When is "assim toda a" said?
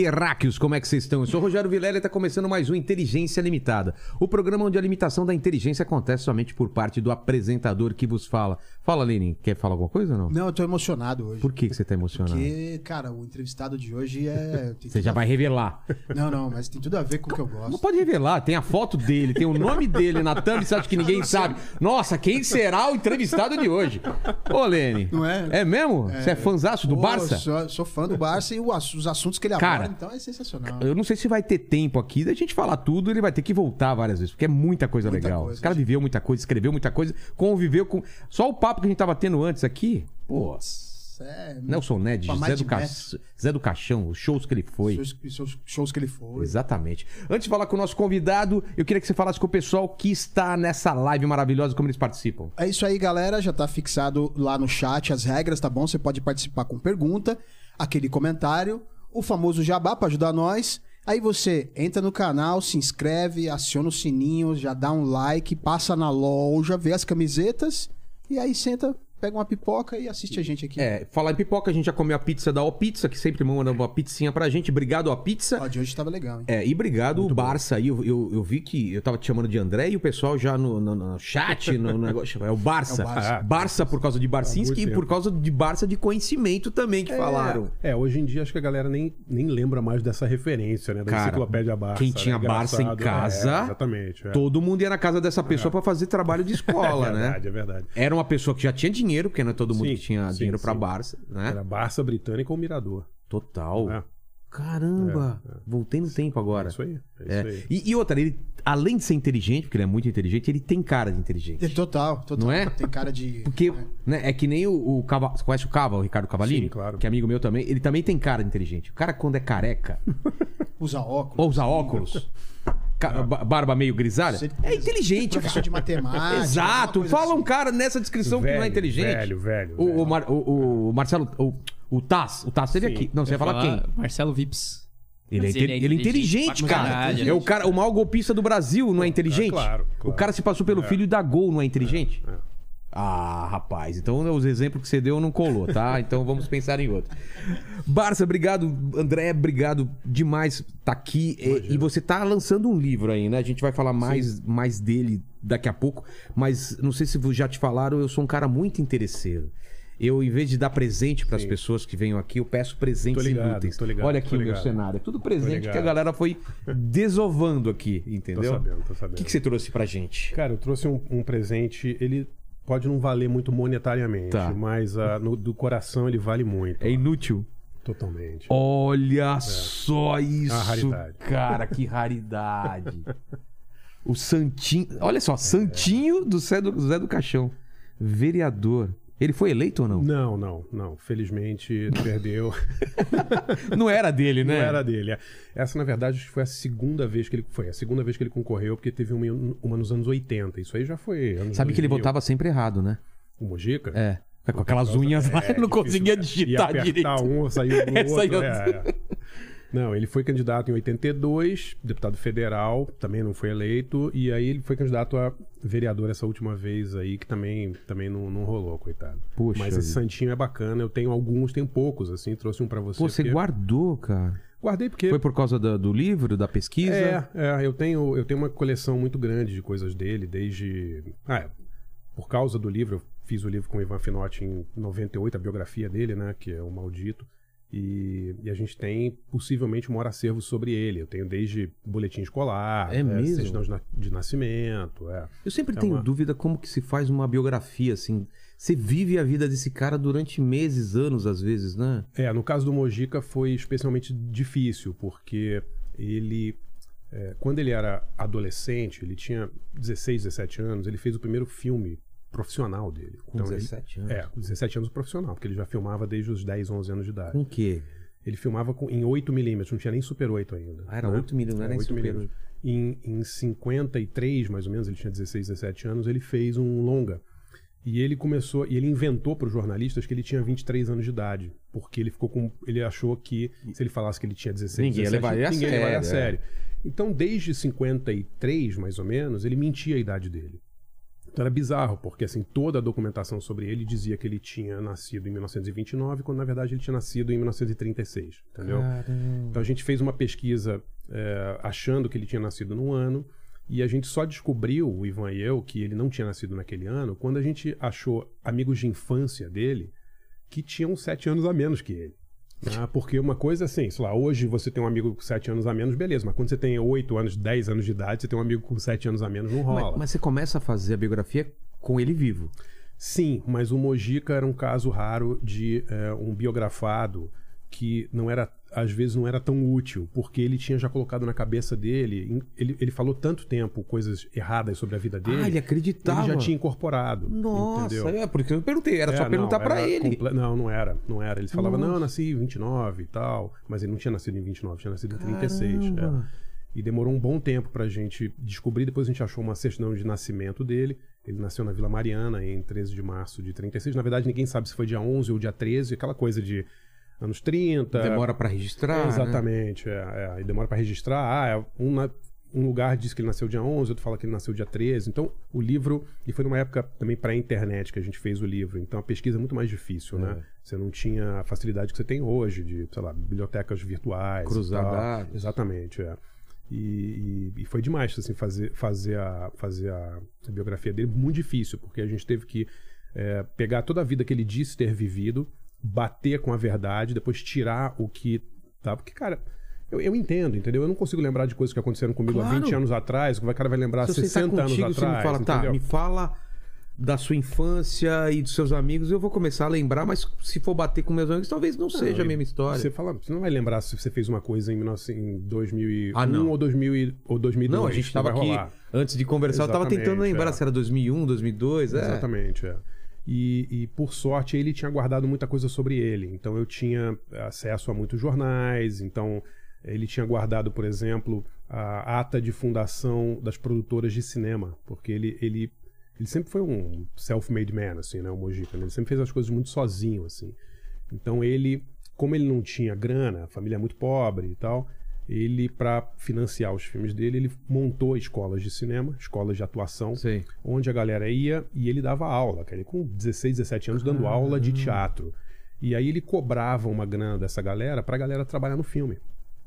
292.24-292.80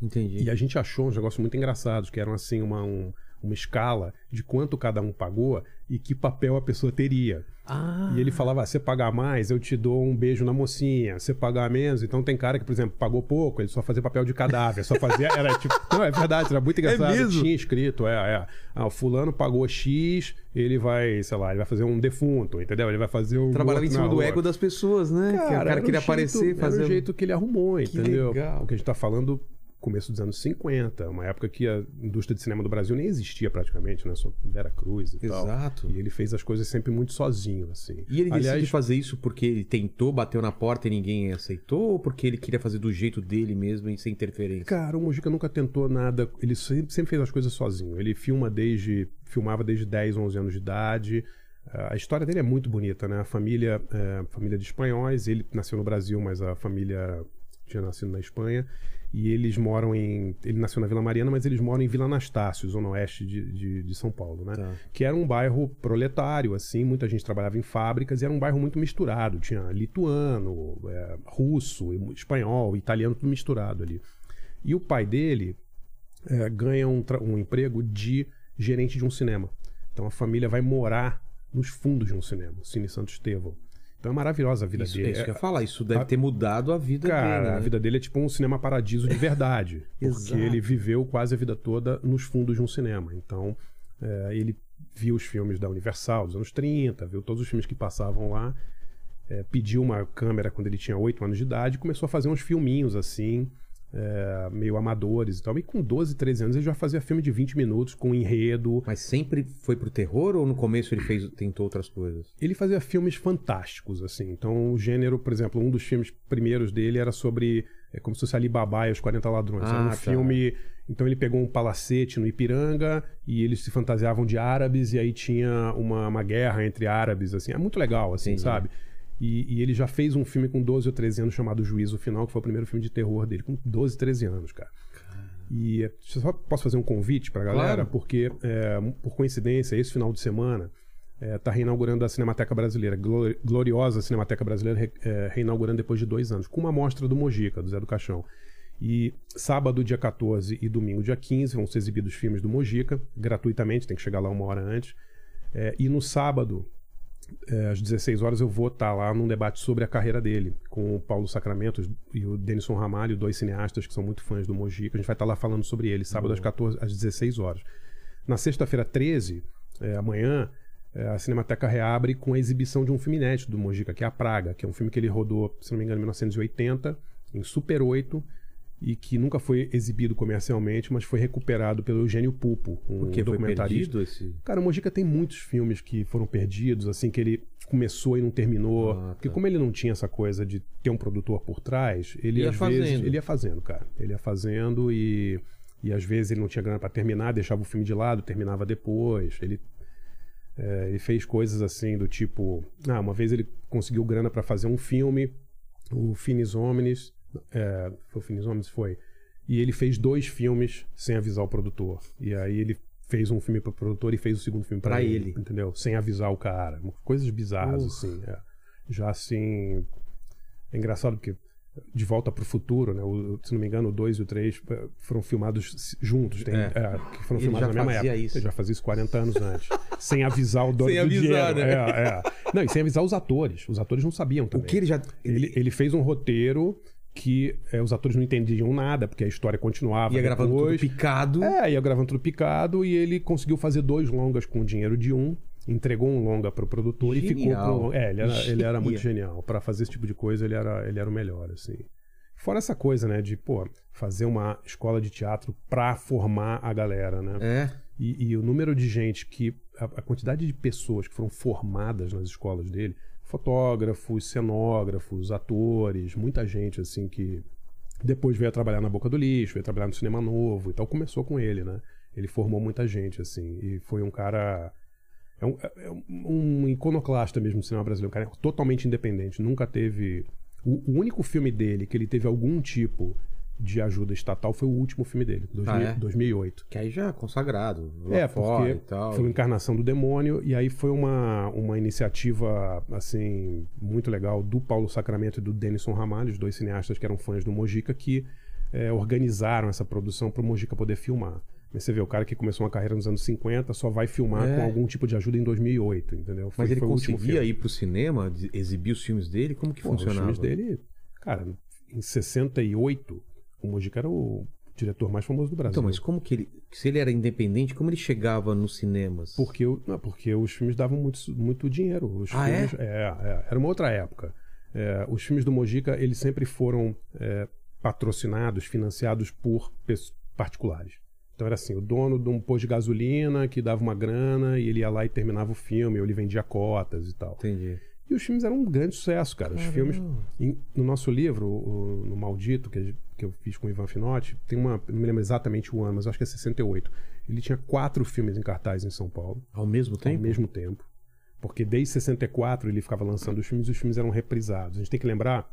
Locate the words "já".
106.65-106.73, 129.73-129.85, 218.89-219.09, 228.45-228.51, 234.85-235.01, 286.89-287.09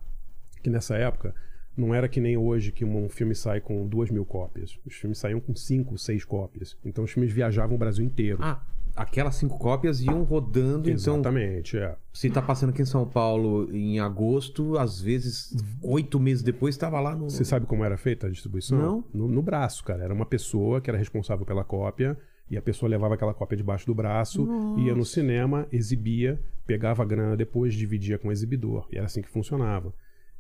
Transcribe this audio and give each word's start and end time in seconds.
que 0.62 0.70
nessa 0.70 0.96
época 0.96 1.34
não 1.76 1.94
era 1.94 2.08
que 2.08 2.18
nem 2.20 2.36
hoje 2.38 2.72
que 2.72 2.84
um 2.84 3.08
filme 3.10 3.34
sai 3.34 3.60
com 3.60 3.86
duas 3.86 4.10
mil 4.10 4.24
cópias. 4.24 4.78
Os 4.86 4.94
filmes 4.94 5.18
saíam 5.18 5.38
com 5.38 5.54
cinco, 5.54 5.98
seis 5.98 6.24
cópias. 6.24 6.76
Então 6.82 7.04
os 7.04 7.10
filmes 7.10 7.30
viajavam 7.30 7.76
o 7.76 7.78
Brasil 7.78 8.04
inteiro. 8.04 8.38
Ah, 8.42 8.64
aquelas 8.96 9.34
cinco 9.36 9.58
cópias 9.58 10.00
iam 10.00 10.22
rodando, 10.24 10.90
então... 10.90 11.14
Exatamente, 11.14 11.76
é. 11.76 11.94
Se 12.12 12.30
tá 12.30 12.40
passando 12.40 12.70
aqui 12.70 12.80
em 12.80 12.86
São 12.86 13.06
Paulo 13.06 13.68
em 13.70 14.00
agosto, 14.00 14.78
às 14.78 15.00
vezes, 15.00 15.54
oito 15.82 16.18
meses 16.18 16.42
depois, 16.42 16.74
estava 16.74 16.98
lá 16.98 17.14
no... 17.14 17.28
Você 17.28 17.44
sabe 17.44 17.66
como 17.66 17.84
era 17.84 17.96
feita 17.96 18.26
a 18.26 18.30
distribuição? 18.30 18.78
Não. 18.78 19.04
No, 19.12 19.28
no 19.28 19.42
braço, 19.42 19.84
cara. 19.84 20.02
Era 20.02 20.14
uma 20.14 20.24
pessoa 20.24 20.80
que 20.80 20.88
era 20.88 20.98
responsável 20.98 21.44
pela 21.44 21.62
cópia 21.62 22.16
e 22.50 22.56
a 22.56 22.62
pessoa 22.62 22.88
levava 22.88 23.14
aquela 23.14 23.34
cópia 23.34 23.56
debaixo 23.56 23.86
do 23.86 23.94
braço, 23.94 24.48
ia 24.78 24.94
no 24.94 25.04
cinema, 25.04 25.66
exibia, 25.70 26.40
pegava 26.64 27.02
a 27.02 27.06
grana 27.06 27.36
depois, 27.36 27.74
dividia 27.74 28.18
com 28.18 28.28
o 28.28 28.32
exibidor. 28.32 28.86
E 28.90 28.96
era 28.96 29.06
assim 29.06 29.20
que 29.20 29.28
funcionava. 29.28 29.92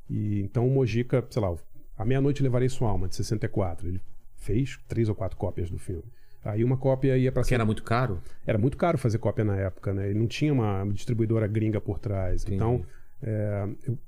E 0.08 0.40
então 0.40 0.66
o 0.66 0.70
Mojica, 0.70 1.26
sei 1.28 1.42
lá, 1.42 1.54
A 1.98 2.04
Meia-Noite 2.04 2.42
Levarei 2.42 2.68
Sua 2.68 2.88
Alma, 2.88 3.08
de 3.08 3.16
64. 3.16 3.88
Ele 3.88 4.00
fez 4.36 4.78
três 4.86 5.08
ou 5.08 5.14
quatro 5.14 5.36
cópias 5.36 5.68
do 5.68 5.78
filme. 5.78 6.04
Aí 6.48 6.62
uma 6.64 6.76
cópia 6.76 7.16
ia 7.18 7.30
para 7.32 7.42
Que 7.42 7.54
era 7.54 7.64
muito 7.64 7.82
caro? 7.82 8.20
era 8.46 8.56
muito 8.58 8.76
caro 8.76 8.96
fazer 8.98 9.18
cópia 9.18 9.44
na 9.44 9.56
época, 9.56 9.92
né? 9.92 10.10
E 10.10 10.14
não 10.14 10.26
tinha 10.26 10.52
uma 10.52 10.84
distribuidora 10.92 11.46
gringa 11.46 11.80
por 11.80 11.98
trás. 11.98 12.42
Entendi. 12.42 12.56
Então, 12.56 12.84
é, 13.22 13.68
eu- 13.86 13.98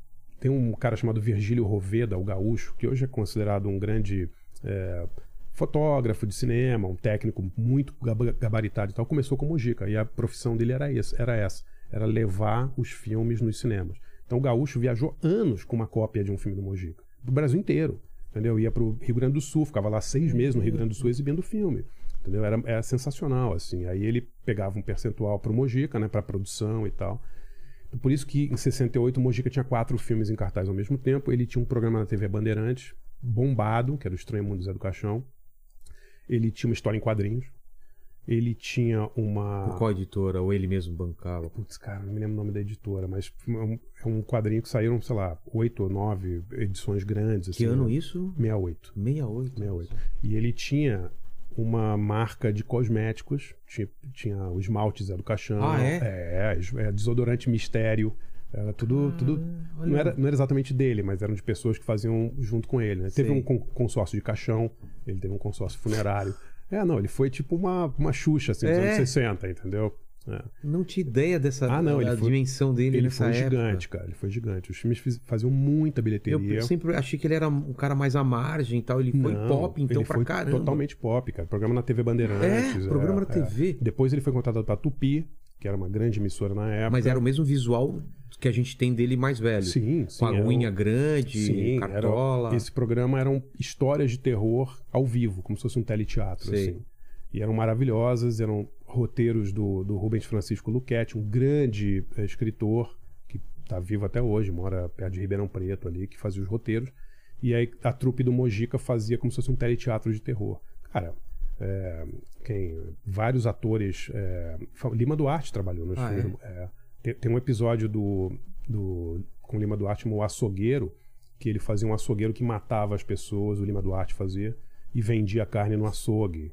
tem 0.40 0.50
um 0.50 0.72
cara 0.72 0.94
chamado 0.96 1.20
Virgílio 1.20 1.64
Roveda, 1.64 2.16
o 2.16 2.22
gaúcho, 2.22 2.74
que 2.78 2.86
hoje 2.86 3.04
é 3.04 3.08
considerado 3.08 3.68
um 3.68 3.78
grande 3.78 4.28
é, 4.64 5.06
fotógrafo 5.52 6.26
de 6.26 6.34
cinema, 6.34 6.86
um 6.88 6.94
técnico 6.94 7.44
muito 7.56 7.94
gaba- 8.02 8.32
gabaritado 8.32 8.92
e 8.92 8.94
tal. 8.94 9.04
Começou 9.06 9.36
com 9.36 9.46
Mojica 9.46 9.88
e 9.88 9.96
a 9.96 10.04
profissão 10.04 10.56
dele 10.56 10.72
era, 10.72 10.92
esse, 10.92 11.20
era 11.20 11.34
essa, 11.36 11.64
era 11.90 12.06
levar 12.06 12.72
os 12.76 12.90
filmes 12.90 13.40
nos 13.40 13.58
cinemas. 13.58 13.96
Então 14.26 14.38
o 14.38 14.40
gaúcho 14.40 14.78
viajou 14.78 15.16
anos 15.22 15.64
com 15.64 15.74
uma 15.74 15.86
cópia 15.86 16.22
de 16.22 16.30
um 16.30 16.36
filme 16.38 16.54
do 16.56 16.62
Mojica, 16.62 17.02
do 17.22 17.32
Brasil 17.32 17.58
inteiro. 17.58 18.00
entendeu? 18.30 18.58
Ia 18.60 18.70
pro 18.70 18.96
Rio 19.00 19.14
Grande 19.14 19.34
do 19.34 19.40
Sul, 19.40 19.64
ficava 19.64 19.88
lá 19.88 20.00
seis 20.00 20.32
meses 20.32 20.54
no 20.54 20.60
Rio 20.62 20.74
Grande 20.74 20.90
do 20.90 20.94
Sul 20.94 21.08
exibindo 21.10 21.38
o 21.40 21.42
filme. 21.42 21.84
Entendeu? 22.28 22.44
Era, 22.44 22.62
era 22.66 22.82
sensacional, 22.82 23.54
assim. 23.54 23.86
Aí 23.86 24.04
ele 24.04 24.28
pegava 24.44 24.78
um 24.78 24.82
percentual 24.82 25.38
pro 25.38 25.52
Mojica, 25.52 25.98
né, 25.98 26.08
pra 26.08 26.22
produção 26.22 26.86
e 26.86 26.90
tal. 26.90 27.22
Por 28.02 28.12
isso 28.12 28.26
que 28.26 28.44
em 28.52 28.56
68 28.56 29.16
o 29.16 29.20
Mojica 29.20 29.48
tinha 29.48 29.64
quatro 29.64 29.96
filmes 29.96 30.28
em 30.28 30.36
cartaz 30.36 30.68
ao 30.68 30.74
mesmo 30.74 30.98
tempo. 30.98 31.32
Ele 31.32 31.46
tinha 31.46 31.62
um 31.62 31.64
programa 31.64 32.00
na 32.00 32.06
TV 32.06 32.28
Bandeirantes, 32.28 32.94
bombado, 33.20 33.96
que 33.96 34.06
era 34.06 34.12
o 34.12 34.16
Estranho 34.16 34.44
Mundo 34.44 34.58
do 34.58 34.64
Zé 34.64 34.72
do 34.74 34.78
Caixão. 34.78 35.24
Ele 36.28 36.50
tinha 36.50 36.68
uma 36.68 36.74
história 36.74 36.98
em 36.98 37.00
quadrinhos. 37.00 37.46
Ele 38.26 38.54
tinha 38.54 39.08
uma. 39.16 39.74
Qual 39.78 39.90
editora? 39.90 40.42
Ou 40.42 40.52
ele 40.52 40.66
mesmo 40.66 40.94
bancava? 40.94 41.48
Putz, 41.48 41.78
cara, 41.78 42.00
não 42.00 42.12
me 42.12 42.20
lembro 42.20 42.34
o 42.34 42.36
nome 42.36 42.52
da 42.52 42.60
editora, 42.60 43.08
mas 43.08 43.32
é 43.48 43.50
um, 43.50 43.78
é 44.04 44.06
um 44.06 44.22
quadrinho 44.22 44.60
que 44.60 44.68
saíram, 44.68 45.00
sei 45.00 45.16
lá, 45.16 45.40
oito 45.54 45.82
ou 45.82 45.88
nove 45.88 46.42
edições 46.52 47.04
grandes. 47.04 47.56
Que 47.56 47.64
assim, 47.64 47.72
ano 47.72 47.86
né? 47.86 47.92
isso? 47.92 48.34
68. 48.36 48.92
68. 48.94 49.56
68. 49.56 49.96
E 50.22 50.36
ele 50.36 50.52
tinha 50.52 51.10
uma 51.62 51.96
marca 51.96 52.52
de 52.52 52.62
cosméticos, 52.64 53.54
tinha, 53.66 53.88
tinha 54.12 54.36
o 54.48 54.60
esmalte 54.60 55.02
Zé 55.04 55.16
do 55.16 55.22
Caixão. 55.22 55.62
Ah, 55.62 55.82
é? 55.82 55.96
É, 55.96 56.60
é, 56.88 56.92
desodorante 56.92 57.50
mistério. 57.50 58.14
Era 58.52 58.72
tudo. 58.72 59.12
tudo 59.18 59.42
Ah, 59.76 59.80
olha. 59.80 59.90
não, 59.90 59.98
era, 59.98 60.14
não 60.16 60.26
era 60.26 60.34
exatamente 60.34 60.72
dele, 60.72 61.02
mas 61.02 61.20
eram 61.20 61.34
de 61.34 61.42
pessoas 61.42 61.76
que 61.76 61.84
faziam 61.84 62.32
junto 62.38 62.66
com 62.66 62.80
ele. 62.80 63.02
né? 63.02 63.08
Teve 63.14 63.30
um 63.30 63.42
con- 63.42 63.58
consórcio 63.58 64.16
de 64.16 64.22
caixão, 64.24 64.70
ele 65.06 65.18
teve 65.20 65.34
um 65.34 65.38
consórcio 65.38 65.78
funerário. 65.80 66.34
É, 66.70 66.82
não, 66.84 66.98
ele 66.98 67.08
foi 67.08 67.28
tipo 67.28 67.56
uma, 67.56 67.86
uma 67.98 68.12
Xuxa, 68.12 68.52
assim, 68.52 68.66
dos 68.66 68.76
É. 68.76 68.84
anos 68.84 68.96
60, 68.96 69.48
entendeu? 69.50 69.94
É. 70.30 70.42
Não 70.62 70.84
tinha 70.84 71.02
ideia 71.06 71.38
dessa 71.40 71.66
Ah, 71.72 71.80
não, 71.82 72.00
ele 72.02 72.16
foi- 72.16 72.30
dimensão 72.30 72.74
dele 72.74 72.96
Ele 72.98 73.04
nessa 73.04 73.24
foi 73.24 73.36
época. 73.36 73.50
gigante, 73.56 73.88
cara. 73.88 74.04
Ele 74.04 74.14
foi 74.14 74.30
gigante. 74.30 74.70
Os 74.70 74.76
filmes 74.78 74.98
fiz- 74.98 75.20
faziam 75.24 75.50
muita 75.50 76.02
bilheteria. 76.02 76.56
Eu 76.58 76.62
sempre 76.62 76.94
achei 76.94 77.18
que 77.18 77.26
ele 77.26 77.34
era 77.34 77.48
um 77.48 77.72
cara 77.72 77.94
mais 77.94 78.14
à 78.14 78.22
margem 78.22 78.78
e 78.80 78.82
tal. 78.82 79.00
Ele 79.00 79.12
foi 79.12 79.32
Não, 79.32 79.48
pop, 79.48 79.82
então, 79.82 79.96
ele 79.98 80.04
pra 80.06 80.14
foi 80.16 80.24
caramba. 80.24 80.58
Totalmente 80.58 80.96
pop, 80.96 81.32
cara. 81.32 81.48
Programa 81.48 81.74
na 81.74 81.82
TV 81.82 82.02
Bandeirantes. 82.02 82.84
É, 82.84 82.88
programa 82.88 83.20
na 83.20 83.26
TV. 83.26 83.76
Depois 83.80 84.12
ele 84.12 84.20
foi 84.22 84.32
contratado 84.32 84.64
pra 84.64 84.76
Tupi, 84.76 85.26
que 85.58 85.66
era 85.66 85.76
uma 85.76 85.88
grande 85.88 86.20
emissora 86.20 86.54
na 86.54 86.68
época. 86.72 86.90
Mas 86.90 87.06
era 87.06 87.18
o 87.18 87.22
mesmo 87.22 87.44
visual 87.44 88.00
que 88.38 88.46
a 88.46 88.52
gente 88.52 88.76
tem 88.76 88.94
dele 88.94 89.16
mais 89.16 89.40
velho. 89.40 89.64
Sim, 89.64 90.04
sim. 90.08 90.18
Com 90.20 90.26
a 90.26 90.34
era 90.34 90.44
um- 90.44 90.48
unha 90.48 90.70
grande, 90.70 91.38
Sim, 91.38 91.76
era- 91.78 91.88
cartola. 91.88 92.54
esse 92.54 92.70
programa 92.70 93.18
eram 93.18 93.42
histórias 93.58 94.10
de 94.12 94.18
terror 94.18 94.78
ao 94.92 95.04
vivo, 95.04 95.42
como 95.42 95.56
se 95.56 95.62
fosse 95.62 95.78
um 95.78 95.82
teleteatro, 95.82 96.46
Sei. 96.50 96.68
assim. 96.70 96.80
E 97.32 97.42
eram 97.42 97.52
maravilhosas, 97.52 98.38
eram 98.40 98.68
roteiros 98.88 99.52
do, 99.52 99.84
do 99.84 99.96
Rubens 99.96 100.24
Francisco 100.24 100.70
Luquete, 100.70 101.16
um 101.16 101.22
grande 101.22 102.04
eh, 102.16 102.24
escritor 102.24 102.98
que 103.28 103.40
está 103.62 103.78
vivo 103.78 104.04
até 104.06 104.20
hoje, 104.20 104.50
mora 104.50 104.88
perto 104.88 105.12
de 105.12 105.20
Ribeirão 105.20 105.46
Preto 105.46 105.86
ali, 105.86 106.06
que 106.06 106.18
fazia 106.18 106.42
os 106.42 106.48
roteiros. 106.48 106.90
E 107.42 107.54
aí 107.54 107.70
a 107.84 107.92
trupe 107.92 108.22
do 108.24 108.32
Mojica 108.32 108.78
fazia 108.78 109.18
como 109.18 109.30
se 109.30 109.36
fosse 109.36 109.50
um 109.50 109.56
teleteatro 109.56 110.12
de 110.12 110.20
terror. 110.20 110.58
Cara, 110.92 111.14
é, 111.60 112.06
quem, 112.44 112.76
vários 113.04 113.46
atores. 113.46 114.10
é, 114.14 114.56
Lima 114.92 115.14
Duarte 115.14 115.52
trabalhou 115.52 115.86
nos 115.86 115.98
Ah, 115.98 116.08
filmes. 116.08 116.36
é. 116.40 116.68
tem, 117.02 117.14
tem 117.14 117.30
um 117.32 117.36
episódio 117.38 117.88
do, 117.88 118.32
do 118.68 119.20
com 119.42 119.58
Lima 119.58 119.76
Duarte, 119.76 120.08
o 120.08 120.22
açougueiro, 120.22 120.92
que 121.38 121.48
ele 121.48 121.58
fazia 121.58 121.86
um 121.86 121.94
açougueiro 121.94 122.32
que 122.32 122.42
matava 122.42 122.94
as 122.94 123.02
pessoas, 123.02 123.60
o 123.60 123.64
Lima 123.64 123.80
Duarte 123.82 124.14
fazia, 124.14 124.56
e 124.94 125.00
vendia 125.02 125.44
carne 125.46 125.76
no 125.76 125.86
açougue. 125.86 126.52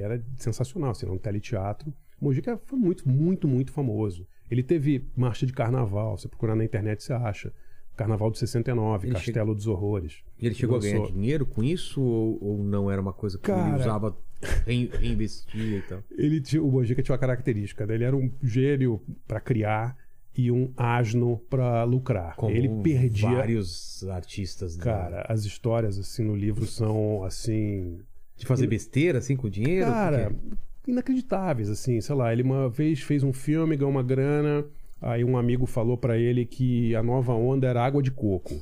Era 0.00 0.22
sensacional, 0.36 0.90
assim, 0.90 1.06
era 1.06 1.14
um 1.14 1.18
teleteatro. 1.18 1.92
O 2.20 2.24
Mojica 2.26 2.58
foi 2.64 2.78
muito, 2.78 3.08
muito, 3.08 3.46
muito 3.48 3.72
famoso. 3.72 4.26
Ele 4.50 4.62
teve 4.62 5.04
marcha 5.16 5.44
de 5.46 5.52
carnaval, 5.52 6.16
você 6.16 6.28
procurar 6.28 6.54
na 6.56 6.64
internet 6.64 7.02
você 7.02 7.12
acha. 7.12 7.52
Carnaval 7.96 8.30
de 8.30 8.38
69, 8.38 9.06
Ele 9.08 9.14
Castelo 9.14 9.54
dos 9.54 9.66
Horrores. 9.66 10.18
E 10.38 10.44
ele 10.46 10.54
chegou 10.54 10.76
a 10.76 10.80
ganhar 10.80 10.98
Lançou- 10.98 11.14
dinheiro 11.14 11.46
com 11.46 11.64
isso 11.64 12.02
ou, 12.02 12.38
ou 12.42 12.62
não 12.62 12.90
era 12.90 13.00
uma 13.00 13.12
coisa 13.12 13.38
que 13.38 13.50
ele 13.50 13.58
Cara- 13.58 13.78
usava, 13.80 14.16
rein- 14.66 14.90
reinvestia 14.92 15.78
e 15.78 15.82
tal? 15.82 16.02
Ele 16.10 16.38
tinha, 16.42 16.62
o 16.62 16.70
Mojica 16.70 17.02
tinha 17.02 17.14
uma 17.14 17.18
característica, 17.18 17.86
né? 17.86 17.94
ele 17.94 18.04
era 18.04 18.14
um 18.14 18.30
gênio 18.42 19.00
para 19.26 19.40
criar 19.40 19.96
e 20.36 20.52
um 20.52 20.70
asno 20.76 21.38
para 21.48 21.84
lucrar. 21.84 22.36
Como 22.36 22.54
ele 22.54 22.68
perdia. 22.82 23.30
vários 23.30 24.06
artistas. 24.08 24.76
da- 24.76 24.84
Cara, 24.84 25.26
as 25.26 25.46
histórias 25.46 25.98
assim 25.98 26.22
no 26.22 26.36
livro 26.36 26.66
são 26.66 27.24
assim, 27.24 27.98
De 28.36 28.46
fazer 28.46 28.66
besteira 28.66 29.18
assim 29.18 29.36
com 29.36 29.46
o 29.46 29.50
dinheiro? 29.50 29.86
cara, 29.90 30.32
inacreditáveis 30.86 31.70
assim, 31.70 32.00
sei 32.00 32.14
lá, 32.14 32.32
ele 32.32 32.42
uma 32.42 32.68
vez 32.68 33.00
fez 33.00 33.22
um 33.22 33.32
filme, 33.32 33.76
ganhou 33.76 33.90
uma 33.90 34.02
grana, 34.02 34.64
aí 35.00 35.24
um 35.24 35.36
amigo 35.36 35.66
falou 35.66 35.96
para 35.96 36.18
ele 36.18 36.44
que 36.44 36.94
a 36.94 37.02
nova 37.02 37.32
onda 37.32 37.66
era 37.66 37.84
água 37.84 38.02
de 38.02 38.10
coco. 38.10 38.54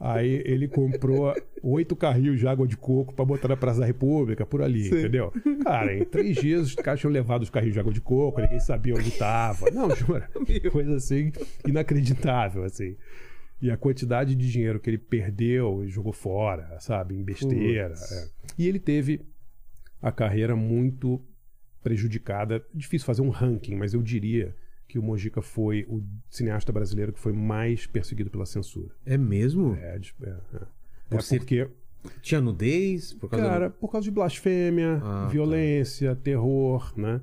Aí 0.00 0.42
ele 0.46 0.66
comprou 0.66 1.34
oito 1.62 1.94
carrinhos 1.94 2.40
de 2.40 2.48
água 2.48 2.66
de 2.66 2.74
coco 2.74 3.12
pra 3.12 3.22
botar 3.22 3.48
na 3.48 3.56
Praça 3.56 3.80
da 3.80 3.86
República, 3.86 4.46
por 4.46 4.62
ali, 4.62 4.88
entendeu? 4.88 5.30
Cara, 5.62 5.94
em 5.94 6.04
três 6.04 6.38
dias 6.38 6.68
os 6.68 6.74
caras 6.74 7.00
tinham 7.00 7.12
levado 7.12 7.42
os 7.42 7.50
carrinhos 7.50 7.74
de 7.74 7.80
água 7.80 7.92
de 7.92 8.00
coco, 8.00 8.40
ninguém 8.40 8.60
sabia 8.60 8.94
onde 8.94 9.10
tava. 9.10 9.70
Não, 9.70 9.94
jura? 9.94 10.26
Coisa 10.72 10.96
assim, 10.96 11.30
inacreditável, 11.66 12.64
assim. 12.64 12.96
E 13.62 13.70
a 13.70 13.76
quantidade 13.76 14.34
de 14.34 14.50
dinheiro 14.50 14.80
que 14.80 14.88
ele 14.88 14.98
perdeu 14.98 15.84
e 15.84 15.88
jogou 15.88 16.12
fora, 16.12 16.78
sabe? 16.80 17.14
Em 17.14 17.22
besteira. 17.22 17.94
É. 17.94 18.28
E 18.58 18.66
ele 18.66 18.78
teve 18.78 19.20
a 20.00 20.10
carreira 20.10 20.56
muito 20.56 21.20
prejudicada. 21.82 22.64
Difícil 22.74 23.06
fazer 23.06 23.22
um 23.22 23.28
ranking, 23.30 23.74
mas 23.76 23.92
eu 23.94 24.02
diria 24.02 24.54
que 24.88 24.98
o 24.98 25.02
Mojica 25.02 25.40
foi 25.40 25.86
o 25.88 26.02
cineasta 26.28 26.72
brasileiro 26.72 27.12
que 27.12 27.20
foi 27.20 27.32
mais 27.32 27.86
perseguido 27.86 28.30
pela 28.30 28.44
censura. 28.46 28.92
É 29.06 29.16
mesmo? 29.16 29.74
É, 29.76 29.96
é, 30.22 30.28
é. 30.28 30.60
Por 31.08 31.18
É 31.18 31.22
ser- 31.22 31.38
porque, 31.38 31.68
Tinha 32.22 32.40
nudez? 32.40 33.12
Por 33.12 33.28
causa 33.28 33.44
cara, 33.46 33.70
por 33.70 33.88
causa 33.92 34.04
de 34.06 34.10
blasfêmia, 34.10 34.94
Ah, 34.96 35.00
tá. 35.24 35.28
violência, 35.28 36.16
terror, 36.16 36.92
né? 36.98 37.20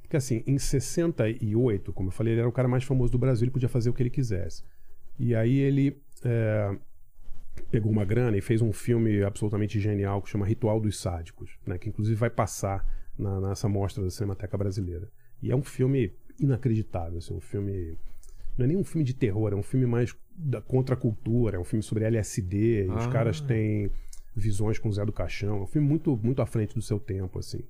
Porque 0.00 0.16
assim, 0.16 0.42
em 0.46 0.58
68, 0.58 1.92
como 1.92 2.08
eu 2.08 2.12
falei, 2.12 2.32
ele 2.32 2.40
era 2.40 2.48
o 2.48 2.52
cara 2.52 2.66
mais 2.66 2.82
famoso 2.84 3.12
do 3.12 3.18
Brasil, 3.18 3.44
ele 3.44 3.50
podia 3.50 3.68
fazer 3.68 3.90
o 3.90 3.92
que 3.92 4.02
ele 4.02 4.08
quisesse. 4.10 4.62
E 5.18 5.34
aí 5.34 5.58
ele 5.58 6.00
é, 6.24 6.76
pegou 7.70 7.90
uma 7.90 8.04
grana 8.04 8.36
e 8.36 8.40
fez 8.40 8.60
um 8.62 8.72
filme 8.72 9.22
absolutamente 9.22 9.80
genial 9.80 10.20
que 10.22 10.28
chama 10.28 10.46
Ritual 10.46 10.80
dos 10.80 10.98
Sádicos, 11.00 11.58
né? 11.66 11.78
Que 11.78 11.88
inclusive 11.88 12.16
vai 12.16 12.30
passar 12.30 12.84
na, 13.18 13.40
nessa 13.40 13.68
mostra 13.68 14.02
da 14.02 14.10
Cinemateca 14.10 14.56
Brasileira. 14.56 15.08
E 15.42 15.50
é 15.50 15.56
um 15.56 15.62
filme 15.62 16.12
inacreditável, 16.38 17.18
assim, 17.18 17.34
um 17.34 17.40
filme... 17.40 17.96
Não 18.56 18.64
é 18.64 18.68
nem 18.68 18.76
um 18.76 18.84
filme 18.84 19.04
de 19.04 19.14
terror, 19.14 19.52
é 19.52 19.56
um 19.56 19.62
filme 19.62 19.86
mais 19.86 20.14
da 20.36 20.60
contracultura, 20.62 21.56
é 21.56 21.60
um 21.60 21.64
filme 21.64 21.82
sobre 21.82 22.04
LSD, 22.04 22.86
e 22.86 22.90
os 22.90 23.06
Ah. 23.06 23.10
caras 23.10 23.40
têm 23.40 23.90
visões 24.34 24.78
com 24.78 24.88
o 24.88 24.92
Zé 24.92 25.04
do 25.04 25.12
Caixão, 25.12 25.58
é 25.58 25.60
um 25.62 25.66
filme 25.66 25.86
muito, 25.88 26.16
muito 26.16 26.40
à 26.42 26.46
frente 26.46 26.74
do 26.74 26.82
seu 26.82 26.98
tempo, 26.98 27.38
assim. 27.38 27.64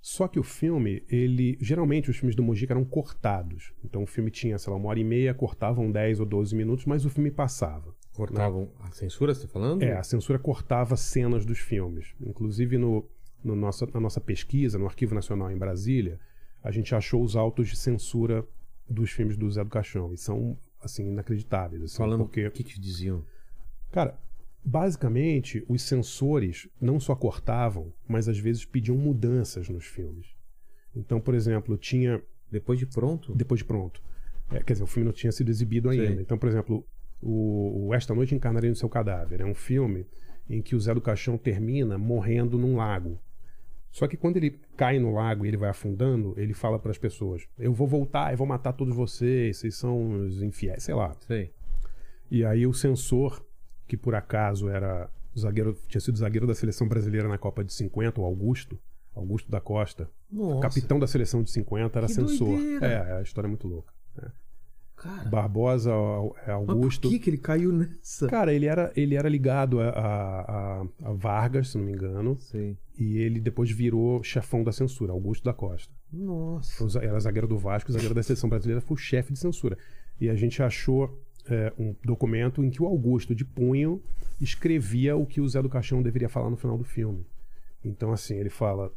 Só 0.00 0.28
que 0.28 0.38
o 0.38 0.42
filme, 0.42 1.02
ele. 1.08 1.58
Geralmente 1.60 2.10
os 2.10 2.16
filmes 2.16 2.36
do 2.36 2.42
Mojica 2.42 2.72
eram 2.72 2.84
cortados. 2.84 3.72
Então 3.84 4.02
o 4.02 4.06
filme 4.06 4.30
tinha, 4.30 4.58
sei 4.58 4.72
lá, 4.72 4.78
uma 4.78 4.88
hora 4.88 5.00
e 5.00 5.04
meia, 5.04 5.34
cortavam 5.34 5.90
10 5.90 6.20
ou 6.20 6.26
12 6.26 6.54
minutos, 6.54 6.86
mas 6.86 7.04
o 7.04 7.10
filme 7.10 7.30
passava. 7.30 7.94
Cortavam 8.14 8.70
a 8.80 8.90
censura, 8.90 9.34
você 9.34 9.42
tá 9.42 9.48
falando? 9.48 9.82
É, 9.82 9.92
a 9.92 10.02
censura 10.02 10.38
cortava 10.38 10.96
cenas 10.96 11.44
dos 11.44 11.58
filmes. 11.58 12.14
Inclusive 12.20 12.76
no, 12.76 13.08
no 13.44 13.54
nossa, 13.54 13.86
na 13.92 14.00
nossa 14.00 14.20
pesquisa, 14.20 14.78
no 14.78 14.86
Arquivo 14.86 15.14
Nacional 15.14 15.50
em 15.50 15.56
Brasília, 15.56 16.18
a 16.62 16.70
gente 16.70 16.94
achou 16.94 17.22
os 17.22 17.36
autos 17.36 17.68
de 17.68 17.76
censura 17.76 18.44
dos 18.88 19.10
filmes 19.10 19.36
do 19.36 19.50
Zé 19.50 19.62
do 19.62 19.70
Caixão. 19.70 20.12
E 20.12 20.16
são, 20.16 20.58
assim, 20.80 21.08
inacreditáveis. 21.08 21.82
Assim, 21.82 21.96
Falando 21.96 22.24
porque... 22.24 22.46
o 22.46 22.50
que, 22.50 22.64
que 22.64 22.80
diziam? 22.80 23.24
Cara, 23.92 24.18
basicamente, 24.68 25.64
os 25.66 25.82
censores 25.82 26.68
não 26.78 27.00
só 27.00 27.14
cortavam, 27.16 27.92
mas 28.06 28.28
às 28.28 28.38
vezes 28.38 28.66
pediam 28.66 28.96
mudanças 28.96 29.68
nos 29.68 29.86
filmes. 29.86 30.26
Então, 30.94 31.20
por 31.20 31.34
exemplo, 31.34 31.76
tinha. 31.76 32.22
Depois 32.50 32.78
de 32.78 32.86
pronto? 32.86 33.34
Depois 33.34 33.58
de 33.58 33.64
pronto. 33.64 34.02
É, 34.50 34.62
quer 34.62 34.74
dizer, 34.74 34.84
o 34.84 34.86
filme 34.86 35.06
não 35.06 35.12
tinha 35.12 35.32
sido 35.32 35.50
exibido 35.50 35.88
ainda. 35.88 36.06
Sei. 36.06 36.20
Então, 36.20 36.38
por 36.38 36.48
exemplo, 36.48 36.86
o, 37.20 37.86
o 37.88 37.94
Esta 37.94 38.14
Noite 38.14 38.34
Encarnarei 38.34 38.70
no 38.70 38.76
Seu 38.76 38.88
Cadáver 38.88 39.40
é 39.40 39.44
um 39.44 39.54
filme 39.54 40.06
em 40.48 40.62
que 40.62 40.74
o 40.74 40.80
Zé 40.80 40.94
do 40.94 41.00
Caixão 41.00 41.36
termina 41.36 41.98
morrendo 41.98 42.58
num 42.58 42.76
lago. 42.76 43.18
Só 43.90 44.06
que 44.06 44.16
quando 44.16 44.36
ele 44.36 44.60
cai 44.76 44.98
no 44.98 45.14
lago 45.14 45.44
e 45.44 45.48
ele 45.48 45.56
vai 45.56 45.70
afundando, 45.70 46.34
ele 46.36 46.52
fala 46.52 46.78
para 46.78 46.90
as 46.90 46.98
pessoas: 46.98 47.46
Eu 47.58 47.72
vou 47.72 47.86
voltar, 47.86 48.32
eu 48.32 48.36
vou 48.36 48.46
matar 48.46 48.72
todos 48.72 48.94
vocês, 48.94 49.58
vocês 49.58 49.76
são 49.76 50.26
os 50.26 50.42
infiéis, 50.42 50.82
sei 50.82 50.94
lá. 50.94 51.14
Sei. 51.20 51.52
E 52.30 52.44
aí 52.44 52.66
o 52.66 52.74
censor, 52.74 53.42
que 53.88 53.96
por 53.96 54.14
acaso 54.14 54.68
era 54.68 55.10
zagueiro, 55.36 55.76
tinha 55.88 56.00
sido 56.00 56.16
zagueiro 56.18 56.46
da 56.46 56.54
seleção 56.54 56.86
brasileira 56.86 57.26
na 57.26 57.38
Copa 57.38 57.64
de 57.64 57.72
50, 57.72 58.20
o 58.20 58.24
Augusto, 58.24 58.78
Augusto 59.16 59.50
da 59.50 59.60
Costa, 59.60 60.08
Nossa. 60.30 60.60
capitão 60.60 60.98
da 61.00 61.06
seleção 61.08 61.42
de 61.42 61.50
50, 61.50 61.98
era 61.98 62.06
Que 62.06 62.12
censor. 62.14 62.48
doideira. 62.56 62.86
É, 62.86 63.12
a 63.18 63.22
história 63.22 63.48
é 63.48 63.50
muito 63.50 63.66
louca. 63.66 63.92
Cara, 64.96 65.28
Barbosa, 65.28 65.92
Au- 65.92 66.34
é, 66.44 66.50
mas 66.52 66.68
Augusto. 66.70 67.02
por 67.02 67.10
que, 67.10 67.20
que 67.20 67.30
ele 67.30 67.38
caiu 67.38 67.70
nessa? 67.72 68.26
Cara, 68.26 68.52
ele 68.52 68.66
era, 68.66 68.92
ele 68.96 69.14
era 69.14 69.28
ligado 69.28 69.78
a, 69.80 69.90
a- 69.90 70.86
a- 71.04 71.12
Vargas, 71.12 71.68
se 71.68 71.78
não 71.78 71.84
me 71.84 71.92
engano, 71.92 72.36
Sei. 72.40 72.76
e 72.98 73.16
ele 73.18 73.38
depois 73.38 73.70
virou 73.70 74.20
chefão 74.24 74.64
da 74.64 74.72
censura, 74.72 75.12
Augusto 75.12 75.44
da 75.44 75.52
Costa. 75.52 75.92
Nossa. 76.12 76.98
Era 77.00 77.20
zagueiro 77.20 77.46
do 77.46 77.56
Vasco, 77.56 77.92
zagueiro 77.92 78.12
da 78.14 78.24
seleção 78.24 78.50
brasileira, 78.50 78.80
foi 78.80 78.96
o 78.96 78.98
chefe 78.98 79.32
de 79.32 79.38
censura. 79.38 79.78
E 80.20 80.28
a 80.28 80.34
gente 80.34 80.60
achou 80.64 81.16
é, 81.50 81.72
um 81.78 81.94
documento 82.04 82.64
em 82.64 82.70
que 82.70 82.82
o 82.82 82.86
Augusto 82.86 83.34
de 83.34 83.44
Punho 83.44 84.02
escrevia 84.40 85.16
o 85.16 85.26
que 85.26 85.40
o 85.40 85.48
Zé 85.48 85.62
do 85.62 85.68
Caixão 85.68 86.02
deveria 86.02 86.28
falar 86.28 86.50
no 86.50 86.56
final 86.56 86.78
do 86.78 86.84
filme. 86.84 87.26
Então, 87.84 88.12
assim, 88.12 88.36
ele 88.36 88.50
fala: 88.50 88.92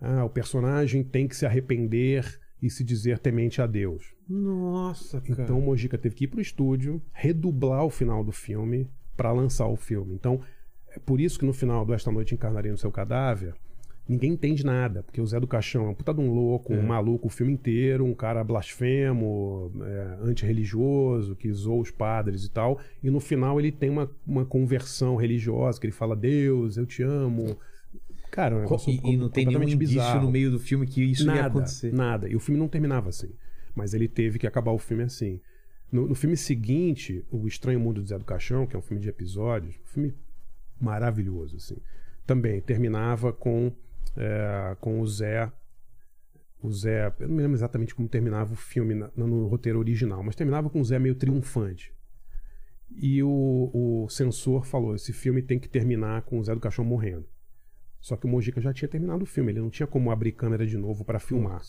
ah, 0.00 0.24
o 0.24 0.30
personagem 0.30 1.02
tem 1.04 1.28
que 1.28 1.36
se 1.36 1.46
arrepender 1.46 2.40
e 2.60 2.70
se 2.70 2.84
dizer 2.84 3.18
temente 3.18 3.60
a 3.60 3.66
Deus. 3.66 4.14
Nossa, 4.28 5.20
cara. 5.20 5.42
Então 5.42 5.58
o 5.58 5.62
Mojica 5.62 5.98
teve 5.98 6.14
que 6.14 6.24
ir 6.24 6.28
pro 6.28 6.40
estúdio, 6.40 7.02
redublar 7.12 7.84
o 7.84 7.90
final 7.90 8.22
do 8.22 8.32
filme 8.32 8.88
para 9.16 9.32
lançar 9.32 9.66
o 9.66 9.76
filme. 9.76 10.14
Então, 10.14 10.40
é 10.88 10.98
por 10.98 11.20
isso 11.20 11.38
que 11.38 11.44
no 11.44 11.52
final 11.52 11.84
do 11.84 11.92
Esta 11.92 12.10
Noite 12.10 12.34
Encarnarei 12.34 12.70
no 12.70 12.78
Seu 12.78 12.90
Cadáver, 12.90 13.54
ninguém 14.08 14.32
entende 14.32 14.64
nada, 14.64 15.02
porque 15.02 15.20
o 15.20 15.26
Zé 15.26 15.38
do 15.38 15.46
Caixão 15.46 15.86
é 15.86 15.88
um 15.88 15.94
puta 15.94 16.12
de 16.12 16.20
um 16.20 16.32
louco, 16.32 16.72
um 16.72 16.82
maluco 16.82 17.28
o 17.28 17.30
filme 17.30 17.52
inteiro, 17.52 18.04
um 18.04 18.14
cara 18.14 18.42
blasfemo, 18.42 19.72
é, 19.82 20.18
antirreligioso, 20.22 21.36
que 21.36 21.52
zoou 21.52 21.80
os 21.80 21.90
padres 21.90 22.44
e 22.44 22.50
tal, 22.50 22.78
e 23.02 23.10
no 23.10 23.20
final 23.20 23.58
ele 23.60 23.72
tem 23.72 23.90
uma, 23.90 24.10
uma 24.26 24.44
conversão 24.44 25.16
religiosa, 25.16 25.80
que 25.80 25.86
ele 25.86 25.92
fala, 25.92 26.16
Deus, 26.16 26.76
eu 26.76 26.86
te 26.86 27.02
amo. 27.02 27.56
Cara, 28.30 28.56
é 28.56 28.66
um 28.66 28.76
e, 28.88 29.12
e 29.12 29.16
não 29.16 29.28
tem 29.28 29.44
nenhum 29.44 29.62
indício 29.62 29.76
bizarro. 29.76 30.24
no 30.24 30.30
meio 30.30 30.50
do 30.50 30.58
filme 30.58 30.86
que 30.86 31.02
isso 31.02 31.26
nada, 31.26 31.38
ia 31.38 31.46
acontecer. 31.46 31.92
Nada. 31.92 32.28
E 32.28 32.34
o 32.34 32.40
filme 32.40 32.58
não 32.58 32.66
terminava 32.66 33.10
assim. 33.10 33.30
Mas 33.74 33.92
ele 33.92 34.08
teve 34.08 34.38
que 34.38 34.46
acabar 34.46 34.72
o 34.72 34.78
filme 34.78 35.02
assim. 35.02 35.38
No, 35.90 36.08
no 36.08 36.14
filme 36.14 36.36
seguinte, 36.36 37.24
O 37.30 37.46
Estranho 37.46 37.78
Mundo 37.78 38.00
do 38.00 38.08
Zé 38.08 38.18
do 38.18 38.24
Caixão, 38.24 38.66
que 38.66 38.74
é 38.74 38.78
um 38.78 38.82
filme 38.82 39.02
de 39.02 39.10
episódios, 39.10 39.74
um 39.76 39.86
filme 39.86 40.14
maravilhoso, 40.80 41.56
assim. 41.56 41.76
Também 42.26 42.60
terminava 42.62 43.32
com, 43.32 43.70
é, 44.16 44.76
com 44.80 45.00
o 45.00 45.06
Zé. 45.06 45.50
O 46.62 46.70
Zé. 46.72 47.12
Eu 47.18 47.28
não 47.28 47.36
me 47.36 47.42
lembro 47.42 47.56
exatamente 47.56 47.94
como 47.94 48.08
terminava 48.08 48.52
o 48.52 48.56
filme 48.56 48.94
na- 48.94 49.10
no 49.16 49.46
roteiro 49.48 49.78
original, 49.78 50.22
mas 50.22 50.36
terminava 50.36 50.70
com 50.70 50.80
o 50.80 50.84
Zé 50.84 50.98
meio 50.98 51.14
triunfante. 51.14 51.92
E 52.90 53.22
o, 53.22 53.70
o 53.72 54.08
censor 54.08 54.64
falou: 54.64 54.94
esse 54.94 55.12
filme 55.12 55.42
tem 55.42 55.58
que 55.58 55.68
terminar 55.68 56.22
com 56.22 56.38
o 56.38 56.44
Zé 56.44 56.54
do 56.54 56.60
Caixão 56.60 56.84
morrendo. 56.84 57.26
Só 58.00 58.16
que 58.16 58.26
o 58.26 58.28
Mojica 58.28 58.60
já 58.60 58.72
tinha 58.72 58.88
terminado 58.88 59.22
o 59.22 59.26
filme, 59.26 59.52
ele 59.52 59.60
não 59.60 59.70
tinha 59.70 59.86
como 59.86 60.10
abrir 60.10 60.32
câmera 60.32 60.66
de 60.66 60.76
novo 60.76 61.04
para 61.04 61.20
filmar. 61.20 61.62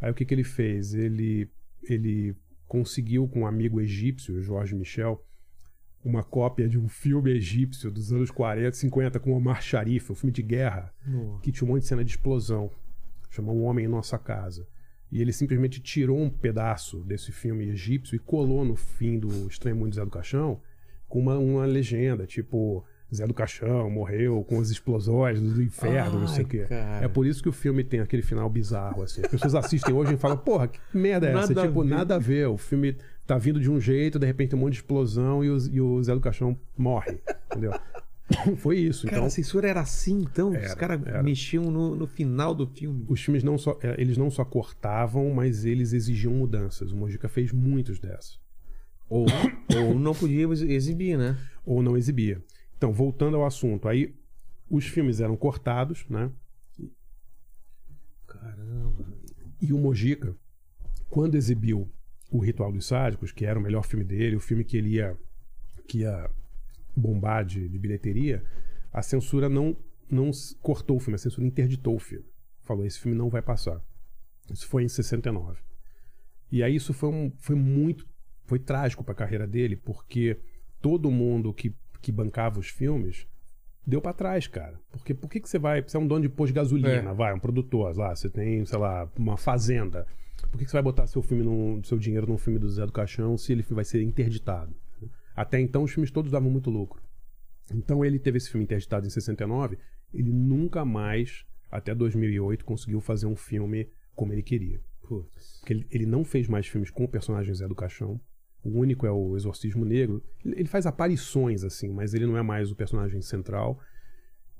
Aí 0.00 0.10
o 0.10 0.14
que, 0.14 0.24
que 0.24 0.34
ele 0.34 0.44
fez? 0.44 0.92
Ele, 0.94 1.48
ele 1.82 2.36
conseguiu 2.68 3.26
com 3.26 3.40
um 3.40 3.46
amigo 3.46 3.80
egípcio, 3.80 4.36
o 4.36 4.42
Jorge 4.42 4.74
Michel, 4.74 5.24
uma 6.04 6.22
cópia 6.22 6.68
de 6.68 6.78
um 6.78 6.88
filme 6.88 7.30
egípcio 7.30 7.90
dos 7.90 8.12
anos 8.12 8.30
40, 8.30 8.72
50, 8.76 9.20
com 9.20 9.32
Omar 9.32 9.62
Sharif, 9.62 10.10
um 10.10 10.14
filme 10.14 10.32
de 10.32 10.42
guerra, 10.42 10.92
que 11.42 11.52
tinha 11.52 11.66
um 11.68 11.72
monte 11.72 11.82
de 11.82 11.88
cena 11.88 12.04
de 12.04 12.10
explosão. 12.10 12.70
Chamou 13.30 13.56
Um 13.56 13.64
Homem 13.64 13.84
em 13.84 13.88
Nossa 13.88 14.18
Casa. 14.18 14.66
E 15.10 15.20
ele 15.20 15.32
simplesmente 15.32 15.80
tirou 15.80 16.18
um 16.20 16.28
pedaço 16.30 16.98
desse 17.04 17.32
filme 17.32 17.68
egípcio 17.68 18.16
e 18.16 18.18
colou 18.18 18.64
no 18.64 18.76
fim 18.76 19.18
do 19.18 19.28
Estranho 19.46 19.76
Mundo 19.76 19.90
de 19.90 19.96
Zé 19.96 20.04
do 20.04 20.10
Caixão 20.10 20.60
com 21.08 21.20
uma, 21.20 21.38
uma 21.38 21.64
legenda, 21.66 22.26
tipo... 22.26 22.84
Zé 23.14 23.26
do 23.26 23.34
Caixão 23.34 23.90
morreu 23.90 24.42
com 24.42 24.58
as 24.58 24.70
explosões 24.70 25.38
do 25.38 25.62
inferno, 25.62 26.20
não 26.20 26.26
sei 26.26 26.38
Ai, 26.38 26.44
o 26.44 26.48
quê. 26.48 26.64
cara. 26.66 27.04
É 27.04 27.08
por 27.08 27.26
isso 27.26 27.42
que 27.42 27.48
o 27.50 27.52
filme 27.52 27.84
tem 27.84 28.00
aquele 28.00 28.22
final 28.22 28.48
bizarro, 28.48 29.02
assim. 29.02 29.20
As 29.22 29.30
pessoas 29.30 29.54
assistem 29.54 29.94
hoje 29.94 30.14
e 30.14 30.16
falam, 30.16 30.38
porra, 30.38 30.66
que 30.66 30.80
merda 30.94 31.26
é 31.26 31.32
essa? 31.34 31.48
Nada 31.48 31.62
a 31.62 31.66
tipo, 31.66 31.84
nada 31.84 32.14
a 32.14 32.18
ver. 32.18 32.48
O 32.48 32.56
filme 32.56 32.96
tá 33.26 33.38
vindo 33.38 33.60
de 33.60 33.70
um 33.70 33.80
jeito, 33.80 34.18
de 34.18 34.26
repente 34.26 34.50
tem 34.50 34.58
um 34.58 34.62
monte 34.62 34.72
de 34.74 34.78
explosão 34.80 35.44
e 35.44 35.50
o, 35.50 35.56
e 35.70 35.80
o 35.80 36.02
Zé 36.02 36.14
do 36.14 36.20
Caixão 36.20 36.58
morre. 36.76 37.20
Entendeu? 37.50 37.72
Foi 38.56 38.78
isso. 38.78 39.04
Cara, 39.06 39.16
então, 39.18 39.26
a 39.26 39.30
censura 39.30 39.68
era 39.68 39.80
assim, 39.80 40.20
então? 40.22 40.50
Os 40.50 40.56
Era, 40.56 40.76
caras 40.76 41.06
era. 41.06 41.22
mexiam 41.22 41.64
no, 41.70 41.94
no 41.94 42.06
final 42.06 42.54
do 42.54 42.66
filme. 42.66 43.04
os 43.08 43.22
filmes 43.22 43.42
não 43.44 43.58
só, 43.58 43.78
eh, 43.82 43.94
eles 43.98 44.16
não 44.16 44.30
só 44.30 44.44
cortavam, 44.44 45.30
mas 45.34 45.64
eles 45.64 45.92
exigiam 45.92 46.32
mudanças. 46.32 46.92
O 46.92 46.96
Mojica 46.96 47.28
fez 47.28 47.52
muitos 47.52 47.98
dessas. 47.98 48.40
Ou, 49.08 49.26
ou 49.76 49.98
não 49.98 50.14
podia 50.14 50.44
ex- 50.46 50.62
exibir, 50.62 51.18
né? 51.18 51.36
Ou 51.66 51.82
não 51.82 51.96
exibia. 51.96 52.42
Então, 52.78 52.92
voltando 52.92 53.36
ao 53.36 53.44
assunto, 53.44 53.86
aí 53.86 54.14
os 54.70 54.86
filmes 54.86 55.20
eram 55.20 55.36
cortados, 55.36 56.06
né? 56.08 56.30
Caramba. 58.26 59.04
E 59.60 59.72
o 59.72 59.78
Mojica, 59.78 60.34
quando 61.10 61.34
exibiu 61.36 61.88
O 62.32 62.38
Ritual 62.38 62.72
dos 62.72 62.86
Sádicos, 62.86 63.30
que 63.30 63.44
era 63.44 63.58
o 63.58 63.62
melhor 63.62 63.84
filme 63.84 64.04
dele, 64.04 64.36
o 64.36 64.40
filme 64.40 64.64
que 64.64 64.76
ele 64.76 64.94
ia, 64.94 65.16
que 65.86 65.98
ia 65.98 66.30
bombar 66.96 67.44
de, 67.44 67.68
de 67.68 67.78
bilheteria, 67.78 68.42
a 68.92 69.02
censura 69.02 69.48
não, 69.48 69.76
não 70.10 70.30
cortou 70.60 70.96
o 70.96 71.00
filme, 71.00 71.16
a 71.16 71.18
censura 71.18 71.46
interditou 71.46 71.94
o 71.94 71.98
filme. 71.98 72.26
Falou: 72.62 72.84
esse 72.86 72.98
filme 72.98 73.16
não 73.16 73.28
vai 73.28 73.42
passar. 73.42 73.80
Isso 74.50 74.66
foi 74.66 74.84
em 74.84 74.88
69. 74.88 75.60
E 76.50 76.62
aí 76.62 76.74
isso 76.74 76.92
foi, 76.92 77.08
um, 77.08 77.32
foi 77.38 77.56
muito. 77.56 78.06
Foi 78.44 78.58
trágico 78.58 79.04
para 79.04 79.12
a 79.12 79.16
carreira 79.16 79.46
dele, 79.46 79.76
porque 79.76 80.38
todo 80.80 81.10
mundo 81.10 81.52
que, 81.54 81.74
que 82.00 82.10
bancava 82.12 82.58
os 82.58 82.68
filmes 82.68 83.26
deu 83.86 84.00
para 84.00 84.12
trás, 84.12 84.46
cara. 84.46 84.78
Porque 84.90 85.14
por 85.14 85.28
que, 85.30 85.40
que 85.40 85.48
você 85.48 85.58
vai. 85.58 85.82
Você 85.82 85.96
é 85.96 86.00
um 86.00 86.06
dono 86.06 86.22
de 86.22 86.28
posto 86.28 86.48
de 86.48 86.54
gasolina, 86.54 87.10
É. 87.10 87.14
vai, 87.14 87.34
um 87.34 87.38
produtor 87.38 87.96
lá, 87.96 88.14
você 88.14 88.28
tem, 88.28 88.64
sei 88.64 88.78
lá, 88.78 89.08
uma 89.18 89.36
fazenda. 89.36 90.06
Por 90.50 90.58
que, 90.58 90.66
você 90.66 90.72
vai 90.72 90.82
botar 90.82 91.06
seu 91.06 91.22
filme 91.22 91.42
num, 91.42 91.82
seu 91.82 91.98
dinheiro 91.98 92.26
num 92.26 92.38
filme 92.38 92.58
do 92.58 92.68
Zé 92.68 92.84
do 92.84 92.92
Caixão 92.92 93.36
se 93.38 93.52
ele 93.52 93.62
vai 93.62 93.84
ser 93.84 94.02
interditado? 94.02 94.74
Até 95.34 95.60
então 95.60 95.82
os 95.82 95.90
filmes 95.90 96.10
todos 96.10 96.30
davam 96.30 96.50
muito 96.50 96.70
lucro. 96.70 97.02
Então 97.72 98.04
ele 98.04 98.18
teve 98.18 98.36
esse 98.36 98.50
filme 98.50 98.64
interditado 98.64 99.06
em 99.06 99.10
69, 99.10 99.78
ele 100.12 100.32
nunca 100.32 100.84
mais, 100.84 101.44
até 101.70 101.94
2008, 101.94 102.64
conseguiu 102.64 103.00
fazer 103.00 103.26
um 103.26 103.36
filme 103.36 103.88
como 104.14 104.32
ele 104.32 104.42
queria. 104.42 104.80
Putz. 105.02 105.58
Porque 105.60 105.72
ele, 105.72 105.86
ele 105.90 106.06
não 106.06 106.24
fez 106.24 106.48
mais 106.48 106.66
filmes 106.66 106.90
com 106.90 107.04
o 107.04 107.08
personagem 107.08 107.54
Zé 107.54 107.66
do 107.66 107.74
Caixão. 107.74 108.20
O 108.62 108.78
único 108.78 109.06
é 109.06 109.10
o 109.10 109.36
Exorcismo 109.36 109.84
Negro. 109.84 110.22
Ele 110.44 110.68
faz 110.68 110.86
aparições, 110.86 111.64
assim, 111.64 111.92
mas 111.92 112.14
ele 112.14 112.26
não 112.26 112.36
é 112.36 112.42
mais 112.42 112.70
o 112.70 112.76
personagem 112.76 113.20
central. 113.20 113.80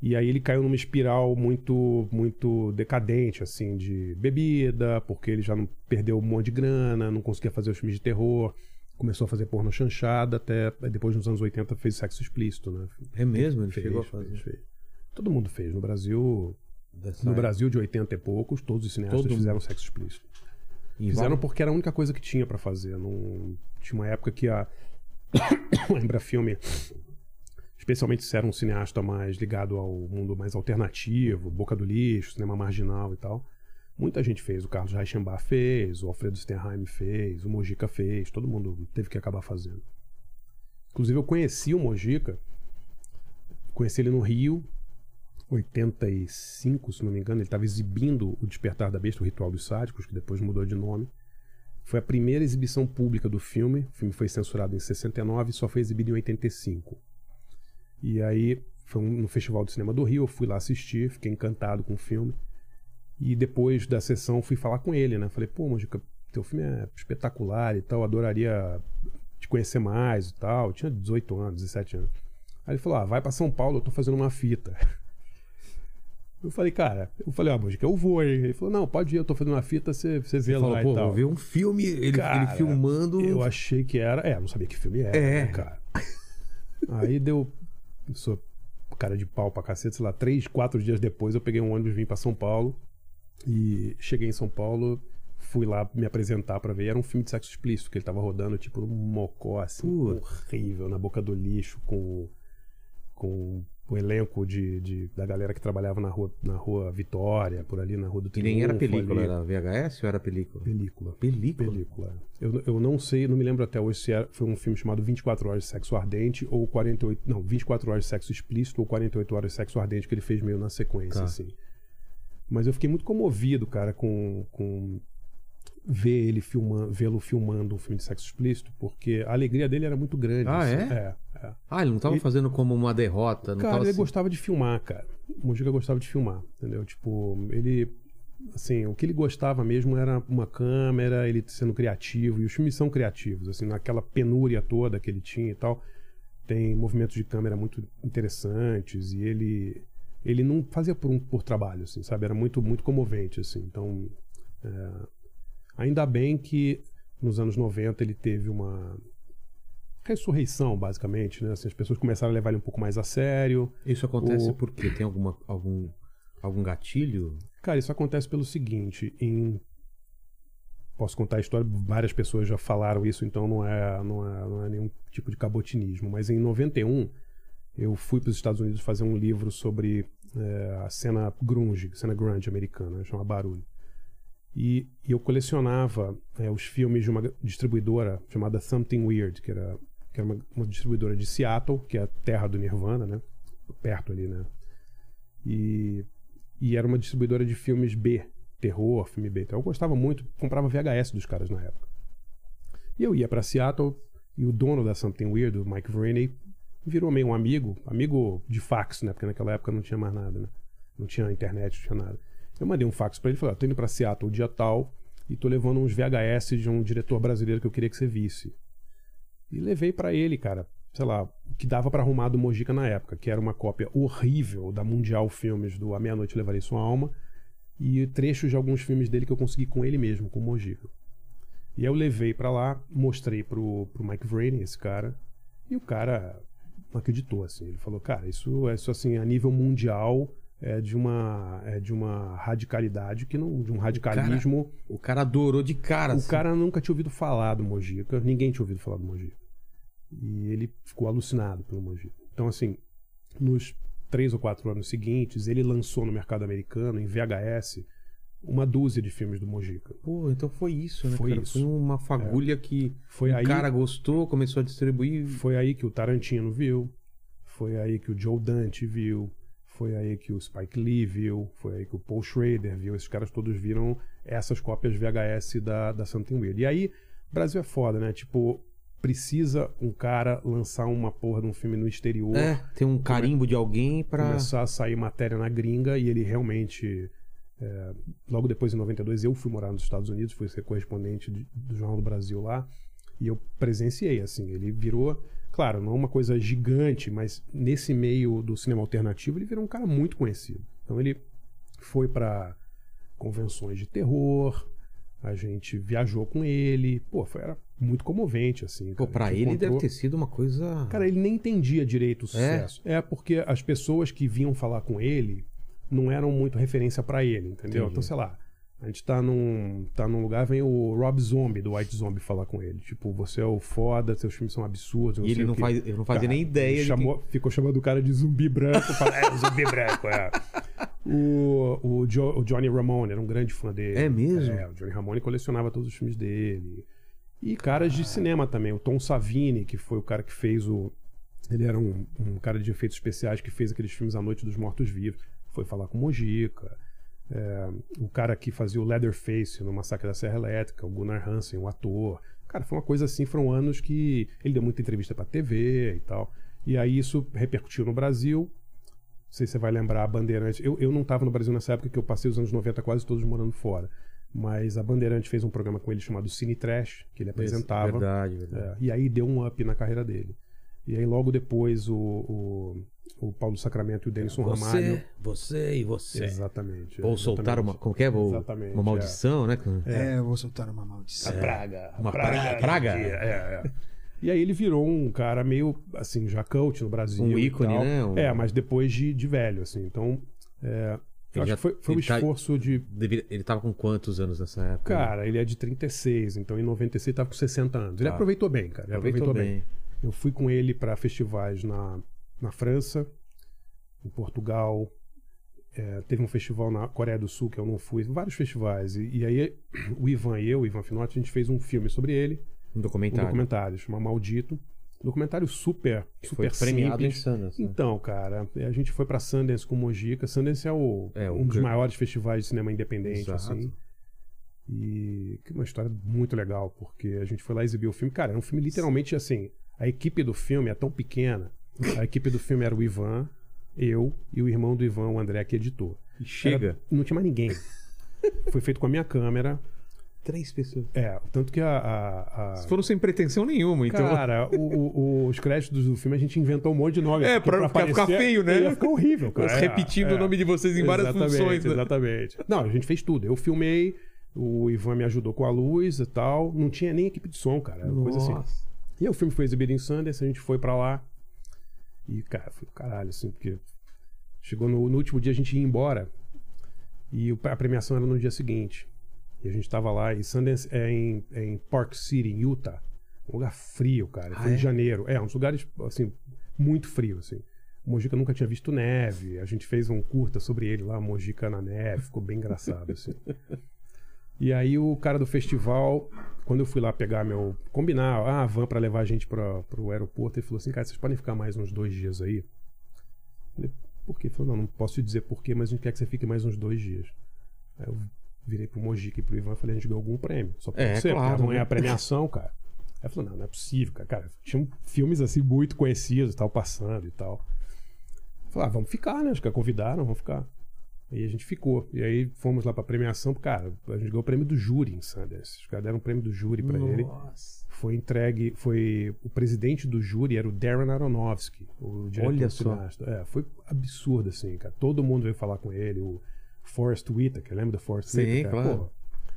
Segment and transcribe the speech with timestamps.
[0.03, 5.55] E aí ele caiu numa espiral muito muito decadente, assim, de bebida, porque ele já
[5.55, 8.53] não perdeu um monte de grana, não conseguia fazer os filmes de terror.
[8.99, 12.89] Começou a fazer porno chanchada, até depois nos anos 80 fez sexo explícito, né?
[13.15, 13.63] É mesmo?
[13.63, 14.29] Ele Fez, chegou a fazer.
[14.31, 14.59] fez, fez.
[15.15, 15.73] Todo mundo fez.
[15.73, 16.57] No Brasil,
[17.25, 17.35] no.
[17.35, 19.39] Brasil de 80 e poucos, todos os cineastas Todo mundo.
[19.39, 20.25] fizeram sexo explícito.
[20.99, 22.97] E Fizeram vale- porque era a única coisa que tinha pra fazer.
[22.99, 23.57] Não...
[23.81, 24.67] Tinha uma época que a
[25.35, 26.57] a Embrafilme,
[27.83, 32.55] especialmente se era um cineasta mais ligado ao mundo mais alternativo, Boca do Lixo, cinema
[32.55, 33.45] marginal e tal,
[33.99, 34.65] muita gente fez.
[34.65, 39.19] O Carlos Reichenbach fez, o Alfredo Sternheim fez, o Mojica fez, todo mundo teve que
[39.19, 39.83] acabar fazendo.
[40.93, 42.39] Inclusive eu conheci o Mojica,
[43.75, 44.63] conheci ele no Rio,
[45.51, 49.67] 85, se não me engano, ele estava exibindo o Despertar da Besta, o Ritual dos
[49.67, 51.11] Sádicos, que depois mudou de nome.
[51.83, 53.89] Foi a primeira exibição pública do filme.
[53.93, 56.97] O filme foi censurado em 69 e só foi exibido em 85.
[58.03, 61.83] E aí, foi no Festival de Cinema do Rio, eu fui lá assistir, fiquei encantado
[61.85, 62.35] com o filme.
[63.21, 65.29] E depois da sessão, fui falar com ele, né?
[65.29, 66.01] Falei, pô, Mojica,
[66.33, 68.81] teu filme é espetacular e tal, adoraria
[69.39, 70.69] te conhecer mais e tal.
[70.69, 72.11] Eu tinha 18 anos, 17 anos.
[72.67, 74.77] Aí ele falou, ah, vai pra São Paulo, eu tô fazendo uma fita.
[76.43, 78.31] Eu falei, cara, eu falei, ó, Mojica, eu vou, hein?
[78.43, 80.83] Ele falou, não, pode ir, eu tô fazendo uma fita, você, você vê Falou, lá
[80.83, 81.05] pô, e tal.
[81.07, 83.21] vou ver um filme, ele, Cara, ele filmando.
[83.21, 84.29] Eu achei que era.
[84.29, 85.45] É, eu não sabia que filme era, É.
[85.45, 85.79] né, cara.
[86.89, 87.49] Aí deu.
[88.09, 88.43] Eu sou
[88.99, 91.93] cara de pau pra cacete, sei lá, três, quatro dias depois eu peguei um ônibus
[91.93, 92.79] e vim pra São Paulo.
[93.47, 95.03] E cheguei em São Paulo,
[95.39, 96.87] fui lá me apresentar pra ver.
[96.87, 100.89] Era um filme de sexo explícito que ele tava rodando, tipo, num mocó assim, horrível,
[100.89, 102.29] na boca do lixo, com.
[103.15, 107.79] com o elenco de, de- da galera que trabalhava na rua, na rua Vitória, por
[107.81, 108.51] ali na rua do E Triunfo.
[108.55, 109.31] nem era película, ali.
[109.31, 110.65] era VHS ou era película?
[110.65, 111.13] Película.
[111.13, 111.71] Película?
[111.73, 112.15] Película.
[112.41, 115.03] Eu, eu não sei, não me lembro até hoje se era- foi um filme chamado
[115.03, 117.21] 24 Horas de Sexo Ardente ou 48.
[117.29, 120.41] Não, 24 Horas de Sexo Explícito ou 48 Horas de Sexo Ardente que ele fez
[120.41, 121.25] meio na sequência, Tá.
[121.25, 121.49] assim.
[122.49, 125.01] Mas eu fiquei muito comovido, cara, com, com
[125.85, 129.97] ver ele filmando, vê-lo filmando um filme de sexo explícito, porque a alegria dele era
[129.97, 130.49] muito grande.
[130.49, 130.75] Ah, assim.
[130.75, 131.17] é?
[131.35, 131.53] É, é.
[131.69, 133.99] Ah, ele não tava Ele- fazendo como uma derrota, Cara, ele assim...
[133.99, 135.07] gostava de filmar, cara.
[135.43, 136.85] O Mujica gostava de filmar, entendeu?
[136.85, 137.89] Tipo, ele.
[138.55, 142.75] Assim, o que ele gostava mesmo era uma câmera, ele sendo criativo, e os filmes
[142.75, 145.83] são criativos, assim, naquela penúria toda que ele tinha e tal.
[146.47, 149.83] Tem movimentos de câmera muito interessantes, e ele.
[150.25, 152.25] Ele não fazia por, um, por trabalho, assim, sabe?
[152.25, 153.61] Era muito, muito comovente, assim.
[153.61, 154.09] Então.
[154.65, 155.22] é,
[155.83, 156.83] ainda bem que
[157.21, 158.97] nos anos 90 ele teve uma
[160.05, 161.53] ressurreição, basicamente, né?
[161.53, 163.73] Assim, as pessoas começaram a levar ele um pouco mais a sério.
[163.87, 165.89] Isso acontece O- porque tem alguma, algum,
[166.41, 167.39] algum gatilho?
[167.63, 169.61] Cara, isso acontece pelo seguinte, em
[170.97, 174.65] posso contar a história, várias pessoas já falaram isso, então não é, não é, não
[174.65, 177.09] é nenhum tipo de cabotinismo, mas em 91
[177.77, 180.05] eu fui para os Estados Unidos fazer um livro sobre
[180.37, 183.65] é, a cena grunge, cena grunge americana, né, chama Barulho.
[184.55, 189.79] E, e eu colecionava é, os filmes de uma distribuidora chamada Something Weird, que era,
[190.13, 193.23] que era uma, uma distribuidora de Seattle, que é a terra do Nirvana, né?
[193.81, 194.45] Perto ali, né?
[195.45, 196.05] E,
[196.61, 198.25] e era uma distribuidora de filmes B,
[198.61, 199.43] terror, filme B.
[199.43, 201.89] Então eu gostava muito, comprava VHS dos caras na época.
[202.99, 203.97] E eu ia para Seattle
[204.37, 206.37] e o dono da Something Weird, o Mike Vreney,
[206.85, 209.13] virou meio um amigo, amigo de fax, né?
[209.13, 210.49] Porque naquela época não tinha mais nada, né?
[210.99, 212.21] Não tinha internet, não tinha nada.
[212.63, 214.95] Eu mandei um fax para ele e falei: ó, tô indo para Seattle dia tal
[215.29, 218.55] e tô levando uns VHS de um diretor brasileiro que eu queria que você visse.
[219.51, 222.87] E levei para ele, cara, sei lá, o que dava para arrumar do Mojica na
[222.87, 226.81] época, que era uma cópia horrível da Mundial Filmes do A Meia Noite Levarei Sua
[226.81, 227.11] Alma
[227.81, 230.89] e trechos de alguns filmes dele que eu consegui com ele mesmo, com o Mojica.
[231.77, 235.19] E aí eu levei para lá, mostrei pro, pro Mike Vrane, esse cara,
[235.69, 236.41] e o cara
[236.93, 237.67] não acreditou, assim.
[237.67, 242.37] Ele falou, cara, isso, isso assim, a nível mundial é de uma, é de uma
[242.37, 243.63] radicalidade que não.
[243.63, 244.71] de um radicalismo.
[244.89, 246.15] O cara adorou de cara.
[246.15, 246.31] O assim.
[246.31, 249.37] cara nunca tinha ouvido falar do Mojica, ninguém tinha ouvido falar do Mojica.
[250.13, 252.15] E ele ficou alucinado pelo Mojica.
[252.33, 252.79] Então, assim,
[253.41, 253.75] nos
[254.09, 257.85] três ou quatro anos seguintes, ele lançou no mercado americano, em VHS,
[258.41, 259.93] uma dúzia de filmes do Mojica.
[260.03, 261.17] Pô, então foi isso, né?
[261.17, 261.43] Foi cara?
[261.43, 261.59] isso.
[261.59, 261.63] É.
[261.63, 265.27] Foi uma fagulha que Foi o aí, cara gostou, começou a distribuir.
[265.27, 266.93] foi aí que o Tarantino viu,
[267.47, 269.33] foi aí que o Joe Dante viu,
[269.77, 272.95] foi aí que o Spike Lee viu, foi aí que o Paul Schrader viu.
[272.95, 276.61] Esses caras todos viram essas cópias VHS da, da Something Weird.
[276.63, 276.91] E aí,
[277.31, 278.13] Brasil é foda, né?
[278.13, 278.63] Tipo,
[279.01, 283.47] precisa um cara lançar uma porra de um filme no exterior, É, tem um carimbo
[283.47, 284.27] de alguém pra.
[284.29, 287.11] começar a sair matéria na gringa e ele realmente.
[287.61, 287.95] é,
[288.29, 291.75] logo depois, em 92, eu fui morar nos Estados Unidos, fui ser correspondente de- do
[291.77, 292.67] Jornal do Brasil lá,
[293.21, 295.25] e eu presenciei, assim, ele virou.
[295.53, 299.69] Claro, não é uma coisa gigante, mas nesse meio do cinema alternativo ele virou um
[299.69, 300.65] cara muito conhecido.
[300.85, 301.17] Então ele
[301.79, 302.57] foi para
[303.19, 304.67] convenções de terror,
[305.23, 308.95] a gente viajou com ele, pô, foi, era muito comovente, assim.
[308.95, 310.87] Pô, pra ele encontrou- deve ter sido uma coisa.
[310.91, 312.81] Cara, ele nem entendia direito o sucesso.
[312.85, 315.45] É, porque as pessoas que vinham falar com ele
[315.91, 317.83] não eram muito referência pra ele, entendeu?
[317.83, 317.91] Entendi.
[317.93, 318.39] Então, sei lá,
[318.83, 322.45] a gente tá num, tá num lugar, vem o Rob Zombie, do White Zombie, falar
[322.47, 322.81] com ele.
[322.81, 325.25] Tipo, você é o foda, seus filmes são absurdos.
[325.25, 327.81] E sei ele não, faz, ele não fazia Cara, nem ideia chamou, Ficou chamando o
[327.81, 328.81] cara de zumbi branco.
[328.95, 330.31] Fala, é, zumbi branco, é.
[331.05, 333.99] O, o, Jo- o Johnny Ramone era um grande fã dele.
[333.99, 334.53] É mesmo?
[334.55, 336.85] É, o Johnny Ramone colecionava todos os filmes dele.
[337.41, 338.73] E caras de cinema também.
[338.73, 340.93] O Tom Savini, que foi o cara que fez o.
[341.51, 344.57] Ele era um, um cara de efeitos especiais que fez aqueles filmes A Noite dos
[344.57, 345.21] Mortos Vivos.
[345.51, 346.77] Foi falar com o Mojica.
[347.31, 351.59] É, o cara que fazia o Leatherface no Massacre da Serra Elétrica, o Gunnar Hansen,
[351.59, 352.21] o ator.
[352.47, 356.01] Cara, foi uma coisa assim, foram anos que ele deu muita entrevista pra TV e
[356.01, 356.33] tal.
[356.67, 358.41] E aí isso repercutiu no Brasil.
[358.41, 360.65] Não sei se você vai lembrar a Bandeirante.
[360.65, 363.07] Eu, eu não estava no Brasil nessa época, que eu passei os anos 90 quase
[363.07, 363.89] todos morando fora.
[364.35, 367.93] Mas a Bandeirante fez um programa com ele chamado Cine Trash, que ele apresentava.
[367.93, 368.77] Verdade, verdade.
[368.81, 370.37] É, e aí deu um up na carreira dele.
[370.87, 372.85] E aí logo depois o, o,
[373.21, 375.01] o Paulo Sacramento e o Denison Ramalho.
[375.21, 376.25] Você, você e você.
[376.25, 377.01] Exatamente.
[377.03, 377.21] Ou exatamente.
[377.23, 377.75] soltar uma.
[377.75, 378.11] Como que é?
[378.11, 379.59] Vou- Exatamente, uma maldição, né?
[379.87, 381.33] É, eu vou soltar uma maldição.
[381.33, 381.95] A praga.
[381.99, 382.59] Uma a praga.
[382.61, 382.89] praga.
[382.99, 383.71] É, é.
[384.25, 387.25] E aí ele virou um cara meio, assim, já coach no Brasil.
[387.25, 388.05] Um ícone, né?
[388.05, 389.85] Um- É, mas depois de, de velho, assim.
[389.85, 390.23] Então,
[390.63, 390.97] é,
[391.35, 392.79] eu Ele acho já- que foi, foi um tá- esforço de...
[392.79, 394.95] Deveria- Ele tava com quantos anos nessa época?
[394.95, 398.01] Cara, ele é de 36, então em 96 ele tava com 60 anos.
[398.01, 398.15] Ele Tá.
[398.15, 398.87] aproveitou bem, cara.
[398.87, 399.65] Ele aproveitou aproveitou, bem.
[399.65, 400.09] bem.
[400.09, 401.99] Eu fui com ele para festivais na,
[402.43, 403.07] na França,
[404.05, 404.93] em Portugal.
[405.75, 408.95] É, teve um festival na Coreia do Sul que eu não fui, vários festivais.
[408.97, 409.57] E, e aí
[409.97, 412.43] o Ivan e eu, o Ivan Finotti, a gente fez um filme sobre ele,
[412.75, 413.27] Um um documentário.
[413.27, 414.55] documentário, chama Maldito.
[415.01, 417.23] Um documentário super, Que foi super premiado em simples.
[417.23, 417.63] Sundance.
[417.63, 417.69] né?
[417.69, 420.27] Então, cara, a gente foi pra Sundance com Mojica.
[420.29, 423.53] Sundance é, o, É, um dos maiores festivais de cinema independente, Exato.
[423.53, 423.73] assim.
[424.69, 428.13] E que uma história muito legal, porque a gente foi lá exibir o filme.
[428.13, 429.51] Cara, é um filme literalmente assim.
[429.79, 431.51] A equipe do filme é tão pequena.
[431.99, 433.29] A equipe do filme era o Ivan,
[433.77, 435.99] eu e o irmão do Ivan, o André, que editou.
[436.21, 436.67] E Chega.
[436.69, 437.51] Era- não tinha mais ninguém.
[438.51, 439.59] Foi feito com a minha câmera.
[440.23, 440.85] Três pessoas.
[440.95, 441.67] É, tanto que a.
[441.79, 444.09] a- a- Foram sem pretensão nenhuma, então.
[444.09, 447.25] Cara, o- o- os créditos do filme a gente inventou um monte de nome.
[447.25, 448.61] É, porque pra ficar- ficar aparecer, feio, né?
[448.61, 449.51] Ia ficar horrível, cara.
[449.51, 450.15] É, repetindo é.
[450.15, 451.65] o nome de vocês em várias funções.
[451.65, 451.73] né?
[451.73, 452.39] Exatamente.
[452.47, 453.27] Não, a gente fez tudo.
[453.27, 453.97] Eu filmei,
[454.33, 456.53] o Ivan me ajudou com a luz e tal.
[456.53, 457.81] Não tinha nem equipe de som, cara.
[457.81, 458.33] Era uma coisa assim.
[458.35, 458.65] Nossa.
[459.01, 461.03] E aí o filme foi exibido em Sundance, a gente foi pra lá.
[462.09, 463.59] E, cara, foi do caralho, assim, porque
[464.41, 466.11] chegou no, no último dia a gente ia embora.
[467.13, 468.89] E a premiação era no dia seguinte.
[469.43, 472.83] E a gente tava lá, e Sundance é em, é em Park City, em Utah.
[473.29, 474.35] Um lugar frio, cara.
[474.37, 474.55] Ah, Foi é?
[474.55, 475.05] em janeiro.
[475.09, 476.13] É, um dos lugares, assim,
[476.57, 477.43] muito frio, assim.
[477.85, 479.39] Mojica nunca tinha visto neve.
[479.41, 482.03] A gente fez um curta sobre ele lá, Mojica na neve.
[482.03, 483.15] Ficou bem engraçado, assim.
[484.43, 486.11] E aí o cara do festival,
[486.45, 487.57] quando eu fui lá pegar meu.
[487.71, 490.85] combinar, ah, a van pra levar a gente pra, pro aeroporto, ele falou assim, cara,
[490.85, 492.39] vocês podem ficar mais uns dois dias aí?
[492.39, 492.45] Eu
[493.55, 493.71] falei,
[494.05, 494.27] por quê?
[494.27, 496.07] Ele falou, não, não posso te dizer por quê, mas a gente quer que você
[496.07, 497.07] fique mais uns dois dias.
[497.79, 497.97] Aí eu
[498.45, 500.57] virei pro Mojica e pro Ivan e falei, a gente ganhou algum prêmio.
[500.59, 501.59] Só pode É, ser, claro, porque não né?
[501.59, 502.53] é a premiação, cara.
[503.01, 504.09] Aí falou, não, não é possível, cara.
[504.09, 507.47] Cara, tinham filmes assim muito conhecidos, tal, passando e tal.
[508.51, 509.31] Falei, ah, vamos ficar, né?
[509.31, 510.45] Os caras convidaram, vamos ficar.
[511.13, 511.89] Aí a gente ficou.
[511.93, 515.03] E aí fomos lá pra premiação, cara, a gente ganhou o prêmio do júri em
[515.03, 515.59] Sundance.
[515.61, 517.05] Os caras deram um prêmio do júri pra ele.
[517.05, 517.67] Nossa.
[517.69, 522.75] Foi entregue, foi o presidente do júri era o Darren Aronofsky, o diretor Olha só.
[522.75, 523.05] cineasta.
[523.11, 524.75] É, foi absurdo assim, cara.
[524.81, 526.21] Todo mundo veio falar com ele, o
[526.63, 528.51] Forrest Whitaker, lembra do Forrest Sim, Whitaker?
[528.51, 528.79] claro.
[528.79, 528.91] Pô,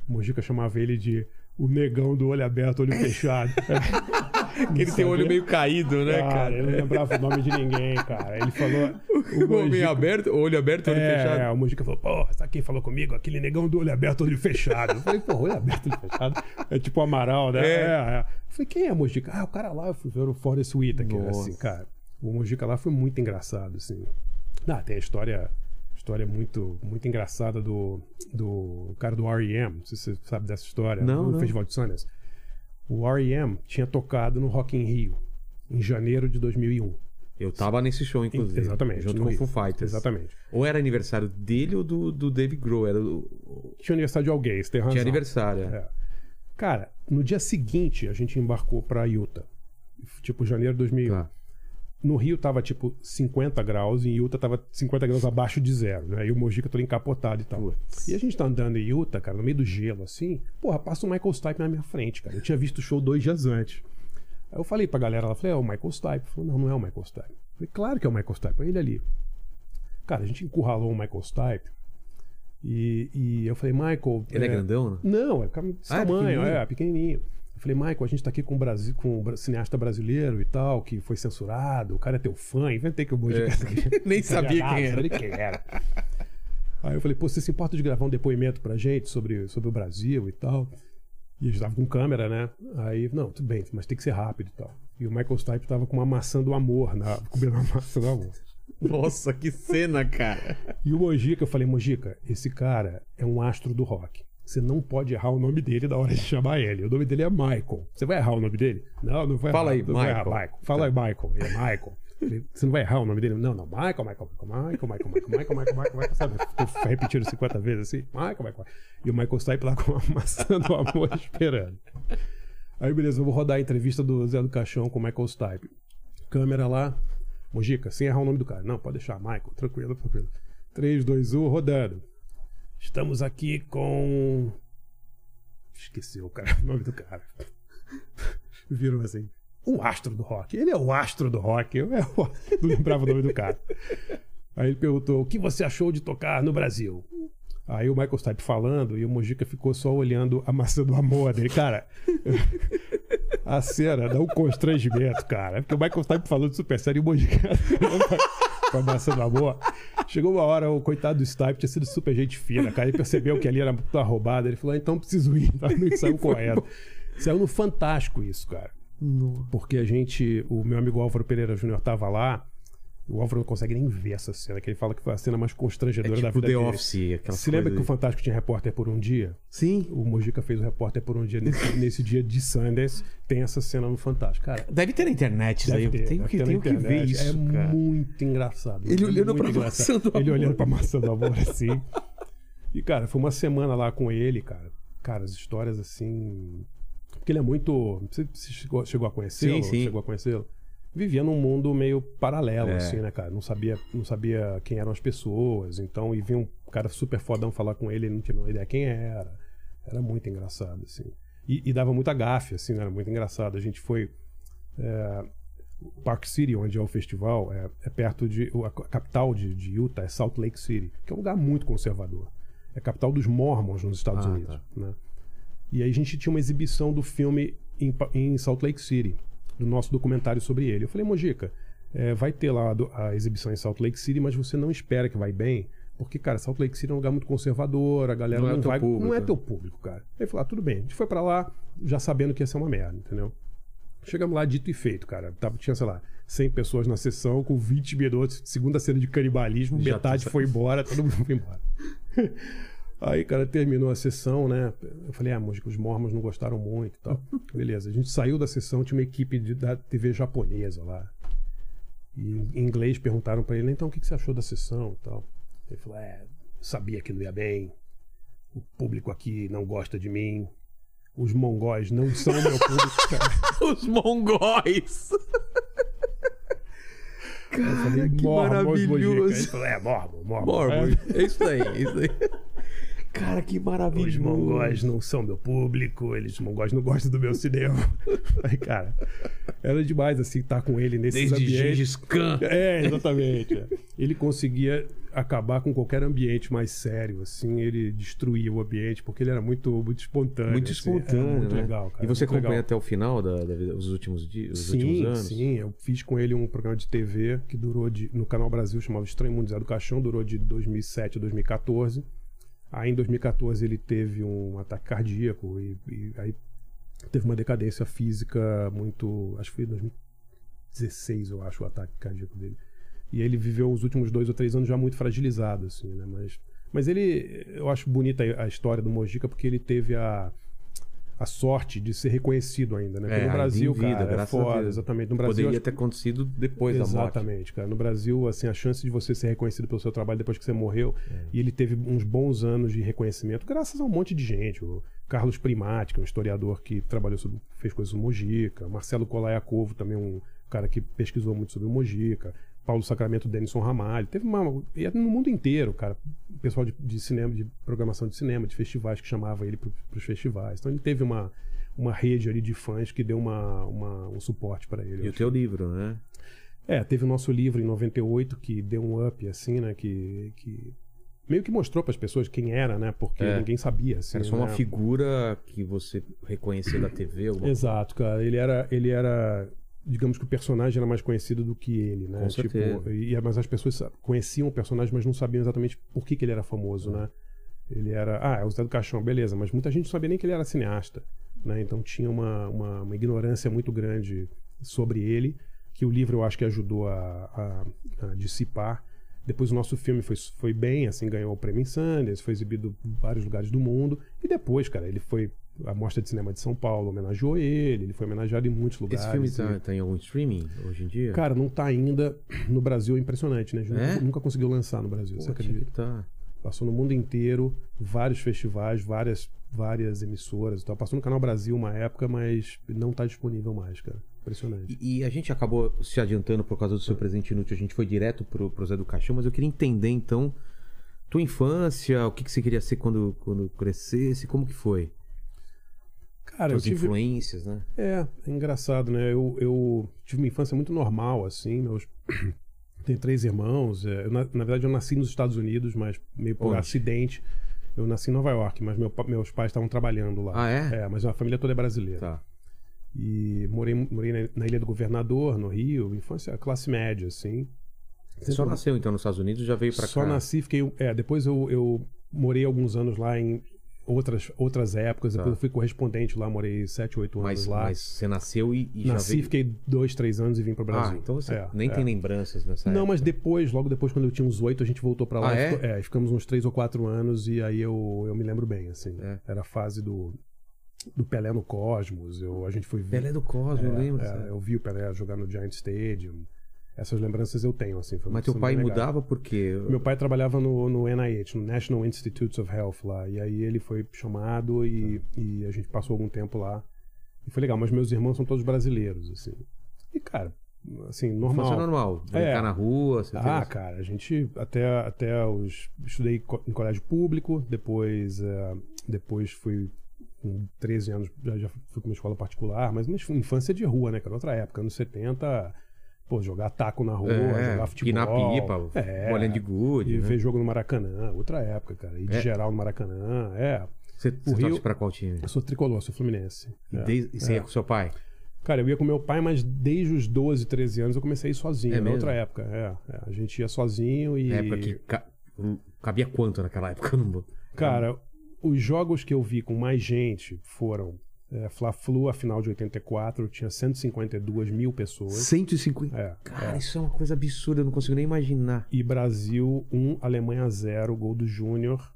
[0.08, 1.26] o Mojica chamava ele de
[1.58, 3.50] o negão do olho aberto, olho fechado.
[4.74, 6.50] Que ele tem o olho meio caído, né, cara?
[6.54, 8.38] Ele não lembrava o nome de ninguém, cara.
[8.38, 8.94] Ele falou.
[9.26, 11.40] O meio Mojica- aberto, olho aberto, olho é, fechado.
[11.40, 13.14] é, o Mojica falou, pô, sabe quem falou comigo?
[13.14, 14.94] Aquele negão do olho aberto, olho fechado.
[14.94, 16.42] Eu falei, pô, olho aberto, olho fechado.
[16.70, 17.60] É tipo o Amaral, né?
[17.66, 17.80] É.
[17.80, 18.20] é.
[18.20, 19.32] Eu falei, quem é Mojica?
[19.34, 21.40] Ah, o cara lá, eu fui ver o Forrest Whitaker, Nossa.
[21.40, 21.86] assim, cara.
[22.22, 24.06] O Mojica lá foi muito engraçado, assim.
[24.66, 25.50] Ah, tem a história,
[26.06, 28.00] história muito, muito engraçada do,
[28.32, 31.40] do cara do R.E.M., se você sabe dessa história, Não, no não.
[31.40, 32.06] Festival de Sundance.
[32.88, 33.58] O R.E.M.
[33.66, 35.18] tinha tocado no Rock in Rio,
[35.68, 36.94] em janeiro de 2001.
[37.40, 38.60] Eu tava nesse show, inclusive.
[38.60, 39.02] Exatamente.
[39.02, 39.32] Junto com o.
[39.32, 39.90] Foo Fighters.
[39.92, 40.34] Exatamente.
[40.52, 42.86] Ou era aniversário dele ou do, do Dave Grohl.
[42.86, 44.92] Era o- o- Tinha aniversário de alguém, você tem razão.
[44.92, 45.64] Tinha aniversário.
[45.64, 45.76] é.
[45.76, 45.88] É.
[46.56, 49.44] Cara, no dia seguinte a gente embarcou pra Utah.
[50.22, 51.10] Tipo, janeiro de 2001.
[51.14, 51.30] Tá.
[52.06, 56.06] No Rio tava tipo 50 graus e em Utah tava 50 graus abaixo de zero,
[56.06, 56.26] né?
[56.26, 57.60] E o Mojica todo encapotado e tal.
[57.60, 58.08] Putz.
[58.08, 60.40] E a gente tá andando em Utah, cara, no meio do gelo, assim.
[60.60, 62.36] Porra, passa o Michael Stipe na minha frente, cara.
[62.36, 63.82] Eu tinha visto o show dois dias antes.
[64.52, 66.30] Aí eu falei pra galera, ela falou, é o Michael Stipe.
[66.30, 67.30] Falou, não, não é o Michael Stipe.
[67.30, 69.02] Eu falei, claro que é o Michael Stipe, é ele ali.
[70.06, 71.70] Cara, a gente encurralou o Michael Stipe.
[72.62, 74.24] E, e eu falei, Michael.
[74.30, 74.98] Ele é, grandão, né?
[75.02, 76.46] Não, é cara desse Ah, é tamanho, pequenininho?
[76.56, 77.22] é, pequenininho.
[77.56, 80.44] Eu falei, Michael, a gente tá aqui com, o Brasil, com o cineasta brasileiro e
[80.44, 84.00] tal, que foi censurado, o cara é teu fã, inventei que o Mojica É.
[84.04, 84.94] Nem sabia quem era.
[84.96, 85.64] sabia quem era.
[86.82, 89.70] Aí eu falei, pô, você se importa de gravar um depoimento pra gente sobre, sobre
[89.70, 90.68] o Brasil e tal?
[91.40, 92.50] E a gente tava com câmera, né?
[92.76, 94.72] Aí, não, tudo bem, mas tem que ser rápido e tal.
[95.00, 98.08] E o Michael Stipe tava com uma maçã do amor, na, cobrindo uma maçã do
[98.08, 98.32] amor.
[98.80, 100.56] Nossa, que cena, cara.
[100.84, 104.25] E o Mojica, eu falei, Mojica, esse cara é um astro do rock.
[104.46, 106.84] Você não pode errar o nome dele na hora de chamar ele.
[106.84, 107.86] O nome dele é Michael.
[107.92, 108.84] Você vai errar o nome dele?
[109.02, 109.82] Não, não vai Fala errar.
[109.82, 110.08] aí, Michael.
[110.08, 110.58] errar, Michael.
[110.62, 111.32] Fala aí, Michael.
[111.34, 111.98] Ele é Michael.
[112.54, 113.34] Você não vai errar o nome dele?
[113.34, 113.66] Não, não.
[113.66, 116.14] Michael, Michael, Michael, Michael, Michael, Michael, Michael, Michael, Michael, Michael.
[116.14, 116.34] Sabe?
[116.38, 118.06] Ficou repetindo 50 vezes assim.
[118.14, 118.64] Michael, Michael.
[119.04, 121.76] E o Michael Stipe lá com a maçã do amor esperando.
[122.78, 125.68] Aí, beleza, eu vou rodar a entrevista do Zé do Caixão com o Michael Stipe.
[126.30, 126.96] Câmera lá.
[127.52, 128.62] Mojica, sem errar o nome do cara.
[128.62, 129.52] Não, pode deixar, Michael.
[129.56, 130.28] Tranquilo, tranquilo.
[130.72, 132.02] 3, 2, 1, rodando.
[132.86, 134.52] Estamos aqui com.
[135.74, 137.20] Esqueceu, cara, o nome do cara.
[138.70, 139.28] Virou assim.
[139.66, 140.56] Um astro do rock.
[140.56, 141.76] Ele é o astro do rock.
[141.76, 142.06] Eu, eu
[142.62, 143.60] não lembrava o nome do cara.
[144.54, 147.04] Aí ele perguntou: o que você achou de tocar no Brasil?
[147.66, 151.34] Aí o Michael Stipe falando e o Mojica ficou só olhando a maçã do amor
[151.34, 151.48] dele.
[151.48, 151.88] Cara,
[153.44, 155.60] a cena dá um constrangimento, cara.
[155.60, 157.50] Porque o Michael Stipe falando super sério e o Mojica
[158.70, 159.58] com a maçã do amor.
[160.06, 162.88] Chegou uma hora, o coitado do Stipe tinha sido super gente fina, cara.
[162.88, 164.48] Ele percebeu que ali era uma roubada.
[164.48, 165.50] Ele falou: ah, então preciso ir.
[165.54, 166.64] Então, ele saiu correndo.
[167.18, 168.70] Saiu no Fantástico isso, cara.
[169.50, 172.46] Porque a gente, o meu amigo Álvaro Pereira Júnior tava lá
[173.08, 175.38] O Álvaro não consegue nem ver essa cena, que ele fala que foi a cena
[175.38, 176.68] mais É constrangedora da tipo vida The dele.
[176.68, 179.36] Office, aquela Se lembra que o Fantástico tinha repórter por um dia?
[179.48, 179.86] Sim.
[179.92, 181.40] O Mojica fez o repórter por um dia.
[181.40, 184.44] Nesse, nesse dia de Sundance, tem essa cena no Fantástico.
[184.46, 185.90] Cara, Deve ter na internet isso deve aí.
[185.90, 187.68] ter, Tem que, ter que ver isso, É cara.
[187.72, 188.90] muito engraçado.
[188.90, 190.32] Ele É olhando pra maçã do Ele amor.
[190.32, 191.80] olhando pra maçã do amor, assim.
[192.74, 194.72] E, cara, foi uma semana lá com ele, cara.
[195.00, 196.66] Cara, as histórias, assim...
[197.12, 198.02] Porque ele é muito...
[198.10, 198.26] Você
[198.84, 199.62] chegou a conhecê-lo?
[199.62, 199.84] Sim, sim.
[199.84, 200.44] Chegou a conhecê-lo?
[200.96, 202.76] Vivia num mundo meio paralelo, É.
[202.76, 203.30] assim, né, cara?
[203.30, 205.78] Não sabia, não sabia quem eram as pessoas.
[205.78, 208.84] Então, e vinha um cara super fodão falar com ele, ele não tinha ideia quem
[208.84, 209.30] era.
[209.86, 211.04] Era muito engraçado, assim.
[211.46, 212.80] E, e dava muita gafe, assim, né?
[212.80, 213.56] Era muito engraçado.
[213.56, 214.10] A gente foi...
[214.78, 215.24] é,
[216.02, 218.50] Park City, onde é o festival, é, é perto de.
[218.64, 222.28] A capital de, de Utah é Salt Lake City, que é um lugar muito conservador.
[222.74, 224.58] É a capital dos Mormons nos Estados Ah, Unidos.
[224.74, 224.94] Né?
[225.70, 229.14] E aí a gente tinha uma exibição do filme em, em Salt Lake City,
[229.58, 230.84] do nosso documentário sobre ele.
[230.84, 231.52] Eu falei, Mojica,
[231.94, 235.16] é, vai ter lá a, exibição em Salt Lake City, mas você não espera que
[235.16, 238.48] vai bem, porque, cara, Salt Lake City é um lugar muito conservador, a galera Não
[238.50, 238.80] não, é teu vai.
[238.80, 239.26] público, não é né?
[239.26, 240.04] teu público, cara.
[240.18, 240.78] Ele falou, ah, tudo bem.
[240.78, 241.50] A gente foi pra lá
[241.84, 243.32] já sabendo que ia ser uma merda, entendeu?
[244.04, 245.32] Chegamos lá, dito e feito, cara.
[245.40, 249.80] Tava, tinha, sei lá, 100 pessoas na sessão, com 20 minutos, segunda cena de canibalismo,
[249.80, 251.60] Já metade tá- foi embora, todo mundo foi embora.
[253.00, 254.72] Aí, cara, terminou a sessão, né?
[255.06, 257.20] Eu falei, ah, música, os mormons não gostaram muito e tal.
[257.52, 261.10] Beleza, a gente saiu da sessão, tinha uma equipe de, da TV japonesa lá.
[262.16, 265.04] E em inglês perguntaram pra ele, então o que, que você achou da sessão e
[265.04, 265.24] tal.
[265.70, 266.24] Ele falou, é,
[266.60, 267.70] sabia que não ia bem.
[268.54, 270.48] O público aqui não gosta de mim.
[271.14, 273.24] Os mongóis não são meu público, cara.
[273.72, 275.10] Os mongóis!
[277.52, 279.22] Eu falei, Cara, que "Mormons, maravilhoso.
[279.22, 280.46] Mojica." Ele falou, é, mormon, mormon.
[280.46, 280.96] Mormon.
[281.14, 282.10] É isso aí, é isso aí.
[283.18, 284.08] Cara, que maravilhoso.
[284.08, 287.76] Os mongóis não são meu público, eles os mongóis não gostam do meu cinema.
[288.44, 288.94] Aí, cara,
[289.62, 291.76] era demais assim estar com ele nesses Desde ambientes.
[291.76, 292.38] Gengis Khan.
[292.42, 293.54] É, exatamente.
[293.54, 293.66] é.
[293.98, 294.86] Ele conseguia
[295.16, 299.82] acabar com qualquer ambiente mais sério, assim, ele destruía o ambiente, porque ele era muito,
[299.82, 300.52] muito espontâneo.
[300.52, 301.62] Muito assim, espontâneo, muito né?
[301.62, 302.04] legal, cara.
[302.04, 302.60] E você muito acompanha legal.
[302.60, 305.18] até o final da, da vida, os últimos dias, os últimos Sim, anos?
[305.20, 305.54] sim.
[305.54, 309.06] Eu fiz com ele um programa de TV que durou de, no Canal Brasil, chamado
[309.06, 312.04] Estranho Mundo Zé do Caixão, durou de 2007 a 2014.
[312.76, 316.34] Aí em 2014 ele teve um ataque cardíaco e, e aí
[317.10, 319.34] teve uma decadência física muito.
[319.38, 322.54] Acho que foi em 2016, eu acho, o ataque cardíaco dele.
[323.10, 326.04] E ele viveu os últimos dois ou três anos já muito fragilizado, assim, né?
[326.06, 326.38] Mas,
[326.70, 327.46] mas ele.
[327.48, 330.30] Eu acho bonita a história do Mojica porque ele teve a.
[331.18, 333.08] A sorte de ser reconhecido ainda, né?
[333.08, 334.66] Porque É, no Brasil, vida, cara, é graças a foda, Deus.
[334.74, 335.08] exatamente.
[335.10, 336.94] No Brasil, Poderia acho- ter acontecido depois da morte.
[336.94, 337.66] Exatamente, cara.
[337.66, 340.52] No Brasil, assim, a chance de você ser reconhecido pelo seu trabalho depois que você
[340.52, 340.94] morreu,
[341.32, 344.62] e ele teve uns bons anos de reconhecimento, graças a um monte de gente.
[344.62, 349.06] O Carlos Primati, que é um historiador que trabalhou sobre, fez coisas sobre Mojica, Marcelo
[349.06, 352.34] Colaiacovo, também um cara que pesquisou muito sobre o Mojica,
[352.66, 354.06] Paulo Sacramento Denison Ramalho.
[354.06, 354.62] Teve uma.
[354.74, 355.96] E é no mundo inteiro, cara.
[356.28, 359.70] O pessoal de, de cinema, de programação de cinema, de festivais que chamava ele para
[359.94, 360.58] os festivais.
[360.60, 361.32] Então ele teve uma,
[361.78, 365.06] uma rede ali de fãs que deu uma, uma- um suporte para ele.
[365.06, 365.96] E o teu livro, né?
[366.68, 369.72] é, teve o nosso livro em 98 que deu um up, assim, né?
[369.72, 370.74] Que, que
[371.28, 372.92] meio que mostrou para as pessoas quem era, né?
[372.98, 373.38] Porque É.
[373.38, 373.98] ninguém sabia.
[373.98, 374.52] Assim, Era só uma né?
[374.54, 377.28] figura que você reconhecia da TV.
[377.28, 377.48] Alguma...
[377.48, 378.24] Exato, cara.
[378.24, 379.48] Ele era, ele era,
[379.86, 382.20] digamos que o personagem era mais conhecido do que ele, né?
[382.22, 382.92] Com tipo, certeza.
[382.94, 386.32] e, mas as pessoas conheciam o personagem, mas não sabiam exatamente por que, que ele
[386.32, 387.08] era famoso, né?
[387.70, 390.18] Ele era, ah, é o Zé do Caixão, beleza, mas muita gente não sabia nem
[390.18, 391.02] que ele era cineasta,
[391.44, 391.60] né?
[391.60, 394.28] Então tinha uma, uma, uma ignorância muito grande
[394.60, 395.36] sobre ele,
[395.72, 397.64] que o livro eu acho que ajudou a,
[398.00, 398.84] a- a dissipar.
[399.24, 402.92] Depois o nosso filme foi, foi bem, assim, ganhou o prêmio Sundance, foi exibido em
[402.92, 403.98] vários lugares do mundo.
[404.22, 405.30] E depois, cara, ele foi
[405.64, 409.04] a Mostra de Cinema de São Paulo homenageou ele, ele foi homenageado em muitos lugares.
[409.04, 411.12] Esse filme e- tá, em algum streaming hoje em dia?
[411.12, 412.16] Cara, não tá ainda
[412.48, 413.62] no Brasil, é impressionante, né?
[413.62, 413.92] A gente É?
[413.94, 415.70] Nunca, nunca conseguiu lançar no Brasil, Pô, você acredita?
[415.72, 416.04] tá.
[416.42, 420.76] Passou no mundo inteiro, vários festivais, várias, várias emissoras e tal.
[420.76, 424.00] Passou no Canal Brasil uma época, mas não tá disponível mais, cara.
[424.22, 424.76] Impressionante.
[424.80, 427.56] E, e a gente acabou se adiantando por causa do seu presente inútil.
[427.56, 430.32] A gente foi direto pro, pro Zé do Caixão, mas eu queria entender então
[431.08, 434.90] tua infância, o que, que você queria ser quando, quando crescesse, como que foi?
[436.36, 437.62] Cara, Tuas tive, influências, né?
[437.76, 439.12] É, é engraçado, né?
[439.12, 441.62] Eu, eu tive uma infância muito normal, assim.
[441.62, 441.86] Meus...
[442.84, 443.84] Tenho três irmãos.
[443.84, 446.58] é, eu, na, na verdade, eu nasci nos Estados Unidos, mas meio por Onde?
[446.58, 447.22] acidente.
[447.76, 450.32] Eu nasci em Nova York, mas meu meus pais estavam trabalhando lá.
[450.34, 450.82] Ah, é?
[450.82, 452.00] É, mas a família toda é brasileira.
[452.00, 452.22] Tá.
[452.94, 455.94] E morei, morei na, na Ilha do Governador, no Rio.
[455.94, 457.46] Infância classe média, assim.
[458.18, 460.06] Você só nasceu então nos Estados Unidos e já veio pra Só cá?
[460.06, 460.72] nasci, fiquei.
[460.78, 463.42] É, depois eu, eu morei alguns anos lá em.
[463.86, 465.12] Outras, outras épocas.
[465.14, 465.18] Tá.
[465.18, 467.62] Depois eu fui correspondente lá, morei 7, 8 anos Mas, lá.
[467.64, 469.22] mas você nasceu e, e Nasci, já veio...
[469.24, 470.96] fiquei dois, três anos e vim pro Brasil.
[470.96, 471.72] Ah, então você É, nem é.
[471.74, 472.92] tem lembranças nessa Não, época.
[472.92, 475.30] mas depois, logo depois, quando eu tinha uns oito, a gente voltou pra lá.
[475.30, 475.50] Ah, é?
[475.52, 478.68] ficou- é, ficamos uns três ou quatro anos e aí eu, eu me lembro bem,
[478.68, 478.96] assim.
[479.00, 479.18] É.
[479.26, 480.12] Era a fase do,
[480.96, 482.20] do Pelé no Cosmos.
[482.22, 482.90] Eu, a gente foi ver.
[483.00, 484.04] Pelé do Cosmo, eu É, lembro.
[484.04, 486.24] é, eu vi o Pelé jogar no Giant Stadium.
[486.76, 487.98] Essas lembranças eu tenho, assim.
[488.10, 489.58] Mas teu pai mudava por quê?
[489.68, 493.08] Meu pai trabalhava no, no NIH, no National Institutes of Health lá.
[493.08, 496.62] E aí ele foi chamado e, e a gente passou algum tempo lá.
[497.26, 499.32] E foi legal, mas meus irmãos são todos brasileiros, assim.
[499.94, 500.32] E, cara,
[500.88, 501.46] assim, normal.
[501.46, 501.96] Infância normal.
[502.10, 502.42] Brincar É.
[502.42, 505.70] na rua, você Ah, fez- cara, a gente até, até os.
[505.84, 508.54] Estudei em colégio público, depois, eh,
[508.86, 509.70] depois fui
[510.20, 513.90] com 13 anos, já, já fui pra uma escola particular, mas uma infância de rua,
[513.90, 514.14] né, cara?
[514.14, 515.54] Outra época, anos 70,
[516.08, 517.92] pô, jogar taco na rua, É, jogar futebol.
[517.92, 519.94] pinar pipa, é, bolinha de gude.
[519.94, 520.06] E né?
[520.06, 521.98] ver jogo no Maracanã, outra época, cara.
[521.98, 522.20] Ir de É.
[522.20, 523.62] geral no Maracanã, é.
[523.96, 525.18] Você, você Rio- torce pra qual time?
[525.22, 526.48] Eu sou tricolor, sou fluminense.
[526.72, 526.82] E, É.
[526.84, 527.34] desde, e você É.
[527.36, 527.90] ia com seu pai?
[528.44, 531.32] Cara, eu ia com meu pai, mas desde os 12, 13 anos eu comecei a
[531.32, 531.74] ir sozinho.
[531.74, 531.96] É na mesmo?
[531.96, 533.00] outra época, é, é.
[533.06, 534.28] A gente ia sozinho e.
[534.28, 535.04] Na época que ca-
[535.82, 536.96] cabia quanto naquela época?
[536.96, 537.24] Não
[537.56, 537.96] Cara,
[538.42, 540.94] os jogos que eu vi com mais gente foram
[541.30, 545.14] é, Fla-Flu, a final de 84, tinha 152 mil pessoas.
[545.14, 545.96] 150.
[545.96, 546.58] É, Cara, é.
[546.58, 548.66] isso é uma coisa absurda, eu não consigo nem imaginar.
[548.70, 551.94] E Brasil 1, Alemanha 0, gol do Júnior.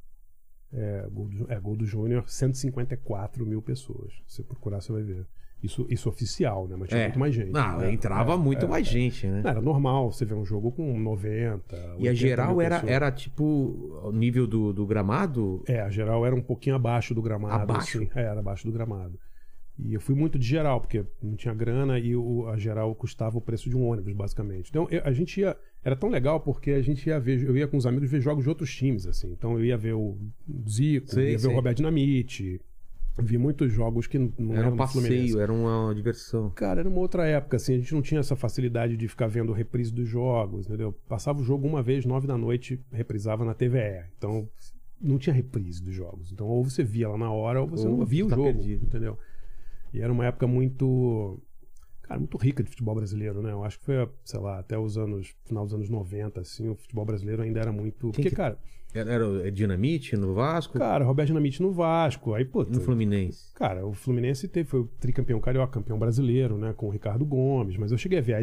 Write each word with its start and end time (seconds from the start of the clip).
É, 0.72 1.08
gol 1.10 1.28
do, 1.28 1.52
é, 1.52 1.58
gol 1.58 1.76
do 1.76 1.84
Júnior, 1.84 2.28
154 2.28 3.44
mil 3.44 3.60
pessoas. 3.60 4.12
Se 4.26 4.36
você 4.36 4.42
procurar, 4.44 4.80
você 4.80 4.92
vai 4.92 5.02
ver. 5.02 5.26
Isso, 5.62 5.86
isso 5.90 6.08
oficial, 6.08 6.66
né? 6.66 6.74
Mas 6.78 6.88
tinha 6.88 7.00
É. 7.00 7.04
muito 7.04 7.18
mais 7.18 7.34
gente. 7.34 7.50
Não, 7.52 7.78
né? 7.78 7.92
entrava 7.92 8.32
É, 8.32 8.36
muito 8.36 8.64
é, 8.64 8.68
mais 8.68 8.86
gente, 8.86 9.26
né? 9.26 9.42
Não, 9.44 9.50
Era 9.50 9.60
normal 9.60 10.10
você 10.10 10.24
ver 10.24 10.34
um 10.34 10.44
jogo 10.44 10.72
com 10.72 10.98
90. 10.98 11.76
E 11.98 12.08
a 12.08 12.10
80 12.12 12.14
geral 12.14 12.60
era, 12.62 12.76
pessoas. 12.76 12.92
era 12.92 13.12
tipo 13.12 13.44
o 14.04 14.10
nível 14.12 14.46
do, 14.46 14.72
do 14.72 14.86
gramado? 14.86 15.62
É, 15.68 15.80
a 15.80 15.90
geral 15.90 16.24
era 16.24 16.34
um 16.34 16.40
pouquinho 16.40 16.76
abaixo 16.76 17.14
do 17.14 17.20
gramado. 17.20 17.62
Abaixo? 17.62 17.98
assim. 17.98 18.08
É, 18.14 18.22
era 18.22 18.40
abaixo 18.40 18.66
do 18.66 18.72
gramado. 18.72 19.18
E 19.82 19.94
eu 19.94 20.00
fui 20.00 20.14
muito 20.14 20.38
de 20.38 20.46
geral, 20.46 20.78
porque 20.80 21.04
não 21.22 21.34
tinha 21.36 21.54
grana 21.54 21.98
e 21.98 22.14
o, 22.14 22.46
a 22.48 22.56
geral 22.58 22.94
custava 22.94 23.38
o 23.38 23.40
preço 23.40 23.70
de 23.70 23.76
um 23.76 23.82
ônibus, 23.86 24.12
basicamente. 24.12 24.68
Então 24.68 24.86
eu- 24.90 25.00
a 25.04 25.12
gente 25.12 25.40
ia. 25.40 25.56
Era 25.82 25.96
tão 25.96 26.10
legal 26.10 26.38
porque 26.40 26.70
a 26.72 26.82
gente 26.82 27.06
ia 27.06 27.18
ver. 27.18 27.42
Eu 27.42 27.56
ia 27.56 27.66
com 27.66 27.78
os 27.78 27.86
amigos 27.86 28.10
ver 28.10 28.20
jogos 28.20 28.44
de 28.44 28.48
outros 28.50 28.74
times, 28.74 29.06
assim. 29.06 29.30
Então 29.32 29.52
eu 29.58 29.64
ia 29.64 29.78
ver 29.78 29.94
o 29.94 30.18
Zico, 30.68 31.08
Sei, 31.10 31.32
ia 31.32 31.38
ver 31.38 31.48
o 31.48 31.54
Roberto 31.54 31.78
Dinamite. 31.78 32.60
Vi 33.18 33.36
muitos 33.36 33.72
jogos 33.72 34.06
que 34.06 34.18
não, 34.18 34.52
Era 34.52 34.60
eram 34.62 34.72
um 34.72 34.76
passeio, 34.76 35.40
era 35.40 35.52
uma 35.52 35.94
diversão. 35.94 36.50
Cara, 36.50 36.80
era 36.80 36.88
uma 36.88 37.00
outra 37.00 37.26
época, 37.26 37.56
assim, 37.56 37.74
a 37.74 37.78
gente 37.78 37.92
não 37.94 38.00
tinha 38.00 38.20
essa 38.20 38.34
facilidade 38.34 38.96
de 38.96 39.08
ficar 39.08 39.26
vendo 39.26 39.52
reprise 39.52 39.92
dos 39.92 40.08
jogos, 40.08 40.66
entendeu? 40.66 40.92
Passava 41.08 41.40
o 41.40 41.44
jogo 41.44 41.66
uma 41.66 41.82
vez, 41.82 42.06
nove 42.06 42.26
da 42.26 42.38
noite, 42.38 42.80
reprisava 42.90 43.44
na 43.44 43.52
TVE. 43.52 44.04
Então, 44.16 44.48
não 45.00 45.18
tinha 45.18 45.34
reprise 45.34 45.82
dos 45.82 45.92
jogos. 45.94 46.32
Então, 46.32 46.46
ou 46.46 46.64
você 46.64 46.82
via 46.82 47.08
lá 47.08 47.18
na 47.18 47.30
hora, 47.30 47.60
ou 47.60 47.66
você 47.66 47.86
Ou 47.86 47.98
não 47.98 48.06
via 48.06 48.24
o 48.24 48.28
tá 48.28 48.36
jogo, 48.36 48.52
perdido. 48.52 48.84
entendeu? 48.84 49.18
E 49.92 50.00
era 50.00 50.12
uma 50.12 50.24
época 50.24 50.46
muito... 50.46 51.38
Cara, 52.10 52.18
muito 52.18 52.36
rica 52.38 52.60
de 52.60 52.68
futebol 52.68 52.96
brasileiro, 52.96 53.40
né? 53.40 53.52
Eu 53.52 53.62
acho 53.62 53.78
que 53.78 53.84
foi, 53.84 53.94
sei 54.24 54.40
lá, 54.40 54.58
até 54.58 54.76
os 54.76 54.98
anos... 54.98 55.32
Final 55.44 55.64
dos 55.64 55.74
anos 55.74 55.88
90, 55.88 56.40
assim, 56.40 56.68
o 56.68 56.74
futebol 56.74 57.04
brasileiro 57.04 57.40
ainda 57.40 57.60
era 57.60 57.70
muito... 57.70 58.10
Quem 58.10 58.10
Porque, 58.10 58.30
que- 58.30 58.34
cara... 58.36 58.58
Era, 58.92 59.12
era 59.12 59.28
o 59.28 59.48
Dinamite 59.52 60.16
no 60.16 60.34
Vasco 60.34 60.76
Cara, 60.76 61.04
Roberto 61.04 61.28
Dinamite 61.28 61.62
no 61.62 61.70
Vasco, 61.70 62.34
aí, 62.34 62.44
pô... 62.44 62.64
no 62.64 62.80
Fluminense. 62.80 63.54
Cara, 63.54 63.86
o 63.86 63.94
Fluminense 63.94 64.48
teve, 64.48 64.68
foi 64.68 64.80
o 64.80 64.86
tricampeão 64.98 65.38
carioca, 65.38 65.74
campeão 65.74 65.96
brasileiro, 65.96 66.58
né? 66.58 66.72
Com 66.76 66.88
o 66.88 66.90
Ricardo 66.90 67.24
Gomes, 67.24 67.76
mas 67.76 67.92
eu 67.92 67.98
cheguei 67.98 68.18
a 68.18 68.22
ver 68.22 68.34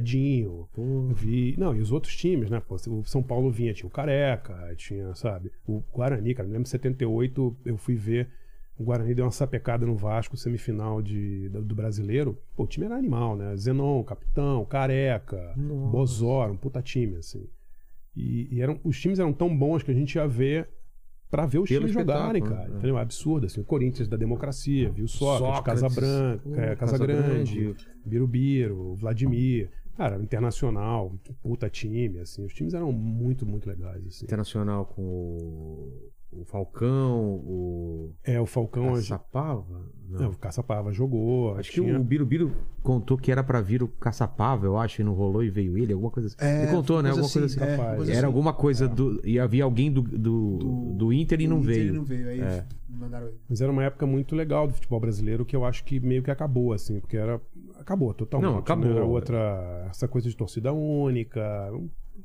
Pô, 0.74 0.82
eu 0.82 1.14
vi. 1.14 1.54
Não, 1.58 1.76
e 1.76 1.82
os 1.82 1.92
outros 1.92 2.16
times, 2.16 2.50
né? 2.50 2.62
Pô, 2.66 2.76
o 2.76 3.04
São 3.04 3.22
Paulo 3.22 3.52
vinha, 3.52 3.74
tinha 3.74 3.88
o 3.88 3.92
Careca, 3.92 4.74
tinha, 4.78 5.14
sabe? 5.16 5.52
O 5.68 5.84
Guarani, 5.94 6.34
cara, 6.34 6.48
me 6.48 6.54
lembro 6.54 6.66
em 6.66 6.72
78, 6.72 7.58
eu 7.66 7.76
fui 7.76 7.96
ver. 7.96 8.30
O 8.78 8.84
Guarani 8.84 9.16
deu 9.16 9.26
uma 9.26 9.32
sapecada 9.32 9.86
no 9.86 9.96
Vasco, 9.96 10.38
semifinal 10.38 11.02
de, 11.02 11.50
do, 11.50 11.64
do 11.64 11.74
brasileiro. 11.76 12.38
Pô, 12.56 12.64
o 12.64 12.68
time 12.68 12.86
era 12.86 12.96
animal, 12.96 13.36
né? 13.36 13.56
Zenon, 13.56 14.04
capitão, 14.04 14.64
Careca, 14.66 15.54
Nossa. 15.58 15.92
Bozor, 15.92 16.52
um 16.52 16.58
puta 16.58 16.82
time, 16.82 17.16
assim. 17.16 17.48
E, 18.16 18.48
e 18.52 18.62
eram, 18.62 18.80
os 18.84 19.00
times 19.00 19.20
eram 19.20 19.34
tão 19.34 19.56
bons 19.56 19.82
que 19.82 19.90
a 19.92 19.94
gente 19.94 20.16
ia 20.16 20.28
ver 20.28 20.70
pra 21.30 21.46
ver 21.46 21.60
os 21.60 21.68
Pelo 21.70 21.82
times 21.82 21.94
jogarem, 21.94 22.42
espetáculo, 22.42 22.56
cara. 22.56 22.70
né? 22.70 22.78
Entendeu? 22.78 22.98
Absurdo, 22.98 23.46
assim. 23.48 23.60
O 23.62 23.64
Corinthians 23.66 24.08
da 24.08 24.16
democracia, 24.16 24.90
viu 24.92 25.08
Sócrates, 25.08 25.56
Sócrates, 25.56 25.82
Casa 25.82 25.96
Branca, 26.02 26.62
é, 26.62 26.76
Casa, 26.76 26.92
Casa 26.92 26.98
Grande, 27.00 27.60
Grande. 27.60 27.88
Birubiru, 28.06 28.96
Vladimir. 28.96 29.70
Cara, 29.96 30.22
internacional, 30.22 31.12
puta 31.42 31.68
time, 31.70 32.20
assim. 32.20 32.46
Os 32.46 32.54
times 32.54 32.76
eram 32.76 32.92
muito, 32.92 33.44
muito 33.46 33.68
legais, 33.68 34.06
assim. 34.06 34.26
Internacional 34.26 34.86
com 34.86 35.02
o, 35.02 36.12
o 36.42 36.46
Falcão, 36.46 37.20
o 37.44 38.12
É, 38.24 38.40
o 38.40 38.46
Falcão... 38.46 38.94
Caçapava? 38.94 39.66
Não, 40.10 40.22
Não. 40.22 40.30
o 40.30 40.38
Caçapava 40.38 40.92
jogou. 40.94 41.56
Acho 41.56 41.72
tinha... 41.72 41.86
que 41.94 41.96
o 42.00 42.04
Birubiru 42.04 42.52
contou 42.82 43.18
que 43.18 43.30
era 43.32 43.44
pra 43.44 43.60
vir 43.60 43.84
o 43.84 43.88
Caçapava, 43.88 44.66
eu 44.66 44.78
acho, 44.78 45.02
e 45.02 45.04
não 45.04 45.14
rolou 45.14 45.44
e 45.44 45.50
veio 45.50 45.78
ele, 45.78 45.92
alguma 45.92 46.10
coisa 46.10 46.28
assim. 46.28 46.38
É, 46.40 46.64
ele 46.64 46.72
contou, 46.72 47.02
né? 47.02 47.12
coisa 47.12 47.22
Alguma 47.22 47.34
coisa 47.34 47.46
assim. 47.46 47.72
assim, 47.74 47.82
é, 47.82 47.96
coisa 47.96 48.12
Era 48.12 48.18
assim. 48.20 48.26
alguma 48.26 48.54
coisa 48.54 48.88
do. 48.88 49.22
E 49.26 49.38
havia 49.38 49.64
alguém 49.66 49.92
do, 49.92 50.02
do, 50.02 50.94
do, 50.94 51.12
Inter 51.12 51.42
e 51.42 51.48
não 51.48 51.58
Inter 51.60 51.68
veio. 51.76 51.94
não 51.94 52.04
veio, 52.06 52.30
aí 52.30 52.40
É. 52.40 52.66
mandaram 52.90 53.28
ele. 53.28 53.38
Mas 53.50 53.60
era 53.60 53.70
uma 53.72 53.84
época 53.84 54.06
muito 54.06 54.34
legal 54.34 54.66
do 54.68 54.74
futebol 54.74 55.00
brasileiro 55.00 55.44
que 55.46 55.56
eu 55.56 55.66
acho 55.66 55.84
que 55.84 56.00
meio 56.00 56.24
que 56.24 56.32
acabou, 56.32 56.72
assim, 56.72 57.02
porque 57.02 57.18
era. 57.18 57.42
Acabou 57.78 58.14
totalmente. 58.14 58.50
Não, 58.50 58.60
acabou. 58.60 58.86
né? 58.86 58.96
Era 58.96 59.06
outra. 59.06 59.88
Essa 59.90 60.08
coisa 60.08 60.30
de 60.30 60.36
torcida 60.38 60.72
única. 60.72 61.70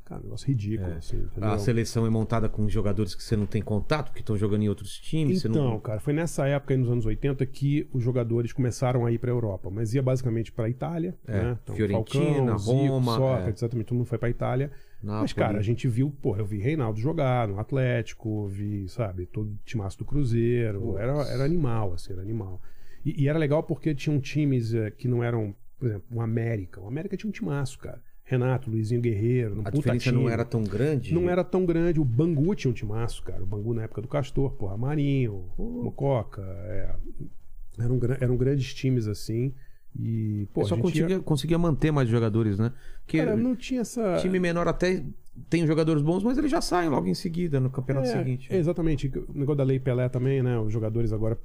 Cara, 0.05 0.21
um 0.21 0.25
negócio 0.25 0.49
ridículo, 0.49 0.91
É. 0.91 0.97
assim? 0.97 1.27
A 1.41 1.59
seleção 1.59 2.05
é 2.07 2.11
montada 2.11 2.49
com 2.49 2.69
jogadores 2.69 3.15
que 3.15 3.23
você 3.23 3.37
não 3.37 3.47
tem 3.47 3.63
contato, 3.63 4.13
que 4.13 4.21
estão 4.21 4.37
jogando 4.37 4.63
em 4.63 4.69
outros 4.69 4.99
times. 4.99 5.45
Então, 5.45 5.71
não... 5.71 5.81
cara, 5.81 6.01
foi 6.01 6.13
nessa 6.13 6.47
época, 6.47 6.75
aí, 6.75 6.79
nos 6.79 6.91
anos 6.91 7.07
80, 7.07 7.45
que 7.47 7.89
os 7.93 8.03
jogadores 8.03 8.53
começaram 8.53 9.07
a 9.07 9.13
ir 9.13 9.19
pra 9.19 9.31
Europa. 9.31 9.71
Mas 9.71 9.95
ia 9.95 10.03
basicamente 10.03 10.51
pra 10.53 10.69
Itália, 10.69 11.17
É, 11.27 11.43
né? 11.43 11.59
Então, 11.63 11.75
Fiorentina, 11.75 12.59
Falcão, 12.59 12.59
Zico, 12.59 12.87
Roma, 12.89 13.17
Sócrates, 13.17 13.63
exatamente, 13.63 13.87
todo 13.87 13.99
mundo 13.99 14.07
foi 14.07 14.19
pra 14.19 14.29
Itália. 14.29 14.71
Mas, 15.03 15.33
cara, 15.33 15.59
a 15.59 15.63
gente 15.63 15.89
viu, 15.89 16.11
porra, 16.11 16.41
eu 16.41 16.47
vi 16.47 16.59
Reinaldo 16.59 16.99
jogar 17.01 17.49
no 17.49 17.59
Atlético, 17.59 18.47
vi, 18.47 18.89
sabe, 18.89 19.27
todo 19.27 19.49
o 19.51 19.59
timaço 19.65 19.99
do 19.99 20.05
Cruzeiro. 20.05 20.97
Era, 20.97 21.13
era 21.29 21.45
animal, 21.45 21.93
assim, 21.95 22.13
era 22.13 22.23
animal. 22.23 22.61
E, 23.05 23.23
e 23.25 23.29
era 23.29 23.39
legal 23.39 23.63
porque 23.65 23.95
tinham 23.95 24.21
times 24.21 24.75
eh, 24.75 24.91
que 24.91 25.09
não 25.09 25.23
eram, 25.25 25.55
por 25.79 25.89
exemplo, 25.89 26.05
o 26.13 26.21
América. 26.21 26.81
O 26.81 26.87
América 26.87 27.17
tinha 27.17 27.29
um 27.29 27.33
timaço, 27.33 27.79
cara. 27.81 28.01
Renato, 28.33 28.71
Luizinho 28.71 29.01
Guerreiro, 29.01 29.63
A 29.65 29.71
diferença 29.71 30.05
time. 30.11 30.23
não 30.23 30.29
era 30.29 30.45
tão 30.45 30.63
grande. 30.65 31.15
Não 31.15 31.29
era 31.29 31.45
tão 31.45 31.65
grande. 31.67 32.01
O 32.01 32.05
Bangu 32.05 32.55
tinha 32.55 32.71
um 32.71 32.75
timaço, 32.75 33.23
cara. 33.23 33.43
O 33.43 33.47
Bangu 33.47 33.73
na 33.75 33.83
época 33.83 34.03
do 34.03 34.09
Castor, 34.09 34.53
porra, 34.53 34.77
Marinho, 34.77 35.45
Pô. 35.57 35.83
Mococa. 35.85 36.43
É, 36.43 36.95
eram, 37.79 37.99
eram 38.21 38.37
grandes 38.37 38.73
times 38.75 39.07
assim. 39.07 39.53
E, 39.99 40.49
pô, 40.55 40.63
Eu 40.63 40.67
só 40.67 40.77
conseguia, 40.77 41.09
ia- 41.17 41.21
conseguia 41.21 41.59
manter 41.59 41.91
mais 41.91 42.09
jogadores, 42.09 42.59
né? 42.59 42.73
Porque 43.05 43.19
Cara, 43.19 43.37
não 43.37 43.55
tinha 43.55 43.83
essa. 43.83 44.17
time 44.23 44.41
menor 44.41 44.67
até 44.67 45.05
tem 45.51 45.67
jogadores 45.67 46.03
bons, 46.03 46.23
mas 46.23 46.37
eles 46.39 46.51
já 46.51 46.61
saem 46.61 46.89
logo 46.91 47.07
em 47.07 47.15
seguida 47.15 47.61
no 47.61 47.69
campeonato 47.71 48.07
É, 48.09 48.13
seguinte. 48.19 48.49
exatamente. 48.55 49.09
O 49.09 49.33
negócio 49.35 49.57
da 49.59 49.65
Lei 49.65 49.79
Pelé 49.79 50.09
também, 50.09 50.43
né? 50.43 50.59
Os 50.59 50.73
jogadores 50.73 51.13
agora. 51.13 51.39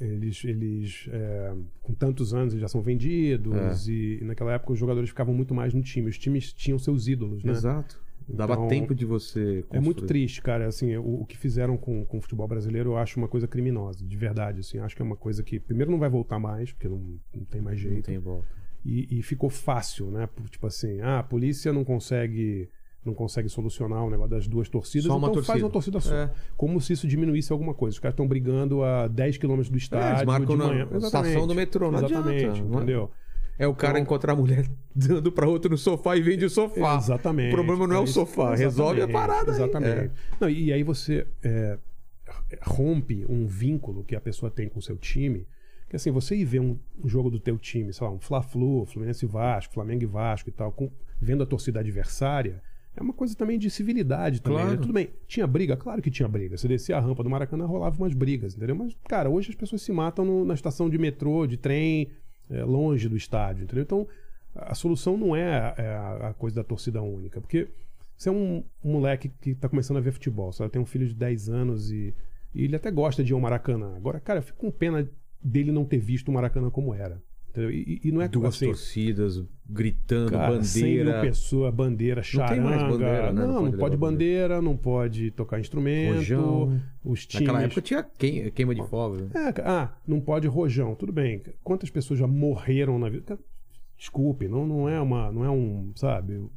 Eles, 0.00 0.42
eles 0.44 1.08
é, 1.12 1.54
com 1.82 1.94
tantos 1.94 2.34
anos, 2.34 2.52
eles 2.52 2.62
já 2.62 2.68
são 2.68 2.82
vendidos. 2.82 3.88
É. 3.88 3.92
E, 3.92 4.18
e 4.20 4.24
naquela 4.24 4.52
época 4.52 4.72
os 4.72 4.78
jogadores 4.78 5.08
ficavam 5.10 5.32
muito 5.34 5.54
mais 5.54 5.72
no 5.72 5.82
time. 5.82 6.08
Os 6.08 6.18
times 6.18 6.52
tinham 6.52 6.78
seus 6.78 7.06
ídolos, 7.06 7.44
né? 7.44 7.52
Exato. 7.52 8.02
Dava 8.26 8.54
Então, 8.54 8.68
tempo 8.68 8.94
de 8.94 9.04
você. 9.04 9.64
É 9.70 9.78
muito 9.78 10.00
construir. 10.00 10.06
triste, 10.08 10.40
cara. 10.42 10.66
Assim, 10.66 10.96
o, 10.96 11.20
o 11.22 11.26
que 11.26 11.36
fizeram 11.36 11.76
com, 11.76 12.04
com 12.06 12.18
o 12.18 12.20
futebol 12.20 12.48
brasileiro 12.48 12.90
eu 12.90 12.96
acho 12.96 13.18
uma 13.20 13.28
coisa 13.28 13.46
criminosa, 13.46 14.04
de 14.04 14.16
verdade. 14.16 14.60
Assim, 14.60 14.78
acho 14.78 14.96
que 14.96 15.02
é 15.02 15.04
uma 15.04 15.16
coisa 15.16 15.42
que, 15.42 15.60
primeiro, 15.60 15.90
não 15.90 15.98
vai 15.98 16.08
voltar 16.08 16.38
mais, 16.38 16.72
porque 16.72 16.88
não, 16.88 17.18
não 17.34 17.44
tem 17.44 17.60
mais 17.60 17.82
Não 17.82 17.90
jeito. 17.90 18.06
tem 18.06 18.18
volta. 18.18 18.48
E, 18.84 19.18
e 19.18 19.22
ficou 19.22 19.48
fácil, 19.50 20.10
né? 20.10 20.28
Tipo 20.50 20.66
assim, 20.66 21.00
ah, 21.00 21.18
a 21.20 21.22
polícia 21.22 21.72
não 21.72 21.84
consegue 21.84 22.68
não 23.04 23.14
consegue 23.14 23.48
solucionar 23.48 24.02
o 24.04 24.10
negócio 24.10 24.30
das 24.30 24.46
duas 24.48 24.68
torcidas, 24.68 25.06
Só 25.06 25.16
uma 25.16 25.28
então 25.28 25.34
faz 25.42 25.46
torcida. 25.46 25.66
uma 25.66 25.70
torcida 25.72 26.00
só. 26.00 26.14
É. 26.14 26.30
Como 26.56 26.80
se 26.80 26.92
isso 26.94 27.06
diminuísse 27.06 27.52
alguma 27.52 27.74
coisa. 27.74 27.94
Os 27.94 27.98
caras 27.98 28.14
estão 28.14 28.26
brigando 28.26 28.82
a 28.82 29.06
10 29.08 29.36
km 29.38 29.56
do 29.62 29.74
É, 29.74 29.76
estádio 29.76 30.16
eles 30.18 30.24
marcam 30.24 30.56
de 30.56 30.62
na 30.62 30.66
manhã. 30.68 30.88
estação 30.98 31.46
do 31.46 31.54
metrô, 31.54 31.90
não 31.90 31.98
Exatamente, 31.98 32.44
adianta, 32.46 32.60
não 32.68 32.72
é? 32.78 32.82
entendeu? 32.82 33.10
É 33.56 33.68
o 33.68 33.74
cara 33.74 33.92
Então- 33.92 34.02
encontrar 34.02 34.32
a 34.32 34.36
mulher 34.36 34.66
dando 34.94 35.30
pra 35.30 35.46
outro 35.48 35.70
no 35.70 35.78
sofá 35.78 36.16
e 36.16 36.22
vende 36.22 36.44
o 36.44 36.50
sofá. 36.50 36.96
Exatamente. 36.96 37.50
O 37.52 37.52
problema 37.56 37.86
não 37.86 37.96
é 37.96 38.00
o 38.00 38.04
isso. 38.04 38.14
sofá, 38.14 38.54
resolve 38.54 39.00
a 39.00 39.04
Exatamente, 39.04 39.12
parada. 39.12 39.50
aí. 39.52 39.56
Exatamente. 39.56 40.00
É. 40.06 40.10
Não, 40.40 40.48
e 40.50 40.72
aí 40.72 40.82
você 40.82 41.26
é, 41.42 41.78
rompe 42.62 43.24
um 43.28 43.46
vínculo 43.46 44.04
que 44.04 44.14
a 44.16 44.20
pessoa 44.20 44.50
tem 44.50 44.68
com 44.68 44.78
o 44.78 44.82
seu 44.82 44.96
time. 44.96 45.46
Que 45.88 45.96
assim, 45.96 46.10
você 46.10 46.34
ir 46.34 46.44
ver 46.44 46.60
um, 46.60 46.76
um 47.02 47.08
jogo 47.08 47.30
do 47.30 47.38
teu 47.38 47.56
time, 47.58 47.92
sei 47.92 48.06
lá, 48.06 48.12
um 48.12 48.18
Fla-Flu, 48.18 48.84
Fluminense 48.86 49.24
e 49.24 49.28
Vasco, 49.28 49.74
Flamengo 49.74 50.02
e 50.02 50.06
Vasco 50.06 50.48
e 50.48 50.52
tal, 50.52 50.72
com- 50.72 50.90
vendo 51.20 51.42
a 51.42 51.46
torcida 51.46 51.78
adversária, 51.80 52.60
é 52.96 53.02
uma 53.02 53.12
coisa 53.12 53.34
também 53.36 53.58
de 53.58 53.68
civilidade 53.70 54.40
também. 54.40 54.58
Claro. 54.58 54.72
né? 54.72 54.80
Tudo 54.80 54.92
bem, 54.92 55.10
tinha 55.26 55.46
briga? 55.46 55.76
Claro 55.76 56.00
que 56.02 56.10
tinha 56.10 56.28
briga. 56.28 56.56
Você 56.56 56.68
descia 56.68 56.96
a 56.96 57.00
rampa 57.00 57.22
do 57.22 57.30
Maracanã, 57.30 57.66
rolava 57.66 57.96
umas 57.96 58.14
brigas, 58.14 58.54
entendeu? 58.56 58.76
Mas, 58.76 58.96
cara, 59.08 59.28
hoje 59.28 59.50
as 59.50 59.56
pessoas 59.56 59.82
se 59.82 59.90
matam 59.92 60.24
no- 60.24 60.44
na 60.44 60.54
estação 60.54 60.88
de 60.88 60.96
metrô, 60.98 61.46
de 61.46 61.56
trem, 61.56 62.10
é, 62.50 62.62
longe 62.64 63.08
do 63.08 63.16
estádio, 63.16 63.64
entendeu? 63.64 63.82
Então, 63.82 64.06
a 64.54 64.74
solução 64.74 65.16
não 65.16 65.34
é, 65.34 65.44
a- 65.58 65.74
é 65.78 65.88
a, 65.94 66.28
a 66.28 66.34
coisa 66.34 66.56
da 66.56 66.64
torcida 66.64 67.02
única, 67.02 67.40
porque 67.40 67.68
você 68.16 68.28
é 68.28 68.32
um, 68.32 68.62
um 68.84 68.92
moleque 68.92 69.28
que 69.40 69.50
está 69.50 69.68
começando 69.68 69.96
a 69.96 70.00
ver 70.00 70.12
futebol, 70.12 70.52
sabe? 70.52 70.70
Tem 70.70 70.80
um 70.80 70.86
filho 70.86 71.06
de 71.08 71.14
10 71.14 71.48
anos 71.48 71.90
e, 71.90 72.14
e 72.54 72.62
ele 72.64 72.76
até 72.76 72.90
gosta 72.90 73.24
de 73.24 73.32
ir 73.32 73.34
ao 73.34 73.40
Maracanã. 73.40 73.96
Agora, 73.96 74.20
cara, 74.20 74.38
eu 74.38 74.42
fico 74.44 74.58
com 74.58 74.70
pena 74.70 75.08
dele 75.42 75.72
não 75.72 75.84
ter 75.84 75.98
visto 75.98 76.28
o 76.28 76.32
Maracanã 76.32 76.70
como 76.70 76.94
era. 76.94 77.20
E, 77.56 78.00
e 78.04 78.10
não 78.12 78.20
é 78.20 78.26
Duas 78.28 78.54
assim, 78.56 78.66
torcidas 78.66 79.42
gritando, 79.68 80.32
cara, 80.32 80.62
100 80.62 80.82
mil 80.82 81.04
bandeira. 81.04 81.20
pessoas, 81.20 81.74
bandeira, 81.74 82.16
Não 82.16 82.22
charanga. 82.24 82.54
tem 82.54 82.62
mais 82.62 82.82
bandeira, 82.82 83.32
né? 83.32 83.40
Não, 83.40 83.46
Não 83.46 83.54
não 83.54 83.70
pode 83.70 83.78
pode, 83.78 83.96
bandeira, 83.96 84.62
não 84.62 84.76
pode 84.76 85.30
tocar 85.30 85.60
instrumento. 85.60 86.16
Rojão. 86.16 86.80
Os 87.04 87.26
times... 87.26 87.46
Naquela 87.46 87.64
época 87.64 87.80
tinha 87.80 88.02
queima, 88.02 88.74
de 88.74 88.82
fogos. 88.88 89.22
né? 89.22 89.30
É, 89.34 89.60
ah, 89.64 89.94
não 90.06 90.20
pode 90.20 90.48
rojão. 90.48 90.94
Tudo 90.94 91.12
bem. 91.12 91.42
Quantas 91.62 91.90
pessoas 91.90 92.18
já 92.18 92.26
morreram 92.26 92.98
na 92.98 93.08
vida? 93.08 93.38
Desculpe, 93.96 94.48
não, 94.48 94.66
não 94.66 94.88
é 94.88 95.00
uma, 95.00 95.30
não 95.30 95.44
é 95.44 95.50
um, 95.50 95.92
sabe? 95.94 96.34
Eu, 96.34 96.50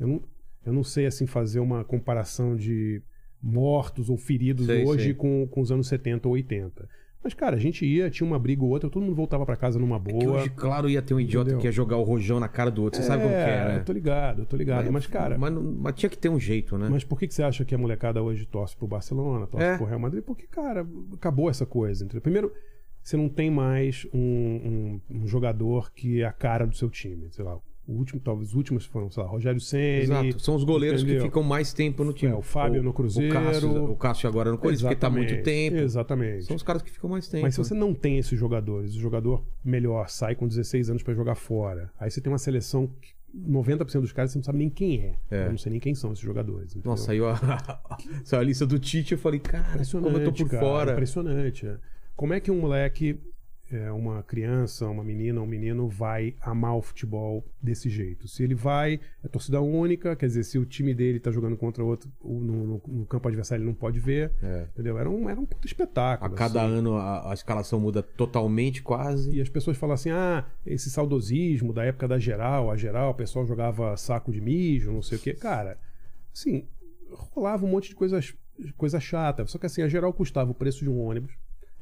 eu 0.00 0.06
não, 0.08 0.22
eu 0.64 0.72
não 0.72 0.82
sei 0.82 1.06
assim 1.06 1.26
fazer 1.26 1.60
uma 1.60 1.84
comparação 1.84 2.56
de 2.56 3.02
mortos 3.42 4.08
ou 4.08 4.16
feridos 4.16 4.66
Sei, 4.66 4.84
hoje 4.84 5.04
sei. 5.04 5.14
Com, 5.14 5.46
com 5.48 5.60
os 5.60 5.70
anos 5.70 5.86
70 5.88 6.26
ou 6.28 6.34
80. 6.34 6.88
Mas 7.24 7.34
cara, 7.34 7.54
a 7.54 7.58
gente 7.58 7.86
ia, 7.86 8.10
tinha 8.10 8.26
uma 8.26 8.38
briga 8.38 8.64
ou 8.64 8.70
outra, 8.70 8.90
todo 8.90 9.02
mundo 9.02 9.14
voltava 9.14 9.46
pra 9.46 9.54
casa 9.56 9.78
numa 9.78 9.98
boa. 9.98 10.18
Que 10.18 10.26
hoje, 10.26 10.50
claro, 10.50 10.90
ia 10.90 11.00
ter 11.00 11.14
um 11.14 11.20
idiota 11.20 11.50
Entendeu? 11.50 11.60
que 11.60 11.66
ia 11.68 11.72
jogar 11.72 11.96
o 11.96 12.02
rojão 12.02 12.40
na 12.40 12.48
cara 12.48 12.70
do 12.70 12.82
outro. 12.82 13.00
Você 13.00 13.06
sabe 13.06 13.22
como 13.22 13.34
que 13.34 13.40
é, 13.40 13.68
né? 13.68 13.76
Eu 13.78 13.84
tô 13.84 13.92
ligado, 13.92 14.42
eu 14.42 14.46
tô 14.46 14.56
ligado. 14.56 14.90
Mas, 14.92 15.06
cara, 15.06 15.38
Mas, 15.38 15.52
mas 15.52 15.94
tinha 15.94 16.10
que 16.10 16.18
ter 16.18 16.28
um 16.28 16.38
jeito, 16.40 16.76
né? 16.76 16.88
mas 16.90 17.04
por 17.04 17.18
que, 17.18 17.28
que 17.28 17.34
você 17.34 17.42
acha 17.44 17.64
que 17.64 17.74
a 17.74 17.78
molecada 17.78 18.20
hoje 18.22 18.44
torce 18.46 18.76
pro 18.76 18.86
Barcelona, 18.88 19.46
torce 19.46 19.64
É. 19.66 19.76
pro 19.76 19.86
Real 19.86 20.00
Madrid? 20.00 20.22
Porque, 20.24 20.46
cara, 20.48 20.86
acabou 21.12 21.48
essa 21.48 21.64
coisa. 21.64 22.04
Entendeu? 22.04 22.20
Primeiro, 22.22 22.52
você 23.02 23.16
não 23.16 23.28
tem 23.28 23.50
mais 23.50 24.06
um, 24.12 24.18
um- 24.18 25.00
um 25.22 25.26
jogador 25.26 25.92
que 25.92 26.22
é 26.22 26.24
a 26.24 26.32
cara 26.32 26.66
do 26.66 26.76
seu 26.76 26.90
time. 26.90 27.28
Sei 27.30 27.44
lá, 27.44 27.56
o 27.86 27.94
último, 27.94 28.20
talvez 28.20 28.50
os 28.50 28.54
últimos 28.54 28.84
foram, 28.84 29.10
sei 29.10 29.22
lá, 29.22 29.28
Rogério 29.28 29.60
Ceni. 29.60 30.02
Exato. 30.02 30.40
São 30.40 30.54
os 30.54 30.64
goleiros 30.64 31.02
que 31.02 31.08
entendeu? 31.08 31.26
ficam 31.26 31.42
mais 31.42 31.72
tempo 31.72 32.04
no 32.04 32.12
time. 32.12 32.32
É, 32.32 32.34
o 32.34 32.42
Fábio 32.42 32.82
no 32.82 32.92
Cruzeiro. 32.92 33.30
O 33.30 33.42
Cássio, 33.42 33.84
o 33.84 33.96
Cássio 33.96 34.28
agora 34.28 34.50
no 34.50 34.58
Corinthians, 34.58 34.82
porque 34.82 34.96
tá 34.96 35.08
há 35.08 35.10
muito 35.10 35.42
tempo. 35.42 35.78
Exatamente. 35.78 36.44
São 36.44 36.56
os 36.56 36.62
caras 36.62 36.82
que 36.82 36.90
ficam 36.90 37.10
mais 37.10 37.26
tempo. 37.26 37.42
Mas 37.42 37.54
se 37.54 37.58
você 37.58 37.74
não 37.74 37.92
tem 37.92 38.18
esses 38.18 38.38
jogadores, 38.38 38.94
o 38.94 39.00
jogador 39.00 39.44
melhor 39.64 40.08
sai 40.08 40.34
com 40.34 40.46
16 40.46 40.90
anos 40.90 41.02
pra 41.02 41.12
jogar 41.12 41.34
fora, 41.34 41.90
aí 41.98 42.10
você 42.10 42.20
tem 42.20 42.32
uma 42.32 42.38
seleção 42.38 42.86
que 42.86 43.10
90% 43.34 44.00
dos 44.00 44.12
caras 44.12 44.30
você 44.30 44.38
não 44.38 44.44
sabe 44.44 44.58
nem 44.58 44.68
quem 44.70 45.00
é. 45.00 45.16
É. 45.30 45.46
Eu 45.46 45.50
não 45.50 45.58
sei 45.58 45.70
nem 45.70 45.80
quem 45.80 45.94
são 45.94 46.12
esses 46.12 46.22
jogadores. 46.22 46.72
entendeu? 46.72 46.90
Nossa, 46.90 47.06
saiu 47.06 47.28
a, 47.28 47.36
saiu 48.24 48.40
a 48.40 48.44
lista 48.44 48.66
do 48.66 48.78
Tite 48.78 49.12
eu 49.12 49.18
falei, 49.18 49.40
cara, 49.40 49.82
como 49.90 50.18
eu 50.18 50.24
tô 50.24 50.32
por 50.32 50.50
cara, 50.50 50.62
fora. 50.62 50.92
Impressionante. 50.92 51.66
é. 51.66 51.76
Como 52.14 52.34
é 52.34 52.40
que 52.40 52.50
um 52.50 52.60
moleque, 52.60 53.18
é, 53.74 53.90
uma 53.92 54.22
criança, 54.22 54.86
uma 54.88 55.02
menina, 55.02 55.40
um 55.40 55.46
menino 55.46 55.88
vai 55.88 56.34
amar 56.40 56.76
o 56.76 56.82
futebol 56.82 57.44
desse 57.60 57.88
jeito? 57.88 58.28
Se 58.28 58.42
ele 58.42 58.54
vai, 58.54 59.00
é 59.24 59.28
torcida 59.28 59.60
única, 59.60 60.14
quer 60.14 60.26
dizer, 60.26 60.44
se 60.44 60.58
o 60.58 60.64
time 60.64 60.94
dele 60.94 61.18
tá 61.18 61.30
jogando 61.30 61.56
contra 61.56 61.82
outro 61.82 62.10
o- 62.20 62.38
no, 62.40 62.66
no- 62.66 62.82
no 62.86 63.06
campo 63.06 63.28
adversário, 63.28 63.62
ele 63.62 63.68
não 63.68 63.74
pode 63.74 63.98
ver. 63.98 64.32
É. 64.42 64.66
Entendeu? 64.72 64.98
Era 64.98 65.08
um, 65.10 65.28
era 65.28 65.40
um 65.40 65.46
puto 65.46 65.66
espetáculo. 65.66 66.34
A 66.34 66.36
cada 66.36 66.64
assim. 66.64 66.74
ano 66.74 66.96
a, 66.96 67.30
a 67.30 67.34
escalação 67.34 67.80
muda 67.80 68.02
totalmente, 68.02 68.82
quase. 68.82 69.30
E 69.36 69.40
as 69.40 69.48
pessoas 69.48 69.76
falam 69.76 69.94
assim: 69.94 70.10
ah, 70.10 70.44
esse 70.66 70.90
saudosismo 70.90 71.72
da 71.72 71.84
época 71.84 72.06
da 72.06 72.18
geral, 72.18 72.70
a 72.70 72.76
geral, 72.76 73.10
o 73.10 73.14
pessoal 73.14 73.46
jogava 73.46 73.96
saco 73.96 74.30
de 74.32 74.40
mijo, 74.40 74.92
não 74.92 75.02
sei 75.02 75.18
o 75.18 75.20
quê. 75.20 75.34
Cara, 75.34 75.78
assim, 76.34 76.66
rolava 77.34 77.64
um 77.64 77.68
monte 77.68 77.88
de 77.90 77.94
coisas 77.94 78.34
coisa 78.76 79.00
chata. 79.00 79.46
Só 79.46 79.58
que 79.58 79.66
assim, 79.66 79.82
a 79.82 79.88
geral 79.88 80.12
custava 80.12 80.50
o 80.50 80.54
preço 80.54 80.80
de 80.84 80.90
um 80.90 81.00
ônibus. 81.00 81.32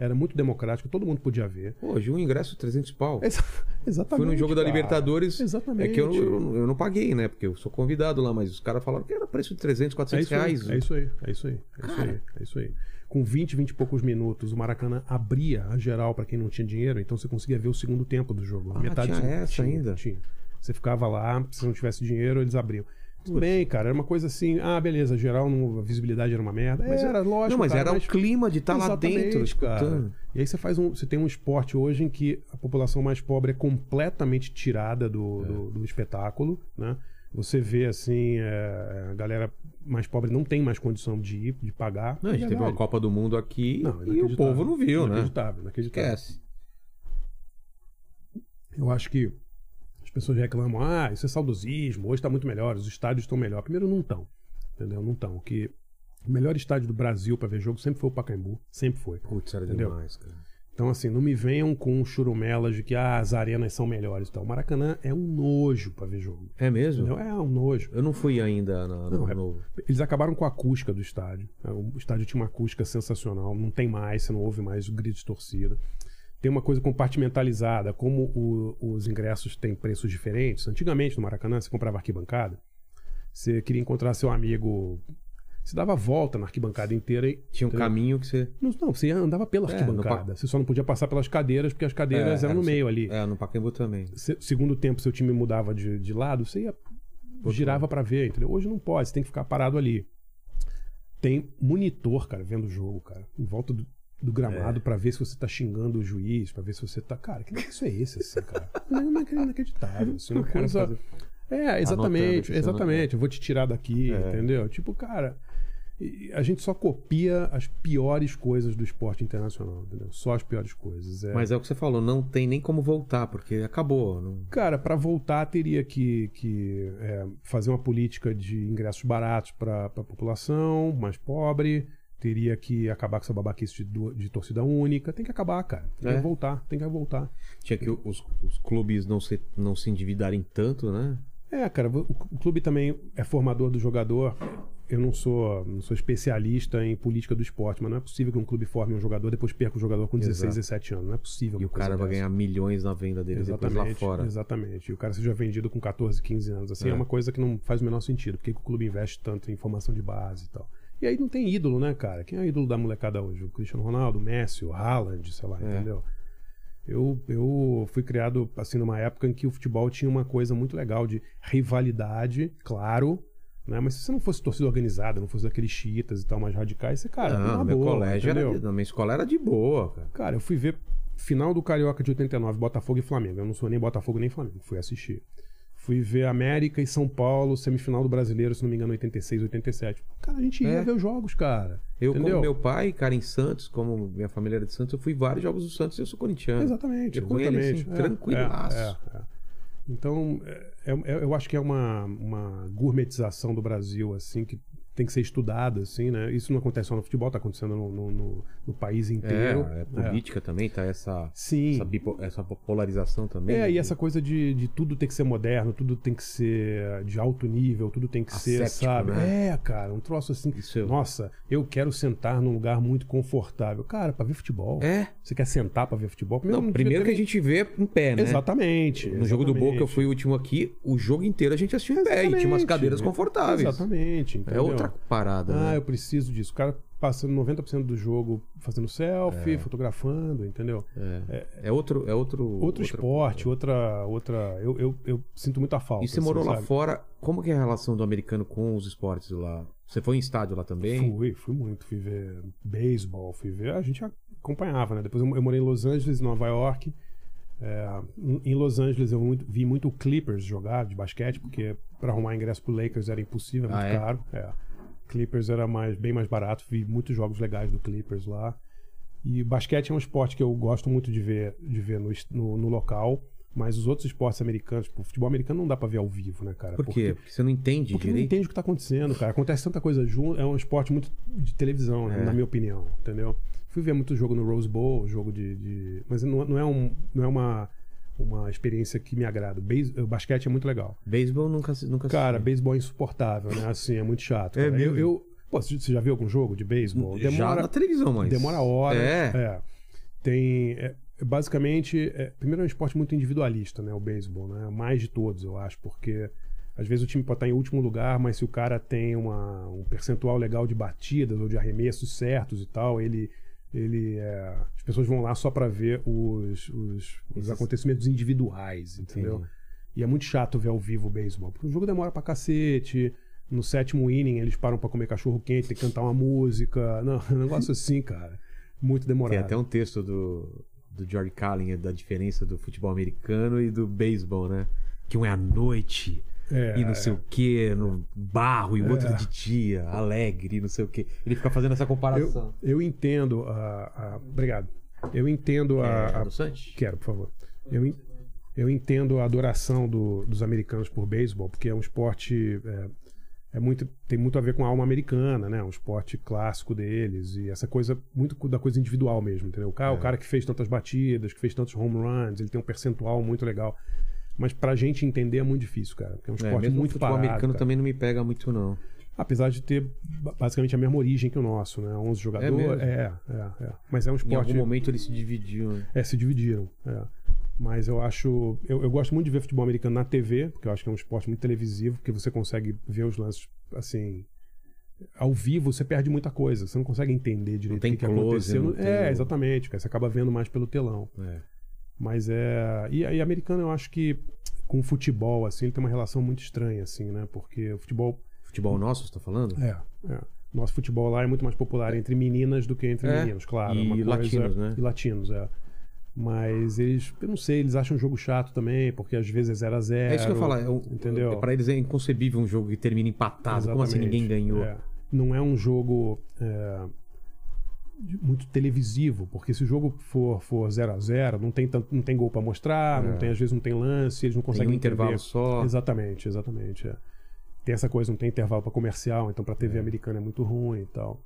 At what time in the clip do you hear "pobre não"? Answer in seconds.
40.06-40.42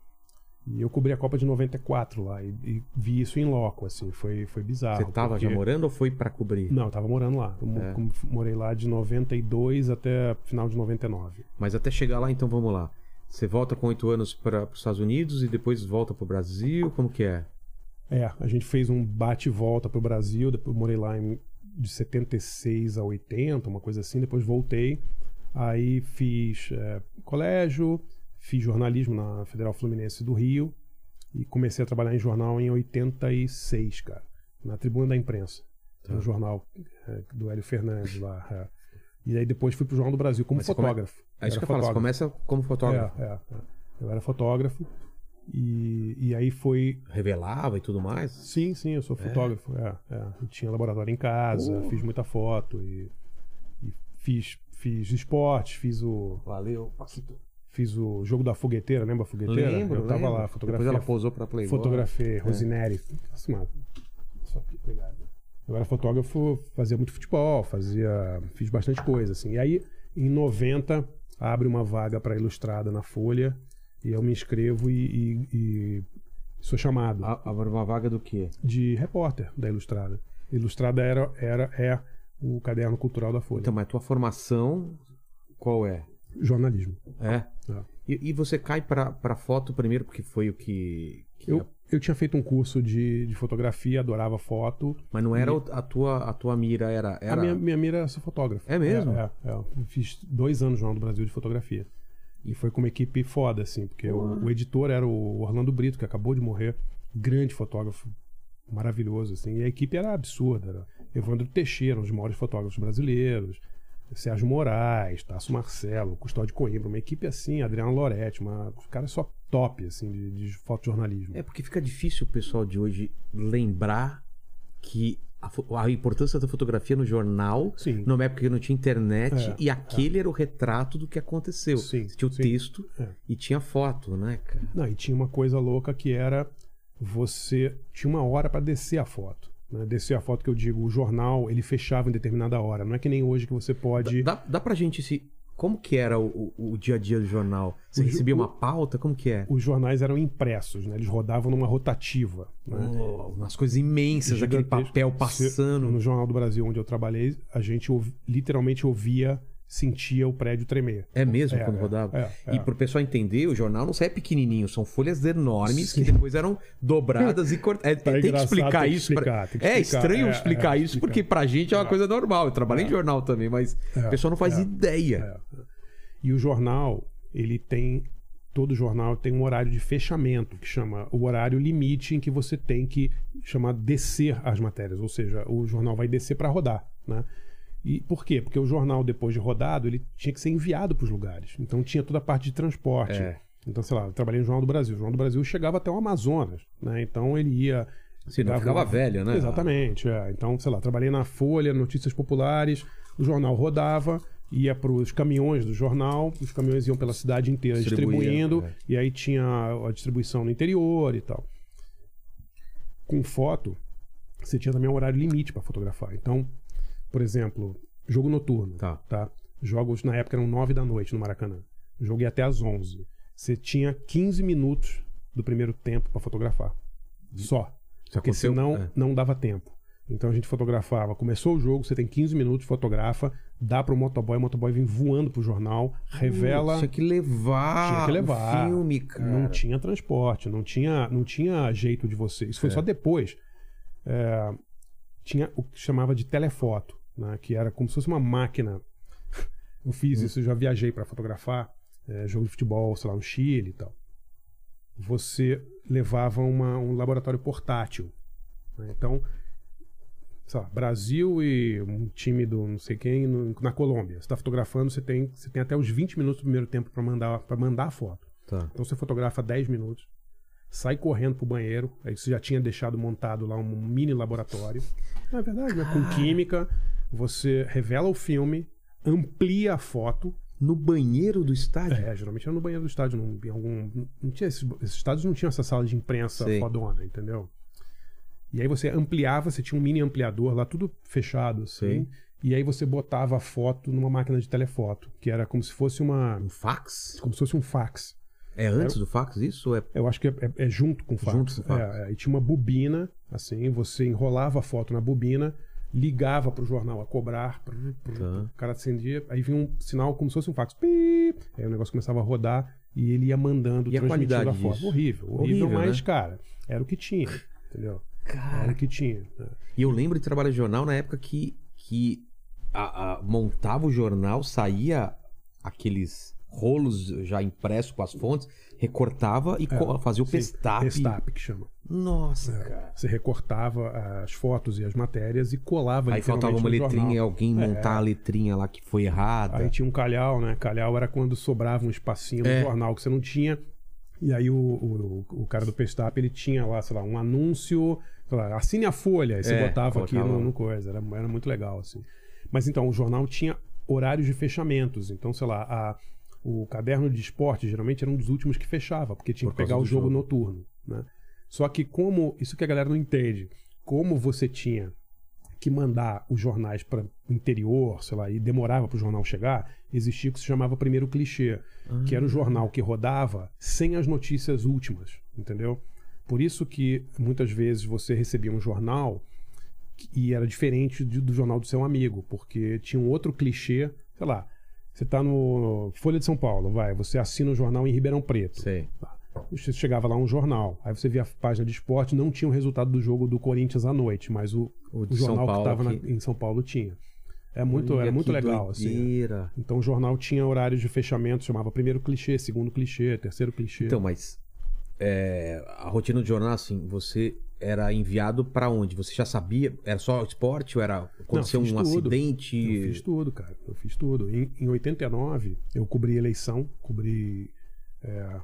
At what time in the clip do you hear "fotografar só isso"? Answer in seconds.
226.20-228.12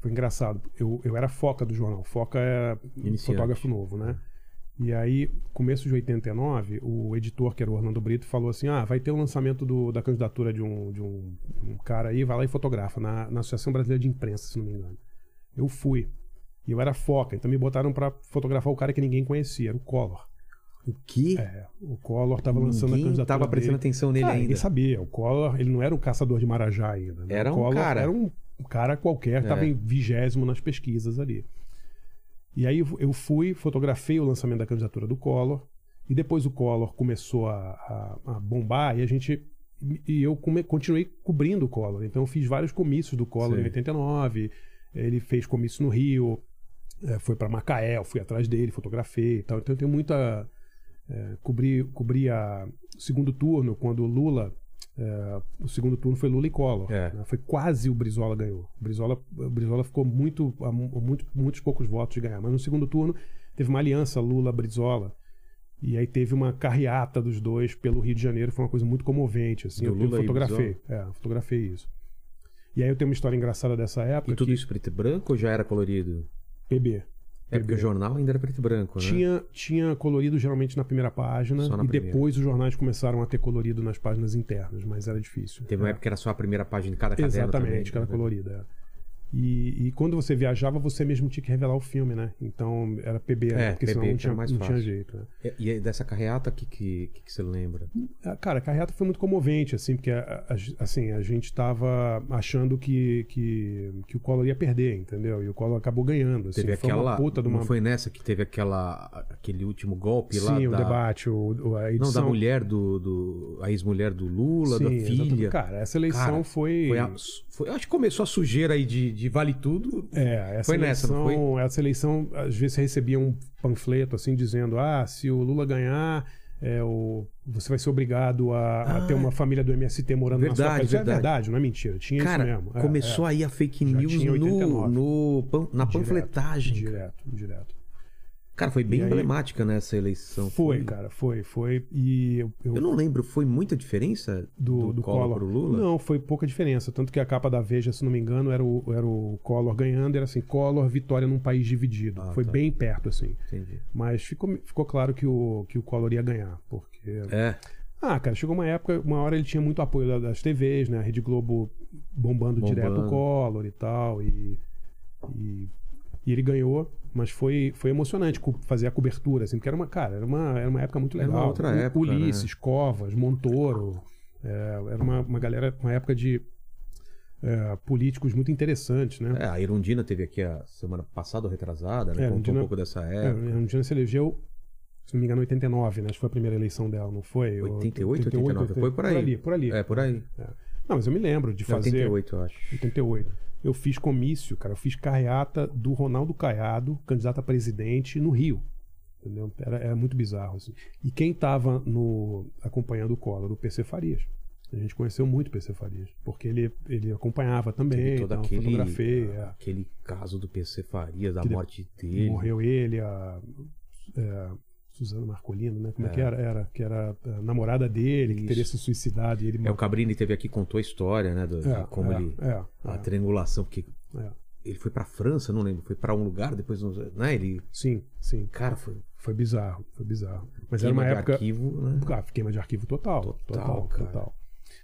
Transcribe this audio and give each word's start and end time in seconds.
foi 0.00 0.10
engraçado. 0.10 0.60
Eu, 0.78 1.00
eu 1.04 1.16
era 1.16 1.28
foca 1.28 1.64
do 1.66 1.74
jornal. 1.74 2.04
Foca 2.04 2.38
é 2.38 2.76
Iniciante. 2.96 3.26
fotógrafo 3.36 3.66
novo, 3.68 3.96
né? 3.96 4.18
E 4.80 4.92
aí, 4.92 5.28
começo 5.52 5.88
de 5.88 5.94
89, 5.94 6.78
o 6.82 7.16
editor, 7.16 7.52
que 7.52 7.64
era 7.64 7.70
o 7.70 7.74
Orlando 7.74 8.00
Brito, 8.00 8.24
falou 8.26 8.48
assim: 8.48 8.68
ah, 8.68 8.84
vai 8.84 9.00
ter 9.00 9.10
o 9.10 9.16
lançamento 9.16 9.66
do- 9.66 9.90
da 9.90 10.00
candidatura 10.00 10.52
de 10.52 10.62
um, 10.62 10.92
de 10.92 11.02
um, 11.02 11.36
um 11.64 11.76
cara 11.78 12.10
aí, 12.10 12.22
vai 12.22 12.36
lá 12.36 12.44
e 12.44 12.48
fotografa, 12.48 13.00
na, 13.00 13.28
na 13.28 13.40
Associação 13.40 13.72
Brasileira 13.72 14.00
de 14.00 14.06
Imprensa, 14.08 14.46
se 14.46 14.56
não 14.56 14.64
me 14.66 14.72
engano. 14.74 14.96
Eu 15.56 15.66
fui. 15.68 16.08
E 16.68 16.72
eu 16.72 16.80
era 16.80 16.92
foca, 16.92 17.34
então 17.34 17.50
me 17.50 17.56
botaram 17.56 17.92
pra 17.92 18.12
fotografar 18.30 18.70
o 18.70 18.76
cara 18.76 18.92
que 18.92 19.00
ninguém 19.00 19.24
conhecia, 19.24 19.70
era 19.70 19.76
o 19.76 19.80
Collor. 19.80 20.28
O 20.86 20.94
quê? 21.06 21.34
É, 21.38 21.66
o 21.80 21.96
Collor 21.96 22.40
tava 22.42 22.60
lançando 22.60 22.90
a 22.90 22.96
Ninguém 22.96 23.04
candidatura 23.06 23.38
tava 23.38 23.48
prestando 23.50 23.76
atenção 23.76 24.12
nele 24.12 24.22
Cara, 24.22 24.34
ainda. 24.34 24.42
Ninguém 24.42 24.56
sabia. 24.56 25.00
O 25.02 25.06
Collor, 25.06 25.58
ele 25.60 25.70
não 25.70 25.82
era 25.82 25.94
um 25.94 25.98
caçador 25.98 26.38
de 26.38 26.46
Marajá 26.46 26.90
ainda. 26.92 27.24
né? 27.24 27.34
Era 27.34 27.50
o 27.50 27.54
um 27.54 27.56
Collor 27.58 27.74
cara. 27.74 28.00
Era 28.02 28.10
um 28.10 28.30
cara 28.68 28.96
qualquer, 28.96 29.42
estava 29.42 29.64
É. 29.64 29.68
em 29.68 29.72
vigésimo 29.74 30.44
nas 30.44 30.60
pesquisas 30.60 31.18
ali. 31.18 31.44
E 32.56 32.66
aí 32.66 32.78
eu- 32.80 32.96
eu 32.98 33.12
fui, 33.12 33.54
fotografei 33.54 34.18
o 34.20 34.24
lançamento 34.24 34.58
da 34.58 34.66
candidatura 34.66 35.06
do 35.06 35.16
Collor, 35.16 35.66
e 36.08 36.14
depois 36.14 36.44
o 36.46 36.50
Collor 36.50 36.92
começou 36.94 37.48
a, 37.48 37.54
a- 37.56 38.18
a 38.36 38.40
bombar, 38.40 38.98
e 38.98 39.02
a 39.02 39.06
gente. 39.06 39.42
E 40.06 40.22
eu 40.22 40.34
come- 40.36 40.62
continuei 40.64 41.04
cobrindo 41.22 41.66
o 41.66 41.68
Collor. 41.68 42.02
Então 42.04 42.22
eu 42.22 42.26
fiz 42.26 42.46
vários 42.46 42.72
comícios 42.72 43.16
do 43.16 43.24
Collor 43.24 43.54
Sim. 43.56 43.60
em 43.60 43.64
89. 43.64 44.50
Ele 44.94 45.20
fez 45.20 45.46
comício 45.46 45.84
no 45.84 45.90
Rio, 45.90 46.42
eh, 47.04 47.18
foi 47.18 47.36
para 47.36 47.48
Macaé, 47.48 47.96
eu 47.98 48.04
fui 48.04 48.20
atrás 48.20 48.46
dele, 48.48 48.70
fotografei 48.72 49.38
e 49.38 49.42
tal. 49.42 49.58
Então 49.58 49.72
eu 49.72 49.76
tenho 49.78 49.90
muita. 49.90 50.48
É, 51.10 51.36
cobri, 51.42 51.82
cobri 51.94 52.28
a 52.28 52.68
segundo 52.98 53.32
turno 53.32 53.74
quando 53.74 54.02
o 54.02 54.06
Lula. 54.06 54.54
é, 54.98 55.40
o 55.60 55.68
segundo 55.68 55.96
turno 55.96 56.16
foi 56.16 56.28
Lula 56.28 56.46
e 56.46 56.50
Collor. 56.50 56.90
É. 56.92 57.12
né? 57.14 57.24
Foi 57.24 57.38
quase 57.38 57.88
o 57.88 57.94
Brizola 57.94 58.34
ganhou. 58.36 58.68
O 58.80 58.84
Brizola, 58.84 59.18
o 59.36 59.48
Brizola 59.50 59.84
ficou 59.84 60.04
muito, 60.04 60.52
a 60.60 60.70
mu- 60.72 61.00
muito, 61.00 61.24
muitos 61.34 61.60
poucos 61.60 61.86
votos 61.86 62.14
de 62.14 62.20
ganhar. 62.20 62.40
Mas 62.42 62.52
no 62.52 62.58
segundo 62.58 62.86
turno 62.86 63.14
teve 63.56 63.70
uma 63.70 63.78
aliança 63.78 64.20
Lula-Brizola. 64.20 65.14
E 65.80 65.96
aí 65.96 66.06
teve 66.06 66.34
uma 66.34 66.52
carreata 66.52 67.22
dos 67.22 67.40
dois 67.40 67.74
pelo 67.74 68.00
Rio 68.00 68.14
de 68.14 68.20
Janeiro. 68.22 68.50
Foi 68.52 68.64
uma 68.64 68.68
coisa 68.70 68.84
muito 68.84 69.04
comovente. 69.04 69.66
Assim. 69.68 69.84
Do 69.84 69.90
Eu, 69.92 69.94
Lula 69.94 70.16
fotografei. 70.18 70.76
É, 70.88 71.06
fotografei 71.12 71.60
isso. 71.68 71.88
E 72.76 72.82
aí 72.82 72.88
eu 72.88 72.96
tenho 72.96 73.08
uma 73.08 73.14
história 73.14 73.36
engraçada 73.36 73.76
dessa 73.76 74.02
época. 74.02 74.32
E 74.32 74.36
tudo 74.36 74.48
que 74.48 74.54
isso 74.54 74.66
preto 74.68 74.88
e 74.88 74.90
branco 74.90 75.32
ou 75.32 75.36
já 75.38 75.50
era 75.50 75.64
colorido? 75.64 76.26
PB. 76.68 77.02
É 77.50 77.58
porque 77.58 77.72
o 77.74 77.78
jornal 77.78 78.16
ainda 78.16 78.30
era 78.32 78.38
preto 78.38 78.58
e 78.58 78.60
branco, 78.60 78.98
né? 78.98 79.04
Tinha, 79.06 79.42
tinha 79.50 79.96
colorido 79.96 80.38
geralmente 80.38 80.76
na 80.76 80.84
primeira 80.84 81.10
página 81.10 81.66
na 81.66 81.82
e 81.82 81.86
primeira. 81.88 82.06
depois 82.06 82.36
os 82.36 82.42
jornais 82.42 82.76
começaram 82.76 83.22
a 83.22 83.26
ter 83.26 83.38
colorido 83.38 83.82
nas 83.82 83.96
páginas 83.96 84.34
internas, 84.34 84.84
mas 84.84 85.08
era 85.08 85.18
difícil. 85.18 85.64
Teve 85.64 85.82
uma 85.82 85.88
É. 85.88 85.90
época 85.92 86.02
que 86.02 86.08
era 86.08 86.16
só 86.16 86.28
a 86.28 86.34
primeira 86.34 86.66
página 86.66 86.94
de 86.94 87.00
cada 87.00 87.16
caderno 87.16 87.34
Exatamente, 87.48 87.90
também, 87.90 87.92
era 87.92 88.00
né? 88.00 88.06
colorida. 88.06 88.66
E, 89.32 89.88
e 89.88 89.92
quando 89.92 90.16
você 90.16 90.34
viajava, 90.34 90.78
você 90.78 91.04
mesmo 91.04 91.28
tinha 91.28 91.42
que 91.44 91.50
revelar 91.50 91.76
o 91.76 91.80
filme, 91.80 92.14
né? 92.14 92.32
Então 92.40 92.96
era 93.02 93.20
PB, 93.20 93.52
né? 93.52 93.68
É, 93.68 93.70
porque 93.72 93.86
PB 93.86 93.92
senão 93.94 94.06
não 94.10 94.16
tinha, 94.16 94.34
mais 94.34 94.50
não 94.50 94.58
tinha 94.58 94.80
jeito. 94.80 95.16
né? 95.16 95.22
E, 95.58 95.70
e 95.70 95.80
dessa 95.80 96.04
carreata, 96.04 96.48
o 96.50 96.52
que, 96.52 96.64
que, 96.66 97.10
que, 97.24 97.32
você 97.32 97.42
lembra? 97.42 97.86
Ah, 98.24 98.36
Cara, 98.36 98.58
a 98.58 98.62
carreata 98.62 98.92
foi 98.94 99.06
muito 99.06 99.18
comovente, 99.20 99.74
assim, 99.74 99.96
porque 99.96 100.10
a, 100.10 100.44
a- 100.48 100.56
assim, 100.82 101.10
a 101.12 101.20
gente 101.20 101.52
tava 101.52 102.24
achando 102.30 102.78
que, 102.78 103.24
que, 103.28 103.92
que 104.06 104.16
o 104.16 104.20
Collor 104.20 104.46
ia 104.46 104.54
perder, 104.56 104.96
entendeu? 104.96 105.42
E 105.42 105.48
o 105.48 105.54
Collor 105.54 105.76
acabou 105.76 106.04
ganhando. 106.04 106.48
Assim, 106.48 106.62
Teve 106.62 106.76
foi 106.76 106.90
aquela. 106.90 107.10
uma 107.10 107.16
puta 107.16 107.42
de 107.42 107.48
uma. 107.48 107.58
Não 107.58 107.66
foi 107.66 107.80
nessa 107.80 108.08
que 108.08 108.22
teve 108.24 108.42
aquela, 108.42 109.26
aquele 109.30 109.64
último 109.64 109.94
golpe 109.94 110.38
lá? 110.40 110.56
Sim, 110.56 110.68
o 110.68 110.70
da, 110.70 110.78
debate, 110.78 111.28
o, 111.28 111.76
a 111.76 111.82
Não, 111.82 111.88
edição. 111.90 112.12
da 112.12 112.22
mulher 112.22 112.64
do. 112.64 112.98
do 112.98 113.58
a 113.62 113.70
ex-mulher 113.70 114.12
do 114.12 114.26
Lula, 114.26 114.78
da 114.78 114.88
Sim, 114.88 114.96
exatamente. 114.96 115.30
filha. 115.36 115.48
Cara, 115.50 115.76
essa 115.78 115.98
eleição 115.98 116.24
Cara, 116.24 116.44
foi. 116.44 116.86
Foi 116.88 116.98
a- 116.98 117.12
foi- 117.50 117.68
eu 117.68 117.72
acho 117.74 117.86
que 117.86 117.90
começou 117.90 118.22
a 118.22 118.26
sujeira 118.26 118.74
aí 118.74 118.84
de, 118.86 119.10
de 119.18 119.28
vale 119.28 119.52
tudo. 119.52 120.08
É, 120.14 120.58
essa 120.58 120.64
Foi 120.64 120.78
nessa, 120.78 121.06
eleição, 121.08 121.26
não 121.34 121.52
foi? 121.54 121.64
essa 121.64 121.80
eleição, 121.80 122.28
às 122.34 122.56
vezes 122.56 122.74
você 122.74 122.82
recebia 122.82 123.18
um 123.18 123.34
panfleto 123.60 124.14
assim 124.14 124.36
dizendo: 124.36 124.78
ah, 124.78 125.04
se 125.08 125.28
o 125.28 125.42
Lula 125.42 125.66
ganhar, 125.66 126.24
é, 126.62 126.80
o, 126.84 127.26
você 127.44 127.68
vai 127.68 127.80
ser 127.80 127.90
obrigado 127.90 128.52
a, 128.52 128.82
a 128.82 128.96
Ah, 128.98 129.06
ter 129.08 129.14
uma 129.14 129.32
família 129.32 129.64
do 129.64 129.72
MST 129.72 130.14
morando 130.14 130.42
na 130.42 130.54
sua 130.54 130.54
verdade, 130.54 130.70
casa. 130.70 130.84
Isso 130.84 130.94
é 130.94 130.98
verdade. 130.98 131.16
verdade, 131.16 131.50
não 131.50 131.58
é 131.58 131.60
mentira. 131.60 131.98
Tinha 131.98 132.22
Cara, 132.22 132.44
isso 132.44 132.52
mesmo. 132.52 132.70
É, 132.78 132.80
começou 132.80 133.26
é. 133.26 133.30
aí 133.30 133.42
a 133.42 133.48
fake 133.48 133.84
news 133.84 134.14
no, 134.24 134.32
89. 134.32 134.94
no 134.94 135.68
na 135.72 135.84
panfletagem. 135.84 136.74
Direto, 136.74 137.24
direto. 137.26 137.77
Cara, 138.58 138.70
foi 138.72 138.82
bem 138.84 139.00
aí- 139.02 139.06
emblemática 139.06 139.64
nessa 139.64 139.96
eleição. 139.96 140.50
Foi, 140.50 140.82
cara, 140.82 141.08
foi, 141.10 141.42
foi. 141.44 141.86
E 141.92 142.40
eu, 142.40 142.52
eu- 142.64 142.74
Eu 142.74 142.82
não 142.82 142.94
lembro, 142.94 143.22
foi 143.22 143.44
muita 143.44 143.76
diferença 143.76 144.48
do, 144.58 144.92
do, 144.92 145.00
Collor, 145.00 145.22
Collor 145.22 145.36
pro 145.38 145.46
Lula? 145.46 145.78
Não, 145.78 145.98
foi 145.98 146.18
pouca 146.18 146.46
diferença. 146.46 146.90
Tanto 146.90 147.12
que 147.12 147.20
a 147.20 147.24
capa 147.24 147.48
da 147.48 147.60
Veja, 147.60 147.92
se 147.92 148.04
não 148.04 148.10
me 148.10 148.18
engano, 148.18 148.50
era 148.50 148.62
o, 148.64 148.82
era 148.92 149.06
o 149.06 149.38
Collor 149.44 149.74
ganhando, 149.74 150.16
era 150.16 150.24
assim, 150.24 150.40
Collor, 150.40 150.88
vitória 150.88 151.26
num 151.28 151.38
país 151.38 151.66
dividido. 151.66 152.20
Ah, 152.20 152.32
foi 152.32 152.44
tá. 152.44 152.50
bem 152.50 152.70
perto, 152.72 153.08
assim. 153.08 153.36
Entendi. 153.46 153.80
Mas 153.94 154.22
ficou, 154.24 154.58
ficou 154.64 154.84
claro 154.84 155.14
que 155.14 155.24
o, 155.24 155.64
que 155.68 155.78
o 155.78 155.82
Collor 155.82 156.12
ia 156.12 156.22
ganhar, 156.22 156.60
porque... 156.68 157.22
É. 157.30 157.54
Ah, 158.02 158.18
cara, 158.20 158.34
chegou 158.36 158.54
uma 158.54 158.66
época, 158.66 159.00
uma 159.04 159.18
hora 159.20 159.34
ele 159.36 159.44
tinha 159.44 159.60
muito 159.60 159.80
apoio 159.82 160.06
da- 160.08 160.18
das 160.18 160.40
TVs, 160.42 160.88
né? 160.88 160.98
A 160.98 161.02
Rede 161.02 161.20
Globo 161.20 161.70
bombando, 162.12 162.60
Bombando. 162.60 162.66
direto 162.74 163.00
o 163.00 163.08
Collor 163.08 163.64
e 163.66 163.70
tal, 163.72 164.22
e, 164.22 164.58
e, 165.34 165.68
e 166.26 166.32
ele 166.32 166.42
ganhou, 166.42 166.92
mas 167.18 167.30
foi, 167.30 167.72
foi 167.74 167.90
emocionante 167.90 168.40
fazer 168.66 168.86
a 168.86 168.90
cobertura, 168.90 169.44
assim, 169.44 169.56
porque 169.58 169.68
era 169.68 169.76
uma, 169.76 169.86
cara, 169.86 170.16
era 170.16 170.24
uma, 170.24 170.58
era 170.58 170.68
uma 170.70 170.80
época 170.80 170.98
muito 171.00 171.16
Era 171.18 171.26
legal. 171.26 171.40
uma 171.42 171.48
outra 171.48 171.68
U- 171.70 171.74
época, 171.74 171.98
Ulisses, 172.00 172.54
Covas, 172.54 173.14
Montoro, 173.14 174.00
é, 174.42 174.80
era 174.92 175.02
uma, 175.02 175.20
uma 175.20 175.38
galera, 175.38 175.76
uma 175.82 175.92
época 175.92 176.14
de 176.14 176.40
é, 177.42 177.76
políticos 177.84 178.32
muito 178.34 178.50
interessantes, 178.50 179.20
né? 179.20 179.36
É, 179.38 179.46
a 179.46 179.60
Irundina 179.60 180.02
teve 180.02 180.22
aqui 180.22 180.42
a 180.42 180.64
semana 180.66 181.02
passada 181.14 181.46
ou 181.46 181.50
retrasada, 181.50 182.12
né? 182.14 182.26
É, 182.26 182.28
Contou 182.30 182.54
um 182.54 182.58
pouco 182.60 182.74
dessa 182.76 183.00
É, 183.04 183.26
época. 183.28 183.46
a 183.46 183.48
Irundina 183.50 183.82
se 183.84 183.92
elegeu, 183.94 184.40
se 185.06 185.14
não 185.14 185.20
me 185.20 185.26
engano, 185.26 185.40
em 185.40 185.44
89, 185.44 186.00
né? 186.02 186.06
Acho 186.06 186.14
que 186.14 186.20
foi 186.20 186.26
a 186.28 186.30
primeira 186.30 186.56
eleição 186.56 186.88
dela, 186.90 187.10
não 187.12 187.22
foi? 187.22 187.60
88, 187.60 188.26
89, 188.26 188.74
foi 188.74 188.90
por 188.92 189.06
aí. 189.06 189.12
Por 189.14 189.18
ali, 189.18 189.36
por 189.36 189.52
ali. 189.52 189.70
É, 189.70 189.82
por 189.82 189.98
aí. 190.00 190.22
Não, 190.88 190.96
mas 190.96 191.06
eu 191.06 191.12
me 191.12 191.18
lembro 191.18 191.52
de 191.54 191.62
É, 191.64 191.66
fazer... 191.66 191.90
88, 192.08 192.34
eu 192.36 192.42
acho. 192.42 192.56
88. 192.72 193.47
Eu 193.62 193.74
fiz 193.74 193.98
comício, 193.98 194.56
cara. 194.56 194.72
Eu 194.72 194.76
fiz 194.76 194.94
carreata 194.94 195.66
do 195.66 195.92
Ronaldo 195.92 196.32
Caiado, 196.32 196.98
candidato 197.06 197.38
a 197.38 197.42
presidente, 197.42 198.20
no 198.20 198.30
Rio. 198.30 198.62
Entendeu? 199.20 199.52
Era, 199.58 199.78
era 199.78 199.96
muito 199.96 200.16
bizarro, 200.16 200.56
assim. 200.56 200.72
E 201.02 201.10
quem 201.10 201.34
tava 201.34 201.80
no, 201.80 202.46
acompanhando 202.62 203.12
o 203.12 203.16
Collor? 203.16 203.50
O 203.50 203.56
PC 203.56 203.82
Farias. 203.82 204.22
A 204.72 204.76
gente 204.76 204.94
conheceu 204.94 205.26
muito 205.26 205.48
o 205.48 205.50
PC 205.50 205.72
Farias. 205.74 206.08
Porque 206.22 206.46
ele, 206.46 206.70
ele 206.88 207.10
acompanhava 207.10 207.72
também, 207.72 207.98
Teve 207.98 208.20
todo 208.20 208.32
então, 208.32 208.40
aquele, 208.42 208.64
fotografei. 208.64 209.30
é. 209.30 209.42
aquele 209.44 209.88
caso 210.04 210.38
do 210.38 210.48
PC 210.48 210.82
Farias, 210.82 211.34
da 211.34 211.44
morte 211.44 211.88
dele. 211.96 212.30
Morreu 212.30 212.60
ele, 212.60 213.00
a 213.00 213.40
é, 214.16 214.50
Suzana 214.98 215.24
Marcolino, 215.26 215.80
né? 215.80 215.92
Como 215.92 216.06
é, 216.06 216.10
que 216.10 216.20
era? 216.20 216.36
era? 216.36 216.70
Que 216.74 216.82
era 216.82 217.16
a 217.24 217.42
namorada 217.42 217.88
dele, 217.88 218.34
que 218.34 218.40
Isso. 218.40 218.48
teria 218.48 218.64
se 218.64 218.78
suicidado. 218.78 219.42
E 219.42 219.48
ele 219.48 219.66
É, 219.66 219.70
o 219.70 219.74
Cabrini 219.76 220.14
teve 220.14 220.32
aqui 220.34 220.48
contou 220.48 220.78
a 220.78 220.80
história, 220.80 221.34
né? 221.34 221.46
do- 221.46 221.66
É, 221.68 221.84
como 221.90 222.12
é, 222.12 222.16
ele. 222.16 222.34
é, 222.40 222.62
a 222.84 222.94
é. 222.94 222.98
triangulação, 222.98 223.64
porque 223.64 223.84
É. 224.16 224.30
ele 224.64 224.78
foi 224.78 224.90
pra 224.90 225.04
França, 225.04 225.52
não 225.52 225.62
lembro. 225.62 225.82
Foi 225.82 225.96
pra 225.96 226.14
um 226.14 226.22
lugar, 226.24 226.54
depois. 226.54 226.82
não- 226.82 226.90
Né? 227.14 227.34
Ele. 227.34 227.60
Sim, 227.72 228.02
sim. 228.20 228.46
Cara, 228.52 228.76
foi. 228.76 228.96
Foi 229.16 229.34
bizarro, 229.34 229.84
foi 229.92 230.06
bizarro. 230.06 230.48
Mas 230.70 230.80
queima 230.82 231.02
era 231.04 231.10
uma 231.10 231.14
de 231.14 231.18
época. 231.18 231.32
arquivo, 231.34 231.80
né? 231.82 232.00
Ah, 232.08 232.22
queima 232.22 232.52
de 232.52 232.58
arquivo 232.58 232.86
total. 232.86 233.22
Total, 233.46 233.66
Total, 233.66 233.88
cara. 233.88 234.04
total. 234.06 234.34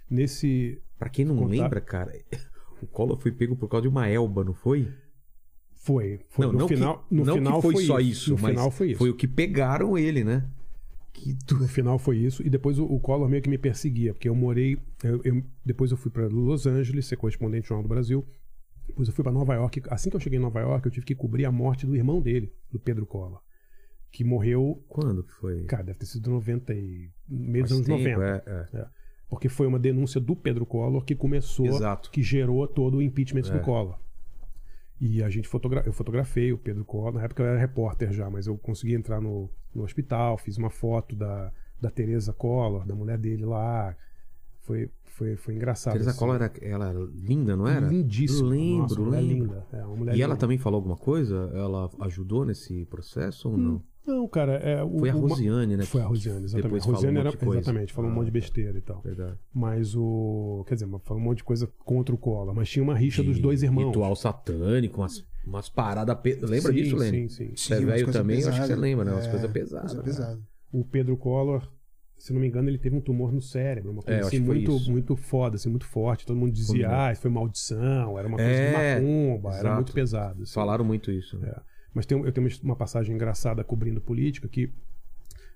Nesse. 0.09 0.81
Pra 0.97 1.09
quem 1.09 1.25
não 1.25 1.35
Contar- 1.35 1.49
lembra, 1.51 1.81
cara, 1.81 2.11
o 2.81 2.87
Collor 2.87 3.17
foi 3.17 3.31
pego 3.31 3.55
por 3.55 3.67
causa 3.67 3.83
de 3.83 3.87
uma 3.87 4.07
elba, 4.07 4.43
não 4.43 4.53
foi? 4.53 4.87
Foi. 5.85 6.19
foi 6.29 6.45
não, 6.47 6.53
no 6.53 6.59
não 6.59 6.67
final, 6.67 6.97
que, 7.07 7.15
no 7.15 7.25
não 7.25 7.33
final 7.35 7.61
que 7.61 7.71
foi, 7.71 7.83
só 7.85 7.99
isso, 7.99 8.31
No 8.31 8.37
final 8.37 8.71
foi 8.71 8.89
isso. 8.89 8.97
foi 8.97 9.09
o 9.11 9.15
que 9.15 9.27
pegaram 9.27 9.95
ele, 9.97 10.23
né? 10.23 10.49
Que 11.13 11.33
tu... 11.45 11.55
No 11.59 11.67
final 11.67 11.99
foi 11.99 12.17
isso. 12.17 12.41
E 12.45 12.49
depois 12.49 12.79
o, 12.79 12.85
o 12.85 12.99
Collor 12.99 13.29
meio 13.29 13.41
que 13.41 13.49
me 13.49 13.57
perseguia, 13.57 14.11
porque 14.13 14.27
eu 14.27 14.35
morei. 14.35 14.77
eu- 15.03 15.21
eu- 15.23 15.43
depois 15.63 15.91
eu 15.91 15.97
fui 15.97 16.09
para 16.11 16.27
Los 16.27 16.65
Angeles, 16.65 17.05
ser 17.05 17.15
correspondente 17.17 17.65
do 17.65 17.67
Jornal 17.67 17.83
do 17.83 17.89
Brasil. 17.89 18.25
Depois 18.87 19.07
eu 19.07 19.13
fui 19.13 19.23
para 19.23 19.31
Nova 19.31 19.53
York. 19.53 19.81
Assim 19.89 20.09
que 20.09 20.15
eu 20.15 20.19
cheguei 20.19 20.37
em 20.39 20.41
Nova 20.41 20.59
York, 20.59 20.85
eu 20.85 20.91
tive 20.91 21.05
que 21.05 21.15
cobrir 21.15 21.45
a 21.45 21.51
morte 21.51 21.85
do 21.85 21.95
irmão 21.95 22.19
dele, 22.21 22.51
do 22.71 22.79
Pedro 22.79 23.05
Collor. 23.05 23.39
Que 24.11 24.23
morreu. 24.23 24.83
Quando 24.89 25.23
que 25.23 25.31
foi? 25.33 25.63
Cara, 25.65 25.83
deve 25.83 25.99
ter 25.99 26.05
sido 26.07 26.29
90 26.31 26.73
e. 26.73 27.09
meio 27.29 27.63
dos 27.63 27.73
anos 27.73 27.85
tempo, 27.85 28.19
90. 28.19 28.43
é, 28.73 28.77
é. 28.79 28.85
Porque 29.29 29.49
foi 29.49 29.67
uma 29.67 29.79
denúncia 29.79 30.19
do 30.21 30.35
Pedro 30.35 30.65
Collor 30.65 31.03
que 31.03 31.15
começou, 31.15 31.65
Exato. 31.67 32.09
que 32.11 32.21
gerou 32.23 32.67
todo 32.67 32.97
o 32.97 33.01
impeachment 33.01 33.41
É. 33.49 33.51
do 33.57 33.59
Collor. 33.61 33.99
E 34.99 35.21
a 35.21 35.29
gente 35.29 35.47
fotogra 35.47 35.83
eu 35.85 35.91
fotografei 35.93 36.53
o 36.53 36.57
Pedro 36.57 36.85
Collor. 36.85 37.13
Na 37.13 37.23
época 37.23 37.43
eu 37.43 37.47
era 37.47 37.59
repórter 37.59 38.13
já, 38.13 38.29
mas 38.29 38.47
eu 38.47 38.57
consegui 38.57 38.93
entrar 38.95 39.19
no, 39.19 39.49
no 39.73 39.83
hospital, 39.83 40.37
fiz 40.37 40.57
uma 40.57 40.69
foto 40.69 41.15
da, 41.15 41.51
da 41.81 41.89
Teresa 41.89 42.31
Collor, 42.33 42.85
da 42.85 42.95
mulher 42.95 43.17
dele 43.17 43.45
lá. 43.45 43.95
Foi, 44.61 44.89
foi, 45.03 45.35
foi 45.35 45.53
engraçado. 45.53 45.93
Teresa 45.93 46.11
assim. 46.11 46.19
Collor 46.19 46.35
era, 46.35 46.51
ela 46.61 46.89
era 46.89 46.99
linda, 47.13 47.55
não 47.55 47.67
era? 47.67 47.87
Lindíssima. 47.87 48.49
Lembro, 48.49 49.05
Nossa, 49.05 49.17
lembro. 49.19 49.45
linda. 49.45 49.67
É, 49.71 49.77
E 50.15 50.21
ela 50.21 50.33
linda. 50.33 50.37
também 50.37 50.57
falou 50.57 50.77
alguma 50.77 50.97
coisa? 50.97 51.51
Ela 51.53 51.89
ajudou 52.01 52.45
nesse 52.45 52.85
processo 52.85 53.49
ou 53.49 53.57
não? 53.57 53.83
Não, 54.05 54.27
cara, 54.27 54.53
é, 54.57 54.83
o, 54.83 54.99
Foi 54.99 55.09
a 55.09 55.15
o- 55.15 55.19
Rosiane, 55.21 55.75
né? 55.77 55.83
Foi 55.85 56.01
a 56.01 56.05
Rosiane, 56.05 56.43
exatamente. 56.45 56.63
Depois 56.63 56.83
a 56.83 56.85
Rosiane 56.85 57.01
falou 57.01 57.15
um 57.15 57.19
era, 57.19 57.23
monte 57.29 57.39
de 57.39 57.45
coisa. 57.45 57.59
exatamente, 57.61 57.93
falou 57.93 58.09
um 58.09 58.13
Ah, 58.13 58.15
monte 58.17 58.25
de 58.25 58.31
besteira 58.31 58.77
e 58.77 58.81
tal. 58.81 59.01
Verdade. 59.01 59.39
Mas 59.53 59.95
o. 59.95 60.63
Quer 60.67 60.75
dizer, 60.75 60.87
falou 61.03 61.21
um 61.21 61.25
monte 61.25 61.37
de 61.37 61.43
coisa 61.43 61.67
contra 61.83 62.13
o 62.13 62.17
Collor. 62.17 62.53
Mas 62.53 62.69
tinha 62.69 62.83
uma 62.83 62.95
rixa 62.95 63.23
dos 63.23 63.39
dois 63.39 63.63
irmãos. 63.63 63.87
Ritual 63.87 64.15
satânico, 64.15 65.01
umas, 65.01 65.25
umas 65.45 65.69
paradas. 65.69 66.15
Pe... 66.19 66.35
Lembra 66.35 66.71
Sim, 66.71 66.73
disso, 66.73 66.95
Lene? 66.95 67.29
Sim, 67.29 67.29
sim. 67.29 67.55
Você 67.55 67.73
é 67.73 67.77
Sim, 67.79 67.85
velho 67.85 68.11
também, 68.11 68.41
eu 68.41 68.49
acho 68.49 68.61
que 68.61 68.67
você 68.67 68.75
lembra, 68.75 69.05
né? 69.05 69.11
Umas 69.13 69.27
É, 69.27 69.31
coisas 69.31 69.51
pesadas. 69.51 69.91
Coisa 69.91 69.97
né? 69.97 70.03
pesada. 70.03 70.41
O 70.71 70.83
Pedro 70.85 71.17
Collor, 71.17 71.67
se 72.17 72.31
não 72.33 72.39
me 72.41 72.47
engano, 72.47 72.69
ele 72.69 72.77
teve 72.77 72.95
um 72.95 73.01
tumor 73.01 73.31
no 73.31 73.41
cérebro. 73.41 73.91
Uma 73.91 74.01
É, 74.01 74.05
coisa 74.05 74.21
eu 74.21 74.27
assim 74.27 74.39
muito, 74.39 74.75
isso. 74.75 74.91
muito 74.91 75.15
foda, 75.15 75.55
assim, 75.55 75.69
muito 75.69 75.85
forte. 75.87 76.25
Todo 76.25 76.37
mundo 76.37 76.51
dizia, 76.51 76.89
ah, 77.07 77.11
isso 77.11 77.21
foi 77.21 77.31
maldição, 77.31 78.19
era 78.19 78.27
uma 78.27 78.37
coisa 78.37 78.51
É, 78.51 78.67
de 78.67 79.01
macumba, 79.01 79.49
era 79.49 79.59
exato. 79.59 79.75
muito 79.75 79.93
pesado. 79.93 80.43
assim. 80.43 80.53
Falaram 80.53 80.85
muito 80.85 81.11
isso. 81.11 81.39
né? 81.39 81.49
É. 81.49 81.74
Mas 81.95 82.05
tem, 82.05 82.21
eu 82.21 82.31
tenho 82.31 82.47
uma 82.61 82.75
passagem 82.75 83.15
engraçada 83.15 83.63
cobrindo 83.63 84.01
política 84.01 84.49
que 84.49 84.69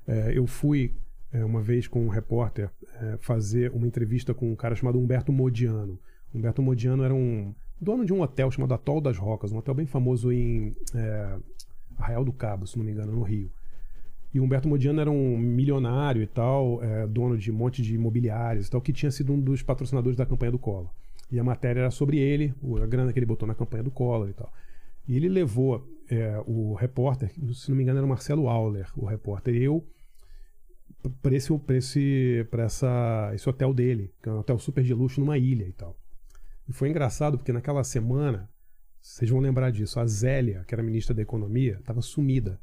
é, 0.08 0.32
eu 0.34 0.48
fui 0.48 0.96
é, 1.34 1.44
uma 1.44 1.62
vez 1.62 1.86
com 1.86 2.04
um 2.04 2.08
repórter 2.08 2.72
é, 2.96 3.18
fazer 3.20 3.72
uma 3.72 3.86
entrevista 3.86 4.34
com 4.34 4.50
um 4.50 4.56
cara 4.56 4.74
chamado 4.74 4.98
Humberto 4.98 5.34
Modiano. 5.34 6.00
Humberto 6.34 6.62
Modiano 6.62 7.04
era 7.04 7.14
um 7.14 7.54
dono 7.80 8.06
de 8.06 8.14
um 8.14 8.22
hotel 8.22 8.50
chamado 8.50 8.74
Atol 8.74 9.02
das 9.02 9.18
Rocas, 9.18 9.52
um 9.52 9.58
hotel 9.58 9.74
bem 9.74 9.86
famoso 9.86 10.32
em 10.32 10.74
é, 10.96 11.38
Arraial 11.98 12.24
do 12.24 12.32
Cabo, 12.32 12.66
se 12.66 12.78
não 12.78 12.86
me 12.86 12.94
engano, 12.94 13.12
no 13.12 13.22
Rio. 13.22 13.52
E 14.34 14.40
Humberto 14.40 14.70
Modiano 14.70 15.02
era 15.02 15.12
um 15.12 15.38
milionário 15.38 16.22
e 16.22 16.28
tal, 16.28 16.82
é, 16.82 17.06
dono 17.06 17.38
de 17.38 17.52
um 17.52 17.56
monte 17.56 17.82
de 17.82 17.96
imobiliários 17.96 18.68
e 18.68 18.72
tal, 18.72 18.80
que 18.80 18.94
tinha 18.94 19.12
sido 19.12 19.34
um 19.34 19.40
dos 19.40 19.62
patrocinadores 19.62 20.16
da 20.16 20.26
campanha 20.26 20.52
do 20.54 20.60
Collor. 20.60 20.90
E 21.32 21.38
a 21.40 21.44
matéria 21.44 21.82
era 21.82 21.92
sobre 21.92 22.18
ele, 22.18 22.54
a 22.82 22.86
grana 22.86 23.12
que 23.12 23.20
ele 23.20 23.26
botou 23.26 23.48
na 23.48 23.54
campanha 23.54 23.84
do 23.84 23.92
Collor 23.92 24.30
e 24.30 24.34
tal. 24.34 24.52
E 25.08 25.16
ele 25.16 25.28
levou 25.28 25.86
é, 26.10 26.42
o 26.46 26.74
repórter, 26.74 27.32
se 27.54 27.70
não 27.70 27.78
me 27.78 27.84
engano 27.84 28.00
era 28.00 28.06
o 28.06 28.10
Marcelo 28.10 28.48
Auler, 28.48 28.90
o 28.96 29.06
repórter, 29.06 29.56
e 29.56 29.64
eu 29.64 29.88
para 31.22 31.36
esse, 31.36 31.58
pra 31.60 31.78
esse, 31.78 32.48
pra 32.50 32.64
essa, 32.64 33.32
esse 33.34 33.48
hotel 33.48 33.74
dele, 33.74 34.14
que 34.22 34.28
é 34.28 34.32
um 34.32 34.40
hotel 34.40 34.60
super 34.60 34.84
de 34.84 34.94
luxo 34.94 35.20
numa 35.20 35.38
ilha 35.38 35.66
e 35.66 35.72
tal. 35.72 35.98
E 36.68 36.74
foi 36.74 36.90
engraçado 36.90 37.38
porque 37.38 37.54
naquela 37.54 37.84
semana, 37.84 38.50
vocês 39.02 39.30
vão 39.30 39.40
lembrar 39.40 39.72
disso, 39.72 40.00
a 40.00 40.06
Zélia, 40.06 40.64
que 40.68 40.74
era 40.74 40.84
ministra 40.84 41.16
da 41.16 41.22
Economia, 41.22 41.78
estava 41.80 42.02
sumida. 42.02 42.60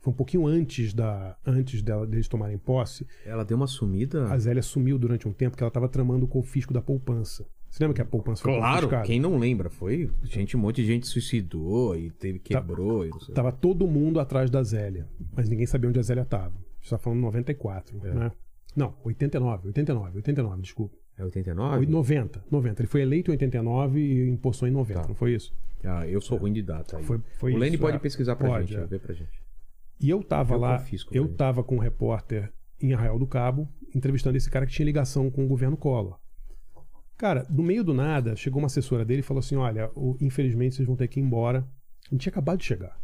Foi 0.00 0.12
um 0.12 0.16
pouquinho 0.16 0.46
antes 0.46 0.92
da 0.92 1.36
antes 1.44 1.82
dela, 1.82 2.06
deles 2.06 2.28
tomarem 2.28 2.58
posse. 2.58 3.06
Ela 3.24 3.44
deu 3.44 3.56
uma 3.56 3.66
sumida. 3.66 4.30
A 4.30 4.38
Zélia 4.38 4.62
sumiu 4.62 4.98
durante 4.98 5.26
um 5.26 5.32
tempo 5.32 5.56
que 5.56 5.62
ela 5.62 5.68
estava 5.68 5.88
tramando 5.88 6.24
o 6.24 6.28
confisco 6.28 6.72
da 6.72 6.80
poupança. 6.80 7.46
Você 7.70 7.84
lembra 7.84 7.94
que 7.94 8.02
a 8.02 8.04
poupança 8.04 8.42
foi 8.42 8.56
Claro, 8.56 8.88
quem 9.04 9.20
não 9.20 9.38
lembra? 9.38 9.68
Foi. 9.70 10.10
Gente, 10.24 10.56
um 10.56 10.60
monte 10.60 10.76
de 10.76 10.86
gente 10.86 11.06
suicidou 11.06 11.94
e 11.96 12.10
teve, 12.10 12.38
quebrou. 12.38 13.06
e 13.06 13.10
não 13.10 13.20
sei. 13.20 13.34
Tava 13.34 13.52
todo 13.52 13.86
mundo 13.86 14.18
atrás 14.20 14.50
da 14.50 14.62
Zélia, 14.62 15.06
mas 15.36 15.48
ninguém 15.48 15.66
sabia 15.66 15.88
onde 15.88 15.98
a 15.98 16.02
Zélia 16.02 16.22
estava. 16.22 16.54
A 16.54 16.80
gente 16.80 16.90
tá 16.90 16.98
falando 16.98 17.20
94, 17.20 18.00
É. 18.04 18.14
né? 18.14 18.32
Não, 18.74 18.94
89, 19.04 19.68
89, 19.68 20.16
89, 20.16 20.62
desculpa. 20.62 20.96
É 21.16 21.24
89? 21.24 21.86
90, 21.86 22.44
90. 22.50 22.80
Ele 22.82 22.86
foi 22.88 23.00
eleito 23.02 23.30
em 23.30 23.34
89 23.34 24.00
e 24.00 24.28
impostou 24.30 24.68
em 24.68 24.70
90, 24.70 25.00
Tá. 25.02 25.08
não 25.08 25.14
foi 25.14 25.34
isso? 25.34 25.52
Ah, 25.84 26.06
eu 26.06 26.20
sou 26.20 26.38
ruim 26.38 26.52
de 26.52 26.62
data. 26.62 26.96
Aí. 26.96 27.02
Foi, 27.04 27.20
foi 27.38 27.52
o 27.54 27.56
Lene 27.56 27.74
isso, 27.74 27.82
pode 27.82 27.96
é. 27.96 28.00
pesquisar 28.00 28.36
pra 28.36 28.48
Pode, 28.48 28.72
gente, 28.72 28.82
é. 28.82 28.86
ver 28.86 29.00
pra 29.00 29.14
gente. 29.14 29.42
E 30.00 30.08
eu 30.10 30.22
tava 30.22 30.54
Eu 30.54 30.58
lá, 30.60 30.84
eu 31.12 31.28
tava 31.28 31.62
com 31.64 31.76
um 31.76 31.80
repórter 31.80 32.52
em 32.80 32.92
Arraial 32.94 33.18
do 33.18 33.26
Cabo, 33.26 33.68
entrevistando 33.94 34.36
esse 34.36 34.48
cara 34.48 34.64
que 34.64 34.72
tinha 34.72 34.86
ligação 34.86 35.28
com 35.30 35.44
o 35.44 35.48
governo 35.48 35.76
Collor. 35.76 36.18
Cara, 37.18 37.44
no 37.50 37.64
meio 37.64 37.82
do 37.82 37.92
nada, 37.92 38.36
chegou 38.36 38.62
uma 38.62 38.66
assessora 38.66 39.04
dele 39.04 39.20
e 39.20 39.24
falou 39.24 39.40
assim: 39.40 39.56
Olha, 39.56 39.90
infelizmente 40.20 40.76
vocês 40.76 40.86
vão 40.86 40.96
ter 40.96 41.08
que 41.08 41.18
ir 41.18 41.22
embora. 41.22 41.68
A 42.06 42.14
gente 42.14 42.22
tinha 42.22 42.30
acabado 42.30 42.58
de 42.58 42.64
chegar. 42.64 42.98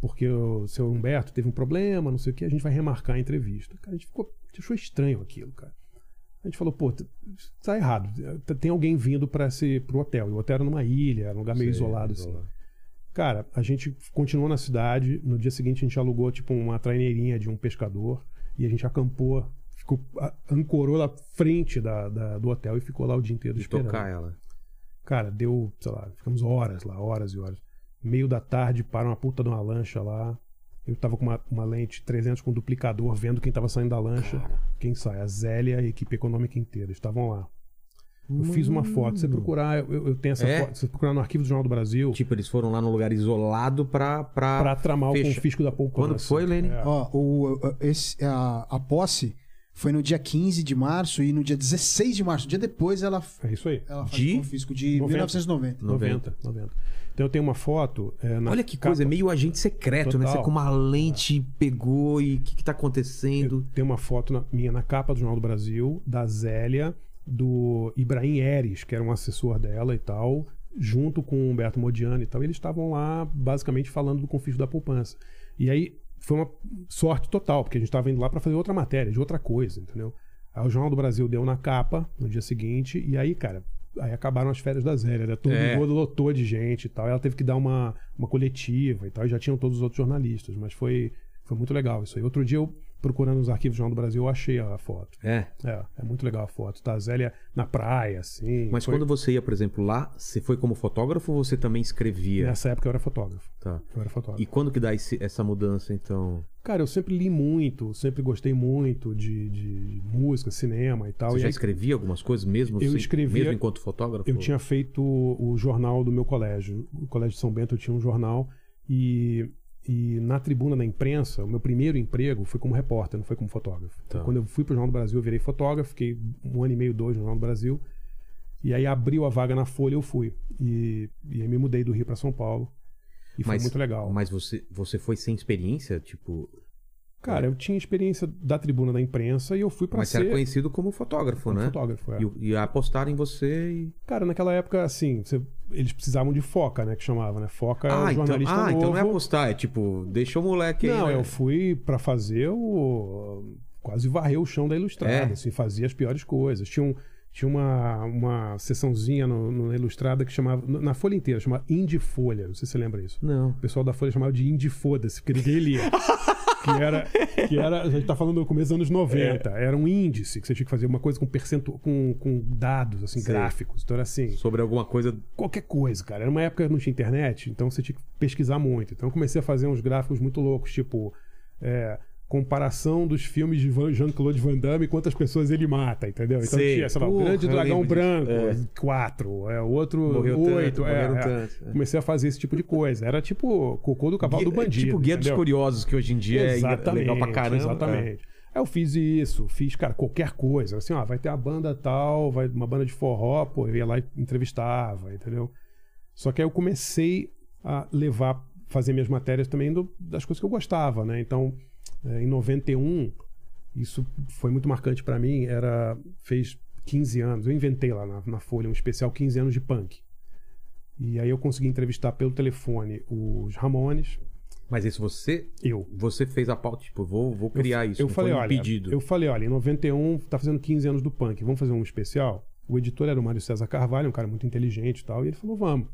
Porque 0.00 0.28
o 0.28 0.66
seu 0.66 0.90
Humberto 0.90 1.32
teve 1.32 1.48
um 1.48 1.52
problema, 1.52 2.10
não 2.10 2.18
sei 2.18 2.32
o 2.32 2.34
que, 2.34 2.44
a 2.44 2.50
gente 2.50 2.62
vai 2.62 2.72
remarcar 2.72 3.14
a 3.14 3.18
entrevista. 3.20 3.76
Cara, 3.80 3.94
a 3.94 3.98
gente 3.98 4.06
ficou. 4.06 4.34
Achou 4.58 4.74
estranho 4.74 5.20
aquilo, 5.22 5.52
cara. 5.52 5.72
A 6.44 6.48
gente 6.48 6.58
falou, 6.58 6.72
pô, 6.72 6.92
tá 7.62 7.76
errado. 7.76 8.10
Tem 8.58 8.70
alguém 8.70 8.96
vindo 8.96 9.28
para 9.28 9.48
pro 9.86 10.00
hotel. 10.00 10.28
E 10.28 10.32
o 10.32 10.36
hotel 10.36 10.54
era 10.54 10.64
numa 10.64 10.82
ilha, 10.82 11.26
era 11.26 11.34
um 11.36 11.38
lugar 11.38 11.54
meio 11.54 11.72
Sei, 11.72 11.80
isolado, 11.80 12.12
assim. 12.12 12.34
Cara, 13.14 13.46
a 13.54 13.62
gente 13.62 13.96
continuou 14.12 14.48
na 14.48 14.56
cidade. 14.56 15.20
No 15.22 15.38
dia 15.38 15.52
seguinte 15.52 15.84
a 15.84 15.88
gente 15.88 15.98
alugou 15.98 16.32
tipo 16.32 16.52
uma 16.52 16.78
traineirinha 16.80 17.38
de 17.38 17.48
um 17.48 17.56
pescador 17.56 18.26
e 18.58 18.66
a 18.66 18.68
gente 18.68 18.84
acampou, 18.84 19.48
ficou 19.82 20.00
a- 20.18 20.32
ancorou 20.50 20.96
na 20.98 21.08
frente 21.34 21.80
da, 21.80 22.08
da- 22.08 22.38
do 22.38 22.48
hotel 22.48 22.76
e 22.76 22.80
ficou 22.80 23.04
lá 23.06 23.14
o 23.16 23.20
dia 23.22 23.34
inteiro 23.34 23.56
De 23.56 23.62
esperando. 23.62 23.86
tocar 23.86 24.08
ela. 24.08 24.34
Cara, 25.04 25.30
deu, 25.30 25.72
sei 25.80 25.92
lá, 25.92 26.08
ficamos 26.16 26.42
horas 26.42 26.84
lá, 26.84 26.98
horas 26.98 27.32
e 27.32 27.38
horas. 27.38 27.58
Meio 28.02 28.26
da 28.28 28.40
tarde, 28.40 28.82
para 28.84 29.06
uma 29.08 29.16
puta 29.16 29.42
de 29.42 29.48
uma 29.48 29.60
lancha 29.60 30.00
lá. 30.02 30.36
Eu 30.86 30.96
tava 30.96 31.16
com 31.16 31.24
uma, 31.24 31.40
uma 31.50 31.64
lente 31.64 32.02
300 32.04 32.40
com 32.40 32.52
duplicador, 32.52 33.14
vendo 33.14 33.40
quem 33.40 33.52
tava 33.52 33.68
saindo 33.68 33.90
da 33.90 34.00
lancha. 34.00 34.40
Quem 34.80 34.94
sai? 34.94 35.20
A 35.20 35.26
Zélia 35.26 35.80
e 35.80 35.84
a 35.86 35.88
equipe 35.88 36.14
econômica 36.16 36.58
inteira. 36.58 36.90
Estavam 36.90 37.28
lá. 37.28 37.46
Eu 38.30 38.44
fiz 38.46 38.66
uma 38.68 38.82
foto. 38.82 39.16
Se 39.16 39.22
você 39.22 39.28
procurar, 39.28 39.78
eu, 39.80 40.08
eu 40.08 40.14
tenho 40.16 40.32
essa 40.32 40.46
É? 40.46 40.60
foto. 40.60 40.74
Se 40.74 40.80
você 40.80 40.88
procurar 40.88 41.12
no 41.12 41.20
arquivo 41.20 41.44
do 41.44 41.46
Jornal 41.48 41.62
do 41.64 41.68
Brasil, 41.68 42.10
Tipo, 42.12 42.34
eles 42.34 42.48
foram 42.48 42.70
lá 42.72 42.80
num 42.80 42.90
lugar 42.90 43.12
isolado 43.12 43.84
pra. 43.84 44.24
pra... 44.24 44.60
pra 44.62 44.76
tramar 44.76 45.10
o 45.10 45.12
fecha- 45.12 45.34
confisco 45.34 45.62
da 45.62 45.70
poupança. 45.70 46.08
Quando 46.14 46.18
foi, 46.20 46.46
Lene? 46.46 46.68
É. 46.68 46.82
Ó, 46.84 47.10
o, 47.12 47.60
esse, 47.80 48.24
a, 48.24 48.66
a 48.70 48.80
posse 48.80 49.36
foi 49.82 49.92
no 49.92 50.02
dia 50.02 50.18
15 50.18 50.62
de 50.62 50.74
março 50.74 51.22
e 51.22 51.32
no 51.32 51.42
dia 51.44 51.56
16 51.56 52.16
de 52.16 52.24
março, 52.24 52.46
um 52.46 52.48
dia 52.48 52.58
depois, 52.58 53.02
ela, 53.02 53.22
É 53.42 53.52
isso 53.52 53.68
aí. 53.68 53.82
ela 53.88 54.06
faz 54.06 54.16
De 54.22 54.32
o 54.34 54.36
confisco 54.38 54.74
de 54.74 54.98
90. 54.98 55.08
1990. 55.12 55.84
90, 55.84 56.36
90. 56.44 56.70
Então 57.14 57.26
eu 57.26 57.30
tenho 57.30 57.44
uma 57.44 57.54
foto. 57.54 58.14
é, 58.22 58.40
na 58.40 58.50
Olha 58.50 58.64
que 58.64 58.76
capa- 58.76 58.88
coisa, 58.90 59.02
é 59.02 59.06
meio 59.06 59.28
agente 59.28 59.58
secreto, 59.58 60.16
né? 60.18 60.24
Total. 60.24 60.40
Você 60.40 60.44
com 60.44 60.50
uma 60.50 60.70
lente 60.70 61.44
pegou 61.58 62.22
e 62.22 62.36
o 62.36 62.40
que, 62.40 62.56
que 62.56 62.64
tá 62.64 62.72
Eu 62.72 62.76
acontecendo? 62.76 63.66
tenho 63.74 63.84
uma 63.84 63.98
foto 63.98 64.32
na- 64.32 64.44
minha 64.52 64.72
na 64.72 64.82
capa 64.82 65.12
do 65.12 65.18
Jornal 65.20 65.36
do 65.36 65.42
Brasil, 65.42 66.02
da 66.06 66.24
Zélia, 66.26 66.94
do 67.26 67.92
Ibrahim 67.96 68.38
Eres, 68.38 68.84
que 68.84 68.94
era 68.94 69.04
um 69.04 69.12
assessor 69.12 69.58
dela 69.58 69.94
e 69.94 69.98
tal, 69.98 70.46
junto 70.78 71.22
com 71.22 71.36
o 71.36 71.50
Humberto 71.50 71.78
Modiano 71.78 72.22
e 72.22 72.26
tal. 72.26 72.42
Eles 72.42 72.56
estavam 72.56 72.90
lá 72.92 73.24
basicamente 73.34 73.90
falando 73.90 74.20
do 74.22 74.26
conflito 74.26 74.56
da 74.58 74.66
poupança. 74.66 75.16
E 75.58 75.68
aí 75.68 75.94
foi 76.24 76.38
uma 76.38 76.50
sorte 76.88 77.28
total, 77.28 77.64
porque 77.64 77.78
a 77.78 77.80
gente 77.80 77.88
estava 77.88 78.10
indo 78.10 78.20
lá 78.20 78.28
para 78.30 78.40
fazer 78.40 78.54
outra 78.56 78.72
matéria, 78.72 79.10
de 79.12 79.18
outra 79.18 79.38
coisa, 79.38 79.80
entendeu? 79.80 80.14
Aí 80.54 80.66
o 80.66 80.70
Jornal 80.70 80.90
do 80.90 80.96
Brasil 80.96 81.26
deu 81.28 81.44
na 81.44 81.56
capa 81.56 82.08
no 82.18 82.28
dia 82.28 82.40
seguinte, 82.42 83.02
e 83.06 83.16
aí, 83.16 83.34
cara, 83.34 83.64
aí 84.00 84.12
acabaram 84.12 84.50
as 84.50 84.58
férias 84.58 84.84
da 84.84 84.94
Zélia, 84.96 85.26
né? 85.26 85.36
Todo 85.36 85.52
É. 85.54 85.76
mundo 85.76 85.92
lotou 85.92 86.32
de 86.32 86.44
gente 86.44 86.84
e 86.84 86.88
tal. 86.88 87.08
Ela 87.08 87.18
teve 87.18 87.34
que 87.36 87.42
dar 87.44 87.56
uma, 87.56 87.94
uma 88.18 88.28
coletiva 88.28 89.06
e 89.06 89.10
tal, 89.10 89.24
e 89.24 89.28
já 89.28 89.38
tinham 89.38 89.56
todos 89.56 89.78
os 89.78 89.82
outros 89.82 89.96
jornalistas, 89.96 90.54
mas 90.56 90.72
foi, 90.72 91.12
foi 91.44 91.56
muito 91.56 91.72
legal 91.74 92.02
isso 92.02 92.18
aí. 92.18 92.24
Outro 92.24 92.44
dia 92.44 92.58
eu, 92.58 92.74
procurando 93.02 93.36
nos 93.38 93.48
arquivos 93.50 93.74
do 93.76 93.78
Jornal 93.78 93.94
do 93.94 94.00
Brasil, 94.00 94.22
eu 94.22 94.28
achei 94.28 94.58
a 94.60 94.78
foto. 94.78 95.18
É. 95.22 95.46
É, 95.64 95.84
é 95.98 96.02
muito 96.04 96.24
legal 96.24 96.44
a 96.44 96.46
foto. 96.48 96.80
Tá 96.82 96.94
a 96.94 96.98
Zélia 96.98 97.32
na 97.54 97.66
praia, 97.66 98.20
assim. 98.20 98.70
Mas 98.70 98.84
Foi- 98.84 98.94
quando 98.94 99.04
você 99.06 99.32
ia, 99.32 99.42
por 99.42 99.52
exemplo, 99.52 99.84
lá, 99.84 100.10
você 100.16 100.40
foi 100.40 100.56
como 100.56 100.74
fotógrafo 100.74 101.32
ou 101.32 101.44
você 101.44 101.56
também 101.56 101.82
escrevia? 101.82 102.46
Nessa 102.46 102.70
época 102.70 102.86
eu 102.88 102.90
era 102.90 102.98
fotógrafo. 103.00 103.50
Tá. 103.60 103.80
Eu 103.94 104.00
era 104.00 104.08
fotógrafo. 104.08 104.40
E 104.42 104.46
quando 104.46 104.70
que 104.70 104.80
dá 104.80 104.94
esse- 104.94 105.18
essa 105.22 105.42
mudança, 105.44 105.92
então? 105.92 106.44
Cara, 106.62 106.80
eu 106.80 106.86
sempre 106.86 107.18
li 107.18 107.28
muito, 107.28 107.92
sempre 107.92 108.22
gostei 108.22 108.54
muito 108.54 109.12
de, 109.16 109.50
de 109.50 110.00
música, 110.04 110.50
cinema 110.52 111.08
e 111.08 111.12
tal. 111.12 111.32
Você 111.32 111.38
e 111.38 111.40
já 111.40 111.46
aí 111.48 111.50
escrevia 111.50 111.94
algumas 111.94 112.22
coisas 112.22 112.44
mesmo? 112.46 112.80
Eu 112.80 112.90
sem- 112.90 112.96
escrevia- 112.98 113.42
Mesmo 113.44 113.52
enquanto 113.56 113.80
fotógrafo? 113.80 114.30
eu 114.30 114.36
tinha 114.36 114.60
feito 114.60 115.02
o 115.02 115.56
jornal 115.58 116.04
do 116.04 116.12
meu 116.12 116.24
colégio. 116.24 116.88
O 116.94 117.08
Colégio 117.08 117.34
de 117.34 117.40
São 117.40 117.50
Bento 117.52 117.74
eu 117.74 117.78
tinha 117.78 117.94
um 117.96 118.00
jornal 118.00 118.48
e, 118.88 119.50
e 119.88 120.20
na 120.20 120.38
tribuna 120.38 120.76
da 120.76 120.84
imprensa, 120.84 121.44
o 121.44 121.48
meu 121.48 121.58
primeiro 121.60 121.98
emprego 121.98 122.44
foi 122.44 122.60
como 122.60 122.74
repórter, 122.74 123.18
não 123.18 123.24
foi 123.24 123.36
como 123.36 123.48
fotógrafo. 123.48 124.00
Então, 124.06 124.24
quando 124.24 124.36
eu 124.36 124.44
fui 124.44 124.62
pro 124.64 124.74
Jornal 124.74 124.88
do 124.88 124.92
Brasil, 124.92 125.18
eu 125.18 125.22
virei 125.22 125.38
fotógrafo, 125.38 125.90
fiquei 125.90 126.16
um 126.44 126.62
ano 126.62 126.72
e 126.72 126.76
meio, 126.76 126.94
dois 126.94 127.16
no 127.16 127.22
Jornal 127.22 127.36
do 127.36 127.40
Brasil. 127.40 127.80
E 128.62 128.72
aí 128.72 128.86
abriu 128.86 129.24
a 129.24 129.28
vaga 129.28 129.54
na 129.56 129.64
Folha, 129.64 129.94
eu 129.94 130.02
fui. 130.02 130.32
E, 130.60 131.10
e 131.28 131.42
aí 131.42 131.48
me 131.48 131.58
mudei 131.58 131.82
do 131.82 131.90
Rio 131.90 132.06
para 132.06 132.14
São 132.14 132.30
Paulo. 132.32 132.70
E 133.36 133.42
foi 133.42 133.54
Mas- 133.54 133.62
muito 133.62 133.76
legal. 133.78 134.08
Mas 134.12 134.30
você, 134.30 134.64
você 134.70 134.98
foi 134.98 135.16
sem 135.16 135.34
experiência? 135.34 135.98
Tipo. 135.98 136.48
Cara, 137.20 137.46
eu 137.46 137.54
tinha 137.54 137.78
experiência 137.78 138.26
da 138.42 138.58
tribuna 138.58 138.92
da 138.92 139.00
imprensa 139.00 139.56
e 139.56 139.60
eu 139.60 139.70
fui 139.70 139.86
para 139.86 139.98
Mas 139.98 140.08
você 140.08 140.18
ser 140.18 140.24
era 140.24 140.32
conhecido 140.32 140.68
como 140.68 140.90
fotógrafo, 140.90 141.44
como 141.44 141.58
né? 141.58 141.66
fotógrafo. 141.66 142.12
é. 142.12 142.18
E, 142.40 142.48
e 142.50 142.56
apostaram 142.56 143.10
em 143.10 143.14
você 143.14 143.70
e. 143.72 143.92
Cara, 144.06 144.26
naquela 144.26 144.52
época, 144.52 144.82
assim, 144.82 145.22
você- 145.24 145.40
eles 145.72 145.92
precisavam 145.92 146.32
de 146.32 146.40
foca, 146.40 146.84
né? 146.84 146.94
Que 146.96 147.02
chamava, 147.02 147.40
né? 147.40 147.48
Foca 147.48 147.88
é 147.88 147.90
Ah, 147.90 148.04
o 148.04 148.10
então, 148.10 148.14
jornalista 148.26 148.54
ah 148.54 148.58
novo. 148.66 148.70
então 148.78 148.90
não 148.90 148.96
é 148.96 149.00
apostar, 149.00 149.50
é 149.50 149.54
tipo, 149.54 150.04
deixa 150.08 150.38
o 150.38 150.42
moleque 150.42 150.88
aí. 150.88 150.96
Não, 150.96 151.06
né? 151.08 151.14
eu 151.14 151.24
fui 151.24 151.74
pra 151.74 151.98
fazer 151.98 152.48
o. 152.48 153.56
Quase 153.82 154.08
varrer 154.08 154.40
o 154.40 154.46
chão 154.46 154.68
da 154.68 154.76
Ilustrada, 154.76 155.12
É? 155.12 155.32
assim, 155.32 155.50
fazia 155.50 155.86
as 155.86 155.92
piores 155.92 156.22
coisas. 156.22 156.68
Tinha, 156.68 156.84
um, 156.86 156.94
tinha 157.32 157.48
uma, 157.48 158.04
uma 158.04 158.58
sessãozinha 158.58 159.26
no, 159.26 159.50
no- 159.50 159.68
na 159.68 159.74
Ilustrada 159.74 160.24
que 160.24 160.32
chamava. 160.32 160.62
Na 160.66 160.92
Folha 160.94 161.14
inteira, 161.14 161.40
chamava 161.40 161.64
Indie 161.68 161.98
Folha. 161.98 162.46
Não 162.46 162.54
sei 162.54 162.66
se 162.66 162.72
você 162.72 162.78
lembra 162.78 163.02
isso. 163.02 163.18
Não. 163.22 163.50
O 163.50 163.54
pessoal 163.54 163.82
da 163.84 163.92
Folha 163.92 164.12
chamava 164.12 164.32
de 164.32 164.46
Indie 164.48 164.68
Foda-se, 164.68 165.20
porque 165.22 165.32
ninguém 165.32 165.58
lia. 165.58 165.80
que 166.62 166.70
era, 166.70 167.06
que 167.48 167.58
era. 167.58 167.82
A 167.82 167.90
gente 167.90 168.06
tá 168.06 168.14
falando 168.14 168.36
do 168.40 168.46
começo 168.46 168.68
dos 168.68 168.76
anos 168.76 168.90
90. 168.90 169.50
É. 169.50 169.64
Era 169.64 169.76
um 169.76 169.88
índice 169.88 170.40
que 170.40 170.46
você 170.46 170.54
tinha 170.54 170.64
que 170.66 170.70
fazer 170.70 170.86
uma 170.86 171.00
coisa 171.00 171.18
com 171.18 171.26
percentual, 171.26 171.78
com, 171.78 172.14
com 172.20 172.40
dados, 172.46 173.02
assim, 173.02 173.20
Sei. 173.20 173.32
gráficos. 173.34 173.82
Então 173.82 173.94
era 173.94 174.02
assim 174.02 174.28
Sobre 174.32 174.60
alguma 174.60 174.84
coisa. 174.84 175.16
qualquer 175.34 175.62
coisa, 175.62 176.04
cara. 176.04 176.22
Era 176.22 176.30
uma 176.30 176.42
época 176.42 176.66
que 176.66 176.70
não 176.72 176.78
tinha 176.78 176.92
internet, 176.92 177.50
então 177.50 177.70
você 177.70 177.82
tinha 177.82 177.96
que 177.96 178.02
pesquisar 178.18 178.58
muito. 178.58 178.92
Então 178.94 179.08
eu 179.08 179.12
comecei 179.12 179.40
a 179.40 179.42
fazer 179.42 179.66
uns 179.66 179.80
gráficos 179.80 180.20
muito 180.20 180.40
loucos, 180.40 180.70
tipo 180.72 181.12
é, 181.60 181.98
comparação 182.32 183.06
dos 183.06 183.22
filmes 183.26 183.60
de 183.60 183.70
Jean-Claude 183.92 184.40
Van 184.40 184.56
Damme 184.56 184.86
e 184.86 184.88
quantas 184.88 185.12
pessoas 185.12 185.50
ele 185.50 185.66
mata, 185.66 186.08
entendeu? 186.08 186.38
Então 186.38 186.58
Sei. 186.58 186.76
tinha, 186.76 186.88
sei 186.88 186.98
lá, 187.02 187.06
o 187.06 187.12
Porra, 187.12 187.24
Grande 187.26 187.46
Dragão 187.46 187.84
Branco, 187.84 188.32
disso. 188.54 188.70
quatro, 188.80 189.50
é, 189.50 189.60
o 189.60 189.68
outro 189.68 190.00
Morreu 190.14 190.40
oito, 190.40 190.76
tanto, 190.82 190.88
é, 190.88 191.04
é. 191.04 191.08
tanto, 191.20 191.68
é. 191.68 191.72
Comecei 191.72 191.98
a 191.98 192.02
fazer 192.02 192.28
esse 192.28 192.38
tipo 192.38 192.56
de 192.56 192.62
coisa. 192.62 193.04
Era 193.04 193.20
tipo 193.20 193.76
cocô 193.82 194.10
do 194.10 194.16
cavalo 194.16 194.44
do 194.44 194.50
bandido. 194.50 194.86
tipo 194.86 194.98
guia 194.98 195.18
dos 195.18 195.30
curiosos, 195.30 195.84
que 195.84 195.94
hoje 195.94 196.14
em 196.14 196.18
dia 196.18 196.40
é 196.40 196.92
legal 196.94 197.18
pra 197.18 197.32
caramba. 197.32 197.56
Exatamente. 197.56 198.24
Aí 198.54 198.60
eu 198.62 198.64
fiz 198.66 198.94
isso, 198.94 199.46
fiz, 199.48 199.76
cara, 199.76 199.92
qualquer 199.92 200.32
coisa. 200.32 200.78
Assim, 200.78 200.94
ó, 200.94 201.04
vai 201.04 201.18
ter 201.18 201.28
a 201.28 201.36
banda 201.36 201.74
tal, 201.74 202.32
vai 202.32 202.46
uma 202.48 202.66
banda 202.66 202.86
de 202.86 202.92
forró, 202.94 203.44
pô, 203.44 203.68
eu 203.68 203.76
ia 203.76 203.84
lá 203.84 203.98
e 203.98 204.04
entrevistava, 204.16 205.12
entendeu? 205.12 205.50
Só 206.14 206.32
que 206.32 206.40
aí 206.40 206.46
eu 206.46 206.50
comecei 206.50 207.28
a 207.62 207.86
levar, 207.92 208.42
fazer 208.68 208.94
minhas 208.94 209.08
matérias 209.08 209.48
também 209.48 209.70
do- 209.70 209.94
das 210.00 210.24
coisas 210.24 210.40
que 210.40 210.46
eu 210.46 210.50
gostava, 210.50 211.04
né? 211.04 211.20
Então, 211.20 211.52
eh, 212.04 212.22
em 212.22 212.26
91, 212.26 213.12
isso 213.74 214.06
foi 214.28 214.50
muito 214.50 214.68
marcante 214.68 215.02
pra 215.02 215.18
mim, 215.18 215.44
era 215.44 215.96
fez 216.22 216.58
15 216.84 217.20
anos. 217.20 217.46
Eu 217.46 217.52
inventei 217.52 217.92
lá 217.92 218.06
na, 218.06 218.22
na 218.26 218.40
Folha 218.40 218.68
um 218.68 218.72
especial 218.72 219.10
15 219.10 219.38
anos 219.38 219.52
de 219.54 219.60
punk. 219.60 220.00
E 220.98 221.18
aí 221.18 221.28
eu 221.30 221.38
consegui 221.38 221.68
entrevistar 221.68 222.12
pelo 222.12 222.30
telefone 222.30 223.02
os 223.08 223.56
Ramones, 223.56 224.20
Mas 224.70 224.84
isso 224.84 225.00
você. 225.00 225.48
eu. 225.62 225.88
Você 225.92 226.26
fez 226.26 226.48
a 226.48 226.54
pauta, 226.56 226.84
tipo, 226.84 227.04
vou, 227.04 227.34
vou 227.34 227.50
criar 227.50 227.86
isso. 227.86 228.00
Eu 228.00 228.08
falei, 228.08 228.32
foi 228.32 228.38
um 228.38 228.42
olha, 228.42 228.48
pedido. 228.48 228.92
eu 228.92 229.00
falei, 229.00 229.28
olha, 229.28 229.44
em 229.44 229.48
91 229.48 230.18
tá 230.18 230.38
fazendo 230.38 230.60
15 230.60 230.88
anos 230.88 231.02
do 231.02 231.10
punk, 231.10 231.42
vamos 231.42 231.58
fazer 231.58 231.72
um 231.72 231.82
especial? 231.82 232.46
O 232.68 232.78
editor 232.78 233.08
era 233.08 233.18
o 233.18 233.22
Mário 233.22 233.40
César 233.40 233.66
Carvalho, 233.66 234.08
um 234.08 234.12
cara 234.12 234.28
muito 234.28 234.46
inteligente 234.46 235.00
e 235.00 235.04
tal, 235.04 235.24
e 235.24 235.28
ele 235.28 235.36
falou, 235.36 235.56
vamos. 235.56 235.88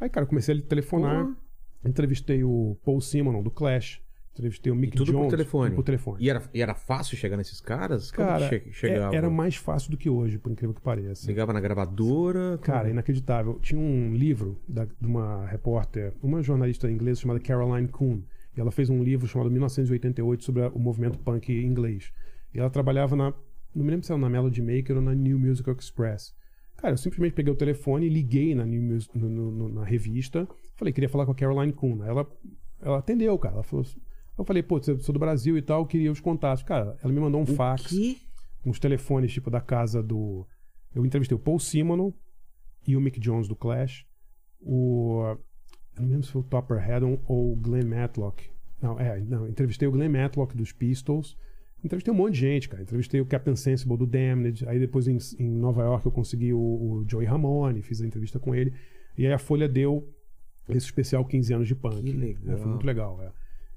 Aí, 0.00 0.08
cara, 0.08 0.24
eu 0.24 0.28
comecei 0.28 0.56
a 0.58 0.62
telefonar, 0.62 1.24
Porra. 1.24 1.36
entrevistei 1.84 2.42
o 2.42 2.76
Paul 2.84 3.00
Simon, 3.00 3.42
do 3.42 3.50
Clash, 3.50 4.00
entrevistei 4.38 4.72
o 4.72 4.74
Mick 4.76 4.96
tudo 4.96 5.12
por 5.12 5.18
Jones. 5.18 5.30
telefone? 5.30 5.66
tudo 5.70 5.76
por 5.76 5.82
telefone. 5.84 6.16
E 6.24 6.30
era, 6.30 6.42
e 6.54 6.62
era 6.62 6.74
fácil 6.74 7.16
chegar 7.16 7.36
nesses 7.36 7.60
caras? 7.60 8.10
Como 8.10 8.26
Cara, 8.28 8.48
che- 8.48 8.64
chegava? 8.72 9.14
é- 9.14 9.18
era 9.18 9.28
mais 9.30 9.56
fácil 9.56 9.90
do 9.90 9.96
que 9.96 10.08
hoje, 10.08 10.38
por 10.38 10.50
incrível 10.52 10.74
que 10.74 10.80
pareça. 10.80 11.26
Ligava 11.26 11.52
na 11.52 11.60
gravadora? 11.60 12.58
Cara, 12.62 12.80
como- 12.80 12.90
inacreditável. 12.92 13.58
Tinha 13.60 13.80
um 13.80 14.14
livro 14.14 14.58
da- 14.68 14.84
de 14.84 15.06
uma 15.06 15.46
repórter, 15.46 16.12
uma 16.22 16.42
jornalista 16.42 16.90
inglesa 16.90 17.20
chamada 17.20 17.40
Caroline 17.40 17.88
Kuhn. 17.88 18.20
E 18.56 18.60
ela 18.60 18.70
fez 18.72 18.90
um 18.90 19.02
livro 19.02 19.26
chamado 19.28 19.50
1988 19.50 20.42
sobre 20.44 20.62
o 20.66 20.78
movimento 20.78 21.18
punk 21.18 21.52
inglês. 21.52 22.12
E 22.54 22.58
ela 22.58 22.70
trabalhava 22.70 23.14
na. 23.14 23.32
Não 23.74 23.84
me 23.84 23.90
lembro 23.90 24.04
se 24.06 24.10
era 24.12 24.20
na 24.20 24.28
Melody 24.28 24.62
Maker 24.62 24.96
ou 24.96 25.02
na 25.02 25.14
New 25.14 25.38
Musical 25.38 25.74
Express. 25.78 26.34
Cara, 26.76 26.94
eu 26.94 26.96
simplesmente 26.98 27.32
peguei 27.34 27.52
o 27.52 27.56
telefone 27.56 28.08
liguei 28.08 28.54
na, 28.54 28.64
New 28.64 28.80
Mus- 28.82 29.10
no- 29.14 29.28
no- 29.50 29.68
na 29.68 29.84
revista. 29.84 30.48
Falei, 30.76 30.92
queria 30.92 31.08
falar 31.08 31.26
com 31.26 31.32
a 31.32 31.34
Caroline 31.34 31.72
Kuhn. 31.72 32.02
Ela, 32.04 32.26
ela 32.80 32.98
atendeu, 32.98 33.36
cara. 33.38 33.56
Ela 33.56 33.62
falou. 33.64 33.84
Eu 34.38 34.44
falei, 34.44 34.62
pô, 34.62 34.80
eu 34.86 35.00
sou 35.00 35.12
do 35.12 35.18
Brasil 35.18 35.58
e 35.58 35.62
tal, 35.62 35.84
queria 35.84 36.12
os 36.12 36.20
contatos. 36.20 36.62
Cara, 36.62 36.96
ela 37.02 37.12
me 37.12 37.18
mandou 37.18 37.40
um 37.40 37.46
fax 37.46 37.88
quê? 37.88 38.16
uns 38.64 38.78
telefones 38.78 39.32
tipo 39.32 39.50
da 39.50 39.60
casa 39.60 40.02
do. 40.02 40.46
Eu 40.94 41.04
entrevistei 41.04 41.36
o 41.36 41.40
Paul 41.40 41.58
Simonon 41.58 42.12
e 42.86 42.96
o 42.96 43.00
Mick 43.00 43.18
Jones 43.18 43.48
do 43.48 43.56
Clash. 43.56 44.06
O. 44.60 45.36
Eu 45.96 46.02
não 46.02 46.08
lembro 46.10 46.26
se 46.26 46.32
foi 46.32 46.40
o 46.42 46.44
Topper 46.44 46.78
Haddon 46.78 47.18
ou 47.26 47.52
o 47.52 47.56
Glenn 47.56 47.86
Matlock. 47.86 48.48
Não, 48.80 48.98
é, 48.98 49.18
não. 49.20 49.48
Entrevistei 49.48 49.88
o 49.88 49.92
Glenn 49.92 50.10
Matlock 50.10 50.56
dos 50.56 50.72
Pistols. 50.72 51.36
Entrevistei 51.82 52.12
um 52.12 52.16
monte 52.16 52.34
de 52.34 52.40
gente, 52.40 52.68
cara. 52.68 52.82
Entrevistei 52.82 53.20
o 53.20 53.26
Captain 53.26 53.56
Sensible 53.56 53.96
do 53.96 54.06
Damned. 54.06 54.68
Aí 54.68 54.78
depois 54.78 55.08
em, 55.08 55.18
em 55.38 55.48
Nova 55.48 55.82
York 55.82 56.06
eu 56.06 56.12
consegui 56.12 56.52
o, 56.52 56.58
o 56.58 57.04
Joey 57.08 57.26
Ramone, 57.26 57.82
fiz 57.82 58.00
a 58.00 58.06
entrevista 58.06 58.38
com 58.38 58.54
ele. 58.54 58.72
E 59.16 59.26
aí 59.26 59.32
a 59.32 59.38
Folha 59.38 59.68
deu 59.68 60.08
esse 60.68 60.86
especial 60.86 61.24
15 61.24 61.54
anos 61.54 61.68
de 61.68 61.74
punk. 61.74 62.02
Que 62.02 62.12
legal. 62.12 62.54
É, 62.54 62.56
foi 62.56 62.66
muito 62.68 62.86
legal, 62.86 63.20
é. 63.22 63.32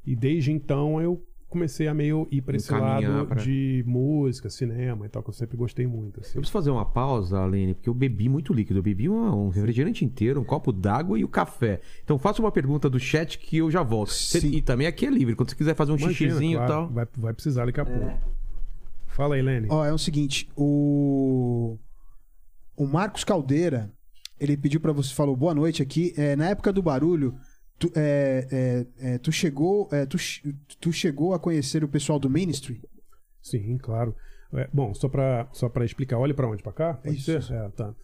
E 0.05 0.15
desde 0.15 0.51
então 0.51 1.01
eu 1.01 1.23
comecei 1.47 1.85
a 1.87 1.93
meio 1.93 2.27
ir 2.31 2.41
para 2.41 2.55
esse 2.55 2.71
lado 2.71 3.25
pra- 3.27 3.41
de 3.43 3.83
música, 3.85 4.49
cinema 4.49 5.05
e 5.05 5.09
tal, 5.09 5.21
que 5.21 5.29
eu 5.29 5.33
sempre 5.33 5.57
gostei 5.57 5.85
muito. 5.85 6.21
Assim. 6.21 6.29
Eu 6.29 6.41
preciso 6.41 6.51
fazer 6.53 6.71
uma 6.71 6.85
pausa, 6.85 7.43
Aline, 7.43 7.73
porque 7.73 7.89
eu 7.89 7.93
bebi 7.93 8.29
muito 8.29 8.53
líquido. 8.53 8.79
Eu 8.79 8.83
bebi 8.83 9.09
uma- 9.09 9.35
um 9.35 9.49
refrigerante 9.49 10.05
inteiro, 10.05 10.39
um 10.39 10.45
copo 10.45 10.71
d'água 10.71 11.19
e 11.19 11.25
o 11.25 11.27
café. 11.27 11.81
Então 12.03 12.17
faça 12.17 12.41
uma 12.41 12.51
pergunta 12.53 12.89
do 12.89 12.97
chat 12.99 13.37
que 13.37 13.57
eu 13.57 13.69
já 13.69 13.83
volto. 13.83 14.11
Cê- 14.13 14.47
e 14.47 14.61
também 14.61 14.87
aqui 14.87 15.05
é 15.05 15.09
livre. 15.09 15.35
Quando 15.35 15.49
você 15.49 15.55
quiser 15.57 15.75
fazer 15.75 15.91
um 15.91 15.97
Imagina, 15.97 16.13
xixizinho 16.31 16.57
claro, 16.57 16.71
e 16.71 16.75
tal. 16.75 16.89
Vai, 16.89 17.07
vai 17.17 17.33
precisar 17.33 17.65
daqui 17.65 17.81
a 17.81 17.85
pouco. 17.85 18.17
Fala 19.07 19.35
aí, 19.35 19.41
Lenny. 19.41 19.67
Ó, 19.69 19.83
é 19.85 19.91
o 19.91 19.97
seguinte, 19.97 20.49
o 20.55 21.77
o 22.77 22.87
Marcos 22.87 23.23
Caldeira, 23.25 23.91
ele 24.39 24.55
pediu 24.57 24.79
pra 24.79 24.93
você, 24.93 25.13
falou 25.13 25.35
boa 25.35 25.53
noite 25.53 25.83
aqui. 25.83 26.13
É, 26.17 26.35
na 26.37 26.47
época 26.49 26.71
do 26.71 26.81
barulho, 26.81 27.35
tu, 27.81 27.91
é, 27.95 28.47
é, 28.51 29.13
é, 29.13 29.17
tu 29.17 29.31
chegou, 29.31 29.89
é, 29.91 30.05
tu, 30.05 30.17
tu 30.79 30.93
chegou 30.93 31.33
a 31.33 31.39
conhecer 31.39 31.83
o 31.83 31.87
pessoal 31.87 32.19
do 32.19 32.29
Ministry? 32.29 32.79
Sim, 33.41 33.77
claro. 33.79 34.15
É, 34.53 34.69
bom, 34.71 34.93
só 34.93 35.09
pra, 35.09 35.49
só 35.51 35.67
pra 35.67 35.83
explicar, 35.83 36.19
olha 36.19 36.33
pra 36.33 36.47
onde? 36.47 36.61
Pra 36.61 36.71
cá? 36.71 36.93
Pode 36.93 37.17
Isso. 37.17 37.41
ser? 37.41 37.53
É, 37.53 37.69
tá. 37.69 37.95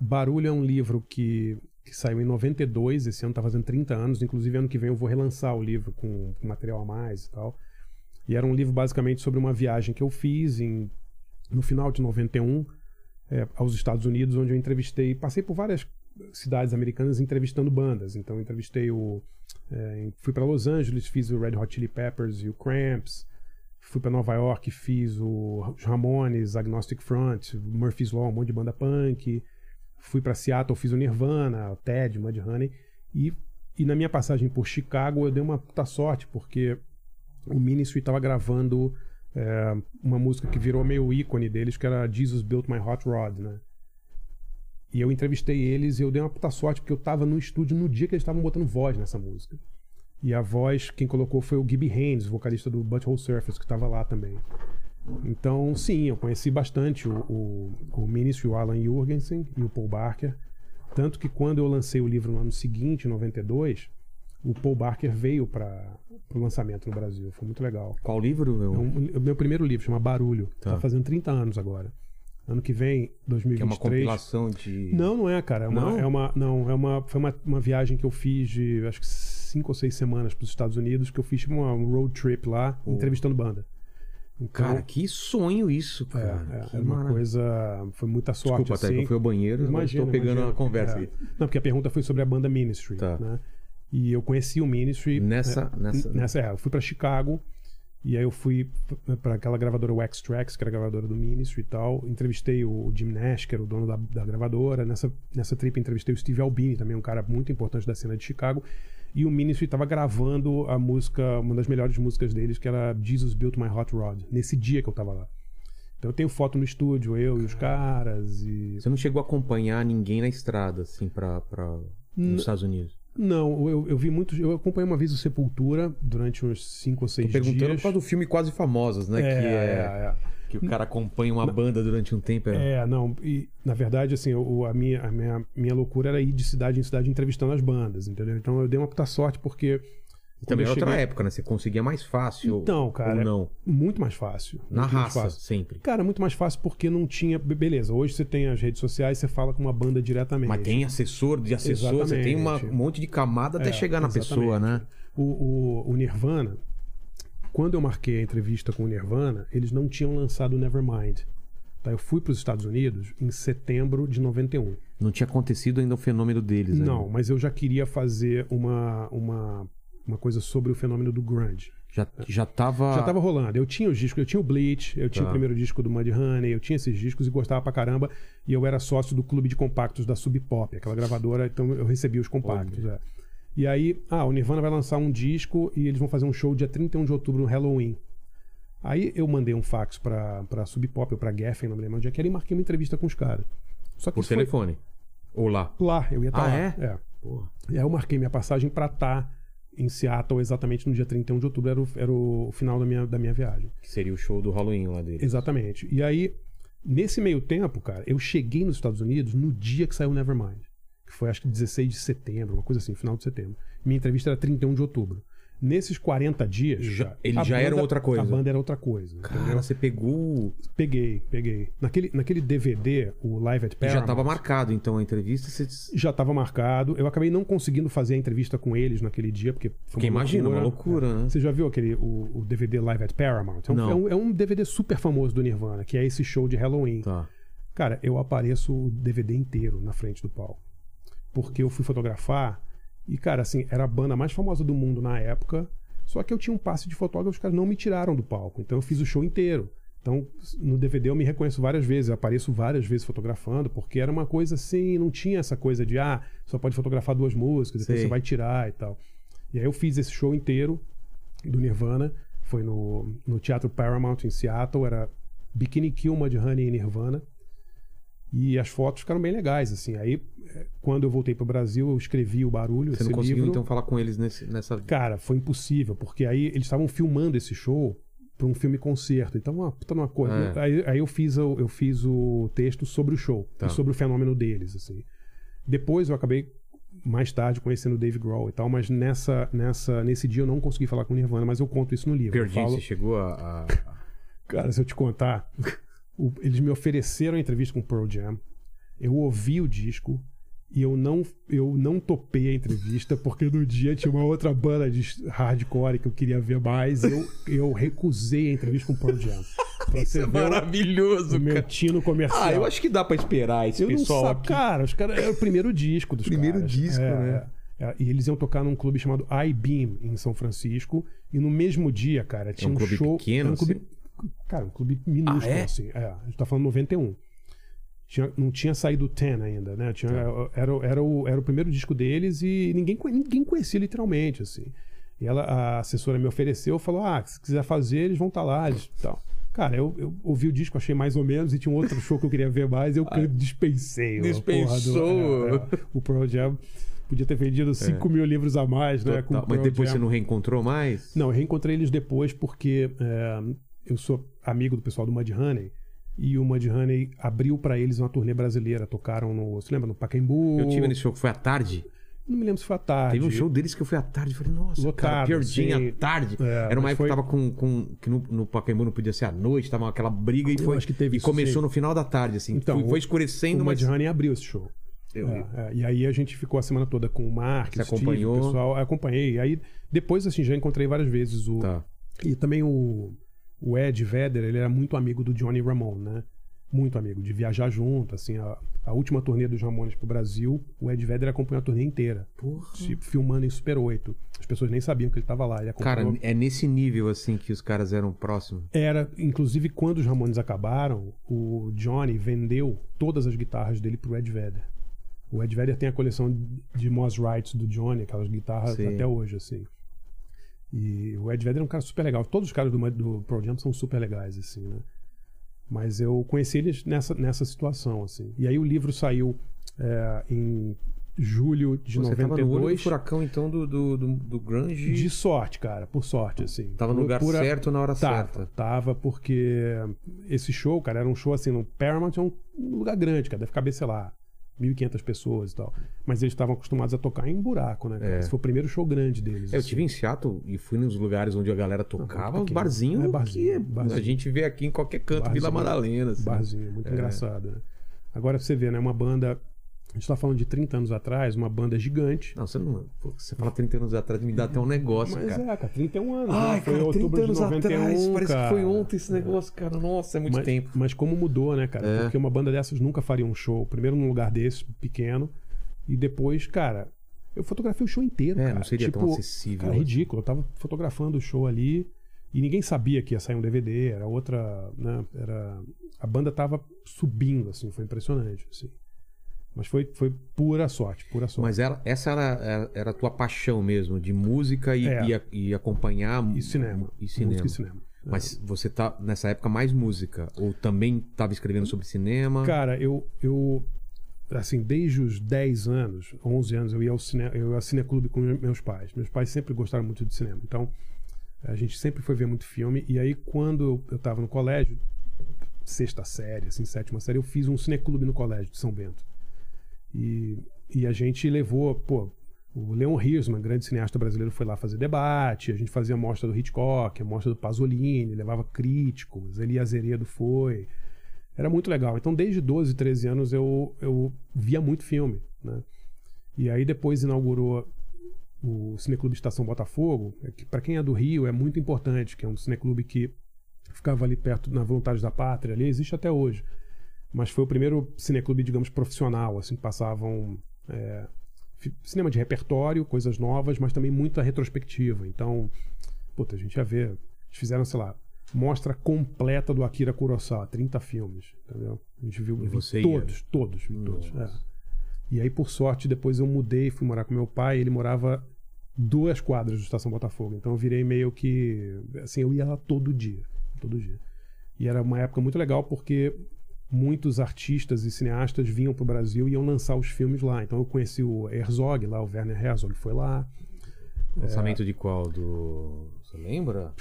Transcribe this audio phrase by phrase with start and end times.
[0.00, 4.22] Barulho é um livro que, que saiu em 92, esse ano tá fazendo 30 anos,
[4.22, 7.30] inclusive ano que vem eu vou relançar o livro com, com material a mais e
[7.30, 7.56] tal.
[8.26, 10.90] E era um livro basicamente sobre uma viagem que eu fiz em,
[11.50, 12.66] no final de 91
[13.30, 15.86] é, aos Estados Unidos, onde eu entrevistei, passei por várias
[16.32, 18.16] cidades americanas entrevistando bandas.
[18.16, 19.22] Então entrevistei o,
[19.70, 23.26] é, fui para Los Angeles, fiz o Red Hot Chili Peppers e o Cramps,
[23.88, 28.70] Fui pra Nova York, fiz o Ramones, Agnostic Front, Murphy's Law, um monte de banda
[28.70, 29.42] punk.
[29.96, 32.70] Fui pra Seattle, fiz o Nirvana, o Ted, Mudhoney.
[33.14, 33.32] E,
[33.78, 36.76] e na minha passagem por Chicago, eu dei uma puta sorte, porque
[37.46, 38.94] o Ministry tava gravando
[39.34, 43.38] é, uma música que virou meio ícone deles, que era Jesus Built My Hot Rod,
[43.38, 43.58] né?
[44.92, 47.76] E eu entrevistei eles e eu dei uma puta sorte, porque eu tava no estúdio
[47.76, 49.58] no dia que eles estavam botando voz nessa música.
[50.22, 53.86] E a voz, quem colocou foi o Gibby Haynes, vocalista do Butthole Surface, que estava
[53.86, 54.36] lá também.
[55.24, 59.88] Então, sim, eu conheci bastante o, o, o Ministry, o Alan Jurgensen e o Paul
[59.88, 60.36] Barker.
[60.94, 63.88] Tanto que quando eu lancei o livro no ano seguinte, em 92,
[64.44, 65.96] o Paul Barker veio para
[66.34, 67.30] o lançamento no Brasil.
[67.32, 67.94] Foi muito legal.
[68.02, 68.62] Qual livro?
[68.62, 68.72] É Eu...
[68.72, 70.48] um- o meu primeiro livro, chama Barulho.
[70.60, 70.72] Tá.
[70.72, 71.92] Tá fazendo 30 anos agora.
[72.48, 73.56] Ano que vem, 2023.
[73.58, 74.90] Que é uma compilação de.
[74.94, 75.66] Não, não é, cara.
[75.66, 75.98] É uma, Não?
[75.98, 79.06] É uma, não, é uma, foi uma, uma viagem que eu fiz de acho que
[79.06, 82.18] cinco ou seis semanas para os Estados Unidos, que eu fiz tipo, uma um road
[82.18, 83.66] trip lá, entrevistando banda.
[84.40, 86.46] Então, Cara, que sonho isso, é, cara.
[86.52, 87.12] é, Que era uma maravilha.
[87.16, 87.88] coisa.
[87.92, 88.62] Foi muita sorte.
[88.62, 88.94] Desculpa, até assim.
[88.96, 90.50] que eu fui ao banheiro, mas Imagina, estou pegando imagina.
[90.50, 91.02] a conversa É.
[91.02, 91.12] aqui.
[91.38, 92.96] Não, porque a pergunta foi sobre a banda Ministry.
[92.96, 93.18] Tá.
[93.18, 93.40] Né?
[93.92, 95.18] E eu conheci o Ministry.
[95.20, 97.42] Nessa- né, nessa- nessa é, eu fui para Chicago.
[98.04, 98.70] E aí eu fui
[99.20, 102.02] para aquela gravadora Wax Tracks, que era a gravadora do Ministry e tal.
[102.06, 104.84] Entrevistei o Jim Nash, que era o dono da, da gravadora.
[104.84, 108.24] Nessa, nessa trip entrevistei o Steve Albini, também um cara muito importante da cena de
[108.24, 108.62] Chicago.
[109.14, 113.34] E o Ministry estava gravando a música, uma das melhores músicas deles, que era Jesus
[113.34, 115.28] Built My Hot Rod, nesse dia que eu tava lá.
[115.98, 118.42] Então eu tenho foto no estúdio, eu e os caras.
[118.42, 121.78] E Você não chegou a acompanhar ninguém na estrada, assim, pra, pra...
[122.16, 122.97] nos Estados Unidos?
[123.18, 124.38] Não, eu, eu vi muitos.
[124.38, 127.76] Eu acompanhei uma vez o Sepultura durante uns 5 ou 6 Tô perguntando dias.
[127.76, 129.20] por causa do filme Quase Famosos, né?
[129.20, 130.14] É, que é, é,
[130.48, 132.48] que o cara acompanha uma banda durante um tempo.
[132.48, 132.56] É...
[132.56, 132.70] é.
[132.78, 133.16] É, não.
[133.20, 136.78] E, na verdade, assim, o, a, minha, a minha, minha loucura era ir de cidade
[136.78, 138.36] em cidade entrevistando as bandas, entendeu?
[138.36, 139.80] Então eu dei uma puta sorte porque.
[140.40, 141.30] E também quando eu outra cheguei- época, né?
[141.30, 142.60] Você conseguia mais fácil.
[142.62, 143.24] Então, cara.
[143.24, 143.50] Não.
[143.66, 144.60] Muito mais fácil.
[144.70, 145.40] Na raça, fácil.
[145.40, 145.78] sempre.
[145.80, 147.38] Cara, muito mais fácil porque não tinha.
[147.38, 150.48] be- Beleza, hoje você tem as redes sociais, você fala com uma banda diretamente.
[150.48, 152.72] Mas tem assessor de assessor, você tem uma- Exatamente.
[152.74, 154.28] um monte de camada até É, chegar na exatamente.
[154.28, 154.82] pessoa, né?
[155.16, 156.56] O, o, o Nirvana,
[157.52, 161.20] quando eu marquei a entrevista com o Nirvana, eles não tinham lançado o Nevermind.
[161.82, 161.90] Tá?
[161.90, 164.76] Eu fui para os Estados Unidos em setembro de 91.
[165.00, 166.84] Não tinha acontecido ainda o fenômeno deles, né?
[166.84, 169.66] Não, mas eu já queria fazer uma, uma,
[170.08, 171.70] uma coisa sobre o fenômeno do grunge.
[171.90, 172.94] Já, já tava.
[172.94, 173.56] Já tava rolando.
[173.56, 175.28] Eu tinha os discos, eu tinha o Bleach, eu tinha Tá.
[175.28, 178.10] o primeiro disco do Mudhoney, eu tinha esses discos e gostava pra caramba.
[178.46, 181.84] E eu era sócio do clube de compactos da Sub Pop, aquela gravadora, então eu
[181.86, 182.84] recebia os compactos.
[182.84, 182.98] é.
[183.56, 186.54] E aí, ah, o Nirvana vai lançar um disco e eles vão fazer um show
[186.54, 187.96] dia 31 de outubro no Halloween.
[188.82, 191.96] Aí eu mandei um fax pra, pra Sub Pop ou pra Geffen, não me lembro
[191.96, 193.44] onde é que era, e marquei uma entrevista com os caras.
[193.96, 194.78] Só que Por isso foi telefone.
[195.34, 195.74] Ou lá.
[195.80, 196.54] lá, eu ia estar Ah, lá.
[196.56, 196.74] é?
[196.78, 196.98] é.
[197.20, 197.48] Porra.
[197.70, 199.28] E aí eu marquei minha passagem pra estar
[199.78, 203.06] em Seattle exatamente no dia 31 de outubro, era o, era o final da minha,
[203.06, 203.70] da minha viagem.
[203.80, 205.24] Que seria o show do Halloween lá dele.
[205.24, 205.88] Exatamente.
[205.90, 206.34] E aí,
[206.84, 210.60] nesse meio tempo, cara, eu cheguei nos Estados Unidos no dia que saiu o Nevermind.
[211.06, 213.56] Que foi acho que 16 de setembro, uma coisa assim, final de setembro.
[213.84, 215.22] Minha entrevista era 31 de outubro.
[215.60, 216.84] Nesses 40 dias.
[216.86, 218.22] Já- cara, ele já era outra coisa.
[218.22, 219.18] A banda era outra coisa.
[219.20, 219.60] Cara, entendeu?
[219.62, 220.54] você pegou.
[220.76, 221.68] Peguei, peguei.
[221.80, 224.00] Naquele, naquele DVD, o Live at Paramount.
[224.00, 225.48] já tava marcado, então, a entrevista.
[225.50, 225.66] Você...
[225.96, 226.96] Já estava marcado.
[226.96, 230.48] Eu acabei não conseguindo fazer a entrevista com eles naquele dia, porque foi Porque imagina,
[230.48, 231.28] uma loucura, né?
[231.28, 233.62] Você já viu aquele o, o DVD Live at Paramount?
[233.68, 233.90] É um, Não.
[233.90, 237.00] é um- é um DVD super famoso do Nirvana, que é esse show de Halloween.
[237.00, 237.28] Tá.
[237.74, 240.60] Cara, eu apareço o DVD inteiro na frente do palco.
[241.32, 242.60] Porque eu fui fotografar
[243.08, 245.68] e, cara, assim, era a banda mais famosa do mundo na época.
[246.04, 248.60] Só que eu tinha um passe de fotógrafo, os caras não me tiraram do palco.
[248.60, 249.70] Então eu fiz o show inteiro.
[250.00, 250.26] Então,
[250.58, 254.24] no DVD eu me reconheço várias vezes, eu apareço várias vezes fotografando, porque era uma
[254.24, 258.06] coisa assim, não tinha essa coisa de, ah, só pode fotografar duas músicas, depois Sei.
[258.06, 258.98] você vai tirar e tal.
[259.52, 260.80] E aí eu fiz esse show inteiro
[261.44, 262.12] do Nirvana,
[262.42, 265.10] foi no, no Teatro Paramount em Seattle, era
[265.52, 267.22] Bikini Kill, Mudhoney e Nirvana.
[268.32, 269.96] E as fotos ficaram bem legais, assim.
[269.96, 270.22] Aí,
[270.54, 273.50] eh, quando eu voltei pro Brasil, eu escrevi o barulho, Você não conseguiu, livro.
[273.50, 274.78] então, falar com eles nesse, nessa.
[274.82, 277.98] Cara, foi impossível, porque aí eles estavam filmando esse show
[278.36, 279.36] para um filme concerto.
[279.38, 280.34] Então, uma puta uma coisa.
[280.54, 280.60] É.
[280.60, 283.66] Aí, aí eu, fiz o, eu fiz o texto sobre o show Tá.
[283.66, 285.02] e sobre o fenômeno deles, assim.
[285.66, 286.52] Depois eu acabei
[287.04, 290.60] mais tarde conhecendo o Dave Grohl e tal, mas nessa, nessa, nesse dia eu não
[290.60, 292.36] consegui falar com o Nirvana, mas eu conto isso no livro.
[292.36, 293.66] Eu Perdinho, falo- você chegou a-
[294.46, 295.50] Cara, se eu te contar,
[296.18, 298.38] o- eles me ofereceram a entrevista com o Pearl Jam.
[299.00, 300.20] Eu ouvi o disco
[300.70, 304.90] e eu não, eu não topei a entrevista porque no dia tinha uma outra banda
[304.90, 307.04] de hardcore que eu queria ver mais.
[307.04, 309.42] Eu, eu recusei a entrevista com o Pearl Jam.
[309.88, 311.66] Pra Isso é maravilhoso, o meu cara.
[311.66, 312.42] tino comercial.
[312.42, 314.48] Ah, eu acho que dá pra esperar esse Eu não pessoal aqui.
[314.48, 315.18] Cara, os caras.
[315.18, 316.70] É o primeiro disco dos Primeiro caras.
[316.72, 317.46] disco, É, né?
[317.80, 317.84] é.
[317.86, 321.06] É, E eles iam tocar num clube chamado I-Beam, em São Francisco.
[321.32, 323.16] E no mesmo dia, cara, tinha um um, clube show.
[323.16, 323.86] pequeno, um clube, assim?
[324.48, 325.62] Cara, um clube minúsculo, Ah, é?
[325.64, 325.90] assim.
[325.94, 327.14] É, a gente tá falando 91.
[328.06, 329.92] Tinha, não tinha saído o Ten ainda, né?
[329.92, 330.50] Tinha, Tá.
[330.54, 334.72] era, era, o, era o primeiro disco deles e ninguém, ninguém conhecia literalmente, assim.
[335.20, 338.68] E ela, a assessora me ofereceu, falou: Ah, se quiser fazer, eles vão estar lá.
[338.70, 339.20] Eles, tal.
[339.52, 342.18] Cara, eu, eu ouvi o disco, achei mais ou menos, e tinha um outro show
[342.18, 343.04] que eu queria ver mais, eu
[343.34, 344.18] dispensei.
[344.18, 345.48] a porra do- Dispensou.
[345.48, 345.78] é, é.
[345.92, 346.58] o Pearl Jam
[347.08, 349.20] podia ter vendido 5 mil livros a mais, né?
[349.22, 349.44] Total.
[349.48, 349.96] Mas depois Jam.
[349.96, 351.14] você não reencontrou mais?
[351.16, 353.42] Não, eu reencontrei eles depois porque é,
[353.92, 355.72] eu sou amigo do pessoal do Mudhoney
[356.16, 358.86] e o Mudhoney abriu pra eles uma turnê brasileira.
[358.86, 359.54] Tocaram no.
[359.56, 359.86] Você lembra?
[359.86, 360.60] No Pacaembu.
[360.60, 361.84] Eu tive nesse show que foi à tarde.
[362.26, 363.14] Não me lembro se foi à tarde.
[363.14, 364.34] Teve um show deles que eu fui à tarde.
[364.34, 365.72] Falei, nossa, Lotado, cara, Jam sim.
[365.88, 366.36] à tarde.
[366.38, 367.50] É, Era uma época que foi- tava com.
[367.52, 370.64] com que no, no Pacaembu não podia ser à noite, tava aquela briga e Eu
[370.64, 370.76] foi.
[370.76, 371.66] acho que teve e isso, começou sim.
[371.66, 372.54] no final da tarde, assim.
[372.54, 373.80] Então, foi, foi escurecendo, o mas.
[373.80, 374.70] Mudhoney abriu esse show.
[375.14, 377.82] Eu É, é, e aí a gente ficou a semana toda com o Mark, Você
[377.82, 378.34] Steve, acompanhou?
[378.34, 378.76] o pessoal.
[378.76, 379.32] Acompanhei.
[379.36, 379.58] E aí
[379.90, 381.60] depois, assim, já encontrei várias vezes o.
[381.60, 381.82] Tá.
[382.22, 383.14] E também o,
[383.60, 386.24] o Ed Vedder, ele era muito amigo do Johnny Ramone, né?
[386.70, 390.90] Muito amigo, de viajar junto, assim, a, a última turnê dos Ramones pro Brasil, o
[390.90, 392.66] Ed Vedder acompanhou a turnê inteira, Porra.
[392.76, 394.14] se- filmando em Super 8.
[394.38, 397.52] As pessoas nem sabiam que ele tava lá, ele Cara, é nesse nível, assim, que
[397.52, 398.64] os caras eram próximos.
[398.70, 404.30] Era, inclusive, quando os Ramones acabaram, o Johnny vendeu todas as guitarras dele pro Ed
[404.30, 404.62] Vedder.
[405.32, 406.34] O Ed Vedder tem a coleção
[406.74, 408.94] de Moss Wrights do Johnny, aquelas guitarras Sim.
[408.94, 409.66] até hoje, assim.
[410.72, 412.24] E o Ed Vedder é um cara super legal.
[412.24, 414.78] Todos os caras do, do Pearl Jam são super legais, assim, né?
[415.70, 418.32] Mas eu conheci eles nessa, nessa situação, assim.
[418.38, 419.38] E aí o livro saiu
[419.78, 420.76] é, em
[421.16, 422.82] julho de Você tava no olho do 92.
[422.82, 424.92] furacão, então, do, do, do, do grunge.
[424.92, 426.72] De sorte, cara, por sorte, assim.
[426.76, 428.46] Tava no lugar pura- certo na hora Tava, certa.
[428.54, 429.74] tava, porque
[430.28, 433.52] esse show, cara, era um show assim, no Paramount é um lugar grande, cara, deve
[433.52, 434.12] caber, sei lá,
[434.60, 435.72] 1.500 pessoas e tal.
[436.06, 437.98] Mas eles estavam acostumados a tocar em buraco, né?
[438.00, 438.18] É.
[438.20, 439.52] Esse foi o primeiro show grande deles.
[439.52, 439.68] Eu assim.
[439.68, 442.54] tive em Seattle e fui nos lugares onde a galera tocava, pequeno.
[442.54, 444.00] barzinhos É, barzinho, que barzinho.
[444.00, 445.52] a gente vê aqui em qualquer canto, Vila Barzinho.
[445.52, 446.10] Madalena.
[446.12, 446.24] Assim.
[446.24, 446.92] Barzinho, muito É.
[446.92, 447.56] engraçado, né?
[448.14, 448.78] Agora você ver, né?
[448.78, 449.40] Uma banda.
[449.90, 452.36] A gente tá falando de 30 anos atrás, uma banda gigante.
[452.36, 452.84] Não, você não.
[453.00, 455.42] pô, Você fala 30 anos atrás, me dá até um negócio, Mas cara.
[455.42, 456.34] é, cara, 31 anos.
[456.34, 456.60] Ai, né?
[456.62, 458.08] Foi cara, 30 outubro de anos 91, atrás.
[458.08, 458.48] Parece cara.
[458.48, 459.78] que foi ontem esse negócio, cara.
[459.78, 460.70] Nossa, é muito mas, tempo.
[460.74, 461.86] Mas como mudou, né, cara?
[461.86, 462.02] É.
[462.02, 463.64] Porque uma banda dessas nunca faria um show.
[463.64, 465.30] Primeiro num lugar desse, pequeno.
[465.88, 466.88] E depois, cara,
[467.34, 468.54] eu fotografei o show inteiro, É, cara.
[468.56, 469.58] não seria tão Tipo, acessível.
[469.60, 470.20] Cara, ridículo.
[470.20, 471.90] Eu tava fotografando o show ali
[472.32, 473.88] e ninguém sabia que ia sair um DVD.
[473.88, 475.02] Era outra, né?
[475.14, 475.62] Era...
[475.98, 477.70] A banda tava subindo, assim.
[477.70, 478.70] Foi impressionante, assim.
[479.58, 481.44] Mas foi, foi pura sorte, pura sorte.
[481.44, 485.04] Mas essa era, era, era a tua paixão mesmo, de música e, É.
[485.06, 486.24] e, a- e acompanhar.
[486.36, 486.88] E cinema.
[487.00, 487.32] E cinema.
[487.32, 487.82] Música e cinema.
[488.06, 490.30] Mas você tá nessa época mais música?
[490.38, 492.46] Ou também tava escrevendo sobre cinema?
[492.46, 493.64] Cara, eu, eu
[494.30, 498.08] assim, desde os 10 anos, 11 anos, eu ia ao cinema, eu ia ao cineclube
[498.08, 498.92] com meus pais.
[498.94, 500.38] Meus pais sempre gostaram muito de cinema.
[500.44, 500.70] Então,
[501.42, 502.84] a gente sempre foi ver muito filme.
[502.88, 504.78] E aí, quando eu estava no colégio,
[505.64, 509.04] sexta série, assim, sétima série, eu fiz um cineclube no colégio de São Bento.
[509.94, 510.38] E,
[510.74, 512.12] e a gente levou, pô,
[512.54, 515.52] o Leon Hirschman, grande cineasta brasileiro, foi lá fazer debate.
[515.52, 519.38] A gente fazia a mostra do Hitchcock, a mostra do Pasolini, levava críticos.
[519.38, 520.68] Eli Azeredo foi.
[521.36, 521.96] Era muito legal.
[521.96, 525.62] Então, desde 12, 13 anos, eu, eu via muito filme, né?
[526.36, 527.68] E aí depois inaugurou
[528.42, 532.24] o Cineclube Estação Botafogo, é que para quem é do Rio é muito importante, que
[532.24, 533.12] é um cineclube que
[533.72, 536.44] ficava ali perto na Voluntários da Pátria, ali existe até hoje.
[537.12, 541.06] Mas foi o primeiro cineclube, digamos, profissional, assim, que passavam é,
[541.82, 545.06] cinema de repertório, coisas novas, mas também muita retrospectiva.
[545.06, 545.50] Então,
[546.14, 547.96] puta, a gente ia ver, eles vizeram, sei lá,
[548.32, 551.80] mostra completa do Akira Kurosawa, 30 filmes, entendeu?
[552.00, 552.82] A gente viu E vi você ia?
[552.82, 554.12] todos, todos, todos.
[554.14, 554.30] É.
[555.10, 558.22] E aí, por sorte, depois eu mudei, fui morar com meu pai, ele morava
[558.76, 560.36] duas quadras do Estação Botafogo.
[560.36, 561.80] Então eu virei meio que.
[562.02, 563.24] Assim, eu ia lá todo dia.
[563.60, 563.98] Todo dia.
[564.60, 566.14] E era uma época muito legal porque
[566.70, 570.42] muitos artistas e cineastas vinham pro Brasil e iam lançar os filmes lá.
[570.44, 573.26] Então eu conheci o Herzog lá, o Werner Herzog foi lá.
[574.16, 575.08] Lançamento de qual?
[575.08, 575.88] Do.
[576.02, 576.72] Você lembra?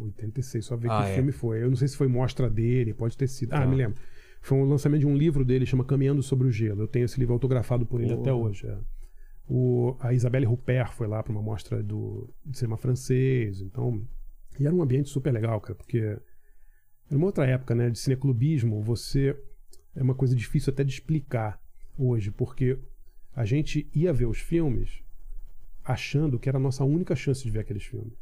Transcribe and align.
86, 0.00 0.64
só 0.64 0.76
ver 0.76 0.90
Ah, 0.90 1.02
que 1.04 1.10
é. 1.10 1.14
filme 1.14 1.32
foi. 1.32 1.62
Eu 1.62 1.68
não 1.68 1.76
sei 1.76 1.88
se 1.88 1.96
foi 1.96 2.08
mostra 2.08 2.48
dele, 2.48 2.94
pode 2.94 3.16
ter 3.16 3.26
sido. 3.28 3.52
Ah, 3.52 3.60
Tá. 3.60 3.66
me 3.66 3.76
lembro. 3.76 4.00
Foi 4.40 4.56
um 4.56 4.64
lançamento 4.64 5.00
de 5.00 5.06
um 5.06 5.16
livro 5.16 5.44
dele, 5.44 5.66
chama 5.66 5.84
Caminhando 5.84 6.22
sobre 6.22 6.46
o 6.46 6.50
Gelo. 6.50 6.82
Eu 6.82 6.88
tenho 6.88 7.04
esse 7.04 7.18
livro 7.18 7.34
autografado 7.34 7.84
por 7.84 8.00
ele 8.00 8.10
Porra. 8.10 8.20
até 8.22 8.32
hoje. 8.32 8.66
é. 8.66 8.78
O, 9.50 9.96
a 10.00 10.12
Isabelle 10.12 10.44
Rupert 10.46 10.92
foi 10.92 11.06
lá 11.08 11.22
para 11.22 11.32
uma 11.32 11.42
mostra 11.42 11.82
do 11.82 12.28
de 12.44 12.56
cinema 12.58 12.76
francês. 12.76 13.60
Então, 13.60 14.02
e 14.60 14.66
era 14.66 14.74
um 14.74 14.82
ambiente 14.82 15.08
super 15.08 15.32
legal, 15.32 15.60
cara, 15.60 15.74
porque 15.74 16.18
era 17.08 17.16
uma 17.16 17.26
outra 17.26 17.46
época, 17.46 17.74
né, 17.74 17.90
de 17.90 17.98
cineclubismo. 17.98 18.82
Você 18.82 19.36
é 19.96 20.02
uma 20.02 20.14
coisa 20.14 20.34
difícil 20.34 20.72
até 20.72 20.84
de 20.84 20.92
explicar 20.92 21.60
hoje, 21.98 22.30
porque 22.30 22.78
a 23.34 23.44
gente 23.44 23.88
ia 23.94 24.12
ver 24.12 24.26
os 24.26 24.38
filmes 24.38 25.02
achando 25.84 26.38
que 26.38 26.48
era 26.48 26.58
a 26.58 26.60
nossa 26.60 26.84
única 26.84 27.16
chance 27.16 27.42
de 27.42 27.50
ver 27.50 27.60
aqueles 27.60 27.84
filmes. 27.84 28.12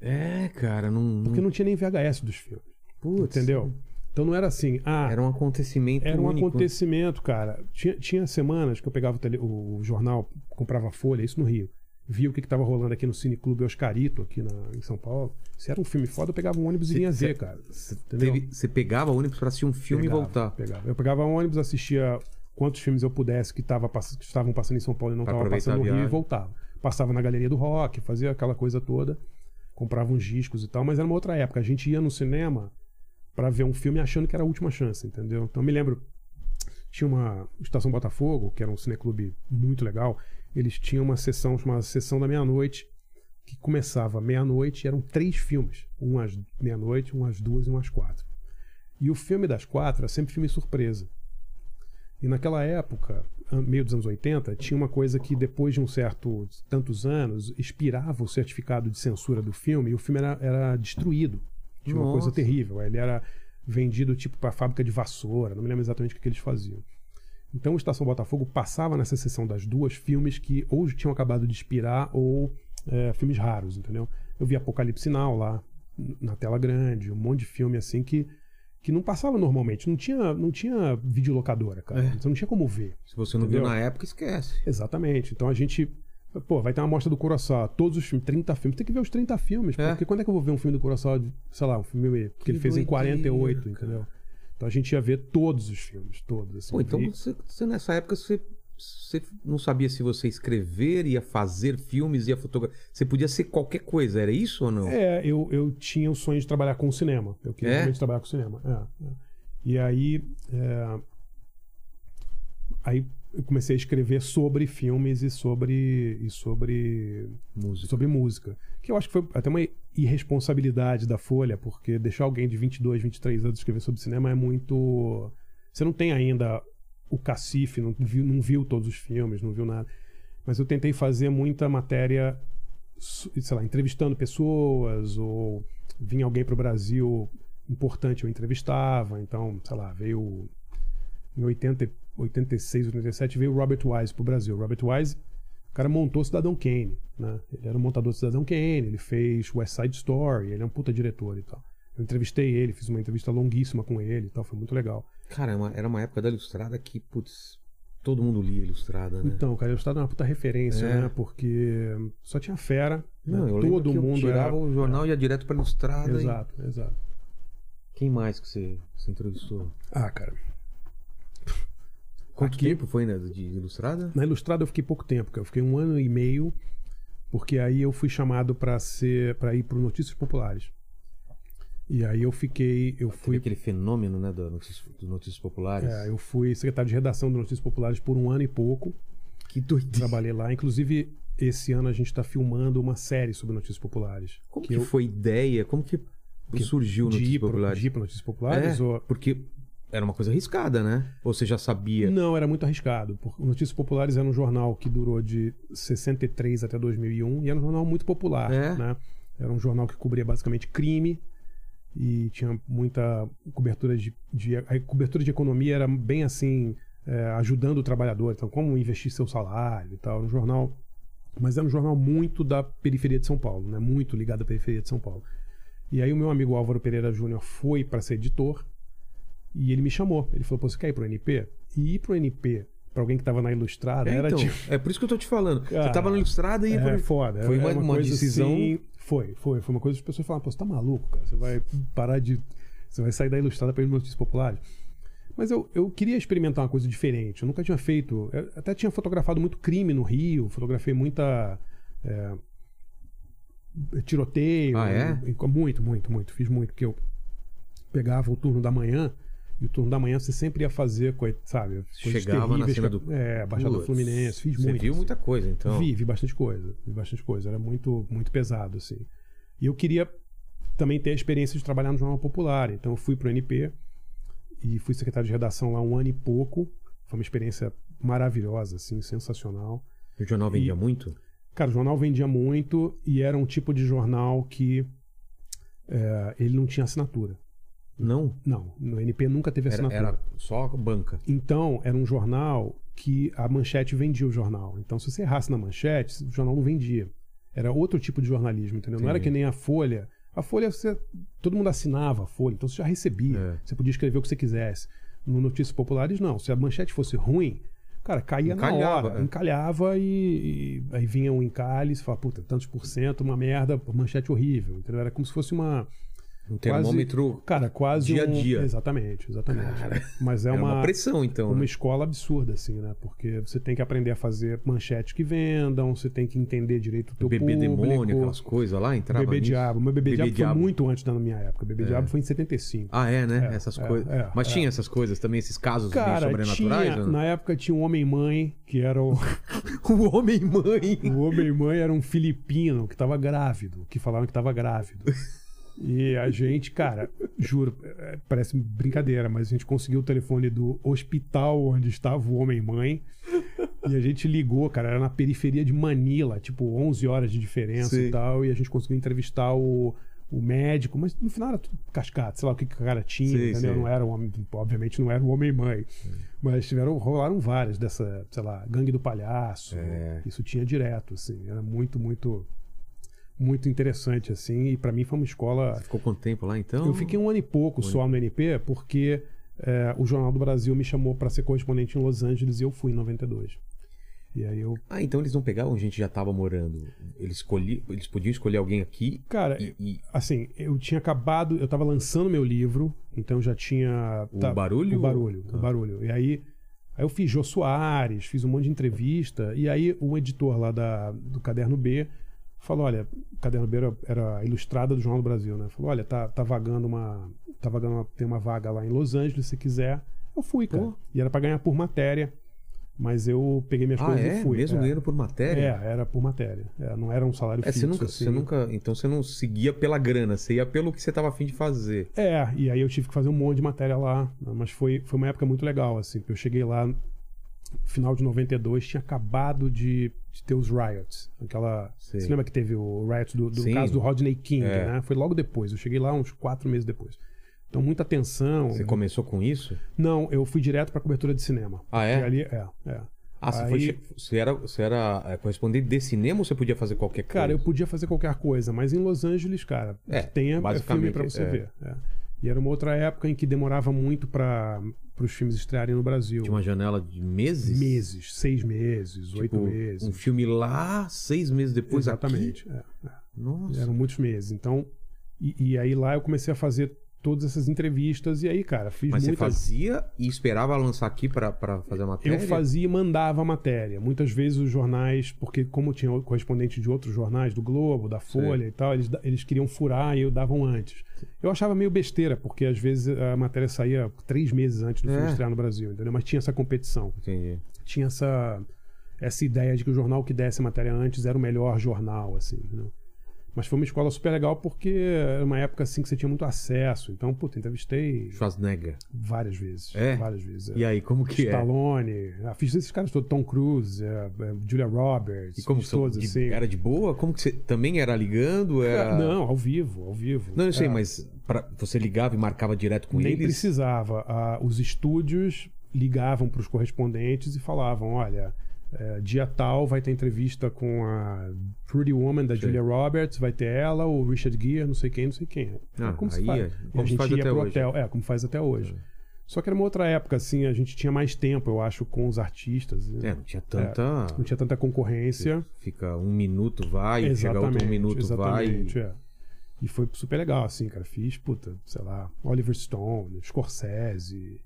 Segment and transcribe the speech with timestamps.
[0.00, 1.22] É, cara, não.
[1.24, 2.64] Porque não tinha nem VHS dos filmes.
[3.00, 3.36] Putz.
[3.36, 3.72] Entendeu?
[4.12, 6.46] Então não era assim, ah, Era um acontecimento era um único.
[6.48, 7.62] acontecimento, cara.
[7.72, 11.68] Tinha, tinha semanas que eu pegava o, tele- o jornal, comprava Folha, isso no Rio.
[12.08, 15.34] Via o que, que tava rolando aqui no Cineclube Oscarito, aqui na, em São Paulo.
[15.58, 17.58] Se era um filme foda, eu pegava um ônibus e Cê- vinha ver, cara.
[17.68, 20.50] Você pegava o ônibus pra assistir um filme Pegava, e voltar.
[20.52, 20.88] Pegava.
[20.88, 22.18] Eu pegava um ônibus, assistia
[22.54, 25.48] quantos filmes eu pudesse que, tava, que estavam passando em São Paulo e não estavam
[25.50, 26.54] passando no Rio e voltava.
[26.80, 29.18] Passava na galeria do rock, fazia aquela coisa toda,
[29.74, 31.58] comprava uns discos e tal, mas era uma outra época.
[31.58, 32.70] A gente ia no cinema
[33.34, 35.44] pra ver um filme achando que era a última chance, entendeu?
[35.44, 36.00] Então eu me lembro,
[36.90, 40.16] tinha uma Estação Botafogo, que era um cineclube muito legal,
[40.58, 42.88] eles tinham uma sessão chamada Sessão da Meia-Noite,
[43.44, 45.86] que começava meia-noite eram três filmes.
[46.00, 48.26] Um às meia-noite, um às duas e um às quatro.
[49.00, 51.08] E o filme das quatro era sempre filme surpresa.
[52.20, 56.48] E naquela época, meio dos anos 80, tinha uma coisa que depois de um certo
[56.68, 61.40] tantos anos expirava o certificado de censura do filme e o filme era, era destruído.
[61.84, 62.34] Tinha uma coisa Nossa.
[62.34, 62.82] terrível.
[62.82, 63.22] Ele era
[63.64, 66.82] vendido tipo para fábrica de vassoura, não me lembro exatamente o que eles faziam.
[67.54, 71.52] Então o Estação Botafogo passava nessa sessão das duas filmes que ou tinham acabado de
[71.54, 72.52] expirar ou
[72.86, 74.08] é, filmes raros, entendeu?
[74.38, 75.62] Eu vi Apocalipse Now lá
[76.20, 78.26] na tela grande, um monte de filme assim que
[78.82, 82.04] que não passava normalmente, não tinha não tinha videolocadora, cara.
[82.04, 82.10] É.
[82.12, 82.96] Você não tinha como ver.
[83.04, 83.62] Se você não Entendeu?
[83.62, 84.54] viu na época, esquece.
[84.66, 85.32] Exatamente.
[85.34, 85.90] Então a gente
[86.46, 88.76] Pô, vai ter uma amostra do Curaçao, todos os filmes, 30 filmes.
[88.76, 89.88] Tem que ver os 30 filmes, É.
[89.88, 91.18] porque quando é que eu vou ver um filme do Curaçao,
[91.50, 93.70] sei lá, um filme que, Que ele fez em doideira, 48, cara.
[93.70, 94.06] entendeu?
[94.56, 96.56] Então a gente ia ver todos os filmes, todos.
[96.56, 98.40] Assim, Pô, então você, você nessa época você,
[98.78, 102.76] você não sabia se você escrever, ia fazer filmes, ia fotografar.
[102.92, 104.88] Você podia ser qualquer coisa, era isso ou não?
[104.88, 107.36] É, eu, eu tinha o sonho de trabalhar com cinema.
[107.44, 107.76] Eu queria É?
[107.76, 108.60] realmente trabalhar com cinema.
[108.64, 109.08] É, é.
[109.64, 110.24] E aí.
[110.52, 110.98] é,
[112.82, 113.04] Aí
[113.34, 116.18] eu comecei a escrever sobre filmes e sobre.
[116.22, 117.28] e sobre.
[117.54, 117.88] Música.
[117.88, 118.56] sobre música.
[118.86, 123.02] Que eu acho que foi até uma irresponsabilidade da Folha, porque deixar alguém de 22,
[123.02, 125.32] 23 anos escrever sobre cinema é muito.
[125.72, 126.62] Você não tem ainda
[127.10, 129.88] o cacife, não viu, não viu todos os filmes, não viu nada.
[130.46, 132.40] Mas eu tentei fazer muita matéria,
[132.96, 135.66] sei lá, entrevistando pessoas, ou
[135.98, 137.28] vinha alguém para o Brasil
[137.68, 139.20] importante, eu entrevistava.
[139.20, 140.48] Então, sei lá, veio.
[141.36, 144.56] Em 80, 86, 87 veio o Robert Wise pro Brasil.
[144.56, 145.25] Robert Wise o
[145.76, 147.38] cara montou Cidadão Kane, né?
[147.52, 150.68] Ele era o montador do Cidadão Kane, ele fez West Side Story, ele é um
[150.70, 151.62] puta diretor e tal.
[151.96, 155.06] Eu entrevistei ele, fiz uma entrevista longuíssima com ele e tal, foi muito legal.
[155.28, 157.58] Cara, era uma, era uma época da Ilustrada que, putz,
[158.02, 159.32] todo mundo lia Ilustrada, né?
[159.34, 161.00] Então, cara, Estado é uma puta referência, É.
[161.02, 161.08] né?
[161.14, 163.38] Porque só tinha fera, né?
[163.38, 164.54] Não, eu lembro todo que eu mundo tirava era...
[164.54, 166.12] o jornal e ia direto pra Ilustrada.
[166.12, 166.96] e- Exato, exato.
[167.94, 169.70] Quem mais que você, você entrevistou?
[169.90, 170.34] Ah, cara.
[172.36, 174.12] Quanto Aqui- tempo foi, né, de Ilustrada?
[174.14, 175.40] Na Ilustrada eu fiquei pouco tempo, cara.
[175.40, 176.52] Eu fiquei um ano e meio,
[177.30, 180.70] porque aí eu fui chamado pra ser para ir pro Notícias Populares.
[181.88, 185.88] E aí eu fiquei, eu Foi fui aquele fenômeno, né, da notícias, dos Notícias Populares.
[185.88, 188.92] É, eu fui secretário de redação do Notícias Populares por um ano e pouco.
[189.48, 189.98] Que doideira.
[189.98, 190.52] Trabalhei lá.
[190.52, 194.40] Inclusive, esse ano a gente está filmando uma série sobre Notícias Populares.
[194.50, 195.64] Como que, eu, foi ideia?
[195.64, 195.98] Como que,
[196.52, 197.78] que surgiu Notícias Populares?
[197.80, 198.80] de ir para Notícias Populares?
[198.80, 199.38] É, ou- porque
[199.90, 201.12] era uma coisa arriscada, né?
[201.22, 202.10] Ou você já sabia?
[202.10, 203.16] Não, era muito arriscado.
[203.16, 207.62] Porque Notícias Populares era um jornal que durou de 63 até 2001 e era um
[207.62, 208.52] jornal muito popular.
[208.52, 208.74] É.
[208.74, 208.96] Né?
[209.38, 211.20] Era um jornal que cobria basicamente crime
[211.96, 216.76] e tinha muita cobertura de, de a cobertura de economia era bem assim
[217.06, 220.76] é, ajudando o trabalhador então como investir seu salário e tal era um jornal
[221.40, 224.82] mas era um jornal muito da periferia de São Paulo né muito ligado à periferia
[224.82, 225.22] de São Paulo
[225.90, 228.62] e aí o meu amigo Álvaro Pereira Júnior foi para ser editor
[229.56, 232.14] e ele me chamou ele falou Pô, você quer ir pro NP e ir pro
[232.14, 235.04] NP para alguém que estava na Ilustrada É, era então, tipo é por isso que
[235.04, 235.64] eu tô te falando.
[235.64, 236.72] você Cara, tava na Ilustrada e...
[236.74, 237.42] é por- foda.
[237.42, 238.46] Foi é uma, uma coisa decisão...
[238.52, 239.60] assim- foi, foi.
[239.60, 241.24] Foi uma coisa que as pessoas falavam, pô, você tá maluco, cara.
[241.26, 241.62] Você vai
[241.94, 242.40] parar de.
[242.88, 244.58] Você vai sair da ilustrada para ir notícias populares.
[245.36, 247.42] Mas eu, eu queria experimentar uma coisa diferente.
[247.42, 248.28] Eu nunca tinha feito.
[248.32, 251.56] eu até tinha fotografado muito crime no Rio, fotografei muita.
[252.04, 252.34] é,
[254.04, 254.78] tiroteio.
[254.78, 255.14] Ah, é?
[255.46, 256.32] Muito, muito, muito.
[256.32, 256.94] Fiz muito, porque eu
[257.92, 259.12] pegava o turno da manhã.
[259.60, 261.82] E o turno da manhã você sempre ia fazer, coi- sabe?
[262.02, 264.40] coisas Chegava na terríveis cena que- do- É, Baixada Putz, Fluminense.
[264.42, 264.82] Fiz Você muito.
[264.82, 264.98] viu assim.
[264.98, 265.78] muita coisa, então.
[265.78, 266.74] Vi, vi bastante coisa.
[266.86, 267.48] Vi bastante coisa.
[267.48, 268.98] Era muito, muito pesado, assim.
[269.60, 270.10] E eu queria
[270.76, 272.70] também ter a experiência de trabalhar no Jornal Popular.
[272.70, 273.72] Então eu fui pro NP
[274.62, 276.70] e fui secretário de redação lá um ano e pouco.
[277.06, 279.82] Foi uma experiência maravilhosa, assim, sensacional.
[280.20, 281.16] O jornal vendia E- muito?
[281.54, 284.84] Cara, o jornal vendia muito e era um tipo de jornal que
[285.88, 287.38] é, ele não tinha assinatura.
[287.98, 288.34] Não.
[288.44, 290.08] Não, no NP nunca teve Era, assinatura.
[290.08, 291.18] era só banca.
[291.26, 294.76] Então, era um jornal que a manchete vendia o jornal.
[294.78, 297.08] Então, se você errasse na manchete, o jornal não vendia.
[297.54, 299.00] Era outro tipo de jornalismo, entendeu?
[299.00, 300.08] Não era que nem a Folha.
[300.34, 300.98] A Folha, você,
[301.40, 303.38] todo mundo assinava a Folha, então você já recebia.
[303.38, 303.56] É.
[303.64, 304.88] Você podia escrever o que você quisesse.
[305.26, 306.38] No Notícias Populares, não.
[306.38, 307.62] Se a manchete fosse ruim,
[308.04, 309.20] cara, caía Encalhava, na hora.
[309.20, 309.24] é.
[309.24, 313.80] Encalhava e, e aí vinha um encalhe, você fala, puta, tantos por cento, uma merda,
[313.92, 314.76] manchete horrível.
[314.78, 315.00] Entendeu?
[315.00, 315.88] Era como se fosse uma.
[316.48, 317.42] Um quase- termômetro.
[317.44, 318.06] Cara, quase.
[318.06, 318.62] dia a um- dia.
[318.62, 319.66] Exatamente, exatamente.
[320.20, 321.50] Mas é Era uma, uma pressão, então.
[321.50, 321.64] uma né?
[321.64, 322.94] escola absurda, assim, né?
[323.00, 327.10] Porque você tem que aprender a fazer manchetes que vendam, você tem que entender direito
[327.12, 327.60] o teu Bebê público.
[327.82, 329.50] demônio, aquelas coisas lá, entrava Bebê nisso.
[329.50, 329.80] Diabo.
[329.80, 330.52] Mas Bebê, Bebê Diabo, Diabo.
[330.54, 331.66] foi muito antes da minha época.
[331.66, 332.88] Bebê Diabo foi em 75.
[332.92, 333.48] Ah, é, né?
[333.52, 334.08] É, essas é, coisas.
[334.08, 334.50] é, Mas é.
[334.52, 336.92] tinha essas coisas também, esses casos Cara, sobrenaturais?
[336.94, 337.12] tinha, né?
[337.12, 339.14] na época tinha um Homem-Mãe, que era o...
[339.88, 341.00] O Homem-Mãe.
[341.04, 345.04] o Homem-Mãe era um filipino que tava grávido, que falaram que tava grávido.
[345.78, 350.80] E a gente, cara, juro, é, parece brincadeira, mas a gente conseguiu o telefone do
[350.82, 353.02] hospital onde estava o Homem-Mãe.
[353.88, 357.94] E a gente ligou, cara, era na periferia de Manila, tipo 11 horas de diferença
[357.96, 358.06] Sim.
[358.06, 358.44] e tal.
[358.44, 359.94] E a gente conseguiu entrevistar o,
[360.30, 363.02] o médico, mas no final era tudo cascata, sei lá o que, que o cara
[363.02, 363.74] tinha, Sim, entendeu?
[363.74, 363.80] sim.
[363.80, 365.86] Não era um homem, obviamente não era o Homem-Mãe.
[366.42, 369.76] Mas tiveram, rolaram várias dessa, sei lá, Gangue do Palhaço.
[369.78, 370.22] É.
[370.26, 371.48] Isso tinha direto, assim.
[371.48, 372.46] Era muito, muito,
[373.38, 374.68] muito interessante, assim.
[374.68, 375.76] E pra mim foi uma escola.
[375.80, 376.86] Ficou quanto tempo lá, então?
[376.86, 379.22] Eu fiquei um ano e pouco só no NP, porque
[379.58, 382.70] é, o Jornal do Brasil me chamou pra ser correspondente em Los Angeles e eu
[382.70, 383.58] fui em 92.
[384.34, 384.74] E aí eu.
[384.90, 386.86] Ah, então eles não pegavam onde a gente já tava morando.
[387.18, 387.82] Eles, escolhi...
[387.88, 392.28] eles podiam escolher alguém aqui Cara, e, e assim, eu tinha acabado, eu tava lançando
[392.28, 394.28] meu livro, então já tinha.
[394.30, 394.98] O Barulho?
[394.98, 395.56] O barulho, Ah.
[395.56, 396.04] o barulho.
[396.04, 396.42] E aí,
[396.94, 400.70] aí eu fiz Jô Soares, fiz um monte de entrevista, e aí o editor lá
[400.70, 402.06] da, do Caderno B
[402.66, 403.06] falou: olha,
[403.40, 405.68] Caderno B era, ilustrada do Jornal do Brasil, né?
[405.70, 407.30] Falou: olha, tá, tá vagando uma.
[407.60, 410.00] Tá vagando uma, tem uma vaga lá em Los Angeles, se quiser.
[410.36, 410.82] Eu fui, cara.
[410.82, 410.94] Pô.
[411.14, 412.32] E era pra ganhar por matéria.
[412.98, 414.40] Mas eu peguei minhas Ah, coisas é?
[414.40, 414.56] e fui.
[414.56, 414.80] Mesmo é.
[414.82, 415.80] ganhando por matéria?
[415.82, 416.64] É, era por matéria.
[416.80, 417.80] É, não era um salário É, fixo.
[417.80, 418.24] você nunca, assim.
[418.24, 418.68] você nunca.
[418.70, 422.10] Então você não seguia pela grana, você ia pelo que você tava afim de fazer.
[422.16, 425.18] É, e aí eu tive que fazer um monte de matéria lá, mas foi, foi
[425.18, 426.88] uma época muito legal, assim, porque eu cheguei lá
[427.84, 431.92] final de 92, tinha acabado de, de ter os riots, aquela...
[431.98, 432.20] Sei.
[432.20, 433.74] Você lembra que teve o riot do, do Sim.
[433.74, 434.86] caso do Rodney King, É.
[434.86, 435.02] né?
[435.02, 437.18] Foi logo depois, eu cheguei lá uns quatro meses depois.
[437.68, 438.70] Então, muita tensão.
[438.70, 439.76] Você começou com isso?
[439.98, 441.82] Não, eu fui direto pra cobertura de cinema.
[441.90, 442.22] Ah, é?
[442.22, 443.00] Ali, é, é.
[443.40, 446.74] Ah, você, Aí- foi você era, você era é, correspondente de cinema ou você podia
[446.74, 447.32] fazer qualquer coisa?
[447.34, 451.10] Cara, eu podia fazer qualquer coisa, mas em Los Angeles, cara, É, tenha é filme
[451.10, 451.44] pra você é.
[451.44, 451.68] ver.
[451.82, 451.94] é.
[452.42, 454.82] E era uma outra época em que demorava muito para
[455.18, 456.42] os filmes estrearem no Brasil.
[456.42, 457.78] Tinha uma janela de meses?
[457.78, 460.06] Meses, seis meses, Tipo, oito meses.
[460.06, 462.68] Um filme lá, seis meses depois Exatamente.
[462.68, 462.78] é, é.
[462.78, 463.16] aqui?
[463.36, 463.80] Nossa.
[463.80, 464.52] Eram muitos meses.
[464.52, 464.86] Então,
[465.40, 469.10] e, e aí lá eu comecei a fazer todas essas entrevistas e aí, cara, fiz
[469.10, 469.54] Mas você muitas.
[469.54, 471.52] fazia e esperava lançar aqui pra
[471.88, 472.36] fazer a matéria?
[472.36, 474.00] Eu fazia e mandava a matéria.
[474.00, 478.64] Muitas vezes os jornais, porque como tinha correspondente de outros jornais, do Globo, da Folha
[478.66, 481.02] e tal, eles, eles queriam furar e eu davam antes.
[481.42, 485.26] Eu achava meio besteira, porque às vezes a matéria saía três meses antes do filme
[485.26, 485.30] É.
[485.30, 486.12] estrear no Brasil, entendeu?
[486.12, 487.12] Mas tinha essa competição.
[487.18, 487.58] Entendi.
[487.84, 488.60] Tinha essa,
[489.20, 492.36] essa ideia de que o jornal que desse a matéria antes era o melhor jornal,
[492.36, 492.92] assim, entendeu?
[493.56, 496.44] Mas foi uma escola super legal porque era uma época assim que você tinha muito
[496.44, 497.10] acesso.
[497.10, 498.96] Então, puta, entrevistei Schwarzenegger.
[499.12, 499.94] várias vezes.
[499.96, 500.14] É?
[500.16, 500.68] Várias vezes.
[500.68, 500.78] é.
[500.78, 501.50] E aí, como que é?
[501.50, 504.08] Stallone, ah, fiz esses caras todos, Tom Cruise, é,
[504.40, 506.48] é, Julia Roberts, E como são- todos de- assim.
[506.50, 507.14] Era de boa?
[507.14, 508.84] Como que você também era ligando?
[508.84, 509.16] Era...
[509.16, 510.52] Não, ao vivo, ao vivo.
[510.54, 513.46] Não, eu sei, É, mas pra- você ligava e marcava direto com nem eles?
[513.46, 514.22] precisava.
[514.28, 518.52] Ah, os estúdios ligavam para os correspondentes e falavam, olha,
[518.92, 521.50] é, dia tal vai ter entrevista com a
[521.86, 522.62] Pretty Woman da Sei.
[522.68, 525.80] Julia Roberts, vai ter ela, o Richard Gere, não sei quem, não sei quem.
[525.98, 526.60] Ah, É como se faz.
[526.60, 527.70] é- como a gente faz ia até pro hoje.
[527.70, 528.96] hotel, é, como faz até hoje.
[529.46, 532.26] Só que era uma outra época, assim, a gente tinha mais tempo, eu acho, com
[532.26, 533.08] os artistas.
[533.22, 534.26] É, não tinha tanta...
[534.36, 535.64] Não tinha tanta concorrência.
[535.78, 539.02] Fica um minuto, vai, chega Exatamente, outro um minuto, exatamente, vai.
[539.08, 539.12] é.
[539.82, 541.04] E foi super legal, assim, cara.
[541.04, 544.60] Fiz, puta, sei lá, Oliver Stone, Scorsese,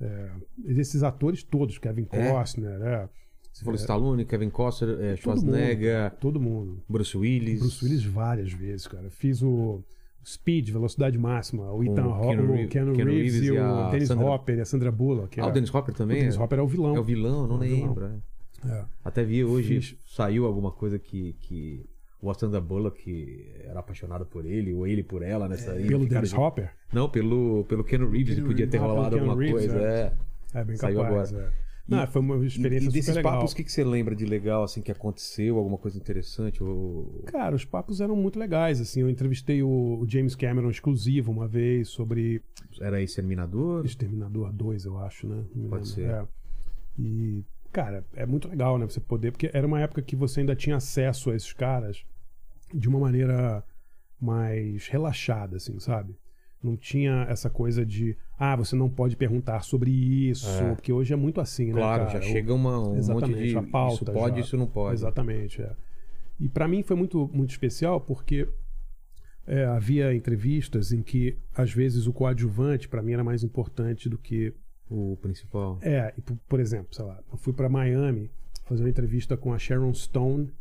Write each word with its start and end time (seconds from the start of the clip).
é, 0.00 0.30
esses 0.66 1.02
atores 1.02 1.42
todos, 1.42 1.78
Kevin 1.78 2.06
É? 2.12 2.30
Costner, 2.30 2.80
é. 2.82 3.08
Você 3.52 3.64
falou 3.64 3.76
Stallone, 3.78 4.24
Kevin 4.24 4.48
Costner, 4.50 4.98
é, 5.00 5.16
Schwarzenegger, 5.16 6.12
todo 6.20 6.40
mundo. 6.40 6.82
Bruce 6.88 7.16
Willis. 7.16 7.58
Bruce 7.60 7.84
Willis 7.84 8.04
várias 8.04 8.52
vezes, 8.52 8.86
cara. 8.86 9.10
Fiz 9.10 9.42
o 9.42 9.82
Speed, 10.24 10.70
Velocidade 10.70 11.18
Máxima, 11.18 11.70
o 11.72 11.82
Ethan 11.82 11.94
Keanu 12.20 12.54
o 12.64 12.68
Keanu 12.68 12.92
Reeves 12.94 13.34
Reeves 13.34 13.42
e 13.42 13.46
e 13.46 13.50
o 13.60 13.90
Dennis 13.90 14.08
Sandra- 14.08 14.26
Hopper 14.26 14.58
e 14.58 14.60
a 14.60 14.64
Sandra 14.64 14.92
Bullock. 14.92 15.40
Ah, 15.40 15.46
o 15.46 15.48
é. 15.48 15.52
Dennis 15.52 15.74
Hopper 15.74 15.94
também? 15.94 16.16
O 16.18 16.20
Dennis 16.20 16.36
é? 16.36 16.40
Hopper 16.40 16.58
é 16.58 16.62
o 16.62 16.66
vilão. 16.68 16.96
É 16.96 17.00
o 17.00 17.04
vilão, 17.04 17.46
não 17.46 17.56
É 17.62 17.66
lembro. 17.68 18.04
é. 18.06 18.68
É. 18.68 18.84
Até 19.04 19.24
vi 19.24 19.42
hoje, 19.42 19.80
Fiz. 19.80 19.96
saiu 20.06 20.44
alguma 20.44 20.70
coisa 20.70 20.98
que, 20.98 21.32
que 21.40 21.84
o 22.20 22.32
Sandra 22.34 22.60
Bullock 22.60 23.46
era 23.64 23.80
apaixonado 23.80 24.26
por 24.26 24.44
ele, 24.44 24.74
ou 24.74 24.86
ele 24.86 25.02
por 25.02 25.22
ela 25.22 25.48
nessa. 25.48 25.72
É, 25.72 25.86
Pelo 25.86 26.06
Dennis 26.06 26.30
de- 26.30 26.36
Hopper? 26.36 26.70
Não, 26.92 27.08
pelo, 27.08 27.64
pelo 27.64 27.82
Keanu 27.82 28.10
Reeves, 28.10 28.34
Keanu 28.34 28.48
podia 28.50 28.66
ter. 28.66 28.76
Ah, 28.76 28.82
rolado 28.82 29.16
alguma 29.16 29.34
Reeves, 29.34 29.52
coisa. 29.66 29.78
é. 29.80 30.12
É. 30.54 30.60
É 30.60 30.64
bem 30.64 30.76
Saiu 30.76 31.00
capaz. 31.00 31.32
agora. 31.32 31.52
Não, 31.90 32.06
foi 32.06 32.20
uma 32.22 32.46
experiência 32.46 32.86
e, 32.86 32.90
e 32.90 32.92
desses 32.92 33.16
legal. 33.16 33.32
papos, 33.32 33.52
o 33.52 33.56
que, 33.56 33.64
que 33.64 33.72
você 33.72 33.82
lembra 33.82 34.14
de 34.14 34.24
legal, 34.24 34.62
assim, 34.62 34.80
que 34.80 34.92
aconteceu? 34.92 35.58
Alguma 35.58 35.76
coisa 35.76 35.98
interessante? 35.98 36.62
Ou... 36.62 37.22
Cara, 37.26 37.56
os 37.56 37.64
papos 37.64 38.00
eram 38.00 38.14
muito 38.14 38.38
legais, 38.38 38.80
assim. 38.80 39.00
Eu 39.00 39.10
entrevistei 39.10 39.62
o, 39.62 40.04
James 40.06 40.36
Cameron 40.36 40.70
exclusivo 40.70 41.32
uma 41.32 41.48
vez 41.48 41.88
sobre 41.88 42.42
Era 42.80 43.02
Exterminador? 43.02 43.84
Exterminador 43.84 44.52
2, 44.52 44.84
eu 44.84 44.98
acho, 44.98 45.26
né? 45.26 45.44
Não 45.54 45.68
Pode 45.68 45.88
ser. 45.88 46.08
É. 46.08 46.24
E, 46.98 47.44
cara, 47.72 48.04
é 48.14 48.24
muito 48.24 48.48
legal, 48.48 48.78
né? 48.78 48.86
Você 48.86 49.00
poder. 49.00 49.32
Porque 49.32 49.50
era 49.52 49.66
uma 49.66 49.80
época 49.80 50.00
que 50.00 50.14
você 50.14 50.40
ainda 50.40 50.54
tinha 50.54 50.76
acesso 50.76 51.30
a 51.30 51.34
esses 51.34 51.52
caras 51.52 52.04
de 52.72 52.88
uma 52.88 53.00
maneira 53.00 53.64
mais 54.20 54.86
relaxada, 54.86 55.56
assim, 55.56 55.78
sabe? 55.80 56.14
Não 56.62 56.76
tinha 56.76 57.24
essa 57.28 57.48
coisa 57.48 57.86
de, 57.86 58.16
ah, 58.38 58.54
você 58.54 58.76
não 58.76 58.90
pode 58.90 59.16
perguntar 59.16 59.62
sobre 59.62 59.90
isso, 59.90 60.46
É. 60.48 60.74
porque 60.74 60.92
hoje 60.92 61.12
é 61.12 61.16
muito 61.16 61.40
assim, 61.40 61.70
Claro, 61.72 62.04
né? 62.04 62.10
cara? 62.12 62.20
já 62.20 62.28
chega 62.32 62.52
uma, 62.52 62.78
um 62.78 62.84
monte 62.90 62.98
Exatamente, 62.98 63.48
de 63.48 63.56
a 63.56 63.62
pauta 63.62 63.94
isso 63.94 64.04
pode, 64.12 64.34
já. 64.36 64.40
isso 64.42 64.56
não 64.58 64.66
pode. 64.66 64.94
Exatamente, 64.94 65.62
é. 65.62 65.72
E 66.38 66.48
para 66.48 66.68
mim 66.68 66.82
foi 66.82 66.96
muito, 66.96 67.30
muito 67.32 67.50
especial 67.50 68.00
porque 68.00 68.46
é, 69.46 69.64
havia 69.64 70.14
entrevistas 70.14 70.92
em 70.92 71.02
que, 71.02 71.36
às 71.54 71.72
vezes, 71.72 72.06
o 72.06 72.12
coadjuvante 72.12 72.88
para 72.88 73.02
mim 73.02 73.12
era 73.12 73.24
mais 73.24 73.42
importante 73.42 74.08
do 74.08 74.18
que. 74.18 74.52
O 74.92 75.16
principal. 75.22 75.78
É, 75.82 76.12
por- 76.48 76.58
exemplo, 76.58 76.92
sei 76.94 77.04
lá, 77.04 77.20
eu 77.30 77.38
fui 77.38 77.52
para 77.52 77.68
Miami 77.68 78.28
fazer 78.64 78.82
uma 78.82 78.90
entrevista 78.90 79.36
com 79.36 79.52
a 79.52 79.58
Sharon 79.58 79.94
Stone 79.94 80.52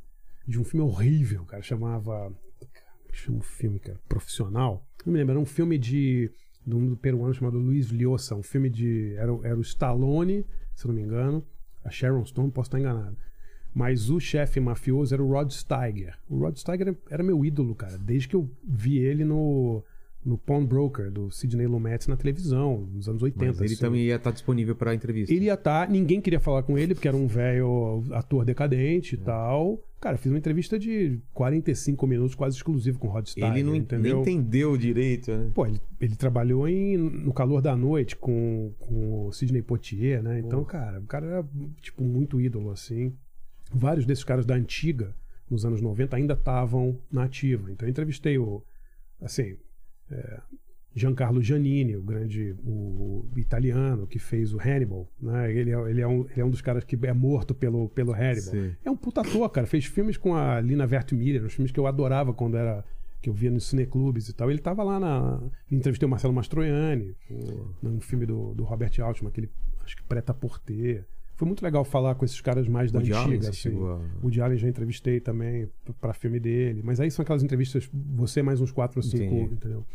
de 0.47 0.59
um 0.59 0.63
filme 0.63 0.85
horrível, 0.85 1.43
cara, 1.45 1.61
chamava. 1.63 2.31
Como 2.59 3.13
chama 3.13 3.39
o 3.39 3.41
filme, 3.41 3.79
cara? 3.79 3.99
Profissional. 4.07 4.85
Não 5.05 5.13
me 5.13 5.19
lembro, 5.19 5.33
era 5.33 5.39
um 5.39 5.45
filme 5.45 5.77
de. 5.77 6.31
de 6.65 6.75
um 6.75 6.95
peruano 6.95 7.33
chamado 7.33 7.57
Luiz 7.57 7.87
Liosa, 7.87 8.35
um 8.35 8.43
filme 8.43 8.69
de. 8.69 9.13
Era, 9.15 9.31
era 9.43 9.57
o 9.57 9.61
Stallone, 9.61 10.45
se 10.75 10.87
não 10.87 10.93
me 10.93 11.01
engano, 11.01 11.43
a 11.83 11.89
Sharon 11.89 12.25
Stone, 12.25 12.51
posso 12.51 12.67
estar 12.67 12.79
enganado. 12.79 13.17
Mas 13.73 14.09
o 14.09 14.19
chefe 14.19 14.59
mafioso 14.59 15.13
era 15.13 15.23
o 15.23 15.31
Rod 15.31 15.51
Steiger. 15.51 16.17
O 16.27 16.39
Rod 16.39 16.57
Steiger 16.57 16.97
era 17.09 17.23
meu 17.23 17.45
ídolo, 17.45 17.75
cara, 17.75 17.97
desde 17.97 18.27
que 18.27 18.35
eu 18.35 18.49
vi 18.63 18.97
ele 18.97 19.23
no, 19.23 19.83
no 20.25 20.37
Pawn 20.37 20.65
Broker, 20.65 21.09
do 21.09 21.31
Sidney 21.31 21.65
Lumet 21.65 22.09
na 22.09 22.17
televisão, 22.17 22.87
nos 22.93 23.07
anos 23.07 23.23
80. 23.23 23.45
Mas 23.45 23.61
ele 23.61 23.73
assim. 23.73 23.81
também 23.81 24.01
ia 24.03 24.15
estar 24.17 24.31
disponível 24.31 24.75
para 24.75 24.93
entrevista. 24.93 25.33
Ele 25.33 25.45
ia 25.45 25.53
estar, 25.53 25.89
ninguém 25.89 26.19
queria 26.19 26.39
falar 26.39 26.61
com 26.63 26.77
ele, 26.77 26.93
porque 26.93 27.07
era 27.07 27.15
um 27.15 27.25
velho 27.27 28.03
ator 28.11 28.43
decadente 28.43 29.15
e 29.15 29.17
tal. 29.17 29.81
Cara, 30.01 30.17
fiz 30.17 30.31
uma 30.31 30.37
entrevista 30.37 30.77
de 30.79 31.19
45 31.33 32.05
minutos, 32.07 32.35
quase 32.35 32.55
exclusivo 32.57 32.99
com 32.99 33.07
o 33.07 33.11
Rod 33.11 33.27
Steiger. 33.27 33.53
Ele 33.53 33.63
não 33.63 33.75
en- 33.75 33.79
entendeu? 33.79 34.23
nem 34.23 34.35
entendeu 34.37 34.77
direito, 34.77 35.31
né? 35.31 35.51
Pô, 35.53 35.65
ele, 35.65 35.79
ele 35.99 36.15
trabalhou 36.15 36.67
em 36.67 36.95
No 36.97 37.33
Calor 37.33 37.61
da 37.61 37.75
Noite 37.75 38.15
com, 38.15 38.71
com 38.79 39.27
o 39.27 39.31
Sidney 39.33 39.61
Poitier, 39.61 40.21
né? 40.23 40.39
Então, 40.39 40.63
cara, 40.63 40.99
o 40.99 41.03
cara 41.05 41.25
era, 41.25 41.45
tipo, 41.81 42.03
muito 42.03 42.39
ídolo, 42.39 42.71
assim. 42.71 43.13
Vários 43.73 44.05
desses 44.05 44.23
caras 44.23 44.45
da 44.45 44.55
antiga, 44.55 45.13
nos 45.49 45.65
anos 45.65 45.81
90, 45.81 46.15
ainda 46.15 46.33
estavam 46.33 46.97
na 47.11 47.23
ativa. 47.23 47.69
Então, 47.71 47.85
eu 47.87 47.89
entrevistei 47.91 48.37
o, 48.37 48.63
assim, 49.21 49.57
é, 50.11 50.39
Giancarlo 50.95 51.41
Giannini, 51.41 51.95
o 51.95 52.01
grande 52.01 52.55
o, 52.63 53.25
italiano 53.37 54.07
que 54.07 54.19
fez 54.19 54.53
o 54.53 54.59
Hannibal, 54.59 55.07
né? 55.21 55.51
Ele 55.53 55.71
é, 55.71 55.89
ele 55.89 56.01
é, 56.01 56.07
um, 56.07 56.25
ele 56.29 56.41
é 56.41 56.45
um 56.45 56.49
dos 56.49 56.61
caras 56.61 56.83
que 56.83 56.97
é 57.03 57.13
morto 57.13 57.53
pelo, 57.53 57.89
pelo 57.89 58.11
Hannibal. 58.13 58.51
Sim. 58.51 58.75
É 58.83 58.89
um 58.89 58.97
puta 58.97 59.21
ator, 59.21 59.49
cara. 59.49 59.67
Fez 59.67 59.85
filmes 59.85 60.17
com 60.17 60.35
a 60.35 60.59
Lina 60.59 60.85
Wertmüller, 60.85 61.45
os 61.45 61.53
filmes 61.53 61.71
que 61.71 61.79
eu 61.79 61.87
adorava 61.87 62.33
quando 62.33 62.57
era 62.57 62.83
que 63.21 63.29
eu 63.29 63.33
via 63.33 63.51
nos 63.51 63.65
cineclubes 63.67 64.29
e 64.29 64.33
tal. 64.33 64.49
Ele 64.49 64.59
tava 64.59 64.83
lá 64.83 64.99
na. 64.99 65.41
Entrevistei 65.71 66.07
o 66.07 66.09
Marcelo 66.09 66.33
Mastroianni, 66.33 67.15
num 67.81 67.99
filme 68.01 68.25
do, 68.25 68.53
do 68.53 68.63
Robert 68.63 68.91
Altman, 68.99 69.29
aquele. 69.29 69.49
Acho 69.83 69.95
que 69.95 70.03
Preta 70.03 70.33
Porter. 70.33 71.05
Foi 71.39 71.47
muito 71.47 71.63
legal 71.63 71.85
falar 71.85 72.15
com 72.15 72.25
esses 72.25 72.41
caras 72.41 72.67
mais 72.67 72.91
da 72.91 72.99
Woody 72.99 73.13
antiga. 73.13 73.47
Assim. 73.49 73.69
a- 73.69 74.01
O 74.21 74.43
Allen 74.43 74.57
já 74.57 74.67
entrevistei 74.67 75.21
também 75.21 75.67
p- 75.85 75.93
pra 75.93 76.13
filme 76.13 76.37
dele. 76.37 76.81
Mas 76.83 76.99
aí 76.99 77.09
são 77.09 77.23
aquelas 77.23 77.41
entrevistas, 77.41 77.89
você 77.93 78.41
mais 78.43 78.59
uns 78.59 78.73
quatro 78.73 78.99
ou 78.99 79.03
cinco, 79.03 79.23
Entendi. 79.23 79.53
entendeu? 79.53 79.85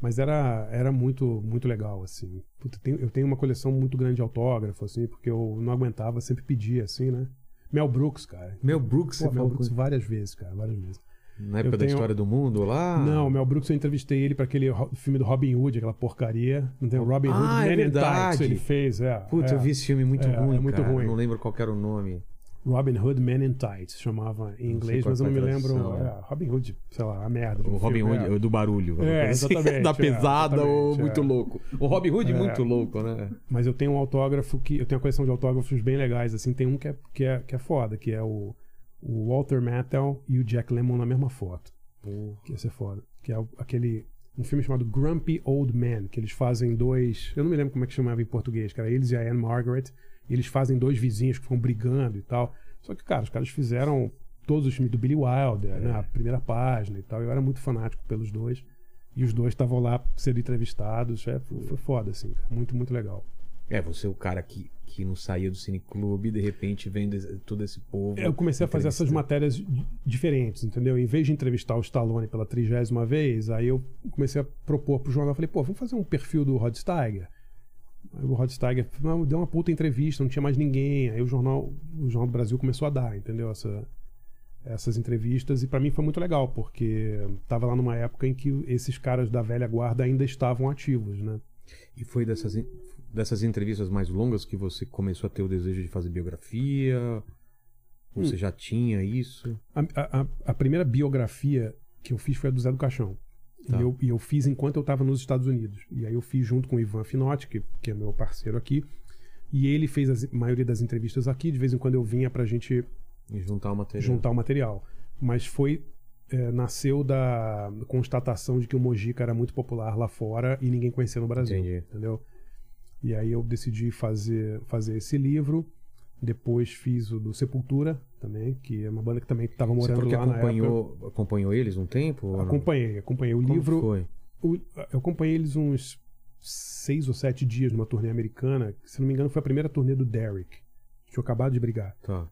Mas 0.00 0.18
era, 0.18 0.68
era 0.72 0.90
muito, 0.90 1.40
muito 1.40 1.68
legal, 1.68 2.02
assim. 2.02 2.42
Puta, 2.58 2.80
tem- 2.82 2.96
eu 2.98 3.08
tenho 3.08 3.28
uma 3.28 3.36
coleção 3.36 3.70
muito 3.70 3.96
grande 3.96 4.16
de 4.16 4.22
autógrafos, 4.22 4.90
assim, 4.90 5.06
porque 5.06 5.30
eu 5.30 5.56
não 5.60 5.72
aguentava, 5.72 6.20
sempre 6.20 6.42
pedia, 6.42 6.82
assim, 6.82 7.12
né? 7.12 7.28
Mel 7.72 7.86
Brooks, 7.88 8.26
cara. 8.26 8.58
Mel 8.60 8.80
Brooks, 8.80 9.18
Pô, 9.22 9.30
Mel 9.30 9.48
Brooks 9.48 9.68
várias 9.68 10.02
vezes, 10.02 10.34
cara, 10.34 10.52
várias 10.52 10.80
vezes. 10.80 11.00
Na 11.38 11.58
época 11.60 11.74
eu 11.74 11.78
da 11.78 11.84
tenho- 11.84 11.88
história 11.94 12.14
do 12.14 12.24
mundo 12.26 12.64
lá? 12.64 12.98
Não, 13.04 13.26
o 13.26 13.30
Mel 13.30 13.44
Brooks 13.44 13.68
eu 13.70 13.76
entrevistei 13.76 14.20
ele 14.22 14.34
pra 14.34 14.44
aquele 14.44 14.72
filme 14.94 15.18
do 15.18 15.24
Robin 15.24 15.54
Hood, 15.54 15.78
aquela 15.78 15.94
porcaria. 15.94 16.68
Não 16.80 16.88
tem 16.88 16.98
o 16.98 17.04
Robin 17.04 17.28
Hood 17.28 17.40
Ah, 17.42 17.64
é 17.64 17.68
Men 17.68 17.74
in 17.74 17.76
verdade. 17.90 18.30
Tights, 18.38 18.40
ele 18.40 18.56
fez, 18.56 19.00
é. 19.00 19.18
Putz, 19.30 19.52
é. 19.52 19.54
eu 19.54 19.58
vi 19.58 19.70
esse 19.70 19.84
filme 19.86 20.04
muito 20.04 20.26
É, 20.26 20.32
é 20.32 20.36
ruim, 20.36 20.58
muito 20.58 20.80
cara. 20.80 20.92
ruim. 20.92 21.06
Não 21.06 21.14
lembro 21.14 21.38
qual 21.38 21.54
era 21.58 21.70
o 21.72 21.76
nome. 21.76 22.22
Robin 22.68 22.98
Hood 22.98 23.20
Men 23.20 23.44
in 23.44 23.52
Tights, 23.52 24.00
chamava 24.00 24.52
em 24.58 24.72
inglês, 24.72 25.04
mas 25.04 25.20
eu 25.20 25.26
não 25.26 25.32
me 25.32 25.38
lembro. 25.38 25.72
é, 26.02 26.18
Robin 26.22 26.48
Hood, 26.50 26.76
sei 26.90 27.04
lá, 27.04 27.24
a 27.24 27.28
merda. 27.28 27.62
O 27.62 27.76
Robin 27.76 27.98
filme, 27.98 28.18
Hood, 28.18 28.34
é. 28.34 28.38
do 28.40 28.50
barulho. 28.50 29.04
É, 29.04 29.28
assim. 29.30 29.46
exatamente, 29.54 29.82
da 29.84 29.90
é, 29.90 29.94
pesada 29.94 30.64
ou 30.64 30.88
exatamente, 30.88 31.00
muito 31.00 31.20
é. 31.20 31.24
louco. 31.24 31.60
O 31.78 31.86
Robin 31.86 32.10
Hood, 32.10 32.32
É. 32.32 32.34
muito 32.36 32.64
louco, 32.64 33.00
né? 33.04 33.30
Mas 33.48 33.68
eu 33.68 33.72
tenho 33.72 33.92
um 33.92 33.96
autógrafo 33.96 34.58
que. 34.58 34.78
Eu 34.78 34.84
tenho 34.84 34.96
uma 34.98 35.02
coleção 35.02 35.24
de 35.24 35.30
autógrafos 35.30 35.80
bem 35.80 35.96
legais, 35.96 36.34
assim. 36.34 36.52
Tem 36.52 36.66
um 36.66 36.76
que 36.76 36.88
é, 36.88 36.96
que 37.14 37.22
é, 37.24 37.38
que 37.46 37.54
é 37.54 37.58
foda, 37.58 37.96
que 37.96 38.10
é 38.10 38.20
o, 38.20 38.52
o 39.00 39.28
Walter 39.28 39.60
Matthau 39.60 40.22
e 40.28 40.38
o 40.38 40.44
Jack 40.44 40.72
Lemmon 40.72 40.96
na 40.96 41.06
mesma 41.06 41.28
foto. 41.28 41.72
Que 42.44 42.52
ia 42.52 42.58
ser 42.58 42.70
foda. 42.70 43.02
Que 43.22 43.32
é 43.32 43.44
aquele. 43.58 44.06
Um 44.38 44.44
filme 44.44 44.62
chamado 44.62 44.84
Grumpy 44.84 45.40
Old 45.44 45.74
Man, 45.74 46.08
que 46.08 46.20
eles 46.20 46.30
fazem 46.30 46.74
dois. 46.74 47.32
Eu 47.34 47.42
não 47.42 47.50
me 47.50 47.56
lembro 47.56 47.72
como 47.72 47.84
é 47.84 47.86
que 47.86 47.94
chamava 47.94 48.20
em 48.20 48.26
português, 48.26 48.72
cara. 48.72 48.90
Eles 48.90 49.10
e 49.10 49.16
a 49.16 49.20
Anne 49.20 49.40
Margaret. 49.40 49.84
E 50.28 50.32
eles 50.32 50.46
fazem 50.46 50.78
dois 50.78 50.98
vizinhos 50.98 51.38
que 51.38 51.44
ficam 51.44 51.58
brigando 51.58 52.18
e 52.18 52.22
tal. 52.22 52.54
Só 52.82 52.94
que, 52.94 53.02
cara, 53.02 53.22
os 53.22 53.30
caras 53.30 53.48
fizeram 53.48 54.12
todos 54.46 54.66
os 54.66 54.74
filmes 54.74 54.92
do 54.92 54.98
Billy 54.98 55.16
Wilder, 55.16 55.80
né? 55.80 55.92
A 55.92 56.02
primeira 56.02 56.40
página 56.40 56.98
e 56.98 57.02
tal. 57.02 57.22
Eu 57.22 57.30
era 57.30 57.40
muito 57.40 57.60
fanático 57.60 58.04
pelos 58.06 58.30
dois. 58.30 58.62
E 59.16 59.24
os 59.24 59.32
dois 59.32 59.48
estavam 59.48 59.78
lá 59.80 60.04
sendo 60.16 60.38
entrevistados. 60.38 61.26
É, 61.26 61.40
foi, 61.40 61.62
foi 61.62 61.76
foda, 61.78 62.10
assim, 62.10 62.34
cara. 62.34 62.48
Muito, 62.50 62.76
muito 62.76 62.92
legal. 62.92 63.24
É, 63.68 63.80
você 63.80 64.06
é 64.06 64.10
o 64.10 64.14
cara 64.14 64.42
que, 64.42 64.70
que 64.86 65.04
não 65.04 65.14
saía 65.16 65.50
do 65.50 65.56
cineclube, 65.56 66.30
de 66.30 66.40
repente 66.40 66.88
vendo 66.88 67.18
todo 67.40 67.62
esse 67.62 67.80
povo. 67.80 68.18
Eu 68.18 68.32
comecei 68.32 68.64
a 68.64 68.68
fazer 68.68 68.88
essas 68.88 69.10
matérias 69.10 69.56
di- 69.56 69.86
diferentes, 70.06 70.64
entendeu? 70.64 70.96
Em 70.96 71.04
vez 71.04 71.26
de 71.26 71.32
entrevistar 71.32 71.76
o 71.76 71.80
Stallone 71.80 72.26
pela 72.28 72.46
trigésima 72.46 73.04
vez, 73.04 73.50
aí 73.50 73.66
eu 73.66 73.84
comecei 74.10 74.40
a 74.40 74.44
propor 74.64 75.00
pro 75.00 75.12
jornal. 75.12 75.34
Falei, 75.34 75.48
pô, 75.48 75.62
vamos 75.62 75.78
fazer 75.78 75.96
um 75.96 76.04
perfil 76.04 76.44
do 76.44 76.56
Rod 76.56 76.74
Steiger? 76.76 77.28
Aí 78.14 78.24
o 78.24 78.32
Rod 78.34 78.48
Steiger 78.48 78.86
"Não, 79.02 79.24
deu 79.26 79.38
uma 79.38 79.46
puta 79.46 79.70
entrevista, 79.70 80.22
não 80.22 80.30
tinha 80.30 80.42
mais 80.42 80.56
ninguém. 80.56 81.10
Aí 81.10 81.20
o 81.20 81.26
jornal, 81.26 81.72
o 81.98 82.08
jornal 82.08 82.26
do 82.28 82.32
Brasil 82.32 82.56
começou 82.56 82.86
a 82.86 82.90
dar, 82.90 83.16
entendeu? 83.16 83.50
Essa, 83.50 83.86
essas 84.64 84.96
entrevistas. 84.96 85.62
E 85.62 85.66
pra 85.66 85.80
mim 85.80 85.90
foi 85.90 86.04
muito 86.04 86.20
legal, 86.20 86.48
porque 86.48 87.18
tava 87.48 87.66
lá 87.66 87.74
numa 87.76 87.96
época 87.96 88.26
em 88.26 88.32
que 88.34 88.64
esses 88.68 88.96
caras 88.96 89.28
da 89.28 89.42
velha 89.42 89.66
guarda 89.66 90.04
ainda 90.04 90.24
estavam 90.24 90.70
ativos, 90.70 91.20
né? 91.20 91.40
E 91.96 92.04
foi 92.04 92.24
dessas, 92.24 92.54
dessas 93.12 93.42
entrevistas 93.42 93.88
mais 93.88 94.08
longas 94.08 94.44
que 94.44 94.56
você 94.56 94.84
começou 94.86 95.26
a 95.28 95.30
ter 95.30 95.42
o 95.42 95.48
desejo 95.48 95.82
de 95.82 95.88
fazer 95.88 96.10
biografia? 96.10 96.98
Hum. 98.14 98.22
Você 98.22 98.36
já 98.36 98.50
tinha 98.52 99.02
isso? 99.02 99.58
A, 99.74 99.80
a- 99.80 100.20
a- 100.22 100.26
a 100.46 100.54
primeira 100.54 100.84
biografia 100.84 101.74
que 102.02 102.12
eu 102.12 102.18
fiz 102.18 102.36
foi 102.36 102.48
a 102.48 102.52
do 102.52 102.60
Zé 102.60 102.70
do 102.70 102.78
Caixão. 102.78 103.16
Tá. 103.68 103.78
E, 103.78 103.82
eu, 103.82 103.96
e 104.00 104.08
eu 104.08 104.18
fiz 104.18 104.46
enquanto 104.46 104.76
eu 104.76 104.80
estava 104.80 105.02
nos 105.04 105.20
Estados 105.20 105.46
Unidos. 105.46 105.84
E 105.90 106.06
aí 106.06 106.14
eu 106.14 106.20
fiz 106.20 106.46
junto 106.46 106.68
com 106.68 106.76
o 106.76 106.80
Ivan 106.80 107.04
Finotti, 107.04 107.48
que, 107.48 107.62
que 107.82 107.90
é 107.90 107.94
meu 107.94 108.12
parceiro 108.12 108.56
aqui. 108.56 108.84
E 109.52 109.66
ele 109.66 109.86
fez 109.86 110.24
a 110.24 110.28
maioria 110.36 110.64
das 110.64 110.80
entrevistas 110.80 111.26
aqui. 111.28 111.50
De 111.50 111.58
vez 111.58 111.72
em 111.72 111.78
quando 111.78 111.94
eu 111.94 112.02
vinha 112.04 112.30
pra 112.30 112.44
gente 112.44 112.84
E 113.32 113.40
juntar 113.40 113.72
o 113.72 113.76
material. 113.76 114.02
juntar 114.02 114.30
o 114.30 114.34
material. 114.34 114.84
Mas 115.20 115.44
foi. 115.46 115.82
é, 116.30 116.50
nasceu 116.50 117.04
da 117.04 117.70
constatação 117.86 118.58
de 118.58 118.66
que 118.66 118.74
o 118.74 118.80
Mojica 118.80 119.22
era 119.22 119.32
muito 119.34 119.52
popular 119.54 119.96
lá 119.96 120.08
fora 120.08 120.58
e 120.60 120.68
ninguém 120.70 120.90
conhecia 120.90 121.20
no 121.20 121.28
Brasil. 121.28 121.56
Entendi. 121.58 121.78
Entendeu? 121.90 122.20
E 123.02 123.14
aí 123.14 123.30
eu 123.32 123.42
decidi 123.42 123.90
fazer, 123.90 124.60
fazer 124.66 124.96
esse 124.96 125.16
livro. 125.18 125.66
Depois 126.20 126.72
fiz 126.72 127.12
o 127.12 127.20
do 127.20 127.34
Sepultura 127.34 128.00
também, 128.20 128.54
que 128.62 128.84
é 128.84 128.90
uma 128.90 129.02
banda 129.02 129.20
que 129.20 129.26
também 129.26 129.44
estava 129.46 129.74
morando 129.74 130.00
lá 130.00 130.04
na 130.06 130.32
época. 130.32 130.36
acompanhou, 130.38 130.98
acompanhou 131.08 131.52
eles 131.54 131.76
um 131.76 131.84
tempo? 131.86 132.40
Acompanhei, 132.40 132.98
acompanhei 132.98 133.34
o 133.34 133.42
Como 133.42 133.54
livro. 133.54 133.80
foi? 133.80 134.06
o- 134.42 134.56
eu 134.92 134.98
acompanhei 134.98 135.34
eles 135.34 135.56
uns 135.56 136.00
seis 136.40 137.06
ou 137.08 137.12
sete 137.14 137.44
dias 137.44 137.70
numa 137.72 137.84
turnê 137.84 138.08
americana. 138.08 138.72
que, 138.82 138.90
Se 138.90 139.00
não 139.00 139.06
me 139.08 139.12
engano, 139.14 139.28
foi 139.28 139.40
a 139.40 139.42
primeira 139.42 139.68
turnê 139.68 139.94
do 139.94 140.04
Derek. 140.06 140.58
Tinha 141.10 141.20
acabado 141.20 141.52
de 141.52 141.60
brigar. 141.60 141.94
Tá. 142.02 142.26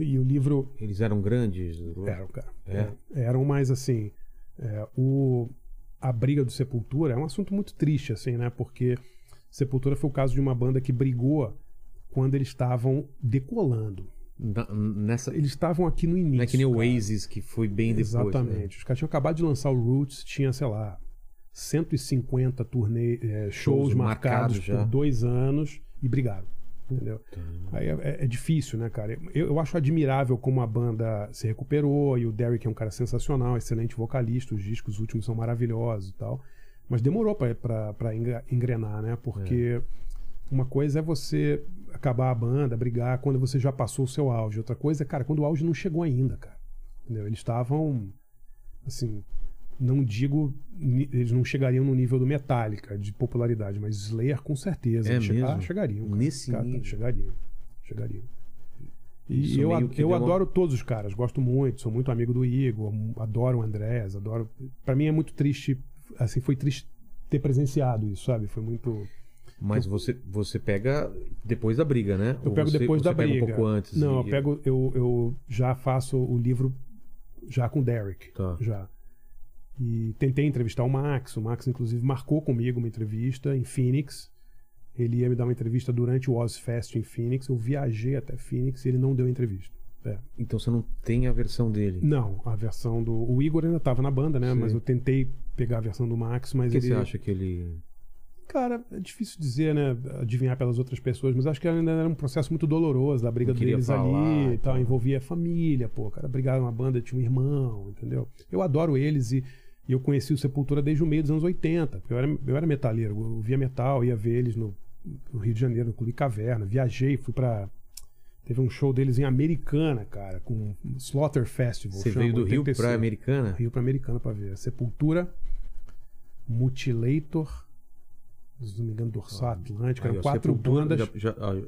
E 0.00 0.18
o 0.18 0.22
livro. 0.22 0.72
Eles 0.80 1.00
eram 1.00 1.20
grandes? 1.20 1.78
Eram, 2.06 2.28
cara. 2.28 2.48
É? 2.66 2.88
Eram 3.14 3.44
mais 3.44 3.70
assim. 3.70 4.12
é, 4.58 4.86
o, 4.96 5.50
a 6.00 6.12
briga 6.12 6.44
do 6.44 6.50
Sepultura 6.52 7.14
é 7.14 7.16
um 7.16 7.24
assunto 7.24 7.52
muito 7.52 7.74
triste, 7.74 8.12
assim, 8.12 8.36
né? 8.36 8.48
Porque 8.50 8.96
Sepultura 9.54 9.94
foi 9.94 10.10
o 10.10 10.12
caso 10.12 10.34
de 10.34 10.40
uma 10.40 10.52
banda 10.52 10.80
que 10.80 10.90
brigou 10.90 11.56
quando 12.10 12.34
eles 12.34 12.48
estavam 12.48 13.08
decolando. 13.22 14.08
Na- 14.36 14.66
nessa... 14.74 15.32
Eles 15.32 15.50
estavam 15.50 15.86
aqui 15.86 16.08
no 16.08 16.18
início. 16.18 16.38
Não 16.38 16.42
é 16.42 16.46
que 16.48 16.56
nem 16.56 16.66
o. 16.66 16.74
Oasis, 16.78 17.24
que 17.24 17.40
foi 17.40 17.68
bem 17.68 17.94
depois. 17.94 18.12
né? 18.14 18.20
Exatamente. 18.22 18.78
Os 18.78 18.82
caras 18.82 18.98
tinham 18.98 19.06
acabado 19.06 19.36
de 19.36 19.44
lançar 19.44 19.70
o 19.70 19.80
Roots, 19.80 20.24
tinha, 20.24 20.52
sei 20.52 20.66
lá, 20.66 20.98
150 21.52 22.64
turnê, 22.64 23.14
é, 23.22 23.50
shows, 23.52 23.54
Shows 23.92 23.94
marcados 23.94 24.58
por 24.58 24.86
dois 24.86 25.22
anos 25.22 25.80
e 26.02 26.08
brigaram. 26.08 26.46
Entendeu? 26.90 27.20
Aí 27.72 27.86
é, 27.86 27.92
é- 27.92 28.24
é 28.24 28.26
difícil, 28.26 28.76
né, 28.78 28.90
cara? 28.90 29.16
Eu, 29.32 29.46
eu 29.46 29.60
acho 29.60 29.76
admirável 29.76 30.36
como 30.36 30.60
a 30.62 30.66
banda 30.66 31.28
se 31.32 31.46
recuperou 31.46 32.18
e 32.18 32.26
o 32.26 32.32
Derek 32.32 32.66
é 32.66 32.70
um 32.70 32.74
cara 32.74 32.90
sensacional, 32.90 33.56
excelente 33.56 33.96
vocalista, 33.96 34.54
os 34.54 34.62
discos 34.64 34.98
últimos 34.98 35.24
são 35.24 35.34
maravilhosos 35.34 36.10
e 36.10 36.14
tal. 36.14 36.42
Mas 36.88 37.00
demorou 37.02 37.36
engra- 38.14 38.44
engrenar, 38.50 39.02
né? 39.02 39.16
Porque 39.16 39.80
uma 40.50 40.64
coisa 40.66 40.98
é 40.98 41.02
você 41.02 41.62
acabar 41.92 42.30
a 42.30 42.34
banda, 42.34 42.76
brigar 42.76 43.18
quando 43.18 43.38
você 43.38 43.58
já 43.58 43.72
passou 43.72 44.04
o 44.04 44.08
seu 44.08 44.30
auge. 44.30 44.58
Outra 44.58 44.74
coisa 44.76 45.02
é, 45.02 45.06
cara, 45.06 45.24
quando 45.24 45.40
o 45.40 45.44
auge 45.44 45.64
não 45.64 45.72
chegou 45.74 46.02
ainda, 46.02 46.36
cara. 46.36 46.56
Entendeu? 47.04 47.26
Eles 47.26 47.38
estavam 47.38 48.08
assim, 48.86 49.22
não 49.80 50.04
digo, 50.04 50.52
eles 50.78 51.32
não 51.32 51.44
chegariam 51.44 51.84
no 51.84 51.94
nível 51.94 52.18
do 52.18 52.26
Metallica 52.26 52.98
de 52.98 53.12
popularidade, 53.12 53.78
mas 53.80 53.96
Slayer 53.96 54.42
com 54.42 54.54
certeza. 54.54 55.10
É 55.10 55.14
eles 55.14 55.26
che- 55.26 55.32
mesmo? 55.32 55.62
Chegariam. 55.62 56.04
cara. 56.06 56.16
Nesse 56.16 56.50
Cara, 56.50 56.64
nível? 56.64 56.84
Chegariam. 56.84 57.32
Chegariam. 57.82 58.22
E 59.28 59.58
eu, 59.58 59.72
eu 59.72 59.88
deu 59.88 60.08
uma- 60.08 60.16
adoro 60.16 60.44
todos 60.44 60.74
os 60.74 60.82
caras, 60.82 61.14
gosto 61.14 61.40
muito, 61.40 61.80
sou 61.80 61.90
muito 61.90 62.10
amigo 62.10 62.34
do 62.34 62.44
Igor, 62.44 62.92
adoro 63.16 63.58
o 63.58 63.62
Andrés, 63.62 64.14
adoro. 64.14 64.50
Pra 64.84 64.94
mim 64.94 65.06
é 65.06 65.12
muito 65.12 65.32
triste, 65.32 65.78
assim, 66.18 66.40
foi 66.40 66.56
triste 66.56 66.88
ter 67.28 67.38
presenciado 67.38 68.08
isso, 68.08 68.24
sabe? 68.24 68.46
Foi 68.46 68.62
muito. 68.62 69.06
Mas 69.60 69.86
você, 69.86 70.12
você 70.26 70.58
pega 70.58 71.10
depois 71.44 71.76
da 71.76 71.84
briga, 71.84 72.18
né? 72.18 72.38
Eu 72.42 72.50
Ou 72.50 72.54
pego 72.54 72.70
você- 72.70 72.78
depois 72.78 73.00
você 73.02 73.08
da 73.08 73.14
pega 73.14 73.28
briga. 73.30 73.44
um 73.44 73.48
pouco 73.48 73.64
antes. 73.66 73.96
Não, 73.96 74.16
e- 74.16 74.24
eu 74.26 74.30
pego, 74.30 74.60
eu, 74.64 74.92
eu 74.94 75.36
já 75.48 75.74
faço 75.74 76.18
o 76.18 76.36
livro 76.36 76.74
já 77.48 77.68
com 77.68 77.80
o 77.80 77.82
Derek. 77.84 78.32
Tá. 78.32 78.56
Já. 78.60 78.88
E 79.80 80.14
tentei 80.18 80.44
entrevistar 80.46 80.84
o 80.84 80.88
Max. 80.88 81.36
O 81.36 81.40
Max, 81.42 81.66
inclusive, 81.66 82.04
marcou 82.04 82.40
comigo 82.42 82.78
uma 82.78 82.88
entrevista 82.88 83.56
em 83.56 83.64
Phoenix. 83.64 84.30
Ele 84.96 85.18
ia 85.18 85.28
me 85.28 85.34
dar 85.34 85.44
uma 85.44 85.52
entrevista 85.52 85.92
durante 85.92 86.30
o 86.30 86.34
Ozfest 86.36 86.94
em 86.96 87.02
Phoenix. 87.02 87.48
Eu 87.48 87.56
viajei 87.56 88.14
até 88.16 88.36
Phoenix 88.36 88.84
e 88.84 88.88
ele 88.88 88.98
não 88.98 89.14
deu 89.14 89.28
entrevista. 89.28 89.74
É. 90.04 90.18
Então 90.38 90.58
você 90.58 90.70
não 90.70 90.84
tem 91.02 91.26
a 91.26 91.32
versão 91.32 91.70
dele. 91.70 91.98
Não, 92.02 92.40
a 92.44 92.54
versão 92.54 93.02
do. 93.02 93.12
O 93.14 93.42
Igor 93.42 93.64
ainda 93.64 93.78
estava 93.78 94.02
na 94.02 94.10
banda, 94.10 94.38
né? 94.38 94.52
Sim. 94.52 94.60
Mas 94.60 94.72
eu 94.72 94.80
tentei 94.80 95.30
pegar 95.56 95.78
a 95.78 95.80
versão 95.80 96.06
do 96.08 96.16
Max, 96.16 96.52
mas 96.52 96.72
que 96.72 96.78
ele. 96.78 96.86
você 96.88 96.94
acha 96.94 97.18
que 97.18 97.30
ele. 97.30 97.78
Cara, 98.46 98.84
é 98.92 99.00
difícil 99.00 99.40
dizer, 99.40 99.74
né? 99.74 99.96
Adivinhar 100.20 100.56
pelas 100.56 100.78
outras 100.78 101.00
pessoas, 101.00 101.34
mas 101.34 101.46
acho 101.46 101.60
que 101.60 101.66
ainda 101.66 101.90
era 101.90 102.08
um 102.08 102.14
processo 102.14 102.52
muito 102.52 102.66
doloroso 102.66 103.24
da 103.24 103.30
briga 103.30 103.54
deles 103.54 103.86
falar 103.86 104.22
ali 104.22 104.54
e 104.54 104.58
tal. 104.58 104.74
tal. 104.74 104.80
Envolvia 104.80 105.18
a 105.18 105.20
família, 105.20 105.88
pô. 105.88 106.10
Cara, 106.10 106.28
brigaram 106.28 106.62
uma 106.64 106.72
banda, 106.72 107.00
tinha 107.00 107.18
um 107.18 107.22
irmão, 107.22 107.88
entendeu? 107.90 108.28
Eu 108.52 108.60
adoro 108.60 108.96
eles 108.98 109.32
e, 109.32 109.42
e 109.88 109.92
eu 109.92 109.98
conheci 109.98 110.32
o 110.34 110.38
Sepultura 110.38 110.82
desde 110.82 111.02
o 111.02 111.06
meio 111.06 111.22
dos 111.22 111.30
anos 111.30 111.42
80. 111.42 111.98
porque 112.00 112.12
Eu 112.12 112.18
era, 112.18 112.38
eu 112.46 112.56
era 112.56 112.66
metaleiro, 112.66 113.18
eu 113.18 113.40
via 113.40 113.56
metal, 113.56 114.04
ia 114.04 114.14
ver 114.14 114.36
eles 114.36 114.54
no, 114.54 114.76
no 115.32 115.40
Rio 115.40 115.54
de 115.54 115.60
Janeiro, 115.60 115.88
no 115.88 115.94
Clube 115.94 116.12
Caverna. 116.12 116.66
Viajei, 116.66 117.16
fui 117.16 117.32
pra. 117.32 117.68
Teve 118.44 118.60
um 118.60 118.68
show 118.68 118.92
deles 118.92 119.18
em 119.18 119.24
Americana, 119.24 120.04
cara, 120.04 120.38
com 120.40 120.74
Slaughter 120.98 121.46
Festival. 121.46 121.98
Você 121.98 122.10
chama, 122.10 122.22
veio 122.24 122.34
do 122.34 122.44
Rio 122.44 122.60
85. 122.60 122.76
pra 122.82 122.94
Americana? 122.94 123.52
Rio 123.58 123.70
pra 123.70 123.80
Americana 123.80 124.20
pra 124.20 124.32
ver. 124.32 124.56
Sepultura, 124.58 125.32
Mutilator, 126.46 127.64
se 128.62 128.78
não 128.78 128.86
me 128.86 128.92
engano, 128.92 129.10
Dorsal 129.10 129.48
Atlântico. 129.50 130.06
Aí, 130.06 130.10
Eram 130.12 130.20
ó, 130.20 130.22
quatro 130.22 130.52
Sepultura, 130.52 130.82
bandas. 130.86 130.98
Já, 130.98 131.08
já, 131.14 131.30
ah, 131.40 131.62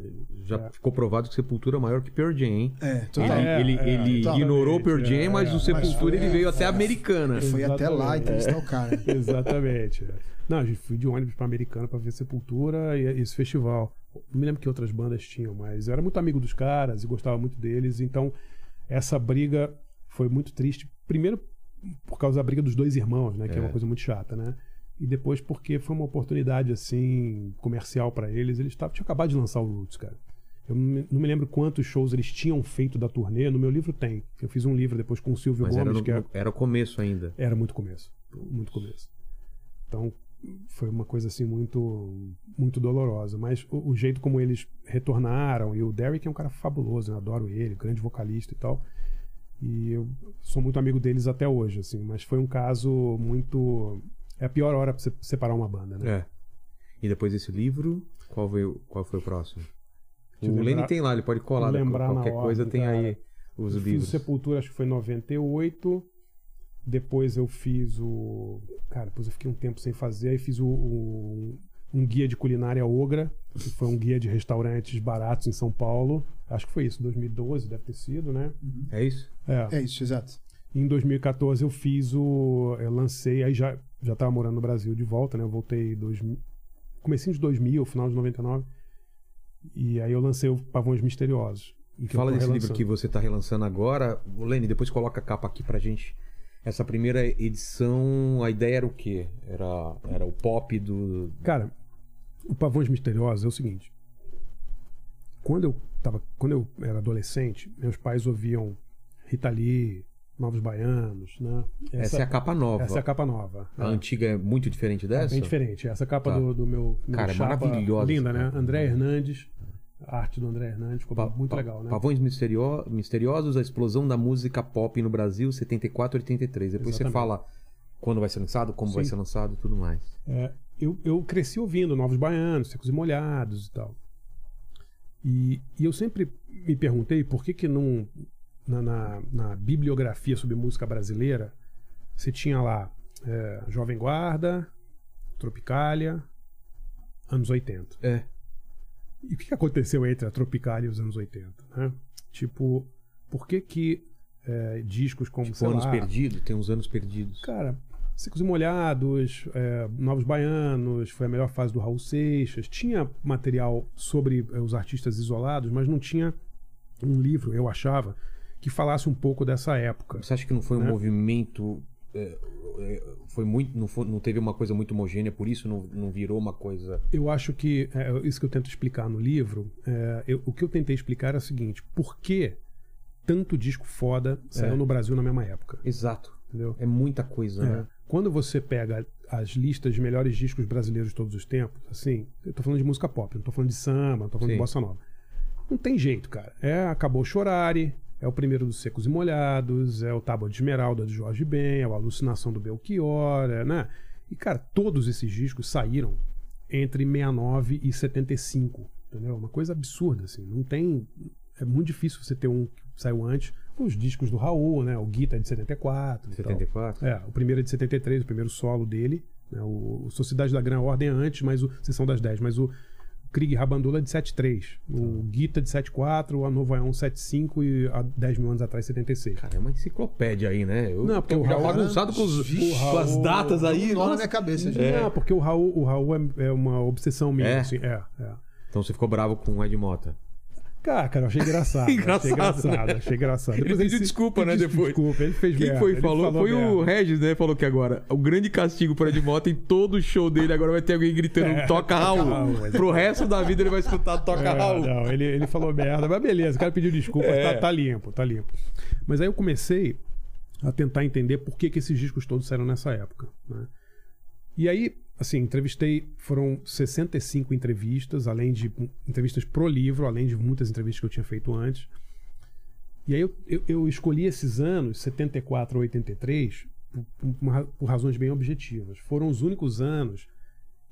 já 0.44 0.56
É. 0.56 0.70
ficou 0.70 0.92
provado 0.92 1.28
que 1.28 1.34
Sepultura 1.34 1.76
é 1.76 1.80
maior 1.80 2.02
que 2.02 2.10
Pearl 2.10 2.32
Jam, 2.36 2.46
hein? 2.46 2.74
É, 2.80 2.90
Ele, 2.98 3.06
total. 3.06 3.36
É, 3.38 3.60
ele, 3.60 3.78
é, 3.78 3.88
ele 3.94 4.18
ignorou 4.20 4.78
o 4.78 4.82
Pearl 4.82 5.02
Jam, 5.04 5.16
é, 5.16 5.28
mas 5.28 5.48
é. 5.50 5.54
o 5.54 5.58
Sepultura 5.60 6.14
Mas 6.14 6.22
ele 6.22 6.30
foi- 6.30 6.30
veio 6.30 6.48
até 6.48 6.64
é. 6.64 6.66
Americana. 6.66 7.40
Foi 7.40 7.64
até 7.64 7.88
lá 7.88 8.16
entrevistar 8.18 8.56
o 8.58 8.62
cara. 8.62 9.00
Exatamente. 9.10 10.04
é. 10.04 10.14
Não, 10.48 10.58
a 10.58 10.64
gente 10.64 10.78
fui 10.78 10.96
de 10.96 11.08
ônibus 11.08 11.34
pra 11.34 11.44
Americana 11.44 11.88
pra 11.88 11.98
ver 11.98 12.12
Sepultura 12.12 12.96
e 12.98 13.20
esse 13.20 13.34
festival. 13.34 13.96
Não 14.32 14.40
me 14.40 14.46
lembro 14.46 14.60
que 14.60 14.68
outras 14.68 14.90
bandas 14.90 15.26
tinham, 15.26 15.54
mas 15.54 15.88
eu 15.88 15.92
era 15.92 16.02
muito 16.02 16.18
amigo 16.18 16.38
dos 16.40 16.52
caras 16.52 17.02
e 17.02 17.06
gostava 17.06 17.36
muito 17.38 17.58
deles. 17.58 18.00
Então, 18.00 18.32
essa 18.88 19.18
briga 19.18 19.72
foi 20.08 20.28
muito 20.28 20.52
triste. 20.52 20.88
Primeiro, 21.06 21.38
por 22.06 22.18
causa 22.18 22.36
da 22.36 22.42
briga 22.42 22.62
dos 22.62 22.74
dois 22.74 22.96
irmãos, 22.96 23.36
né? 23.36 23.48
Que 23.48 23.54
é, 23.54 23.58
É. 23.58 23.60
uma 23.60 23.70
coisa 23.70 23.86
muito 23.86 24.00
chata, 24.00 24.34
né? 24.36 24.54
E 24.98 25.06
depois 25.06 25.40
porque 25.40 25.78
foi 25.78 25.94
uma 25.94 26.04
oportunidade, 26.04 26.72
assim, 26.72 27.52
comercial 27.58 28.10
pra 28.10 28.30
eles. 28.30 28.58
Eles 28.58 28.74
tavam, 28.74 28.94
tinham 28.94 29.04
acabado 29.04 29.28
de 29.30 29.36
lançar 29.36 29.60
o 29.60 29.64
Roots, 29.66 29.96
cara. 29.96 30.16
Eu 30.68 30.74
não 30.74 31.20
me, 31.20 31.28
lembro 31.28 31.46
quantos 31.46 31.86
shows 31.86 32.12
eles 32.12 32.32
tinham 32.32 32.60
feito 32.62 32.98
da 32.98 33.08
turnê. 33.08 33.48
No 33.50 33.58
meu 33.58 33.70
livro 33.70 33.92
tem. 33.92 34.24
Eu 34.42 34.48
fiz 34.48 34.64
um 34.64 34.74
livro 34.74 34.96
depois 34.96 35.20
com 35.20 35.32
o 35.32 35.36
Silvio 35.36 35.64
Mas 35.64 35.76
era, 35.76 35.84
Gomes, 35.84 35.98
no- 35.98 36.04
que 36.04 36.10
é 36.10 36.24
era 36.32 36.48
o 36.48 36.52
começo 36.52 37.00
ainda. 37.00 37.32
era 37.38 37.54
muito 37.54 37.72
começo. 37.72 38.10
Muito 38.34 38.72
começo. 38.72 39.08
Então, 39.86 40.12
foi 40.68 40.88
uma 40.88 41.04
coisa 41.04 41.28
assim 41.28 41.44
muito 41.44 42.34
muito 42.56 42.78
dolorosa. 42.80 43.36
Mas 43.38 43.66
o, 43.70 43.90
o 43.90 43.96
jeito 43.96 44.20
como 44.20 44.40
eles 44.40 44.66
retornaram, 44.84 45.74
e 45.74 45.82
o 45.82 45.92
Derek 45.92 46.26
é 46.26 46.30
um 46.30 46.34
cara 46.34 46.50
fabuloso, 46.50 47.12
eu 47.12 47.16
adoro 47.16 47.48
ele, 47.48 47.74
grande 47.74 48.00
vocalista 48.00 48.52
e 48.54 48.56
tal. 48.56 48.82
E 49.60 49.92
eu 49.92 50.08
sou 50.42 50.60
muito 50.62 50.78
amigo 50.78 51.00
deles 51.00 51.26
até 51.26 51.48
hoje, 51.48 51.80
assim. 51.80 52.02
Mas 52.02 52.22
foi 52.22 52.38
um 52.38 52.46
caso 52.46 52.90
muito. 53.18 54.02
É 54.38 54.44
a 54.44 54.48
pior 54.50 54.74
hora 54.74 54.92
pra 54.92 55.02
você 55.02 55.12
separar 55.22 55.54
uma 55.54 55.68
banda, 55.68 55.96
né? 55.98 56.10
É. 56.10 56.26
E 57.02 57.08
depois 57.08 57.32
desse 57.32 57.50
livro, 57.52 58.06
qual, 58.28 58.48
veio, 58.48 58.80
qual 58.88 59.04
foi 59.04 59.18
o 59.18 59.22
próximo? 59.22 59.62
O 60.42 60.46
eu 60.46 60.52
Lenny 60.52 60.64
lembrar- 60.66 60.86
tem 60.86 61.00
lá, 61.00 61.12
ele 61.14 61.22
pode 61.22 61.40
colar. 61.40 61.72
né? 61.72 61.78
lembrar 61.78 62.12
Qualquer 62.12 62.32
coisa 62.34 62.66
tem 62.66 62.86
aí 62.86 63.14
cara. 63.14 63.26
os 63.56 63.74
eu 63.74 63.80
fiz 63.80 63.86
o 63.86 63.90
livros. 63.90 64.08
Sepultura, 64.10 64.58
acho 64.58 64.68
que 64.70 64.74
foi 64.76 64.84
em 64.84 64.90
98. 64.90 66.04
Depois 66.86 67.36
eu 67.36 67.46
fiz 67.48 67.98
o. 67.98 68.60
Cara, 68.90 69.06
depois 69.06 69.26
eu 69.26 69.32
fiquei 69.32 69.50
um 69.50 69.54
tempo 69.54 69.80
sem 69.80 69.92
fazer. 69.92 70.28
Aí 70.28 70.38
fiz 70.38 70.60
o, 70.60 70.66
o- 70.66 71.58
um 71.92 72.06
guia 72.06 72.28
de 72.28 72.36
culinária 72.36 72.84
Ogra, 72.86 73.32
que 73.54 73.70
foi 73.70 73.88
um 73.88 73.96
guia 73.98 74.20
de 74.20 74.28
restaurantes 74.28 74.98
baratos 75.00 75.46
em 75.48 75.52
São 75.52 75.70
Paulo. 75.72 76.24
Acho 76.48 76.66
que 76.66 76.72
foi 76.72 76.86
isso, 76.86 77.02
2012 77.02 77.68
deve 77.68 77.82
ter 77.82 77.94
sido, 77.94 78.32
né? 78.32 78.52
É 78.92 79.02
isso? 79.02 79.32
É. 79.48 79.76
É 79.78 79.82
isso, 79.82 80.02
exato. 80.02 80.38
Em 80.74 80.86
2014 80.86 81.64
eu 81.64 81.70
fiz 81.70 82.14
o. 82.14 82.76
Eu 82.78 82.90
lancei, 82.92 83.42
aí 83.42 83.52
já, 83.54 83.76
já 84.02 84.14
tava 84.14 84.30
morando 84.30 84.54
no 84.56 84.60
Brasil 84.60 84.94
de 84.94 85.02
volta, 85.04 85.36
né? 85.36 85.42
Eu 85.42 85.48
voltei 85.48 85.92
em 85.94 85.96
2000, 85.96 86.38
comecinho 87.02 87.34
de 87.34 87.40
2000, 87.40 87.84
final 87.84 88.08
de 88.08 88.14
99. 88.14 88.64
E 89.74 90.00
aí 90.00 90.12
eu 90.12 90.20
lancei 90.20 90.48
o 90.48 90.56
Pavões 90.56 91.00
Misteriosos. 91.00 91.74
E 91.98 92.06
fala 92.08 92.30
desse 92.30 92.46
livro 92.52 92.68
que 92.76 92.84
você 92.84 93.08
tá 93.08 93.18
relançando 93.18 93.64
agora. 93.64 94.20
O 94.38 94.44
Lenny, 94.44 94.66
depois 94.68 94.90
coloca 94.90 95.18
a 95.20 95.22
capa 95.24 95.46
aqui 95.48 95.62
pra 95.62 95.78
gente. 95.78 96.14
Essa 96.66 96.84
primeira 96.84 97.24
edição, 97.24 98.42
a 98.42 98.50
ideia 98.50 98.78
era 98.78 98.86
o 98.86 98.90
quê? 98.90 99.28
Era, 99.46 99.96
era 100.08 100.26
o 100.26 100.32
pop 100.32 100.76
do. 100.80 101.32
Cara, 101.44 101.70
o 102.44 102.56
Pavões 102.56 102.88
Misteriosos 102.88 103.44
é 103.44 103.48
o 103.48 103.52
seguinte. 103.52 103.92
Quando 105.44 105.64
eu, 105.68 105.76
tava, 106.02 106.20
quando 106.36 106.52
eu 106.52 106.68
era 106.82 106.98
adolescente, 106.98 107.72
meus 107.78 107.96
pais 107.96 108.26
ouviam 108.26 108.76
Rita 109.26 109.48
Lee, 109.48 110.04
Novos 110.36 110.58
Baianos, 110.60 111.38
né? 111.40 111.64
Essa, 111.92 112.18
é 112.18 112.22
a 112.22 112.26
capa 112.26 112.52
nova. 112.52 112.82
essa 112.82 112.98
é 112.98 113.00
a 113.00 113.02
capa 113.04 113.24
nova. 113.24 113.70
A 113.78 113.84
É. 113.84 113.86
antiga 113.86 114.26
é 114.26 114.36
muito 114.36 114.68
diferente 114.68 115.06
É 115.06 115.08
dessa? 115.08 115.34
bem 115.34 115.40
diferente. 115.42 115.86
Essa 115.86 116.04
capa 116.04 116.32
Tá. 116.32 116.38
do, 116.38 116.52
do 116.52 116.66
meu, 116.66 116.98
meu 117.06 117.16
Cara, 117.16 117.30
é 117.30 117.34
chapa, 117.34 117.64
maravilhosa 117.64 118.12
Linda, 118.12 118.30
essa 118.30 118.38
né? 118.50 118.50
André 118.58 118.84
Hernandes. 118.86 119.48
A 120.06 120.18
arte 120.18 120.38
do 120.40 120.46
André 120.46 120.66
Hernandes 120.68 121.02
ficou 121.02 121.16
Pa- 121.16 121.28
muito 121.28 121.50
pa- 121.50 121.56
legal, 121.56 121.82
né? 121.82 121.88
Pavões 121.90 122.18
misterio- 122.18 122.84
Misteriosos, 122.88 123.56
a 123.56 123.60
explosão 123.62 124.06
da 124.06 124.16
música 124.16 124.62
pop 124.62 125.00
no 125.00 125.08
Brasil, 125.08 125.50
74 125.50 126.18
83. 126.20 126.72
Depois 126.72 126.94
você 126.96 127.02
Exatamente. 127.02 127.12
fala 127.14 127.44
quando 128.00 128.20
vai 128.20 128.28
ser 128.28 128.40
lançado, 128.40 128.72
como 128.74 128.92
vai 128.92 129.04
Sim. 129.04 129.10
ser 129.10 129.16
lançado 129.16 129.54
e 129.54 129.56
tudo 129.56 129.74
mais. 129.74 130.00
É, 130.26 130.52
eu, 130.78 130.98
eu 131.02 131.22
cresci 131.24 131.58
ouvindo 131.58 131.96
Novos 131.96 132.16
Baianos, 132.18 132.68
Secos 132.70 132.88
e 132.88 132.92
Molhados 132.92 133.68
e 133.68 133.72
tal. 133.72 133.96
E, 135.24 135.62
e 135.80 135.84
eu 135.84 135.92
sempre 135.92 136.30
me 136.48 136.76
perguntei 136.76 137.24
por 137.24 137.42
que 137.42 137.54
que 137.54 137.66
não, 137.66 138.06
na, 138.66 138.82
na, 138.82 139.22
na 139.32 139.56
bibliografia 139.56 140.36
sobre 140.36 140.54
música 140.54 140.86
brasileira, 140.86 141.52
você 142.14 142.30
tinha 142.30 142.60
lá 142.60 142.90
é, 143.26 143.64
Jovem 143.68 143.96
Guarda, 143.98 144.68
Tropicália, 145.38 146.22
anos 147.30 147.50
80. 147.50 147.96
É. 148.02 148.22
E 149.28 149.34
o 149.34 149.36
que 149.36 149.52
aconteceu 149.52 150.06
entre 150.06 150.26
a 150.26 150.30
Tropicália 150.30 150.86
e 150.86 150.90
os 150.90 151.00
anos 151.00 151.16
80? 151.16 151.52
Né? 151.76 151.92
Tipo, 152.30 152.86
por 153.30 153.46
que 153.46 153.60
que 153.60 154.06
é, 154.46 154.82
discos 154.84 155.28
como, 155.28 155.46
Tipo, 155.46 155.56
sei 155.58 155.68
anos 155.68 155.84
lá, 155.84 155.90
perdidos, 155.90 156.40
tem 156.42 156.54
uns 156.54 156.70
anos 156.70 156.86
perdidos. 156.86 157.40
Cara, 157.40 157.76
Secos 158.14 158.40
e 158.40 158.44
Molhados, 158.44 159.46
é, 159.54 159.88
Novos 159.98 160.24
Baianos, 160.24 161.10
foi 161.10 161.26
a 161.26 161.28
melhor 161.28 161.48
fase 161.50 161.72
do 161.72 161.80
Raul 161.80 161.98
Seixas. 161.98 162.66
Tinha 162.68 163.10
material 163.22 163.86
sobre 163.94 164.46
é, 164.52 164.60
os 164.60 164.74
artistas 164.74 165.18
isolados, 165.18 165.70
mas 165.70 165.86
não 165.88 165.98
tinha 165.98 166.32
um 167.02 167.20
livro, 167.20 167.52
eu 167.52 167.68
achava, 167.68 168.16
que 168.60 168.70
falasse 168.70 169.08
um 169.08 169.14
pouco 169.14 169.44
dessa 169.44 169.76
época. 169.76 170.22
Você 170.22 170.32
acha 170.32 170.46
que 170.46 170.54
não 170.54 170.62
foi 170.62 170.78
um 170.78 170.84
Né? 170.84 170.90
movimento. 170.90 171.82
é, 172.14 172.38
é, 172.78 173.02
foi 173.36 173.44
muito. 173.44 173.78
Não, 173.78 173.86
foi- 173.86 174.06
não 174.06 174.18
teve 174.18 174.38
uma 174.38 174.54
coisa 174.54 174.72
muito 174.72 174.92
homogênea, 174.92 175.30
por 175.30 175.46
isso 175.46 175.68
não, 175.68 175.82
não 175.92 176.10
virou 176.10 176.38
uma 176.38 176.54
coisa. 176.54 177.00
Eu 177.12 177.28
acho 177.28 177.52
que, 177.52 177.90
é, 177.94 178.26
isso 178.26 178.40
que 178.40 178.46
eu 178.46 178.50
tento 178.50 178.66
explicar 178.68 179.08
no 179.10 179.20
livro, 179.20 179.70
é, 179.86 180.24
eu- 180.26 180.42
o 180.46 180.52
que 180.54 180.64
eu 180.64 180.68
tentei 180.68 180.94
explicar 180.94 181.34
é 181.34 181.38
o 181.38 181.40
seguinte: 181.40 181.82
por 181.94 182.18
que 182.18 182.54
tanto 183.26 183.58
disco 183.58 183.86
foda 183.86 184.40
saiu 184.50 184.72
É. 184.72 184.76
no 184.76 184.86
Brasil 184.86 185.14
na 185.14 185.22
mesma 185.22 185.44
época? 185.44 185.78
Exato. 185.84 186.34
Entendeu? 186.48 186.74
É 186.78 186.86
muita 186.86 187.22
coisa, 187.22 187.62
É. 187.62 187.68
né? 187.68 187.86
Quando 188.08 188.30
você 188.30 188.58
pega 188.60 189.06
as 189.28 189.50
listas 189.50 189.92
de 189.94 190.00
melhores 190.00 190.36
discos 190.36 190.64
brasileiros 190.64 191.10
de 191.10 191.14
todos 191.14 191.34
os 191.34 191.44
tempos, 191.44 191.82
assim, 191.90 192.26
eu 192.44 192.52
tô 192.54 192.62
falando 192.62 192.78
de 192.78 192.84
música 192.84 193.06
pop, 193.08 193.34
não 193.34 193.42
tô 193.42 193.52
falando 193.52 193.68
de 193.68 193.74
samba, 193.76 194.24
não 194.24 194.28
tô 194.30 194.38
falando 194.38 194.50
Sim. 194.52 194.54
de 194.56 194.60
bossa 194.60 194.80
nova. 194.80 194.98
Não 195.68 195.76
tem 195.76 195.98
jeito, 195.98 196.28
cara. 196.30 196.54
É 196.62 196.84
Acabou 196.86 197.24
Chorare, 197.24 197.92
é 198.20 198.26
o 198.26 198.32
primeiro 198.32 198.66
dos 198.66 198.80
Secos 198.80 199.06
e 199.06 199.08
Molhados, 199.08 200.02
é 200.02 200.12
o 200.12 200.20
Tábua 200.20 200.48
de 200.48 200.56
Esmeralda 200.56 201.06
de 201.06 201.12
Jorge 201.12 201.44
Ben, 201.44 201.80
é 201.80 201.86
o 201.86 201.92
Alucinação 201.92 202.52
do 202.52 202.60
Belchior, 202.60 203.50
é, 203.50 203.64
né? 203.64 203.88
E, 204.30 204.34
cara, 204.34 204.58
todos 204.58 205.06
esses 205.06 205.30
discos 205.30 205.68
saíram 205.68 206.16
entre 206.68 207.04
69 207.04 207.80
e 207.82 207.92
75, 207.92 208.90
entendeu? 209.08 209.36
Uma 209.36 209.48
coisa 209.48 209.72
absurda, 209.72 210.24
assim. 210.24 210.44
Não 210.44 210.62
tem... 210.62 211.06
é 211.60 211.64
muito 211.64 211.86
difícil 211.86 212.22
você 212.22 212.34
ter 212.34 212.48
um 212.48 212.66
que 212.66 212.82
saiu 213.02 213.24
antes. 213.24 213.52
Os 213.78 213.96
discos 213.96 214.30
do 214.30 214.36
Raul, 214.36 214.82
né? 214.82 214.96
O 214.96 215.06
Guita 215.06 215.36
é 215.36 215.38
de 215.38 215.46
74. 215.46 216.32
e 216.32 216.36
tal. 216.36 216.44
74? 216.44 217.06
É, 217.06 217.22
o 217.26 217.30
primeiro 217.30 217.60
é 217.60 217.62
de 217.62 217.70
73, 217.70 218.22
o 218.22 218.26
primeiro 218.26 218.48
solo 218.48 218.86
dele. 218.86 219.22
Né? 219.50 219.60
O, 219.62 220.06
o 220.06 220.10
Sociedade 220.10 220.52
da 220.52 220.60
Gran 220.60 220.80
Ordem 220.80 221.08
é 221.08 221.12
antes, 221.12 221.42
mas 221.42 221.62
o 221.62 221.70
Sessão 221.82 222.06
das 222.06 222.20
10. 222.20 222.40
Mas 222.40 222.58
o 222.58 222.70
Krieg 223.32 223.54
Rabandula 223.54 224.00
de 224.00 224.08
73. 224.10 224.78
O 224.88 225.22
Guita 225.24 225.60
é 225.60 225.62
de 225.62 225.68
74, 225.68 226.44
a 226.44 226.50
Novo 226.50 226.74
Aeon 226.74 226.92
75 226.92 227.62
e 227.64 227.88
há 227.88 228.02
10 228.16 228.38
mil 228.38 228.48
anos 228.50 228.62
atrás 228.62 228.86
76. 228.86 229.38
Cara, 229.38 229.56
é 229.56 229.58
uma 229.58 229.70
enciclopédia 229.70 230.48
aí, 230.48 230.64
né? 230.64 230.92
Eu 230.92 231.04
Não, 231.04 231.20
porque 231.20 231.34
o 231.34 231.42
Raul- 231.42 231.62
bagunçado 231.62 232.12
com, 232.12 232.22
os- 232.22 232.46
Vixe, 232.46 232.70
com 232.80 232.98
as 232.98 233.10
Raul- 233.10 233.22
datas 233.22 233.64
aí. 233.64 233.92
Nó 233.92 234.08
na 234.08 234.16
minha 234.16 234.28
cabeça, 234.28 234.70
gente. 234.72 234.82
É. 234.82 235.00
Não, 235.02 235.10
porque 235.10 235.32
o 235.32 235.38
Raul, 235.38 235.76
o 235.78 235.84
Raul 235.84 236.14
é, 236.16 236.20
é 236.46 236.52
uma 236.52 236.80
obsessão 236.80 237.32
minha. 237.32 237.48
É? 237.48 237.58
Assim, 237.60 237.76
é, 237.76 238.00
é. 238.20 238.30
Então 238.70 238.82
você 238.82 238.92
ficou 238.92 239.08
bravo 239.08 239.36
com 239.36 239.52
o 239.58 239.64
Ed 239.64 239.76
Mota. 239.76 240.14
Cara, 240.86 241.08
cara, 241.08 241.24
eu 241.24 241.26
achei 241.28 241.42
engraçado. 241.42 241.90
Engraçado, 241.90 242.16
achei 242.20 242.32
engraçado, 242.32 242.86
né? 242.86 242.92
achei 242.94 243.14
engraçado. 243.16 243.54
Ele 243.56 243.62
Depois 243.64 243.78
pediu 243.80 243.98
se- 243.98 244.02
desculpa, 244.04 244.44
né, 244.44 244.56
depois. 244.56 244.86
Desculpa, 244.94 245.22
ele 245.24 245.32
fez 245.32 245.56
Quem 245.56 245.66
merda, 245.66 245.80
foi 245.80 245.90
ele 245.92 246.00
falou? 246.00 246.32
Foi 246.32 246.52
o 246.52 246.76
merda. 246.76 246.92
Regis, 246.92 247.20
né? 247.20 247.34
Falou 247.34 247.56
que 247.56 247.64
agora 247.64 248.04
o 248.08 248.16
grande 248.16 248.48
castigo 248.48 248.94
para 248.94 249.08
Ed 249.10 249.20
Mota 249.20 249.50
em 249.50 249.54
todo 249.54 250.00
show 250.00 250.30
dele 250.30 250.52
agora 250.52 250.70
vai 250.72 250.80
ter 250.82 250.94
alguém 250.94 251.12
gritando 251.12 251.48
É, 251.48 251.66
toca 251.66 251.96
Raul. 251.96 252.24
Raul, 252.24 252.58
mas- 252.60 252.72
Pro 252.72 252.90
resto 252.92 253.26
da 253.26 253.42
vida 253.42 253.62
ele 253.62 253.70
vai 253.70 253.80
escutar 253.80 254.18
toca 254.18 254.42
É, 254.48 254.52
Raul. 254.52 254.80
não, 254.86 255.12
ele, 255.12 255.24
ele 255.24 255.46
falou 255.46 255.74
merda, 255.74 256.08
mas 256.08 256.22
beleza, 256.22 256.56
o 256.56 256.60
cara 256.60 256.70
pediu 256.70 256.90
desculpa, 256.92 257.26
É. 257.26 257.52
tá, 257.54 257.60
tá 257.62 257.70
limpo, 257.72 258.12
tá 258.12 258.24
limpo. 258.24 258.52
Mas 259.06 259.20
aí 259.20 259.26
eu 259.26 259.32
comecei 259.32 259.98
a 260.62 260.70
tentar 260.70 261.04
entender 261.04 261.38
por 261.38 261.56
que, 261.56 261.68
que 261.68 261.80
esses 261.80 261.98
discos 261.98 262.24
todos 262.26 262.46
saíram 262.46 262.64
nessa 262.64 262.92
época. 262.92 263.26
né? 263.48 263.66
E 264.56 264.68
aí, 264.68 264.94
assim, 265.18 265.38
entrevistei, 265.38 266.08
foram 266.18 266.60
65 266.64 267.54
entrevistas, 267.54 268.26
além 268.28 268.52
de 268.52 268.70
entrevistas 269.08 269.44
pro 269.44 269.66
livro, 269.66 270.06
além 270.06 270.26
de 270.26 270.36
muitas 270.36 270.70
entrevistas 270.70 271.00
que 271.00 271.06
eu 271.06 271.10
tinha 271.10 271.24
feito 271.24 271.54
antes. 271.54 271.88
E 273.06 273.14
aí 273.14 273.20
eu, 273.20 273.34
eu, 273.46 273.62
eu 273.68 273.88
escolhi 273.88 274.24
esses 274.24 274.60
anos, 274.60 274.98
74 275.00 275.78
a 275.78 275.80
83, 275.80 276.66
por, 277.18 277.34
por 277.78 277.86
razões 277.86 278.16
bem 278.16 278.30
objetivas. 278.30 278.98
Foram 278.98 279.28
os 279.28 279.42
únicos 279.42 279.80
anos 279.80 280.26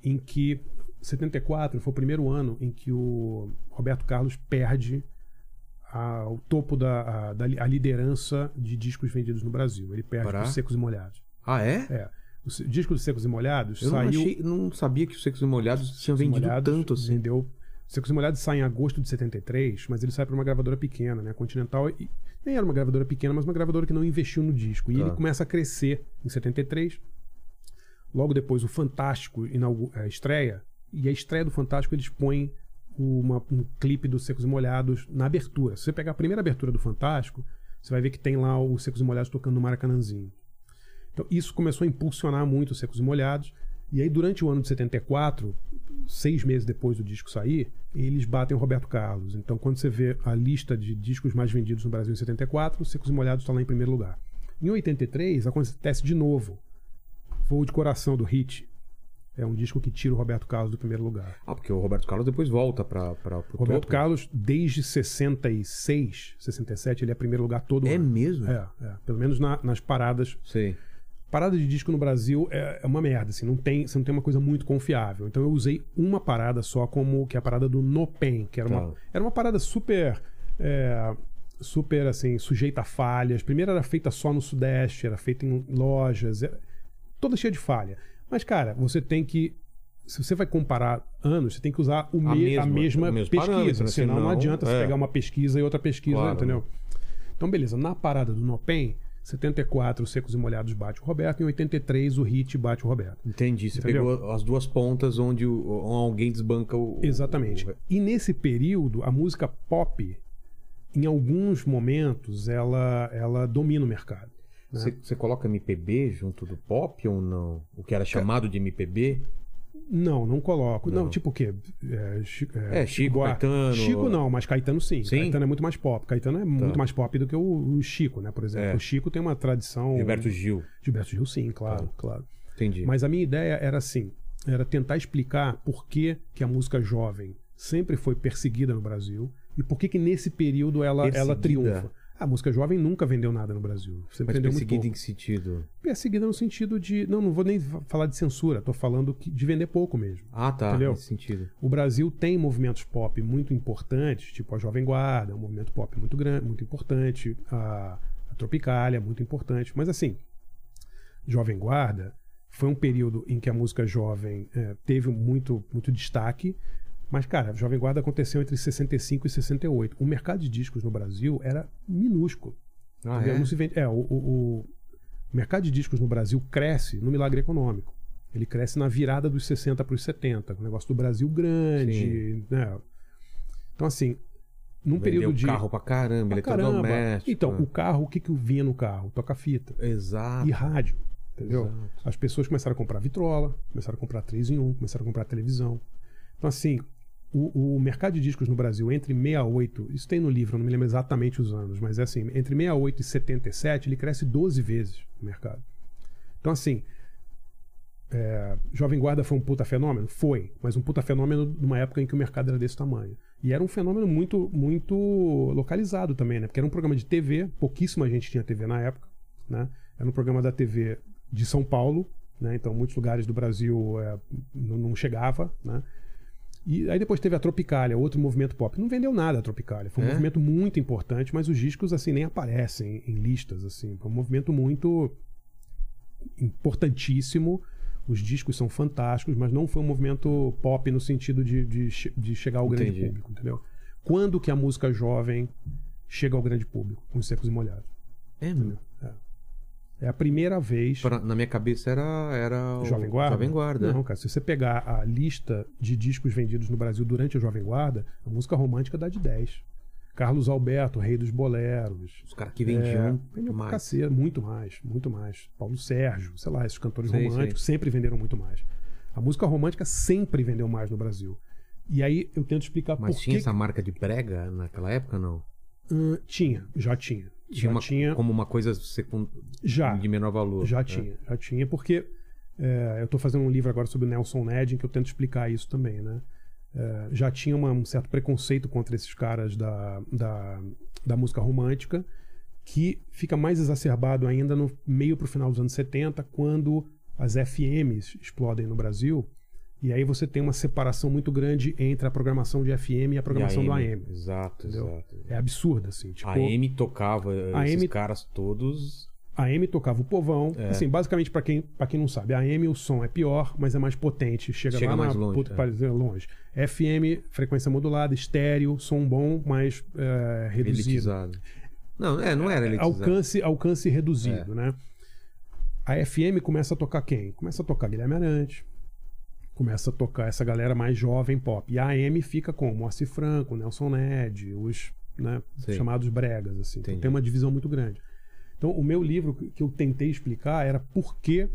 em 0.03 0.17
que 0.17 0.59
74 1.01 1.79
foi 1.81 1.91
o 1.91 1.93
primeiro 1.93 2.29
ano 2.29 2.57
em 2.61 2.71
que 2.71 2.91
o 2.91 3.51
Roberto 3.69 4.05
Carlos 4.05 4.35
perde 4.49 5.03
a- 5.91 6.27
o 6.29 6.39
topo 6.49 6.75
da, 6.77 7.29
a, 7.29 7.33
da 7.33 7.45
a 7.45 7.67
liderança 7.67 8.51
de 8.55 8.75
discos 8.77 9.11
vendidos 9.11 9.43
no 9.43 9.49
Brasil. 9.49 9.93
Ele 9.93 10.03
perde 10.03 10.27
os 10.43 10.53
Secos 10.53 10.73
e 10.75 10.77
Molhados. 10.77 11.21
Ah, 11.45 11.61
é? 11.61 11.85
É. 11.89 12.09
O 12.45 12.63
disco 12.67 12.93
dos 12.93 13.03
Secos 13.03 13.25
e 13.25 13.27
Molhados 13.27 13.81
Eu 13.81 13.89
não, 13.91 13.97
saiu. 13.97 14.09
achei- 14.21 14.39
não 14.43 14.71
sabia 14.71 15.07
que 15.07 15.15
os 15.15 15.23
Secos 15.23 15.41
e 15.41 15.45
Molhados 15.45 15.99
tinham 15.99 16.15
vendido 16.15 16.41
Molhados 16.41 16.73
tanto 16.73 16.93
assim. 16.93 17.13
Vendeu. 17.15 17.49
Secos 17.87 18.09
e 18.09 18.13
Molhados 18.13 18.39
sai 18.39 18.59
em 18.59 18.61
agosto 18.61 19.01
de 19.01 19.07
73, 19.09 19.87
mas 19.89 20.03
ele 20.03 20.11
sai 20.11 20.25
para 20.25 20.35
uma 20.35 20.43
gravadora 20.43 20.77
pequena, 20.77 21.21
né? 21.21 21.33
Continental. 21.33 21.89
E 21.89 22.09
nem 22.45 22.55
era 22.55 22.63
uma 22.63 22.73
gravadora 22.73 23.03
pequena, 23.05 23.33
mas 23.33 23.45
uma 23.45 23.53
gravadora 23.53 23.85
que 23.87 23.93
não 23.93 24.03
investiu 24.03 24.43
no 24.43 24.53
disco. 24.53 24.91
E 24.91 24.95
Tá. 24.95 25.01
ele 25.01 25.11
começa 25.11 25.43
a 25.43 25.45
crescer 25.45 26.05
em 26.23 26.29
73. 26.29 26.99
Logo 28.13 28.33
depois, 28.33 28.63
o 28.63 28.67
Fantástico 28.67 29.45
inaugu- 29.47 29.91
eh, 29.95 30.07
estreia. 30.07 30.61
E 30.93 31.09
a 31.09 31.11
estreia 31.11 31.43
do 31.43 31.51
Fantástico, 31.51 31.93
eles 31.95 32.07
põem 32.09 32.51
uma- 32.97 33.43
um 33.51 33.65
clipe 33.79 34.07
dos 34.07 34.25
Secos 34.25 34.43
e 34.45 34.47
Molhados 34.47 35.05
na 35.09 35.25
abertura. 35.25 35.75
Se 35.75 35.83
você 35.83 35.91
pegar 35.91 36.11
a 36.11 36.15
primeira 36.15 36.39
abertura 36.39 36.71
do 36.71 36.79
Fantástico, 36.79 37.43
você 37.81 37.89
vai 37.91 38.01
ver 38.01 38.09
que 38.11 38.19
tem 38.19 38.37
lá 38.37 38.59
os 38.61 38.83
Secos 38.83 39.01
e 39.01 39.03
Molhados 39.03 39.29
tocando 39.29 39.55
no 39.55 39.61
Maracanãzinho. 39.61 40.31
Então, 41.15 41.25
isso 41.31 41.53
começou 41.53 41.85
a 41.85 41.87
impulsionar 41.87 42.45
muito 42.45 42.71
os 42.71 42.79
Secos 42.79 42.99
e 42.99 43.01
Molhados. 43.01 43.53
E 43.89 44.01
aí, 44.01 44.09
durante 44.09 44.43
o 44.43 44.49
ano 44.49 44.61
de 44.61 44.67
74, 44.67 45.55
seis 46.05 46.43
meses 46.43 46.65
depois 46.65 46.97
do 46.97 47.03
disco 47.05 47.31
sair, 47.31 47.71
eles 47.95 48.25
batem 48.25 48.55
o 48.55 48.59
Roberto 48.59 48.87
Carlos. 48.89 49.33
Então, 49.33 49.57
quando 49.57 49.77
você 49.77 49.89
vê 49.89 50.17
a 50.25 50.35
lista 50.35 50.75
de 50.77 50.93
discos 50.93 51.33
mais 51.33 51.49
vendidos 51.51 51.85
no 51.85 51.89
Brasil 51.89 52.11
em 52.11 52.17
74, 52.17 52.81
os 52.83 52.91
Secos 52.91 53.09
e 53.09 53.13
Molhados 53.13 53.43
está 53.43 53.53
lá 53.53 53.61
em 53.61 53.65
primeiro 53.65 53.91
lugar. 53.91 54.19
Em 54.61 54.69
83, 54.69 55.47
acontece 55.47 56.03
de 56.03 56.13
novo. 56.13 56.59
Voo 57.47 57.63
de 57.63 57.71
Coração, 57.71 58.17
do 58.17 58.25
Hit. 58.25 58.67
É 59.37 59.45
um 59.45 59.53
disco 59.55 59.79
que 59.79 59.91
tira 59.91 60.13
o 60.13 60.17
Roberto 60.17 60.45
Carlos 60.47 60.71
do 60.71 60.77
primeiro 60.77 61.03
lugar. 61.03 61.37
Ah, 61.47 61.55
porque 61.55 61.71
o 61.71 61.79
Roberto 61.79 62.07
Carlos 62.07 62.25
depois 62.25 62.49
volta 62.49 62.83
para 62.83 63.13
pro 63.15 63.43
Roberto 63.53 63.81
topo. 63.83 63.87
Carlos, 63.91 64.29
desde 64.33 64.81
66, 64.81 66.35
67, 66.39 67.03
ele 67.03 67.11
é 67.11 67.15
primeiro 67.15 67.43
lugar 67.43 67.61
todo 67.61 67.87
É 67.87 67.95
ano. 67.95 68.05
mesmo? 68.09 68.49
É, 68.49 68.67
é. 68.81 68.93
Pelo 69.05 69.17
menos 69.17 69.39
na- 69.39 69.59
nas 69.63 69.79
paradas 69.79 70.37
Sei. 70.43 70.77
Parada 71.31 71.57
de 71.57 71.67
disco 71.67 71.91
no 71.91 71.97
Brasil 71.97 72.47
é, 72.51 72.79
é 72.83 72.87
uma 72.87 73.01
merda, 73.01 73.29
assim, 73.29 73.45
não 73.45 73.55
tem, 73.57 73.85
você 73.85 73.97
não 73.97 74.05
tem 74.05 74.13
uma 74.13 74.21
coisa 74.21 74.39
muito 74.39 74.65
confiável. 74.65 75.27
Então 75.27 75.43
eu 75.43 75.49
usei 75.51 75.81
uma 75.97 76.19
parada 76.19 76.61
só 76.61 76.87
como 76.87 77.25
que 77.27 77.35
é 77.35 77.39
a 77.39 77.41
parada 77.41 77.67
do 77.67 77.81
No 77.81 78.07
Pen, 78.07 78.47
que 78.51 78.59
era 78.59 78.69
uma, 78.69 78.87
Tá. 78.87 78.93
era 79.13 79.23
uma 79.23 79.31
parada 79.31 79.59
super 79.59 80.21
é, 80.59 81.13
super 81.59 82.07
assim, 82.07 82.37
sujeita 82.37 82.81
a 82.81 82.83
falhas. 82.85 83.41
Primeiro 83.43 83.71
era 83.71 83.83
feita 83.83 84.09
só 84.11 84.31
no 84.31 84.41
Sudeste, 84.41 85.05
era 85.07 85.17
feita 85.17 85.45
em 85.45 85.65
lojas, 85.69 86.43
era- 86.43 86.59
toda 87.19 87.35
cheia 87.35 87.51
de 87.51 87.57
falha. 87.57 87.97
Mas 88.29 88.43
cara, 88.43 88.73
você 88.73 89.01
tem 89.01 89.23
que 89.25 89.55
se 90.07 90.23
você 90.23 90.35
vai 90.35 90.45
comparar 90.45 91.03
anos, 91.23 91.55
você 91.55 91.59
tem 91.61 91.71
que 91.71 91.81
usar 91.81 92.07
o 92.13 92.19
A 92.19 92.35
me- 92.35 92.57
a 92.59 92.65
mesma- 92.65 92.65
mesma, 92.67 93.09
o 93.09 93.13
mesmo 93.13 93.31
pesquisa, 93.31 93.83
né? 93.83 93.89
senão 93.89 94.13
não 94.13 94.21
Senão, 94.21 94.29
adianta 94.29 94.65
você 94.65 94.73
é. 94.73 94.81
pegar 94.83 94.93
uma 94.95 95.07
pesquisa 95.07 95.59
e 95.59 95.63
outra 95.63 95.79
pesquisa, 95.79 96.15
Claro, 96.17 96.35
entendeu? 96.35 96.63
Então, 97.35 97.49
beleza, 97.49 97.75
na 97.75 97.95
parada 97.95 98.31
do 98.31 98.39
Nopen, 98.39 98.95
74, 99.25 100.03
o 100.03 100.07
Secos 100.07 100.33
e 100.33 100.37
Molhados 100.37 100.73
bate 100.73 101.01
o 101.01 101.03
Roberto, 101.05 101.41
em 101.41 101.45
83, 101.47 102.17
o 102.17 102.23
Hit 102.23 102.57
bate 102.57 102.85
o 102.85 102.87
Roberto. 102.87 103.17
Entendi. 103.25 103.69
Você 103.69 103.79
Entendeu? 103.79 104.05
pegou 104.17 104.31
as 104.31 104.43
duas 104.43 104.67
pontas 104.67 105.17
onde 105.17 105.45
o- 105.47 105.71
alguém 105.71 106.31
desbanca 106.31 106.77
o. 106.77 106.99
Exatamente. 107.03 107.67
o- 107.67 107.75
E 107.89 107.99
nesse 107.99 108.33
período, 108.33 109.03
a 109.03 109.11
música 109.11 109.47
pop, 109.47 110.17
em 110.95 111.05
alguns 111.05 111.65
momentos, 111.65 112.47
ela, 112.47 113.09
ela 113.11 113.45
domina 113.47 113.83
o 113.83 113.87
mercado. 113.87 114.29
né? 114.71 114.79
Você, 114.79 114.91
você 114.91 115.15
coloca 115.15 115.47
MPB 115.47 116.11
junto 116.11 116.45
do 116.45 116.57
pop 116.57 117.07
ou 117.07 117.21
não? 117.21 117.61
O 117.77 117.83
que 117.83 117.95
era 117.95 118.03
chamado 118.05 118.47
de 118.49 118.57
MPB? 118.57 119.21
Não, 119.89 120.25
não 120.25 120.41
coloco. 120.41 120.89
Não, 120.89 121.03
Não. 121.03 121.09
tipo 121.09 121.29
o 121.29 121.33
quê? 121.33 121.53
É, 121.89 122.21
Chi- 122.23 122.47
É, 122.71 122.85
Chico, 122.87 123.15
Buarque. 123.15 123.41
Caetano. 123.41 123.75
Chico 123.75 124.09
não, 124.09 124.29
mas 124.29 124.45
Caetano 124.45 124.81
sim. 124.81 125.03
Sim? 125.03 125.17
Caetano 125.19 125.43
é 125.43 125.47
muito 125.47 125.61
mais 125.63 125.75
pop. 125.77 126.05
Caetano 126.07 126.39
é 126.39 126.45
muito 126.45 126.77
mais 126.77 126.91
pop 126.91 127.17
do 127.19 127.27
que 127.27 127.35
o, 127.35 127.41
o 127.77 127.81
Chico, 127.83 128.19
né? 128.21 128.31
Por 128.31 128.43
exemplo. 128.43 128.69
É. 128.69 128.75
O 128.75 128.79
Chico 128.79 129.11
tem 129.11 129.21
uma 129.21 129.35
tradição. 129.35 129.95
Gilberto 129.97 130.29
Gil. 130.29 130.63
Gilberto 130.81 131.09
Gil, 131.11 131.25
sim, 131.25 131.51
claro, 131.51 131.85
Tá. 131.87 131.93
claro. 131.97 132.25
Entendi. 132.55 132.83
Mas 132.85 133.03
a 133.03 133.09
minha 133.09 133.21
ideia 133.23 133.53
era 133.61 133.77
assim, 133.77 134.11
era 134.47 134.63
tentar 134.65 134.97
explicar 134.97 135.57
por 135.63 135.87
que, 135.87 136.17
que 136.33 136.43
a 136.43 136.47
música 136.47 136.81
jovem 136.81 137.35
sempre 137.55 137.95
foi 137.95 138.15
perseguida 138.15 138.73
no 138.73 138.81
Brasil 138.81 139.31
e 139.57 139.61
por 139.63 139.77
que, 139.77 139.87
que 139.87 139.99
nesse 139.99 140.29
período 140.29 140.83
ela, 140.83 141.07
ela 141.09 141.35
triunfa. 141.35 141.91
A 142.17 142.25
música 142.25 142.49
jovem 142.51 142.77
nunca 142.77 143.05
vendeu 143.05 143.31
nada 143.31 143.53
no 143.53 143.59
Brasil. 143.59 144.03
Sempre 144.09 144.25
Mas 144.27 144.35
vendeu 144.37 144.51
muito 144.51 144.59
perseguido 144.61 144.75
pouco. 144.83 144.87
em 144.87 144.91
que 144.91 144.99
sentido? 144.99 145.65
Perseguida 145.81 146.25
no 146.25 146.33
sentido 146.33 146.79
de... 146.79 147.05
Não, 147.07 147.21
não 147.21 147.33
vou 147.33 147.43
nem 147.43 147.59
fa- 147.59 147.81
falar 147.87 148.05
de 148.05 148.15
censura. 148.15 148.61
Tô 148.61 148.71
falando 148.71 149.13
que- 149.13 149.29
de 149.29 149.45
vender 149.45 149.67
pouco 149.67 149.97
mesmo. 149.97 150.25
Ah, 150.31 150.49
tá. 150.51 150.69
Entendeu? 150.69 150.91
Nesse 150.91 151.03
sentido. 151.03 151.49
O 151.61 151.67
Brasil 151.67 152.09
tem 152.09 152.37
movimentos 152.37 152.85
pop 152.85 153.21
muito 153.21 153.53
importantes, 153.53 154.31
tipo 154.31 154.55
a 154.55 154.57
Jovem 154.57 154.85
Guarda, 154.85 155.33
é 155.33 155.35
um 155.35 155.39
movimento 155.39 155.73
pop 155.73 155.99
muito 155.99 156.15
grande, 156.15 156.45
muito 156.45 156.63
importante, 156.63 157.35
a, 157.51 157.99
a 158.31 158.35
Tropicália, 158.35 159.01
muito 159.01 159.21
importante. 159.21 159.73
Mas 159.75 159.89
assim, 159.89 160.15
Jovem 161.27 161.57
Guarda 161.57 162.13
foi 162.49 162.69
um 162.69 162.75
período 162.75 163.25
em 163.27 163.39
que 163.41 163.49
a 163.49 163.53
música 163.53 163.85
jovem 163.85 164.47
eh, 164.55 164.75
teve 164.85 165.09
muito, 165.09 165.61
muito 165.73 165.91
destaque. 165.91 166.55
Mas, 167.09 167.25
cara, 167.25 167.53
Jovem 167.53 167.77
Guarda 167.79 167.99
aconteceu 167.99 168.41
entre 168.41 168.57
65 168.57 169.27
e 169.27 169.29
68. 169.29 169.95
O 169.99 170.05
mercado 170.05 170.39
de 170.39 170.49
discos 170.49 170.83
no 170.83 170.89
Brasil 170.91 171.39
era 171.43 171.69
minúsculo. 171.87 172.55
Ah, 173.05 173.21
é? 173.25 173.37
Não 173.37 173.45
se 173.45 173.55
vende- 173.55 173.77
é, 173.79 173.87
o, 173.87 173.91
o- 173.91 174.59
o 175.31 175.35
mercado 175.35 175.63
de 175.63 175.71
discos 175.71 175.99
no 175.99 176.07
Brasil 176.07 176.41
cresce 176.49 176.97
no 176.97 177.11
milagre 177.11 177.39
econômico. 177.41 177.93
Ele 178.33 178.45
cresce 178.45 178.77
na 178.79 178.87
virada 178.87 179.29
dos 179.29 179.45
60 179.45 179.83
para 179.83 179.93
os 179.95 180.03
70, 180.03 180.55
com 180.55 180.61
o 180.61 180.63
negócio 180.63 180.87
do 180.87 180.95
Brasil 180.95 181.29
grande. 181.29 182.43
né? 182.49 182.77
Então, 183.75 183.87
assim, 183.87 184.17
num 184.83 184.95
Vendeu 184.97 185.03
período 185.21 185.33
de. 185.35 185.45
carro 185.45 185.69
pra 185.69 185.79
caramba, 185.79 186.35
Pra 186.35 186.41
caramba. 186.41 186.69
eletrodoméstico. 186.79 187.31
Então, 187.31 187.51
né? 187.53 187.57
o 187.61 187.67
carro, 187.67 188.03
o 188.03 188.07
que, 188.07 188.19
que 188.19 188.31
vinha 188.33 188.63
no 188.63 188.73
carro? 188.73 189.11
Toca-fita 189.13 189.73
Exato. 189.85 190.47
e 190.47 190.51
rádio. 190.51 190.97
Entendeu? 191.33 191.65
Exato. 191.67 191.89
As 192.03 192.15
pessoas 192.15 192.47
começaram 192.47 192.73
a 192.73 192.77
comprar 192.77 192.99
vitrola, 192.99 193.55
começaram 193.71 193.95
a 193.97 193.99
comprar 193.99 194.21
3 194.21 194.49
em 194.49 194.57
1, 194.59 194.73
começaram 194.73 195.03
a 195.03 195.07
comprar 195.07 195.25
televisão. 195.25 195.79
Então, 196.37 196.47
assim, 196.47 196.79
o, 197.37 197.75
o 197.75 197.79
mercado 197.81 198.13
de 198.13 198.21
discos 198.21 198.47
no 198.47 198.55
Brasil 198.55 198.89
entre 198.89 199.13
68, 199.13 199.89
isso 199.91 200.07
tem 200.07 200.21
no 200.21 200.29
livro, 200.29 200.57
não 200.57 200.65
me 200.65 200.71
lembro 200.71 200.85
exatamente 200.85 201.41
os 201.41 201.53
anos, 201.53 201.81
mas 201.81 201.99
é 201.99 202.03
assim, 202.03 202.21
entre 202.33 202.55
68 202.55 203.01
e 203.01 203.03
77, 203.03 203.89
ele 203.89 203.97
cresce 203.97 204.25
12 204.25 204.61
vezes 204.61 204.99
no 205.19 205.25
mercado. 205.25 205.61
Então, 206.39 206.53
assim, 206.53 206.81
é, 208.09 208.57
Jovem 208.71 208.97
Guarda 208.97 209.21
foi 209.21 209.37
um 209.37 209.41
puta 209.41 209.65
fenômeno? 209.65 210.07
Foi, 210.07 210.53
mas 210.61 210.77
um 210.77 210.81
puta 210.81 211.01
fenômeno 211.01 211.45
numa 211.59 211.77
época 211.77 212.01
em 212.01 212.07
que 212.07 212.13
o 212.13 212.17
mercado 212.17 212.49
era 212.49 212.57
desse 212.57 212.77
tamanho. 212.77 213.17
E 213.43 213.51
era 213.51 213.61
um 213.61 213.67
fenômeno 213.67 214.07
muito, 214.07 214.49
muito 214.53 214.95
localizado 215.53 216.15
também, 216.15 216.39
né? 216.39 216.47
Porque 216.47 216.59
era 216.61 216.65
um 216.65 216.69
programa 216.69 216.95
de 216.95 217.05
TV, 217.05 217.49
pouquíssima 217.59 218.09
gente 218.09 218.31
tinha 218.31 218.43
TV 218.43 218.65
na 218.65 218.79
época, 218.79 219.09
né? 219.49 219.67
Era 219.99 220.07
um 220.07 220.13
programa 220.13 220.41
da 220.41 220.53
TV 220.53 220.99
de 221.29 221.45
São 221.45 221.65
Paulo, 221.65 222.09
né? 222.39 222.55
Então 222.55 222.73
muitos 222.73 222.95
lugares 222.95 223.27
do 223.27 223.33
Brasil 223.33 223.99
é, 223.99 224.17
não, 224.53 224.77
não 224.77 224.95
chegava, 224.95 225.53
né? 225.63 225.83
E 226.65 226.89
aí 226.89 226.97
depois 226.97 227.19
teve 227.19 227.35
a 227.35 227.39
Tropicália, 227.39 227.95
outro 227.97 228.19
movimento 228.19 228.55
pop. 228.55 228.79
Não 228.79 228.89
vendeu 228.89 229.13
nada 229.13 229.37
a 229.37 229.41
Tropicália. 229.41 229.91
Foi 229.91 230.03
um 230.03 230.07
É? 230.07 230.09
movimento 230.11 230.39
muito 230.39 230.79
importante, 230.79 231.31
mas 231.33 231.47
os 231.47 231.57
discos 231.57 231.93
assim 231.93 232.11
nem 232.11 232.23
aparecem 232.23 233.03
em 233.05 233.15
listas 233.15 233.63
assim. 233.63 233.95
Foi 233.97 234.09
um 234.09 234.13
movimento 234.13 234.51
muito 234.51 235.11
importantíssimo. 236.39 237.61
Os 238.07 238.19
discos 238.19 238.55
são 238.55 238.69
fantásticos, 238.69 239.35
mas 239.35 239.51
não 239.51 239.67
foi 239.67 239.81
um 239.81 239.85
movimento 239.85 240.55
pop 240.61 240.89
no 240.91 240.99
sentido 240.99 241.43
de, 241.43 241.65
de, 241.65 241.89
de 242.15 242.35
chegar 242.35 242.59
ao 242.59 242.69
grande 242.69 242.89
Entendi. 242.91 243.05
público, 243.07 243.31
entendeu? 243.31 243.61
Quando 244.03 244.39
que 244.39 244.51
a 244.51 244.55
música 244.55 244.91
jovem 244.91 245.49
chega 246.07 246.35
ao 246.35 246.41
grande 246.41 246.65
público? 246.65 247.03
Com 247.09 247.19
os 247.19 247.27
secos 247.27 247.47
e 247.47 247.51
molhados. 247.51 247.89
É, 248.39 248.53
meu. 248.53 248.77
É 250.01 250.07
a 250.07 250.13
primeira 250.13 250.59
vez. 250.59 251.01
Pra- 251.01 251.19
na 251.19 251.33
minha 251.35 251.47
cabeça 251.47 251.89
era, 251.89 252.03
era 252.35 252.79
o 252.79 252.85
Jovem 252.85 253.09
Guarda? 253.09 253.35
Jovem 253.35 253.49
Guarda. 253.49 253.93
Não, 253.93 254.03
cara, 254.03 254.17
se 254.17 254.27
você 254.27 254.41
pegar 254.41 254.83
a 254.87 255.05
lista 255.05 255.65
de 255.79 255.95
discos 255.95 256.33
vendidos 256.33 256.69
no 256.69 256.75
Brasil 256.75 257.05
durante 257.05 257.37
a 257.37 257.39
Jovem 257.39 257.63
Guarda, 257.63 258.05
a 258.25 258.29
música 258.29 258.55
romântica 258.55 258.97
dá 258.97 259.07
de 259.07 259.19
10. 259.19 259.63
Carlos 260.13 260.47
Alberto, 260.47 260.99
Rei 260.99 261.17
dos 261.17 261.29
Boleros. 261.29 262.23
Os 262.25 262.33
caras 262.33 262.53
que 262.53 262.63
vendiam 262.63 263.19
É, 263.35 263.41
pra 263.41 263.53
mais. 263.53 263.91
muito 264.09 264.41
mais, 264.41 264.79
muito 264.83 265.09
mais. 265.09 265.49
Paulo 265.57 265.77
Sérgio, 265.77 266.37
sei 266.37 266.51
lá, 266.51 266.65
esses 266.65 266.77
cantores 266.77 267.11
Sei, 267.11 267.27
românticos 267.27 267.63
sempre 267.63 267.89
venderam 267.89 268.17
muito 268.17 268.37
mais. 268.37 268.63
A 269.13 269.19
música 269.21 269.45
romântica 269.45 269.83
sempre 269.85 270.43
vendeu 270.43 270.67
mais 270.67 270.89
no 270.89 270.97
Brasil. 270.97 271.37
E 271.89 272.01
aí 272.01 272.29
eu 272.35 272.43
tento 272.43 272.63
explicar 272.63 272.97
Mas 272.99 273.15
por 273.15 273.21
tinha 273.21 273.35
que. 273.35 273.41
essa 273.41 273.53
marca 273.53 273.81
de 273.83 273.91
prega 273.91 274.49
naquela 274.51 274.89
época, 274.91 275.19
não? 275.19 275.41
Hum, 275.91 276.17
tinha, 276.25 276.65
já 276.75 276.95
tinha. 276.95 277.29
Tinha 277.55 277.69
já 277.69 277.71
uma, 277.71 277.79
tinha. 277.79 278.15
como 278.15 278.31
uma 278.31 278.45
coisa 278.45 278.73
secund... 278.73 279.27
Já. 279.63 279.95
de 279.95 280.07
menor 280.07 280.31
valor. 280.31 280.65
Já 280.65 280.81
É. 280.81 280.83
tinha, 280.83 281.17
já 281.27 281.37
tinha, 281.37 281.65
porque 281.67 282.05
é, 282.59 282.97
eu 283.01 283.05
estou 283.05 283.19
fazendo 283.19 283.43
um 283.43 283.49
livro 283.49 283.69
agora 283.69 283.87
sobre 283.87 284.07
o 284.07 284.09
Nelson 284.09 284.43
Ned, 284.45 284.75
em 284.75 284.77
que 284.77 284.85
eu 284.85 284.89
tento 284.89 285.07
explicar 285.07 285.51
isso 285.51 285.67
também, 285.69 286.01
né? 286.01 286.21
É, 286.73 287.07
já 287.11 287.31
tinha 287.31 287.55
uma- 287.55 287.71
um 287.71 287.85
certo 287.85 288.09
preconceito 288.09 288.67
contra 288.67 288.95
esses 288.95 289.13
caras 289.13 289.55
da, 289.55 290.01
da, 290.11 290.61
da 291.05 291.15
música 291.17 291.39
romântica, 291.41 292.05
que 292.65 293.01
fica 293.11 293.37
mais 293.37 293.59
exacerbado 293.59 294.27
ainda 294.27 294.55
no 294.55 294.69
meio 294.85 295.15
para 295.15 295.25
o 295.25 295.27
final 295.27 295.49
dos 295.51 295.59
anos 295.59 295.71
70, 295.73 296.23
quando 296.23 296.85
as 297.17 297.35
FMs 297.35 298.17
explodem 298.21 298.65
no 298.67 298.75
Brasil, 298.75 299.25
e 299.85 299.93
aí 299.93 300.03
você 300.03 300.25
tem 300.25 300.41
uma 300.41 300.51
separação 300.51 301.09
muito 301.11 301.31
grande 301.31 301.75
entre 301.77 302.07
a 302.07 302.11
programação 302.11 302.63
de 302.63 302.75
FM 302.75 303.13
e 303.13 303.17
a 303.19 303.23
programação 303.23 303.61
E 303.61 303.65
do 303.67 303.71
a 303.71 303.75
AM. 303.77 304.03
Exato, 304.09 304.67
Entendeu? 304.67 304.87
exato. 304.87 305.15
É 305.27 305.37
absurdo, 305.37 305.89
assim. 305.89 306.11
Tipo, 306.11 306.27
A 306.29 306.33
AM 306.33 306.69
tocava 306.69 307.31
A 307.53 307.63
esses 307.65 307.75
AM 307.75 307.87
caras 307.87 308.23
todos. 308.33 309.07
A 309.37 309.43
AM 309.43 309.67
tocava 309.67 310.01
o 310.01 310.03
povão. 310.03 310.53
É. 310.57 310.69
Assim, 310.69 310.89
basicamente, 310.89 311.29
pra 311.29 311.43
quem, 311.43 311.61
pra 311.61 311.85
quem 311.85 311.99
não 311.99 312.07
sabe, 312.07 312.33
a 312.33 312.39
AM 312.39 312.67
o 312.67 312.73
som 312.73 313.03
é 313.03 313.07
pior, 313.07 313.53
mas 313.59 313.75
é 313.75 313.79
mais 313.79 313.93
potente. 313.93 314.51
Chega, 314.51 314.77
Chega 314.77 314.91
lá 314.91 314.97
mais 314.97 315.13
na 315.13 315.19
longe, 315.19 315.35
puta 315.35 315.53
é. 315.53 315.87
longe. 315.89 316.27
FM, 316.55 317.21
frequência 317.29 317.69
modulada, 317.69 318.13
estéreo, 318.15 318.79
som 318.79 319.07
bom, 319.07 319.43
mas 319.45 319.83
é, 319.95 320.47
reduzido. 320.51 320.89
Elitizado. 320.89 321.39
Não, 321.99 322.19
é, 322.19 322.33
não 322.35 322.49
era 322.49 322.65
elitizado. 322.65 323.03
Alcance, 323.03 323.41
alcance 323.43 323.87
reduzido, 323.87 324.55
né? 324.55 324.73
A 325.85 326.03
FM 326.03 326.41
começa 326.41 326.73
a 326.73 326.77
tocar 326.77 327.03
quem? 327.03 327.33
Começa 327.33 327.61
a 327.61 327.65
tocar 327.65 327.87
Guilherme 327.87 328.15
Arantes. 328.15 328.63
Começa 329.55 329.89
a 329.89 329.93
tocar 329.93 330.27
essa 330.27 330.43
galera 330.43 330.75
mais 330.75 330.97
jovem 330.97 331.39
pop. 331.39 331.71
E 331.71 331.79
a 331.79 331.87
AM 331.87 332.21
fica 332.21 332.53
com 332.53 332.73
Moacir 332.73 333.07
Franco, 333.07 333.55
Nelson 333.55 333.89
Ned, 333.89 334.53
os 334.53 334.93
né, 335.17 335.41
chamados 335.75 336.09
bregas. 336.09 336.59
Assim. 336.59 336.79
Então 336.81 336.99
tem 336.99 337.09
uma 337.09 337.21
divisão 337.21 337.49
muito 337.49 337.67
grande. 337.67 338.01
Então 338.57 338.71
o 338.71 338.83
meu 338.83 339.01
livro 339.01 339.33
que 339.33 339.63
eu 339.63 339.69
tentei 339.69 340.09
explicar 340.09 340.65
era 340.65 340.79
por 340.79 341.17
que 341.19 341.49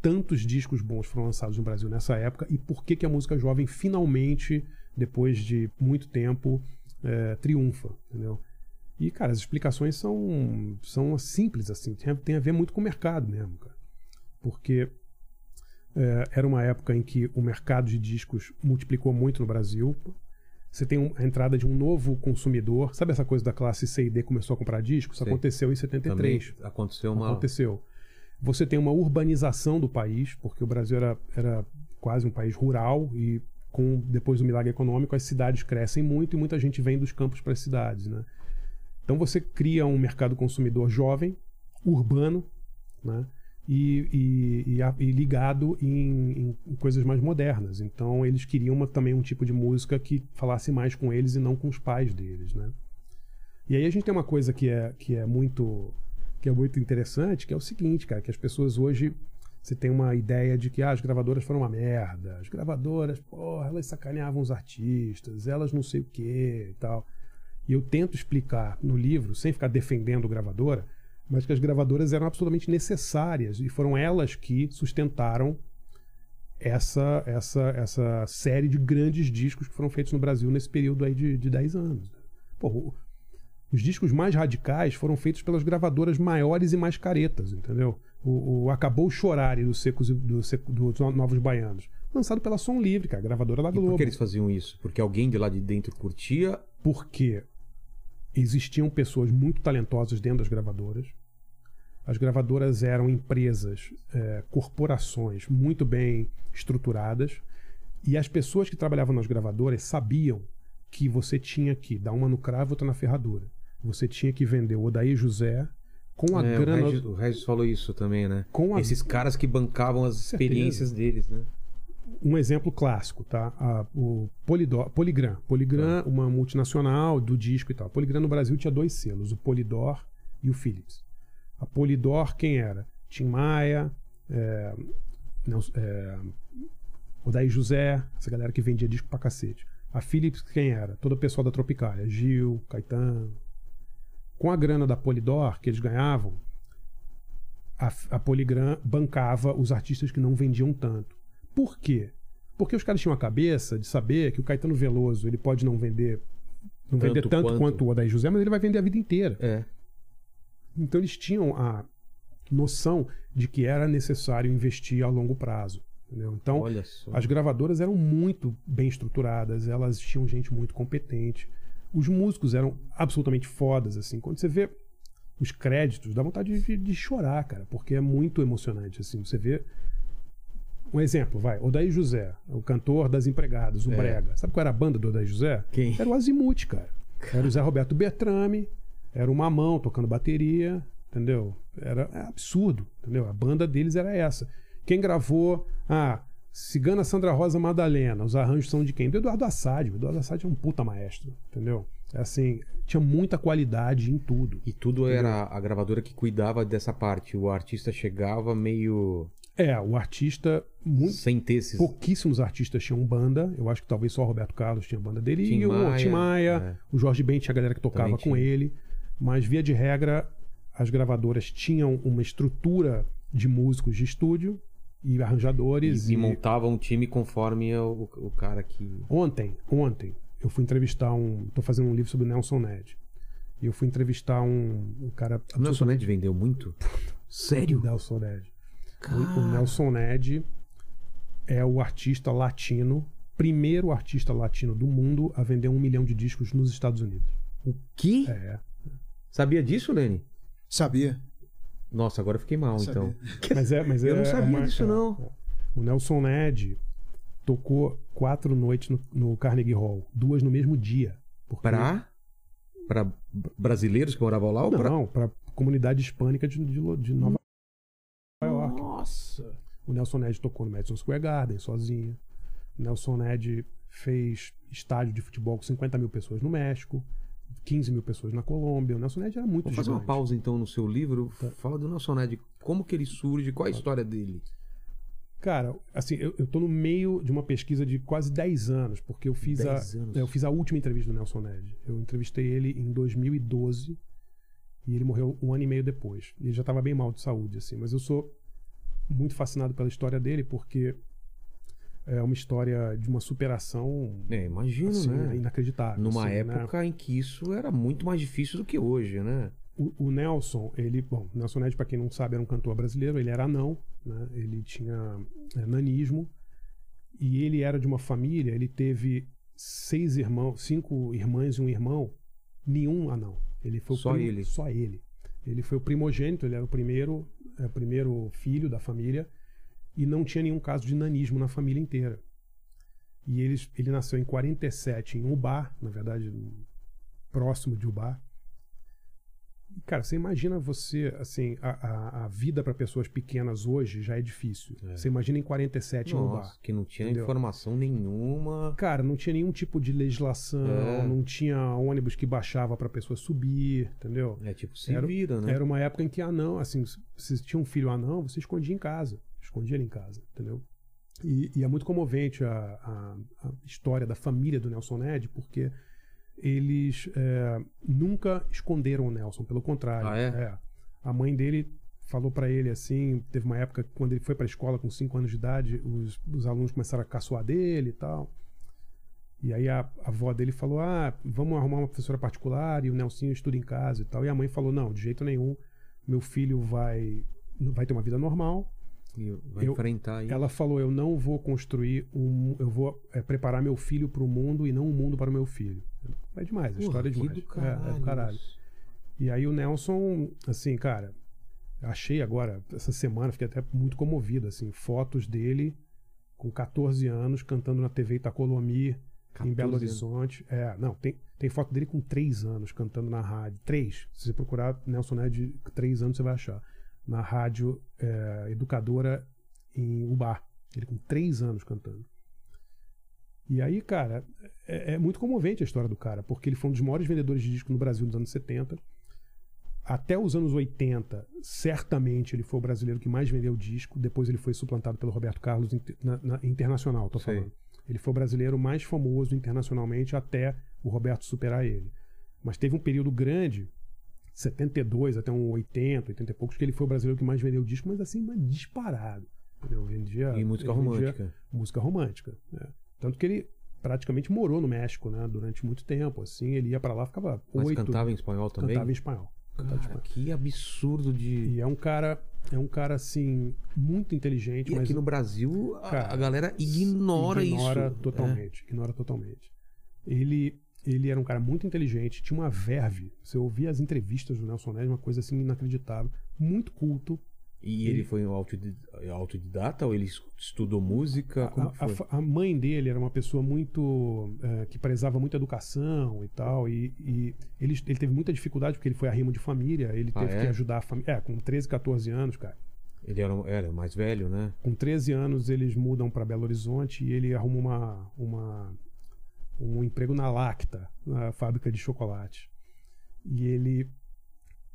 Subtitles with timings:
[0.00, 3.36] tantos discos bons foram lançados no Brasil nessa época e por que, que a música
[3.36, 4.64] jovem finalmente,
[4.96, 6.62] depois de muito tempo,
[7.04, 8.40] é, triunfa, entendeu?
[8.98, 11.94] E, cara, as explicações são, são simples, assim.
[11.94, 13.74] Tem, tem a ver muito com o mercado mesmo, cara.
[14.42, 14.90] Porque
[15.96, 19.96] é, era uma época em que o mercado de discos multiplicou muito no Brasil.
[20.70, 22.94] Você tem um- a entrada de um novo consumidor.
[22.94, 25.16] Sabe essa coisa da classe C e D começou a comprar discos?
[25.16, 25.32] Isso Sei.
[25.32, 25.90] aconteceu em Também
[26.40, 26.54] 73.
[26.62, 27.30] aconteceu uma.
[27.32, 27.82] Aconteceu.
[28.40, 31.66] Você tem uma urbanização do país, porque o Brasil era, era
[32.00, 36.38] quase um país rural e com depois do milagre econômico as cidades crescem muito e
[36.38, 38.24] muita gente vem dos campos para as cidades, né?
[39.04, 41.36] Então você cria um mercado consumidor jovem,
[41.84, 42.44] urbano,
[43.04, 43.26] né?
[43.68, 47.80] E, e- e ligado em, em- em coisas mais modernas.
[47.80, 51.38] Então eles queriam uma- também um tipo de música que falasse mais com eles e
[51.40, 52.70] não com os pais deles, né?
[53.68, 55.94] E aí a gente tem uma coisa que é, que é muito
[56.42, 59.12] que é muito interessante, que é o seguinte, cara, que as pessoas hoje
[59.62, 63.68] você tem uma ideia de que ah, as gravadoras foram uma merda, as gravadoras, porra,
[63.68, 67.06] elas sacaneavam os artistas, elas não sei o que e tal.
[67.68, 70.86] E eu tento explicar no livro, sem ficar defendendo gravadora,
[71.30, 75.56] mas que as gravadoras eram absolutamente necessárias e foram elas que sustentaram
[76.58, 81.14] essa, essa, essa série de grandes discos que foram feitos no Brasil nesse período aí
[81.14, 82.10] de, de 10 anos.
[82.60, 82.92] O-
[83.72, 87.98] os discos mais radicais foram feitos pelas gravadoras maiores e mais caretas, entendeu?
[88.22, 91.88] O, o Acabou o Chorare dos Secos e- do, dos Novos Baianos.
[92.12, 93.90] Lançado pela Som Livre, cara, gravadora da E Globo.
[93.90, 94.76] por que eles faziam isso?
[94.82, 96.58] Porque alguém de lá de dentro curtia.
[96.82, 97.44] porque
[98.34, 101.06] existiam pessoas muito talentosas dentro das gravadoras.
[102.06, 107.40] As gravadoras eram empresas, eh, corporações muito bem estruturadas.
[108.06, 110.40] E as pessoas que trabalhavam nas gravadoras sabiam
[110.90, 113.44] que você tinha que dar uma no cravo e outra na ferradura.
[113.84, 115.68] Você tinha que vender o Odaí José
[116.16, 116.82] com a É, grana.
[116.82, 118.44] o, Regis, o Regis falou isso também, né?
[118.50, 120.42] Com a- Esses caras que bancavam as Certeza.
[120.44, 121.42] experiências deles, né?
[122.22, 123.52] um exemplo clássico, tá?
[123.58, 125.36] A- o Polidor, Poligram.
[125.46, 127.88] Poligram, uma multinacional do disco e tal.
[127.88, 130.04] Poligram no Brasil tinha dois selos, o Polydor
[130.42, 131.02] e o Philips.
[131.60, 132.88] A Polydor, quem era?
[133.08, 133.90] Tim Maia,
[134.28, 134.74] é,
[135.46, 136.18] Nelson- é,
[137.24, 139.66] Odaí José, essa galera que vendia disco pra cacete.
[139.92, 140.96] A Philips, quem era?
[140.96, 142.08] Todo o pessoal da Tropicália.
[142.08, 143.34] Gil, Caetano.
[144.38, 146.34] Com a grana da Polydor que eles ganhavam,
[147.78, 151.16] a, a Poligram bancava os artistas que não vendiam tanto.
[151.54, 152.10] Por quê?
[152.56, 155.76] Porque os caras tinham a cabeça de saber que o Caetano Veloso ele pode não
[155.76, 156.20] vender
[156.90, 157.58] não Tanto vender tanto quanto.
[157.58, 159.36] quanto o Odaí José, mas ele vai vender a vida inteira.
[159.40, 159.64] É.
[160.76, 161.84] Então eles tinham a
[162.50, 165.82] noção de que era necessário investir a longo prazo.
[166.08, 166.34] entendeu?
[166.40, 166.62] Então
[167.12, 171.48] as gravadoras eram muito bem estruturadas, elas tinham gente muito competente.
[171.92, 174.20] Os músicos eram absolutamente fodas, assim.
[174.20, 174.68] Quando você vê
[175.40, 179.24] os créditos, dá vontade de, de chorar, cara, porque é muito emocionante, assim.
[179.24, 179.62] Você vê
[180.92, 181.58] Um exemplo, vai.
[181.60, 183.96] Odaí José, o cantor das empregadas, o É.
[183.96, 184.36] Brega.
[184.36, 185.64] Sabe qual era a banda do Odaí José?
[185.70, 185.94] Quem?
[185.98, 186.88] Era o Azimuth, cara.
[187.32, 188.68] Era o Zé Roberto Bertrame,
[189.14, 191.54] era o Mamão tocando bateria, entendeu?
[191.80, 193.28] Era é absurdo, entendeu?
[193.28, 194.48] A banda deles era essa.
[194.86, 196.20] Quem gravou, ah,
[196.52, 199.08] Cigana Sandra Rosa Madalena, os arranjos são de quem?
[199.08, 199.90] Do Eduardo Assad.
[199.90, 201.86] O Eduardo Assad é um puta maestro, entendeu?
[202.12, 204.60] É assim, tinha muita qualidade em tudo.
[204.66, 207.36] E tudo era a gravadora que cuidava dessa parte.
[207.36, 211.78] O artista chegava meio É, o artista, muito, sem ter esses.
[211.78, 213.54] pouquíssimos artistas tinham banda.
[213.56, 215.46] Eu acho que talvez só o Roberto Carlos tinha banda dele.
[215.46, 216.76] Tim e o Maia, Tim Maia, é.
[216.92, 218.74] o Jorge Ben tinha a galera que tocava com ele.
[219.20, 220.28] Mas, via de regra,
[220.72, 224.60] as gravadoras tinham uma estrutura de músicos de estúdio
[225.04, 226.08] e arranjadores.
[226.08, 229.04] E, E, e montava um time conforme o, o cara que.
[229.08, 231.48] Ontem, ontem, eu fui entrevistar um.
[231.54, 232.96] Tô fazendo um livro sobre o Nelson Ned.
[233.60, 235.40] E eu fui entrevistar um, um cara.
[235.54, 236.74] O Nelson Ned vendeu muito?
[237.28, 237.78] Sério?
[237.78, 238.50] O Nelson Ned.
[239.10, 240.42] O, o Nelson Ned
[241.46, 243.06] é o artista latino,
[243.36, 247.28] primeiro artista latino do mundo a vender um milhão de discos nos Estados Unidos.
[247.64, 248.24] O quê?
[248.28, 248.58] É.
[249.30, 250.24] Sabia disso, Lenny?
[250.68, 251.20] Sabia?
[251.90, 252.90] Nossa, agora eu fiquei mal, Sabia.
[253.02, 253.14] então.
[253.54, 255.32] Mas é, mas Eu é- não sabia é uma- disso, é- não.
[255.74, 256.78] O Nelson Ned
[257.44, 261.16] tocou quatro noites no, no Carnegie Hall, duas no mesmo dia.
[261.48, 262.08] Porque- Pra?
[262.88, 263.12] Pra
[263.58, 264.64] brasileiros que moravam lá?
[264.64, 264.90] ou pra...
[264.90, 267.36] Não, para comunidade hispânica de, de, de Nova
[268.42, 268.80] York.
[268.80, 269.54] Nossa.
[269.86, 272.18] O Nelson Ned tocou no Madison Square Garden sozinho.
[272.78, 277.04] O Nelson Ned fez estádio de futebol com 50 mil pessoas no México,
[277.64, 278.96] 15 mil pessoas na Colômbia.
[278.96, 280.06] O Nelson Ned era muito Vou fazer uma gigante.
[280.06, 281.32] pausa então no seu livro.
[281.38, 281.50] Tá.
[281.52, 282.40] Fala do Nelson Ned.
[282.62, 283.52] Como que ele surge?
[283.52, 284.42] Qual a história dele?
[285.40, 289.34] Cara, assim, eu, tô no meio de uma pesquisa de quase 10 anos, porque eu
[289.34, 290.16] fiz, a, 10 anos.
[290.16, 291.78] eu fiz a última entrevista do Nelson Ned.
[291.86, 293.98] Eu entrevistei ele em 2012
[294.86, 296.34] e ele morreu um ano e meio depois.
[296.38, 297.76] E ele já estava bem mal de saúde, assim.
[297.76, 298.30] Mas eu sou
[299.08, 300.94] muito fascinado pela história dele, porque
[302.06, 305.36] é uma história de uma superação É, imagino, assim, né?
[305.36, 306.02] inacreditável.
[306.02, 306.54] Numa assim, né?
[306.54, 309.52] época em que isso era muito mais difícil do que hoje, né?
[309.76, 313.18] O, o Nelson, ele, bom, Nelson Ned, para quem não sabe, era um cantor brasileiro,
[313.18, 314.28] ele era anão, né?
[314.32, 315.18] Ele tinha
[315.56, 316.28] é, nanismo
[317.18, 322.12] e ele era de uma família, ele teve seis irmãos, cinco irmãs e um irmão,
[322.66, 323.38] nenhum anão.
[323.62, 324.44] Ele foi o Só ele?
[324.44, 325.02] Só ele.
[325.46, 327.28] Ele foi o primogênito, ele era o primeiro,
[327.58, 329.28] é, o primeiro filho da família
[330.02, 332.20] e não tinha nenhum caso de nanismo na família inteira.
[333.26, 336.32] E ele, ele nasceu em 47 em Ubar, na verdade,
[337.30, 338.20] próximo de Ubar.
[339.86, 344.22] Cara, você imagina você, assim, a, a, a vida para pessoas pequenas hoje já é
[344.22, 344.76] difícil.
[344.82, 344.96] É.
[344.96, 346.36] Você imagina em 47 em Ubar.
[346.38, 347.22] Nossa, que não tinha Entendeu?
[347.22, 348.74] informação nenhuma.
[348.76, 351.06] Cara, não tinha nenhum tipo de legislação, É.
[351.06, 354.40] não tinha ônibus que baixava para pessoa subir, entendeu?
[354.42, 355.52] É tipo, se Era- vira, né?
[355.52, 356.84] Era uma época em que anão, assim,
[357.16, 359.20] se tinha um filho anão, você escondia em casa.
[359.50, 360.62] Escondia ele em casa, entendeu?
[361.24, 365.70] E, e é muito comovente a, a- a história da família do Nelson Ned, porque
[366.38, 370.08] eles é, nunca esconderam o Nelson, pelo contrário.
[370.08, 370.58] Ah, é?
[371.02, 371.68] A mãe dele
[372.02, 375.18] falou pra ele assim, teve uma época que quando ele foi pra escola com 5
[375.18, 378.32] anos de idade, os, os alunos começaram a caçoar dele e tal.
[379.42, 382.94] E aí a, a avó dele falou: Ah, vamos arrumar uma professora particular e o
[382.94, 384.24] Nelsinho estuda em casa e tal.
[384.24, 385.56] E a mãe falou: Não, de jeito nenhum,
[386.06, 387.24] meu filho vai,
[387.58, 388.70] vai ter uma vida normal.
[389.52, 390.30] Vai Eu- enfrentar aí.
[390.30, 392.56] Ela falou: Eu não vou construir um.
[392.58, 395.32] Eu vou é, preparar meu filho para o mundo e não um mundo para o
[395.32, 395.82] meu filho.
[396.36, 397.32] É demais, a história é demais.
[397.34, 397.86] do caralho.
[397.86, 398.38] É, é do caralho.
[399.18, 401.12] E aí o Nelson, assim, cara,
[401.82, 405.76] achei agora, essa semana, fiquei até muito comovido, assim, fotos dele
[406.38, 408.96] com 14 anos cantando na TV Itacolomi, em
[409.34, 409.74] 14 Belo.
[409.74, 410.46] Horizonte.
[410.48, 413.60] É, não, tem, tem foto dele com 3 anos cantando na rádio.
[413.64, 414.08] 3.
[414.14, 416.62] Se você procurar Nelson Ned, 3 anos você vai achar.
[417.10, 419.26] Na rádio é, educadora
[419.74, 420.42] em Ubar.
[420.76, 422.04] Ele com 3 anos cantando.
[423.48, 424.24] E aí, cara,
[424.66, 427.42] é, é muito comovente a história do cara, porque ele foi um dos maiores vendedores
[427.42, 428.76] de disco no Brasil nos anos 70.
[429.84, 433.98] Até os anos 80, certamente ele foi o brasileiro que mais vendeu disco.
[433.98, 437.52] Depois ele foi suplantado pelo Roberto Carlos na, na- internacional, tô falando.
[437.88, 440.54] Ele foi o brasileiro mais famoso internacionalmente até
[440.84, 441.90] o Roberto superar ele.
[442.44, 443.68] Mas teve um período grande,
[444.32, 447.62] 72 até um 80, 80 e poucos, que ele foi o brasileiro que mais vendeu
[447.64, 449.26] disco, mas assim, mas disparado.
[449.58, 449.84] Entendeu?
[449.84, 451.34] Vendia, E música romântica.
[451.52, 452.34] música romântica.
[452.52, 452.66] né?
[452.98, 453.48] Tanto que ele
[453.82, 455.26] praticamente morou no México, né?
[455.28, 456.54] Durante muito tempo, assim.
[456.54, 457.84] Ele ia pra lá, ficava Mas oito...
[457.84, 458.70] cantava em espanhol também?
[458.74, 459.32] Cantava em espanhol.
[459.56, 460.02] Cantava em Cara, espanhol.
[460.24, 461.34] que absurdo de.
[461.34, 465.76] E é um cara, é um cara assim muito inteligente, E mas aqui no Brasil,
[465.82, 467.96] a, Cara, a galera ignora, ignora isso.
[468.00, 469.52] totalmente, ignora totalmente.
[470.06, 473.12] Ele ele era um cara muito inteligente, tinha uma verve.
[473.22, 477.18] Você ouvia as entrevistas do Nelson Ned, uma coisa assim inacreditável, muito culto,
[477.62, 478.74] E ele foi um autodi-
[479.10, 480.06] autodidata ou ele
[480.38, 481.52] estudou música?
[481.78, 484.34] A, a a mãe dele era uma pessoa muito.
[484.42, 486.66] eh, que prezava muito a educação e tal.
[486.68, 489.90] E, e ele, ele teve muita dificuldade porque ele foi arrimo de família.
[489.94, 490.40] Ele Ah, teve é?
[490.42, 491.12] que ajudar a família.
[491.12, 492.56] É, com 13, 14 anos, cara.
[493.06, 494.52] Ele era, era mais velho, né?
[494.62, 498.78] Com 13 anos, eles mudam para Belo Horizonte e ele arruma uma, uma,
[499.60, 502.50] um emprego na Lacta, na fábrica de chocolate.
[503.24, 503.90] E ele,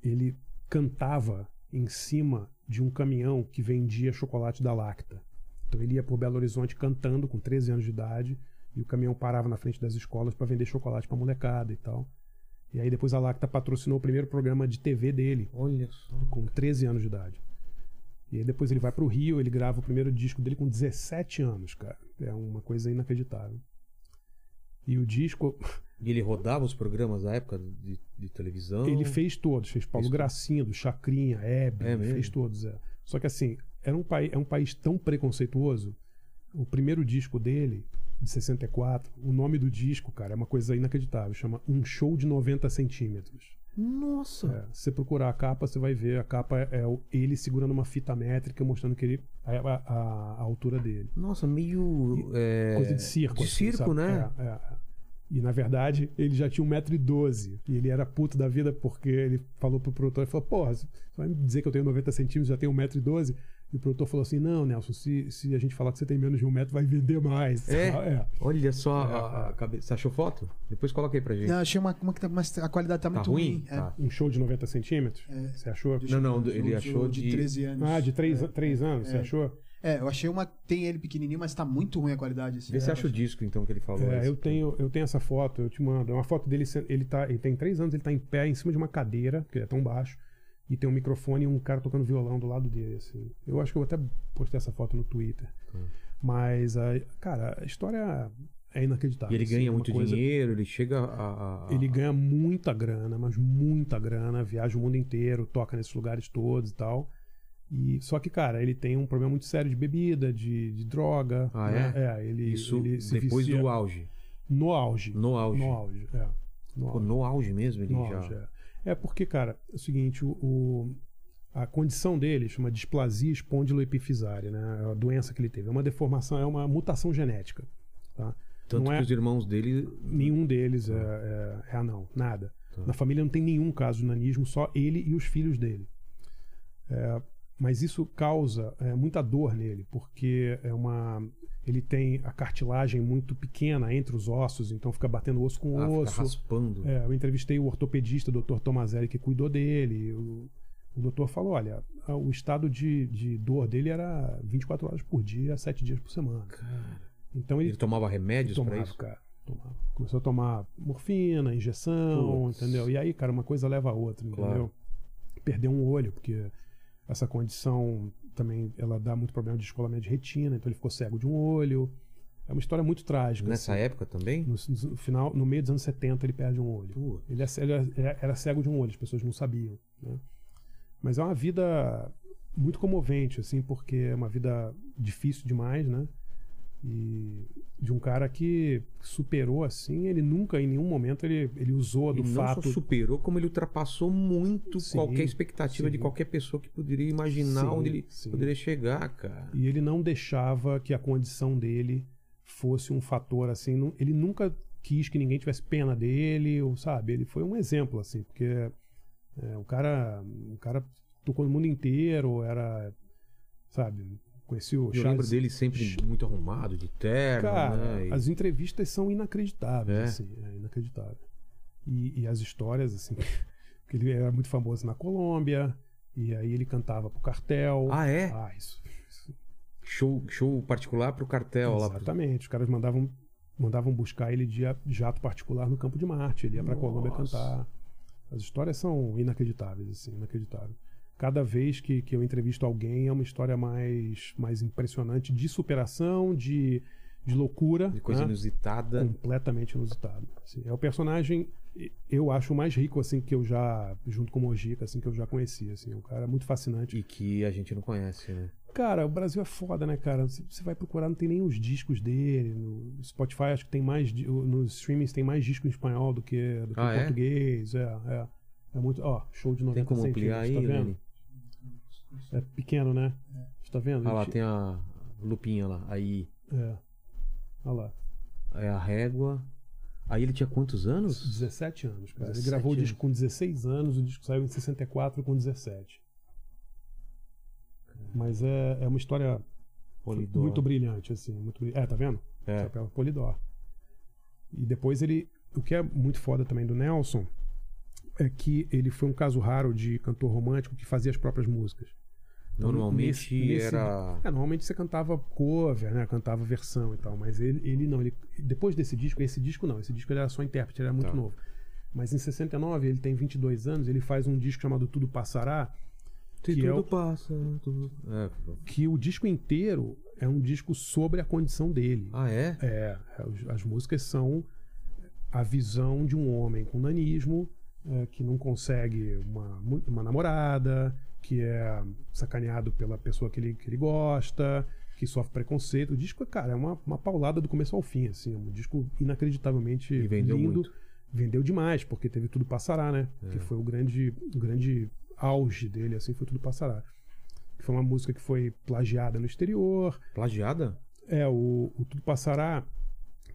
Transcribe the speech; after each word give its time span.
ele 0.04 0.38
cantava 0.70 1.50
em 1.74 1.88
cima 1.88 2.50
de 2.68 2.84
um 2.84 2.90
caminhão 2.90 3.44
que 3.44 3.62
vendia 3.62 4.14
chocolate 4.14 4.62
da 4.62 4.74
Lacta. 4.74 5.22
Então 5.68 5.82
ele 5.82 5.96
ia 5.96 6.04
por 6.04 6.18
Belo 6.18 6.36
Horizonte 6.36 6.76
cantando 6.76 7.28
com 7.28 7.40
13 7.40 7.72
anos 7.72 7.84
de 7.84 7.90
idade 7.90 8.40
e 8.76 8.82
o 8.82 8.86
caminhão 8.86 9.14
parava 9.14 9.50
na 9.50 9.58
frente 9.58 9.82
das 9.82 9.96
escolas 9.96 10.34
para 10.34 10.46
vender 10.46 10.66
chocolate 10.66 11.08
para 11.08 11.18
molecada 11.18 11.74
e 11.74 11.78
tal. 11.78 12.08
E 12.74 12.80
aí 12.80 12.90
depois 12.90 13.14
a 13.14 13.20
Lacta 13.20 13.48
patrocinou 13.48 13.98
o 13.98 14.02
primeiro 14.02 14.28
programa 14.28 14.68
de 14.68 14.80
TV 14.80 15.12
dele, 15.12 15.50
Olha 15.54 15.90
só. 15.90 16.16
com 16.30 16.46
13 16.46 16.86
anos 16.86 17.02
de 17.02 17.08
idade. 17.08 17.42
E 18.32 18.38
aí 18.38 18.44
depois 18.44 18.70
ele 18.70 18.80
vai 18.80 18.92
pro 18.92 19.08
Rio, 19.08 19.40
ele 19.40 19.50
grava 19.50 19.80
o 19.80 19.84
primeiro 19.84 20.12
disco 20.12 20.42
dele 20.42 20.56
com 20.56 20.68
17 20.68 21.42
anos, 21.42 21.74
cara. 21.74 21.98
É 22.20 22.34
uma 22.34 22.62
coisa 22.62 22.92
inacreditável. 22.92 23.60
E 24.88 24.98
o 24.98 25.06
disco, 25.06 25.58
E 26.00 26.10
ele 26.10 26.22
rodava 26.22 26.64
os 26.66 26.74
programas 26.74 27.24
da 27.24 27.34
época 27.34 27.60
de, 27.60 28.00
de 28.18 28.30
televisão? 28.30 28.88
ele 28.88 29.06
fez 29.06 29.36
todos, 29.36 29.70
fez 29.70 29.86
Paulo 29.86 30.06
Fez. 30.06 30.12
Gracinha, 30.12 30.64
do 30.64 30.74
Chacrinha, 30.74 31.40
Hebe, 31.42 31.86
É 31.86 31.98
fez 31.98 32.30
todos, 32.30 32.66
é. 32.66 32.76
Só 33.04 33.20
que 33.20 33.28
assim, 33.28 33.58
era 33.82 33.96
um 33.96 34.04
país, 34.04 34.32
é 34.34 34.38
um 34.38 34.44
país 34.44 34.74
tão 34.74 34.98
preconceituoso. 34.98 35.96
O 36.54 36.66
primeiro 36.66 37.04
disco 37.04 37.40
dele, 37.40 37.86
de 38.22 38.30
64, 38.30 39.12
o 39.22 39.32
nome 39.32 39.58
do 39.58 39.70
disco, 39.70 40.12
cara, 40.12 40.34
é 40.34 40.36
uma 40.36 40.46
coisa 40.46 40.76
inacreditável, 40.76 41.34
chama 41.34 41.62
Um 41.68 41.84
Show 41.84 42.16
de 42.18 42.26
90 42.26 42.70
centímetros. 42.70 43.56
Nossa! 43.78 44.48
É, 44.48 44.74
se 44.74 44.84
você 44.84 44.92
procurar 44.92 45.30
a 45.30 45.34
capa, 45.34 45.68
você 45.68 45.78
vai 45.80 45.94
ver. 45.94 46.20
A 46.20 46.24
capa 46.24 46.60
é, 46.60 46.70
é 46.72 46.98
ele 47.12 47.36
segurando 47.36 47.72
uma 47.72 47.86
fita 47.86 48.16
métrica, 48.16 48.64
mostrando 48.64 48.96
que 48.96 49.06
ele 49.06 49.24
a, 49.44 49.52
a- 49.52 49.84
a- 49.86 50.42
altura 50.42 50.80
dele. 50.80 51.10
Nossa, 51.16 51.46
meio. 51.46 52.32
é, 52.34 52.74
Coisa 52.76 52.96
de 52.96 53.02
circo. 53.04 53.36
De 53.38 53.44
assim, 53.44 53.52
circo, 53.72 53.78
sabe? 53.78 53.94
né? 53.96 54.30
É, 54.40 54.44
é. 54.44 54.60
E 55.32 55.42
na 55.42 55.52
verdade, 55.52 56.10
ele 56.18 56.36
já 56.36 56.48
tinha 56.50 56.66
1,12m. 56.66 57.60
E 57.68 57.76
ele 57.76 57.90
era 57.90 58.06
puto 58.06 58.38
da 58.38 58.48
vida 58.48 58.72
porque 58.72 59.10
ele 59.10 59.42
falou 59.58 59.80
pro 59.80 59.92
produtor: 59.92 60.22
ele 60.24 60.32
falou, 60.32 60.46
porra, 60.48 60.74
você 60.76 60.88
vai 61.18 61.28
me 61.28 61.36
dizer 61.36 61.62
que 61.62 61.68
eu 61.68 61.72
tenho 61.72 61.84
90 61.84 62.12
centímetros 62.12 62.48
já 62.48 62.58
tenho 62.58 62.72
1,12m? 62.72 63.36
E 63.74 63.78
o 63.78 63.80
produtor 63.80 64.08
falou 64.08 64.22
assim: 64.22 64.40
não, 64.40 64.66
Nelson, 64.66 64.94
se, 64.94 65.30
se 65.32 65.54
a 65.54 65.58
gente 65.60 65.76
falar 65.76 65.92
que 65.92 65.98
você 66.00 66.06
tem 66.06 66.18
menos 66.18 66.40
de 66.40 66.46
um 66.46 66.52
metro, 66.52 66.74
vai 66.74 66.84
vender 66.86 67.20
mais. 67.20 67.68
É? 67.68 67.88
é. 67.90 68.26
Olha 68.40 68.72
só 68.72 69.02
É, 69.10 69.14
a, 69.14 69.50
a 69.50 69.54
cabeça. 69.54 69.88
Você 69.88 69.94
achou 69.96 70.12
foto? 70.12 70.50
Depois 70.70 70.92
coloca 70.92 71.18
aí 71.18 71.22
pra 71.22 71.36
gente. 71.36 71.50
Não, 71.50 71.58
achei 71.60 71.80
uma, 71.80 71.96
uma 72.02 72.14
que 72.14 72.22
tá, 72.22 72.30
mas 72.30 72.58
a 72.58 72.70
qualidade 72.70 73.02
tá, 73.02 73.10
Tá 73.10 73.16
muito 73.16 73.30
ruim? 73.32 73.44
ruim. 73.52 73.66
é. 73.68 73.76
Tá. 73.76 73.94
Um 74.00 74.10
show 74.10 74.30
de 74.30 74.40
90 74.40 74.66
centímetros? 74.68 75.26
É. 75.30 75.48
Você 75.50 75.70
achou? 75.70 76.00
Não, 76.10 76.22
não, 76.22 76.42
ver, 76.42 76.56
ele 76.58 76.74
achou 76.76 77.04
o 77.06 77.10
de- 77.10 77.30
13 77.32 77.66
anos. 77.66 77.90
Ah, 77.90 78.00
de 78.00 78.12
3, 78.14 78.44
É. 78.44 78.48
três 78.48 78.82
anos, 78.82 79.08
você 79.10 79.18
É. 79.18 79.20
achou? 79.22 79.62
É, 79.84 80.00
eu 80.00 80.08
achei 80.08 80.28
uma. 80.30 80.46
Tem 80.46 80.86
ele 80.86 80.98
pequenininho, 80.98 81.40
mas 81.40 81.54
tá 81.54 81.64
muito 81.64 82.00
ruim 82.00 82.12
a 82.14 82.18
qualidade. 82.18 82.58
Assim, 82.58 82.72
Vê 82.72 82.80
se 82.80 82.90
É, 82.90 82.94
acha 82.94 83.06
o 83.06 83.12
disco, 83.12 83.44
então, 83.46 83.64
que 83.68 83.72
ele 83.72 83.80
falou. 83.82 84.02
É, 84.12 84.18
esse. 84.20 84.28
eu 84.28 84.36
tenho, 84.36 84.76
eu 84.80 84.90
tenho 84.90 85.04
essa 85.04 85.20
foto, 85.20 85.62
eu 85.62 85.70
te 85.70 85.80
mando. 85.84 86.12
É 86.12 86.16
uma 86.16 86.24
foto 86.24 86.50
dele, 86.50 86.64
ele, 86.90 87.06
tá, 87.06 87.26
ele 87.30 87.38
tem 87.38 87.56
três 87.56 87.80
anos, 87.80 87.94
ele 87.94 88.02
tá 88.02 88.12
em 88.12 88.18
pé 88.18 88.48
em 88.48 88.56
cima 88.56 88.72
de 88.72 88.78
uma 88.78 88.88
cadeira, 88.88 89.42
porque 89.44 89.60
ele 89.60 89.66
é 89.66 89.68
tão 89.68 89.84
baixo, 89.84 90.18
e 90.70 90.76
tem 90.78 90.90
um 90.90 90.94
microfone 90.94 91.44
e 91.44 91.48
um 91.48 91.60
cara 91.60 91.80
tocando 91.82 92.04
violão 92.04 92.40
do 92.40 92.48
lado 92.48 92.68
dele, 92.70 92.96
assim. 92.96 93.30
Eu 93.48 93.62
acho 93.62 93.72
que 93.72 93.78
eu 93.78 93.84
até 93.84 94.00
postei 94.34 94.58
essa 94.58 94.72
foto 94.72 94.96
no 94.98 95.04
Twitter. 95.04 95.48
Mas, 96.22 96.76
a, 96.78 97.00
cara, 97.20 97.58
a 97.62 97.66
história 97.66 98.32
é 98.74 98.84
inacreditável. 98.84 99.32
E 99.34 99.36
ele 99.36 99.44
assim, 99.44 99.56
ganha 99.56 99.72
uma 99.72 99.78
muito 99.78 99.92
coisa- 99.94 100.16
dinheiro, 100.16 100.52
ele 100.54 100.66
chega 100.66 101.00
a. 101.02 101.68
a- 101.68 101.74
Ele 101.74 101.88
ganha 101.88 102.12
muita 102.12 102.74
grana, 102.74 103.18
mas 103.18 103.38
muita 103.38 104.00
grana, 104.00 104.44
viaja 104.44 104.78
o 104.78 104.82
mundo 104.82 104.96
inteiro, 104.98 105.46
toca 105.46 105.78
nesses 105.78 105.94
lugares 105.94 106.28
todos 106.28 106.72
e 106.72 106.74
tal. 106.76 107.10
E, 107.72 108.00
só 108.02 108.20
que, 108.20 108.30
cara, 108.30 108.62
ele 108.62 108.74
tem 108.76 108.96
um 108.96 109.06
problema 109.08 109.32
muito 109.32 109.46
sério 109.46 109.70
de 109.70 109.76
bebida, 109.76 110.32
de, 110.32 110.72
de 110.74 110.86
droga. 110.86 111.50
Ah, 111.54 111.72
né? 111.72 111.94
é? 111.96 112.22
É, 112.22 112.26
ele, 112.26 112.44
Isso 112.54 112.78
ele 112.78 112.98
depois 112.98 113.46
vicia 113.46 113.60
do 113.62 113.68
auge. 113.68 114.08
no 114.50 114.72
auge. 114.72 115.14
No 115.16 115.36
auge. 115.36 115.60
No 115.60 115.72
auge, 115.72 116.08
é. 116.14 116.28
No 116.76 116.86
Pô, 116.86 116.98
auge. 116.98 117.08
no 117.08 117.24
auge 117.24 117.54
mesmo, 117.54 117.84
ele 117.84 117.94
No 117.94 118.08
já. 118.08 118.18
auge, 118.18 118.34
é. 118.34 118.48
É 118.86 118.94
porque, 118.96 119.26
cara, 119.26 119.60
é 119.72 119.76
o 119.76 119.80
seguinte, 119.80 120.24
o, 120.24 120.30
o- 120.42 120.96
a 121.54 121.66
condição 121.66 122.20
dele 122.20 122.48
chama 122.50 122.70
displasia 122.72 123.32
espondiloepifisária, 123.32 124.52
né? 124.52 124.60
A 124.92 124.94
doença 124.94 125.34
que 125.34 125.42
ele 125.42 125.50
teve. 125.50 125.68
É 125.68 125.72
uma 125.72 125.82
deformação, 125.84 126.38
é 126.38 126.46
uma 126.46 126.68
mutação 126.68 127.14
genética. 127.14 127.66
Tá? 128.14 128.36
Tanto 128.68 128.84
não 128.84 128.92
que 128.92 128.98
é- 128.98 129.02
os 129.02 129.10
irmãos 129.12 129.46
dele. 129.46 129.88
Nenhum 130.02 130.46
deles 130.46 130.90
é, 130.90 130.94
é, 130.94 131.62
é 131.74 131.78
anão, 131.78 132.08
nada. 132.16 132.54
Tá. 132.76 132.86
Na 132.86 132.94
família 132.94 133.24
não 133.24 133.30
tem 133.30 133.42
nenhum 133.42 133.72
caso 133.72 134.00
de 134.00 134.06
nanismo, 134.06 134.46
só 134.46 134.70
ele 134.76 135.00
e 135.02 135.16
os 135.16 135.24
filhos 135.26 135.58
dele. 135.58 135.88
É, 136.90 137.22
mas 137.58 137.82
isso 137.82 138.06
causa 138.06 138.74
é, 138.80 138.94
muita 138.94 139.22
dor 139.22 139.56
nele, 139.56 139.88
porque 139.90 140.60
é 140.62 140.74
uma, 140.74 141.26
ele 141.66 141.82
tem 141.82 142.22
a 142.24 142.32
cartilagem 142.32 143.02
muito 143.02 143.34
pequena 143.36 143.94
entre 143.94 144.16
os 144.16 144.28
ossos, 144.30 144.72
então 144.72 144.92
fica 144.92 145.08
batendo 145.08 145.42
osso 145.42 145.60
com 145.60 145.78
Ah, 145.80 145.88
fica 145.88 146.00
osso. 146.02 146.22
raspando. 146.22 146.88
É, 146.88 147.06
eu 147.06 147.14
entrevistei 147.14 147.58
o 147.60 147.66
ortopedista, 147.66 148.30
o 148.30 148.42
Dr. 148.42 148.60
Tomazelli, 148.60 149.08
que 149.08 149.18
cuidou 149.18 149.50
dele. 149.50 150.14
O, 150.14 150.50
o 150.96 151.02
doutor 151.02 151.28
falou: 151.28 151.54
olha, 151.54 151.84
o 152.08 152.30
estado 152.30 152.70
de, 152.70 153.08
de 153.08 153.38
dor 153.38 153.68
dele 153.68 153.90
era 153.90 154.40
24 154.44 154.88
horas 154.88 155.02
por 155.02 155.24
dia, 155.24 155.58
7 155.58 155.84
dias 155.84 156.00
por 156.00 156.12
semana. 156.12 156.46
Cara, 156.48 157.02
Então 157.34 157.60
ele, 157.62 157.72
ele 157.72 157.78
tomava 157.78 158.08
remédios 158.08 158.56
tomava, 158.56 158.78
isso? 158.82 158.96
cara. 158.98 159.18
Tomava. 159.46 159.76
Começou 159.94 160.18
a 160.18 160.22
tomar 160.22 160.66
morfina, 160.78 161.54
injeção, 161.54 162.50
entendeu? 162.50 162.90
E 162.90 162.98
aí, 162.98 163.14
cara, 163.14 163.32
uma 163.32 163.44
coisa 163.44 163.68
leva 163.68 163.90
a 163.90 163.94
outra, 163.94 164.26
entendeu? 164.26 164.46
Claro. 164.46 164.72
Perdeu 165.44 165.72
um 165.72 165.84
olho, 165.86 166.12
porque 166.12 166.52
essa 167.08 167.28
condição 167.28 168.12
também 168.36 168.74
ela 168.78 169.00
dá 169.00 169.16
muito 169.16 169.34
problema 169.34 169.58
de 169.58 169.64
descolamento 169.64 170.04
de 170.04 170.10
retina, 170.10 170.56
então 170.56 170.68
ele 170.70 170.76
ficou 170.76 170.92
cego 170.92 171.18
de 171.18 171.26
um 171.28 171.34
olho. 171.34 171.92
É 172.48 172.52
uma 172.54 172.60
história 172.60 172.84
muito 172.84 173.04
trágica. 173.04 173.50
Nessa 173.50 173.74
assim. 173.74 173.82
época 173.82 174.06
também? 174.06 174.44
No, 174.44 174.56
no 174.90 174.98
final, 174.98 175.34
no 175.34 175.46
meio 175.46 175.64
dos 175.64 175.72
anos 175.72 175.82
70, 175.82 176.26
ele 176.26 176.34
perde 176.34 176.60
um 176.60 176.68
olho. 176.68 177.24
Ele, 177.28 177.42
é- 177.42 177.46
ele 177.58 177.74
é- 177.74 178.18
era 178.22 178.36
cego 178.36 178.62
de 178.62 178.70
um 178.70 178.78
olho, 178.78 178.92
as 178.92 178.96
pessoas 178.98 179.24
não 179.24 179.32
sabiam. 179.32 179.80
Né? 180.02 180.20
Mas 181.02 181.18
é 181.18 181.24
uma 181.24 181.34
vida 181.34 182.14
muito 182.56 182.78
comovente, 182.78 183.40
assim, 183.40 183.62
porque 183.62 183.96
é 183.96 184.16
uma 184.16 184.30
vida 184.30 184.74
difícil 184.98 185.48
demais, 185.48 185.88
né? 185.88 186.08
E 186.84 187.46
de 187.80 187.92
um 187.92 188.00
cara 188.00 188.30
que 188.30 188.82
superou 189.02 189.64
assim, 189.64 190.08
ele 190.08 190.22
nunca 190.22 190.62
em 190.62 190.68
nenhum 190.68 190.86
momento 190.88 191.26
ele, 191.26 191.50
ele 191.56 191.74
usou 191.74 192.14
do 192.14 192.20
Ele 192.20 192.30
não 192.30 192.36
fato. 192.36 192.62
só 192.62 192.72
superou, 192.72 193.18
como 193.20 193.38
ele 193.38 193.48
ultrapassou 193.48 194.10
muito 194.10 194.80
Sim, 194.80 194.98
qualquer 194.98 195.24
expectativa 195.24 195.90
de 195.90 195.98
sim. 195.98 196.02
qualquer 196.02 196.26
pessoa 196.26 196.62
que 196.62 196.70
poderia 196.70 197.10
imaginar 197.10 197.62
Sim, 197.64 197.68
onde 197.78 197.90
ele 197.90 198.06
poderia 198.30 198.56
chegar, 198.56 199.10
cara. 199.10 199.50
E 199.54 199.68
ele 199.68 199.82
não 199.82 200.02
deixava 200.02 200.80
que 200.80 200.94
a 200.94 201.00
condição 201.00 201.58
dele 201.58 202.06
fosse 202.44 202.94
um 202.94 203.02
fator 203.02 203.50
assim. 203.50 203.76
não- 203.76 203.94
ele 204.00 204.14
nunca 204.14 204.56
quis 204.84 205.10
que 205.10 205.18
ninguém 205.18 205.40
tivesse 205.40 205.64
pena 205.64 205.96
dele, 205.96 206.62
ou 206.62 206.78
sabe? 206.78 207.14
Ele 207.14 207.26
foi 207.26 207.42
um 207.44 207.56
exemplo, 207.56 208.00
assim, 208.00 208.22
porque 208.24 208.44
é, 209.42 209.58
o 209.58 209.64
cara. 209.64 210.24
O 210.52 210.58
cara 210.58 210.84
tocou 211.26 211.44
no 211.46 211.52
mundo 211.52 211.66
inteiro, 211.68 212.44
era. 212.44 212.94
Sabe? 213.70 214.06
Conheci 214.48 214.78
o 214.78 214.86
Eu 214.86 214.88
lembro 214.92 215.02
Charles. 215.02 215.30
dele 215.30 215.50
sempre 215.50 215.98
muito 216.04 216.24
arrumado, 216.26 216.78
de 216.78 216.88
terno, 216.88 217.42
Cara, 217.50 217.76
né? 217.98 218.10
As 218.14 218.28
entrevistas 218.28 218.90
são 218.90 219.10
inacreditáveis, 219.10 219.98
É? 219.98 220.04
assim, 220.04 220.30
é 220.44 220.56
inacreditável. 220.56 221.18
E, 221.88 222.22
e 222.22 222.28
as 222.28 222.40
histórias, 222.40 222.94
assim, 222.94 223.16
porque 223.84 223.98
ele 223.98 224.12
era 224.12 224.32
muito 224.32 224.48
famoso 224.48 224.86
na 224.86 224.94
Colômbia, 224.94 225.76
e 226.16 226.34
aí 226.36 226.52
ele 226.54 226.66
cantava 226.66 227.10
pro 227.10 227.20
cartel. 227.22 227.88
Ah, 227.92 228.08
é? 228.08 228.32
Ah, 228.32 228.52
isso. 228.56 228.82
isso 229.10 229.34
Show, 229.82 230.24
show 230.28 230.62
particular 230.64 231.14
pro 231.14 231.26
cartel 231.28 231.78
lá. 231.78 231.88
pro- 231.90 231.98
Exatamente. 231.98 232.42
Os 232.42 232.48
caras 232.48 232.68
mandavam, 232.70 233.10
mandavam 233.58 233.92
buscar 233.94 234.32
ele 234.34 234.46
de 234.46 234.64
jato 234.88 235.22
particular 235.22 235.70
no 235.70 235.78
Campo 235.78 235.98
de 235.98 236.06
Marte. 236.06 236.46
Ele 236.48 236.56
ia 236.58 236.64
pra 236.64 236.76
Colômbia 236.76 237.12
cantar. 237.12 237.68
As 238.32 238.42
histórias 238.42 238.78
são 238.78 239.20
inacreditáveis, 239.20 239.90
assim, 239.90 240.16
inacreditáveis. 240.16 240.76
Cada 241.18 241.44
vez 241.44 241.80
que, 241.80 242.02
que 242.02 242.16
eu 242.16 242.24
entrevisto 242.24 242.66
alguém 242.66 243.08
é 243.08 243.12
uma 243.12 243.24
história 243.24 243.56
mais, 243.56 244.34
mais 244.38 244.62
impressionante 244.62 245.32
de 245.32 245.48
superação, 245.48 246.36
de, 246.36 246.82
de 247.26 247.34
loucura. 247.34 247.90
De 247.90 248.02
coisa 248.02 248.22
né? 248.22 248.28
inusitada. 248.28 249.00
completamente 249.06 249.74
inusitado. 249.74 250.28
assim. 250.44 250.62
é 250.66 250.74
o 250.74 250.78
personagem, 250.78 251.50
eu 252.10 252.32
acho 252.32 252.54
o 252.54 252.56
mais 252.56 252.76
rico 252.76 253.00
assim 253.00 253.22
que 253.22 253.34
eu 253.34 253.44
já, 253.44 253.96
junto 254.08 254.32
com 254.32 254.40
o 254.40 254.42
Mojica, 254.44 254.86
assim 254.86 255.00
que 255.00 255.08
eu 255.08 255.14
já 255.14 255.26
conheci, 255.26 255.70
assim, 255.72 255.94
um 255.94 256.02
cara 256.02 256.28
muito 256.28 256.46
fascinante. 256.46 256.98
E 256.98 257.04
que 257.04 257.44
a 257.46 257.52
gente 257.52 257.74
não 257.74 257.82
conhece, 257.82 258.32
né? 258.32 258.50
Cara, 258.74 259.06
o 259.06 259.10
Brasil 259.10 259.42
é 259.42 259.46
foda, 259.46 259.88
né, 259.88 259.96
cara? 259.96 260.28
Você 260.28 260.62
vai 260.62 260.76
procurar, 260.76 261.08
não 261.08 261.16
tem 261.16 261.30
nem 261.30 261.42
os 261.42 261.58
discos 261.58 262.02
dele. 262.02 262.54
No 262.54 263.02
Spotify 263.02 263.44
acho 263.44 263.66
que 263.66 263.72
tem 263.72 263.82
mais, 263.82 264.12
nos 264.12 264.74
streamings 264.74 265.14
tem 265.14 265.24
mais 265.24 265.46
disco 265.46 265.66
em 265.66 265.70
espanhol 265.70 266.12
do 266.12 266.22
que, 266.22 266.60
do 266.68 266.74
que 266.74 266.80
Ah, 266.82 266.94
em 266.94 266.96
é? 266.96 267.00
português. 267.00 267.74
É, 267.74 267.84
é, 267.84 268.28
é 268.76 268.80
muito, 268.80 269.02
ó, 269.02 269.26
show 269.32 269.56
de 269.56 269.64
90 269.64 269.76
Tem 269.76 269.86
como 269.86 270.06
ampliar 270.06 270.42
aí, 270.42 270.48
centímetros, 270.48 270.72
tá 270.72 270.78
vendo? 270.78 270.88
Lene? 270.88 271.05
É 272.32 272.42
pequeno, 272.42 272.94
né? 272.94 273.14
Você 273.64 273.72
tá 273.72 273.80
vendo? 273.80 274.06
Olha 274.06 274.14
lá, 274.14 274.26
tem 274.26 274.42
a 274.42 274.80
lupinha 275.22 275.68
lá. 275.68 275.86
Aí 275.88 276.28
É. 276.52 276.78
Olha 277.64 277.82
lá. 277.82 277.94
é 278.56 278.70
a 278.70 278.80
régua. 278.80 279.44
Aí 280.08 280.22
ele 280.22 280.34
tinha 280.34 280.48
quantos 280.48 280.86
anos? 280.86 281.26
17 281.40 281.88
anos, 281.88 282.14
cara. 282.14 282.28
17 282.28 282.40
Ele 282.40 282.50
gravou 282.50 282.72
o 282.72 282.74
anos. 282.76 282.84
disco 282.84 283.00
com 283.00 283.10
16 283.10 283.66
anos, 283.66 283.98
o 283.98 284.04
disco 284.04 284.24
saiu 284.24 284.44
em 284.44 284.48
64 284.48 285.24
com 285.24 285.36
17. 285.36 286.00
Mas 288.14 288.42
é, 288.44 288.78
é 288.82 288.88
uma 288.88 288.98
história 288.98 289.42
Polidor. 290.04 290.42
muito 290.44 290.62
brilhante, 290.62 291.12
assim. 291.12 291.34
Muito 291.34 291.60
brilhante. 291.60 291.80
É, 291.80 291.88
tá 291.88 291.96
vendo? 291.96 292.20
É. 292.46 292.64
Chapéu 292.64 292.88
Polidor. 292.94 293.38
E 294.54 294.66
depois 294.66 295.02
ele. 295.02 295.28
O 295.56 295.62
que 295.62 295.74
é 295.74 295.82
muito 295.82 296.20
foda 296.20 296.46
também 296.46 296.66
do 296.66 296.76
Nelson 296.76 297.26
é 298.20 298.30
que 298.30 298.68
ele 298.72 298.90
foi 298.90 299.10
um 299.10 299.14
caso 299.14 299.40
raro 299.40 299.74
de 299.74 300.00
cantor 300.00 300.32
romântico 300.32 300.76
que 300.76 300.86
fazia 300.86 301.10
as 301.12 301.18
próprias 301.18 301.48
músicas. 301.48 301.90
Então, 302.58 302.72
Normalmente 302.72 303.08
nesse- 303.36 303.46
nesse- 303.48 303.66
era. 303.68 304.18
É, 304.24 304.32
normalmente 304.32 304.64
você 304.64 304.74
cantava 304.74 305.18
cover, 305.18 305.94
né? 305.94 306.06
Cantava 306.06 306.44
versão 306.46 306.94
e 306.94 306.98
tal. 306.98 307.18
Mas 307.18 307.40
ele, 307.42 307.60
ele 307.70 307.86
não. 307.88 308.00
Ele, 308.02 308.14
depois 308.40 308.76
desse 308.76 308.96
disco, 308.96 309.22
esse 309.22 309.40
disco 309.42 309.68
não. 309.68 309.80
Esse 309.80 309.92
disco 309.92 310.12
ele 310.14 310.20
era 310.20 310.30
só 310.30 310.42
intérprete, 310.42 310.82
ele 310.82 310.88
era 310.88 310.94
muito 310.94 311.10
Tá. 311.10 311.16
novo. 311.16 311.36
Mas 311.94 312.14
em 312.14 312.18
69, 312.18 312.88
ele 312.88 312.98
tem 312.98 313.14
22 313.16 313.68
anos, 313.68 313.88
ele 313.88 314.00
faz 314.02 314.26
um 314.28 314.38
disco 314.38 314.62
chamado 314.62 314.88
Tudo 314.88 315.08
Passará, 315.08 315.74
Se 316.44 316.54
que 316.56 316.66
é 316.66 316.70
tudo 316.70 316.80
o- 316.80 316.84
passa. 316.84 317.34
Tudo... 317.62 317.92
É. 318.08 318.30
que 318.66 318.88
o 318.88 318.98
disco 318.98 319.28
inteiro 319.28 319.98
é 320.18 320.28
um 320.28 320.40
disco 320.40 320.74
sobre 320.76 321.20
a 321.20 321.26
condição 321.26 321.72
dele. 321.72 322.10
Ah, 322.14 322.30
é? 322.30 322.58
É, 322.62 322.98
as- 323.18 323.48
as 323.56 323.64
músicas 323.64 324.02
são 324.04 324.46
a 325.32 325.44
visão 325.44 326.06
de 326.06 326.16
um 326.16 326.34
homem 326.34 326.64
com 326.64 326.80
nanismo 326.80 327.50
é, 327.88 328.06
que 328.08 328.24
não 328.24 328.38
consegue 328.38 329.18
uma, 329.26 329.62
uma 329.88 330.02
namorada, 330.02 330.96
que 331.28 331.42
é 331.42 331.82
sacaneado 332.14 332.72
pela 332.72 332.98
pessoa 332.98 333.32
que 333.32 333.40
ele, 333.40 333.56
que 333.56 333.68
ele 333.68 333.78
gosta, 333.78 334.66
que 334.96 335.08
sofre 335.08 335.34
preconceito. 335.34 335.92
O 335.94 335.98
disco, 335.98 336.24
cara, 336.26 336.52
é 336.52 336.56
uma, 336.56 336.80
uma 336.86 336.98
paulada 337.00 337.42
do 337.42 337.50
começo 337.50 337.76
ao 337.76 337.82
fim, 337.82 338.08
assim, 338.08 338.34
é 338.34 338.38
um 338.38 338.52
disco 338.52 338.88
inacreditavelmente 339.00 339.94
E 339.96 340.08
vendeu 340.08 340.38
lindo. 340.38 340.54
muito. 340.54 340.72
Vendeu 341.12 341.42
demais, 341.42 341.84
porque 341.84 342.10
teve 342.10 342.28
Tudo 342.28 342.46
Passará, 342.46 342.92
né? 342.92 343.08
É. 343.24 343.30
Que 343.30 343.40
foi 343.40 343.58
o 343.58 343.64
grande, 343.64 344.14
o 344.36 344.40
grande 344.40 344.90
auge 345.18 345.68
dele, 345.70 345.96
assim, 345.96 346.14
foi 346.14 346.28
Tudo 346.28 346.40
Passará. 346.40 346.84
Que 347.58 347.64
foi 347.66 347.74
uma 347.74 347.84
música 347.84 348.14
que 348.14 348.22
foi 348.22 348.52
plagiada 348.66 349.18
no 349.20 349.26
exterior, 349.26 350.00
Plagiada? 350.14 350.78
é, 351.08 351.26
o, 351.28 351.72
o 351.76 351.86
Tudo 351.86 352.04
Passará 352.04 352.64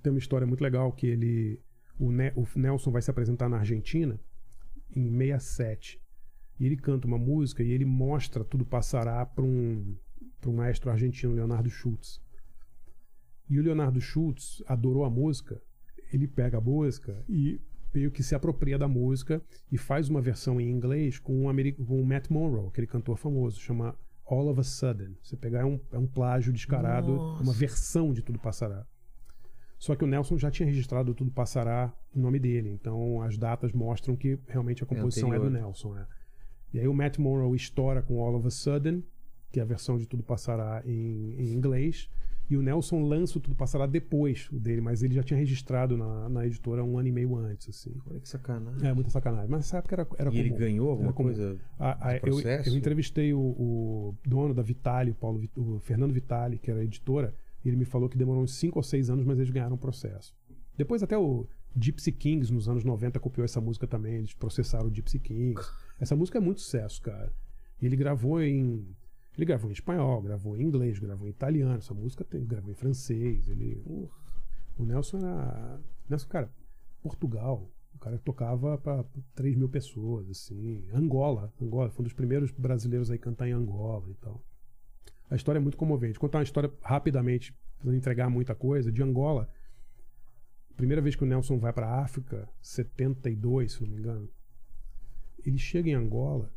tem 0.02 0.12
uma 0.12 0.18
história 0.18 0.46
muito 0.46 0.62
legal 0.62 0.92
que 0.92 1.06
ele. 1.06 1.60
O, 1.98 2.10
Ne- 2.12 2.32
o 2.36 2.46
Nelson 2.56 2.90
vai 2.90 3.02
se 3.02 3.10
apresentar 3.10 3.48
na 3.48 3.58
Argentina 3.58 4.18
em 4.94 5.10
67. 5.10 6.00
E 6.60 6.66
ele 6.66 6.76
canta 6.76 7.06
uma 7.06 7.16
música 7.16 7.62
e 7.62 7.72
ele 7.72 7.86
mostra 7.86 8.44
Tudo 8.44 8.66
Passará 8.66 9.24
para 9.24 9.42
um, 9.42 9.96
pra 10.38 10.50
um 10.50 10.56
maestro 10.56 10.90
argentino, 10.90 11.32
Leonardo 11.32 11.70
Schultz. 11.70 12.20
E 13.48 13.58
o 13.58 13.62
Leonardo 13.62 13.98
Schultz 13.98 14.62
adorou 14.66 15.04
a 15.04 15.10
música, 15.10 15.60
ele 16.12 16.28
pega 16.28 16.58
a 16.58 16.60
música 16.60 17.24
e 17.26 17.58
meio 17.94 18.10
que 18.10 18.22
se 18.22 18.34
apropria 18.34 18.78
da 18.78 18.86
música 18.86 19.42
e 19.72 19.78
faz 19.78 20.08
uma 20.08 20.20
versão 20.20 20.60
em 20.60 20.70
inglês 20.70 21.18
com 21.18 21.48
um, 21.48 21.72
com 21.84 22.00
o 22.00 22.06
Matt 22.06 22.28
Monroe, 22.28 22.68
aquele 22.68 22.86
cantor 22.86 23.16
famoso, 23.16 23.58
chama 23.58 23.96
All 24.26 24.48
of 24.48 24.60
a 24.60 24.62
Sudden. 24.62 25.16
Você 25.22 25.36
pegar 25.36 25.60
é 25.60 25.64
um, 25.64 25.80
é 25.92 25.98
um 25.98 26.06
plágio 26.06 26.52
descarado, 26.52 27.12
Nossa. 27.12 27.42
uma 27.42 27.52
versão 27.54 28.12
de 28.12 28.22
Tudo 28.22 28.38
Passará. 28.38 28.86
Só 29.78 29.96
que 29.96 30.04
o 30.04 30.06
Nelson 30.06 30.36
já 30.36 30.50
tinha 30.50 30.66
registrado 30.66 31.14
Tudo 31.14 31.30
Passará 31.30 31.92
em 32.14 32.20
nome 32.20 32.38
dele, 32.38 32.68
então 32.68 33.22
as 33.22 33.38
datas 33.38 33.72
mostram 33.72 34.14
que 34.14 34.38
realmente 34.46 34.84
a 34.84 34.86
composição 34.86 35.32
é, 35.32 35.38
do 35.38 35.46
anterior. 35.46 35.62
Nelson. 35.62 35.96
É. 35.96 36.19
E 36.72 36.78
aí 36.78 36.86
o 36.88 36.94
Matt 36.94 37.18
Monroe 37.18 37.56
estoura 37.56 38.02
com 38.02 38.22
All 38.22 38.34
of 38.36 38.46
a 38.46 38.50
Sudden, 38.50 39.02
que 39.50 39.58
é 39.58 39.62
a 39.62 39.66
versão 39.66 39.96
de 39.98 40.06
Tudo 40.06 40.22
Passará 40.22 40.82
em, 40.86 41.34
em 41.38 41.52
inglês, 41.52 42.08
e 42.48 42.56
o 42.56 42.62
Nelson 42.62 43.02
lança 43.02 43.38
o 43.38 43.40
Tudo 43.40 43.54
Passará 43.56 43.86
depois 43.86 44.48
o 44.52 44.58
dele, 44.58 44.80
mas 44.80 45.02
ele 45.02 45.14
já 45.14 45.22
tinha 45.22 45.38
registrado 45.38 45.96
na, 45.96 46.28
na 46.28 46.46
editora 46.46 46.82
um 46.84 46.98
ano 46.98 47.08
e 47.08 47.12
meio 47.12 47.36
antes. 47.36 47.68
Assim. 47.68 47.92
Olha 48.08 48.18
que 48.20 48.28
sacanagem. 48.28 48.88
É, 48.88 48.92
muita 48.92 49.10
sacanagem. 49.10 49.48
Mas 49.48 49.60
nessa 49.60 49.78
época 49.78 49.94
era, 49.94 50.06
era 50.18 50.34
e 50.34 50.38
ele 50.38 50.48
comum. 50.50 50.60
ganhou 50.60 50.90
alguma 50.90 51.12
coisa? 51.12 51.56
A- 51.78 52.08
a- 52.10 52.16
eu, 52.16 52.40
eu 52.40 52.76
entrevistei 52.76 53.32
o, 53.32 53.38
o 53.40 54.14
dono 54.26 54.52
da 54.52 54.62
Vitale, 54.62 55.10
o, 55.12 55.14
Paulo, 55.14 55.42
o 55.56 55.78
Fernando 55.80 56.12
Vitale, 56.12 56.58
que 56.58 56.70
era 56.70 56.80
a 56.80 56.84
editora, 56.84 57.34
e 57.64 57.68
ele 57.68 57.76
me 57.76 57.84
falou 57.84 58.08
que 58.08 58.16
demorou 58.18 58.42
uns 58.42 58.54
5 58.54 58.78
ou 58.78 58.82
6 58.82 59.10
anos, 59.10 59.24
mas 59.24 59.38
eles 59.38 59.50
ganharam 59.50 59.74
o 59.74 59.78
processo. 59.78 60.34
Depois 60.76 61.02
até 61.02 61.16
o 61.16 61.46
Gypsy 61.76 62.12
Kings, 62.12 62.52
nos 62.52 62.68
anos 62.68 62.84
90, 62.84 63.20
copiou 63.20 63.44
essa 63.44 63.60
música 63.60 63.86
também, 63.86 64.14
eles 64.14 64.34
processaram 64.34 64.88
o 64.88 64.94
Gypsy 64.94 65.18
Kings. 65.18 65.70
Essa 65.98 66.16
música 66.16 66.38
é 66.38 66.40
muito 66.40 66.60
sucesso, 66.60 67.00
cara. 67.02 67.32
E 67.80 67.86
ele 67.86 67.96
gravou 67.96 68.42
em... 68.42 68.86
Ele 69.36 69.46
gravou 69.46 69.70
em 69.70 69.72
espanhol, 69.72 70.20
gravou 70.20 70.56
em 70.56 70.62
inglês, 70.62 70.98
gravou 70.98 71.26
em 71.26 71.30
italiano. 71.30 71.78
Essa 71.78 71.94
música 71.94 72.24
tem, 72.24 72.44
gravou 72.44 72.70
em 72.70 72.74
francês. 72.74 73.48
Ele, 73.48 73.82
o 74.76 74.84
Nelson 74.84 75.18
era... 75.18 75.80
Nelson, 76.08 76.28
cara, 76.28 76.52
Portugal. 77.02 77.70
O 77.94 77.98
cara 77.98 78.18
tocava 78.18 78.76
para 78.78 79.04
3 79.34 79.56
mil 79.56 79.68
pessoas, 79.68 80.28
assim. 80.28 80.84
Angola. 80.92 81.52
Angola. 81.60 81.90
Foi 81.90 82.02
um 82.02 82.04
dos 82.04 82.12
primeiros 82.12 82.50
brasileiros 82.50 83.10
aí 83.10 83.16
a 83.16 83.20
cantar 83.20 83.48
em 83.48 83.52
Angola 83.52 84.10
e 84.10 84.14
tal. 84.14 84.42
A 85.30 85.36
história 85.36 85.58
é 85.58 85.62
muito 85.62 85.76
comovente. 85.76 86.18
Contar 86.18 86.38
uma 86.38 86.44
história 86.44 86.70
rapidamente, 86.82 87.54
para 87.78 87.90
não 87.90 87.96
entregar 87.96 88.28
muita 88.28 88.54
coisa. 88.54 88.90
De 88.90 89.02
Angola, 89.02 89.48
primeira 90.80 91.00
vez 91.00 91.14
que 91.14 91.22
o 91.22 91.26
Nelson 91.26 91.58
vai 91.58 91.72
para 91.72 91.86
a 91.86 92.02
África, 92.02 92.48
72, 92.60 93.72
se 93.72 93.82
não 93.82 93.90
me 93.90 93.98
engano. 93.98 94.28
Ele 95.44 95.58
chega 95.58 95.88
em 95.88 95.94
Angola 95.94 96.52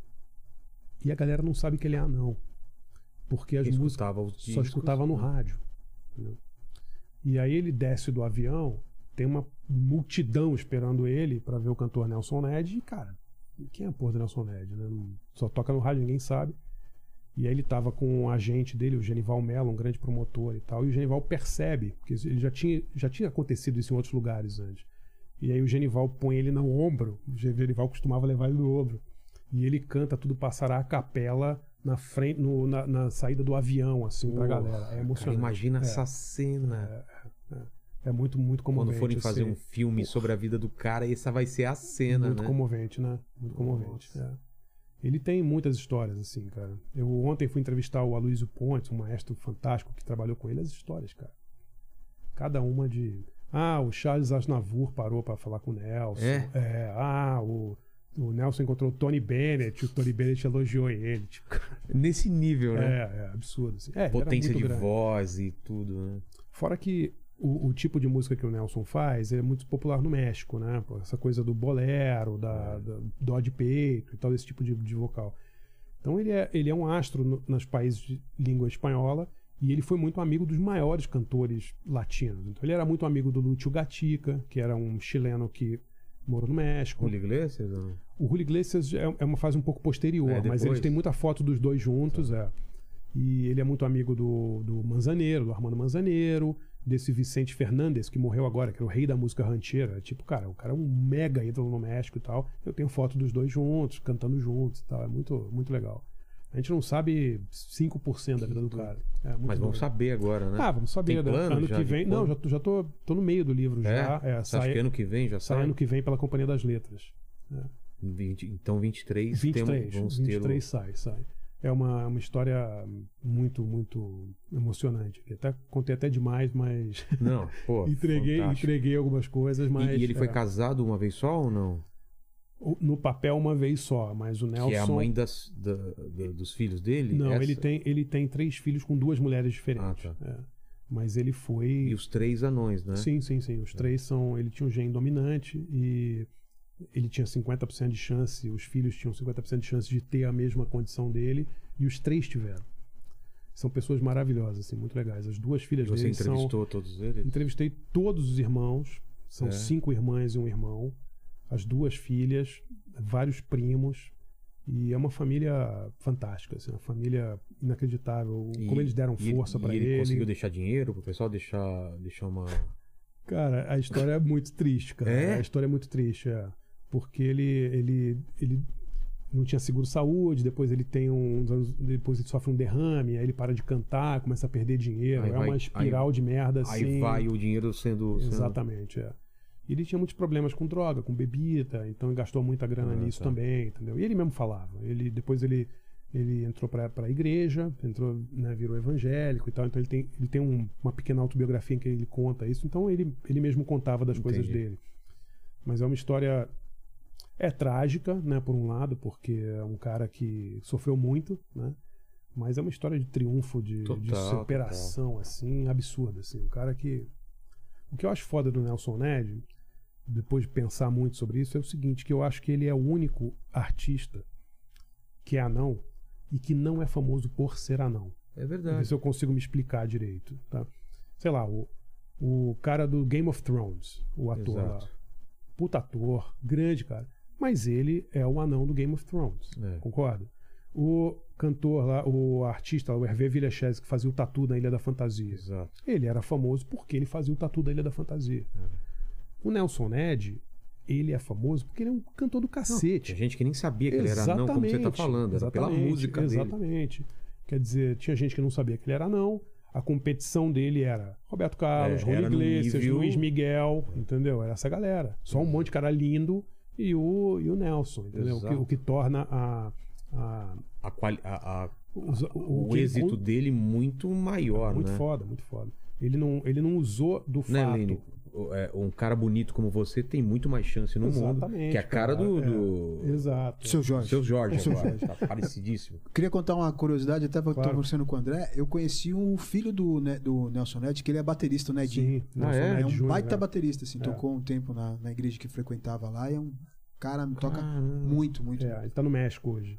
e 1.04 1.12
a 1.12 1.14
galera 1.14 1.42
não 1.42 1.54
sabe 1.54 1.78
que 1.78 1.86
ele 1.86 1.96
é 1.96 1.98
anão. 1.98 2.36
Porque 3.28 3.56
as 3.56 3.66
músicas 3.68 3.92
escutava 3.92 4.30
só 4.36 4.62
escutava 4.62 5.06
no 5.06 5.16
né? 5.16 5.22
rádio. 5.22 5.58
entendeu? 6.12 6.38
E 7.24 7.38
aí 7.38 7.54
ele 7.54 7.72
desce 7.72 8.12
do 8.12 8.22
avião, 8.22 8.82
tem 9.16 9.26
uma 9.26 9.46
multidão 9.68 10.54
esperando 10.54 11.06
ele 11.06 11.40
para 11.40 11.58
ver 11.58 11.70
o 11.70 11.76
cantor 11.76 12.06
Nelson 12.06 12.42
Ned. 12.42 12.76
E, 12.76 12.80
cara, 12.82 13.16
quem 13.72 13.86
é 13.86 13.88
a 13.88 13.92
porra 13.92 14.12
do 14.12 14.18
Nelson 14.18 14.44
Ned? 14.44 14.74
Né? 14.74 15.06
Só 15.32 15.48
toca 15.48 15.72
no 15.72 15.78
rádio, 15.78 16.00
ninguém 16.00 16.18
sabe. 16.18 16.54
E 17.36 17.46
aí 17.46 17.52
ele 17.52 17.62
tava 17.64 17.90
com 17.90 18.22
um 18.22 18.28
agente 18.30 18.76
dele, 18.76 18.96
o 18.96 19.02
Genival 19.02 19.42
Mello, 19.42 19.70
um 19.70 19.74
grande 19.76 19.98
promotor 19.98 20.54
e 20.54 20.60
tal. 20.60 20.84
E 20.84 20.88
o 20.88 20.92
Genival 20.92 21.20
percebe, 21.20 21.94
porque 21.98 22.14
ele 22.28 22.38
já 22.38 22.50
tinha, 22.50 22.82
já 22.94 23.08
tinha 23.10 23.28
acontecido 23.28 23.78
isso 23.80 23.92
em 23.92 23.96
outros 23.96 24.12
lugares 24.14 24.60
antes. 24.60 24.84
E 25.42 25.50
aí 25.50 25.60
o 25.60 25.66
Genival 25.66 26.08
põe 26.08 26.36
ele 26.36 26.52
no 26.52 26.70
ombro. 26.70 27.18
O 27.26 27.36
Genival 27.36 27.88
costumava 27.88 28.24
levar 28.26 28.48
ele 28.48 28.58
no 28.58 28.72
ombro. 28.78 29.00
E 29.52 29.64
ele 29.66 29.80
canta 29.80 30.16
tudo 30.16 30.34
passará 30.34 30.78
a 30.78 30.84
capela 30.84 31.60
na 31.84 31.96
frente, 31.96 32.40
no- 32.40 32.66
na, 32.66 32.86
na 32.86 33.10
saída 33.10 33.42
do 33.44 33.54
avião, 33.54 34.06
assim, 34.06 34.30
pra 34.30 34.42
Pô, 34.42 34.48
galera. 34.48 34.76
É 34.76 34.80
Cara, 34.80 35.00
emocionante. 35.00 35.38
imagina 35.38 35.78
É. 35.78 35.80
essa 35.82 36.06
cena. 36.06 37.04
É 38.04 38.12
muito, 38.12 38.38
muito 38.38 38.62
comovente. 38.62 38.92
Quando 38.96 39.00
forem 39.00 39.20
fazer 39.20 39.42
assim. 39.42 39.50
um 39.50 39.56
filme 39.56 40.04
sobre 40.04 40.30
a 40.30 40.36
vida 40.36 40.58
do 40.58 40.68
cara, 40.68 41.10
essa 41.10 41.32
vai 41.32 41.46
ser 41.46 41.64
a 41.64 41.74
cena, 41.74 42.26
Muito 42.28 42.42
né? 42.42 42.46
comovente, 42.48 43.00
né? 43.00 43.18
Muito 43.40 43.54
comovente. 43.56 44.10
É. 45.04 45.08
Ele 45.08 45.18
tem 45.18 45.42
muitas 45.42 45.76
histórias, 45.76 46.18
assim, 46.18 46.46
cara. 46.46 46.78
Eu 46.94 47.08
ontem 47.24 47.46
fui 47.46 47.60
entrevistar 47.60 48.02
o 48.02 48.14
Aloysio 48.14 48.46
Pontes, 48.46 48.90
um 48.90 48.96
maestro 48.96 49.34
fantástico 49.34 49.92
que 49.94 50.04
trabalhou 50.04 50.34
com 50.36 50.50
ele, 50.50 50.60
as 50.60 50.68
histórias, 50.68 51.12
cara. 51.12 51.32
Cada 52.34 52.60
uma 52.62 52.88
de. 52.88 53.24
Ah, 53.52 53.80
o 53.80 53.92
Charles 53.92 54.32
Aznavour 54.32 54.92
parou 54.92 55.22
pra 55.22 55.36
falar 55.36 55.60
com 55.60 55.70
o 55.70 55.74
Nelson. 55.74 56.20
É? 56.24 56.92
ah, 56.96 57.40
o, 57.40 57.78
o 58.16 58.32
Nelson 58.32 58.64
encontrou 58.64 58.90
o 58.90 58.92
Tony 58.92 59.20
Bennett, 59.20 59.84
o 59.84 59.88
Tony 59.88 60.12
Bennett 60.12 60.44
elogiou 60.44 60.90
ele. 60.90 61.26
Tipo, 61.26 61.48
Nesse 61.94 62.28
nível, 62.28 62.74
né? 62.74 62.84
é, 62.84 63.16
é 63.18 63.30
absurdo. 63.32 63.76
Assim. 63.76 63.92
É, 63.94 64.08
Potência 64.08 64.52
de 64.52 64.62
grande. 64.62 64.80
voz 64.80 65.38
e 65.38 65.52
tudo, 65.62 65.94
né? 65.94 66.20
Fora 66.50 66.76
que 66.76 67.14
o, 67.38 67.68
o 67.68 67.74
tipo 67.74 67.98
de 67.98 68.06
música 68.06 68.36
que 68.36 68.46
o 68.46 68.50
Nelson 68.50 68.84
faz 68.84 69.32
é 69.32 69.42
muito 69.42 69.66
popular 69.66 70.00
no 70.00 70.10
México, 70.10 70.58
né? 70.58 70.82
Essa 71.00 71.16
coisa 71.16 71.42
do 71.42 71.52
bolero, 71.54 72.38
da, 72.38 72.78
da 72.78 72.98
dó 73.20 73.40
de 73.40 73.50
peito 73.50 74.14
e 74.14 74.18
tal, 74.18 74.34
esse 74.34 74.46
tipo 74.46 74.62
de, 74.62 74.74
de 74.74 74.94
vocal. 74.94 75.36
Então 76.00 76.20
ele 76.20 76.30
é, 76.30 76.50
ele 76.52 76.70
é 76.70 76.74
um 76.74 76.86
astro 76.86 77.24
no, 77.24 77.42
nos 77.48 77.64
países 77.64 78.00
de 78.00 78.20
língua 78.38 78.68
espanhola 78.68 79.28
e 79.60 79.72
ele 79.72 79.82
foi 79.82 79.96
muito 79.96 80.20
amigo 80.20 80.44
dos 80.44 80.58
maiores 80.58 81.06
cantores 81.06 81.74
latinos. 81.86 82.46
Então 82.46 82.62
ele 82.62 82.72
era 82.72 82.84
muito 82.84 83.06
amigo 83.06 83.32
do 83.32 83.40
Lúcio 83.40 83.70
Gatica, 83.70 84.44
que 84.48 84.60
era 84.60 84.76
um 84.76 85.00
chileno 85.00 85.48
que 85.48 85.80
morou 86.26 86.48
no 86.48 86.54
México. 86.54 87.04
Julio 87.04 87.24
Iglesias? 87.24 87.72
ou? 87.72 87.92
O 88.18 88.28
Julio 88.28 88.42
Iglesias 88.42 88.92
é, 88.92 89.14
é 89.18 89.24
uma 89.24 89.36
fase 89.36 89.56
um 89.56 89.62
pouco 89.62 89.80
posterior, 89.80 90.30
É, 90.30 90.42
mas 90.42 90.64
eles 90.64 90.80
têm 90.80 90.90
muita 90.90 91.12
foto 91.12 91.42
dos 91.42 91.58
dois 91.58 91.80
juntos, 91.80 92.30
é. 92.30 92.50
E 93.14 93.46
ele 93.46 93.60
é 93.60 93.64
muito 93.64 93.84
amigo 93.84 94.14
do, 94.14 94.62
do 94.64 94.82
Manzaneiro, 94.82 95.44
do 95.44 95.52
Armando 95.52 95.76
Manzaneiro, 95.76 96.56
desse 96.86 97.12
Vicente 97.12 97.54
Fernandes, 97.54 98.08
que 98.08 98.18
morreu 98.18 98.44
agora, 98.46 98.72
que 98.72 98.78
era 98.78 98.84
o 98.84 98.88
rei 98.88 99.06
da 99.06 99.16
música 99.16 99.44
rancheira. 99.44 100.00
Tipo, 100.00 100.24
cara, 100.24 100.48
o 100.48 100.54
cara 100.54 100.72
é 100.72 100.76
um 100.76 100.86
mega 100.86 101.42
ídolo 101.44 101.70
no 101.70 101.78
México 101.78 102.18
e 102.18 102.20
tal. 102.20 102.48
Eu 102.64 102.72
tenho 102.72 102.88
foto 102.88 103.16
dos 103.16 103.32
dois 103.32 103.50
juntos, 103.50 103.98
cantando 103.98 104.38
juntos 104.38 104.80
e 104.80 104.84
tal. 104.86 105.02
É 105.02 105.08
muito, 105.08 105.48
muito 105.52 105.72
legal. 105.72 106.04
A 106.52 106.56
gente 106.58 106.70
não 106.70 106.80
sabe 106.80 107.40
5% 107.50 108.38
da 108.38 108.46
vida 108.46 108.60
do 108.60 108.70
cara. 108.70 108.98
É 109.24 109.30
Mas 109.30 109.40
vamos 109.40 109.58
doido. 109.58 109.76
saber 109.76 110.12
agora, 110.12 110.50
né? 110.50 110.58
Ah, 110.60 110.70
vamos 110.70 110.92
saber. 110.92 111.14
Tem 111.14 111.16
né? 111.16 111.30
plano 111.30 111.56
ano 111.56 111.66
já 111.66 111.76
que 111.76 111.82
vem. 111.84 112.06
Não, 112.06 112.26
já, 112.26 112.34
tô- 112.36 112.48
já 112.48 112.60
tô, 112.60 112.84
tô 113.04 113.14
no 113.14 113.22
meio 113.22 113.44
do 113.44 113.52
livro 113.52 113.82
já. 113.82 113.90
É? 113.90 113.98
É, 113.98 114.04
Você 114.04 114.28
acha 114.28 114.44
sai, 114.44 114.72
que 114.72 114.78
ano 114.78 114.90
que 114.90 115.04
vem 115.04 115.28
já 115.28 115.40
sai 115.40 115.56
sai? 115.56 115.64
ano 115.64 115.74
que 115.74 115.84
vem 115.84 116.00
pela 116.00 116.16
Companhia 116.16 116.46
das 116.46 116.62
Letras. 116.62 117.12
20 118.00 118.46
então 118.46 118.78
23, 118.78 119.40
23, 119.40 119.80
temos, 119.80 119.94
vamos 119.94 120.18
23 120.18 120.42
ter 120.42 120.58
o... 120.58 120.62
sai, 120.62 120.94
sai. 120.94 121.26
É 121.64 121.72
uma, 121.72 122.06
uma 122.06 122.18
história 122.18 122.56
muito, 123.22 123.64
muito 123.64 124.28
emocionante. 124.52 125.22
Até, 125.32 125.54
contei 125.70 125.94
até 125.94 126.08
demais, 126.10 126.52
mas 126.52 127.06
Não, 127.20 127.48
pô. 127.66 127.88
entreguei, 127.88 128.36
fantástico. 128.38 128.66
entreguei 128.66 128.96
algumas 128.96 129.26
coisas, 129.26 129.66
E- 129.66 129.70
mas. 129.70 130.00
e, 130.00 130.04
ele 130.04 130.14
foi 130.14 130.26
é, 130.26 130.30
casado 130.30 130.84
uma 130.84 130.98
vez 130.98 131.14
só 131.14 131.42
ou 131.42 131.50
não? 131.50 131.82
no 132.80 132.96
papel 132.96 133.36
uma 133.36 133.54
vez 133.54 133.80
só, 133.80 134.14
mas 134.14 134.40
o 134.40 134.46
Nelson. 134.46 134.68
Que 134.70 134.74
é 134.74 134.78
a 134.78 134.86
mãe 134.86 135.12
das, 135.12 135.52
da- 135.54 135.74
da- 135.74 136.32
dos 136.32 136.52
filhos 136.54 136.80
dele? 136.80 137.14
Não, 137.14 137.32
Essa? 137.32 137.42
ele 137.44 137.56
tem, 137.56 137.82
ele 137.84 138.04
tem 138.06 138.26
três 138.28 138.56
filhos 138.56 138.82
com 138.84 138.96
duas 138.96 139.18
mulheres 139.18 139.52
diferentes. 139.52 140.06
Ah, 140.06 140.14
tá. 140.14 140.30
é. 140.30 140.38
Mas 140.88 141.16
ele 141.16 141.32
foi. 141.32 141.68
E 141.88 141.94
os 141.94 142.06
três 142.06 142.42
anões, 142.42 142.84
né? 142.84 142.96
Sim, 142.96 143.20
sim, 143.20 143.40
sim. 143.40 143.60
Os 143.60 143.74
três 143.74 144.02
são. 144.02 144.38
Ele 144.38 144.48
tinha 144.50 144.66
um 144.66 144.70
gene 144.70 144.90
dominante 144.92 145.58
e 145.70 146.26
ele 146.92 147.08
tinha 147.08 147.26
50% 147.26 147.88
de 147.88 147.96
chance, 147.96 148.48
os 148.50 148.64
filhos 148.64 148.96
tinham 148.96 149.12
50% 149.14 149.58
de 149.60 149.66
chance 149.66 149.88
de 149.88 150.00
ter 150.00 150.24
a 150.24 150.32
mesma 150.32 150.66
condição 150.66 151.10
dele 151.10 151.46
e 151.78 151.86
os 151.86 151.98
três 151.98 152.28
tiveram. 152.28 152.64
São 153.54 153.70
pessoas 153.70 154.00
maravilhosas, 154.00 154.66
assim, 154.66 154.74
muito 154.76 154.96
legais. 154.96 155.26
As 155.28 155.38
duas 155.38 155.62
filhas 155.62 155.86
Você 155.88 156.02
dele 156.04 156.14
são. 156.14 156.26
entrevistou 156.34 156.66
todos 156.66 157.00
eles? 157.00 157.24
Entrevistei 157.24 157.70
todos 157.92 158.28
os 158.30 158.38
irmãos, 158.40 159.00
são 159.28 159.46
É. 159.48 159.52
cinco 159.52 159.92
irmãs 159.92 160.34
e 160.34 160.38
um 160.38 160.48
irmão, 160.48 160.92
as 161.48 161.64
duas 161.64 161.94
filhas, 161.94 162.60
vários 162.98 163.40
primos. 163.40 164.10
E 164.66 164.92
é 164.92 164.96
uma 164.96 165.10
família 165.10 165.52
fantástica, 166.00 166.56
assim, 166.56 166.70
uma 166.72 166.80
família 166.80 167.38
inacreditável. 167.62 168.50
E- 168.58 168.66
Como 168.66 168.80
eles 168.80 168.94
deram 168.94 169.16
força 169.16 169.58
pra 169.60 169.74
ele. 169.74 169.84
ele. 169.84 169.98
conseguiu 169.98 170.26
deixar 170.26 170.48
dinheiro 170.48 170.92
pro 170.94 171.02
pessoal 171.02 171.28
deixar, 171.28 171.96
deixar 171.98 172.26
uma. 172.26 172.46
Cara, 173.26 173.72
a 173.72 173.78
história 173.78 174.12
é 174.12 174.18
muito 174.18 174.52
triste, 174.52 174.94
cara. 174.94 175.10
É? 175.10 175.34
A 175.34 175.40
história 175.40 175.66
é 175.66 175.68
muito 175.68 175.88
triste, 175.88 176.28
é. 176.28 176.48
Porque 176.90 177.22
ele, 177.22 177.42
ele, 177.42 178.18
ele 178.40 178.62
não 179.32 179.42
tinha 179.44 179.58
seguro 179.58 179.84
saúde, 179.84 180.44
depois 180.44 180.70
ele 180.70 180.84
tem 180.84 181.08
anos, 181.08 181.72
depois 181.74 182.20
ele 182.20 182.28
sofre 182.28 182.52
um 182.52 182.56
derrame, 182.56 183.16
aí 183.18 183.24
ele 183.24 183.32
para 183.32 183.52
de 183.52 183.62
cantar, 183.62 184.20
começa 184.20 184.46
a 184.46 184.48
perder 184.48 184.78
dinheiro. 184.78 185.22
Aí 185.24 185.30
é 185.30 185.32
vai- 185.32 185.48
uma 185.48 185.56
espiral 185.56 186.12
de 186.12 186.22
merda 186.22 186.60
assim. 186.62 186.84
Aí 186.84 187.00
vai 187.00 187.28
o 187.28 187.36
dinheiro 187.36 187.72
sendo. 187.72 188.20
sendo- 188.20 188.32
Exatamente, 188.32 189.00
é. 189.00 189.12
E 189.68 189.72
ele 189.72 189.84
tinha 189.84 189.98
muitos 189.98 190.14
problemas 190.14 190.52
com 190.54 190.66
droga, 190.66 191.02
com 191.02 191.12
bebida, 191.14 191.88
então 191.88 192.10
ele 192.10 192.16
gastou 192.16 192.42
muita 192.44 192.66
grana 192.66 192.92
Ah, 192.92 192.96
nisso 192.96 193.18
tá. 193.18 193.24
também, 193.24 193.68
entendeu? 193.68 193.98
E 193.98 194.04
ele 194.04 194.14
mesmo 194.14 194.30
falava. 194.30 194.78
Ele 194.82 195.10
depois 195.10 195.42
ele 195.42 195.66
ele 196.12 196.44
entrou 196.44 196.68
para 196.68 196.88
a 196.96 197.10
igreja, 197.10 197.72
entrou, 197.82 198.22
né, 198.30 198.54
virou 198.54 198.76
evangélico 198.76 199.48
e 199.48 199.52
tal. 199.52 199.66
Então 199.66 199.80
ele 199.80 199.88
tem 199.88 200.06
ele 200.16 200.28
tem 200.28 200.40
um- 200.40 200.68
uma 200.80 200.92
pequena 200.92 201.20
autobiografia 201.20 201.74
em 201.76 201.78
que 201.80 201.88
ele 201.88 202.06
conta 202.06 202.46
isso. 202.46 202.64
Então 202.66 202.88
ele 202.88 203.12
ele 203.28 203.40
mesmo 203.40 203.64
contava 203.64 204.04
das 204.04 204.16
coisas 204.20 204.44
Entendi. 204.44 204.62
dele. 204.64 204.78
Mas 205.66 205.80
é 205.80 205.86
uma 205.86 205.94
história 205.94 206.48
é 207.38 207.50
trágica, 207.50 208.14
né, 208.14 208.40
por 208.40 208.54
um 208.54 208.66
lado, 208.66 208.96
porque 208.96 209.32
é 209.32 209.64
um 209.64 209.76
cara 209.76 210.06
que 210.08 210.60
sofreu 210.62 210.96
muito, 210.96 211.38
né? 211.54 211.74
Mas 212.34 212.58
é 212.58 212.60
uma 212.60 212.70
história 212.70 212.98
de 212.98 213.06
triunfo, 213.06 213.62
de, 213.62 213.78
de 213.78 213.84
Total, 213.84 214.30
superação, 214.30 215.18
assim, 215.18 215.68
absurda, 215.68 216.20
assim. 216.20 216.42
Um 216.42 216.48
cara 216.48 216.74
que 216.74 217.06
o 217.92 217.96
que 217.96 218.04
eu 218.04 218.10
acho 218.10 218.24
foda 218.24 218.50
do 218.50 218.60
Nelson 218.60 218.96
Ned, 218.96 219.44
depois 220.04 220.42
de 220.44 220.50
pensar 220.50 220.90
muito 220.90 221.16
sobre 221.16 221.40
isso, 221.40 221.56
é 221.56 221.60
o 221.60 221.64
seguinte, 221.64 222.04
que 222.04 222.12
eu 222.12 222.22
acho 222.24 222.42
que 222.42 222.50
ele 222.50 222.66
é 222.66 222.74
o 222.74 222.78
único 222.78 223.36
artista 223.52 224.24
que 225.24 225.36
é 225.36 225.40
anão 225.40 225.78
e 226.30 226.38
que 226.38 226.54
não 226.54 226.82
é 226.82 226.86
famoso 226.86 227.28
por 227.30 227.56
ser 227.56 227.80
anão. 227.80 228.12
É 228.36 228.40
Ver 228.40 228.60
verdade. 228.60 228.88
se 228.88 228.92
eu 228.92 228.98
consigo 228.98 229.32
me 229.32 229.38
explicar 229.38 229.86
direito, 229.86 230.36
tá? 230.50 230.66
Sei 231.16 231.30
lá, 231.30 231.48
o, 231.48 231.68
o 232.20 232.56
cara 232.60 232.86
do 232.86 233.04
Game 233.06 233.28
of 233.28 233.40
Thrones, 233.42 234.04
o 234.16 234.32
ator 234.32 234.58
Exato. 234.58 234.84
lá. 234.84 234.90
Puta 235.56 235.78
ator, 235.78 236.34
grande, 236.42 236.84
cara. 236.84 237.08
Mas 237.38 237.66
ele 237.66 238.06
é 238.12 238.26
o 238.26 238.40
anão 238.40 238.66
do 238.66 238.72
Game 238.74 238.92
of 238.92 239.04
Thrones. 239.04 239.50
É. 239.62 239.78
Concorda? 239.80 240.24
O 240.74 241.16
cantor 241.36 241.84
lá, 241.86 242.08
o 242.08 242.44
artista, 242.44 242.94
o 242.94 243.04
Hervé 243.04 243.28
Villechaize, 243.28 243.80
que 243.80 243.86
fazia 243.86 244.08
o 244.08 244.12
tatu 244.12 244.46
na 244.46 244.56
Ilha 244.56 244.70
da 244.70 244.78
Fantasia. 244.78 245.34
Exato. 245.34 245.70
Ele 245.86 246.06
era 246.06 246.22
famoso 246.22 246.66
porque 246.66 246.96
ele 246.96 247.06
fazia 247.06 247.32
o 247.32 247.36
tatu 247.36 247.62
da 247.62 247.70
Ilha 247.72 247.82
da 247.82 247.90
Fantasia. 247.90 248.44
O 249.42 249.50
Nelson 249.50 249.88
Ned, 249.88 250.40
ele 250.88 251.12
é 251.12 251.18
famoso 251.18 251.66
porque 251.66 251.82
ele 251.82 251.90
é 251.90 251.92
um 251.92 252.00
cantor 252.16 252.40
do 252.40 252.48
cacete. 252.48 253.06
Tinha 253.06 253.16
gente 253.18 253.36
que 253.36 253.44
nem 253.44 253.52
sabia 253.54 253.90
que 253.90 253.96
ele 253.98 254.08
era 254.08 254.26
não, 254.34 254.46
como 254.46 254.60
você 254.60 254.78
tá 254.78 254.92
falando. 254.92 255.36
Era 255.36 255.50
pela 255.50 255.66
exatamente, 255.66 255.90
música 255.90 256.20
dele. 256.22 256.34
Exatamente. 256.34 257.04
Quer 257.46 257.60
dizer, 257.60 257.96
tinha 257.96 258.16
gente 258.16 258.34
que 258.34 258.40
não 258.40 258.50
sabia 258.50 258.76
que 258.76 258.84
ele 258.86 258.94
era 258.94 259.08
não. 259.08 259.40
A 259.72 259.82
competição 259.82 260.50
dele 260.52 260.82
era 260.82 261.16
Roberto 261.26 261.56
Carlos, 261.56 262.02
É, 262.02 262.04
Rony 262.04 262.26
Iglesias, 262.26 262.74
nível- 262.74 262.96
Luiz 262.96 263.16
Miguel, 263.16 263.84
entendeu? 263.96 264.42
Era 264.42 264.52
essa 264.52 264.68
galera. 264.68 265.16
Só 265.22 265.40
um 265.42 265.46
monte 265.46 265.66
de 265.66 265.72
cara 265.72 265.90
lindo 265.90 266.44
e 266.78 266.94
o, 266.94 267.38
e 267.40 267.50
o 267.50 267.56
Nelson, 267.56 268.06
entendeu? 268.08 268.36
O 268.36 268.40
que, 268.40 268.54
o 268.54 268.66
que 268.66 268.76
torna 268.76 269.26
a, 269.30 269.72
a, 270.12 270.54
A 270.82 270.90
quali- 270.90 271.20
a- 271.24 271.64
a- 271.64 271.70
o, 272.34 272.68
ele 272.72 272.82
êxito 272.82 273.16
dele 273.16 273.50
muito 273.50 274.08
maior, 274.08 274.74
muito 274.74 274.90
né? 274.90 274.96
foda, 274.96 275.24
muito 275.24 275.42
foda. 275.44 275.70
Ele 276.00 276.16
não, 276.16 276.42
ele 276.44 276.60
não 276.60 276.76
usou 276.76 277.22
do 277.26 277.44
Né, 277.48 277.64
fato. 277.64 278.02
É, 278.52 278.70
Um 278.74 278.90
cara 278.90 279.14
bonito 279.14 279.54
como 279.54 279.70
você 279.70 280.02
tem 280.02 280.20
muito 280.22 280.48
mais 280.48 280.66
chance 280.66 280.98
no 280.98 281.06
mundo. 281.06 281.16
Exatamente, 281.18 281.70
Que 281.70 281.76
é 281.76 281.80
a 281.80 281.86
cara 281.86 282.16
do, 282.16 282.40
cara, 282.40 282.46
é. 282.46 282.50
do... 282.50 283.00
Exato. 283.04 283.68
Seu 283.68 283.82
Jorge. 283.82 284.08
seu 284.08 284.22
Jorge 284.24 284.60
Seu 284.60 284.72
agora. 284.72 284.88
Jorge. 284.98 285.06
Tá 285.06 285.26
parecidíssimo. 285.26 286.00
Queria 286.12 286.30
contar 286.30 286.56
uma 286.56 286.72
curiosidade, 286.72 287.24
até 287.24 287.40
Claro. 287.40 287.70
conversando 287.70 288.04
com 288.04 288.16
o 288.16 288.18
André. 288.18 288.50
Eu 288.56 288.66
conheci 288.66 289.14
o 289.14 289.36
filho 289.36 289.72
do, 289.72 290.00
Ne- 290.00 290.18
do 290.18 290.50
Nelson 290.50 290.80
Ned, 290.80 291.02
que 291.02 291.10
ele 291.10 291.18
é 291.18 291.22
baterista, 291.22 291.70
o 291.70 291.74
Nedinho. 291.74 292.20
Sim, 292.22 292.26
Ah, 292.42 292.50
Nelson 292.50 292.58
é? 292.58 292.68
É 292.70 292.74
Ned 292.74 292.84
um 292.86 292.88
Jr., 292.88 293.06
baita 293.06 293.30
né? 293.30 293.36
baterista, 293.36 293.84
assim. 293.84 293.98
É. 293.98 294.02
Tocou 294.02 294.34
um 294.34 294.40
tempo 294.42 294.74
na, 294.74 294.96
na 295.00 295.12
igreja 295.12 295.38
que 295.38 295.46
frequentava 295.46 296.08
lá 296.10 296.28
e 296.30 296.34
é 296.34 296.40
um 296.40 296.52
cara 296.98 297.26
que 297.26 297.34
toca 297.36 297.58
Caramba. 297.58 297.80
muito, 298.08 298.42
muito. 298.42 298.64
É, 298.66 298.80
ele 298.82 298.90
tá 298.90 299.02
no 299.02 299.10
México 299.10 299.50
hoje. 299.50 299.78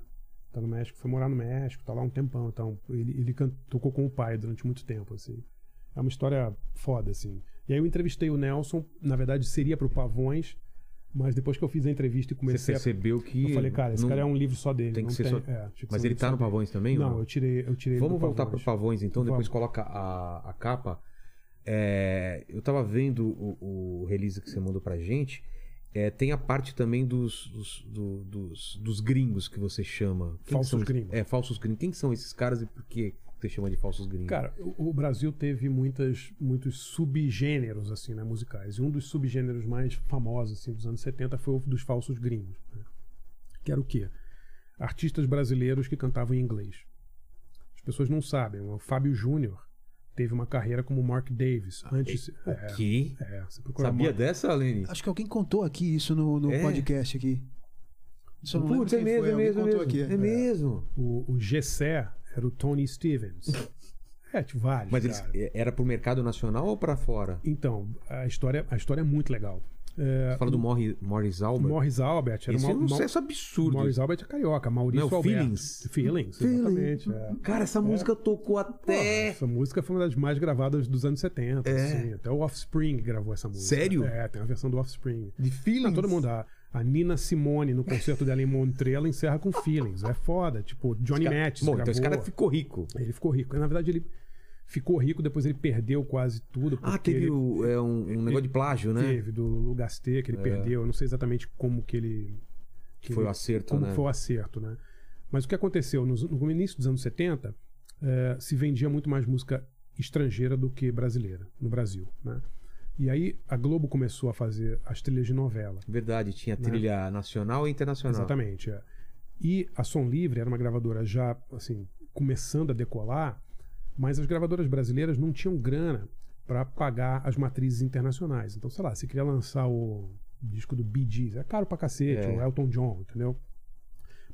Tá 0.54 0.62
no 0.62 0.68
México, 0.70 0.98
foi 0.98 1.12
morar 1.12 1.28
no 1.28 1.36
México, 1.36 1.84
tá 1.84 1.92
lá 1.94 2.02
um 2.02 2.10
tempão. 2.10 2.48
Então, 2.48 2.80
ele, 2.90 3.12
ele 3.20 3.34
tocou 3.70 3.92
com 3.92 4.06
o 4.06 4.10
pai 4.10 4.38
durante 4.38 4.66
muito 4.66 4.86
tempo, 4.86 5.14
assim. 5.14 5.44
É 5.94 6.00
uma 6.00 6.08
história 6.08 6.56
foda, 6.74 7.12
assim. 7.12 7.42
E 7.68 7.74
aí 7.74 7.80
eu 7.80 7.86
entrevistei 7.86 8.30
o 8.30 8.38
Nelson, 8.38 8.86
na 9.02 9.16
verdade 9.16 9.46
seria 9.48 9.76
pro 9.76 9.90
Pavões, 9.90 10.56
mas 11.14 11.34
depois 11.34 11.58
que 11.58 11.64
eu 11.64 11.68
fiz 11.70 11.86
a 11.86 11.90
entrevista 11.92 12.34
e 12.34 12.36
Você 12.36 12.40
comecei 12.40 12.76
a... 12.76 12.78
percebeu 12.78 13.22
que. 13.22 13.44
Eu 13.46 13.50
falei, 13.56 13.72
cara, 13.72 13.94
esse 13.94 14.04
não- 14.04 14.10
cara 14.10 14.22
é 14.22 14.26
um 14.26 14.36
livro 14.36 14.56
só 14.56 14.72
dele. 14.74 14.92
tem 14.94 15.04
que 15.06 15.10
não 15.12 15.16
ser 15.16 15.24
tem... 15.24 15.32
só- 15.32 15.38
é, 15.52 15.70
que 15.74 15.88
Mas 15.90 16.02
ser 16.02 16.08
ele 16.10 16.16
tá 16.16 16.28
no 16.30 16.38
dele. 16.38 16.46
Pavões 16.46 16.70
também? 16.70 16.98
ou 17.00 17.10
Não, 17.10 17.20
eu 17.20 17.26
tirei, 17.26 17.64
eu 17.66 17.76
tirei 17.76 17.98
Vamos 18.00 18.20
voltar 18.20 18.46
pro 18.46 18.60
Pavões. 18.60 18.64
Pavões, 18.66 19.04
então, 19.04 19.24
depois 19.24 19.48
Vamos. 19.48 19.50
coloca 19.50 19.82
a, 19.82 20.50
a 20.50 20.54
capa. 20.54 21.02
É, 21.66 22.46
eu 22.48 22.62
tava 22.62 22.84
vendo 22.84 23.26
o, 23.28 24.02
o 24.02 24.06
release 24.06 24.40
que 24.42 24.50
você 24.50 24.60
mandou 24.60 24.82
pra 24.82 24.98
gente. 24.98 25.44
É, 25.94 26.10
tem 26.12 26.32
a 26.32 26.38
parte 26.38 26.76
também 26.76 27.06
dos, 27.06 27.48
dos, 27.48 27.82
do- 27.88 28.24
dos, 28.26 28.76
dos 28.84 29.00
gringos 29.00 29.48
que 29.48 29.58
você 29.60 29.84
chama. 29.84 30.38
Quem 30.46 30.54
Falsos 30.58 30.84
gringos. 30.84 31.14
É, 31.14 31.24
falsos 31.24 31.58
gringos. 31.58 31.80
Quem 31.80 31.92
são 31.94 32.12
esses 32.14 32.34
caras 32.34 32.62
e 32.62 32.66
por 32.66 32.84
que 32.86 33.16
você 33.48 33.56
chama 33.56 33.70
de 33.70 33.76
falsos 33.78 34.06
gringos? 34.08 34.28
Cara, 34.30 34.54
o, 34.58 34.90
o 34.90 34.94
Brasil 34.94 35.32
teve 35.32 35.70
muitas, 35.70 36.34
muitos 36.40 36.80
subgêneros 36.80 37.92
assim, 37.92 38.14
né, 38.14 38.24
musicais. 38.24 38.76
E 38.78 38.82
um 38.82 38.90
dos 38.90 39.06
subgêneros 39.06 39.66
mais 39.66 39.94
famosos 40.08 40.60
assim, 40.60 40.74
dos 40.74 40.86
anos 40.86 41.02
70 41.02 41.38
foi 41.38 41.56
o 41.56 41.60
dos 41.60 41.82
falsos 41.82 42.18
gringos. 42.18 42.58
né? 42.74 42.84
Que 43.64 43.72
era 43.72 43.80
o 43.80 43.84
quê? 43.84 44.10
Artistas 44.80 45.26
brasileiros 45.26 45.88
que 45.88 45.96
cantavam 45.96 46.36
em 46.36 46.40
inglês. 46.40 46.76
As 47.76 47.82
pessoas 47.82 48.10
não 48.10 48.22
sabem. 48.22 48.62
O 48.62 48.78
Fábio 48.80 49.14
Júnior 49.14 49.64
teve 50.16 50.34
uma 50.34 50.46
carreira 50.46 50.84
como 50.84 51.02
Mark 51.04 51.30
Davis. 51.32 51.84
Antes. 51.92 52.30
o 52.46 52.50
é, 52.50 52.74
quê? 52.76 53.16
é, 53.20 53.42
você 53.42 53.62
Sabia 53.78 54.08
Mark- 54.08 54.18
dessa, 54.18 54.54
Lene? 54.54 54.86
Acho 54.88 55.04
que 55.04 55.10
alguém 55.10 55.26
contou 55.28 55.64
aqui 55.64 55.96
isso 55.96 56.16
no, 56.16 56.40
no 56.40 56.52
É? 56.52 56.62
podcast 56.62 57.18
aqui. 57.18 57.42
Só 58.44 58.60
não 58.60 58.68
lembro 58.68 58.82
Putz, 58.82 58.94
é 58.94 58.98
quem 58.98 59.06
mesmo, 59.06 59.26
é 59.26 59.36
mesmo, 59.36 59.62
é 59.62 59.66
mesmo. 59.66 59.82
aqui. 59.82 60.02
É 60.02 60.18
mesmo. 60.18 60.88
O, 60.96 61.34
o 61.34 61.40
Gessé 61.40 62.08
era 62.36 62.46
o 62.46 62.52
Tony 62.52 62.88
Stevens. 62.88 63.48
é, 64.34 64.44
tipo, 64.44 64.60
vários. 64.60 64.92
Mas 64.92 65.06
eles, 65.06 65.20
cara. 65.20 65.32
era 65.54 65.72
pro 65.72 65.86
mercado 65.86 66.22
nacional 66.24 66.66
ou 66.68 66.78
pra 66.78 66.96
fora? 66.98 67.40
Então, 67.44 67.88
a 68.10 68.26
história, 68.26 68.66
a 68.70 68.76
história 68.76 69.02
é 69.02 69.04
muito 69.04 69.32
legal. 69.32 69.62
É, 69.98 70.32
Você 70.34 70.38
fala 70.40 70.52
do 70.52 70.60
Morris, 70.60 70.94
Morris 71.02 71.42
Albert? 71.42 71.70
Morris 71.70 72.00
Albert 72.02 72.42
era 72.46 72.58
Esse 72.58 72.66
é 72.66 72.68
uma, 72.68 72.76
um 72.76 72.80
uma- 72.80 72.90
sucesso 72.90 73.18
absurdo. 73.18 73.78
Morris 73.78 73.98
Albert 73.98 74.20
é 74.24 74.26
carioca, 74.26 74.70
Maurício 74.70 75.08
Não, 75.10 75.16
Alberto. 75.18 75.40
Feelings. 75.40 75.88
Feelings, 75.90 76.42
exatamente. 76.42 77.10
é. 77.14 77.32
Cara, 77.42 77.64
essa 77.64 77.82
música 77.82 78.14
tocou 78.14 78.56
Porra, 78.58 78.62
até. 78.70 79.28
essa 79.30 79.48
música 79.48 79.82
foi 79.82 79.96
uma 79.96 80.06
das 80.06 80.14
mais 80.14 80.38
gravadas 80.38 80.86
dos 80.90 81.06
anos 81.06 81.22
70. 81.22 81.70
É. 81.70 81.74
assim, 81.82 82.14
até 82.14 82.30
o 82.30 82.40
Offspring 82.42 82.98
gravou 82.98 83.34
essa 83.34 83.48
música. 83.48 83.68
Sério? 83.74 84.04
É, 84.04 84.28
tem 84.28 84.42
a 84.42 84.46
versão 84.46 84.70
do 84.70 84.78
Offspring. 84.80 85.32
De 85.40 85.50
feelings. 85.50 85.86
Não, 85.86 85.94
todo 85.94 86.10
mundo. 86.10 86.28
A, 86.28 86.46
a 86.78 86.84
Nina 86.84 87.16
Simone, 87.16 87.74
no 87.74 87.84
concerto 87.84 88.26
dela 88.26 88.42
em 88.42 88.46
Montreal, 88.46 89.02
ela 89.02 89.10
encerra 89.10 89.40
com 89.40 89.52
Feelings. 89.52 90.04
É 90.04 90.14
foda. 90.14 90.62
Tipo, 90.62 90.96
Johnny 90.96 91.26
cara- 91.26 91.44
Mattis 91.46 91.64
Bom, 91.66 91.74
então 91.80 91.92
esse 91.92 92.02
cara 92.02 92.22
ficou 92.22 92.48
rico. 92.48 92.88
Ele 92.96 93.14
ficou 93.14 93.32
rico. 93.32 93.56
Na 93.58 93.66
verdade, 93.68 93.92
ele 93.92 94.06
ficou 94.68 94.98
rico, 94.98 95.22
depois 95.24 95.46
ele 95.46 95.54
perdeu 95.54 96.04
quase 96.04 96.42
tudo. 96.52 96.78
Ah, 96.82 96.98
teve 96.98 97.18
ele- 97.24 97.30
o, 97.32 97.66
é, 97.66 97.80
um, 97.80 98.02
um 98.20 98.22
negócio 98.24 98.42
de 98.42 98.50
plágio, 98.50 98.94
né? 98.94 99.02
Teve, 99.04 99.32
do 99.32 99.46
Lu 99.46 99.74
Gasté, 99.76 100.22
que 100.22 100.32
ele 100.32 100.38
perdeu. 100.40 100.82
Eu 100.82 100.86
não 100.86 100.94
sei 100.94 101.06
exatamente 101.06 101.48
como 101.58 101.82
que 101.82 101.96
ele. 101.98 102.40
Que 103.00 103.14
foi 103.14 103.24
o 103.24 103.30
acerto, 103.30 103.70
como 103.76 103.86
né? 103.86 103.94
foi 103.94 104.04
o 104.04 104.08
acerto, 104.08 104.60
né? 104.60 104.76
Mas 105.32 105.46
o 105.46 105.48
que 105.48 105.56
aconteceu? 105.56 106.06
Nos- 106.06 106.24
No, 106.24 106.52
início 106.52 106.76
dos 106.78 106.88
anos 106.88 107.02
70, 107.02 107.56
eh, 108.02 108.36
se 108.40 108.56
vendia 108.56 108.90
muito 108.90 109.10
mais 109.10 109.26
música 109.26 109.66
estrangeira 109.98 110.58
do 110.58 110.70
que 110.70 110.92
brasileira 110.92 111.48
no 111.62 111.70
Brasil, 111.70 112.08
né? 112.24 112.42
E 112.98 113.10
aí 113.10 113.38
a 113.48 113.58
Globo 113.58 113.88
começou 113.88 114.30
a 114.30 114.34
fazer 114.34 114.80
as 114.86 115.02
trilhas 115.02 115.26
de 115.28 115.34
novela. 115.34 115.80
Verdade, 115.88 116.32
tinha 116.34 116.56
trilha 116.56 117.12
nacional 117.12 117.68
e 117.68 117.72
internacional. 117.72 118.18
Exatamente. 118.20 118.70
é. 118.70 118.82
E 119.42 119.70
a 119.76 119.84
Som 119.84 120.08
Livre 120.08 120.40
era 120.40 120.48
uma 120.48 120.58
gravadora 120.58 121.04
já, 121.06 121.36
assim, 121.52 121.86
começando 122.14 122.72
a 122.72 122.74
decolar, 122.74 123.42
mas 123.98 124.18
as 124.18 124.26
gravadoras 124.26 124.66
brasileiras 124.68 125.18
não 125.18 125.34
tinham 125.34 125.58
grana 125.58 126.08
para 126.48 126.64
pagar 126.64 127.22
as 127.28 127.36
matrizes 127.36 127.82
internacionais. 127.82 128.56
Então, 128.56 128.70
sei 128.70 128.84
lá, 128.84 128.96
se 128.96 129.08
queria 129.08 129.24
lançar 129.24 129.68
o 129.68 130.10
disco 130.42 130.76
do 130.76 130.84
Bee 130.84 131.06
Gees, 131.10 131.36
é 131.36 131.44
caro 131.44 131.66
pra 131.66 131.78
cacete, 131.78 132.28
É. 132.28 132.30
o 132.38 132.42
Elton 132.42 132.68
John, 132.70 133.02
entendeu? 133.02 133.36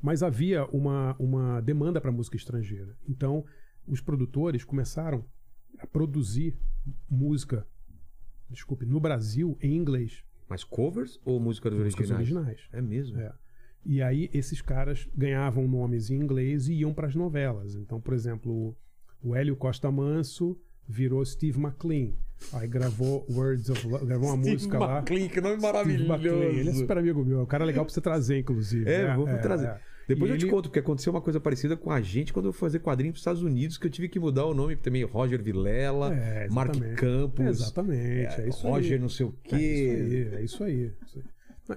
Mas 0.00 0.22
havia 0.22 0.66
uma, 0.66 1.16
uma 1.18 1.60
demanda 1.60 2.00
para 2.00 2.12
música 2.12 2.36
estrangeira. 2.36 2.96
Então, 3.08 3.44
os 3.86 4.00
produtores 4.00 4.62
começaram 4.64 5.24
a 5.78 5.86
produzir 5.86 6.56
música, 7.08 7.66
desculpe, 8.52 8.86
no 8.86 9.00
Brasil 9.00 9.56
em 9.60 9.74
inglês, 9.74 10.22
Mas 10.48 10.62
covers 10.62 11.18
ou 11.24 11.40
músicas 11.40 11.72
músicas 11.72 12.10
originais? 12.10 12.30
originais. 12.30 12.68
É 12.72 12.82
mesmo? 12.82 13.18
É. 13.18 13.32
E 13.84 14.00
aí 14.00 14.30
esses 14.32 14.62
caras 14.62 15.08
ganhavam 15.14 15.66
nomes 15.66 16.10
em 16.10 16.14
inglês 16.16 16.68
e 16.68 16.74
iam 16.74 16.94
para 16.94 17.08
as 17.08 17.14
novelas. 17.14 17.74
Então, 17.74 18.00
por 18.00 18.14
exemplo, 18.14 18.76
o 19.22 19.34
Hélio 19.34 19.56
Costa 19.56 19.90
Manso 19.90 20.56
virou 20.86 21.24
Steve 21.24 21.58
McLean. 21.58 22.12
Aí 22.52 22.68
gravou 22.68 23.26
Words 23.30 23.70
of 23.70 23.86
Love, 23.86 24.06
gravou 24.06 24.28
uma 24.28 24.36
música 24.36 24.78
lá. 24.78 24.98
McLean, 24.98 25.28
que 25.28 25.40
nome 25.40 25.56
Steve 25.56 25.66
maravilhoso. 25.66 26.12
McLean. 26.12 26.52
Ele 26.52 26.70
é 26.70 26.74
super 26.74 26.98
amigo 26.98 27.24
meu. 27.24 27.40
É 27.40 27.42
um 27.42 27.46
cara 27.46 27.64
legal 27.64 27.84
pra 27.84 27.92
você 27.92 28.00
trazer, 28.00 28.38
inclusive. 28.38 28.88
É, 28.90 29.08
né? 29.08 29.16
vamos 29.16 29.40
trazer. 29.40 29.66
E 29.66 29.80
Depois 30.08 30.30
eu 30.30 30.36
te 30.38 30.44
ele- 30.44 30.50
conto, 30.52 30.64
porque 30.68 30.78
aconteceu 30.80 31.12
uma 31.12 31.20
coisa 31.20 31.38
parecida 31.40 31.76
com 31.76 31.90
a 31.90 32.00
gente 32.00 32.32
quando 32.32 32.46
eu 32.46 32.52
fui 32.52 32.60
fazer 32.60 32.80
quadrinho 32.80 33.12
para 33.12 33.16
os 33.16 33.20
Estados 33.20 33.42
Unidos, 33.42 33.78
que 33.78 33.86
eu 33.86 33.90
tive 33.90 34.08
que 34.08 34.18
mudar 34.18 34.44
o 34.46 34.54
nome 34.54 34.76
também. 34.76 35.04
Roger 35.04 35.42
Vilela, 35.42 36.14
É, 36.14 36.48
Mark. 36.50 36.74
Campos, 36.96 37.46
Exatamente, 37.60 38.40
é 38.40 38.48
isso 38.48 38.66
Roger 38.66 38.92
aí. 38.94 38.98
não 38.98 39.08
sei 39.08 39.26
o 39.26 39.34
É 39.44 39.56
isso 39.56 39.56
quê. 39.56 39.56
aí, 39.56 40.34
é 40.40 40.44
isso 40.44 40.64
aí. 40.64 40.92
isso 41.06 41.18
aí. 41.18 41.24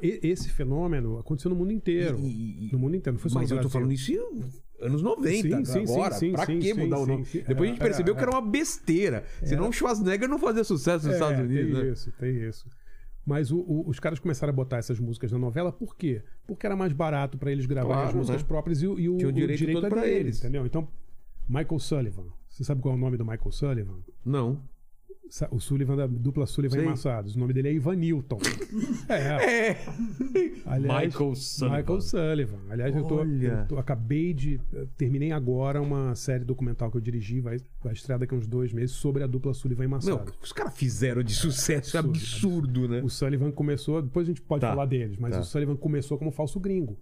E- 0.01 0.19
Esse 0.27 0.49
fenômeno 0.49 1.19
aconteceu 1.19 1.49
no 1.49 1.55
mundo 1.55 1.71
inteiro. 1.71 2.17
E- 2.19 2.67
e- 2.67 2.69
no 2.73 2.79
mundo 2.79 2.95
inteiro, 2.95 3.13
não 3.15 3.19
foi 3.21 3.29
só 3.29 3.39
Mas 3.39 3.51
eu 3.51 3.61
tô 3.61 3.69
falando 3.69 3.93
isso 3.93 4.11
em 4.11 4.17
anos 4.81 5.01
90, 5.01 5.63
Sim, 5.63 5.85
sim, 5.85 5.93
agora. 5.93 6.13
sim, 6.15 6.31
pra 6.33 6.45
que 6.47 6.73
mudar 6.73 6.99
o 6.99 7.05
nome? 7.05 7.23
Depois 7.23 7.59
a 7.61 7.63
É, 7.63 7.67
gente 7.67 7.79
percebeu 7.79 8.13
é, 8.13 8.17
que 8.17 8.23
era 8.23 8.31
uma 8.31 8.41
besteira. 8.41 9.23
Senão 9.43 9.69
o 9.69 9.71
Schwarzenegger 9.71 10.27
não 10.27 10.39
fazia 10.39 10.63
sucesso 10.63 11.05
nos 11.05 11.13
É, 11.15 11.17
Estados 11.19 11.39
Unidos, 11.39 11.73
tem 11.73 11.83
né? 11.85 11.91
isso, 11.91 12.11
tem 12.19 12.49
isso. 12.49 12.65
Mas 13.25 13.51
o- 13.51 13.57
o- 13.59 13.89
os 13.89 13.99
caras 13.99 14.19
começaram 14.19 14.51
a 14.53 14.55
botar 14.55 14.77
essas 14.77 14.99
músicas 14.99 15.31
na 15.31 15.39
novela, 15.39 15.71
por 15.71 15.95
quê? 15.95 16.21
Porque 16.45 16.65
era 16.65 16.75
mais 16.75 16.93
barato 16.93 17.37
pra 17.37 17.51
eles 17.51 17.65
gravarem 17.65 17.95
Claro, 17.95 18.09
as 18.09 18.15
músicas 18.15 18.41
né? 18.43 18.47
próprias 18.47 18.81
e, 18.83 18.87
o- 18.87 18.99
e 18.99 19.09
o, 19.09 19.17
Tinha 19.17 19.29
o 19.29 19.31
direito 19.33 19.57
direito, 19.59 19.77
todo 19.77 19.87
é 19.87 19.89
pra 19.89 20.01
deles, 20.01 20.19
eles. 20.19 20.39
entendeu? 20.39 20.65
Então, 20.65 20.87
Michael 21.49 21.79
Sullivan. 21.79 22.25
Você 22.47 22.63
sabe 22.63 22.81
qual 22.81 22.93
é 22.93 22.97
o 22.97 22.99
nome 22.99 23.17
do 23.17 23.25
Michael 23.25 23.51
Sullivan? 23.51 23.97
Não. 24.23 24.61
O 25.51 25.59
Sullivan 25.59 25.97
da 25.97 26.07
dupla 26.07 26.45
Sullivan 26.45 26.77
Sei. 26.77 26.85
Massados. 26.85 27.35
O 27.35 27.39
nome 27.39 27.51
dele 27.51 27.67
é 27.69 27.73
Ivan 27.73 27.95
Newton. 27.95 28.37
é. 29.09 29.71
É. 29.71 29.77
Aliás, 30.65 31.07
Michael 31.13 31.35
Sullivan. 31.35 31.77
Michael 31.77 32.01
Sullivan. 32.01 32.59
Aliás, 32.69 32.95
eu, 32.95 33.03
tô, 33.03 33.23
eu 33.23 33.67
tô- 33.67 33.77
acabei 33.77 34.33
de. 34.33 34.61
eh, 34.73 34.85
Terminei 34.95 35.31
agora 35.31 35.81
uma 35.81 36.15
série 36.15 36.45
documental 36.45 36.89
que 36.89 36.97
eu 36.97 37.01
dirigi, 37.01 37.41
vai, 37.41 37.57
vai 37.83 37.93
estrear 37.93 38.19
daqui 38.19 38.33
a 38.33 38.37
uns 38.37 38.47
dois 38.47 38.71
meses, 38.71 38.95
sobre 38.95 39.23
a 39.23 39.27
dupla 39.27 39.53
Sullivan 39.53 39.81
Meu, 39.83 39.89
Massados. 39.89 40.33
os 40.41 40.53
caras 40.53 40.73
fizeram 40.77 41.21
de 41.23 41.33
sucesso, 41.33 41.97
é 41.97 41.99
absurdo, 41.99 42.87
né? 42.87 43.01
O 43.03 43.09
Sullivan 43.09 43.51
começou, 43.51 44.01
depois 44.01 44.27
a 44.27 44.29
gente 44.31 44.41
pode 44.41 44.61
Tá, 44.61 44.69
falar 44.69 44.85
deles, 44.85 45.17
mas 45.17 45.33
tá. 45.33 45.41
o 45.41 45.43
Sullivan 45.43 45.75
começou 45.75 46.17
como 46.17 46.31
falso 46.31 46.59
gringo. 46.59 46.97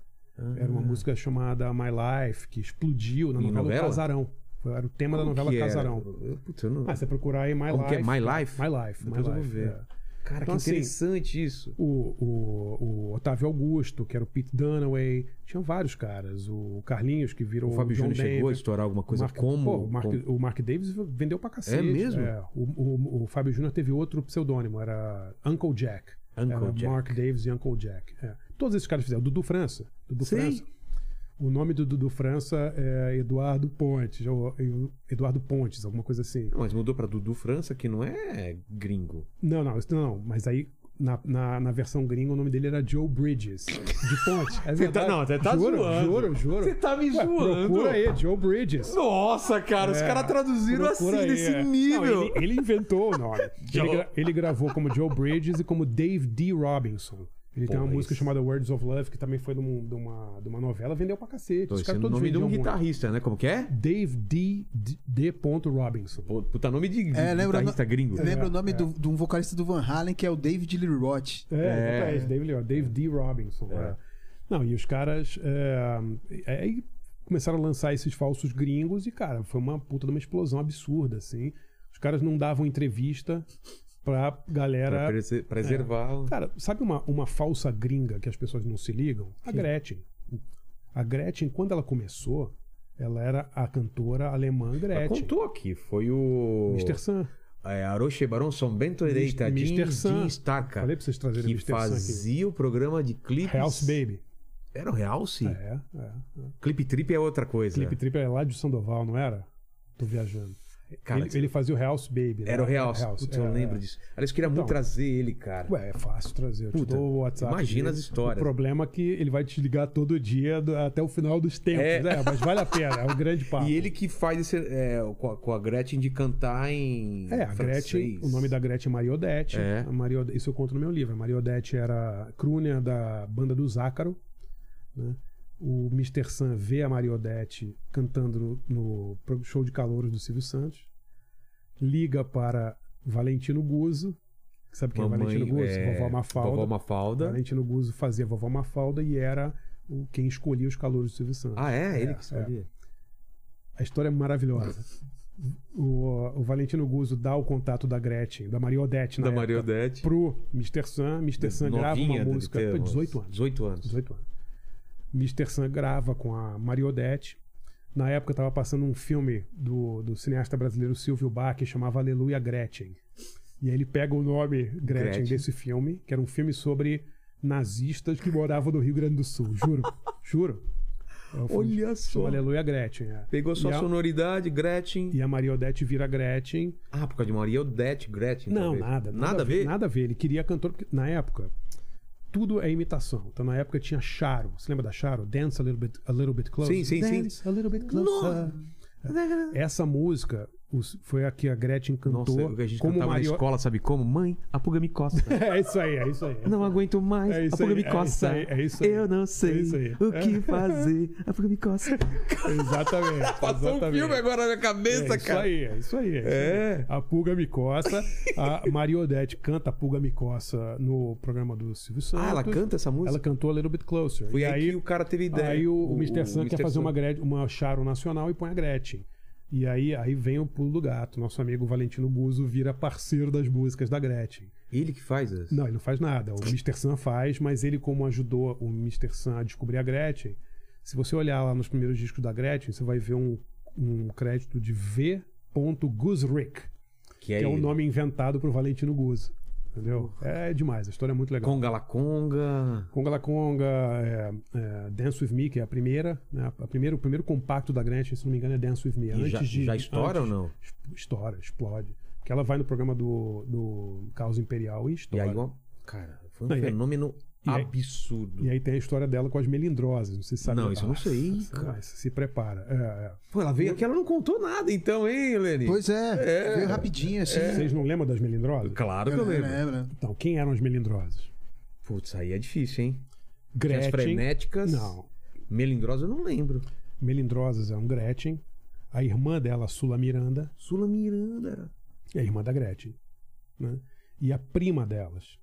Era 0.57 0.71
uma 0.71 0.81
música 0.81 1.15
chamada 1.15 1.71
My 1.73 1.89
Life, 1.91 2.47
que 2.47 2.59
explodiu 2.59 3.31
na 3.31 3.39
novela, 3.39 3.63
novela? 3.63 3.83
Casarão. 3.85 4.27
Foi- 4.63 4.73
Era 4.73 4.85
o 4.85 4.89
tema 4.89 5.17
da 5.17 5.23
Como 5.23 5.31
novela 5.35 5.51
que 5.51 5.57
era? 5.57 5.65
Casarão. 5.67 6.15
Eu- 6.21 6.37
Putz, 6.37 6.63
eu 6.63 6.69
não... 6.71 6.89
Ah, 6.89 6.95
você 6.95 7.05
procurar 7.05 7.41
aí 7.43 7.53
My 7.53 7.69
Como 7.71 7.83
Life. 7.83 7.87
que 7.89 7.95
é? 7.95 7.97
My 8.01 8.19
Life? 8.39 8.61
My 8.61 8.67
Life. 8.87 9.03
Depois 9.03 9.21
My 9.21 9.27
eu 9.27 9.33
vou 9.35 9.43
ver. 9.43 9.67
é. 9.67 9.79
Cara, 10.23 10.43
Então, 10.43 10.55
que 10.55 10.61
assim, 10.61 10.71
interessante 10.71 11.43
isso. 11.43 11.75
O, 11.77 12.15
o, 12.17 12.77
o 13.11 13.13
Otávio 13.15 13.45
Augusto, 13.45 14.05
que 14.05 14.15
era 14.15 14.23
o 14.23 14.27
Pete 14.27 14.55
Dunaway. 14.55 15.25
Tinham 15.45 15.61
vários 15.61 15.95
caras. 15.95 16.47
O 16.47 16.81
Carlinhos, 16.85 17.33
que 17.33 17.43
virou 17.43 17.69
O 17.71 17.73
Fábio 17.75 17.93
Júnior 17.93 18.15
chegou 18.15 18.47
a 18.47 18.53
estourar 18.53 18.85
alguma 18.85 19.03
coisa 19.03 19.25
Mark- 19.25 19.35
como... 19.35 19.63
Pô, 19.65 19.77
o, 19.83 19.91
Mark, 19.91 20.05
como- 20.05 20.35
o 20.35 20.39
Mark 20.39 20.61
Davis 20.61 20.95
vendeu 21.09 21.37
pra 21.37 21.49
cacete. 21.49 21.77
É 21.77 21.91
mesmo? 21.91 22.21
O, 22.55 22.61
o, 22.63 23.23
o 23.23 23.27
Fábio 23.27 23.51
Júnior 23.51 23.73
teve 23.73 23.91
outro 23.91 24.23
pseudônimo, 24.23 24.79
era 24.79 25.35
Uncle 25.45 25.73
Jack. 25.73 26.13
Uncle 26.37 26.53
era 26.53 26.71
Jack. 26.71 26.85
Mark 26.87 27.07
Davis 27.13 27.45
e 27.45 27.51
Uncle 27.51 27.75
Jack. 27.75 28.13
é. 28.23 28.33
Todos 28.57 28.75
esses 28.75 28.87
caras 28.87 29.03
fizeram. 29.03 29.21
Dudu 29.21 29.43
França. 29.43 29.85
Dudu 30.07 30.23
Sei. 30.23 30.39
França. 30.39 30.63
O 31.43 31.49
nome 31.49 31.73
do 31.73 31.85
Dudu 31.85 32.09
França 32.09 32.73
é 32.77 33.17
Eduardo 33.17 33.67
Pontes. 33.67 34.25
ou 34.25 34.55
Eduardo 35.11 35.41
Pontes, 35.41 35.83
alguma 35.83 36.01
coisa 36.01 36.21
assim. 36.21 36.49
Não, 36.51 36.59
mas 36.59 36.71
mudou 36.71 36.95
pra 36.95 37.05
Dudu 37.05 37.33
França, 37.33 37.75
que 37.75 37.89
não 37.89 38.01
é 38.01 38.55
gringo. 38.69 39.27
Não, 39.41 39.61
não, 39.61 39.77
isso 39.77 39.93
não, 39.93 40.21
mas 40.25 40.47
aí 40.47 40.69
na, 40.97 41.19
na, 41.25 41.59
na 41.59 41.71
versão 41.71 42.05
gringa 42.05 42.31
o 42.31 42.35
nome 42.37 42.49
dele 42.49 42.67
era 42.67 42.81
Joe 42.85 43.05
Bridges. 43.09 43.65
De 43.65 44.23
Ponte. 44.23 44.57
É 44.59 44.67
tá- 44.71 44.73
verdade. 44.73 45.07
não, 45.09 45.25
você 45.25 45.37
tá 45.39 45.57
juro, 45.57 45.77
zoando. 45.77 46.05
Juro, 46.05 46.35
juro. 46.35 46.63
Você 46.63 46.75
tá 46.75 46.95
me 46.95 47.05
Ué, 47.07 47.25
zoando. 47.25 47.67
Procura 47.73 47.91
aí, 47.91 48.15
Joe 48.15 48.37
Bridges. 48.37 48.95
Nossa, 48.95 49.59
cara, 49.59 49.91
os 49.91 49.97
É, 49.97 50.07
caras 50.07 50.23
traduziram 50.25 50.85
assim, 50.85 51.13
aí, 51.13 51.27
nesse 51.27 51.53
é. 51.55 51.61
nível. 51.63 52.15
Não, 52.15 52.23
ele, 52.23 52.31
ele 52.45 52.53
inventou 52.61 53.13
o 53.13 53.17
nome. 53.17 53.39
Ele, 53.73 54.05
ele 54.15 54.31
gravou 54.31 54.71
como 54.73 54.93
Joe 54.93 55.09
Bridges 55.13 55.59
e 55.59 55.63
como 55.63 55.83
Dave 55.85 56.25
D. 56.27 56.53
Robinson. 56.53 57.27
Ele 57.55 57.67
tem 57.67 57.77
Pô, 57.77 57.83
uma 57.83 57.91
música 57.93 58.13
esse- 58.13 58.19
chamada 58.19 58.41
Words 58.41 58.69
of 58.71 58.83
Love, 58.83 59.11
que 59.11 59.17
também 59.17 59.37
foi 59.37 59.53
de, 59.53 59.59
um- 59.59 59.85
de 59.85 59.93
uma, 59.93 60.39
de 60.41 60.49
uma 60.49 60.59
novela, 60.59 60.95
vendeu 60.95 61.15
pra 61.15 61.27
cacete. 61.27 61.67
Pô, 61.67 61.75
Os 61.75 61.81
é 61.81 61.85
caras 61.85 61.99
o 61.99 62.01
todos 62.01 62.17
nome 62.19 62.31
de 62.31 62.37
um 62.37 62.41
muito. 62.41 62.57
guitarrista, 62.57 63.11
né? 63.11 63.19
Como 63.19 63.37
que 63.37 63.45
é? 63.45 63.63
Dave 63.69 64.15
D. 64.17 64.65
D. 64.73 64.97
D. 65.07 65.33
Robinson. 65.65 66.21
Pô, 66.23 66.41
Puta 66.41 66.71
nome 66.71 66.89
de 66.89 67.01
É, 67.15 67.35
guitarrista 67.35 67.85
gringo. 67.85 68.15
lembra 68.21 68.47
o 68.47 68.49
nome 68.49 68.71
é. 68.71 68.73
do, 68.73 68.87
de 68.91 69.07
um 69.07 69.15
vocalista 69.15 69.55
do 69.55 69.63
Van 69.65 69.81
Halen, 69.81 70.15
que 70.15 70.25
é 70.25 70.29
o 70.31 70.35
David 70.35 70.77
Lee 70.77 70.87
Roth. 70.97 71.45
É, 71.51 72.15
É. 72.15 72.19
Dave, 72.25 72.43
Lee- 72.45 72.63
Dave 72.63 72.89
D. 72.89 73.07
Robinson. 73.07 73.69
é. 73.71 73.95
Não, 74.49 74.63
e 74.63 74.73
os 74.73 74.85
caras. 74.85 75.37
É, 75.43 75.99
aí 76.47 76.83
começaram 77.25 77.57
a 77.57 77.61
lançar 77.61 77.93
esses 77.93 78.13
falsos 78.13 78.51
gringos 78.51 79.07
e, 79.07 79.11
cara, 79.11 79.43
foi 79.43 79.61
uma 79.61 79.79
puta 79.79 80.05
de 80.05 80.11
uma 80.11 80.19
explosão 80.19 80.59
absurda, 80.59 81.17
assim. 81.17 81.53
Os 81.91 81.97
caras 81.97 82.21
não 82.21 82.37
davam 82.37 82.65
entrevista 82.65 83.45
pra 84.03 84.37
galera. 84.47 84.97
Pra 84.97 85.07
prese- 85.07 85.43
preservar. 85.43 86.13
o- 86.13 86.25
Cara, 86.25 86.51
sabe 86.57 86.81
uma, 86.83 87.01
uma 87.03 87.25
falsa 87.25 87.71
gringa 87.71 88.19
que 88.19 88.29
as 88.29 88.35
pessoas 88.35 88.65
não 88.65 88.77
se 88.77 88.91
ligam? 88.91 89.33
A 89.45 89.51
Gretchen. 89.51 89.99
A 90.93 91.01
Gretchen, 91.03 91.49
quando 91.49 91.71
ela 91.71 91.81
começou, 91.83 92.53
ela 92.99 93.21
era 93.21 93.49
a 93.55 93.67
cantora 93.67 94.29
alemã 94.29 94.69
Ela 94.69 94.79
Gretchen. 94.79 95.21
contou 95.21 95.43
aqui, 95.43 95.73
foi 95.75 96.09
o. 96.11 96.75
Mr. 96.77 96.97
Sam. 96.99 97.27
É, 97.65 97.83
Aroche 97.85 98.27
Barão 98.27 98.51
São 98.51 98.75
Bento 98.75 99.05
Ereita, 99.07 99.47
Mr. 99.47 99.87
Starca. 100.27 100.81
Falei 100.81 100.97
pra 100.97 101.05
vocês 101.05 101.17
trazerem 101.17 101.45
que 101.47 101.51
Mr. 101.53 101.71
Fazia 101.71 102.45
o 102.47 102.51
programa 102.51 103.01
de 103.01 103.13
clipes. 103.13 103.53
House 103.53 103.81
Baby. 103.83 104.19
Era 104.73 104.89
o 104.89 104.93
Realce? 104.93 105.47
É, 105.47 105.79
é. 105.95 105.99
é. 105.99 106.09
Clipe 106.59 106.83
Trip 106.83 107.13
é 107.13 107.19
outra 107.19 107.45
coisa. 107.45 107.75
Clipe 107.75 107.95
Trip 107.95 108.17
é 108.17 108.27
lá 108.27 108.43
de 108.43 108.53
Sandoval, 108.57 109.05
não 109.05 109.17
era? 109.17 109.45
Tô 109.97 110.05
viajando. 110.05 110.55
Cara, 111.03 111.21
ele, 111.21 111.29
ele 111.37 111.47
fazia 111.47 111.73
o 111.73 111.77
House 111.77 112.07
Baby. 112.07 112.43
né? 112.45 112.51
Era 112.51 112.61
o 112.61 112.65
Realce. 112.67 113.03
Putz, 113.07 113.35
eu 113.35 113.47
é, 113.47 113.49
lembro 113.49 113.79
disso. 113.79 113.97
Aliás, 114.15 114.29
eu 114.29 114.35
queria 114.35 114.47
muito 114.47 114.59
Então. 114.59 114.67
trazer 114.67 115.05
ele, 115.07 115.33
cara. 115.33 115.67
Ué, 115.71 115.89
é 115.89 115.93
fácil 115.93 116.35
trazer. 116.35 116.65
Eu 116.67 116.71
Puta, 116.71 116.95
o 116.95 117.17
WhatsApp. 117.19 117.51
imagina 117.51 117.85
dele. 117.85 117.93
as 117.93 117.97
histórias. 117.97 118.37
O 118.37 118.41
problema 118.43 118.83
é 118.83 118.87
que 118.87 119.01
ele 119.01 119.31
vai 119.31 119.43
te 119.43 119.59
ligar 119.59 119.87
todo 119.87 120.19
dia 120.19 120.61
do- 120.61 120.75
até 120.77 121.01
o 121.01 121.07
final 121.07 121.41
dos 121.41 121.57
tempos. 121.57 121.83
É. 121.83 121.97
É, 121.97 122.21
mas 122.23 122.39
vale 122.39 122.59
a 122.59 122.65
pena. 122.65 122.95
É 122.95 123.11
um 123.11 123.15
grande 123.15 123.43
papo. 123.49 123.67
E 123.67 123.73
ele 123.73 123.89
que 123.89 124.07
faz 124.07 124.39
esse, 124.39 124.55
é, 124.57 124.99
com, 125.17 125.31
a, 125.31 125.37
com 125.37 125.51
a 125.51 125.57
Gretchen 125.59 125.99
de 125.99 126.11
cantar 126.11 126.71
em. 126.71 127.27
É, 127.31 127.43
a 127.45 127.47
francês. 127.55 127.91
Gretchen, 127.91 128.19
o 128.21 128.27
nome 128.29 128.47
da 128.47 128.59
Gretchen 128.59 128.91
é 128.91 128.93
Maria 128.93 129.13
Odete. 129.13 129.57
É. 129.59 129.83
Maria 129.83 130.23
isso 130.31 130.51
eu 130.51 130.53
conto 130.53 130.75
no 130.75 130.79
meu 130.79 130.91
livro. 130.91 131.13
A 131.13 131.17
Maria 131.17 131.37
Odete 131.37 131.75
era 131.75 132.31
crooner 132.37 132.79
da 132.79 133.25
banda 133.27 133.55
do 133.55 133.67
Zácaro. 133.67 134.15
né? 134.95 135.15
O 135.59 135.87
Mr. 135.93 136.25
Sam 136.29 136.55
vê 136.55 136.81
a 136.83 136.89
Maria 136.89 137.13
Odete 137.13 137.77
cantando 137.91 138.61
no, 138.67 139.17
no 139.27 139.43
show 139.43 139.63
de 139.63 139.71
calouros 139.71 140.11
do 140.11 140.19
Silvio 140.19 140.41
Santos. 140.41 140.87
Liga 141.81 142.23
para 142.23 142.77
Valentino 143.05 143.61
Guzzo. 143.61 144.15
Sabe 144.71 144.93
quem 144.93 145.03
é 145.03 145.07
Mamãe, 145.07 145.25
Valentino 145.27 145.47
Guzzo? 145.55 145.79
é, 145.79 145.93
Vovó 145.93 146.09
Mafalda. 146.09 146.49
Vovó 146.49 146.65
Mafalda. 146.67 147.25
Valentino 147.27 147.63
Guzzo 147.63 147.93
fazia 147.93 148.25
Vovó 148.25 148.49
Mafalda 148.49 149.01
e 149.03 149.15
era 149.17 149.53
o, 149.87 150.07
quem 150.11 150.27
escolhia 150.27 150.67
os 150.67 150.75
calouros 150.75 151.11
do 151.11 151.15
Silvio 151.17 151.33
Santos. 151.35 151.57
Ah, 151.59 151.71
é? 151.71 152.01
Ele 152.01 152.11
É, 152.11 152.13
que 152.15 152.23
escolhia. 152.23 152.67
A 153.75 153.83
história 153.83 154.07
é 154.09 154.11
maravilhosa. 154.11 154.83
O, 155.75 156.39
o 156.39 156.43
Valentino 156.43 156.85
Guzzo 156.87 157.15
dá 157.15 157.35
o 157.35 157.43
contato 157.43 157.87
da 157.87 157.97
Gretchen, 157.97 158.49
da 158.49 158.59
Maria 158.59 158.79
Odete, 158.81 159.19
na 159.19 159.25
Da 159.25 159.29
época, 159.29 159.41
Maria 159.41 159.59
Odete. 159.59 160.01
pro 160.01 160.37
Mr. 160.53 160.87
Sam. 160.87 161.19
Mr. 161.23 161.49
Sam 161.51 161.71
grava 161.71 161.99
uma 161.99 162.23
música. 162.25 162.59
ter 162.59 162.75
Pô, 162.77 162.83
uns 162.83 162.89
18 162.89 163.19
anos. 163.19 163.31
18 163.31 163.65
anos. 163.65 163.81
18 163.81 164.13
anos. 164.13 164.25
Mr. 165.13 165.45
Sam 165.47 165.69
grava 165.69 166.15
com 166.15 166.35
a 166.35 166.57
Maria 166.57 166.87
Odete. 166.87 167.37
Na 167.95 168.09
época 168.09 168.31
estava 168.33 168.49
passando 168.49 168.85
um 168.85 168.93
filme 168.93 169.45
do, 169.51 170.01
do 170.01 170.15
cineasta 170.15 170.57
brasileiro 170.57 170.95
Silvio 170.95 171.29
Bach 171.29 171.55
que 171.55 171.65
chamava 171.65 171.99
Aleluia 171.99 172.39
Gretchen. 172.39 172.95
E 173.61 173.69
aí 173.69 173.75
ele 173.75 173.85
pega 173.85 174.15
o 174.15 174.23
nome 174.23 174.63
Gretchen, 174.63 174.83
Gretchen. 174.83 175.23
desse 175.25 175.51
filme, 175.51 176.01
que 176.05 176.13
era 176.13 176.21
um 176.21 176.27
filme 176.27 176.51
sobre 176.51 177.05
nazistas 177.41 178.19
que 178.19 178.31
moravam 178.31 178.73
no 178.73 178.79
Rio 178.79 178.95
Grande 178.95 179.15
do 179.15 179.23
Sul. 179.23 179.55
Juro. 179.55 179.83
juro. 180.23 180.63
É 181.33 181.53
Olha 181.55 181.95
só. 181.95 182.27
Aleluia 182.27 182.61
Gretchen. 182.61 183.09
é. 183.09 183.25
Pegou 183.29 183.55
só 183.55 183.69
a 183.69 183.79
sonoridade, 183.79 184.49
Gretchen. 184.49 185.09
E 185.13 185.21
a 185.21 185.27
Maria 185.27 185.53
Odete 185.53 185.83
vira 185.83 186.05
Gretchen. 186.05 186.75
Ah, 186.91 187.07
por 187.07 187.15
causa 187.15 187.25
de 187.25 187.33
Maria 187.33 187.61
Odete, 187.61 188.09
Gretchen. 188.09 188.53
Não, 188.53 188.77
talvez. 188.77 188.81
nada. 188.81 189.11
Nada 189.11 189.41
a 189.41 189.45
ver? 189.45 189.65
Nada 189.65 189.85
a 189.85 189.89
ver. 189.89 190.01
Ele 190.01 190.15
queria 190.15 190.43
cantor. 190.43 190.73
Na 190.91 191.07
época, 191.07 191.49
tudo 192.33 192.59
é 192.59 192.69
imitação. 192.69 193.27
Então 193.31 193.45
na 193.45 193.55
época 193.55 193.79
tinha 193.79 194.01
Charo. 194.01 194.51
Você 194.57 194.69
lembra 194.69 194.83
da 194.83 194.91
Charo? 194.91 195.25
Dance 195.25 195.61
a 195.61 195.63
little 195.63 195.79
bit, 195.79 195.99
a 196.05 196.11
little 196.11 196.33
bit 196.33 196.49
closer. 196.49 196.73
Sim, 196.73 196.83
sim, 196.83 197.03
sim. 197.03 197.21
Dance 197.21 197.47
a 197.47 197.51
little 197.51 197.69
bit 197.69 197.85
closer. 197.85 198.51
Essa 199.53 199.85
música 199.85 200.49
os- 200.73 200.97
foi 201.03 201.23
a 201.25 201.31
que 201.31 201.47
a 201.47 201.55
Gretchen 201.55 201.95
cantou 201.95 202.35
Nossa, 202.35 202.53
o 202.53 202.61
a 202.61 202.65
gente 202.67 202.79
como 202.79 202.93
cantava 202.93 203.11
Mario... 203.11 203.29
na 203.29 203.33
escola, 203.33 203.57
sabe 203.57 203.79
como? 203.79 204.03
Mãe, 204.03 204.37
a 204.51 204.59
pulga 204.59 204.79
me 204.79 204.89
coça. 204.89 205.23
É 205.53 205.59
isso 205.59 205.79
aí, 205.79 205.95
é 205.97 206.07
isso 206.09 206.25
aí. 206.25 206.37
Não 206.47 206.63
aguento 206.63 207.01
mais, 207.01 207.35
É 207.35 207.45
a 207.47 207.49
pulga 207.51 207.65
aí, 207.65 207.75
me 207.75 207.81
é 207.83 207.89
coça. 207.91 208.07
isso 208.07 208.25
aí, 208.25 208.45
é 208.59 208.63
isso 208.65 208.83
aí. 208.83 208.89
Eu 208.91 209.07
não 209.07 209.21
É 209.23 209.25
sei 209.25 209.61
o 209.99 210.11
que 210.11 210.41
fazer, 210.41 211.09
a 211.25 211.33
pulga 211.33 211.49
me 211.49 211.57
coça. 211.57 211.91
Exatamente. 212.49 213.33
Passou 213.39 213.67
um 213.69 213.71
exatamente. 213.77 213.99
filme 213.99 214.15
agora 214.15 214.37
na 214.37 214.43
minha 214.43 214.53
É 214.53 214.57
cabeça, 214.57 215.15
isso 215.15 215.25
cara. 215.27 215.41
aí, 215.41 215.63
é 215.65 215.77
isso 215.77 215.97
aí. 215.97 216.15
É. 216.15 216.19
isso 216.19 216.27
É. 216.29 216.75
aí. 216.77 216.85
A 216.89 217.01
Pulga 217.01 217.35
Me 217.35 217.47
Coça. 217.47 218.03
A 218.37 218.63
Mariodete 218.69 219.37
canta 219.37 219.69
a 219.69 219.73
Pulga 219.73 219.99
Me 219.99 220.11
Coça 220.11 220.75
no 220.79 221.17
programa 221.21 221.55
do 221.55 221.73
Silvio 221.75 222.01
Santos. 222.01 222.25
Ah, 222.25 222.29
ela 222.31 222.43
canta 222.43 222.75
essa 222.75 222.91
música? 222.91 223.09
Ela 223.11 223.19
cantou 223.19 223.49
a 223.49 223.53
Little 223.53 223.69
Bit 223.69 223.85
Closer. 223.85 224.29
Foi 224.29 224.41
e 224.41 224.45
aí, 224.45 224.53
aí, 224.53 224.69
que 224.71 224.75
o 224.75 224.81
cara 224.81 225.03
teve 225.05 225.25
ideia. 225.25 225.49
aí 225.49 225.67
o, 225.67 225.75
o 225.75 225.95
Mr. 225.95 226.25
Sun 226.25 226.41
quer 226.45 226.55
Mr. 226.55 226.63
fazer 226.63 226.73
Sun. 226.75 226.81
uma, 226.81 226.91
Gret- 226.91 227.19
uma 227.19 227.47
Charo 227.47 227.83
nacional 227.83 228.29
e 228.29 228.33
põe 228.33 228.49
a 228.49 228.53
Gretchen. 228.53 229.05
E 229.55 229.67
aí, 229.67 229.95
aí 229.95 230.15
vem 230.15 230.39
o 230.39 230.47
pulo 230.47 230.71
do 230.71 230.81
gato. 230.81 231.19
Nosso 231.19 231.39
amigo 231.39 231.63
Valentino 231.63 232.09
Buzo 232.09 232.43
vira 232.43 232.73
parceiro 232.73 233.29
das 233.29 233.47
músicas 233.47 233.87
da 233.87 233.99
Gretchen. 233.99 234.47
Ele 234.71 234.91
que 234.91 235.03
faz 235.03 235.31
as... 235.31 235.51
Não, 235.51 235.65
ele 235.65 235.73
não 235.73 235.79
faz 235.79 235.99
nada. 235.99 236.33
O 236.33 236.41
Mr. 236.47 236.73
Sun 236.73 236.97
faz, 236.97 237.39
mas 237.39 237.63
ele, 237.63 237.77
como 237.77 238.03
ajudou 238.07 238.57
o 238.59 238.67
Mr. 238.69 239.13
Sun 239.13 239.37
a 239.37 239.43
descobrir 239.43 239.77
a 239.77 239.83
Gretchen, 239.83 240.35
se 240.83 240.95
você 240.95 241.15
olhar 241.15 241.43
lá 241.43 241.53
nos 241.53 241.67
primeiros 241.67 241.99
discos 241.99 242.23
da 242.23 242.33
Gretchen, 242.33 242.73
você 242.73 242.83
vai 242.83 242.97
ver 242.97 243.13
um, 243.13 243.37
um 243.77 244.07
crédito 244.07 244.59
de 244.59 244.73
V. 244.73 245.21
Guzrick, 245.55 246.63
Que 247.19 247.33
é, 247.33 247.37
que 247.37 247.45
é 247.45 247.47
o 247.47 247.55
nome 247.55 247.85
inventado 247.85 248.39
pro 248.39 248.51
Valentino 248.51 248.91
Guzzo. 248.91 249.31
Entendeu? 249.75 250.13
É 250.21 250.53
demais, 250.53 250.87
a 250.87 250.91
história 250.91 251.11
é 251.13 251.15
muito 251.15 251.33
legal. 251.33 251.49
Conga 251.51 251.67
la 251.69 251.79
Conga. 251.79 252.87
Conga 252.91 253.09
La 253.09 253.19
Conga, 253.19 253.65
é, 253.65 254.31
é, 254.53 254.89
Dance 254.91 255.23
With 255.23 255.33
Me, 255.33 255.49
que 255.49 255.59
é 255.59 255.63
a 255.63 255.67
primeira, 255.67 256.21
né? 256.31 256.53
A 256.59 256.67
primeira, 256.67 256.95
o 256.95 256.99
primeiro 256.99 257.23
compacto 257.23 257.73
da 257.73 257.81
Gretchen, 257.81 258.15
se 258.15 258.23
não 258.25 258.31
me 258.31 258.37
engano, 258.37 258.53
é 258.53 258.57
Dance 258.59 258.87
With 258.87 258.93
Me. 258.97 259.07
E 259.07 259.11
Antes 259.11 259.31
já, 259.31 259.39
de, 259.39 259.65
já 259.65 259.75
estoura 259.75 260.19
antes- 260.19 260.31
ou 260.31 260.37
não? 260.43 260.51
Estoura, 260.95 261.39
explode. 261.39 261.95
Porque 262.19 262.31
ela 262.31 262.43
vai 262.43 262.59
no 262.59 262.63
programa 262.63 262.93
do, 262.93 263.45
do 263.47 264.09
Caos 264.13 264.37
Imperial 264.37 264.87
e 264.89 264.93
E 264.93 264.95
estoura. 264.95 265.25
aí, 265.31 265.35
ó, 265.35 265.49
cara, 265.85 266.19
foi 266.33 266.45
um 266.45 266.49
Não, 266.51 266.55
e 266.55 266.59
aí- 266.59 266.65
fenômeno 266.65 267.15
e 267.45 267.49
aí- 267.49 267.61
absurdo. 267.63 268.45
E 268.45 268.49
aí 268.49 268.59
tem 268.59 268.73
a 268.73 268.77
história 268.77 269.07
dela 269.07 269.29
com 269.29 269.37
as 269.37 269.45
melindrosas. 269.47 270.15
Não 270.15 270.23
sei 270.23 270.37
se 270.37 270.43
sabe. 270.43 270.61
Não, 270.61 270.71
isso 270.71 270.83
eu 270.83 270.87
não 270.87 270.95
sei, 270.95 271.31
Nossa, 271.31 271.51
cara. 271.55 271.71
mas 271.73 271.85
Se 271.85 272.09
prepara. 272.09 272.65
É, 272.69 273.05
é. 273.07 273.11
Pô, 273.31 273.41
ela 273.41 273.51
veio 273.53 273.71
aqui, 273.73 273.83
ela 273.83 273.93
não 273.95 274.05
contou 274.05 274.39
nada 274.39 274.71
então, 274.71 275.07
hein, 275.07 275.33
Helene? 275.33 275.65
Pois 275.65 275.89
é, 275.89 276.51
É. 276.51 276.55
veio 276.57 276.67
rapidinho 276.67 277.21
assim. 277.23 277.39
Vocês 277.39 277.73
não 277.73 277.83
lembram 277.83 278.07
das 278.07 278.19
melindrosas? 278.19 278.71
Claro 278.73 279.11
que 279.11 279.17
eu 279.17 279.23
Eu 279.23 279.29
lembro. 279.29 279.49
lembro. 279.49 279.89
Então, 279.97 280.13
quem 280.15 280.39
eram 280.39 280.51
as 280.51 280.59
melindrosas? 280.59 281.31
Putz, 281.83 282.15
aí 282.15 282.31
é 282.31 282.37
difícil, 282.39 282.85
hein? 282.85 282.99
Gretchen. 283.55 283.85
As 283.87 283.91
frenéticas. 283.91 284.71
Não. 284.71 285.05
Melindrosa 285.49 286.05
eu 286.05 286.09
não 286.09 286.23
lembro. 286.23 286.61
Melindrosas 287.01 287.69
é 287.71 287.75
um 287.77 287.85
Gretchen. 287.85 288.39
A 288.91 289.03
irmã 289.03 289.41
dela, 289.41 289.67
Sula 289.67 289.97
Miranda, 289.97 290.49
Sula 290.55 290.87
Miranda. 290.87 291.69
é 292.15 292.19
a 292.19 292.23
irmã 292.23 292.43
da 292.43 292.53
Gretchen. 292.53 292.95
Né? 293.59 293.77
E 294.21 294.31
a 294.31 294.39
prima 294.39 294.85
delas, 294.85 295.37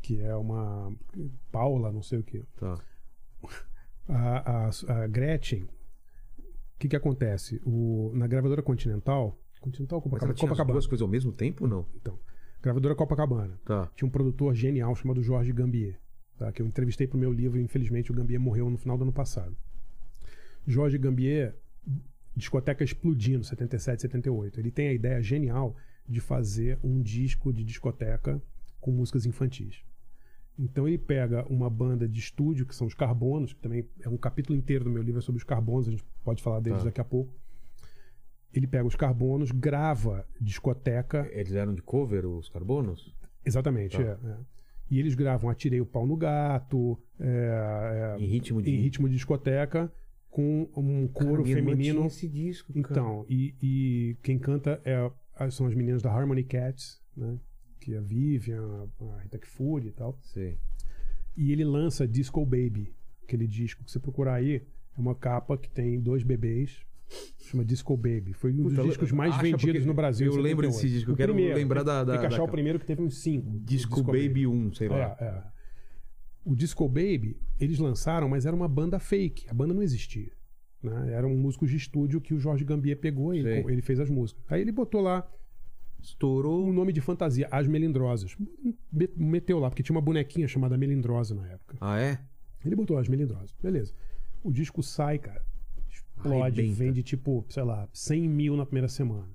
que 0.00 0.20
é 0.20 0.34
uma 0.34 0.92
Paula, 1.50 1.92
não 1.92 2.02
sei 2.02 2.18
o 2.18 2.22
que. 2.22 2.42
Tá. 2.56 2.78
A, 4.08 4.66
a, 4.66 5.02
a 5.02 5.06
Gretchen, 5.06 5.62
o 5.62 5.68
que, 6.80 6.88
que 6.88 6.96
acontece? 6.96 7.62
O, 7.64 8.10
na 8.12 8.26
gravadora 8.26 8.60
Continental, 8.60 9.38
Continental 9.60 9.98
Mas 9.98 10.04
Copacabana, 10.04 10.34
tinha 10.34 10.46
as 10.46 10.50
Copacabana. 10.50 10.72
duas 10.72 10.86
coisas 10.88 11.02
ao 11.02 11.08
mesmo 11.08 11.30
tempo 11.30 11.62
ou 11.62 11.70
não? 11.70 11.86
Então, 11.94 12.18
gravadora 12.60 12.96
Copacabana. 12.96 13.60
Tá. 13.64 13.88
Tinha 13.94 14.08
um 14.08 14.10
produtor 14.10 14.52
genial 14.52 14.96
chamado 14.96 15.22
Jorge 15.22 15.52
Gambier, 15.52 16.00
tá? 16.36 16.50
que 16.50 16.60
eu 16.60 16.66
entrevistei 16.66 17.06
pro 17.06 17.16
meu 17.18 17.32
livro 17.32 17.60
e 17.60 17.62
infelizmente 17.62 18.10
o 18.10 18.14
Gambier 18.14 18.40
morreu 18.40 18.68
no 18.68 18.78
final 18.78 18.98
do 18.98 19.02
ano 19.02 19.12
passado. 19.12 19.56
Jorge 20.66 20.98
Gambier, 20.98 21.56
discoteca 22.34 22.82
explodindo, 22.82 23.44
77, 23.44 24.02
78. 24.02 24.58
Ele 24.58 24.72
tem 24.72 24.88
a 24.88 24.92
ideia 24.92 25.22
genial 25.22 25.76
de 26.08 26.20
fazer 26.20 26.78
um 26.82 27.00
disco 27.00 27.52
de 27.52 27.62
discoteca 27.62 28.42
com 28.80 28.90
músicas 28.90 29.24
infantis. 29.26 29.84
Então 30.62 30.86
ele 30.86 30.98
pega 30.98 31.44
uma 31.48 31.70
banda 31.70 32.06
de 32.06 32.18
estúdio, 32.20 32.66
que 32.66 32.74
são 32.74 32.86
os 32.86 32.92
Carbonos, 32.94 33.52
que 33.54 33.60
também 33.60 33.88
é 34.02 34.08
um 34.08 34.16
capítulo 34.16 34.58
inteiro 34.58 34.84
do 34.84 34.90
meu 34.90 35.02
livro 35.02 35.18
é 35.18 35.22
sobre 35.22 35.38
os 35.38 35.44
Carbonos, 35.44 35.88
a 35.88 35.90
gente 35.92 36.04
pode 36.22 36.42
falar 36.42 36.60
deles 36.60 36.80
Tá. 36.80 36.84
daqui 36.86 37.00
a 37.00 37.04
pouco. 37.04 37.32
Ele 38.52 38.66
pega 38.66 38.84
os 38.84 38.96
Carbonos, 38.96 39.50
grava 39.52 40.26
discoteca 40.40 41.28
Eles 41.32 41.52
eram 41.52 41.72
de 41.74 41.80
cover, 41.82 42.26
os 42.26 42.48
carbonos? 42.48 43.14
Exatamente, 43.44 43.96
Tá. 43.96 44.02
é, 44.02 44.06
é. 44.22 44.36
E 44.90 44.98
eles 44.98 45.14
gravam 45.14 45.48
Atirei 45.48 45.80
o 45.80 45.86
Pau 45.86 46.04
no 46.06 46.16
Gato, 46.16 47.00
é, 47.18 48.16
é, 48.18 48.22
Em 48.22 48.26
ritmo 48.26 48.60
de. 48.60 48.70
em 48.70 48.76
ritmo 48.80 49.08
de 49.08 49.14
discoteca, 49.14 49.90
com 50.28 50.68
um 50.76 51.06
Cara, 51.08 51.26
coro 51.30 51.46
irmã 51.46 51.70
feminino. 51.70 52.06
esse 52.06 52.28
disco, 52.28 52.72
cara. 52.72 52.80
Então, 52.90 53.24
e, 53.28 53.54
e 53.62 54.16
quem 54.22 54.36
canta 54.38 54.80
é, 54.84 55.08
são 55.50 55.66
as 55.66 55.74
meninas 55.74 56.02
da 56.02 56.12
Harmony 56.12 56.42
Cats, 56.44 57.00
né? 57.16 57.38
Que 57.80 57.94
é 57.94 57.98
a 57.98 58.00
Vivian, 58.00 58.88
a 59.00 59.22
Rita 59.22 59.38
Fury 59.42 59.88
e 59.88 59.92
tal. 59.92 60.18
Sei. 60.22 60.58
E 61.36 61.50
ele 61.52 61.64
lança 61.64 62.06
Disco 62.06 62.44
Baby, 62.44 62.94
aquele 63.24 63.46
disco 63.46 63.82
que 63.84 63.90
você 63.90 63.98
procurar 63.98 64.34
aí, 64.34 64.56
é 64.56 65.00
uma 65.00 65.14
capa 65.14 65.56
que 65.56 65.70
tem 65.70 65.98
dois 66.00 66.22
bebês, 66.22 66.84
chama 67.38 67.64
Disco 67.64 67.96
Baby. 67.96 68.32
Foi 68.34 68.52
um 68.52 68.62
dos 68.64 68.74
Puta, 68.74 68.86
discos 68.86 69.10
mais 69.12 69.36
vendidos 69.38 69.86
no 69.86 69.94
Brasil. 69.94 70.26
eu 70.32 70.38
em 70.38 70.42
lembro 70.42 70.66
78. 70.66 70.74
desse 70.82 70.88
disco, 70.94 71.10
eu 71.12 71.16
quero 71.16 71.32
primeiro, 71.32 71.56
lembrar 71.56 71.82
da- 71.82 72.04
da- 72.04 72.12
Tem 72.12 72.20
que 72.20 72.26
achar 72.26 72.38
da 72.38 72.44
o 72.44 72.48
primeiro 72.48 72.78
que 72.78 72.84
teve 72.86 73.00
uns 73.02 73.16
cinco. 73.18 73.58
Disco, 73.60 74.02
Baby 74.02 74.46
1, 74.46 74.74
sei 74.74 74.88
lá. 74.88 75.16
É, 75.18 75.24
é. 75.24 75.42
O 76.44 76.54
Disco 76.54 76.86
Baby, 76.88 77.36
eles 77.58 77.78
lançaram, 77.78 78.28
mas 78.28 78.44
era 78.46 78.54
uma 78.54 78.68
banda 78.68 78.98
fake. 78.98 79.46
A 79.48 79.54
banda 79.54 79.72
não 79.74 79.82
existia. 79.82 80.32
Né? 80.82 81.12
Eram 81.12 81.30
músicos 81.36 81.70
de 81.70 81.76
estúdio 81.76 82.20
que 82.20 82.32
o 82.34 82.38
Jorge 82.38 82.64
Gambier 82.64 82.98
pegou 82.98 83.34
e 83.34 83.40
ele 83.40 83.82
fez 83.82 84.00
as 84.00 84.08
músicas. 84.10 84.42
Aí 84.48 84.60
ele 84.62 84.72
botou 84.72 85.00
lá 85.00 85.26
Estourou. 86.02 86.66
um 86.66 86.72
nome 86.72 86.92
de 86.92 87.00
fantasia, 87.00 87.48
As 87.50 87.66
Melindrosas. 87.66 88.36
Me- 88.92 89.08
Meteu 89.16 89.58
lá, 89.58 89.68
porque 89.70 89.82
tinha 89.82 89.94
uma 89.94 90.00
bonequinha 90.02 90.46
chamada 90.48 90.76
Melindrosa 90.76 91.34
na 91.34 91.46
época. 91.48 91.76
Ah, 91.80 91.98
é? 92.00 92.18
Ele 92.64 92.74
botou 92.76 92.98
As 92.98 93.08
Melindrosas. 93.08 93.54
Beleza. 93.62 93.92
O 94.42 94.50
disco 94.52 94.82
sai, 94.82 95.18
cara. 95.18 95.44
Explode, 95.88 96.60
Arrebenta. 96.60 96.74
vende 96.78 97.02
tipo, 97.02 97.44
sei 97.48 97.62
lá, 97.62 97.88
100 97.92 98.28
mil 98.28 98.56
na 98.56 98.64
primeira 98.66 98.88
semana. 98.88 99.28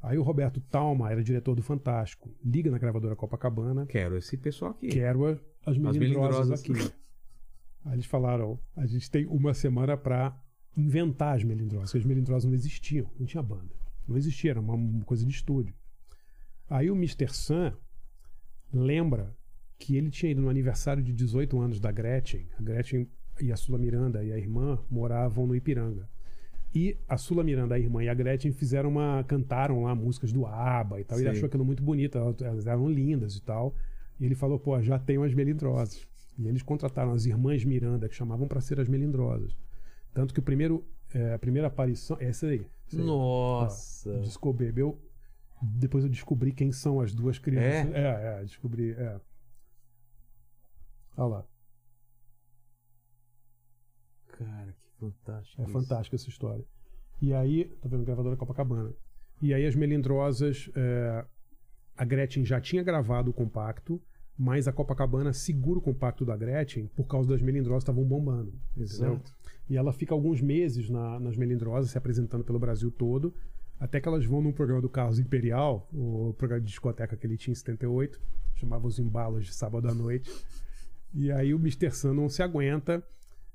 Aí 0.00 0.16
o 0.16 0.22
Roberto 0.22 0.60
Talma 0.60 1.10
era 1.10 1.22
diretor 1.22 1.54
do 1.56 1.62
Fantástico. 1.62 2.30
Liga 2.44 2.70
na 2.70 2.78
gravadora 2.78 3.16
Copacabana, 3.16 3.84
Quero 3.86 4.16
esse 4.16 4.36
pessoal 4.36 4.70
aqui. 4.72 4.88
quero 4.88 5.26
a- 5.26 5.38
as 5.66 5.76
melindrosas, 5.76 6.48
melindrosas. 6.60 6.60
aqui. 6.86 6.94
Aí 7.84 7.94
eles 7.94 8.06
falaram: 8.06 8.58
a 8.76 8.86
gente 8.86 9.10
tem 9.10 9.26
uma 9.26 9.52
semana 9.54 9.96
pra 9.96 10.40
inventar 10.76 11.36
as 11.36 11.42
melindrosas, 11.42 11.90
porque 11.90 11.98
as 11.98 12.04
melindrosas 12.04 12.44
não 12.44 12.54
existiam, 12.54 13.10
não 13.18 13.26
tinha 13.26 13.42
banda. 13.42 13.74
Não 14.08 14.16
existia, 14.16 14.52
era 14.52 14.60
uma 14.60 15.04
coisa 15.04 15.24
de 15.24 15.30
estúdio. 15.32 15.74
Aí 16.68 16.90
o 16.90 16.94
Mr. 16.96 17.28
Sun 17.32 17.72
lembra 18.72 19.36
que 19.78 19.96
ele 19.96 20.10
tinha 20.10 20.32
ido 20.32 20.40
no 20.42 20.48
aniversário 20.48 21.02
de 21.02 21.12
18 21.12 21.58
anos 21.60 21.80
da 21.80 21.92
Gretchen. 21.92 22.48
A 22.58 22.62
Gretchen 22.62 23.08
e 23.40 23.52
a 23.52 23.56
Sula 23.56 23.78
Miranda 23.78 24.24
e 24.24 24.32
a 24.32 24.38
irmã 24.38 24.78
moravam 24.90 25.46
no 25.46 25.54
Ipiranga. 25.54 26.08
E 26.74 26.98
a 27.08 27.16
Sula 27.16 27.42
Miranda, 27.42 27.74
a 27.76 27.78
irmã 27.78 28.02
e 28.02 28.08
a 28.08 28.14
Gretchen 28.14 28.52
fizeram 28.52 28.90
uma. 28.90 29.24
cantaram 29.26 29.82
lá 29.84 29.94
músicas 29.94 30.32
do 30.32 30.44
ABBA 30.46 31.00
e 31.00 31.04
tal. 31.04 31.18
E 31.18 31.20
ele 31.22 31.28
achou 31.38 31.46
aquilo 31.46 31.64
muito 31.64 31.82
bonito, 31.82 32.18
elas- 32.18 32.66
eram 32.66 32.90
lindas 32.90 33.36
e 33.36 33.42
tal. 33.42 33.74
E 34.20 34.24
ele 34.24 34.34
falou, 34.34 34.58
pô, 34.58 34.80
já 34.82 34.98
tem 34.98 35.16
umas 35.16 35.32
melindrosas. 35.32 36.06
E 36.36 36.46
eles 36.46 36.62
contrataram 36.62 37.12
as 37.12 37.24
irmãs 37.24 37.64
Miranda, 37.64 38.08
que 38.08 38.14
chamavam 38.14 38.46
pra 38.46 38.60
ser 38.60 38.78
as 38.80 38.88
melindrosas. 38.88 39.56
Tanto 40.12 40.34
que 40.34 40.40
o 40.40 40.42
primeiro, 40.42 40.84
é, 41.14 41.34
a 41.34 41.38
primeira 41.38 41.68
aparição. 41.68 42.16
É 42.20 42.26
essa 42.26 42.46
aí. 42.48 42.66
Nossa. 42.96 44.20
Disco 44.20 44.52
Baby. 44.52 44.80
Eu, 44.80 45.00
depois 45.62 46.04
eu 46.04 46.10
descobri 46.10 46.52
quem 46.52 46.72
são 46.72 47.00
as 47.00 47.12
duas 47.12 47.38
crianças. 47.38 47.94
É, 47.94 48.40
é, 48.40 48.44
descobri. 48.44 48.92
É. 48.92 49.20
Olha 51.16 51.26
lá. 51.28 51.46
Cara, 54.28 54.72
que 54.72 54.90
fantástico. 55.00 55.60
É 55.60 55.64
isso. 55.64 55.72
fantástica 55.72 56.16
essa 56.16 56.28
história. 56.28 56.64
E 57.20 57.34
aí, 57.34 57.64
tá 57.80 57.88
vendo? 57.88 58.04
Gravadora 58.04 58.36
Copacabana. 58.36 58.94
E 59.42 59.52
aí 59.52 59.66
as 59.66 59.74
melindrosas. 59.74 60.70
é, 60.76 61.24
a 61.96 62.04
Gretchen 62.04 62.44
já 62.44 62.60
tinha 62.60 62.82
gravado 62.84 63.30
o 63.32 63.34
compacto, 63.34 64.00
mas 64.38 64.68
a 64.68 64.72
Copacabana 64.72 65.32
segura 65.32 65.80
o 65.80 65.82
compacto 65.82 66.24
da 66.24 66.36
Gretchen 66.36 66.86
por 66.94 67.08
causa 67.08 67.28
das 67.28 67.42
melindrosas 67.42 67.82
estavam 67.82 68.04
bombando. 68.04 68.54
entendeu? 68.76 69.20
E 69.68 69.76
ela 69.76 69.92
fica 69.92 70.14
alguns 70.14 70.40
meses 70.40 70.88
na- 70.88 71.20
nas 71.20 71.36
melindrosas, 71.36 71.90
se 71.90 71.98
apresentando 71.98 72.42
pelo 72.44 72.58
Brasil 72.58 72.90
todo, 72.90 73.34
até 73.78 74.00
que 74.00 74.08
elas 74.08 74.24
vão 74.24 74.40
num 74.42 74.52
programa 74.52 74.80
do 74.82 74.88
Carlos 74.88 75.18
Imperial, 75.18 75.88
o 75.92 76.34
programa 76.36 76.60
de 76.62 76.68
discoteca 76.68 77.16
que 77.16 77.26
ele 77.26 77.36
tinha 77.36 77.52
em 77.52 77.54
78, 77.54 78.20
chamava 78.56 78.86
Os 78.86 78.98
Embalos 78.98 79.46
de 79.46 79.54
Sábado 79.54 79.88
à 79.88 79.94
Noite. 79.94 80.30
E 81.14 81.30
aí 81.30 81.54
o 81.54 81.58
Mr. 81.58 81.90
Sun 81.90 82.14
não 82.14 82.28
se 82.28 82.42
aguenta 82.42 83.02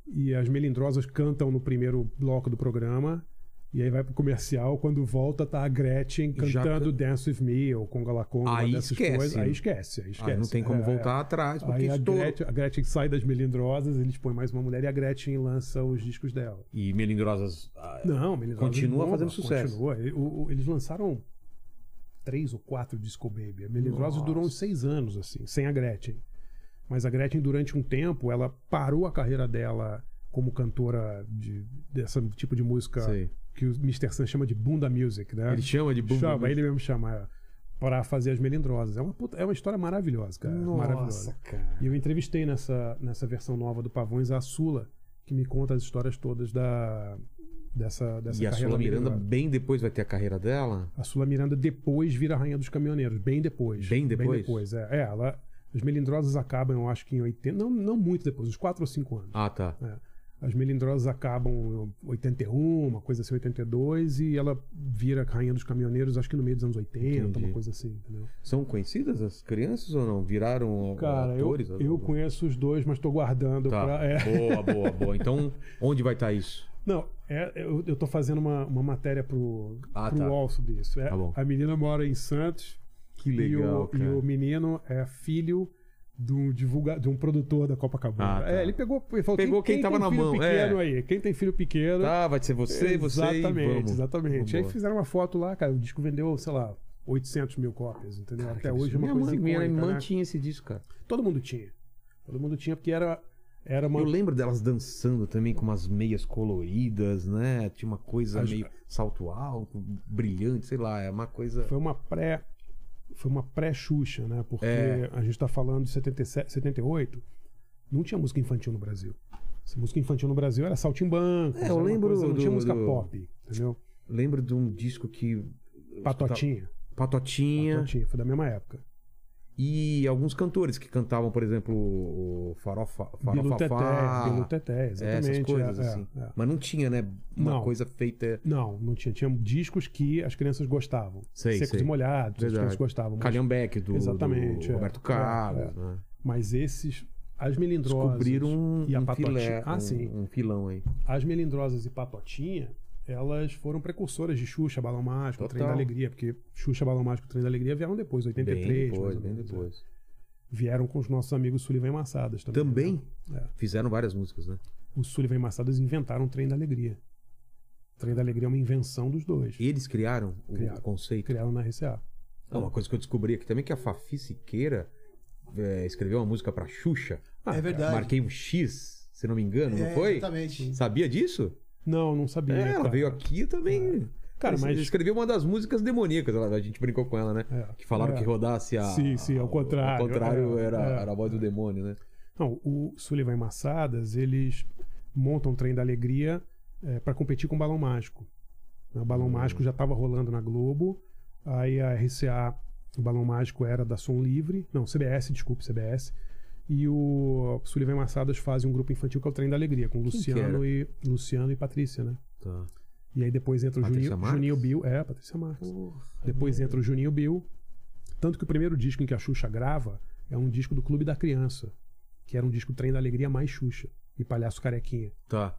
e 0.07 0.33
as 0.33 0.47
melindrosas 0.47 1.05
cantam 1.05 1.51
no 1.51 1.59
primeiro 1.59 2.09
bloco 2.17 2.49
do 2.49 2.57
programa 2.57 3.25
E 3.73 3.81
aí 3.81 3.89
vai 3.89 4.03
pro 4.03 4.13
comercial, 4.13 4.77
quando 4.77 5.03
volta 5.03 5.47
tá 5.47 5.63
a 5.63 5.67
Gretchen 5.67 6.35
Já 6.43 6.61
cantando 6.61 6.91
Dance 6.91 7.27
With 7.27 7.41
Me 7.41 7.73
ou 7.73 7.87
Conga 7.87 8.11
La 8.11 8.23
Conga, 8.23 8.55
Aí 8.57 8.71
dessas 8.71 8.91
esquece. 8.91 9.17
coisas. 9.17 9.35
Aí 9.37 9.51
esquece, 9.51 10.01
aí 10.01 10.11
esquece. 10.11 10.29
Aí 10.31 10.37
não 10.37 10.47
tem 10.47 10.63
como 10.63 10.81
É, 10.81 10.85
voltar 10.85 11.17
é. 11.17 11.21
atrás, 11.21 11.63
porque 11.63 11.81
Aí 11.81 11.89
a. 11.89 11.97
Gretchen, 11.97 12.47
a 12.47 12.51
Gretchen 12.51 12.83
sai 12.83 13.09
das 13.09 13.23
melindrosas, 13.23 13.97
eles 13.97 14.15
põem 14.15 14.35
mais 14.35 14.51
uma 14.51 14.61
mulher 14.61 14.83
e 14.83 14.87
a 14.87 14.91
Gretchen 14.91 15.39
lança 15.39 15.83
os 15.83 16.03
discos 16.03 16.31
dela. 16.31 16.63
E 16.71 16.93
Melindrosas. 16.93 17.71
ah, 17.75 18.01
Não, 18.05 18.37
Melindrosas 18.37 18.75
Continua 18.75 19.07
fazendo 19.07 19.31
sucesso. 19.31 19.75
Continua. 19.75 20.51
Eles 20.51 20.67
lançaram 20.67 21.19
três 22.23 22.53
ou 22.53 22.59
quatro 22.59 22.97
Disco 22.99 23.27
Baby. 23.27 23.65
A 23.65 23.69
Melindrosas 23.69 24.15
Nossa. 24.15 24.25
durou 24.25 24.43
uns 24.43 24.55
seis 24.57 24.85
anos, 24.85 25.17
assim, 25.17 25.45
sem 25.47 25.65
a 25.65 25.71
Gretchen. 25.71 26.15
Mas 26.87 27.05
a 27.05 27.09
Gretchen, 27.09 27.41
durante 27.41 27.75
um 27.75 27.81
tempo, 27.81 28.31
ela 28.31 28.49
parou 28.69 29.07
a 29.07 29.11
carreira 29.11 29.47
dela 29.47 30.03
como 30.31 30.51
cantora 30.51 31.25
de, 31.27 31.65
desse 31.91 32.21
tipo 32.35 32.55
de 32.55 32.61
música 32.63 33.01
Sei. 33.01 33.31
Que 33.53 33.65
o 33.65 33.75
Mr. 33.75 34.09
Sun 34.11 34.25
chama 34.25 34.45
de 34.47 34.55
bunda 34.55 34.89
music, 34.89 35.35
né? 35.35 35.53
Ele 35.53 35.61
chama 35.61 35.93
de 35.93 36.01
bunda 36.01 36.19
Chama, 36.19 36.33
music. 36.37 36.51
ele 36.51 36.61
mesmo 36.63 36.79
chama 36.79 37.13
é, 37.15 37.25
para 37.79 38.03
fazer 38.03 38.31
as 38.31 38.39
melindrosas. 38.39 38.97
É 38.97 39.01
uma, 39.01 39.13
puta- 39.13 39.37
é 39.37 39.43
uma 39.43 39.53
história 39.53 39.77
maravilhosa, 39.77 40.39
cara. 40.39 40.55
maravilhosa. 40.55 41.35
cara. 41.43 41.77
E 41.81 41.85
eu 41.85 41.93
entrevistei 41.95 42.45
nessa, 42.45 42.97
nessa 42.99 43.27
versão 43.27 43.55
nova 43.57 43.81
do 43.83 43.89
Pavões 43.89 44.31
a 44.31 44.39
Sula, 44.41 44.89
que 45.25 45.33
me 45.33 45.45
conta 45.45 45.73
as 45.73 45.83
histórias 45.83 46.17
todas 46.17 46.51
da 46.51 47.17
dessa, 47.75 48.21
dessa 48.21 48.43
E 48.43 48.45
a 48.47 48.51
Sula 48.51 48.77
Miranda, 48.77 49.09
melindrosa. 49.09 49.29
bem 49.29 49.49
depois, 49.49 49.81
vai 49.81 49.89
ter 49.89 50.01
a 50.01 50.05
carreira 50.05 50.37
dela? 50.37 50.91
A 50.95 51.03
Sula 51.03 51.25
Miranda 51.25 51.55
depois 51.55 52.13
vira 52.13 52.35
a 52.35 52.37
rainha 52.37 52.57
dos 52.57 52.69
caminhoneiros, 52.69 53.17
bem 53.17 53.41
depois. 53.41 53.87
Bem 53.87 54.05
depois? 54.07 54.29
Bem 54.29 54.37
depois, 54.39 54.73
é. 54.73 54.87
É, 54.91 55.01
ela, 55.01 55.39
as 55.73 55.81
melindrosas 55.81 56.35
acabam, 56.35 56.77
eu 56.77 56.87
acho 56.89 57.05
que 57.05 57.15
em 57.15 57.21
80, 57.21 57.57
não, 57.57 57.69
não 57.69 57.97
muito 57.97 58.23
depois, 58.25 58.47
uns 58.47 58.57
4 58.57 58.83
ou 58.83 58.87
5 58.87 59.17
anos. 59.17 59.29
Ah, 59.33 59.49
tá. 59.49 59.75
É. 59.81 60.12
As 60.43 60.53
melindrosas 60.53 61.07
acabam 61.07 61.53
em 62.03 62.07
81, 62.09 62.87
uma 62.87 62.99
coisa 63.01 63.21
assim, 63.21 63.33
82, 63.33 64.19
e 64.19 64.37
ela 64.37 64.61
vira 64.73 65.23
rainha 65.23 65.53
dos 65.53 65.63
caminhoneiros, 65.63 66.17
acho 66.17 66.29
que 66.29 66.35
no 66.35 66.43
meio 66.43 66.55
dos 66.57 66.65
anos 66.65 66.75
80, 66.77 67.27
Entendi. 67.27 67.45
uma 67.45 67.53
coisa 67.53 67.69
assim, 67.71 67.87
entendeu? 68.03 68.27
São 68.41 68.65
conhecidas 68.65 69.21
as 69.21 69.41
crianças 69.41 69.95
ou 69.95 70.05
não? 70.05 70.21
Viraram 70.23 70.95
Cara, 70.99 71.33
eu, 71.35 71.45
atores? 71.47 71.69
eu 71.79 71.97
conheço 71.97 72.45
os 72.45 72.57
dois, 72.57 72.83
mas 72.85 72.99
tô 72.99 73.09
guardando 73.11 73.69
Tá. 73.69 73.83
pra. 73.85 74.03
é. 74.05 74.17
Boa, 74.37 74.61
boa, 74.63 74.91
boa. 74.93 75.15
Então, 75.15 75.51
onde 75.81 76.03
vai 76.03 76.13
estar 76.13 76.33
isso? 76.33 76.67
Não, 76.85 77.05
é, 77.29 77.49
eu, 77.55 77.81
eu 77.87 77.95
tô 77.95 78.05
fazendo 78.05 78.39
uma, 78.39 78.65
uma 78.65 78.83
matéria 78.83 79.23
pro, 79.23 79.77
Ah, 79.93 80.09
pro 80.09 80.19
tá. 80.19 80.29
UOL 80.29 80.49
sobre 80.49 80.73
isso. 80.73 80.99
É, 80.99 81.07
Tá 81.07 81.15
bom. 81.15 81.31
A 81.35 81.45
menina 81.45 81.77
mora 81.77 82.05
em 82.05 82.13
Santos. 82.13 82.77
Que 83.15 83.29
e, 83.29 83.35
legal, 83.37 83.83
o, 83.83 83.87
cara. 83.87 84.03
e 84.03 84.07
o 84.09 84.21
menino 84.21 84.81
é 84.89 85.05
filho 85.05 85.69
de 86.23 86.33
um, 86.33 86.51
divulga, 86.53 86.99
de 86.99 87.09
um 87.09 87.17
produtor 87.17 87.67
da 87.67 87.75
Copacabana. 87.75 88.37
Ah, 88.37 88.41
tá. 88.41 88.49
É, 88.51 88.63
ele 88.63 88.73
pegou, 88.73 89.05
ele 89.11 89.23
falou, 89.23 89.37
Pegou 89.37 89.61
quem 89.61 89.81
tava 89.81 89.97
tem 89.99 90.05
na 90.05 90.09
filho 90.09 90.23
mão, 90.23 90.31
pequeno 90.33 90.79
é. 90.79 90.83
aí? 90.83 91.03
Quem 91.03 91.19
tem 91.19 91.33
filho 91.33 91.53
pequeno? 91.53 92.01
Tá, 92.03 92.27
vai 92.27 92.41
ser 92.41 92.53
você, 92.53 92.97
você 92.97 93.21
e 93.21 93.25
Exatamente, 93.39 93.73
vamos. 93.73 93.91
exatamente. 93.91 94.57
Aí 94.57 94.63
fizeram 94.63 94.95
uma 94.95 95.05
foto 95.05 95.37
lá, 95.37 95.55
cara. 95.55 95.71
O 95.73 95.77
disco 95.79 96.01
vendeu, 96.01 96.37
sei 96.37 96.53
lá, 96.53 96.73
800 97.05 97.57
mil 97.57 97.73
cópias, 97.73 98.17
entendeu? 98.17 98.45
Cara, 98.47 98.57
Até 98.57 98.71
hoje 98.71 98.95
é 98.95 98.97
uma 98.97 99.07
absurdo. 99.11 99.25
coisa 99.27 99.41
minha 99.41 99.57
mãe, 99.59 99.65
icônica, 99.65 99.75
minha 99.75 99.85
irmã 99.85 99.93
né? 99.93 99.99
tinha 99.99 100.21
esse 100.21 100.39
disco, 100.39 100.67
cara. 100.67 100.81
Todo 101.07 101.21
mundo 101.21 101.39
tinha. 101.41 101.69
Todo 102.25 102.39
mundo 102.39 102.55
tinha, 102.55 102.75
porque 102.77 102.91
era, 102.91 103.21
era 103.65 103.87
uma... 103.87 103.99
Eu 103.99 104.05
lembro 104.05 104.33
delas 104.33 104.61
dançando 104.61 105.27
também 105.27 105.53
com 105.53 105.63
umas 105.63 105.87
meias 105.87 106.23
coloridas, 106.23 107.25
né? 107.25 107.69
Tinha 107.75 107.89
uma 107.89 107.97
coisa 107.97 108.41
As- 108.41 108.49
meio 108.49 108.65
salto 108.87 109.29
alto, 109.29 109.83
brilhante, 110.07 110.65
sei 110.65 110.77
lá, 110.77 111.01
é 111.01 111.09
uma 111.11 111.27
coisa. 111.27 111.63
foi 111.63 111.77
uma 111.77 111.93
pré 111.93 112.41
foi 113.15 113.29
uma 113.31 113.43
pré-Xuxa, 113.43 114.27
né? 114.27 114.43
Porque 114.47 114.65
É. 114.65 115.09
a 115.13 115.21
gente 115.21 115.37
tá 115.37 115.47
falando 115.47 115.83
de 115.85 115.89
77, 115.91 116.51
78, 116.51 117.21
não 117.91 118.03
tinha 118.03 118.17
música 118.17 118.39
infantil 118.39 118.73
no 118.73 118.79
Brasil. 118.79 119.13
Essa 119.65 119.79
música 119.79 119.99
infantil 119.99 120.27
no 120.27 120.35
Brasil 120.35 120.65
era 120.65 120.75
Saltimbanco, 120.75 121.57
É, 121.57 121.69
eu 121.69 121.79
lembro 121.79 122.13
não 122.19 122.33
tinha 122.33 122.49
do- 122.49 122.53
música 122.55 122.73
do- 122.75 122.85
pop, 122.85 123.29
entendeu? 123.47 123.77
Lembro 124.09 124.41
de 124.41 124.53
um 124.53 124.69
disco 124.71 125.07
que. 125.07 125.43
Patotinha. 126.03 126.69
Patotinha. 126.95 127.75
Patotinha, 127.77 128.07
foi 128.07 128.17
da 128.17 128.25
mesma 128.25 128.47
época. 128.47 128.83
E 129.57 130.07
alguns 130.07 130.33
cantores 130.33 130.77
que 130.79 130.87
cantavam, 130.89 131.29
por 131.29 131.43
exemplo, 131.43 131.75
o 131.75 132.55
Farofa, 132.57 133.05
Farofafá. 133.23 134.29
Bilu 134.29 134.45
Teté, 134.45 134.89
exatamente. 134.89 135.29
Essas 135.29 135.45
coisas, 135.45 135.79
é, 135.79 135.81
assim. 135.87 136.07
é, 136.17 136.19
é. 136.21 136.29
Mas 136.35 136.47
não 136.47 136.57
tinha, 136.57 136.89
né? 136.89 137.05
Uma 137.37 137.51
Não. 137.51 137.63
coisa 137.63 137.85
feita. 137.85 138.39
Não, 138.43 138.79
não 138.79 138.95
tinha. 138.95 139.13
Tinha 139.13 139.29
discos 139.29 139.87
que 139.87 140.23
as 140.23 140.33
crianças 140.33 140.65
gostavam. 140.65 141.21
Sei, 141.33 141.53
Secos 141.53 141.69
sei. 141.69 141.81
e 141.81 141.83
molhados, 141.83 142.37
as 142.37 142.41
Verdade. 142.41 142.55
crianças 142.59 142.77
gostavam. 142.77 143.11
Mas, 143.11 143.19
Calhambeck 143.23 143.79
do, 143.79 143.95
Exatamente, 143.95 144.67
do 144.67 144.71
é. 144.71 144.75
Roberto 144.75 144.99
É, 144.99 145.01
Carlos. 145.03 145.61
é. 145.61 145.79
né? 145.79 145.97
mas 146.23 146.53
esses. 146.53 147.05
As 147.37 147.57
melindrosas. 147.57 148.09
Descobriram 148.19 148.47
um, 148.47 148.85
e 148.87 148.95
a 148.95 149.01
um 149.01 149.15
filé, 149.15 149.61
Ah, 149.65 149.75
um, 149.75 149.79
sim. 149.79 150.09
um 150.13 150.25
filão 150.25 150.69
aí. 150.69 150.81
As 151.05 151.23
melindrosas 151.23 151.85
e 151.85 151.89
patotinha, 151.89 152.71
elas 153.05 153.53
foram 153.53 153.81
precursoras 153.81 154.39
de 154.39 154.45
Xuxa, 154.45 154.81
Balão 154.81 155.01
Mágico, 155.03 155.43
Total. 155.43 155.57
Trem 155.57 155.67
da 155.67 155.73
Alegria, 155.73 156.09
porque 156.09 156.35
Xuxa, 156.53 156.85
Balão 156.85 157.03
Mágico 157.03 157.27
e 157.27 157.29
Trem 157.29 157.41
da 157.43 157.49
Alegria 157.49 157.75
vieram 157.75 157.95
depois, 157.95 158.25
83, 158.25 158.67
bem 158.67 158.89
depois, 158.89 159.01
mais 159.01 159.15
ou 159.15 159.21
bem 159.21 159.31
menos, 159.33 159.49
é. 159.49 159.53
depois. 159.53 159.85
Vieram 160.49 160.87
com 160.87 160.99
os 160.99 161.09
nossos 161.09 161.33
amigos 161.33 161.63
Sullivan 161.63 161.87
e 161.87 161.91
Massadas 161.91 162.43
também. 162.43 162.63
Também 162.63 163.01
né? 163.27 163.41
É. 163.43 163.47
fizeram 163.57 163.89
várias 163.89 164.13
músicas, 164.13 164.47
né? 164.47 164.57
Os 164.95 165.07
Sullivan 165.07 165.35
e 165.35 165.39
Massadas 165.39 165.79
inventaram 165.79 166.25
o 166.25 166.29
Trem 166.29 166.47
da 166.47 166.55
Alegria. 166.55 166.97
O 167.95 167.99
Trem 167.99 168.13
da 168.13 168.21
Alegria 168.21 168.45
é 168.45 168.47
uma 168.47 168.57
invenção 168.57 169.09
dos 169.09 169.25
dois. 169.25 169.55
Eles 169.59 169.87
criaram 169.87 170.35
o, 170.47 170.53
Criaram. 170.53 170.77
o 170.77 170.81
conceito. 170.81 171.25
Criaram 171.25 171.51
na 171.51 171.61
RCA. 171.61 171.99
Ah, 172.51 172.59
uma 172.59 172.69
coisa 172.69 172.87
que 172.87 172.93
eu 172.93 172.99
descobri 172.99 173.33
aqui 173.33 173.45
também 173.45 173.63
que 173.63 173.73
a 173.73 173.77
Fafi 173.77 174.17
Siqueira 174.17 174.87
é, 175.55 175.85
escreveu 175.85 176.19
uma 176.19 176.25
música 176.25 176.51
pra 176.51 176.67
Xuxa. 176.67 177.19
é 177.45 177.59
verdade. 177.61 177.93
Marquei 177.93 178.21
um 178.21 178.29
X, 178.29 179.09
se 179.11 179.27
não 179.27 179.35
me 179.35 179.41
engano, 179.41 179.75
não 179.75 179.85
É, 179.85 179.93
foi? 179.95 180.17
Exatamente. 180.17 180.75
Sabia 180.75 181.09
disso? 181.09 181.51
Não, 181.85 182.15
não 182.15 182.27
sabia. 182.27 182.55
É, 182.55 182.61
ela 182.61 182.77
cara. 182.77 182.89
veio 182.89 183.07
aqui 183.07 183.45
também. 183.45 184.07
Cara, 184.39 184.55
Ela 184.55 184.67
mas- 184.67 184.79
escreveu 184.79 185.13
uma 185.13 185.25
das 185.25 185.45
músicas 185.45 185.81
demoníacas, 185.81 186.35
a 186.35 186.59
gente 186.59 186.79
brincou 186.79 187.05
com 187.05 187.17
ela, 187.17 187.33
né? 187.33 187.45
É. 187.51 187.65
Que 187.77 187.85
falaram 187.85 188.13
É. 188.13 188.17
que 188.17 188.23
rodasse 188.25 188.77
a. 188.77 188.83
Sim, 188.83 189.15
sim, 189.17 189.37
ao 189.37 189.47
contrário. 189.47 190.01
Ao 190.03 190.07
contrário 190.09 190.59
É, 190.59 190.63
era, 190.63 190.77
é. 190.81 191.01
era 191.01 191.11
a 191.11 191.15
voz 191.15 191.31
do 191.31 191.39
demônio, 191.39 191.83
né? 191.85 191.95
Não, 192.37 192.59
o 192.63 192.93
Sullivan 192.97 193.33
e 193.33 193.37
Massadas, 193.37 194.15
eles 194.15 194.65
montam 195.15 195.51
o 195.51 195.55
Trem 195.55 195.73
da 195.73 195.81
Alegria 195.81 196.41
para 197.05 197.13
competir 197.13 197.47
com 197.47 197.55
o 197.55 197.59
Balão 197.59 197.77
Mágico. 197.77 198.25
O 198.93 198.99
Hum. 198.99 199.05
Balão 199.05 199.29
Mágico 199.29 199.63
já 199.63 199.69
estava 199.69 199.93
rolando 199.93 200.29
na 200.31 200.41
Globo, 200.41 201.01
aí 201.45 201.79
a 201.79 201.93
RCA, 201.93 202.53
o 202.97 203.01
Balão 203.01 203.23
Mágico 203.23 203.65
era 203.65 203.85
da 203.85 203.95
Som 203.97 204.21
Livre, 204.21 204.67
não, 204.73 204.85
CBS, 204.85 205.31
desculpe, 205.31 205.63
CBS, 205.63 206.13
e 206.67 206.87
o 206.87 207.61
Sullivan 207.65 207.95
Massadas 207.95 208.37
fazem 208.37 208.69
um 208.69 208.73
grupo 208.73 208.91
infantil 208.91 209.19
que 209.19 209.27
é 209.27 209.31
o 209.31 209.33
Trem 209.33 209.49
da 209.49 209.55
Alegria, 209.55 209.89
com 209.89 210.01
Luciano 210.01 210.65
e, 210.65 210.87
Luciano 211.05 211.51
e 211.51 211.55
Patrícia, 211.55 212.03
né? 212.03 212.17
Tá. 212.39 212.65
E 213.15 213.23
aí 213.23 213.29
depois 213.29 213.63
entra 213.63 213.81
o 213.81 213.85
Juninho? 213.85 214.17
Juninho 214.25 214.57
Bill, 214.57 214.85
é, 214.85 215.03
Patrícia 215.03 215.37
Marques. 215.37 215.71
Depois 216.25 216.59
entra 216.59 216.79
o 216.79 216.83
Juninho 216.83 217.11
Bill. 217.11 217.45
Tanto 218.19 218.37
que 218.37 218.43
o 218.43 218.47
primeiro 218.47 218.77
disco 218.77 219.03
em 219.03 219.05
que 219.05 219.13
a 219.13 219.19
Xuxa 219.19 219.47
grava 219.47 220.01
é 220.29 220.37
um 220.37 220.49
disco 220.49 220.73
do 220.73 220.81
Clube 220.81 221.03
da 221.03 221.15
Criança, 221.15 221.71
que 222.25 222.37
era 222.37 222.45
um 222.45 222.49
disco 222.49 222.73
Trem 222.73 222.91
da 222.91 222.97
Alegria 222.97 223.29
mais 223.29 223.49
Xuxa 223.49 223.89
e 224.17 224.23
Palhaço 224.23 224.61
Carequinha. 224.61 225.11
Tá. 225.27 225.57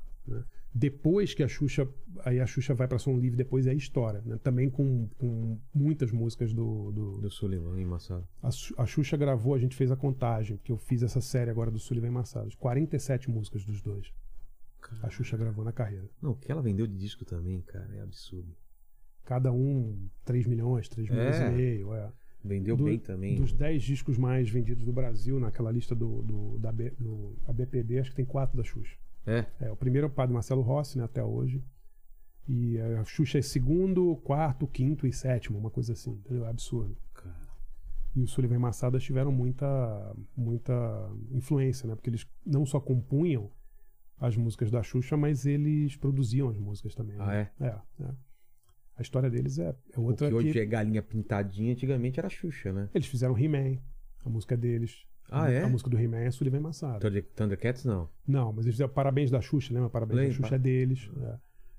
Depois 0.76 1.32
que 1.34 1.42
a 1.44 1.46
Xuxa, 1.48 1.88
aí 2.24 2.40
a 2.40 2.46
Xuxa 2.46 2.74
vai 2.74 2.88
pra 2.88 2.98
Som 2.98 3.16
Livre, 3.16 3.36
depois 3.36 3.64
é 3.66 3.70
a 3.70 3.74
história, 3.74 4.20
né? 4.26 4.36
Também 4.42 4.68
com, 4.68 5.08
com 5.18 5.56
muitas 5.72 6.10
músicas 6.10 6.52
do, 6.52 6.90
do- 6.90 7.18
Do 7.20 7.30
Sullivan 7.30 7.80
e 7.80 7.84
Massado. 7.84 8.26
a, 8.42 8.48
a 8.48 8.86
Xuxa 8.86 9.16
gravou, 9.16 9.54
a 9.54 9.58
gente 9.58 9.76
fez 9.76 9.92
a 9.92 9.96
contagem, 9.96 10.56
porque 10.56 10.72
eu 10.72 10.76
fiz 10.76 11.02
essa 11.04 11.20
série 11.20 11.48
agora 11.50 11.70
do 11.70 11.78
Sullivan 11.78 12.08
e 12.08 12.10
Massados, 12.10 12.54
47 12.56 13.30
músicas 13.30 13.64
dos 13.64 13.80
dois. 13.80 14.12
A 15.02 15.08
Xuxa 15.08 15.36
gravou 15.36 15.64
na 15.64 15.72
carreira. 15.72 16.10
Não, 16.20 16.32
o 16.32 16.36
que 16.36 16.50
ela 16.50 16.60
vendeu 16.60 16.86
de 16.86 16.96
disco 16.98 17.24
também, 17.24 17.60
cara, 17.62 17.88
é 17.94 18.00
absurdo. 18.02 18.54
Cada 19.24 19.50
um 19.52 20.08
3 20.24 20.46
milhões, 20.46 20.88
3 20.88 21.08
milhões 21.08 21.36
É. 21.36 21.48
e 21.48 21.52
meio, 21.54 21.94
é. 21.94 22.12
Vendeu 22.44 22.76
Do- 22.76 22.84
bem 22.84 22.98
também. 22.98 23.36
Dos 23.36 23.52
10 23.54 23.82
discos 23.82 24.18
mais 24.18 24.50
vendidos 24.50 24.84
do 24.84 24.92
Brasil, 24.92 25.38
naquela 25.40 25.70
lista 25.70 25.94
do, 25.94 26.20
do, 26.22 26.58
da 26.58 26.70
B- 26.70 26.92
do 26.98 27.34
ABPD, 27.46 28.00
acho 28.00 28.10
que 28.10 28.16
tem 28.16 28.24
quatro 28.26 28.56
da 28.56 28.62
Xuxa. 28.64 28.96
É. 29.26 29.46
É, 29.60 29.70
o 29.70 29.76
primeiro 29.76 30.06
é 30.06 30.10
o 30.10 30.12
padre 30.12 30.34
Marcelo 30.34 30.62
Rossi, 30.62 30.98
né, 30.98 31.04
até 31.04 31.22
hoje. 31.22 31.62
E 32.46 32.78
a 32.78 33.04
Xuxa 33.04 33.38
é 33.38 33.42
segundo, 33.42 34.16
quarto, 34.16 34.66
quinto 34.66 35.06
e 35.06 35.12
sétimo, 35.12 35.58
uma 35.58 35.70
coisa 35.70 35.94
assim, 35.94 36.12
entendeu? 36.12 36.44
É 36.44 36.50
absurdo. 36.50 36.96
Cara. 37.14 37.34
E 38.14 38.22
o 38.22 38.26
Sullivan 38.26 38.56
e 38.56 38.58
Massadas 38.58 39.02
tiveram 39.02 39.32
muita, 39.32 40.14
muita 40.36 40.72
influência, 41.32 41.88
né? 41.88 41.94
Porque 41.94 42.10
eles 42.10 42.26
não 42.44 42.66
só 42.66 42.78
compunham 42.78 43.50
as 44.18 44.36
músicas 44.36 44.70
da 44.70 44.82
Xuxa, 44.82 45.16
mas 45.16 45.46
eles 45.46 45.96
produziam 45.96 46.48
as 46.48 46.58
músicas 46.58 46.94
também. 46.94 47.16
Ah, 47.18 47.26
né? 47.26 47.50
é? 47.60 47.66
É, 47.66 48.10
A 48.96 49.02
história 49.02 49.30
deles 49.30 49.58
é, 49.58 49.74
é 49.92 49.98
O 49.98 50.02
outra 50.04 50.28
que 50.28 50.34
hoje 50.34 50.52
que... 50.52 50.60
é 50.60 50.66
galinha 50.66 51.02
pintadinha, 51.02 51.72
antigamente 51.72 52.20
era 52.20 52.28
Xuxa, 52.28 52.72
né? 52.72 52.90
Eles 52.94 53.08
fizeram 53.08 53.36
He-Man, 53.36 53.78
a 54.24 54.28
música 54.28 54.56
deles. 54.56 55.06
Ah, 55.30 55.50
é? 55.50 55.62
A 55.64 55.68
música 55.68 55.90
do 55.90 55.98
He-Man 55.98 56.18
é 56.18 56.30
Sullivan 56.30 56.60
Massadas. 56.60 57.00
Thunder- 57.00 57.26
Thundercats 57.34 57.84
não. 57.84 58.08
Não, 58.26 58.52
mas 58.52 58.66
eles 58.66 58.74
fizeram 58.76 58.92
Parabéns 58.92 59.30
da 59.30 59.40
Xuxa, 59.40 59.72
lembra? 59.74 59.88
Parabéns 59.90 60.28
da 60.28 60.42
Xuxa 60.42 60.54
é 60.56 60.58
deles. 60.58 61.10
é. 61.22 61.34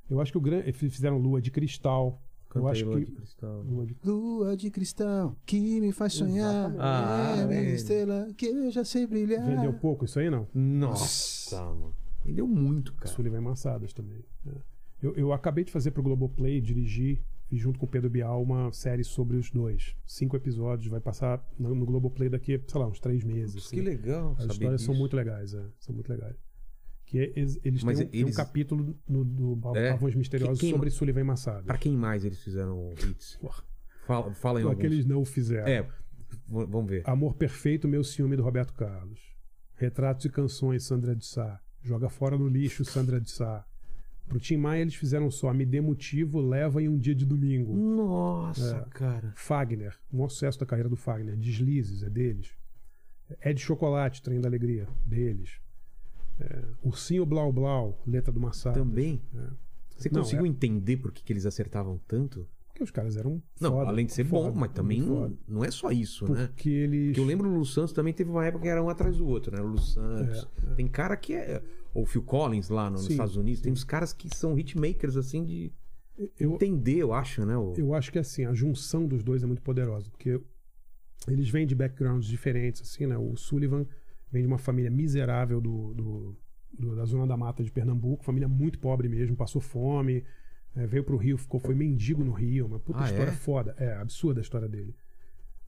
Eu 0.09 0.19
acho 0.21 0.31
que 0.31 0.37
o 0.37 0.41
grande. 0.41 0.67
Eles 0.69 0.77
fizeram 0.77 1.17
Lua 1.17 1.41
de 1.41 1.49
Cristal. 1.51 2.21
Canta 2.49 2.59
eu 2.65 2.67
aí, 2.67 2.71
acho 2.73 2.85
Lua 2.85 2.99
que. 2.99 3.05
de 3.05 3.11
Cristal. 3.11 3.61
Lua 3.63 3.85
de 3.85 3.97
Lua 4.03 4.57
de 4.57 4.69
cristal 4.71 5.35
que 5.45 5.79
me 5.81 5.91
faz 5.91 6.13
sonhar. 6.13 6.73
Ah, 6.79 7.31
é 7.39 7.45
minha 7.47 7.61
velho. 7.61 7.75
estrela 7.75 8.27
que 8.37 8.45
eu 8.45 8.71
já 8.71 8.83
sei 8.85 9.05
brilhar. 9.07 9.45
Vendeu 9.45 9.73
pouco 9.73 10.05
isso 10.05 10.19
aí, 10.19 10.29
não? 10.29 10.47
Nossa, 10.53 11.59
mano. 11.63 11.95
Vendeu 12.23 12.47
muito, 12.47 12.93
cara. 12.93 13.07
Sullivan 13.13 13.41
Massadas 13.41 13.93
também. 13.93 14.23
é. 14.47 14.51
Eu, 15.01 15.13
eu 15.15 15.33
acabei 15.33 15.63
de 15.63 15.71
fazer 15.71 15.91
pro 15.91 16.01
Globoplay, 16.01 16.59
dirigir, 16.61 17.21
fiz 17.47 17.59
junto 17.59 17.79
com 17.79 17.85
o 17.85 17.89
Pedro 17.89 18.09
Bial 18.09 18.41
uma 18.41 18.71
série 18.71 19.03
sobre 19.03 19.37
os 19.37 19.49
dois. 19.51 19.95
Cinco 20.05 20.35
episódios, 20.35 20.87
vai 20.89 20.99
passar 20.99 21.45
no, 21.57 21.73
no 21.75 21.85
Globoplay 21.85 22.29
daqui, 22.29 22.61
sei 22.67 22.79
lá, 22.81 22.87
uns 22.87 22.99
três 22.99 23.23
meses. 23.23 23.65
Assim. 23.65 23.75
que 23.77 23.81
legal. 23.81 24.35
As 24.39 24.45
histórias 24.51 24.81
são 24.81 24.93
muito 24.95 25.15
legais, 25.15 25.53
é, 25.53 25.65
são 25.79 25.93
muito 25.93 26.09
legais. 26.09 26.35
Que 27.05 27.19
é- 27.19 27.33
eles, 27.35 27.59
eles 27.63 27.83
têm 27.83 27.93
um, 27.93 28.07
tem 28.07 28.23
um 28.23 28.27
eles- 28.27 28.35
capítulo 28.35 28.97
no, 29.07 29.23
do 29.23 29.55
Ba- 29.55 29.77
É? 29.77 29.91
Pavões 29.91 30.15
Misteriosos 30.15 30.59
Quem- 30.59 30.71
sobre 30.71 30.89
Sullivan 30.89 31.23
Massado. 31.23 31.65
Pra 31.65 31.77
quem 31.77 31.95
mais 31.95 32.25
eles 32.25 32.39
fizeram 32.43 32.93
hits? 32.93 33.39
Fala, 34.07 34.33
fala 34.33 34.59
em 34.59 34.63
alguns. 34.63 34.79
que 34.79 34.85
eles 34.87 35.05
não 35.05 35.23
fizeram. 35.23 35.67
É, 35.67 35.87
vamos 36.47 36.89
ver. 36.89 37.03
Amor 37.07 37.35
Perfeito, 37.35 37.87
Meu 37.87 38.03
Ciúme, 38.03 38.35
do 38.35 38.41
Roberto 38.43 38.73
Carlos. 38.73 39.19
Retratos 39.75 40.25
e 40.25 40.29
Canções, 40.29 40.83
Sandra 40.83 41.15
de 41.15 41.25
Sá. 41.25 41.59
Joga 41.83 42.09
Fora 42.09 42.37
no 42.37 42.47
Lixo, 42.47 42.83
Sandra 42.85 43.21
de 43.21 43.29
Sá. 43.29 43.63
Pro 44.27 44.39
Tim 44.39 44.57
Maia 44.57 44.81
eles 44.81 44.95
fizeram 44.95 45.29
só 45.29 45.53
Me 45.53 45.65
Dê 45.65 45.79
Motivo, 45.81 46.41
Leva 46.41 46.81
em 46.81 46.89
um 46.89 46.97
Dia 46.97 47.13
de 47.15 47.25
Domingo. 47.25 47.73
Nossa, 47.75 48.77
É. 48.77 48.89
cara. 48.89 49.31
Fagner, 49.35 49.95
um 50.11 50.27
sucesso 50.27 50.59
da 50.59 50.65
carreira 50.65 50.89
do 50.89 50.95
Fagner. 50.95 51.35
Deslizes, 51.35 52.01
é 52.03 52.09
deles. 52.09 52.51
É 53.39 53.53
de 53.53 53.61
Chocolate, 53.61 54.21
Trem 54.21 54.39
da 54.41 54.47
Alegria, 54.47 54.87
deles. 55.05 55.59
É, 56.39 56.63
Ursinho 56.83 57.25
Blau 57.25 57.51
Blau, 57.51 58.01
letra 58.05 58.31
do 58.31 58.39
Massado. 58.39 58.79
Também. 58.79 59.21
É. 59.35 59.47
Você 59.95 60.09
Não, 60.11 60.21
conseguiu 60.21 60.45
é- 60.45 60.49
entender 60.49 60.97
por 60.97 61.11
que, 61.11 61.23
que 61.23 61.31
eles 61.31 61.45
acertavam 61.45 61.99
tanto? 62.07 62.47
Porque 62.75 62.83
os 62.83 62.91
caras 62.91 63.15
eram 63.15 63.41
Não, 63.61 63.71
foda, 63.71 63.89
além 63.89 64.05
de 64.05 64.11
ser 64.11 64.25
foda, 64.25 64.51
bom, 64.51 64.59
mas 64.59 64.71
também 64.73 64.99
não, 65.01 65.33
não 65.47 65.63
é 65.63 65.71
só 65.71 65.91
isso, 65.91 66.29
né? 66.29 66.47
Porque 66.47 66.69
eles... 66.69 67.07
Porque 67.07 67.21
eu 67.21 67.23
lembro 67.25 67.49
o 67.49 67.53
Lu 67.57 67.63
Santos 67.65 67.93
também 67.93 68.13
teve 68.13 68.29
uma 68.29 68.45
época 68.45 68.63
que 68.63 68.67
era 68.67 68.83
um 68.83 68.89
atrás 68.89 69.15
do 69.15 69.25
outro, 69.25 69.55
né? 69.55 69.61
O 69.61 69.67
Lu 69.67 69.79
Santos. 69.79 70.45
Tem 70.75 70.85
cara 70.85 71.15
que 71.15 71.33
é. 71.33 71.63
Ou 71.93 72.03
o 72.03 72.05
Phil 72.05 72.21
Collins 72.21 72.67
lá 72.67 72.89
no- 72.89 72.97
nos 72.97 73.05
Sim, 73.05 73.13
Estados 73.13 73.37
Unidos. 73.37 73.61
Tem 73.61 73.71
uns 73.71 73.85
caras 73.85 74.11
que 74.11 74.27
são 74.35 74.59
hitmakers, 74.59 75.15
assim, 75.15 75.45
de 75.45 75.71
eu, 76.37 76.55
entender, 76.55 76.97
eu 76.97 77.13
acho, 77.13 77.45
né? 77.45 77.57
O... 77.57 77.73
Eu 77.77 77.93
acho 77.93 78.11
que 78.11 78.19
assim, 78.19 78.43
a 78.43 78.53
junção 78.53 79.07
dos 79.07 79.23
dois 79.23 79.41
é 79.41 79.45
muito 79.45 79.61
poderosa, 79.61 80.09
porque 80.11 80.41
eles 81.29 81.47
vêm 81.49 81.65
de 81.65 81.73
backgrounds 81.75 82.27
diferentes, 82.27 82.81
assim, 82.81 83.05
né? 83.07 83.17
O 83.17 83.37
Sullivan 83.37 83.85
vem 84.29 84.41
de 84.41 84.47
uma 84.49 84.57
família 84.57 84.91
miserável 84.91 85.61
do, 85.61 85.93
do- 85.93 86.37
do- 86.77 86.95
da 86.97 87.05
zona 87.05 87.25
da 87.25 87.37
mata 87.37 87.63
de 87.63 87.71
Pernambuco, 87.71 88.25
família 88.25 88.49
muito 88.49 88.77
pobre 88.79 89.07
mesmo, 89.07 89.33
passou 89.37 89.61
fome, 89.61 90.25
é, 90.75 90.85
veio 90.85 91.03
pro 91.03 91.17
Rio, 91.17 91.37
ficou, 91.37 91.59
foi 91.59 91.73
mendigo 91.75 92.23
no 92.23 92.31
Rio, 92.31 92.65
uma 92.65 92.79
puta 92.79 92.99
Ah, 93.01 93.05
história 93.05 93.29
é? 93.29 93.33
foda, 93.33 93.75
é 93.77 93.93
absurda 93.95 94.39
a 94.39 94.43
história 94.43 94.67
dele. 94.67 94.93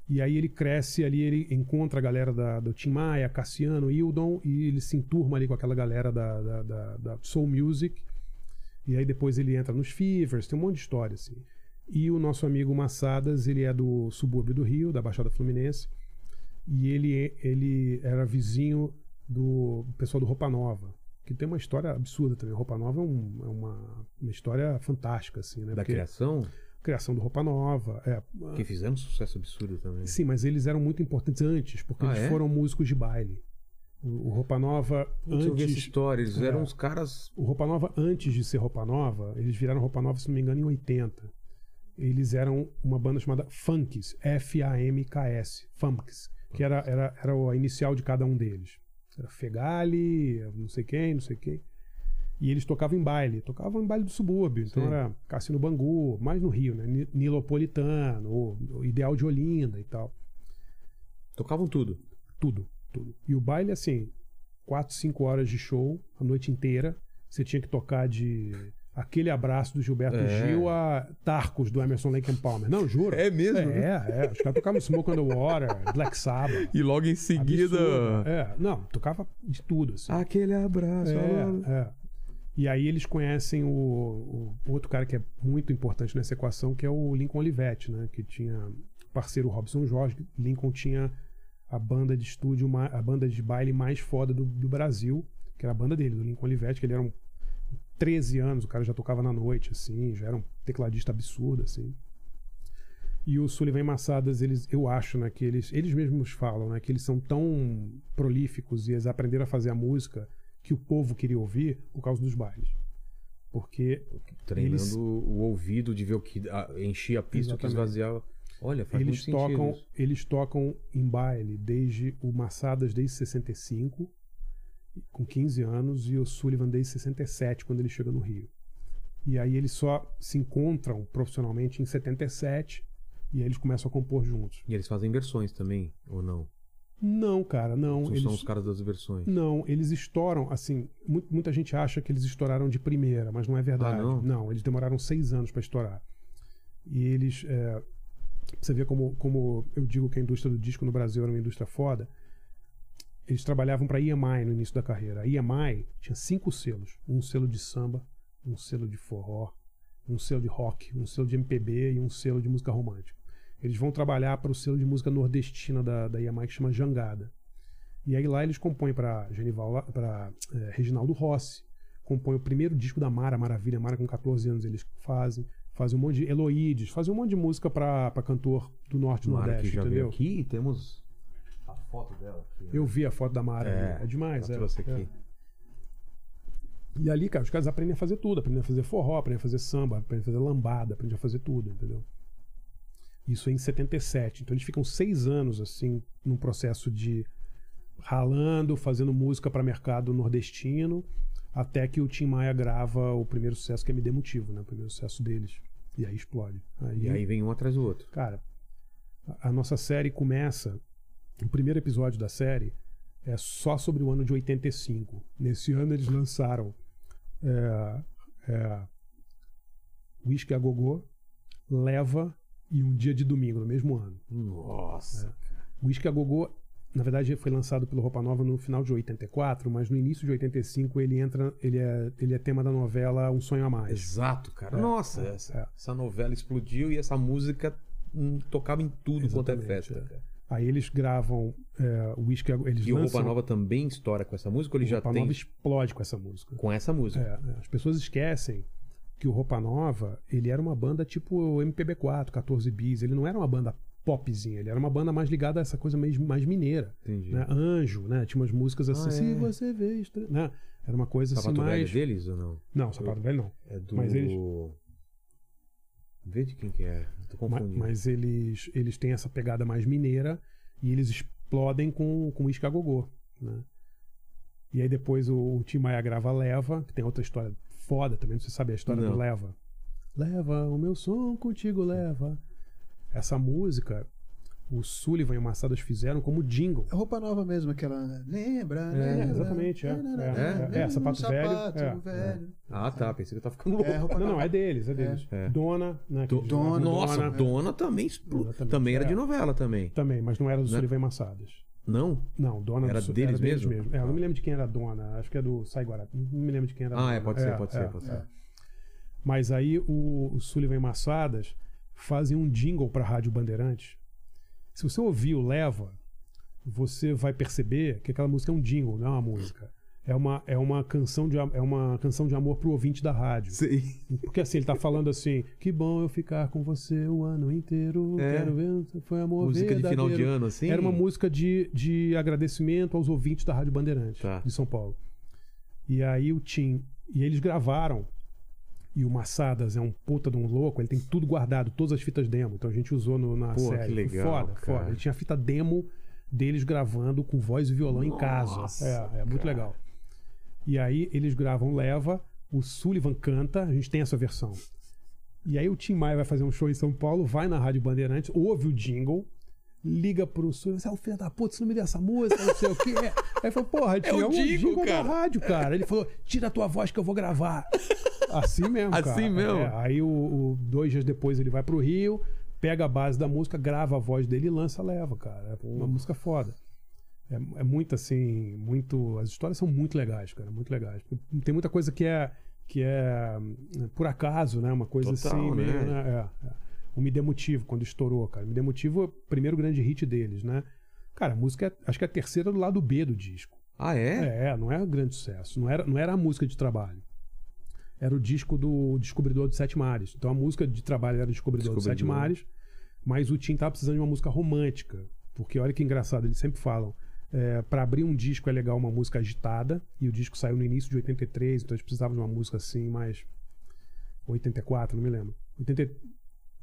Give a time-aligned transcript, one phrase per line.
[0.10, 4.40] E aí ele cresce ali, ele encontra a galera da, do Tim Maia, Cassiano, Hildon,
[4.44, 8.02] e ele se enturma ali com aquela galera da, da, da- da Soul Music.
[8.86, 11.36] E aí depois ele entra nos Fevers, tem um monte de história, assim.
[11.90, 15.90] E o nosso amigo Massadas, ele é do subúrbio do Rio, da Baixada Fluminense.
[16.66, 18.94] E ele, ele era vizinho
[19.28, 20.94] do pessoal do Roupa Nova,
[21.28, 22.56] que tem uma história absurda também.
[22.56, 25.68] Roupa Nova é, um- é uma, uma história fantástica, assim, né?
[25.76, 26.46] Da Porque- criação,
[26.82, 28.02] criação do Roupa Nova.
[28.06, 28.22] É,
[28.56, 30.06] que fizeram um sucesso absurdo também.
[30.08, 32.30] Sim, mas eles eram muito importantes antes, porque Ah, eles é?
[32.30, 33.40] foram músicos de baile.
[34.02, 35.78] O, o Roupa Nova, Putz, eu vi essa antes.
[35.84, 36.62] história, eles eram É.
[36.64, 37.32] uns caras.
[37.36, 40.42] O Roupa Nova, antes de ser Roupa Nova, eles viraram Roupa Nova, se não me
[40.42, 41.30] engano, em 80.
[41.98, 48.04] Eles eram uma banda chamada Funks, F-A-M-K-S, Funks, que era, era, era a inicial de
[48.04, 48.80] cada um deles.
[49.18, 51.62] Era Fegali, não sei quem, não sei quem.
[52.40, 54.64] E eles tocavam em baile, tocavam em baile do subúrbio.
[54.66, 54.88] Então Sim.
[54.90, 56.86] era Cassino Bangu, mais no Rio, né?
[56.86, 60.14] Ni- Nilopolitano, o, o Ideal de Olinda e tal.
[61.36, 62.00] Tocavam tudo.
[62.40, 63.16] Tudo, tudo.
[63.28, 64.12] E o baile, assim,
[64.66, 66.96] 4, 5 horas de show, a noite inteira.
[67.30, 68.52] Você tinha que tocar de
[68.98, 70.48] aquele abraço do Gilberto É.
[70.48, 72.68] Gil a Tarcos do Emerson Lake and Palmer.
[72.68, 73.16] Não, juro.
[73.16, 73.60] É mesmo?
[73.70, 74.32] É, é.
[74.32, 76.70] Os caras tocavam Smoke on the Water, Black Sabbath.
[76.74, 77.78] E logo em seguida.
[77.78, 78.30] Absurdo.
[78.30, 80.12] É, não, tocava de tudo, assim.
[80.12, 81.12] Aquele abraço.
[81.12, 81.90] É, é.
[82.58, 86.84] E aí eles conhecem o, o outro cara que é muito importante nessa equação, que
[86.84, 88.10] é o Lincoln Olivetti, né?
[88.12, 88.68] Que tinha
[89.14, 90.18] parceiro Robson Jorge.
[90.38, 91.12] Lincoln tinha
[91.70, 95.24] a banda de estúdio, a banda de baile mais foda do, do Brasil,
[95.56, 97.12] que era a banda dele, do Lincoln Olivetti, que ele era um
[97.98, 101.94] 13 anos, o cara já tocava na noite, assim, já era um tecladista absurdo, assim.
[103.26, 106.92] E o Sullivan Massadas, eles, eu acho, né, que eles, eles mesmos falam, né, que
[106.92, 110.30] eles são tão prolíficos e eles aprenderam a fazer a música
[110.64, 112.70] que o povo queria ouvir por causa dos bailes.
[113.52, 114.04] Porque
[114.46, 116.42] Treinando Eles- o ouvido de ver o que
[116.78, 118.24] enchia a pista, o que esvaziava.
[118.62, 124.10] Olha, faz eles muito sentido tocam, eles tocam em baile desde o Massadas desde 65,
[125.12, 128.50] com 15 anos, e o Sullivan desde 67, quando ele chega no Rio.
[129.26, 132.86] E aí eles só se encontram profissionalmente em 77,
[133.34, 134.64] e aí eles começam a compor juntos.
[134.68, 136.48] E eles fazem versões também, ou não?
[137.02, 138.02] Não, cara, não.
[138.02, 138.24] Não eles...
[138.24, 139.28] são os caras das versões.
[139.28, 143.58] Não, eles estouram, assim, mu- muita gente acha que eles estouraram de primeira, mas não
[143.58, 144.02] é verdade.
[144.02, 144.52] Ah, não?
[144.52, 146.02] eles demoraram seis anos para estourar.
[146.86, 147.46] E eles.
[147.48, 147.84] é,
[148.62, 151.38] você vê como, como eu digo que a indústria do disco no Brasil era uma
[151.38, 152.10] indústria foda.
[153.28, 155.22] Eles trabalhavam para a EMI no início da carreira.
[155.22, 158.02] A EMI tinha cinco selos: um selo de samba,
[158.46, 159.52] um selo de forró,
[160.08, 163.18] um selo de rock, um selo de MPB e um selo de música romântica.
[163.62, 167.32] Eles vão trabalhar para o selo de música nordestina da, da EMI que chama Jangada.
[168.06, 170.32] E aí lá eles compõem para Genival, para
[170.72, 171.64] Reginaldo Rossi,
[172.06, 176.02] compõem o primeiro disco da Mara, Maravilha, Mara com 14 anos eles fazem, fazem um
[176.02, 179.52] monte de Eloídes, fazem um monte de música para cantor do Norte e Mara que
[179.52, 180.08] Nordeste, já veio entendeu?
[180.08, 181.04] aqui temos
[181.90, 182.64] foto dela aqui.
[182.66, 182.70] né?
[182.74, 184.44] Eu vi a foto da Mara, É, é, demais.
[184.46, 184.82] ela É, trouxe é.
[184.82, 185.08] aqui.
[187.00, 189.40] E ali, cara, os caras aprendem a fazer tudo, aprendem a fazer forró, aprendem a
[189.40, 192.04] fazer samba, aprendem a fazer lambada, aprendem a fazer tudo, entendeu?
[193.28, 194.42] Isso em 77.
[194.44, 197.26] Então eles ficam seis anos, assim, num processo de
[198.00, 201.04] ralando, fazendo música para mercado nordestino,
[201.54, 204.62] até que o Tim Maia grava o primeiro sucesso que é Me Dê Motivo, né?
[204.62, 205.60] O primeiro sucesso deles.
[205.98, 206.62] E aí explode.
[206.96, 208.08] E aí vem um atrás do outro.
[208.12, 208.40] Cara,
[209.42, 210.80] a nossa série começa.
[211.44, 212.74] O primeiro episódio da série
[213.26, 215.24] é só sobre o ano de 85.
[215.40, 216.74] Nesse ano eles lançaram
[217.44, 218.04] é,
[218.48, 218.82] é,
[220.26, 221.04] Whisky a Gogô,
[221.70, 222.36] Leva
[222.72, 224.20] e Um Dia de Domingo, no mesmo ano.
[224.30, 225.36] Nossa.
[225.84, 226.50] Whisky a Gogô,
[226.94, 230.32] na verdade, foi lançado pelo Roupa Nova no final de 84, mas no início de
[230.32, 233.92] 85 ele entra, ele é, ele é tema da novela Um Sonho a Mais.
[233.92, 234.78] Exato, cara.
[234.78, 235.68] É, Nossa, é, essa, é.
[235.76, 237.78] essa novela explodiu e essa música
[238.14, 240.24] hum, tocava em tudo quanto é Exatamente, festa.
[240.50, 243.20] Aí eles gravam é, o Whisky, eles E o lançam...
[243.20, 245.94] Roupa Nova também estoura com essa música ou ele o já Roupa tem Nova explode
[245.94, 246.56] com essa música.
[246.56, 247.42] com essa música?
[247.46, 247.60] É, é.
[247.60, 248.66] As pessoas esquecem
[249.20, 253.02] que o Roupa Nova, ele era uma banda tipo MPB4, 14 bis.
[253.02, 255.98] Ele não era uma banda popzinha, ele era uma banda mais ligada a essa coisa
[255.98, 256.96] mais, mais mineira.
[257.02, 257.32] Entendi.
[257.34, 257.46] Né?
[257.50, 258.26] Anjo, né?
[258.26, 259.36] Tinha umas músicas assim, Ah, se é.
[259.36, 260.02] você vê...
[260.30, 260.50] Né?
[260.88, 261.90] Era uma coisa Sapato assim Velho mais...
[261.90, 262.62] é deles ou não?
[262.74, 263.52] Não, Sapato Velho não.
[263.70, 263.98] É do.
[263.98, 264.32] Mas eles-
[266.30, 267.08] Vê de quem que é.
[267.30, 267.78] Tô confundindo.
[267.78, 270.42] Mas eles, eles têm essa pegada mais mineira
[270.82, 273.10] e eles explodem com, com o Isca Gogô,
[273.42, 273.64] né?
[274.74, 277.56] E aí depois o, o Tim Maia grava Leva, que tem outra história
[277.88, 279.12] foda também, você sabe a história Não.
[279.12, 279.56] do Leva.
[280.16, 282.38] Leva o meu som contigo, leva.
[283.14, 284.06] Essa música,
[284.70, 286.86] o Sullivan e o Massadas fizeram como jingle.
[286.92, 288.24] É roupa nova mesmo, aquela.
[288.28, 288.82] Lembra?
[288.94, 289.94] É, lembra, exatamente, é.
[289.94, 292.54] lembra, É, lembra, é, é, sapato velho, sapato é, velho.
[292.70, 293.14] Ah, tá.
[293.14, 293.90] Pensei que tava ficando louco.
[293.90, 295.28] É, roupa Não, não, é deles, é deles.
[295.32, 295.50] É.
[295.50, 296.28] Dona, né?
[296.28, 296.80] Do- Dona.
[296.80, 299.08] Nossa, Dona, também explo- Exatamente, também era é.
[299.08, 299.90] de novela também.
[299.92, 300.76] Também, mas não era do Né?
[300.76, 301.66] Sullivan e Massadas.
[301.86, 302.22] Não?
[302.38, 303.72] Não, dona Era do, deles mesmo?
[303.94, 305.18] É, eu não me lembro de quem era a dona.
[305.20, 306.06] Acho que é do Sai Guará.
[306.14, 307.16] Não me lembro de quem era a Ah, dona.
[307.16, 308.22] é, pode ser, pode ser, pode ser.
[309.24, 311.56] Mas aí o, o Sullivan e Massadas
[311.96, 313.96] fazem um jingle para a Rádio Bandeirantes.
[314.78, 315.92] Se você ouvir o Leva,
[316.64, 319.72] você vai perceber que aquela música é um jingle, não é uma música.
[320.06, 323.52] É uma, é uma canção de é uma canção de amor pro ouvinte da rádio.
[323.54, 323.84] Sei.
[324.22, 328.18] Porque assim, ele tá falando assim: "Que bom eu ficar com você o ano inteiro,
[328.20, 328.38] É.
[328.38, 330.70] quero ver, foi amor Música de final de verdadeiro." ano, assim?
[330.70, 334.42] Era uma música de, de agradecimento aos ouvintes da Rádio Bandeirantes Tá.
[334.46, 334.96] de São Paulo.
[335.90, 336.84] E aí o Tim.
[337.16, 338.08] E eles gravaram.
[338.98, 342.02] E o Massadas é um puta de um louco, ele tem tudo guardado, todas as
[342.02, 342.56] fitas demo.
[342.56, 343.86] Então a gente usou no, na Pô, série.
[343.86, 344.80] que legal, Foda, cara.
[344.80, 344.90] foda.
[344.90, 345.88] Ele tinha fita demo
[346.32, 348.56] deles gravando com voz e violão em casa.
[348.56, 349.50] Nossa, É, é muito cara.
[349.50, 349.76] legal.
[350.66, 352.20] E aí eles gravam Leva,
[352.52, 354.52] o Sullivan canta, a gente tem essa versão.
[355.46, 357.80] E aí o Tim Maia vai fazer um show em São Paulo, vai na Rádio
[357.82, 359.28] Bandeirantes, ouve o jingle,
[359.86, 362.44] liga pro Sullivan, você é um filho da puta, você não me deu essa música,
[362.44, 362.96] não sei o quê.
[362.98, 363.12] Aí
[363.44, 365.76] ele falou, porra, Tim, é, o um jingle, jingle, da rádio, cara.
[365.76, 367.64] Ele falou, tira a tua voz que eu vou gravar.
[368.32, 369.12] Assim mesmo, cara.
[369.12, 369.60] Assim mesmo?
[369.60, 372.22] É, aí o, o- dois dias depois ele vai pro Rio,
[372.60, 375.58] pega a base da música, grava a voz dele e lança Leva, cara.
[375.64, 376.54] É uma música foda.
[377.30, 379.18] É, é muito assim, muito.
[379.20, 381.04] As histórias são muito legais, cara, muito legais.
[381.44, 382.32] Tem muita coisa que é
[382.68, 383.56] que é hum,
[383.96, 384.72] por acaso, né?
[384.74, 385.56] Uma coisa Total, assim, né?
[385.56, 386.30] meio, né?
[386.44, 386.52] É, é.
[386.96, 388.46] O Me Dê Motivo, quando estourou, cara.
[388.46, 390.64] Me Dê Motivo é o primeiro grande hit deles, né?
[391.16, 393.58] Cara, a música é, acho que é a terceira do lado B do disco.
[393.80, 394.48] Ah, é?
[394.50, 395.60] É, não é um grande sucesso.
[395.60, 397.02] Não era, não era a música de trabalho.
[398.00, 400.14] Era o disco do Descobridor dos Sete Mares.
[400.16, 402.22] Então a música de trabalho era Descobridor, dos Sete Descobridor.
[402.22, 402.46] Mares,
[403.04, 405.04] mas o Tim tava precisando de uma música romântica.
[405.34, 406.94] Porque olha que engraçado, eles sempre falam.
[407.32, 410.64] É, para abrir um disco é legal uma música agitada, e o disco saiu no
[410.64, 413.26] início de 83, então eles precisavam de uma música assim, mais.
[414.26, 415.36] 84, não me lembro.
[415.60, 415.92] 80,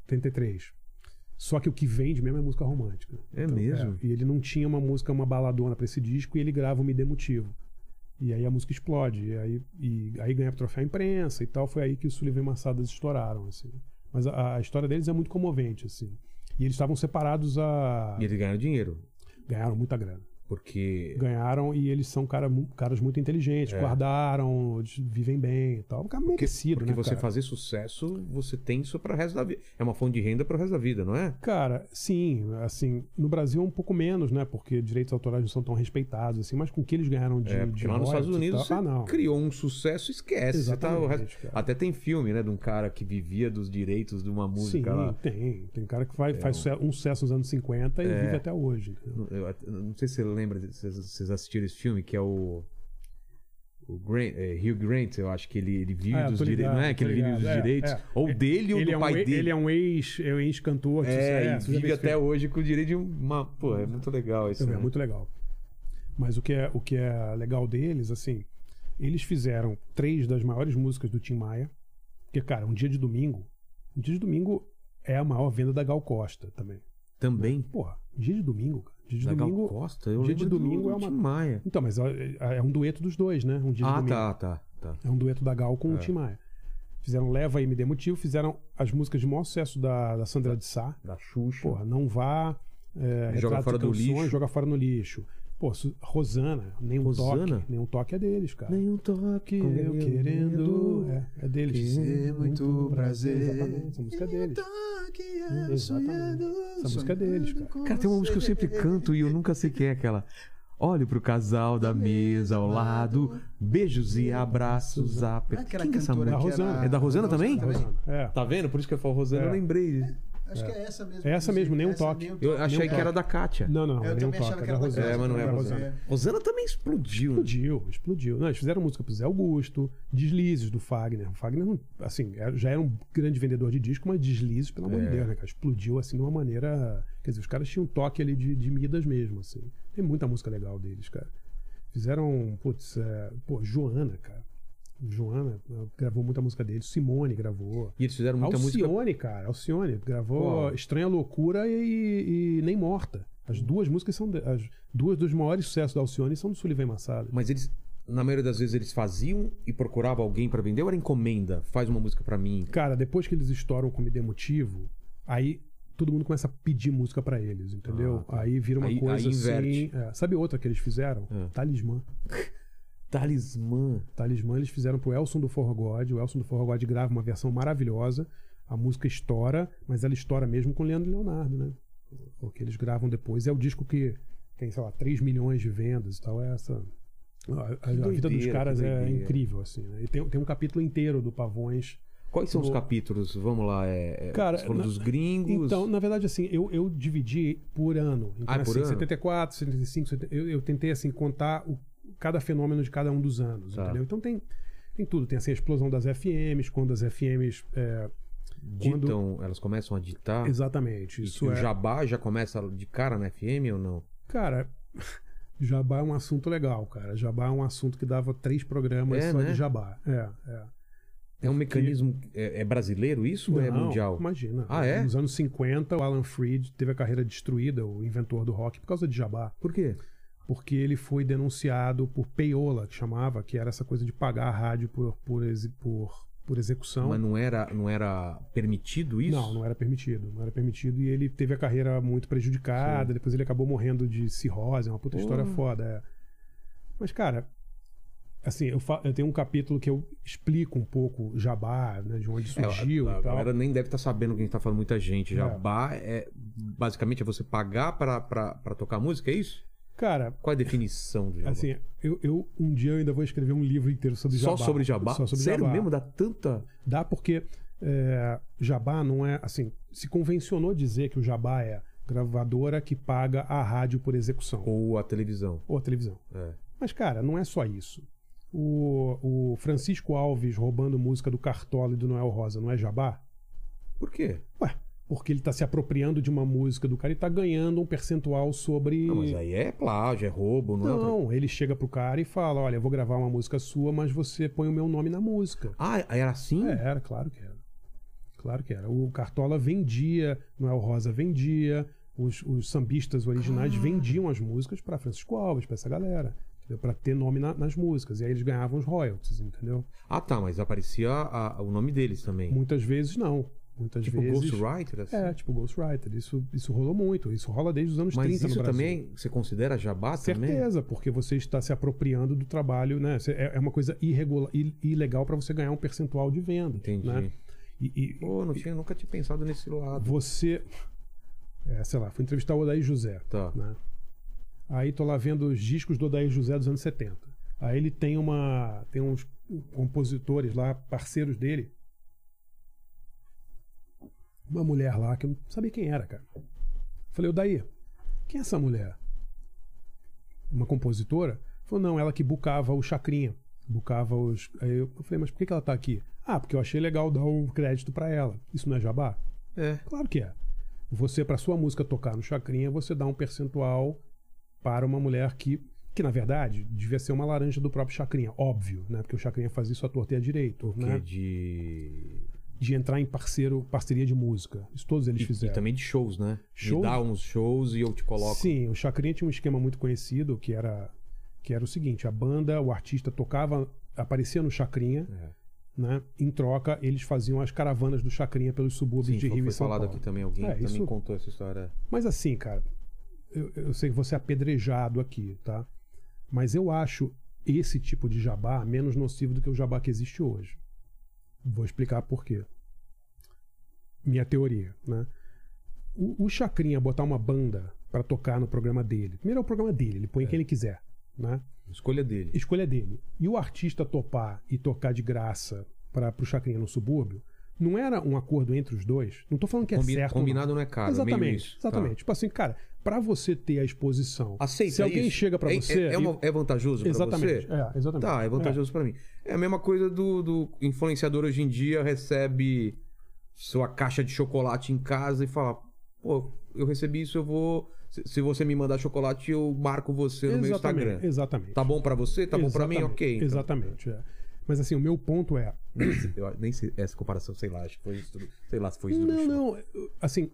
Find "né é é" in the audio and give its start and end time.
322.99-323.59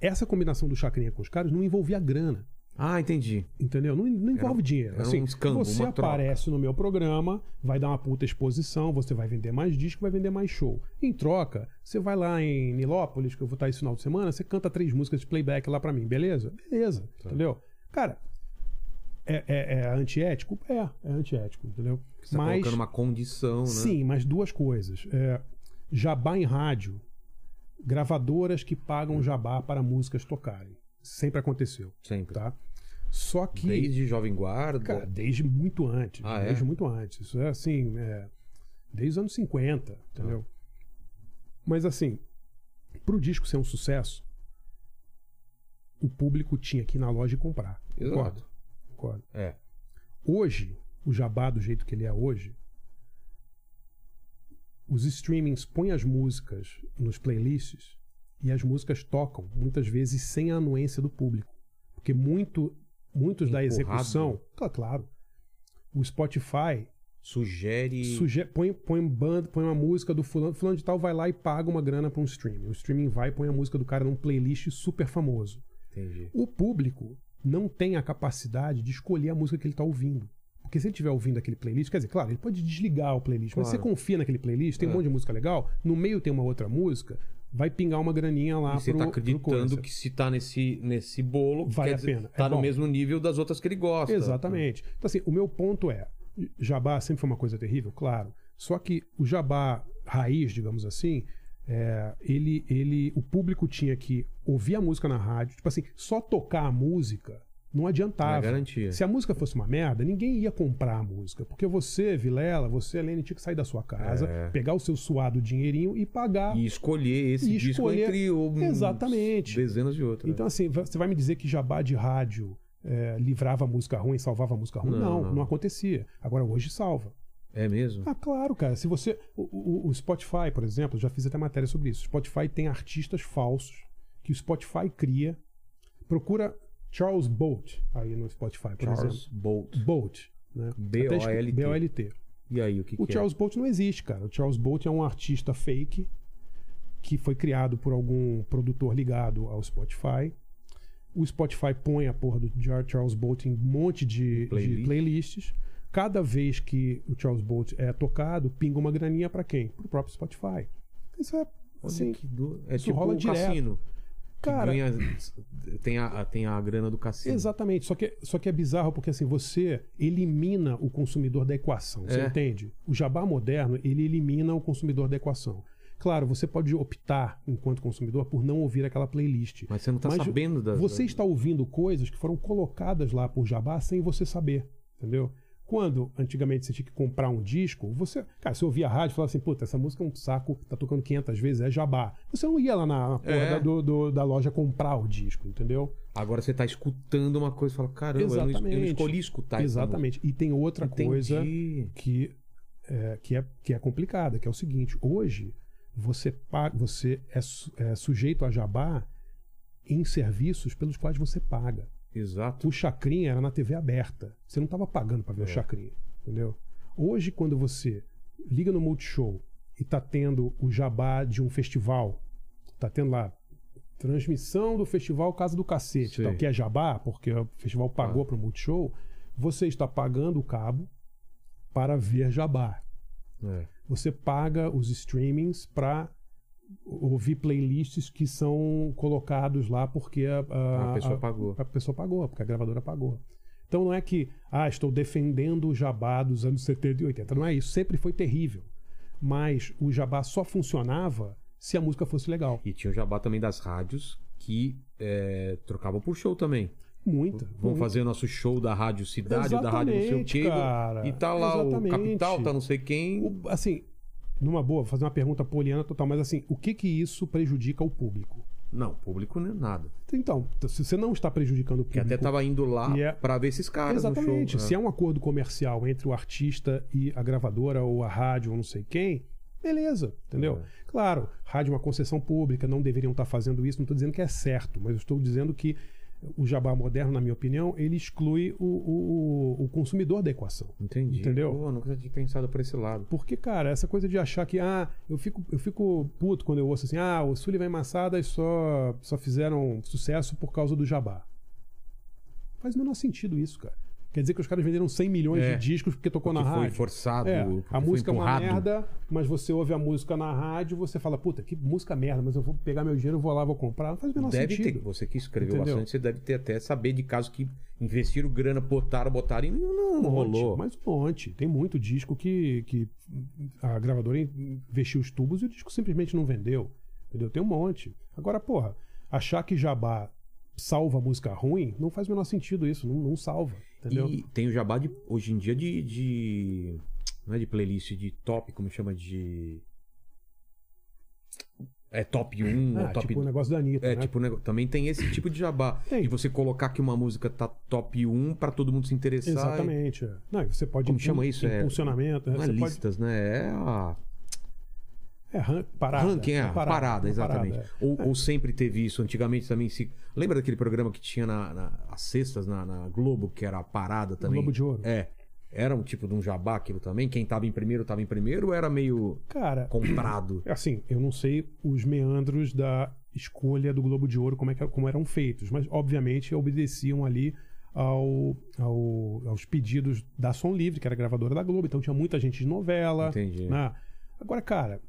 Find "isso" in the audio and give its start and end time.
37.26-37.40, 131.90-132.00, 161.18-161.36, 247.54-247.68, 266.88-267.26, 283.66-283.78, 303.38-303.58, 332.66-332.86, 351.26-351.46, 358.84-359.00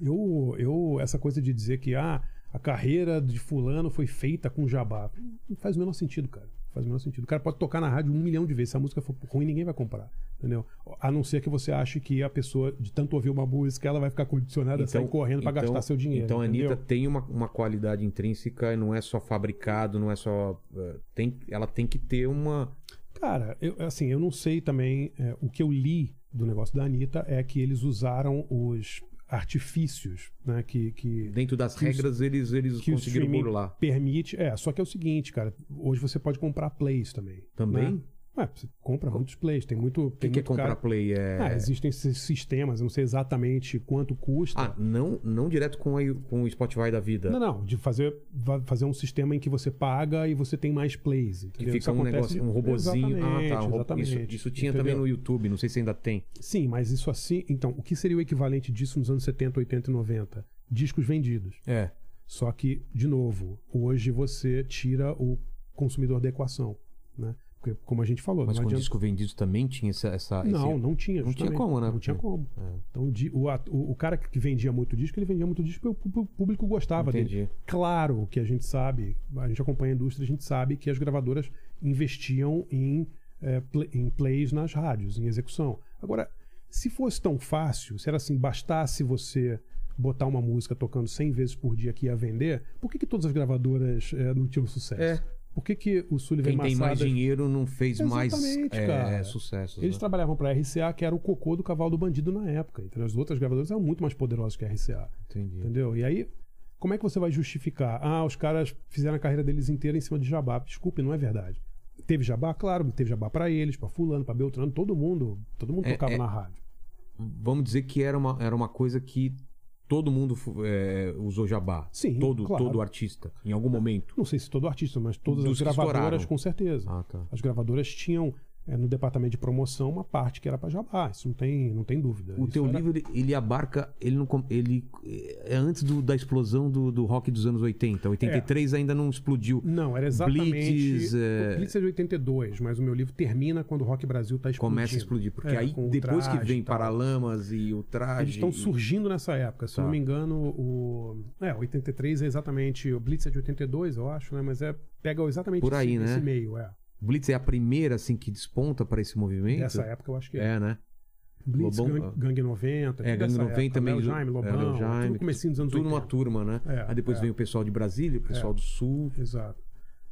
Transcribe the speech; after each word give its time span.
eu, 0.00 0.54
eu 0.58 0.98
essa 1.00 1.18
coisa 1.18 1.40
de 1.40 1.52
dizer 1.52 1.78
que 1.78 1.94
ah, 1.94 2.22
a 2.52 2.58
carreira 2.58 3.20
de 3.20 3.38
fulano 3.38 3.90
foi 3.90 4.06
feita 4.06 4.48
com 4.48 4.66
jabá, 4.66 5.10
não 5.48 5.56
faz 5.56 5.76
o 5.76 5.78
menor 5.78 5.92
sentido, 5.92 6.28
cara. 6.28 6.46
Não 6.46 6.74
Faz 6.74 6.84
o 6.84 6.88
menor 6.88 6.98
sentido. 6.98 7.24
O 7.24 7.26
cara 7.26 7.40
pode 7.40 7.56
tocar 7.58 7.80
na 7.80 7.88
rádio 7.88 8.12
um 8.12 8.18
milhão 8.18 8.46
de 8.46 8.52
vezes. 8.54 8.70
Se 8.70 8.76
a 8.76 8.80
música 8.80 9.00
for 9.00 9.16
ruim, 9.28 9.46
ninguém 9.46 9.64
vai 9.64 9.72
comprar. 9.74 10.10
Entendeu? 10.38 10.64
A 11.00 11.10
não 11.10 11.24
ser 11.24 11.40
que 11.40 11.48
você 11.48 11.72
ache 11.72 11.98
que 11.98 12.22
a 12.22 12.30
pessoa, 12.30 12.70
de 12.78 12.92
tanto 12.92 13.14
ouvir 13.14 13.30
uma 13.30 13.44
música, 13.44 13.88
ela 13.88 13.98
vai 13.98 14.10
ficar 14.10 14.26
condicionada 14.26 14.84
a 14.84 14.86
sair 14.86 15.08
correndo 15.08 15.42
pra 15.42 15.50
gastar 15.50 15.82
seu 15.82 15.96
dinheiro. 15.96 16.26
Então 16.26 16.40
a? 16.40 16.44
Anitta 16.44 16.76
tem 16.76 17.06
uma, 17.08 17.20
uma 17.22 17.48
qualidade 17.48 18.04
intrínseca, 18.04 18.76
não 18.76 18.94
é 18.94 19.00
só 19.00 19.18
fabricado, 19.18 19.98
não 19.98 20.12
é 20.12 20.14
só. 20.14 20.62
eh, 20.76 20.96
Tem, 21.14 21.34
ela 21.50 21.66
tem 21.66 21.86
que 21.86 21.98
ter 21.98 22.28
uma. 22.28 22.70
Cara, 23.14 23.56
eu, 23.60 23.74
assim, 23.80 24.06
eu 24.06 24.20
não 24.20 24.30
sei 24.30 24.60
também. 24.60 25.10
é, 25.18 25.34
o 25.40 25.48
que 25.48 25.62
eu 25.62 25.72
li 25.72 26.14
do 26.32 26.46
negócio 26.46 26.76
da 26.76 26.84
Anitta 26.84 27.24
é 27.26 27.42
que 27.42 27.58
eles 27.60 27.82
usaram 27.82 28.46
os 28.48 29.02
artifícios, 29.28 30.32
né? 30.44 30.62
Que, 30.62 30.92
que, 30.92 31.28
Dentro 31.28 31.56
das 31.56 31.74
Que 31.76 31.84
regras, 31.84 32.20
eles, 32.20 32.52
eles 32.52 32.80
que 32.80 32.92
conseguiram 32.92 33.30
burlar. 33.30 33.76
permite. 33.78 34.36
É, 34.40 34.56
só 34.56 34.72
que 34.72 34.80
é 34.80 34.82
o 34.82 34.86
seguinte, 34.86 35.32
cara. 35.32 35.54
Hoje 35.70 36.00
você 36.00 36.18
pode 36.18 36.38
comprar 36.38 36.70
plays 36.70 37.12
também. 37.12 37.44
Também? 37.54 37.92
né? 37.92 38.00
Ué, 38.38 38.48
você 38.54 38.68
compra 38.80 39.10
muitos 39.10 39.34
plays. 39.34 39.64
Tem 39.66 39.76
muito. 39.76 40.06
O 40.06 40.10
que, 40.12 40.18
tem 40.18 40.30
que 40.30 40.38
é 40.38 40.42
comprar 40.42 40.64
cara- 40.64 40.76
play? 40.76 41.12
É... 41.12 41.38
Ah, 41.40 41.54
existem 41.54 41.88
esses 41.88 42.18
sistemas, 42.18 42.80
eu 42.80 42.84
não 42.84 42.90
sei 42.90 43.02
exatamente 43.02 43.78
quanto 43.80 44.14
custa. 44.14 44.60
Ah, 44.60 44.74
não, 44.78 45.20
não 45.24 45.48
direto 45.48 45.76
com, 45.78 45.96
a, 45.96 46.00
com 46.28 46.42
o 46.44 46.50
Spotify 46.50 46.90
da 46.90 47.00
vida. 47.00 47.30
Não, 47.30 47.40
não, 47.40 47.64
de 47.64 47.76
fazer, 47.76 48.16
fazer 48.64 48.84
um 48.84 48.92
sistema 48.94 49.34
em 49.34 49.40
que 49.40 49.50
você 49.50 49.70
paga 49.70 50.28
e 50.28 50.34
você 50.34 50.56
tem 50.56 50.72
mais 50.72 50.94
plays. 50.94 51.40
Que 51.40 51.46
Entendeu? 51.46 51.72
fica 51.74 51.78
Isso 51.78 51.92
um 51.92 52.02
negócio, 52.04 52.42
um 52.42 52.50
robozinho. 52.50 53.16
Ah, 53.16 53.42
Exatamente, 53.42 53.48
tá. 53.50 53.62
um 53.64 53.74
exatamente. 53.74 54.08
Isso, 54.12 54.34
isso 54.36 54.50
tinha 54.50 54.70
Entendeu? 54.70 54.84
também 54.84 55.00
no 55.00 55.06
YouTube, 55.06 55.48
não 55.48 55.56
sei 55.56 55.68
se 55.68 55.78
ainda 55.80 55.92
tem. 55.94 56.24
Sim, 56.40 56.68
mas 56.68 56.90
isso 56.90 57.10
assim. 57.10 57.44
Então, 57.48 57.74
o 57.76 57.82
que 57.82 57.96
seria 57.96 58.16
o 58.16 58.20
equivalente 58.20 58.70
disso 58.70 58.98
nos 58.98 59.10
anos 59.10 59.24
70, 59.24 59.58
80 59.60 59.90
e 59.90 59.92
90? 59.92 60.46
Discos 60.70 61.04
vendidos. 61.04 61.56
É. 61.66 61.90
Só 62.26 62.52
que, 62.52 62.82
de 62.94 63.08
novo, 63.08 63.58
hoje 63.72 64.10
você 64.10 64.62
tira 64.62 65.12
o 65.14 65.38
consumidor 65.74 66.20
da 66.20 66.28
equação. 66.28 66.76
Né? 67.16 67.34
Porque, 67.74 67.86
como 67.86 68.02
a 68.02 68.04
gente 68.04 68.20
falou, 68.22 68.46
Mas 68.46 68.58
com 68.58 68.66
o 68.66 68.68
disco 68.68 68.98
vendido 68.98 69.34
também 69.34 69.66
tinha 69.66 69.90
essa. 69.90 70.08
essa 70.08 70.44
Não, 70.44 70.72
esse- 70.72 70.80
não 70.80 70.94
tinha. 70.96 71.22
Não 71.22 71.32
tinha 71.32 71.50
como, 71.52 71.80
né? 71.80 71.90
Não 71.90 71.98
tinha 71.98 72.14
como. 72.16 72.48
É. 72.56 72.72
Então, 72.90 73.12
o, 73.32 73.46
o, 73.76 73.90
o 73.90 73.94
cara 73.94 74.16
que 74.16 74.38
vendia 74.38 74.72
muito 74.72 74.96
disco, 74.96 75.18
ele 75.18 75.26
vendia 75.26 75.46
muito 75.46 75.62
disco 75.62 75.94
porque 75.94 76.18
o 76.20 76.26
público 76.26 76.66
gostava 76.66 77.10
dele. 77.12 77.24
Entendi. 77.26 77.48
Claro 77.66 78.26
que 78.30 78.40
a 78.40 78.44
gente 78.44 78.64
sabe, 78.64 79.16
a 79.36 79.48
gente 79.48 79.60
acompanha 79.62 79.92
a 79.92 79.94
indústria, 79.96 80.24
a 80.24 80.28
gente 80.28 80.44
sabe 80.44 80.76
que 80.76 80.90
as 80.90 80.98
gravadoras 80.98 81.50
investiam 81.82 82.66
em, 82.70 83.06
eh, 83.40 83.60
pla- 83.72 83.86
em 83.92 84.08
plays 84.10 84.52
nas 84.52 84.72
rádios, 84.72 85.18
em 85.18 85.24
execução. 85.26 85.78
Agora, 86.02 86.28
se 86.70 86.90
fosse 86.90 87.20
tão 87.20 87.38
fácil, 87.38 87.98
se 87.98 88.08
era 88.08 88.16
assim, 88.16 88.36
bastasse 88.36 89.02
você 89.02 89.58
botar 89.96 90.26
uma 90.26 90.40
música 90.40 90.76
tocando 90.76 91.08
100 91.08 91.32
vezes 91.32 91.54
por 91.56 91.74
dia 91.74 91.92
que 91.92 92.06
ia 92.06 92.14
vender, 92.14 92.62
por 92.80 92.90
que, 92.90 92.98
que 92.98 93.06
todas 93.06 93.26
as 93.26 93.32
gravadoras 93.32 94.12
eh, 94.14 94.32
não 94.34 94.46
tinham 94.46 94.66
sucesso? 94.66 95.02
É. 95.02 95.22
Por 95.58 95.64
que, 95.64 95.74
que 95.74 96.06
o 96.08 96.20
Sullivan 96.20 96.50
Quem 96.50 96.58
tem 96.58 96.76
mais 96.76 97.00
dinheiro 97.00 97.48
não 97.48 97.66
fez 97.66 97.98
mais 97.98 98.32
Exatamente, 98.32 98.76
é, 98.76 98.86
cara. 98.86 99.24
sucessos. 99.24 99.82
Eles 99.82 99.96
né? 99.96 99.98
trabalhavam 99.98 100.36
para 100.36 100.50
a 100.50 100.52
RCA, 100.52 100.92
que 100.92 101.04
era 101.04 101.12
o 101.12 101.18
cocô 101.18 101.56
do 101.56 101.64
cavalo 101.64 101.90
do 101.90 101.98
bandido 101.98 102.30
na 102.30 102.48
época. 102.48 102.80
Então 102.84 103.04
as 103.04 103.16
outras 103.16 103.40
gravadoras 103.40 103.68
eram 103.68 103.80
muito 103.80 104.00
mais 104.00 104.14
poderosas 104.14 104.54
que 104.54 104.64
a 104.64 104.68
RCA. 104.68 105.10
Entendi. 105.28 105.58
Entendeu? 105.58 105.96
E 105.96 106.04
aí, 106.04 106.28
como 106.78 106.94
é 106.94 106.96
que 106.96 107.02
você 107.02 107.18
vai 107.18 107.32
justificar? 107.32 107.98
Ah, 108.00 108.24
os 108.24 108.36
caras 108.36 108.72
fizeram 108.88 109.16
a 109.16 109.18
carreira 109.18 109.42
deles 109.42 109.68
inteira 109.68 109.98
em 109.98 110.00
cima 110.00 110.16
de 110.16 110.28
jabá. 110.28 110.60
Desculpe, 110.60 111.02
não 111.02 111.12
é 111.12 111.18
verdade. 111.18 111.60
Teve 112.06 112.22
jabá? 112.22 112.54
Claro, 112.54 112.92
teve 112.92 113.10
jabá 113.10 113.28
para 113.28 113.50
eles, 113.50 113.76
para 113.76 113.88
fulano, 113.88 114.24
para 114.24 114.34
Beltrano, 114.34 114.70
todo 114.70 114.94
mundo, 114.94 115.40
todo 115.58 115.72
mundo 115.72 115.86
É, 115.88 115.94
tocava 115.94 116.12
é. 116.12 116.18
na 116.18 116.26
rádio. 116.26 116.62
Vamos 117.18 117.64
dizer 117.64 117.82
que 117.82 118.00
era 118.00 118.16
uma, 118.16 118.38
era 118.40 118.54
uma 118.54 118.68
coisa 118.68 119.00
que 119.00 119.34
todo 119.88 120.10
mundo 120.10 120.36
é, 120.64 121.14
usou 121.18 121.46
jabá. 121.46 121.88
Sim, 121.90 122.18
Todo, 122.18 122.44
claro. 122.44 122.64
todo 122.64 122.80
artista, 122.80 123.32
em 123.44 123.52
algum 123.52 123.70
momento. 123.70 124.14
Não 124.16 124.24
sei 124.24 124.38
se 124.38 124.50
todo 124.50 124.68
artista, 124.68 125.00
mas 125.00 125.16
todas 125.16 125.42
Dos 125.42 125.62
as 125.62 125.74
gravadoras 125.74 126.24
com 126.26 126.36
certeza. 126.36 126.86
Ah, 126.88 127.02
tá. 127.02 127.26
As 127.32 127.40
gravadoras 127.40 127.88
tinham 127.88 128.34
é, 128.68 128.76
no 128.76 128.86
departamento 128.86 129.30
de 129.32 129.38
promoção 129.38 129.90
uma 129.90 130.04
parte 130.04 130.40
que 130.40 130.46
era 130.48 130.58
para 130.58 130.68
jabá. 130.68 131.10
Isso 131.10 131.26
não 131.26 131.34
tem, 131.34 131.72
não 131.72 131.82
tem 131.84 132.00
dúvida. 132.00 132.34
O 132.36 132.44
Isso 132.44 132.52
teu 132.52 132.66
era- 132.66 132.78
livro, 132.78 132.90
ele, 132.96 133.04
ele 133.14 133.34
abarca. 133.34 133.92
Ele 134.00 134.16
não. 134.16 134.28
Ele 134.50 134.84
é 135.44 135.56
antes 135.56 135.82
do- 135.82 136.02
da 136.02 136.14
explosão 136.14 136.70
do, 136.70 136.92
do 136.92 137.04
rock 137.06 137.30
dos 137.30 137.46
anos 137.46 137.62
80. 137.62 138.08
83 138.08 138.74
ainda 138.74 138.94
não 138.94 139.08
explodiu. 139.10 139.62
Não, 139.64 139.96
era 139.96 140.06
exatamente. 140.06 140.50
Blitz, 140.50 141.14
é- 141.14 141.52
O 141.54 141.56
Blitz 141.56 141.74
é 141.76 141.80
de 141.80 141.86
82, 141.86 142.60
mas 142.60 142.78
o 142.78 142.82
meu 142.82 142.94
livro 142.94 143.12
termina 143.14 143.64
quando 143.64 143.82
o 143.82 143.84
Rock 143.84 144.06
Brasil 144.06 144.36
está 144.36 144.50
explodindo. 144.50 144.74
Começa 144.76 144.94
a 144.94 144.98
explodir. 144.98 145.32
Porque 145.32 145.48
É, 145.48 145.58
aí, 145.58 145.74
depois 145.90 146.28
que 146.28 146.36
vem 146.44 146.62
tal. 146.62 146.76
Paralamas 146.78 147.50
e 147.52 147.72
o 147.72 147.82
traje. 147.82 148.22
Eles 148.22 148.34
estão 148.34 148.50
e- 148.50 148.52
surgindo 148.52 149.08
nessa 149.08 149.34
época. 149.34 149.66
Se 149.66 149.76
Tá. 149.76 149.82
não 149.82 149.90
me 149.90 149.98
engano, 149.98 150.36
o. 150.36 151.24
É, 151.40 151.54
83 151.54 152.22
é 152.22 152.26
exatamente. 152.26 152.92
O 152.92 153.00
Blitz 153.00 153.26
é 153.26 153.30
de 153.30 153.38
82, 153.38 153.96
eu 153.96 154.08
acho, 154.10 154.34
né? 154.34 154.42
Mas 154.42 154.60
é. 154.62 154.74
Pega 155.00 155.22
exatamente 155.22 155.60
Por 155.60 155.74
aí, 155.74 155.94
esse, 155.94 155.98
né? 156.04 156.12
esse 156.16 156.20
meio, 156.20 156.58
é. 156.58 156.68
Blitz 157.00 157.28
é 157.28 157.34
a 157.34 157.40
primeira, 157.40 157.94
assim, 157.94 158.16
que 158.16 158.30
desponta 158.30 158.84
para 158.84 159.00
esse 159.00 159.16
movimento. 159.18 159.60
Dessa 159.60 159.82
época 159.82 160.10
eu 160.10 160.16
acho 160.16 160.30
que 160.30 160.38
é. 160.38 160.54
É, 160.54 160.60
né? 160.60 160.78
Blitz, 161.46 161.78
Lobão- 161.78 162.00
Gang, 162.10 162.18
Gangue 162.18 162.42
90. 162.42 163.02
É, 163.02 163.06
Gangue 163.16 163.18
dessa 163.18 163.38
90 163.42 163.60
época. 163.62 163.74
também. 163.74 163.94
Léo 163.94 164.02
Jaime, 164.02 164.30
é, 164.30 164.32
Lobão, 164.32 164.56
Léo 164.56 164.76
Jaime, 164.76 165.06
tudo 165.08 165.18
comecinho 165.20 165.52
dos 165.52 165.60
anos 165.60 165.72
Tudo 165.72 165.84
80. 165.84 165.94
uma 165.96 166.06
turma, 166.06 166.44
né? 166.44 166.60
É, 166.66 166.84
aí 166.88 166.94
depois 166.94 167.18
é. 167.18 167.20
vem 167.22 167.30
o 167.30 167.34
pessoal 167.34 167.64
de 167.64 167.70
Brasília, 167.70 168.18
o 168.18 168.22
pessoal 168.22 168.52
É. 168.52 168.54
do 168.54 168.60
Sul. 168.60 169.10
Exato. 169.16 169.62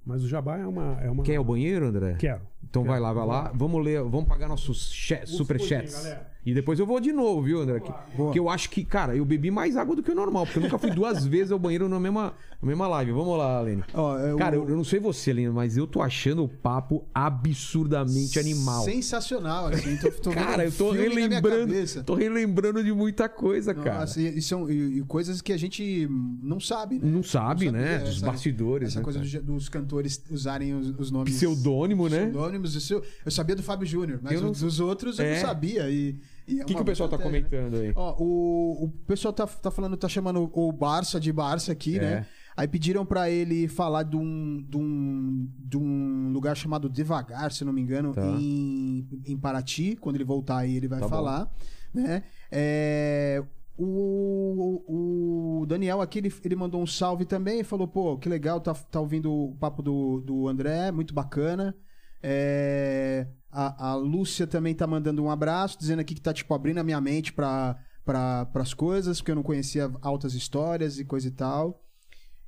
Mas 0.05 0.23
o 0.23 0.29
Jabá 0.29 0.57
é 0.57 0.67
uma. 0.67 1.01
É 1.01 1.11
uma... 1.11 1.25
Quer 1.25 1.33
ir 1.33 1.37
ao 1.37 1.45
banheiro, 1.45 1.87
André? 1.87 2.15
Quero. 2.15 2.43
Então 2.69 2.85
vai 2.85 3.01
lá, 3.01 3.13
vai 3.13 3.27
lá. 3.27 3.53
Vamos 3.55 3.85
ler, 3.85 4.03
vamos 4.03 4.27
pagar 4.27 4.49
nossos 4.49 4.91
cha- 4.93 5.21
Os 5.25 5.31
super 5.31 5.57
pudim, 5.57 5.69
chats. 5.69 5.95
galera. 5.95 6.37
E 6.47 6.55
depois 6.55 6.79
eu 6.79 6.87
vou 6.87 7.01
de 7.01 7.13
novo, 7.13 7.43
viu, 7.43 7.61
André? 7.61 7.81
Que, 7.81 7.93
que 8.33 8.39
eu 8.39 8.49
acho 8.49 8.71
que, 8.71 8.85
cara, 8.85 9.17
eu 9.17 9.25
bebi 9.25 9.51
mais 9.51 9.77
água 9.77 9.97
do 9.97 10.03
que 10.03 10.13
o 10.13 10.15
normal, 10.15 10.45
porque 10.47 10.61
eu 10.61 10.63
nunca 10.63 10.79
fui 10.79 10.93
duas 10.93 11.25
vezes 11.27 11.51
ao 11.51 11.59
banheiro 11.59 11.89
na 11.89 11.99
mesma, 11.99 12.35
na 12.63 12.69
mesma 12.69 12.87
live. 12.87 13.11
Vamos 13.11 13.37
lá, 13.37 13.61
Lene. 13.61 13.83
Ó, 13.93 14.17
eu- 14.19 14.37
Cara, 14.37 14.55
eu, 14.55 14.69
eu 14.69 14.77
não 14.77 14.85
sei 14.85 15.01
você, 15.01 15.33
Lene, 15.33 15.49
mas 15.49 15.77
eu 15.77 15.89
tô 15.89 16.01
achando 16.01 16.45
o 16.45 16.49
papo 16.49 17.05
absurdamente 17.13 18.39
animal. 18.39 18.85
Sensacional, 18.85 19.67
assim. 19.67 19.97
Tô, 19.97 20.11
tô 20.11 20.31
Cara, 20.31 20.65
eu 20.65 20.73
tô 20.73 20.91
relembrando. 20.93 21.75
Tô 22.05 22.15
relembrando 22.15 22.83
de 22.83 22.93
muita 22.93 23.29
coisa, 23.29 23.75
cara. 23.75 24.01
Nossa, 24.01 24.21
e, 24.21 24.41
são 24.41 24.71
e, 24.71 24.99
e 24.99 25.03
coisas 25.03 25.41
que 25.41 25.53
a 25.53 25.57
gente 25.57 26.09
não 26.43 26.61
sabe, 26.61 26.97
né? 27.01 27.11
Não 27.11 27.23
sabe, 27.23 27.67
sabia, 27.67 27.73
né? 27.81 27.99
Dos 27.99 28.17
essa- 28.19 28.27
bastidores, 28.27 28.89
Essa 28.91 28.99
né, 29.01 29.05
coisa 29.05 29.19
dos, 29.19 29.33
dos 29.33 29.69
cantores 29.69 30.23
usarem 30.31 30.75
os, 30.75 30.91
os 30.99 31.11
nomes. 31.11 31.35
Pseudônimo, 31.35 32.09
né? 32.09 32.27
Isso 32.65 32.95
eu, 32.95 33.03
eu 33.25 33.31
sabia 33.31 33.55
do 33.57 33.63
Fábio 33.63 33.87
Júnior, 33.87 34.21
mas 34.23 34.41
não- 34.41 34.51
os 34.51 34.61
dos 34.61 34.81
outros 34.81 35.19
eu 35.19 35.25
É. 35.27 35.35
não 35.35 35.41
sabia. 35.47 35.91
E, 35.91 36.19
e 36.49 36.61
é 36.61 36.63
O 36.63 36.67
que, 36.67 36.75
que 36.75 36.81
o 36.83 36.85
pessoal 36.85 37.09
tá 37.09 37.17
né? 37.19 37.23
comentando 37.23 37.75
aí? 37.77 37.93
Ó, 37.95 38.15
o, 38.23 38.85
o 38.85 38.89
pessoal 39.07 39.33
tá, 39.33 39.47
tá 39.47 39.71
falando, 39.71 39.97
tá 39.97 40.09
chamando 40.09 40.51
o 40.53 40.73
Barça 40.73 41.19
de 41.21 41.33
Barça 41.33 41.73
aqui, 41.73 41.99
É. 41.99 42.01
né? 42.01 42.27
Aí 42.57 42.67
pediram 42.67 43.05
pra 43.05 43.29
ele 43.31 43.69
falar 43.69 44.03
de 44.03 44.17
um, 44.17 44.65
de, 44.67 44.79
um, 44.79 45.47
de 45.59 45.77
um 45.77 46.31
lugar 46.33 46.57
chamado 46.57 46.89
Devagar, 46.89 47.53
se 47.53 47.63
não 47.67 47.73
me 47.73 47.83
engano, 47.83 48.15
Tá. 48.15 48.25
em, 48.27 49.07
em 49.27 49.37
Paraty. 49.37 49.95
Quando 50.01 50.17
ele 50.17 50.25
voltar 50.25 50.59
aí, 50.59 50.75
ele 50.75 50.89
vai 50.89 50.99
Tá 51.01 51.05
bom. 51.05 51.11
falar, 51.11 51.55
né? 51.93 52.23
É, 52.51 53.45
o, 53.77 55.61
o 55.63 55.67
Daniel 55.67 56.01
aqui, 56.01 56.19
ele, 56.19 56.33
ele 56.45 56.57
mandou 56.57 56.81
um 56.81 56.87
salve 56.87 57.25
também, 57.25 57.63
falou, 57.63 57.87
pô, 57.87 58.17
que 58.17 58.29
legal, 58.29 58.61
tá, 58.61 58.73
tá 58.75 59.01
ouvindo 59.01 59.31
o 59.31 59.55
papo 59.61 59.83
do, 59.83 60.21
do 60.21 60.49
André, 60.49 60.91
muito 60.91 61.13
bacana. 61.13 61.75
É, 62.29 63.29
a, 63.53 63.91
a 63.91 63.95
Lúcia 63.95 64.49
também 64.49 64.75
tá 64.75 64.85
mandando 64.85 65.23
um 65.23 65.31
abraço, 65.31 65.79
dizendo 65.79 66.01
aqui 66.01 66.13
que 66.13 66.21
tá, 66.21 66.35
tipo, 66.35 66.53
abrindo 66.53 66.79
a 66.79 66.83
minha 66.83 67.01
mente 67.01 67.33
pra, 67.33 67.79
pra, 68.05 68.47
pras 68.47 68.75
coisas, 68.75 69.21
porque 69.21 69.31
eu 69.31 69.37
não 69.37 69.45
conhecia 69.45 69.89
altas 70.03 70.35
histórias 70.35 70.99
e 70.99 71.05
coisa 71.05 71.29
e 71.29 71.31
tal. 71.31 71.81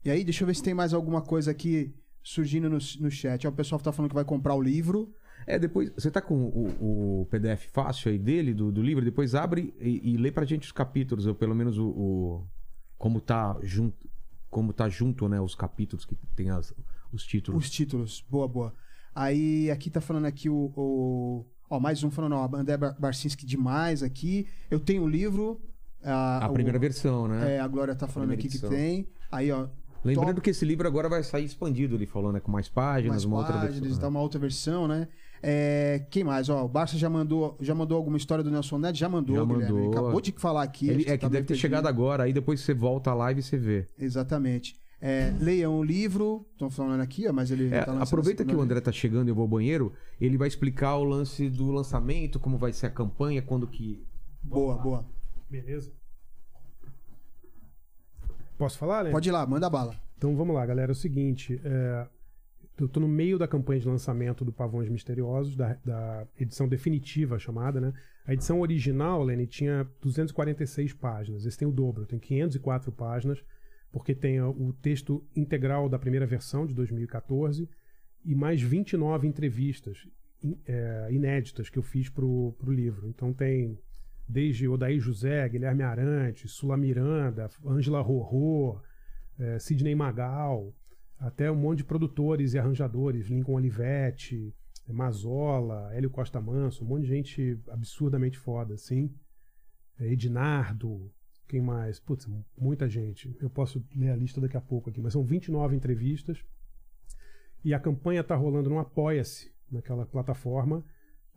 E 0.05 0.11
aí, 0.11 0.25
deixa 0.25 0.43
eu 0.43 0.47
ver 0.49 0.55
se 0.57 0.63
tem 0.65 0.75
mais 0.75 0.93
alguma 0.93 1.23
coisa 1.23 1.53
aqui 1.53 1.95
surgindo 2.25 2.69
no, 2.69 2.79
no 3.01 3.11
chat. 3.11 3.47
Ó, 3.47 3.51
o 3.51 3.53
pessoal 3.53 3.81
tá 3.81 3.93
falando 3.93 4.11
que 4.11 4.17
vai 4.17 4.25
comprar 4.25 4.55
o 4.55 4.61
livro. 4.61 5.15
É, 5.47 5.59
depois. 5.61 5.91
Você 5.97 6.11
tá 6.11 6.21
com 6.21 6.35
o, 6.35 7.21
o 7.21 7.27
PDF 7.27 7.67
fácil 7.73 8.11
aí 8.11 8.19
dele, 8.19 8.53
do, 8.53 8.73
do 8.73 8.83
livro? 8.83 9.05
Depois 9.05 9.37
abre 9.37 9.73
e, 9.81 10.13
e 10.15 10.17
lê 10.17 10.33
pra 10.33 10.45
gente 10.45 10.65
os 10.65 10.73
capítulos, 10.73 11.25
ou 11.25 11.35
pelo 11.37 11.55
menos 11.55 11.79
o. 11.79 11.87
o- 11.89 12.47
como 12.99 13.21
tá 13.21 13.57
junto. 13.63 14.09
Como 14.51 14.73
tá 14.73 14.89
junto, 14.89 15.29
né? 15.29 15.41
Os 15.41 15.55
capítulos 15.55 16.05
que 16.05 16.17
tem 16.35 16.51
as, 16.51 16.75
os 17.13 17.25
títulos. 17.25 17.65
Os 17.65 17.71
títulos. 17.71 18.25
Boa, 18.29 18.49
boa. 18.49 18.75
Aí, 19.23 19.69
aqui 19.69 19.91
tá 19.91 20.01
falando 20.01 20.27
aqui 20.27 20.49
o... 20.49 20.73
o- 20.77 21.45
Ó, 21.71 21.81
mais 21.81 22.03
um 22.05 22.11
falando, 22.11 22.35
ó, 22.37 22.49
André 22.57 22.77
Bar- 22.77 22.97
Barcinski 22.99 23.45
demais 23.45 24.03
aqui. 24.03 24.47
Eu 24.71 24.79
tenho 24.79 25.03
o 25.03 25.09
livro. 25.09 25.61
A, 26.05 26.47
A 26.47 26.49
primeira 26.51 26.79
o- 26.79 26.81
versão, 26.81 27.27
né? 27.27 27.57
É, 27.57 27.61
a 27.61 27.67
Glória 27.67 27.95
tá 27.97 28.07
falando 28.07 28.31
aqui 28.31 28.43
que 28.43 28.49
edição. 28.57 28.71
tem. 28.71 29.09
Aí, 29.31 29.51
ó. 29.51 29.67
Lembrando 30.05 30.29
top- 30.37 30.41
que 30.43 30.51
esse 30.51 30.65
livro 30.65 30.87
agora 30.87 31.09
vai 31.09 31.23
sair 31.25 31.45
expandido, 31.45 31.97
ele 31.97 32.07
falou, 32.07 32.33
né? 32.33 32.39
Com 32.39 32.53
mais 32.53 32.69
páginas, 32.69 33.11
mais 33.11 33.25
uma 33.25 33.39
outra 33.39 33.55
páginas, 33.55 33.81
versão. 33.81 34.01
tá 34.01 34.09
uma 34.09 34.21
outra 34.21 34.39
versão, 34.39 34.87
né? 34.87 35.09
É, 35.43 36.07
quem 36.11 36.23
mais? 36.25 36.49
Ó, 36.49 36.65
o 36.65 36.69
Barça 36.69 36.97
já 36.97 37.11
mandou, 37.11 37.57
já 37.61 37.75
mandou 37.75 37.97
alguma 37.99 38.17
história 38.17 38.43
do 38.45 38.51
Nelson 38.53 38.79
Ned? 38.79 38.97
Já 38.99 39.09
mandou, 39.09 39.37
Já 39.37 39.45
mandou. 39.45 39.91
acabou 39.91 40.21
de 40.21 40.33
falar 40.39 40.63
aqui. 40.63 40.89
Ele, 40.89 41.03
é 41.03 41.19
que 41.19 41.19
tá 41.19 41.29
deve 41.29 41.43
ter 41.43 41.49
perdido. 41.49 41.57
chegado 41.61 41.87
agora, 41.89 42.23
aí 42.23 42.33
depois 42.33 42.61
você 42.61 42.73
volta 42.73 43.11
à 43.11 43.15
live 43.15 43.41
e 43.41 43.43
você 43.43 43.57
vê. 43.59 43.87
Exatamente. 43.99 44.75
É, 45.01 45.33
leiam 45.41 45.79
o 45.79 45.85
livro. 45.85 46.45
Estão 46.53 46.71
falando 46.71 47.01
aqui, 47.01 47.29
ó, 47.29 47.33
mas 47.33 47.51
ele 47.51 47.67
É, 47.69 47.85
tá 47.85 47.93
lançando 47.93 48.03
aproveita 48.03 48.45
que 48.45 48.55
o 48.55 48.61
André 48.61 48.81
tá 48.81 48.91
chegando 48.91 49.29
e 49.29 49.31
eu 49.31 49.35
vou 49.35 49.43
ao 49.43 49.49
banheiro, 49.49 49.93
ele 50.21 50.37
vai 50.37 50.49
explicar 50.49 50.97
o 50.97 51.05
lance 51.05 51.49
do 51.49 51.71
lançamento, 51.71 52.41
como 52.41 52.59
vai 52.59 52.73
ser 52.73 52.87
a 52.87 52.91
campanha, 52.91 53.41
quando 53.41 53.67
que. 53.67 54.05
Boa, 54.43 54.77
boa. 54.77 55.05
Beleza. 55.49 55.93
Posso 58.57 58.77
falar, 58.77 59.05
né? 59.05 59.11
Pode 59.11 59.29
ir 59.29 59.33
lá, 59.33 59.47
manda 59.47 59.71
bala. 59.71 59.95
Então 60.17 60.35
vamos 60.37 60.55
lá, 60.55 60.67
galera. 60.67 60.91
É 60.91 60.93
o 60.93 60.97
seguinte: 60.97 61.61
é, 61.65 62.07
eu 62.79 62.89
tô 62.89 62.99
no 62.99 63.07
meio 63.09 63.39
da 63.39 63.47
campanha 63.47 63.81
de 63.81 63.87
lançamento 63.87 64.45
do 64.45 64.53
Pavões 64.53 64.89
Misteriosos, 64.89 65.55
da, 65.57 65.79
da 65.85 66.27
edição 66.39 66.69
definitiva 66.69 67.39
chamada, 67.39 67.81
né? 67.81 67.93
A 68.27 68.35
edição 68.35 68.61
original, 68.61 69.23
Lenny, 69.23 69.47
tinha 69.47 69.89
246 70.03 70.93
páginas. 70.95 71.47
Esse 71.47 71.57
tem 71.57 71.69
o 71.69 71.73
dobro, 71.73 72.05
tem 72.05 72.19
504 72.19 72.93
páginas, 72.93 73.43
porque 73.99 74.15
tem 74.15 74.41
o 74.41 74.73
texto 74.81 75.27
integral 75.35 75.89
da 75.89 75.99
primeira 75.99 76.25
versão 76.25 76.65
de 76.65 76.73
2014 76.73 77.69
e 78.25 78.33
mais 78.33 78.63
29 78.63 79.27
entrevistas 79.27 80.07
é, 80.65 81.09
inéditas 81.11 81.69
que 81.69 81.81
eu 81.81 81.83
fiz 81.83 82.09
pro, 82.09 82.55
pro 82.61 82.73
livro. 82.73 83.09
Então 83.09 83.33
tem 83.33 83.77
desde 84.29 84.69
Odaí 84.69 85.01
José, 85.01 85.49
Guilherme 85.49 85.83
Arantes, 85.83 86.53
Sula 86.53 86.77
Miranda, 86.77 87.51
Ângela 87.67 88.01
Rorô, 88.01 88.81
é, 89.37 89.59
Sidney 89.59 89.97
Magal, 89.97 90.73
até 91.19 91.51
um 91.51 91.57
monte 91.57 91.79
de 91.79 91.85
produtores 91.85 92.55
e 92.55 92.59
arranjadores, 92.59 93.27
Lincoln 93.27 93.55
Olivetti, 93.55 94.55
Mazola, 94.87 95.93
Hélio 95.93 96.09
Costa 96.09 96.41
Manso, 96.41 96.85
um 96.85 96.87
monte 96.87 97.03
de 97.03 97.09
gente 97.09 97.61
absurdamente 97.69 98.39
foda, 98.39 98.75
assim. 98.75 99.13
É, 99.99 100.13
Ednardo, 100.13 101.11
quem 101.49 101.61
mais? 101.61 101.99
Putz, 101.99 102.29
muita 102.57 102.89
gente. 102.89 103.35
Eu 103.41 103.49
posso 103.49 103.85
ler 103.97 104.11
a 104.11 104.17
lista 104.17 104.41
daqui 104.41 104.57
a 104.57 104.61
pouco 104.61 104.91
aqui, 104.91 105.01
mas 105.01 105.15
são 105.15 105.25
29 105.25 105.75
entrevistas. 105.75 106.45
E 107.65 107.75
a 107.75 107.81
campanha 107.81 108.21
está 108.21 108.37
rolando 108.37 108.69
no 108.71 108.79
Apoia-se, 108.79 109.51
naquela 109.71 110.07
plataforma. 110.07 110.85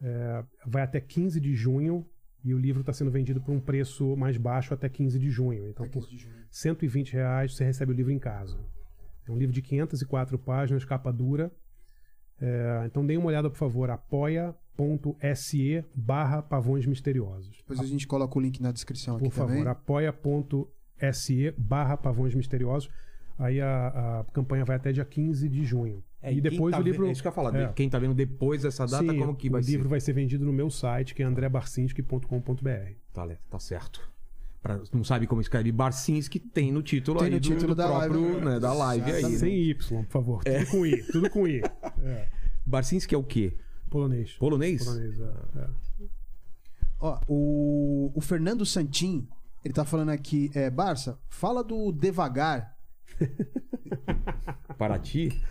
É, 0.01 0.43
vai 0.65 0.83
até 0.83 0.99
15 0.99 1.40
de 1.40 1.56
junho 1.56 2.06
e 2.43 2.53
o 2.53 2.57
livro 2.57 2.81
está 2.81 2.91
sendo 2.91 3.11
vendido 3.11 3.40
por 3.41 3.51
um 3.51 3.59
preço 3.59 4.15
mais 4.17 4.35
baixo 4.35 4.73
até 4.73 4.90
15 4.90 5.17
de 5.17 5.30
junho. 5.30 5.67
Então, 5.67 5.88
por 5.88 6.07
120 6.49 7.14
reais 7.14 7.56
você 7.56 7.64
recebe 7.64 7.91
o 7.91 7.95
livro 7.95 8.11
em 8.11 8.19
casa. 8.19 8.59
É 9.27 9.31
um 9.31 9.38
livro 9.38 9.53
de 9.53 9.61
504 9.61 10.38
páginas, 10.40 10.83
capa 10.83 11.11
dura. 11.11 11.51
É, 12.40 12.83
então 12.85 13.06
deem 13.06 13.19
uma 13.19 13.27
olhada, 13.27 13.49
por 13.49 13.57
favor, 13.57 13.90
apoia.se 14.74 15.83
barra 15.93 16.41
pavões 16.41 16.85
misteriosos. 16.85 17.58
Depois 17.58 17.80
a 17.80 17.85
gente 17.85 18.08
coloca 18.08 18.38
o 18.38 18.41
link 18.41 18.61
na 18.61 18.72
descrição 18.72 19.16
aqui 19.16 19.25
Por 19.25 19.32
favor, 19.32 19.50
também. 19.56 19.67
apoia.se 19.67 21.53
barra 21.58 21.98
pavões 21.98 22.33
misteriosos. 22.35 22.90
Aí 23.38 23.59
a, 23.59 24.19
a 24.19 24.24
campanha 24.33 24.64
vai 24.66 24.75
até 24.75 24.91
dia 24.91 25.06
15 25.06 25.50
de 25.50 25.66
junho. 25.66 26.03
É, 26.22 26.32
e 26.32 26.40
depois 26.40 26.74
tá 26.74 26.80
o 26.80 26.83
livro. 26.83 27.00
vendo- 27.01 27.09
é 27.09 27.11
isso 27.14 27.22
que 27.22 27.27
eu 27.27 27.32
ia 27.32 27.35
falar. 27.35 27.56
É. 27.56 27.67
Quem 27.74 27.90
tá 27.90 27.98
vendo 27.98 28.14
depois 28.14 28.61
dessa 28.61 28.85
data, 28.85 29.11
Sim, 29.11 29.17
como 29.17 29.35
que 29.35 29.48
o 29.50 29.51
vai 29.51 29.61
livro 29.61 29.83
ser? 29.83 29.90
vai 29.90 30.00
ser 30.00 30.14
vendido 30.14 30.45
no 30.45 30.53
meu 30.53 30.69
site, 30.69 31.16
que 31.16 31.24
é 31.24 31.25
andrebarcinski.com.br. 31.25 32.91
Tá, 33.14 33.27
tá 33.50 33.59
certo. 33.59 34.11
Pra, 34.61 34.80
não 34.93 35.03
sabe 35.03 35.25
como 35.25 35.41
escreve 35.41 35.72
Barcinski, 35.72 36.38
tem 36.40 36.72
no 36.72 36.83
título 36.83 37.17
Tem 37.17 37.30
aí 37.30 37.33
no 37.33 37.40
do, 37.40 37.43
título 37.48 37.67
do 37.69 37.75
da 37.75 37.88
próprio, 37.88 38.22
live, 38.33 38.45
né, 38.45 38.59
da 38.59 38.72
live 38.74 39.06
aí. 39.06 39.09
Exatamente. 39.17 39.33
né? 39.33 39.40
Sem 39.40 39.56
Y, 39.72 39.74
por 40.03 40.11
favor. 40.11 40.43
Tudo 40.43 40.66
com 40.69 40.85
I. 40.85 41.03
Tudo 41.11 41.30
com 41.32 41.48
I. 41.48 41.61
É. 42.03 42.27
Barcinski 42.64 43.16
é 43.16 43.17
o 43.17 43.24
quê? 43.24 43.58
Polonês. 43.92 44.32
Polonês? 44.38 44.86
Polonês, 44.86 45.20
é. 45.20 45.60
é. 45.60 45.70
Ó, 47.00 47.20
o, 47.28 48.11
o 48.16 48.22
Fernando 48.22 48.66
Santin, 48.66 49.28
ele 49.66 49.74
tá 49.74 49.84
falando 49.84 50.10
aqui, 50.10 50.50
é, 50.56 50.70
Barça, 50.70 51.20
fala 51.28 51.61
do 51.64 51.92
devagar. 51.92 52.76
Paraty? 54.80 55.44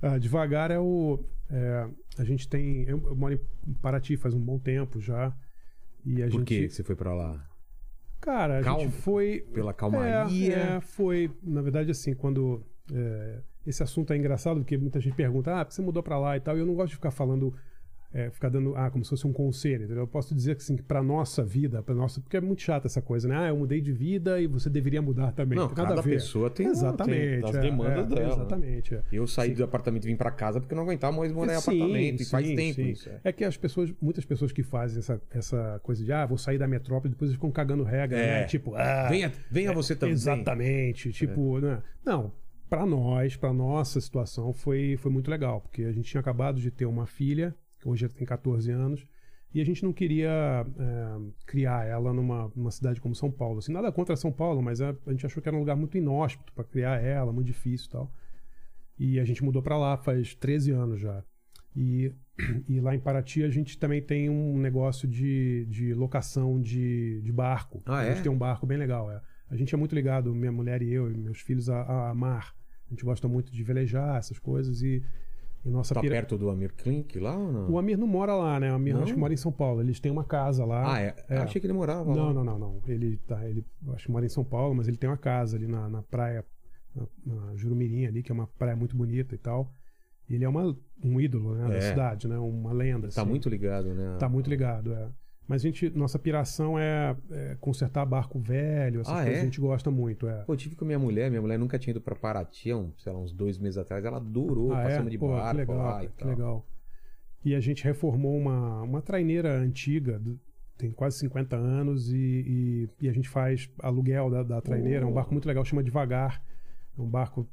Ah, 0.00 0.18
devagar 0.18 0.70
é 0.70 0.78
o. 0.78 1.18
é, 1.50 1.88
a 2.16 2.24
gente 2.24 2.48
tem. 2.48 2.84
Eu, 2.84 3.02
eu 3.08 3.16
moro 3.16 3.34
em 3.66 3.72
Paraty 3.74 4.16
faz 4.16 4.34
um 4.34 4.40
bom 4.40 4.58
tempo 4.58 5.00
já. 5.00 5.36
E 6.04 6.22
a 6.22 6.26
Por 6.26 6.38
gente. 6.38 6.44
que 6.44 6.68
você 6.70 6.84
foi 6.84 6.94
pra 6.94 7.12
lá? 7.12 7.44
Cara, 8.20 8.60
a 8.60 8.62
Calma. 8.62 8.84
gente 8.84 8.92
foi. 8.92 9.40
Pela 9.52 9.74
calmaria? 9.74 10.54
É, 10.54 10.76
é, 10.76 10.80
foi. 10.80 11.30
Na 11.42 11.60
verdade, 11.60 11.90
assim, 11.90 12.14
quando. 12.14 12.64
É, 12.92 13.38
esse 13.66 13.82
assunto 13.82 14.12
é 14.12 14.16
engraçado, 14.16 14.60
porque 14.60 14.76
muita 14.76 15.00
gente 15.00 15.14
pergunta: 15.14 15.60
ah, 15.60 15.64
você 15.64 15.80
mudou 15.82 16.02
pra 16.02 16.18
lá 16.18 16.36
e 16.36 16.40
tal? 16.40 16.56
E 16.56 16.60
eu 16.60 16.66
não 16.66 16.74
gosto 16.74 16.90
de 16.90 16.96
ficar 16.96 17.10
falando. 17.10 17.54
é, 18.16 18.30
ficar 18.30 18.48
dando, 18.48 18.76
ah, 18.76 18.88
como 18.92 19.02
se 19.02 19.10
fosse 19.10 19.26
um 19.26 19.32
conselho, 19.32 19.86
entendeu? 19.86 20.04
Eu 20.04 20.06
posso 20.06 20.32
dizer 20.36 20.54
que, 20.54 20.62
assim, 20.62 20.76
que 20.76 20.84
pra 20.84 21.02
nossa 21.02 21.42
vida, 21.42 21.82
pra 21.82 21.92
nossa, 21.96 22.20
porque 22.20 22.36
é 22.36 22.40
muito 22.40 22.62
chato 22.62 22.84
essa 22.86 23.02
coisa, 23.02 23.26
né? 23.26 23.36
Ah, 23.36 23.48
eu 23.48 23.56
mudei 23.56 23.80
de 23.80 23.90
vida 23.90 24.40
e 24.40 24.46
você 24.46 24.70
deveria 24.70 25.02
mudar 25.02 25.32
também. 25.32 25.58
Não, 25.58 25.68
cada 25.68 25.94
a 25.98 26.00
ver. 26.00 26.10
pessoa 26.10 26.48
tem- 26.48 26.68
Exatamente. 26.68 27.40
tem 27.40 27.50
as 27.50 27.56
é, 27.56 27.60
demandas 27.60 28.06
é, 28.12 28.14
dela. 28.14 28.34
Exatamente. 28.34 28.94
é. 28.94 29.02
Eu 29.10 29.26
saí 29.26 29.52
do 29.52 29.64
apartamento 29.64 30.04
e 30.04 30.06
vim 30.06 30.14
pra 30.16 30.30
casa 30.30 30.60
porque 30.60 30.76
não 30.76 30.84
aguentava 30.84 31.16
mais 31.16 31.32
morar 31.32 31.54
em 31.56 31.60
Sim, 31.60 31.80
apartamento. 31.82 32.22
E 32.22 32.24
faz 32.26 32.46
sim, 32.46 32.54
tempo 32.54 32.74
sim. 32.76 32.90
isso. 32.90 33.08
é. 33.08 33.20
É 33.24 33.32
que 33.32 33.42
as 33.42 33.56
pessoas, 33.56 33.92
muitas 34.00 34.24
pessoas 34.24 34.52
que 34.52 34.62
fazem 34.62 35.00
essa, 35.00 35.20
essa 35.32 35.80
coisa 35.82 36.04
de, 36.04 36.12
ah, 36.12 36.24
vou 36.24 36.38
sair 36.38 36.56
da 36.58 36.68
metrópole, 36.68 37.12
depois 37.12 37.30
eles 37.30 37.34
ficam 37.36 37.50
cagando 37.50 37.82
regra, 37.82 38.16
né? 38.16 38.44
Tipo, 38.44 38.76
ah, 38.76 39.08
Venha, 39.08 39.32
venha 39.50 39.72
você 39.72 39.96
também. 39.96 40.12
Exatamente. 40.12 41.10
Tipo, 41.10 41.58
né? 41.58 41.82
não, 42.06 42.30
pra 42.68 42.86
nós, 42.86 43.36
pra 43.36 43.52
nossa 43.52 44.00
situação, 44.00 44.52
foi, 44.52 44.96
foi 44.96 45.10
muito 45.10 45.30
legal, 45.30 45.60
porque 45.60 45.82
a 45.82 45.92
gente 45.92 46.08
tinha 46.08 46.20
acabado 46.20 46.60
de 46.60 46.70
ter 46.70 46.86
uma 46.86 47.06
filha, 47.06 47.54
que 47.78 47.88
hoje 47.88 48.04
ela 48.04 48.14
tem 48.14 48.26
14 48.26 48.70
anos, 48.70 49.06
e 49.54 49.60
a 49.60 49.64
gente 49.64 49.84
não 49.84 49.92
queria 49.92 50.66
é, 50.76 51.30
criar 51.46 51.86
ela 51.86 52.12
numa, 52.12 52.50
numa 52.56 52.72
cidade 52.72 53.00
como 53.00 53.14
São 53.14 53.30
Paulo. 53.30 53.58
Assim, 53.58 53.72
nada 53.72 53.92
contra 53.92 54.16
São 54.16 54.32
Paulo, 54.32 54.60
mas 54.60 54.80
a, 54.80 54.94
a 55.06 55.10
gente 55.12 55.24
achou 55.24 55.40
que 55.40 55.48
era 55.48 55.56
um 55.56 55.60
lugar 55.60 55.76
muito 55.76 55.96
inóspito 55.96 56.52
pra 56.52 56.64
criar 56.64 57.00
ela, 57.00 57.32
muito 57.32 57.46
difícil 57.46 57.86
e 57.86 57.90
tal. 57.90 58.12
E 58.98 59.20
a 59.20 59.24
gente 59.24 59.44
mudou 59.44 59.62
pra 59.62 59.78
lá 59.78 59.96
faz 59.96 60.34
13 60.34 60.72
anos 60.72 61.00
já. 61.00 61.22
E, 61.76 62.12
e 62.68 62.80
lá 62.80 62.96
em 62.96 62.98
Paraty 62.98 63.44
a 63.44 63.48
gente 63.48 63.78
também 63.78 64.02
tem 64.02 64.28
um 64.28 64.58
negócio 64.58 65.06
de, 65.06 65.66
de 65.66 65.94
locação 65.94 66.60
de, 66.60 67.20
de 67.22 67.30
barco. 67.30 67.80
Ah, 67.86 67.98
a 67.98 68.04
é? 68.04 68.14
gente 68.14 68.24
tem 68.24 68.32
um 68.32 68.38
barco 68.38 68.66
bem 68.66 68.76
legal. 68.76 69.08
É. 69.10 69.20
A 69.54 69.56
gente 69.56 69.72
é 69.74 69.78
muito 69.78 69.94
ligado, 69.94 70.34
minha 70.34 70.50
mulher 70.50 70.82
e 70.82 70.92
eu 70.92 71.08
e 71.10 71.16
meus 71.16 71.38
filhos, 71.40 71.70
a, 71.70 72.10
a 72.10 72.14
mar. 72.14 72.54
A 72.86 72.90
gente 72.90 73.04
gosta 73.04 73.28
muito 73.28 73.52
de 73.52 73.62
velejar, 73.62 74.18
essas 74.18 74.38
coisas. 74.38 74.82
E, 74.82 75.00
e 75.64 75.68
nossa 75.70 75.94
Tá 75.94 76.00
pira- 76.00 76.14
perto 76.16 76.36
do 76.36 76.50
Amir 76.50 76.72
Klink 76.74 77.18
lá 77.20 77.36
ou 77.38 77.52
não? 77.52 77.70
O 77.70 77.78
Amir 77.78 77.96
não 77.96 78.06
mora 78.06 78.34
lá, 78.34 78.58
né? 78.58 78.72
O 78.72 78.74
Amir 78.74 78.94
Não? 78.94 79.02
acho 79.04 79.14
que 79.14 79.18
mora 79.18 79.32
em 79.32 79.36
São 79.36 79.52
Paulo. 79.52 79.80
Eles 79.80 80.00
têm 80.00 80.10
uma 80.10 80.24
casa 80.24 80.64
lá. 80.64 80.94
Ah, 80.96 81.00
é? 81.00 81.14
Eu 81.30 81.42
Achei 81.42 81.60
que 81.60 81.66
ele 81.66 81.72
morava 81.72 82.10
lá. 82.10 82.16
Não, 82.16 82.32
não, 82.34 82.44
não, 82.44 82.58
não. 82.58 82.82
Ele 82.86 83.16
tá, 83.26 83.48
ele 83.48 83.64
acho 83.94 84.06
que 84.06 84.10
mora 84.12 84.26
em 84.26 84.28
São 84.28 84.44
Paulo, 84.44 84.74
mas 84.74 84.88
ele 84.88 84.96
tem 84.96 85.08
uma 85.08 85.16
casa 85.16 85.56
ali 85.56 85.66
na, 85.68 85.88
na 85.88 86.02
praia, 86.02 86.44
na, 86.94 87.06
na 87.24 87.56
Jurumirim 87.56 88.06
ali, 88.06 88.22
que 88.24 88.32
é 88.32 88.34
uma 88.34 88.46
praia 88.48 88.74
muito 88.76 88.96
bonita 88.96 89.34
e 89.34 89.38
tal. 89.38 89.72
E 90.28 90.34
ele 90.34 90.44
é 90.44 90.48
uma, 90.48 90.76
um 91.02 91.20
ídolo, 91.20 91.54
né, 91.54 91.68
da 91.68 91.76
É. 91.76 91.80
cidade, 91.80 92.26
né? 92.26 92.36
Uma 92.38 92.72
lenda. 92.72 93.08
Tá 93.08 93.22
assim. 93.22 93.30
muito 93.30 93.48
ligado, 93.48 93.94
né? 93.94 94.16
Tá 94.18 94.28
muito 94.28 94.50
ligado, 94.50 94.92
é. 94.92 95.08
Mas 95.46 95.60
a 95.62 95.64
gente, 95.66 95.90
nossa 95.90 96.18
piração 96.18 96.78
é, 96.78 97.14
é 97.30 97.56
consertar 97.60 98.04
barco 98.06 98.38
velho, 98.38 99.02
essas 99.02 99.12
Ah, 99.12 99.22
coisas 99.22 99.38
é? 99.38 99.40
a 99.42 99.44
gente 99.44 99.60
gosta 99.60 99.90
muito, 99.90 100.26
é. 100.26 100.42
Pô, 100.44 100.54
eu 100.54 100.56
tive 100.56 100.74
com 100.74 100.84
minha 100.86 100.98
mulher, 100.98 101.28
minha 101.28 101.42
mulher 101.42 101.58
nunca 101.58 101.78
tinha 101.78 101.90
ido 101.92 102.00
pra 102.00 102.14
Paraty, 102.14 102.72
um, 102.72 102.92
sei 102.96 103.12
lá, 103.12 103.18
uns 103.18 103.30
dois 103.32 103.58
meses 103.58 103.76
atrás. 103.76 104.02
Ela 104.04 104.16
adorou, 104.16 104.72
ah, 104.72 104.80
é? 104.80 104.84
passando 104.84 105.10
de 105.10 105.18
Pô, 105.18 105.28
barco 105.28 105.50
que 105.50 105.56
legal, 105.56 105.76
lá 105.76 106.04
e 106.04 106.08
que 106.08 106.12
tal. 106.16 106.28
legal. 106.28 106.66
E 107.44 107.54
a 107.54 107.60
gente 107.60 107.84
reformou 107.84 108.38
uma, 108.38 108.82
uma 108.82 109.02
traineira 109.02 109.54
antiga, 109.58 110.18
tem 110.78 110.90
quase 110.90 111.18
50 111.18 111.54
anos, 111.56 112.10
e, 112.10 112.16
e, 112.16 112.88
e 113.02 113.08
a 113.08 113.12
gente 113.12 113.28
faz 113.28 113.68
aluguel 113.80 114.30
da, 114.30 114.42
da 114.42 114.60
traineira. 114.62 115.04
É 115.04 115.06
um 115.06 115.12
barco 115.12 115.32
muito 115.32 115.46
legal, 115.46 115.62
chama 115.62 115.82
Devagar. 115.84 116.42
É 116.98 117.02
um 117.02 117.06
barco, 117.06 117.46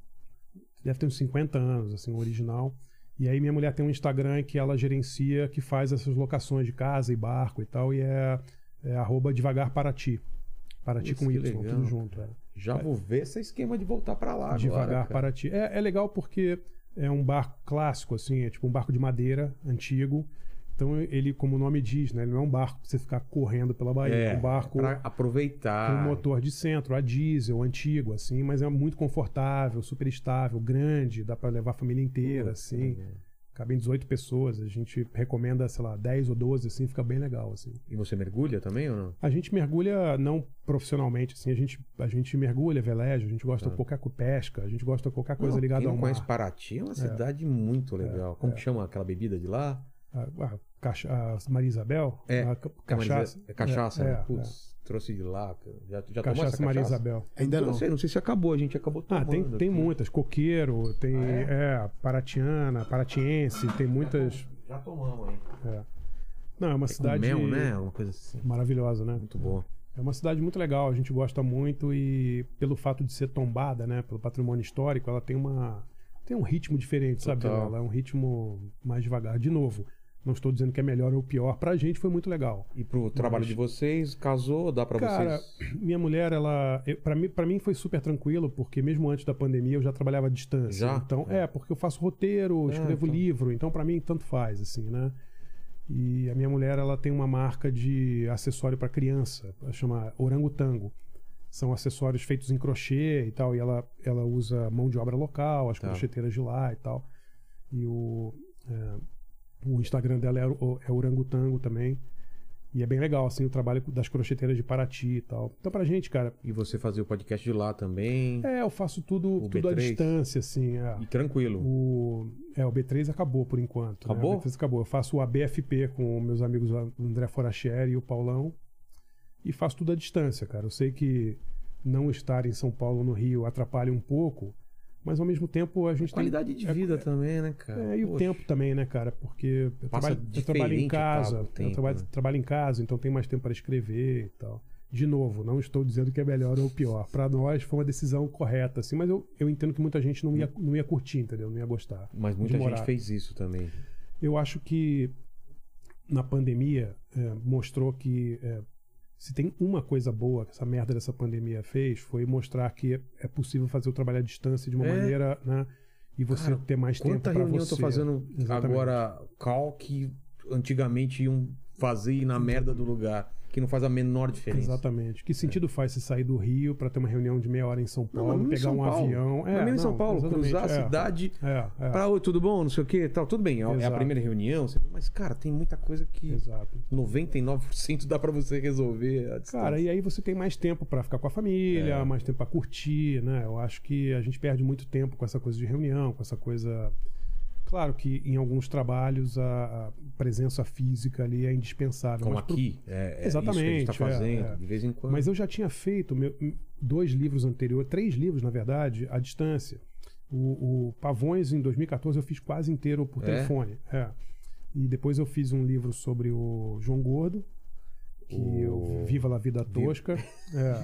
deve 0.82 0.98
ter 0.98 1.06
uns 1.06 1.18
50 1.18 1.60
anos, 1.60 1.94
assim, 1.94 2.14
original. 2.14 2.74
E 3.22 3.30
aí 3.30 3.40
minha 3.40 3.54
mulher 3.54 3.72
tem 3.72 3.86
um 3.86 3.90
Instagram 3.92 4.42
que 4.42 4.58
ela 4.58 4.76
gerencia, 4.76 5.48
que 5.48 5.62
faz 5.62 5.92
essas 5.92 6.16
locações 6.16 6.66
de 6.66 6.74
casa 6.74 7.14
e 7.14 7.16
barco 7.16 7.62
e 7.62 7.66
tal, 7.68 7.94
e 7.94 8.02
é, 8.02 8.40
é 8.84 8.96
arroba 8.96 9.32
Devagar 9.32 9.70
Paraty. 9.70 10.20
Paraty 10.84 11.10
Putz, 11.10 11.20
com 11.20 11.32
que 11.32 11.38
Y, 11.38 11.40
legal. 11.40 11.76
tudo 11.76 11.86
junto. 11.86 12.20
É. 12.20 12.28
Já 12.56 12.78
vou 12.78 12.96
ver 12.96 13.22
esse 13.22 13.40
esquema 13.40 13.78
de 13.78 13.86
voltar 13.86 14.16
pra 14.16 14.36
lá 14.36 14.58
Devagar 14.58 14.84
agora, 14.86 15.02
cara. 15.04 15.14
Paraty. 15.14 15.52
É, 15.52 15.78
é 15.78 15.80
legal 15.80 16.10
porque 16.10 16.58
é 16.98 17.12
um 17.12 17.24
barco 17.24 17.60
clássico, 17.64 18.16
assim, 18.16 18.42
é 18.42 18.50
tipo 18.50 18.66
um 18.66 18.72
barco 18.72 18.92
de 18.92 18.98
madeira 18.98 19.54
antigo. 19.64 20.28
Então 20.82 21.00
ele, 21.00 21.32
como 21.32 21.58
o 21.58 21.60
nome 21.60 21.80
diz, 21.80 22.12
né, 22.12 22.24
ele 22.24 22.32
não 22.32 22.40
é 22.40 22.42
um 22.42 22.50
barco 22.50 22.80
pra 22.80 22.90
você 22.90 22.98
ficar 22.98 23.20
correndo 23.20 23.72
pela 23.72 23.94
Bahia. 23.94 24.16
É, 24.16 24.26
É, 24.32 24.36
um 24.36 24.42
barco 24.42 24.80
com 24.80 24.86
aproveitar. 25.04 26.04
motor 26.04 26.42
de 26.42 26.50
centro, 26.50 26.96
a 26.96 27.02
diesel, 27.02 27.62
antigo, 27.62 28.14
assim, 28.14 28.42
mas 28.42 28.64
é 28.64 28.68
muito 28.68 28.98
confortável, 28.98 29.80
super 29.84 30.08
estável, 30.08 30.60
grande, 30.60 31.24
dá 31.24 31.36
pra 31.36 31.52
levar 31.52 31.72
a 31.72 31.76
família 31.76 32.04
inteira, 32.04 32.52
assim. 32.52 32.98
Cabem 33.54 33.78
18 33.78 34.08
pessoas, 34.08 34.60
a 34.60 34.68
gente 34.68 35.06
recomenda, 35.14 35.68
sei 35.68 35.84
lá, 35.84 35.96
10 35.98 36.30
ou 36.30 36.36
12, 36.36 36.68
assim, 36.68 36.88
fica 36.88 37.04
bem 37.04 37.20
legal, 37.20 37.52
assim. 37.52 37.74
E 37.88 37.96
você 37.96 38.16
mergulha 38.16 38.60
também 38.60 38.90
ou 38.90 38.96
não? 38.96 39.16
A 39.22 39.30
gente 39.30 39.54
mergulha 39.54 40.18
não 40.18 40.48
profissionalmente, 40.66 41.36
assim, 41.36 41.52
a 41.52 41.54
gente, 41.54 41.78
a 42.00 42.08
gente 42.08 42.36
mergulha, 42.38 42.82
veleja, 42.82 43.26
a 43.26 43.30
gente 43.30 43.46
gosta 43.46 43.70
de 43.70 43.76
qualquer 43.76 44.00
coisa, 44.00 44.16
pesca, 44.16 44.64
a 44.64 44.70
gente 44.70 44.84
gosta 44.86 45.10
de 45.10 45.14
qualquer 45.14 45.36
coisa 45.36 45.58
Não, 45.58 45.62
ligada 45.62 45.82
quem 45.82 45.90
ao 45.90 45.98
mar. 45.98 46.26
Paraty 46.26 46.80
é 46.80 46.84
uma 46.84 46.96
cidade 46.96 47.46
muito 47.46 47.96
legal. 47.96 48.36
Como 48.38 48.54
que 48.54 48.62
chama 48.62 48.86
aquela 48.86 49.04
bebida 49.04 49.38
de 49.38 49.48
lá? 49.48 49.84
A, 50.14 50.24
a, 50.24 50.60
cacha- 50.82 51.38
Maria 51.50 51.68
Isabel? 51.70 52.20
É, 52.28 52.44
A 52.44 52.52
É 52.52 52.56
cachaça. 52.86 53.40
É 53.48 53.54
cachaça, 53.54 54.02
É, 54.02 54.06
né? 54.06 54.12
é, 54.14 54.16
Putz, 54.24 54.76
trouxe 54.84 55.14
de 55.14 55.24
lá. 55.24 55.56
Já, 55.88 55.90
já 55.90 55.98
é. 55.98 56.02
tomou 56.02 56.24
Cachaça 56.24 56.48
essa 56.56 56.64
Maria 56.66 56.82
cachaça? 56.82 56.96
Isabel. 56.96 57.26
Ainda 57.38 57.62
não. 57.62 57.68
não 57.68 57.74
sei, 57.74 57.90
não 57.90 57.98
sei 57.98 58.10
se 58.10 58.18
acabou. 58.18 58.52
A 58.54 58.58
gente 58.58 58.76
acabou 58.76 59.02
Ah, 59.10 59.24
tomando. 59.24 59.30
tem, 59.30 59.44
tem 59.58 59.70
aqui. 59.70 59.80
muitas. 59.80 60.10
Coqueiro, 60.10 60.94
tem. 60.96 61.16
Ah, 61.16 61.30
é? 61.86 61.90
Paratiana, 62.02 62.84
Paratiense, 62.86 63.68
tem 63.78 63.88
muitas. 63.88 64.46
Já 64.68 64.80
tomamos 64.80 65.30
aí. 65.30 65.40
é. 65.66 65.82
Não, 66.60 66.70
é 66.70 66.76
uma 66.76 66.86
É 66.86 66.90
cidade 66.90 67.22
mel, 67.22 67.40
né? 67.48 67.76
Uma 67.78 67.92
coisa 67.92 68.12
assim. 68.12 68.40
maravilhosa, 68.44 69.04
né? 69.06 69.14
Muito 69.14 69.38
bom. 69.38 69.64
É 69.98 70.00
uma 70.02 70.14
cidade 70.14 70.40
muito 70.42 70.58
legal, 70.58 70.90
a 70.90 70.94
gente 70.94 71.12
gosta 71.12 71.42
muito 71.44 71.94
e 71.94 72.46
pelo 72.60 72.76
fato 72.78 73.04
de 73.04 73.12
ser 73.12 73.28
tombada, 73.28 73.86
né, 73.86 74.02
pelo 74.04 74.18
patrimônio 74.22 74.62
histórico, 74.62 75.10
ela 75.10 75.20
tem 75.20 75.36
uma 75.36 75.84
tem 76.26 76.38
um 76.38 76.42
ritmo 76.44 76.78
diferente, 76.78 77.24
sabe? 77.24 77.42
Total. 77.42 77.66
Ela 77.66 77.78
é 77.80 77.82
um 77.82 77.88
ritmo 77.88 78.72
mais 78.86 79.04
devagar. 79.04 79.38
De 79.38 79.50
novo, 79.50 79.86
não 80.24 80.34
estou 80.34 80.52
dizendo 80.52 80.72
que 80.72 80.80
é 80.80 80.84
melhor 80.84 81.14
ou 81.14 81.24
pior, 81.24 81.58
pra 81.58 81.76
gente 81.76 82.00
foi 82.00 82.10
muito 82.10 82.30
legal. 82.30 82.68
E 82.76 82.84
pro 82.84 83.10
trabalho 83.10 83.42
Mas- 83.42 83.48
de 83.48 83.56
vocês, 83.56 84.14
casou, 84.14 84.72
dá 84.72 84.86
pra 84.86 85.00
Cara, 85.00 85.38
vocês. 85.40 85.74
minha 85.82 85.98
mulher, 85.98 86.32
ela. 86.32 86.84
eu- 86.86 86.98
Pra 86.98 87.16
mim, 87.16 87.28
pra 87.30 87.46
mim 87.46 87.58
foi 87.60 87.74
super 87.74 88.00
tranquilo, 88.02 88.50
porque 88.50 88.82
mesmo 88.82 89.10
antes 89.10 89.26
da 89.26 89.34
pandemia 89.34 89.78
eu 89.78 89.82
já 89.82 89.92
trabalhava 89.92 90.28
à 90.28 90.30
distância. 90.30 90.88
Já? 90.88 90.98
Então, 90.98 91.26
é, 91.30 91.48
porque 91.48 91.72
eu 91.72 91.76
faço 91.76 92.00
roteiro, 92.00 92.68
Ah, 92.68 92.72
escrevo 92.74 93.06
então. 93.06 93.16
livro, 93.16 93.52
então 93.52 93.72
pra 93.72 93.84
mim 93.84 94.00
tanto 94.00 94.24
faz, 94.24 94.62
assim, 94.62 94.90
né? 94.90 95.12
E 95.90 96.30
a 96.30 96.36
minha 96.36 96.48
mulher, 96.50 96.78
ela 96.80 96.96
tem 96.98 97.12
uma 97.12 97.28
marca 97.28 97.72
de 97.72 98.28
acessório 98.30 98.78
pra 98.78 98.88
criança, 98.88 99.54
ela 99.62 99.74
chama 99.74 100.14
Orangotango. 100.18 100.94
São 101.50 101.74
acessórios 101.74 102.22
feitos 102.24 102.50
em 102.50 102.58
crochê 102.58 103.26
e 103.26 103.32
tal, 103.32 103.54
e 103.54 103.60
ela, 103.60 103.86
ela 104.06 104.24
usa 104.24 104.70
mão 104.70 104.90
de 104.90 104.98
obra 104.98 105.18
local, 105.18 105.70
as 105.70 105.80
Tá. 105.80 105.90
crocheteiras 105.90 106.32
de 106.32 106.40
lá 106.40 106.72
e 106.72 106.78
tal. 106.78 107.10
E 107.72 107.86
o, 107.86 108.34
é, 108.70 108.96
o 109.66 109.80
Instagram 109.82 110.20
dela 110.20 110.40
é, 110.40 110.44
é 110.88 110.92
Orangotango 110.92 111.60
também. 111.60 111.98
E 112.74 112.82
é 112.82 112.86
bem 112.86 113.02
legal, 113.02 113.26
assim, 113.26 113.44
o 113.44 113.50
trabalho 113.50 113.82
das 113.88 114.08
crocheteiras 114.08 114.56
de 114.56 114.64
Paraty 114.64 115.18
e 115.18 115.22
tal. 115.22 115.54
Então, 115.60 115.70
pra 115.70 115.84
gente, 115.84 116.10
cara, 116.10 116.34
E 116.42 116.54
você 116.54 116.80
fazia 116.80 117.04
o 117.04 117.06
podcast 117.06 117.44
de 117.44 117.52
lá 117.52 117.74
também. 117.74 118.40
é, 118.46 118.62
eu 118.62 118.70
faço 118.70 119.02
tudo, 119.02 119.42
tudo 119.50 119.68
à 119.68 119.74
B3? 119.74 119.76
distância, 119.76 120.40
assim. 120.40 120.78
É. 120.78 120.98
E 121.02 121.06
tranquilo. 121.06 121.60
O, 121.60 122.32
é, 122.56 122.66
o 122.66 122.72
B3 122.72 123.10
acabou 123.10 123.46
por 123.46 123.60
enquanto. 123.60 124.08
né? 124.08 124.14
Acabou? 124.14 124.36
O 124.38 124.40
B3 124.40 124.56
acabou. 124.56 124.80
Eu 124.80 124.86
faço 124.86 125.18
o 125.18 125.22
ABFP 125.22 125.90
com 125.90 126.22
meus 126.22 126.42
amigos 126.42 126.72
André 126.98 127.28
Forachieri 127.28 127.92
e 127.92 127.98
o 127.98 128.02
Paulão. 128.02 128.54
E 129.44 129.52
faço 129.52 129.76
tudo 129.76 129.92
à 129.92 129.96
distância, 129.96 130.48
cara. 130.48 130.66
Eu 130.66 130.72
sei 130.72 130.94
que 130.94 131.38
não 131.84 132.10
estar 132.10 132.46
em 132.46 132.54
São 132.54 132.72
Paulo 132.72 133.04
no 133.04 133.12
Rio 133.12 133.46
atrapalha 133.46 133.92
um 133.92 134.00
pouco, 134.00 134.56
mas 135.04 135.20
ao 135.20 135.26
mesmo 135.26 135.48
tempo 135.48 135.88
a 135.88 135.94
gente 135.96 136.14
Qualidade 136.14 136.54
tem. 136.54 136.66
de 136.66 136.74
vida 136.74 136.98
também, 136.98 137.42
né, 137.42 137.50
É, 137.50 137.54
cara? 137.54 137.82
é, 137.96 137.98
e 137.98 138.04
o 138.06 138.10
Poxa. 138.10 138.20
tempo 138.20 138.44
também, 138.46 138.76
né, 138.76 138.86
cara? 138.86 139.12
Porque 139.12 139.72
eu 139.82 139.90
trabalho, 139.90 140.22
eu 140.36 140.42
trabalho 140.44 140.74
em 140.74 140.88
casa, 140.88 141.42
o 141.42 141.48
tempo, 141.48 141.70
eu 141.70 141.74
trabalho, 141.74 142.00
né? 142.00 142.08
trabalho 142.12 142.38
em 142.38 142.42
casa, 142.42 142.84
então 142.84 142.98
tem 142.98 143.12
mais 143.12 143.28
tempo 143.28 143.44
para 143.44 143.52
escrever 143.52 144.26
e 144.26 144.30
tal. 144.38 144.64
De 144.92 145.08
novo, 145.08 145.44
não 145.44 145.58
estou 145.60 145.86
dizendo 145.86 146.12
que 146.12 146.20
é 146.20 146.26
melhor 146.26 146.60
ou 146.60 146.70
pior. 146.70 147.08
Para 147.10 147.30
nós 147.30 147.64
foi 147.64 147.80
uma 147.80 147.86
decisão 147.86 148.28
correta, 148.28 148.82
assim, 148.82 148.96
mas 148.98 149.10
eu, 149.10 149.26
eu 149.40 149.50
entendo 149.50 149.74
que 149.74 149.80
muita 149.82 150.02
gente 150.02 150.24
não 150.26 150.36
ia, 150.36 150.52
não 150.60 150.76
ia 150.76 150.84
curtir, 150.84 151.20
entendeu? 151.20 151.50
Não 151.50 151.58
ia 151.58 151.66
gostar. 151.66 152.10
Mas 152.14 152.36
muita 152.36 152.58
gente 152.60 152.84
fez 152.84 153.10
isso 153.10 153.34
também. 153.34 153.70
Eu 154.22 154.38
acho 154.38 154.60
que 154.60 155.10
na 156.10 156.22
pandemia 156.22 156.94
é, 157.18 157.34
mostrou 157.42 157.94
que 157.94 158.38
é, 158.44 158.62
se 159.24 159.36
tem 159.36 159.54
uma 159.60 159.84
coisa 159.84 160.12
boa 160.12 160.46
que 160.48 160.52
essa 160.52 160.66
merda 160.66 160.96
dessa 160.96 161.14
pandemia 161.14 161.62
fez 161.62 162.00
foi 162.00 162.26
mostrar 162.26 162.68
que 162.72 163.00
é 163.20 163.28
possível 163.28 163.68
fazer 163.68 163.88
o 163.88 163.94
trabalho 163.94 164.18
à 164.18 164.22
distância 164.22 164.68
de 164.72 164.76
uma 164.76 164.88
É. 164.88 164.98
maneira, 164.98 165.40
né? 165.46 165.68
E 166.18 166.24
você 166.24 166.46
Cara, 166.46 166.58
ter 166.66 166.76
mais 166.76 167.00
tempo 167.00 167.14
Quanta 167.18 167.32
para 167.32 167.40
reunião 167.44 167.64
você. 167.64 167.74
eu 167.74 167.78
tô 167.78 167.82
fazendo 167.84 168.28
Exatamente. 168.36 168.72
agora 168.72 169.22
call 169.38 169.74
que 169.74 170.12
antigamente 170.50 171.22
iam 171.24 171.48
fazer 171.82 172.14
ir 172.14 172.26
na 172.26 172.40
merda 172.40 172.74
do 172.76 172.84
lugar, 172.84 173.32
que 173.52 173.60
não 173.60 173.68
faz 173.68 173.84
a 173.84 173.90
menor 173.90 174.32
diferença. 174.32 174.72
Exatamente. 174.72 175.26
Que 175.26 175.34
sentido 175.34 175.68
faz 175.68 175.92
você 175.92 176.00
sair 176.00 176.24
do 176.24 176.38
Rio 176.38 176.74
para 176.74 176.90
ter 176.90 177.00
uma 177.00 177.08
reunião 177.10 177.38
de 177.38 177.50
meia 177.50 177.68
hora 177.68 177.82
em 177.82 177.88
São 177.88 178.08
Não, 178.14 178.24
Paulo, 178.24 178.32
mesmo 178.38 178.46
em 178.46 178.50
pegar 178.50 178.62
São 178.62 178.74
um 178.74 178.78
Paulo. 178.78 179.04
avião? 179.06 179.42
Mas 179.44 179.56
mesmo 179.56 179.70
em 179.76 179.78
São 179.78 179.92
não, 179.92 179.98
Paulo, 179.98 180.18
exatamente, 180.20 180.50
cruzar 180.52 180.64
a 180.64 180.74
é. 180.74 180.84
cidade 180.84 181.32
É, 181.44 181.66
é. 181.80 181.90
pra 181.90 182.08
oi, 182.08 182.20
tudo 182.22 182.40
bom, 182.40 182.64
não 182.64 182.70
sei 182.70 182.84
o 182.84 182.86
que, 182.86 183.10
tal, 183.10 183.28
tudo 183.28 183.44
bem, 183.44 183.62
é 183.62 183.66
a 183.66 183.74
Exato. 183.74 183.96
primeira 183.98 184.22
reunião, 184.22 184.68
mas 184.92 185.10
cara, 185.10 185.36
tem 185.36 185.52
muita 185.52 185.76
coisa 185.76 186.08
que 186.14 186.32
Exato. 186.32 186.78
99% 187.36 188.06
dá 188.08 188.18
pra 188.20 188.32
você 188.32 188.60
resolver 188.60 189.32
a. 189.34 189.40
Cara, 189.52 189.80
e 189.80 189.90
aí 189.90 190.00
você 190.02 190.22
tem 190.22 190.36
mais 190.36 190.56
tempo 190.56 190.86
para 190.86 191.04
ficar 191.04 191.18
com 191.18 191.28
a 191.28 191.30
família, 191.30 191.96
É. 191.96 192.04
mais 192.06 192.24
tempo 192.24 192.38
para 192.38 192.46
curtir, 192.46 193.22
né? 193.24 193.42
Eu 193.44 193.58
acho 193.58 193.82
que 193.82 194.14
a 194.14 194.22
gente 194.22 194.40
perde 194.40 194.64
muito 194.64 194.86
tempo 194.88 195.16
com 195.18 195.26
essa 195.26 195.40
coisa 195.40 195.58
de 195.58 195.66
reunião, 195.66 196.14
com 196.14 196.22
essa 196.22 196.38
coisa. 196.38 196.92
Claro 197.72 197.94
que 197.94 198.22
em 198.26 198.36
alguns 198.36 198.68
trabalhos 198.68 199.38
a, 199.38 199.92
presença 200.18 200.64
física 200.66 201.24
ali 201.24 201.46
é 201.46 201.54
indispensável. 201.54 202.26
Como 202.26 202.36
mas 202.36 202.44
pro- 202.44 202.54
aqui. 202.54 202.78
É, 202.86 203.22
é 203.24 203.26
Exatamente, 203.28 203.58
Isso 203.60 203.64
que 203.64 203.70
a 203.70 203.74
gente 203.74 203.88
tá 203.88 203.94
é, 203.94 204.12
fazendo, 204.12 204.46
é. 204.46 204.56
de 204.58 204.66
vez 204.66 204.84
em 204.84 204.92
quando. 204.92 205.14
Mas 205.14 205.26
eu 205.26 205.34
já 205.34 205.48
tinha 205.48 205.70
feito 205.70 206.14
meu- 206.16 206.36
dois 206.82 207.12
livros 207.12 207.46
anteriores, 207.46 207.88
três 207.90 208.14
livros, 208.16 208.44
na 208.44 208.50
verdade, 208.50 209.08
à 209.10 209.18
distância. 209.20 209.80
O, 210.30 210.90
o 210.90 210.94
Pavões, 211.00 211.54
em 211.54 211.62
2014, 211.62 212.20
eu 212.20 212.24
fiz 212.24 212.40
quase 212.40 212.72
inteiro 212.72 213.06
por 213.06 213.24
É? 213.24 213.26
telefone. 213.28 213.78
É. 213.92 214.10
E 214.76 214.88
depois 214.88 215.18
eu 215.18 215.26
fiz 215.26 215.52
um 215.54 215.66
livro 215.66 215.92
sobre 215.94 216.30
o 216.30 216.78
João 216.82 217.02
Gordo, 217.02 217.44
que 218.36 218.68
O- 218.68 219.06
Viva 219.06 219.28
la 219.28 219.38
Vida 219.38 219.64
Tosca. 219.66 220.18
É. 220.56 220.84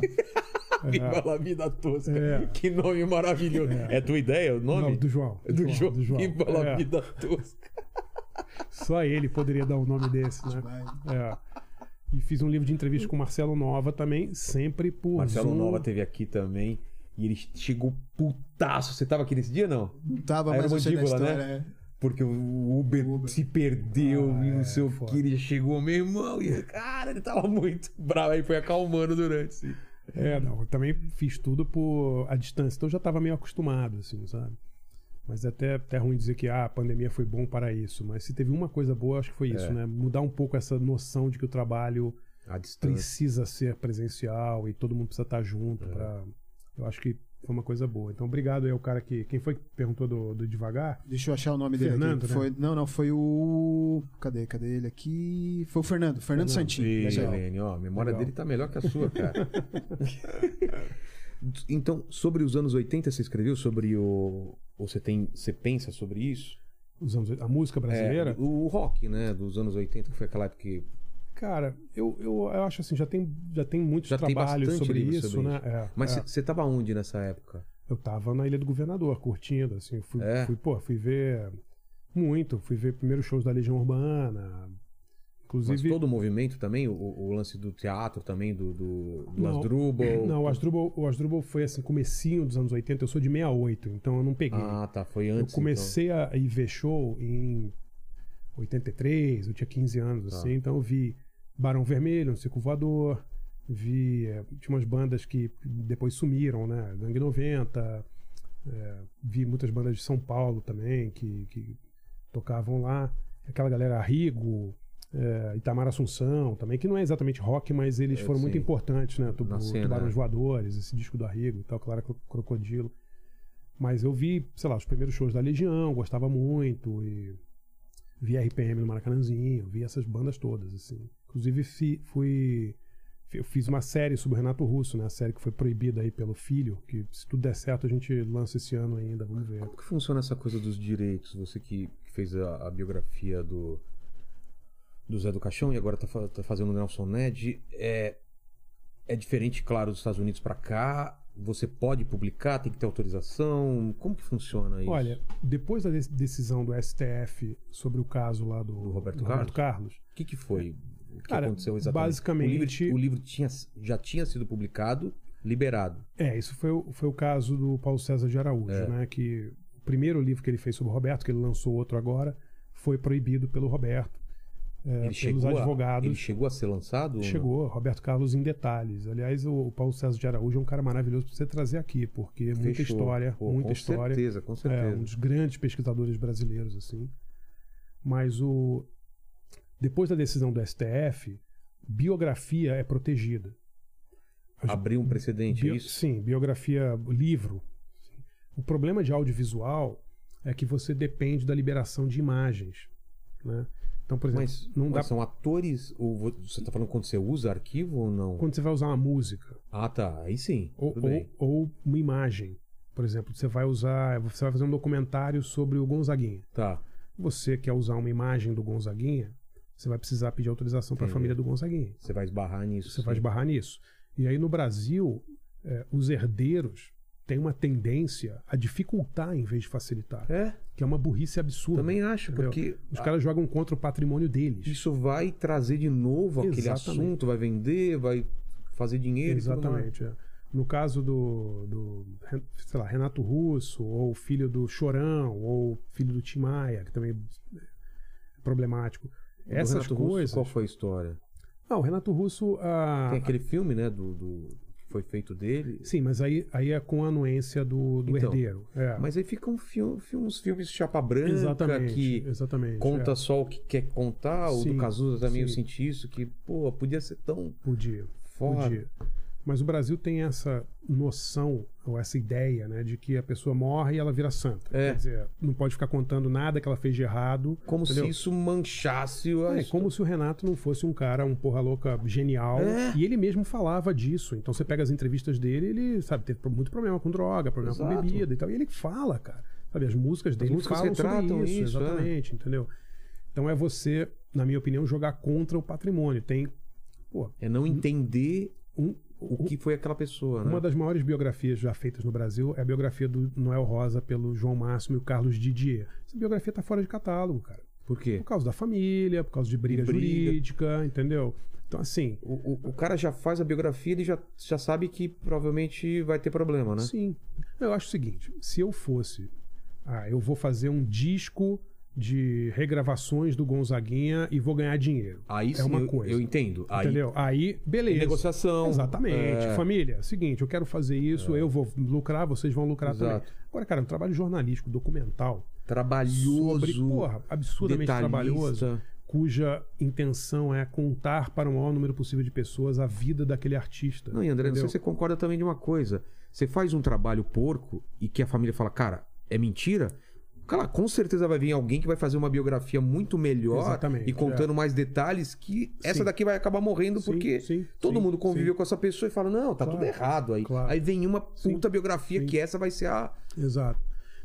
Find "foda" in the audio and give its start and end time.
24.92-25.12, 268.24-268.64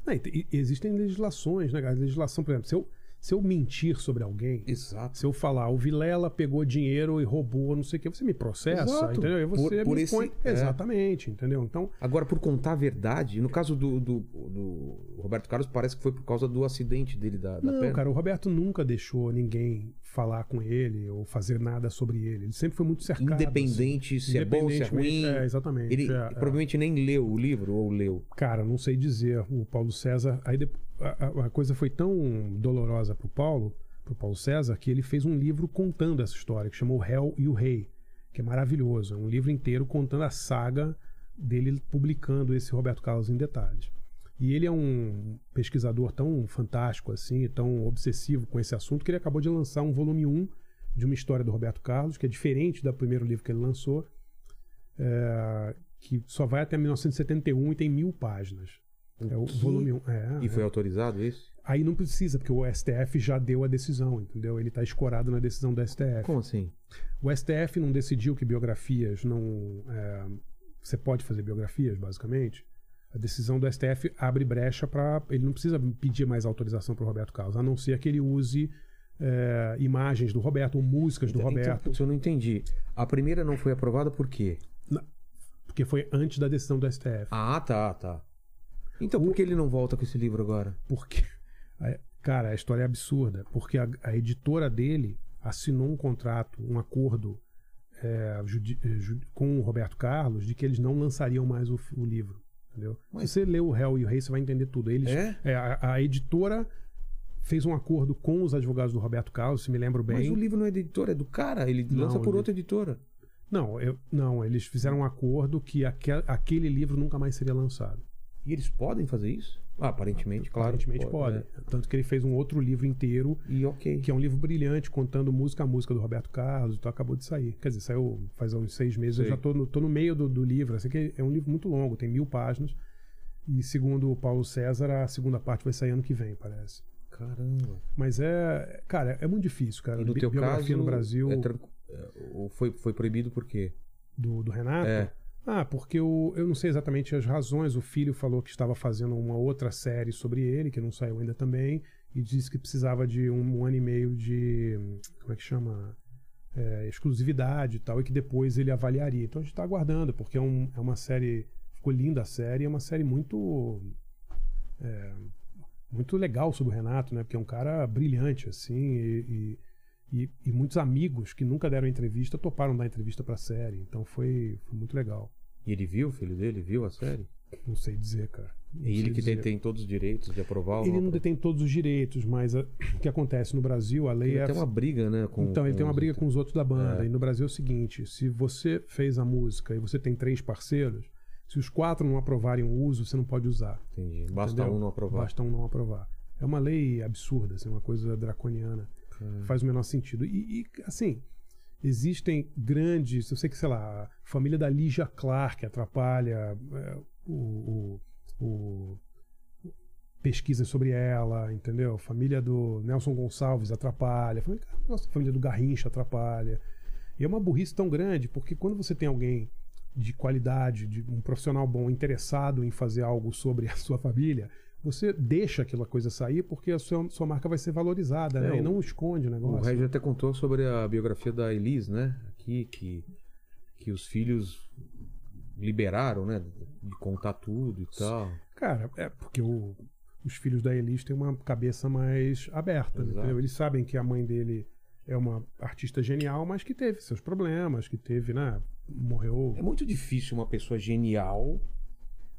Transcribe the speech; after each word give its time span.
Não, 0.07 0.15
e, 0.15 0.47
e 0.53 0.57
existem 0.57 0.93
legislações, 0.93 1.73
né, 1.73 1.83
cara? 1.83 1.95
Legislação, 1.95 2.43
por 2.45 2.53
exemplo, 2.53 2.69
se 2.69 2.75
eu, 2.75 2.89
se 3.23 3.33
eu 3.33 3.41
mentir 3.41 3.97
sobre 4.01 4.25
alguém, 4.25 4.65
Exato. 4.67 5.17
se 5.17 5.25
eu 5.25 5.33
falar 5.33 5.69
o 5.69 5.77
Vilela 5.79 6.29
pegou 6.29 6.65
dinheiro 6.65 7.21
e 7.21 7.25
roubou 7.25 7.77
não 7.77 7.85
sei 7.85 7.97
o 7.97 8.03
que, 8.03 8.09
você 8.09 8.25
me 8.25 8.35
processa, 8.35 8.83
Exato. 8.83 9.13
entendeu? 9.21 9.39
E 9.39 9.45
você 9.47 9.77
Por- 9.77 9.85
por 9.85 9.95
me 9.97 10.03
esse- 10.03 10.13
expõe. 10.17 10.33
é. 10.45 10.51
Exatamente, 10.51 11.31
entendeu? 11.31 11.63
Então, 11.63 11.89
Agora, 12.01 12.27
por 12.27 12.41
contar 12.41 12.73
a 12.73 12.75
verdade, 12.75 13.41
no 13.41 13.49
caso 13.49 13.77
do, 13.77 14.01
do, 14.01 14.19
do 14.21 14.99
Roberto 15.19 15.49
Carlos, 15.49 15.69
parece 15.69 15.97
que 15.97 16.03
foi 16.03 16.11
por 16.11 16.25
causa 16.25 16.49
do 16.49 16.65
acidente 16.65 17.17
dele 17.17 17.39
da, 17.39 17.61
da 17.61 17.71
não, 17.73 17.79
perna. 17.81 17.95
cara, 17.95 18.11
o 18.11 18.13
Roberto 18.13 18.51
nunca 18.51 18.85
deixou 18.85 19.31
ninguém 19.31 19.95
falar 20.13 20.45
com 20.45 20.61
ele 20.61 21.09
ou 21.09 21.25
fazer 21.25 21.59
nada 21.59 21.89
sobre 21.89 22.19
ele. 22.27 22.45
Ele 22.45 22.53
sempre 22.53 22.77
foi 22.77 22.85
muito 22.85 23.03
cercado. 23.03 23.33
Independente 23.33 24.17
assim. 24.17 24.33
se 24.33 24.39
é 24.39 24.45
bom, 24.45 24.69
se 24.69 24.83
é 24.83 24.87
ruim. 24.87 25.25
É, 25.25 25.43
exatamente. 25.43 25.93
Ele 25.93 26.13
é, 26.13 26.17
é. 26.17 26.29
provavelmente 26.29 26.77
nem 26.77 26.95
leu 27.07 27.27
o 27.27 27.39
livro 27.39 27.73
ou 27.73 27.91
leu. 27.91 28.23
Cara, 28.37 28.63
não 28.63 28.77
sei 28.77 28.95
dizer. 28.95 29.43
O 29.49 29.65
Paulo 29.65 29.91
César. 29.91 30.39
Aí 30.45 30.59
a, 31.01 31.47
a- 31.47 31.51
coisa 31.51 31.75
foi 31.75 31.89
tão 31.89 32.53
dolorosa 32.59 33.15
pro 33.15 33.27
Paulo, 33.27 33.75
pro 34.05 34.15
Paulo 34.15 34.37
César, 34.37 34.77
que 34.77 34.91
ele 34.91 35.01
fez 35.01 35.25
um 35.25 35.35
livro 35.39 35.67
contando 35.67 36.23
essa 36.23 36.35
história, 36.35 36.71
que 36.71 36.77
chamou 36.77 36.99
O 36.99 37.01
Réu 37.01 37.35
e 37.39 37.49
o 37.49 37.55
Rei, 37.55 37.89
que 38.35 38.43
é 38.43 38.45
maravilhoso. 38.45 39.15
É 39.15 39.17
um 39.17 39.29
livro 39.29 39.51
inteiro 39.51 39.87
contando 39.87 40.25
a 40.25 40.31
saga 40.31 40.95
dele 41.35 41.81
publicando 41.91 42.55
esse 42.55 42.71
Roberto 42.73 43.01
Carlos 43.01 43.31
em 43.31 43.37
detalhes. 43.37 43.91
E 44.43 44.55
ele 44.55 44.67
é 44.67 44.71
um 44.73 45.39
pesquisador 45.55 46.11
tão 46.11 46.49
fantástico 46.49 47.13
assim, 47.13 47.49
tão 47.49 47.87
obsessivo 47.87 48.45
com 48.45 48.59
esse 48.59 48.75
assunto, 48.75 49.05
que 49.05 49.11
ele 49.13 49.19
acabou 49.19 49.41
de 49.41 49.49
lançar 49.49 49.83
um 49.83 49.93
volume 49.93 50.27
1 50.27 50.49
de 50.97 51.05
uma 51.05 51.15
história 51.15 51.45
do 51.45 51.53
Roberto 51.53 51.81
Carlos, 51.81 52.19
que 52.19 52.27
é 52.27 52.29
diferente 52.29 52.83
do 52.83 52.93
primeiro 52.93 53.25
livro 53.25 53.45
que 53.45 53.53
ele 53.53 53.61
lançou, 53.61 54.05
é, 54.99 55.77
que 56.01 56.25
só 56.27 56.45
vai 56.45 56.63
até 56.63 56.77
1971 56.77 57.71
e 57.71 57.75
tem 57.77 57.89
mil 57.89 58.13
páginas. 58.13 58.81
É 59.31 59.37
o 59.37 59.45
Que? 59.45 59.59
volume 59.59 59.93
1. 59.93 60.01
É, 60.09 60.39
E 60.43 60.47
é. 60.47 60.49
foi 60.49 60.65
autorizado 60.65 61.23
isso? 61.23 61.53
Aí 61.63 61.85
não 61.85 61.95
precisa, 61.95 62.37
porque 62.37 62.53
o 62.53 62.65
STF 62.67 63.21
já 63.21 63.39
deu 63.39 63.63
a 63.63 63.69
decisão, 63.69 64.21
entendeu? 64.21 64.59
Ele 64.59 64.71
está 64.71 64.83
escorado 64.83 65.31
na 65.31 65.39
decisão 65.39 65.73
do 65.73 65.87
STF. 65.87 66.25
Como 66.25 66.41
assim? 66.41 66.73
O 67.23 67.31
STF 67.31 67.79
não 67.79 67.93
decidiu 67.93 68.35
que 68.35 68.45
biografias 68.45 69.23
não. 69.25 69.85
é, 69.89 70.27
você 70.83 70.97
pode 70.97 71.25
fazer 71.25 71.43
biografias, 71.43 71.97
basicamente. 71.97 72.67
A 73.15 73.19
decisão 73.19 73.61
do 73.61 73.71
STF 73.71 74.13
abre 74.19 74.45
brecha 74.45 74.87
para. 74.87 75.23
Ele 75.31 75.45
não 75.45 75.53
precisa 75.53 75.79
pedir 76.01 76.27
mais 76.27 76.47
autorização 76.47 76.95
para 76.95 77.05
o 77.05 77.07
Roberto 77.07 77.33
Carlos, 77.33 77.57
a 77.57 77.63
não 77.63 77.77
ser 77.77 77.99
que 77.99 78.09
ele 78.09 78.21
use 78.21 78.71
é, 79.21 79.77
imagens 79.79 80.33
do 80.33 80.41
Roberto 80.41 80.77
ou 80.77 80.83
músicas 80.83 81.31
do 81.31 81.39
Então, 81.39 81.51
Roberto, 81.51 81.83
putz, 81.83 81.99
eu 81.99 82.07
não 82.07 82.15
entendi. 82.15 82.65
A 82.97 83.05
primeira 83.05 83.45
não 83.45 83.57
foi 83.57 83.73
aprovada 83.73 84.11
por 84.11 84.29
quê? 84.29 84.59
porque 85.73 85.87
foi 85.87 86.07
antes 86.13 86.39
da 86.39 86.49
decisão 86.49 86.79
do 86.79 86.91
STF. 86.91 87.29
Ah, 87.31 87.59
tá, 87.59 87.95
tá. 87.95 88.23
Então 89.01 89.21
por 89.21 89.35
que 89.35 89.41
ele 89.41 89.57
não 89.57 89.71
volta 89.71 89.97
com 89.97 90.05
esse 90.05 90.19
livro 90.19 90.43
agora? 90.43 90.77
Porque, 90.87 91.25
cara, 92.21 92.51
a 92.51 92.55
história 92.55 92.83
é 92.83 92.85
absurda. 92.85 93.45
Porque 93.51 93.79
a, 93.79 93.89
a 94.03 94.15
editora 94.15 94.69
dele 94.69 95.19
assinou 95.41 95.91
um 95.91 95.97
contrato, 95.97 96.63
um 96.63 96.79
acordo 96.79 97.41
é, 98.03 98.39
com 99.33 99.59
o 99.59 99.63
Roberto 99.63 99.97
Carlos 99.97 100.47
de 100.47 100.55
que 100.55 100.65
eles 100.65 100.79
não 100.79 100.99
lançariam 100.99 101.47
mais 101.47 101.71
o, 101.71 101.81
o 101.97 102.05
livro. 102.05 102.42
Entendeu? 102.73 102.97
Mas- 103.13 103.31
Se 103.31 103.41
você 103.41 103.45
lê 103.45 103.61
o 103.61 103.71
Réu 103.71 103.99
e 103.99 104.05
o 104.05 104.09
Rei, 104.09 104.21
você 104.21 104.31
vai 104.31 104.41
entender 104.41 104.67
tudo. 104.67 104.91
Eles, 104.91 105.09
É? 105.09 105.39
é, 105.45 105.55
a, 105.55 105.79
a 105.93 106.03
editora 106.03 106.67
fez 107.43 107.67
um 107.67 107.75
acordo 107.75 108.15
com 108.15 108.43
os 108.43 108.55
advogados 108.55 108.93
do 108.93 108.99
Roberto 108.99 109.31
Carlos, 109.31 109.63
se 109.65 109.71
me 109.71 109.77
lembro 109.79 110.03
bem. 110.03 110.17
Mas 110.19 110.31
o 110.31 110.35
livro 110.35 110.59
não 110.59 110.65
é 110.67 110.71
da 110.71 110.79
editora, 110.79 111.13
é 111.13 111.15
do 111.15 111.25
cara. 111.25 111.69
Ele 111.69 111.87
Não, 111.91 112.05
lança 112.05 112.19
por 112.19 112.29
ele- 112.31 112.37
outra 112.39 112.53
editora. 112.53 112.99
Não, 113.51 113.79
eu- 113.81 113.99
não, 114.11 114.43
eles 114.45 114.65
fizeram 114.67 115.01
um 115.01 115.05
acordo 115.05 115.61
que 115.61 115.85
aquel- 115.85 116.23
aquele 116.27 116.69
livro 116.69 116.97
nunca 116.97 117.19
mais 117.19 117.35
seria 117.35 117.53
lançado. 117.53 118.01
E 118.47 118.53
eles 118.53 118.69
podem 118.69 119.07
fazer 119.07 119.31
isso? 119.31 119.61
Ah, 119.85 119.89
aparentemente, 119.89 120.51
claro. 120.51 120.69
Aparentemente 120.69 121.07
pode. 121.07 121.39
é. 121.39 121.45
Tanto 121.69 121.89
que 121.89 121.97
ele 121.97 122.03
fez 122.03 122.25
um 122.25 122.33
outro 122.35 122.61
livro 122.61 122.87
inteiro 122.87 123.39
E 123.49 123.65
ok. 123.67 124.01
que 124.01 124.11
é 124.11 124.15
um 124.15 124.21
livro 124.21 124.37
brilhante, 124.37 124.91
contando 124.91 125.33
música 125.33 125.65
a 125.65 125.67
música 125.67 125.93
do 125.95 126.01
Roberto 126.01 126.31
Carlos, 126.31 126.77
então 126.77 126.89
acabou 126.91 127.17
de 127.17 127.25
sair. 127.25 127.53
Quer 127.61 127.69
dizer, 127.69 127.81
saiu 127.81 128.21
faz 128.37 128.55
uns 128.55 128.75
seis 128.75 128.97
meses, 128.97 129.19
eu 129.19 129.25
Sei. 129.25 129.31
já 129.31 129.37
tô 129.37 129.53
no, 129.53 129.67
tô 129.67 129.81
no 129.81 129.89
meio 129.89 130.15
do, 130.15 130.29
do 130.29 130.45
livro. 130.45 130.75
Assim, 130.77 130.89
que 130.89 131.13
é 131.17 131.23
um 131.23 131.31
livro 131.31 131.51
muito 131.51 131.69
longo, 131.69 131.97
tem 131.97 132.09
mil 132.09 132.25
páginas. 132.27 132.75
E 133.49 133.63
segundo 133.63 134.11
o 134.11 134.17
Paulo 134.17 134.45
César, 134.45 135.03
a 135.03 135.09
segunda 135.09 135.41
parte 135.41 135.65
vai 135.65 135.73
sair 135.73 135.91
ano 135.91 136.03
que 136.03 136.15
vem, 136.15 136.35
parece. 136.37 136.83
Caramba. 137.11 137.77
Mas 137.97 138.21
é. 138.21 138.83
Cara, 138.89 139.19
é 139.21 139.27
muito 139.27 139.43
difícil, 139.43 139.83
cara. 139.83 140.01
E 140.01 140.05
no 140.05 140.15
Bi- 140.15 140.21
teu 140.21 140.31
biografia 140.31 140.61
caso, 140.69 140.77
no 140.77 140.85
Brasil 140.85 141.31
é 141.31 141.35
é, 141.95 142.09
ou 142.33 142.49
foi, 142.49 142.71
foi 142.73 142.93
proibido 142.93 143.31
por 143.31 143.45
quê? 143.45 143.73
do, 144.17 144.43
do 144.43 144.51
Renato. 144.53 144.89
É. 144.89 145.13
Ah, 145.47 145.65
porque 145.65 146.01
o, 146.01 146.33
eu 146.37 146.47
não 146.47 146.55
sei 146.55 146.71
exatamente 146.71 147.15
as 147.17 147.25
razões. 147.27 147.75
O 147.75 147.81
filho 147.81 148.15
falou 148.15 148.43
que 148.43 148.51
estava 148.51 148.75
fazendo 148.75 149.17
uma 149.17 149.37
outra 149.37 149.71
série 149.73 150.13
sobre 150.13 150.43
ele, 150.43 150.71
que 150.71 150.81
não 150.81 150.93
saiu 150.93 151.19
ainda 151.19 151.35
também, 151.35 151.83
e 152.15 152.23
disse 152.23 152.51
que 152.51 152.59
precisava 152.59 153.07
de 153.07 153.29
um, 153.29 153.59
um 153.59 153.65
ano 153.65 153.77
e 153.77 153.81
meio 153.81 154.15
de. 154.15 154.79
Como 155.21 155.33
é 155.33 155.37
que 155.37 155.43
chama? 155.43 155.97
É, 156.55 156.87
exclusividade 156.87 157.79
e 157.79 157.81
tal, 157.81 158.01
e 158.01 158.05
que 158.05 158.13
depois 158.13 158.59
ele 158.59 158.71
avaliaria. 158.71 159.25
Então 159.25 159.41
a 159.41 159.43
gente 159.43 159.53
está 159.53 159.63
aguardando, 159.63 160.13
porque 160.13 160.37
é, 160.37 160.41
um- 160.41 160.71
é 160.77 160.81
uma 160.81 160.97
série. 160.97 161.47
Ficou 161.75 161.93
linda 161.93 162.23
a 162.23 162.25
série, 162.25 162.65
é 162.65 162.69
uma 162.69 162.81
série 162.81 163.03
muito. 163.05 163.81
é, 164.81 165.13
muito 165.91 166.17
legal 166.17 166.53
sobre 166.53 166.73
o 166.73 166.77
Renato, 166.77 167.15
né? 167.15 167.23
Porque 167.23 167.37
é 167.37 167.39
um 167.39 167.45
cara 167.45 167.87
brilhante, 167.87 168.49
assim, 168.49 168.75
e, 168.77 169.25
e, 169.29 169.59
e- 170.13 170.31
e 170.45 170.53
muitos 170.53 170.77
amigos 170.77 171.33
que 171.33 171.45
nunca 171.45 171.71
deram 171.71 171.89
entrevista 171.89 172.37
toparam 172.39 172.77
dar 172.77 172.87
entrevista 172.87 173.23
pra 173.25 173.37
série. 173.37 173.79
Então 173.81 174.05
foi, 174.05 174.59
foi 174.65 174.79
muito 174.79 174.95
legal. 174.95 175.33
E 175.67 175.73
ele 175.73 175.87
viu, 175.87 176.09
o 176.09 176.13
filho 176.13 176.37
dele, 176.37 176.61
viu 176.61 176.85
a 176.85 176.91
série? 176.91 177.27
Não 177.67 177.77
sei 177.77 177.97
dizer, 177.97 178.29
cara. 178.29 178.51
Não 178.75 178.87
E 178.89 178.99
ele 178.99 179.11
que 179.11 179.21
dizer. 179.21 179.37
detém 179.37 179.59
todos 179.59 179.83
os 179.83 179.87
direitos 179.87 180.35
de 180.35 180.41
aprovar 180.41 180.87
Ele 180.87 180.99
não 181.01 181.11
detém 181.11 181.37
todos 181.37 181.61
os 181.63 181.71
direitos, 181.71 182.25
mas 182.25 182.55
a- 182.55 182.67
o 182.95 182.99
que 182.99 183.09
acontece 183.09 183.55
no 183.55 183.61
Brasil, 183.61 184.09
a 184.09 184.13
lei 184.15 184.31
Ele 184.31 184.39
é. 184.39 184.47
tem 184.47 184.55
uma 184.57 184.65
briga, 184.67 185.11
né? 185.11 185.27
Com, 185.31 185.45
Então, 185.45 185.65
ele 185.67 185.73
com 185.75 185.77
tem 185.77 185.87
uma 185.87 185.93
briga 185.93 186.15
com 186.15 186.27
os 186.27 186.35
outros 186.37 186.55
da 186.55 186.65
banda. 186.65 187.03
É. 187.03 187.07
E 187.07 187.09
no 187.11 187.19
Brasil 187.19 187.45
é 187.45 187.47
o 187.47 187.51
seguinte: 187.51 188.07
se 188.07 188.29
você 188.31 188.83
fez 188.89 189.19
a 189.19 189.25
música 189.25 189.75
e 189.75 189.79
você 189.79 189.99
tem 189.99 190.15
três 190.17 190.41
parceiros, 190.41 191.05
se 191.47 191.59
os 191.59 191.69
quatro 191.69 192.09
não 192.09 192.17
aprovarem 192.17 192.65
o 192.65 192.73
uso, 192.73 193.05
você 193.05 193.15
não 193.17 193.25
pode 193.25 193.47
usar. 193.47 193.79
Entendi. 193.93 194.33
Basta 194.33 194.59
entendeu? 194.59 194.75
um 194.77 194.81
não 194.81 194.89
aprovar. 194.89 195.21
Basta 195.21 195.43
um 195.43 195.51
não 195.51 195.65
aprovar. 195.67 196.09
É 196.41 196.45
uma 196.47 196.59
lei 196.59 197.03
absurda, 197.03 197.57
assim, 197.57 197.69
uma 197.69 197.81
coisa 197.83 198.17
draconiana. 198.17 198.89
Hum. 199.21 199.45
Faz 199.45 199.63
o 199.63 199.67
menor 199.67 199.83
sentido. 199.83 200.25
E, 200.25 200.61
e, 200.61 200.67
assim, 200.85 201.23
existem 201.83 202.51
grandes. 202.57 203.31
Eu 203.31 203.37
sei 203.37 203.51
que, 203.51 203.57
sei 203.57 203.69
lá, 203.69 204.05
a 204.05 204.11
família 204.25 204.59
da 204.59 204.69
Lígia 204.69 205.07
Clark 205.07 205.65
atrapalha 205.67 206.57
é, 206.73 206.97
o, 207.27 208.01
o, 208.41 208.45
o- 208.45 208.99
pesquisas 210.23 210.69
sobre 210.69 210.91
ela, 210.91 211.53
entendeu? 211.53 211.99
Família 211.99 212.41
do 212.41 212.81
Nelson 212.85 213.15
Gonçalves 213.15 213.73
atrapalha. 213.73 214.41
Família, 214.41 214.65
nossa, 214.89 215.09
família 215.11 215.33
do 215.33 215.41
Garrincha 215.41 215.89
atrapalha. 215.89 216.61
E 217.19 217.25
é 217.25 217.27
uma 217.29 217.41
burrice 217.41 217.75
tão 217.75 217.89
grande, 217.89 218.29
porque 218.29 218.55
quando 218.55 218.77
você 218.77 218.95
tem 218.95 219.09
alguém 219.09 219.51
de 219.95 220.13
qualidade, 220.13 220.87
de 220.87 221.03
um 221.03 221.21
profissional 221.21 221.67
bom, 221.67 221.91
interessado 221.91 222.65
em 222.65 222.71
fazer 222.71 223.03
algo 223.03 223.33
sobre 223.33 223.69
a 223.69 223.77
sua 223.77 223.99
família, 223.99 224.49
você 224.83 225.13
deixa 225.13 225.63
aquela 225.63 225.87
coisa 225.87 226.11
sair 226.11 226.43
porque 226.43 226.71
a 226.73 226.79
sua, 226.79 227.09
sua 227.11 227.27
marca 227.27 227.49
vai 227.49 227.59
ser 227.59 227.73
valorizada, 227.73 228.39
É, 228.39 228.43
né? 228.51 228.57
E 228.57 228.61
o- 228.61 228.65
não 228.65 228.81
esconde 228.81 229.27
o 229.27 229.31
O 229.31 229.35
negócio. 229.35 229.65
Regis 229.71 229.85
até 229.85 229.99
contou 230.01 230.35
sobre 230.35 230.67
a 230.67 230.87
biografia 230.89 231.33
da 231.33 231.53
Elis, 231.55 231.89
né? 231.89 232.19
Aqui, 232.31 232.65
que, 232.67 233.05
que 233.79 233.91
os 233.93 234.07
filhos 234.07 234.69
liberaram, 235.59 236.27
né? 236.27 236.43
De 236.83 236.97
contar 236.99 237.35
tudo 237.35 237.83
e 237.83 237.87
tal. 237.97 238.31
Cara, 238.57 238.91
é 238.97 239.09
porque 239.09 239.41
o- 239.41 239.77
os 240.25 240.35
filhos 240.37 240.63
da 240.63 240.75
Elis 240.75 241.05
têm 241.05 241.15
uma 241.15 241.37
cabeça 241.37 241.89
mais 241.89 242.49
aberta, 242.53 243.03
Exato. 243.03 243.19
entendeu? 243.19 243.39
Eles 243.39 243.53
sabem 243.53 243.85
que 243.85 243.97
a 243.97 244.03
mãe 244.03 244.25
dele 244.25 244.67
é 245.07 245.17
uma 245.17 245.45
artista 245.61 246.03
genial, 246.03 246.47
mas 246.47 246.63
que 246.63 246.75
teve 246.75 247.01
seus 247.01 247.21
problemas, 247.21 247.89
que 247.89 247.97
teve, 247.97 248.33
né? 248.33 248.61
Morreu. 248.89 249.55
É 249.57 249.63
muito 249.63 249.85
difícil 249.87 250.37
uma 250.37 250.47
pessoa 250.47 250.79
genial 250.79 251.61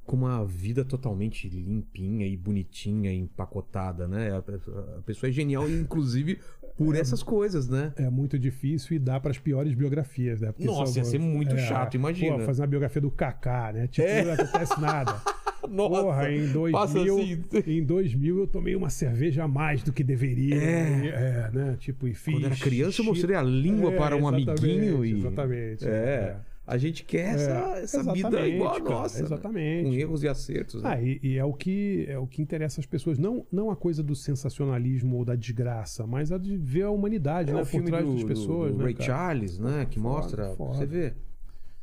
com 0.06 0.16
uma 0.18 0.46
vida 0.46 0.84
totalmente 0.84 1.48
limpinha 1.48 2.28
e 2.28 2.36
bonitinha, 2.36 3.12
e 3.12 3.18
empacotada, 3.18 4.08
né? 4.08 4.36
A 4.36 4.42
pessoa, 4.42 4.96
a 5.00 5.02
pessoa 5.02 5.30
é 5.30 5.32
genial, 5.34 5.70
inclusive, 5.70 6.40
por 6.78 6.96
essas 6.96 7.22
coisas, 7.24 7.70
né? 7.70 7.94
É 7.96 8.10
muito 8.10 8.38
difícil 8.38 8.96
e 8.96 9.00
dá 9.00 9.20
para 9.20 9.32
as 9.32 9.38
piores 9.38 9.74
biografias, 9.74 10.42
né? 10.42 10.52
Porque 10.52 10.66
Nossa, 10.66 10.94
são- 10.94 11.04
ia 11.04 11.06
ser 11.10 11.20
muito 11.20 11.56
é, 11.56 11.60
chato, 11.60 11.96
imagina. 11.96 12.38
Pô, 12.38 12.44
fazer 12.46 12.62
uma 12.62 12.68
biografia 12.68 13.02
do 13.02 13.12
Kaká, 13.12 13.72
né? 13.72 13.88
Tipo, 13.88 14.08
É. 14.08 14.24
não 14.26 14.34
acontece 14.34 14.82
nada. 14.82 15.22
Nossa, 15.70 16.02
Porra, 16.04 16.30
em 16.30 16.52
2000, 16.52 16.72
passa 16.74 17.00
assim. 17.02 17.42
em 17.68 17.84
2000 17.86 18.40
eu 18.40 18.48
tomei 18.48 18.76
uma 18.76 18.90
cerveja 18.90 19.46
a 19.46 19.48
mais 19.48 19.82
do 19.82 19.94
que 19.94 20.04
deveria. 20.04 20.56
É. 20.56 21.00
E, 21.06 21.08
é, 21.08 21.50
né? 21.54 21.78
Tipo, 21.80 22.06
e 22.06 22.14
fiz. 22.14 22.34
Quando 22.34 22.46
era 22.48 22.56
criança, 22.58 23.00
eu 23.02 23.06
mostrei 23.06 23.34
a 23.34 23.42
língua 23.42 23.94
É, 23.94 23.96
para 23.98 24.18
um 24.18 24.28
amiguinho 24.28 25.06
e. 25.06 25.20
Exatamente. 25.20 25.88
É. 25.88 26.36
A 26.66 26.78
gente 26.78 27.04
quer 27.04 27.36
essa, 27.36 27.52
É, 27.52 27.84
essa 27.84 28.14
vida 28.14 28.48
igual 28.48 28.76
a 28.76 28.82
cara, 28.82 28.90
nossa. 28.96 29.20
né? 29.20 29.26
exatamente. 29.26 29.90
Com 29.90 29.94
erros 29.94 30.24
e 30.24 30.28
acertos. 30.30 30.82
né? 30.82 30.90
Ah, 30.94 31.02
e, 31.02 31.20
e 31.22 31.38
é 31.38 31.44
o 31.44 31.54
que 31.54 32.06
é 32.08 32.18
o 32.18 32.26
que 32.26 32.42
interessa 32.42 32.80
as 32.80 32.86
pessoas, 32.86 33.18
não, 33.18 33.46
não 33.52 33.70
a 33.70 33.76
coisa 33.76 34.02
do 34.02 34.16
sensacionalismo 34.16 35.18
ou 35.18 35.26
da 35.26 35.36
desgraça, 35.36 36.08
mas 36.08 36.32
a 36.32 36.38
de 36.38 36.56
ver 36.58 36.84
a 36.84 36.90
humanidade, 36.90 37.52
É 37.52 37.54
né, 37.54 37.62
o 37.62 37.66
por 37.66 37.84
trás 37.84 38.06
do, 38.06 38.14
das 38.14 38.24
pessoas, 38.24 38.72
do 38.72 38.78
né, 38.78 38.84
Ray 38.86 38.94
cara? 38.94 39.06
Charles, 39.06 39.60
né? 39.60 39.86
Que 39.90 40.00
Foda, 40.00 40.10
mostra. 40.16 40.56
foda. 40.56 40.78
Você 40.78 40.86
vê. 40.86 41.10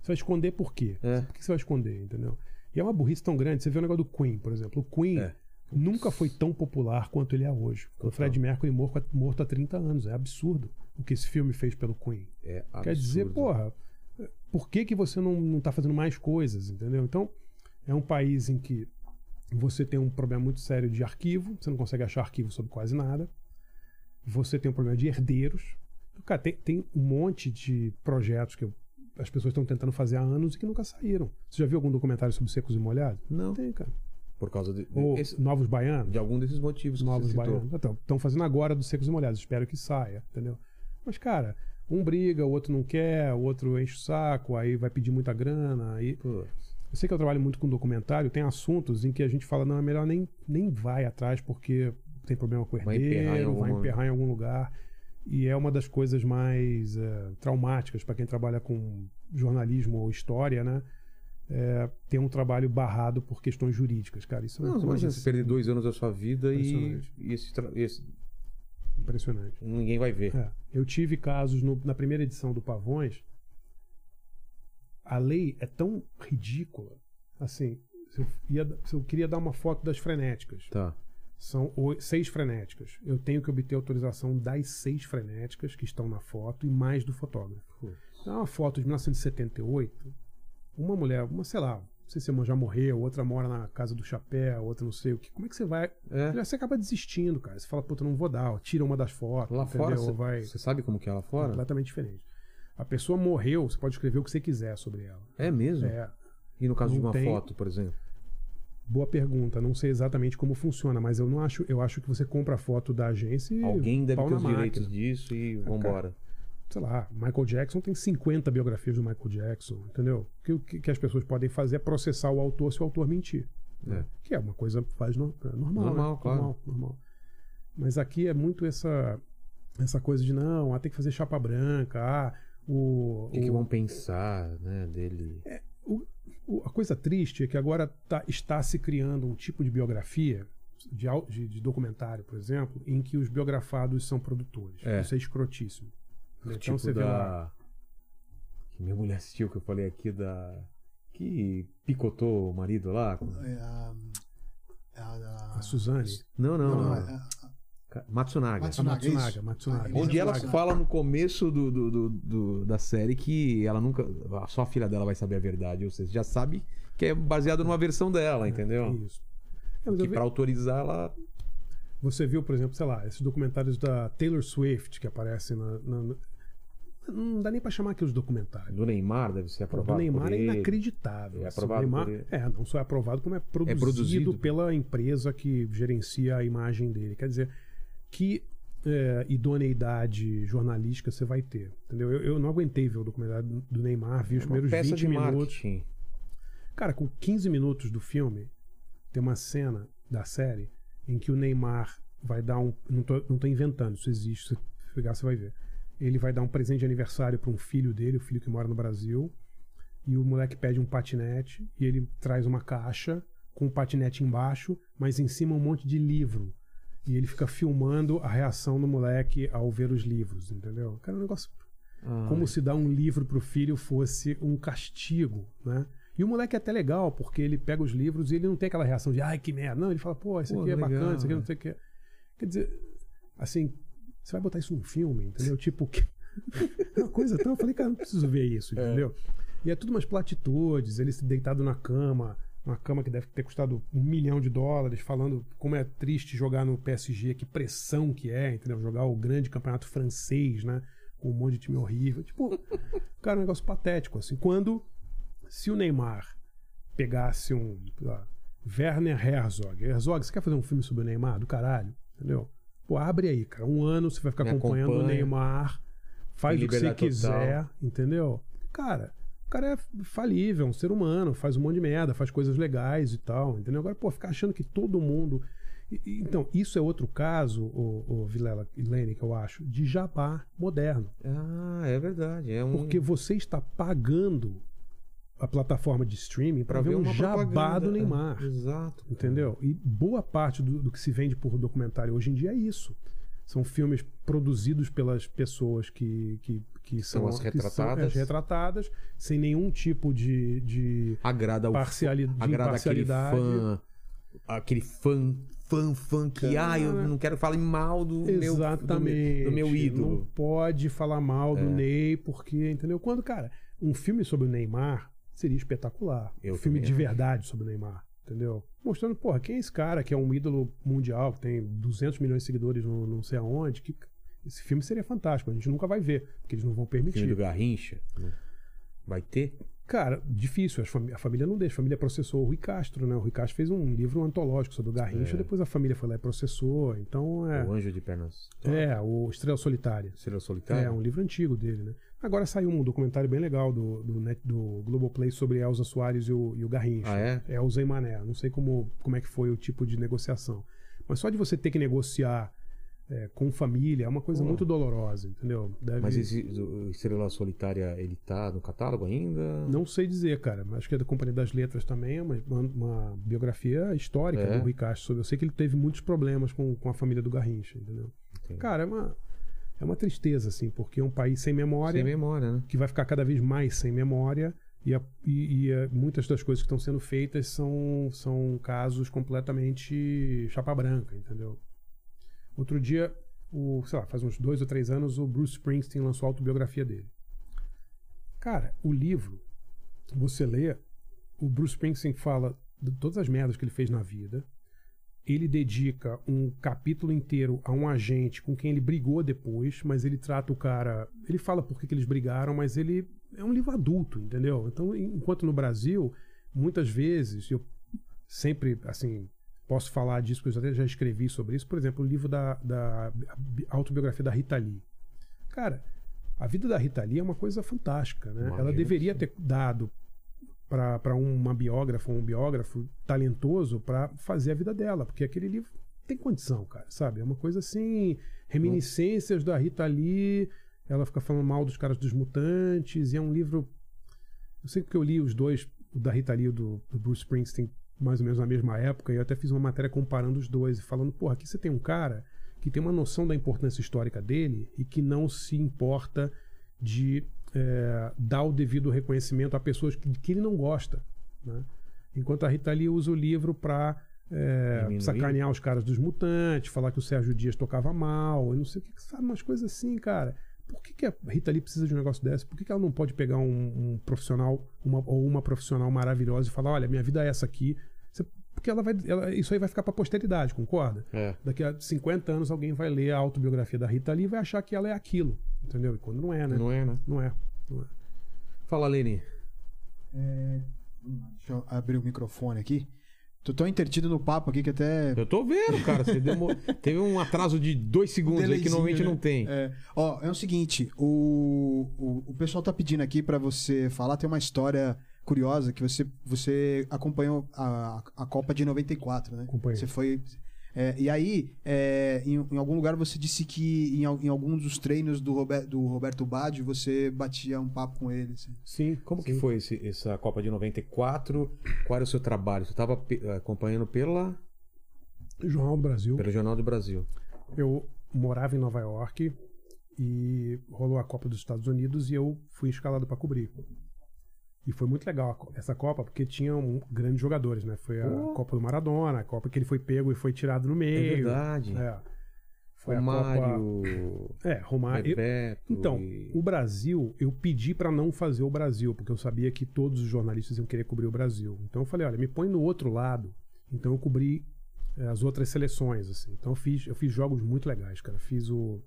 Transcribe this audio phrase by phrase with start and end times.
[0.01, 0.97] Você vai esconder por quê?
[1.03, 1.21] É.
[1.21, 2.39] Por que você vai esconder, entendeu?
[2.75, 3.63] E é uma burrice tão grande.
[3.63, 4.81] Você vê o negócio do Queen, por exemplo.
[4.81, 5.35] O Queen É.
[5.71, 7.87] nunca foi tão popular quanto ele é hoje.
[7.99, 10.07] Com o Fred Mercury morto, morto há 30 anos.
[10.07, 12.27] É absurdo o que esse filme fez pelo Queen.
[12.43, 13.35] É Quer dizer, absurdo.
[13.35, 13.73] porra,
[14.51, 17.05] por que, que você não, não tá fazendo mais coisas, entendeu?
[17.05, 17.31] Então,
[17.87, 18.87] é um país em que
[19.53, 22.95] você tem um problema muito sério de arquivo, você não consegue achar arquivo sobre quase
[22.95, 23.29] nada.
[24.27, 25.77] Você tem um problema de herdeiros.
[26.25, 28.75] Cara, tem, tem um monte de projetos que eu-
[29.19, 31.31] as pessoas estão tentando fazer há anos e que nunca saíram.
[31.49, 33.21] Você já viu algum documentário sobre secos e molhados?
[33.31, 33.55] Não.
[33.55, 33.91] Tem, cara.
[34.39, 36.13] Por causa de, Ou esse- Novos Baianos?
[36.13, 37.33] de algum desses motivos que Novos.
[37.33, 37.71] Baianos.
[38.01, 39.39] Estão fazendo agora dos secos e molhados.
[39.41, 40.57] Espero que saia, entendeu?
[41.05, 41.57] Mas, cara,
[41.91, 45.33] um briga, o outro não quer, o outro enche o saco, aí vai pedir muita
[45.33, 45.95] grana.
[45.95, 46.17] Aí...
[46.17, 46.45] Pô,
[46.93, 49.65] Eu sei que eu trabalho muito com documentário, tem assuntos em que a gente fala,
[49.65, 51.93] não, é melhor nem, nem vai atrás porque
[52.27, 54.73] tem problema com o Vai emperrar em herdeiro, vai emperrar em algum lugar.
[55.27, 60.65] E é uma das coisas mais eh, traumáticas para quem trabalha com jornalismo ou história,
[60.65, 60.83] né?
[61.49, 64.47] É, ter um trabalho barrado por questões jurídicas, cara.
[64.47, 67.53] Isso é Não, coisa imagina você perder dois anos da sua vida e, e esse,
[67.75, 68.05] esse-
[69.01, 69.57] impressionante.
[69.65, 70.35] ninguém vai ver.
[70.35, 73.23] É, eu tive casos no- na primeira edição do Pavões.
[75.05, 76.97] A lei é tão ridícula.
[77.39, 77.81] Assim,
[78.11, 80.95] se eu, ia- se eu queria dar uma foto das frenéticas, Tá.
[81.39, 82.99] são seis frenéticas.
[83.05, 87.13] Eu tenho que obter autorização das seis frenéticas que estão na foto e mais do
[87.13, 87.65] fotógrafo.
[88.27, 90.15] É uma foto de 1978.
[90.77, 93.95] Uma mulher, uma, sei lá, não sei se uma já morreu, outra mora na casa
[93.95, 95.31] do chapéu, outra não sei o que.
[95.31, 95.89] Como é que você vai.
[96.11, 96.33] É.
[96.33, 97.57] Você acaba desistindo, cara.
[97.57, 98.59] Você fala, puta, não vou dar.
[98.59, 99.57] Tira uma das fotos.
[99.57, 99.81] Lá entendeu?
[99.87, 101.51] fora, você, vai você sabe como que é lá fora?
[101.51, 102.25] completamente diferente.
[102.77, 105.23] A pessoa morreu, você pode escrever o que você quiser sobre ela.
[105.39, 105.87] É mesmo?
[105.87, 106.11] É.
[106.61, 107.95] E no caso de Não uma tem- foto, por exemplo?
[108.85, 109.61] Boa pergunta.
[109.61, 111.65] Não sei exatamente como funciona, mas eu não acho.
[111.69, 113.63] Eu acho que você compra a foto da agência e.
[113.63, 114.53] Alguém deve ter os máquina.
[114.57, 116.13] direitos disso e vambora.
[116.71, 120.21] Sei lá, Michael Jackson tem 50 biografias do Michael Jackson, entendeu?
[120.21, 123.09] O que, que, que as pessoas podem fazer é processar o autor se o autor
[123.09, 123.49] mentir.
[123.85, 124.07] né?
[124.23, 125.85] Que é uma coisa faz no, é normal.
[125.87, 126.19] Normal, né?
[126.23, 126.37] claro.
[126.39, 126.99] normal, normal.
[127.77, 129.21] Mas aqui é muito essa,
[129.81, 132.35] essa coisa de não, ah, tem que fazer chapa branca, ah,
[132.69, 133.27] o.
[133.27, 135.43] O que, que vão pensar, né, dele?
[135.85, 136.07] O-
[136.47, 140.47] o- a coisa triste é que agora tá- está se criando um tipo de biografia,
[140.93, 144.79] de- de documentário, por exemplo, em que os biografados são produtores.
[144.85, 145.01] É.
[145.01, 145.91] Isso é escrotíssimo.
[146.45, 146.59] Né?
[146.59, 147.03] tipo então você lá.
[147.03, 147.51] da...
[148.73, 150.59] Que minha mulher assistiu, que eu falei aqui da...
[151.13, 153.17] Que picotou o marido lá.
[153.17, 153.93] com- É, a,
[154.97, 156.09] a, a- A Suzane.
[156.39, 156.69] Não, não.
[156.71, 156.95] Não, não, não.
[156.97, 157.15] é-
[157.97, 158.65] é- Matsunaga.
[158.65, 159.43] A Matsunaga, Matsunaga.
[159.43, 159.89] Matsunaga.
[159.95, 160.57] Ah, Onde ela Matsunaga.
[160.59, 164.07] fala no começo do, do- do- do- da série que ela nunca.
[164.49, 165.85] Só a filha dela vai saber a verdade.
[165.85, 166.65] Ou seja, já sabe
[166.97, 168.95] que é baseado numa versão dela, entendeu?
[168.95, 169.21] Isso.
[169.85, 171.13] É, Que vi- pra autorizar ela.
[172.01, 176.15] Você viu, por exemplo, sei lá, esses documentários da Taylor Swift que aparecem na- na-
[177.09, 178.75] não dá nem pra chamar aqueles documentários.
[178.75, 179.93] Do Neymar deve ser aprovado.
[179.93, 181.43] do Neymar é inacreditável.
[181.43, 181.61] É assim.
[181.61, 182.09] aprovado Neymar.
[182.31, 184.39] É, não só é aprovado, como é produzido, produzido.
[184.39, 187.17] pela empresa que gerencia a imagem dele.
[187.17, 187.49] Quer dizer,
[188.11, 188.43] que
[188.85, 191.73] é, idoneidade jornalística você vai ter.
[191.87, 192.13] Entendeu?
[192.13, 194.91] Eu, eu não aguentei ver o documentário do Neymar, vi os É Uma primeiros peça
[194.91, 195.33] 20 de minutos.
[195.37, 195.85] marketing.
[196.77, 198.49] Cara, com 15 minutos do filme,
[199.13, 200.71] tem uma cena da série
[201.07, 202.73] em que o Neymar vai dar um.
[202.89, 204.57] Não tô, não tô inventando, isso existe, se
[204.95, 205.53] pegar você vai ver.
[206.01, 208.67] Ele vai dar um presente de aniversário para um filho dele, o filho que mora
[208.67, 209.33] no Brasil.
[210.07, 213.23] E o moleque pede um patinete e ele traz uma caixa
[213.55, 216.55] com o patinete embaixo, mas em cima um monte de livro.
[217.07, 220.99] E ele fica filmando a reação do moleque ao ver os livros, entendeu?
[221.03, 221.51] Cara, é um negócio.
[222.03, 225.87] Ah, Como se dar um livro pro filho fosse um castigo, né?
[226.17, 228.67] E o moleque é até legal, porque ele pega os livros e ele não tem
[228.67, 229.81] aquela reação de ai que merda.
[229.81, 231.59] Não, ele fala, pô, isso Pô, aqui é legal, bacana, isso aqui não sei o
[231.59, 231.77] que.
[232.39, 232.81] Quer dizer,
[233.39, 233.73] assim,
[234.31, 235.57] você vai botar isso num filme, entendeu?
[235.57, 236.07] Tipo, que...
[236.97, 237.53] é uma coisa tão.
[237.53, 239.15] Eu falei, cara, não preciso ver isso, entendeu?
[239.65, 243.43] E é tudo umas platitudes, ele se deitado na cama, uma cama que deve ter
[243.43, 248.31] custado um milhão de dólares, falando como é triste jogar no PSG, que pressão que
[248.31, 248.81] é, entendeu?
[248.81, 250.81] Jogar o grande campeonato francês, né?
[251.19, 252.23] Com um monte de time horrível.
[252.23, 252.59] Tipo,
[253.21, 254.37] cara, um negócio patético, assim.
[254.37, 254.83] Quando,
[255.49, 256.37] se o Neymar
[256.97, 258.27] pegasse um, lá,
[258.79, 261.39] Werner Herzog, Herzog, você quer fazer um filme sobre o Neymar?
[261.39, 262.49] Do caralho, entendeu?
[262.91, 263.65] Pô, abre aí, cara.
[263.65, 265.15] Um ano você vai ficar Me acompanhando o acompanha.
[265.15, 265.81] Neymar,
[266.35, 268.43] faz o que você quiser, entendeu?
[268.73, 269.15] Cara,
[269.47, 272.57] o cara é falível, é um ser humano, faz um monte de merda, faz coisas
[272.57, 273.79] legais e tal, entendeu?
[273.79, 275.41] Agora, pô, ficar achando que todo mundo.
[276.05, 280.45] Então, isso é outro caso, o, o Vilela e Lene, que eu acho, de jabá
[280.59, 281.09] moderno.
[281.25, 282.51] Ah, é verdade.
[282.51, 282.73] É um...
[282.73, 284.61] Porque você está pagando
[285.41, 288.39] a plataforma de streaming para ver um jabá do Neymar.
[288.43, 289.05] É, Exato.
[289.11, 289.57] Entendeu?
[289.61, 292.95] E boa parte do, do que se vende por documentário hoje em dia é isso.
[293.47, 298.07] São filmes produzidos pelas pessoas que, que, que São são, as retratadas.
[298.07, 303.37] as retratadas, sem nenhum tipo de, de Agrada o parciali- de agrada aquele imparcialidade.
[303.37, 303.81] fã,
[304.47, 305.35] aquele fã,
[305.67, 309.67] fã, fã que, ah, eu não quero falar mal do meu, do meu, do meu
[309.67, 310.29] Não ídolo.
[310.35, 311.63] pode falar mal É.
[311.63, 313.01] do Ney, porque, entendeu?
[313.01, 313.51] Quando, cara,
[313.83, 315.10] um filme sobre o Neymar
[315.41, 316.33] seria espetacular.
[316.43, 318.63] Eu um filme também de verdade sobre o Neymar, entendeu?
[318.85, 322.43] Mostrando, porra, quem é esse cara que é um ídolo mundial, que tem 200 milhões
[322.43, 323.95] de seguidores no não sei aonde, que
[324.47, 325.51] esse filme seria fantástico.
[325.51, 327.29] A gente nunca vai ver, porque eles não vão filme permitir.
[327.29, 328.01] do Garrincha.
[328.19, 328.33] né?
[329.07, 329.55] Vai ter?
[329.87, 330.85] Cara, difícil.
[331.13, 331.75] A família não deixa.
[331.75, 333.17] A família processou o Rui Castro, né?
[333.17, 335.39] O Rui Castro fez um livro antológico sobre o Garrincha, É.
[335.39, 336.97] depois a família foi lá e processou.
[336.97, 337.65] Então, é...
[337.65, 338.49] O Anjo de Pernas.
[338.65, 340.13] É, o Estrela Solitária.
[340.15, 340.93] Estrela É, Solitária?
[340.93, 341.95] um livro antigo dele, né?
[342.23, 346.33] Agora saiu um documentário bem legal do, do, net, do Globoplay sobre Elza Soares e
[346.33, 347.11] o, e o Garrincha.
[347.13, 347.43] Ah, é?
[347.49, 348.23] Elza e Mané.
[348.25, 350.63] Não sei como, como é que foi o tipo de negociação.
[351.09, 352.53] Mas só de você ter que negociar
[353.09, 355.75] é, com família é uma coisa muito dolorosa, entendeu?
[355.81, 356.01] Deve...
[356.01, 356.41] Mas esse
[356.91, 359.67] Estrela Solitária, ele tá no catálogo ainda?
[359.67, 360.65] Não sei dizer, cara.
[360.73, 364.59] Acho que é da Companhia das Letras também, é uma, uma, biografia histórica É?
[364.59, 365.07] do Rui Castro.
[365.07, 368.13] sobre- Eu sei que ele teve muitos problemas com, com a família do Garrincha, entendeu?
[368.45, 368.61] Entendi.
[368.61, 369.17] Cara, é uma,
[369.81, 371.95] é uma tristeza, assim, porque é um país sem memória.
[371.99, 372.63] Sem memória, né?
[372.69, 376.43] que vai ficar cada vez mais sem memória e, a- e- e, eh, muitas das
[376.43, 381.59] coisas que estão sendo feitas são, são casos completamente chapa branca, entendeu?
[382.57, 383.15] Outro dia,
[383.53, 386.85] o, sei lá, faz uns dois ou três anos, o Bruce Springsteen lançou a autobiografia
[386.85, 387.09] dele.
[388.39, 389.41] Cara, o livro,
[390.15, 390.77] você lê,
[391.39, 394.45] o Bruce Springsteen fala de todas as merdas que ele fez na vida.
[395.27, 400.17] Ele dedica um capítulo inteiro a um agente com quem ele brigou depois, mas ele
[400.17, 401.09] trata o cara.
[401.29, 404.67] Ele fala por que, que eles brigaram, mas ele é um livro adulto, entendeu?
[404.69, 406.13] Então, enquanto no Brasil,
[406.55, 407.65] muitas vezes, eu
[408.27, 409.29] sempre, assim,
[409.69, 411.67] posso falar disso, porque eu até já escrevi sobre isso.
[411.67, 413.13] Por exemplo, o livro da, da
[413.69, 414.83] autobiografia da Rita Lee.
[415.51, 415.85] Cara,
[416.39, 418.47] a vida da Rita Lee é uma coisa fantástica, né?
[418.47, 419.91] Imagino Ela deveria ter dado
[420.71, 425.69] para uma biógrafa ou um biógrafo talentoso para fazer a vida dela, porque aquele livro
[426.07, 427.21] tem condição, cara, sabe?
[427.21, 428.17] É uma coisa assim,
[428.49, 430.49] reminiscências da Rita Lee,
[430.89, 433.69] ela fica falando mal dos caras dos mutantes, e é um livro.
[434.63, 437.23] Eu sei que eu li os dois, o da Rita Lee e do, do Bruce
[437.23, 437.69] Springsteen,
[437.99, 440.79] mais ou menos na mesma época, e eu até fiz uma matéria comparando os dois
[440.79, 442.25] e falando, porra, aqui você tem um cara
[442.61, 446.31] que tem uma noção da importância histórica dele e que não se importa
[446.81, 451.03] de é, dar o devido reconhecimento a pessoas que, que ele não gosta.
[451.45, 451.63] Né?
[452.15, 453.97] Enquanto a Rita Lee usa o livro para
[454.31, 458.65] é, sacanear os caras dos mutantes, falar que o Sérgio Dias tocava mal, eu não
[458.65, 460.37] sei o que, sabe, umas coisas assim, cara.
[460.69, 462.47] Por que, que a Rita Lee precisa de um negócio desse?
[462.47, 466.49] Por que, que ela não pode pegar um, um profissional uma, ou uma profissional maravilhosa
[466.49, 467.77] e falar: olha, minha vida é essa aqui?
[468.13, 471.05] Você- porque ela vai, ela- isso aí vai ficar pra posteridade, concorda?
[471.13, 471.35] É.
[471.45, 474.63] Daqui a 50 anos alguém vai ler a autobiografia da Rita Lee e vai achar
[474.63, 475.37] que ela é aquilo.
[475.65, 475.95] Entendeu?
[475.95, 476.57] E quando não é, né?
[476.57, 476.99] Não é, né?
[477.07, 477.33] Não é.
[477.69, 477.87] Não é.
[478.67, 479.23] Fala, Lene.
[481.03, 482.87] Deixa eu abrir o microfone aqui.
[483.43, 485.13] Tô tão intertido no papo aqui que até.
[485.19, 486.05] Eu tô vendo, cara.
[486.05, 489.09] Você demo- teve um atraso de dois segundos aí que normalmente né?
[489.09, 489.47] não tem.
[489.49, 489.73] É.
[489.97, 494.29] Ó, é o seguinte, o, o, o pessoal tá pedindo aqui pra você falar, tem
[494.29, 499.45] uma história curiosa que você, você acompanhou a, a Copa de 94, né?
[499.45, 499.79] Acompanhei.
[499.79, 500.21] Você foi.
[500.75, 504.79] É, e aí, é, em, em algum lugar você disse que em, em alguns dos
[504.79, 508.33] treinos do, Rober- do Roberto Baggio você batia um papo com ele.
[508.35, 508.55] assim.
[508.65, 508.95] Sim.
[509.05, 509.41] Como que sim.
[509.41, 511.51] foi esse- essa Copa de 94?
[511.87, 512.65] Qual era o seu trabalho?
[512.65, 513.05] Você estava
[513.37, 514.39] acompanhando pela,
[515.43, 516.17] Jornal do Brasil.
[516.17, 517.05] pelo Jornal do Brasil.
[517.57, 519.33] Eu morava em Nova York
[519.99, 523.51] e rolou a Copa dos Estados Unidos e eu fui escalado para cobrir.
[524.67, 527.77] E foi muito legal co- essa Copa porque tinham grandes jogadores, né?
[527.77, 528.35] Foi a Pô.
[528.35, 531.13] Copa do Maradona, a Copa que ele foi pego e foi tirado no meio.
[531.13, 531.77] É verdade.
[531.77, 531.99] É.
[532.77, 533.83] Foi a Romário,
[534.39, 534.49] Copa.
[534.49, 535.05] É, Romário.
[535.05, 535.63] Bebeto.
[535.73, 539.67] Então, e- o Brasil, eu pedi pra não fazer o Brasil, porque eu sabia que
[539.67, 541.59] todos os jornalistas iam querer cobrir o Brasil.
[541.65, 543.35] Então eu falei, olha, me põe no outro lado.
[543.73, 544.45] Então eu cobri
[544.97, 546.33] eh, as outras seleções, assim.
[546.33, 548.19] Então eu fiz, eu fiz jogos muito legais, cara.
[548.19, 548.81] Fiz o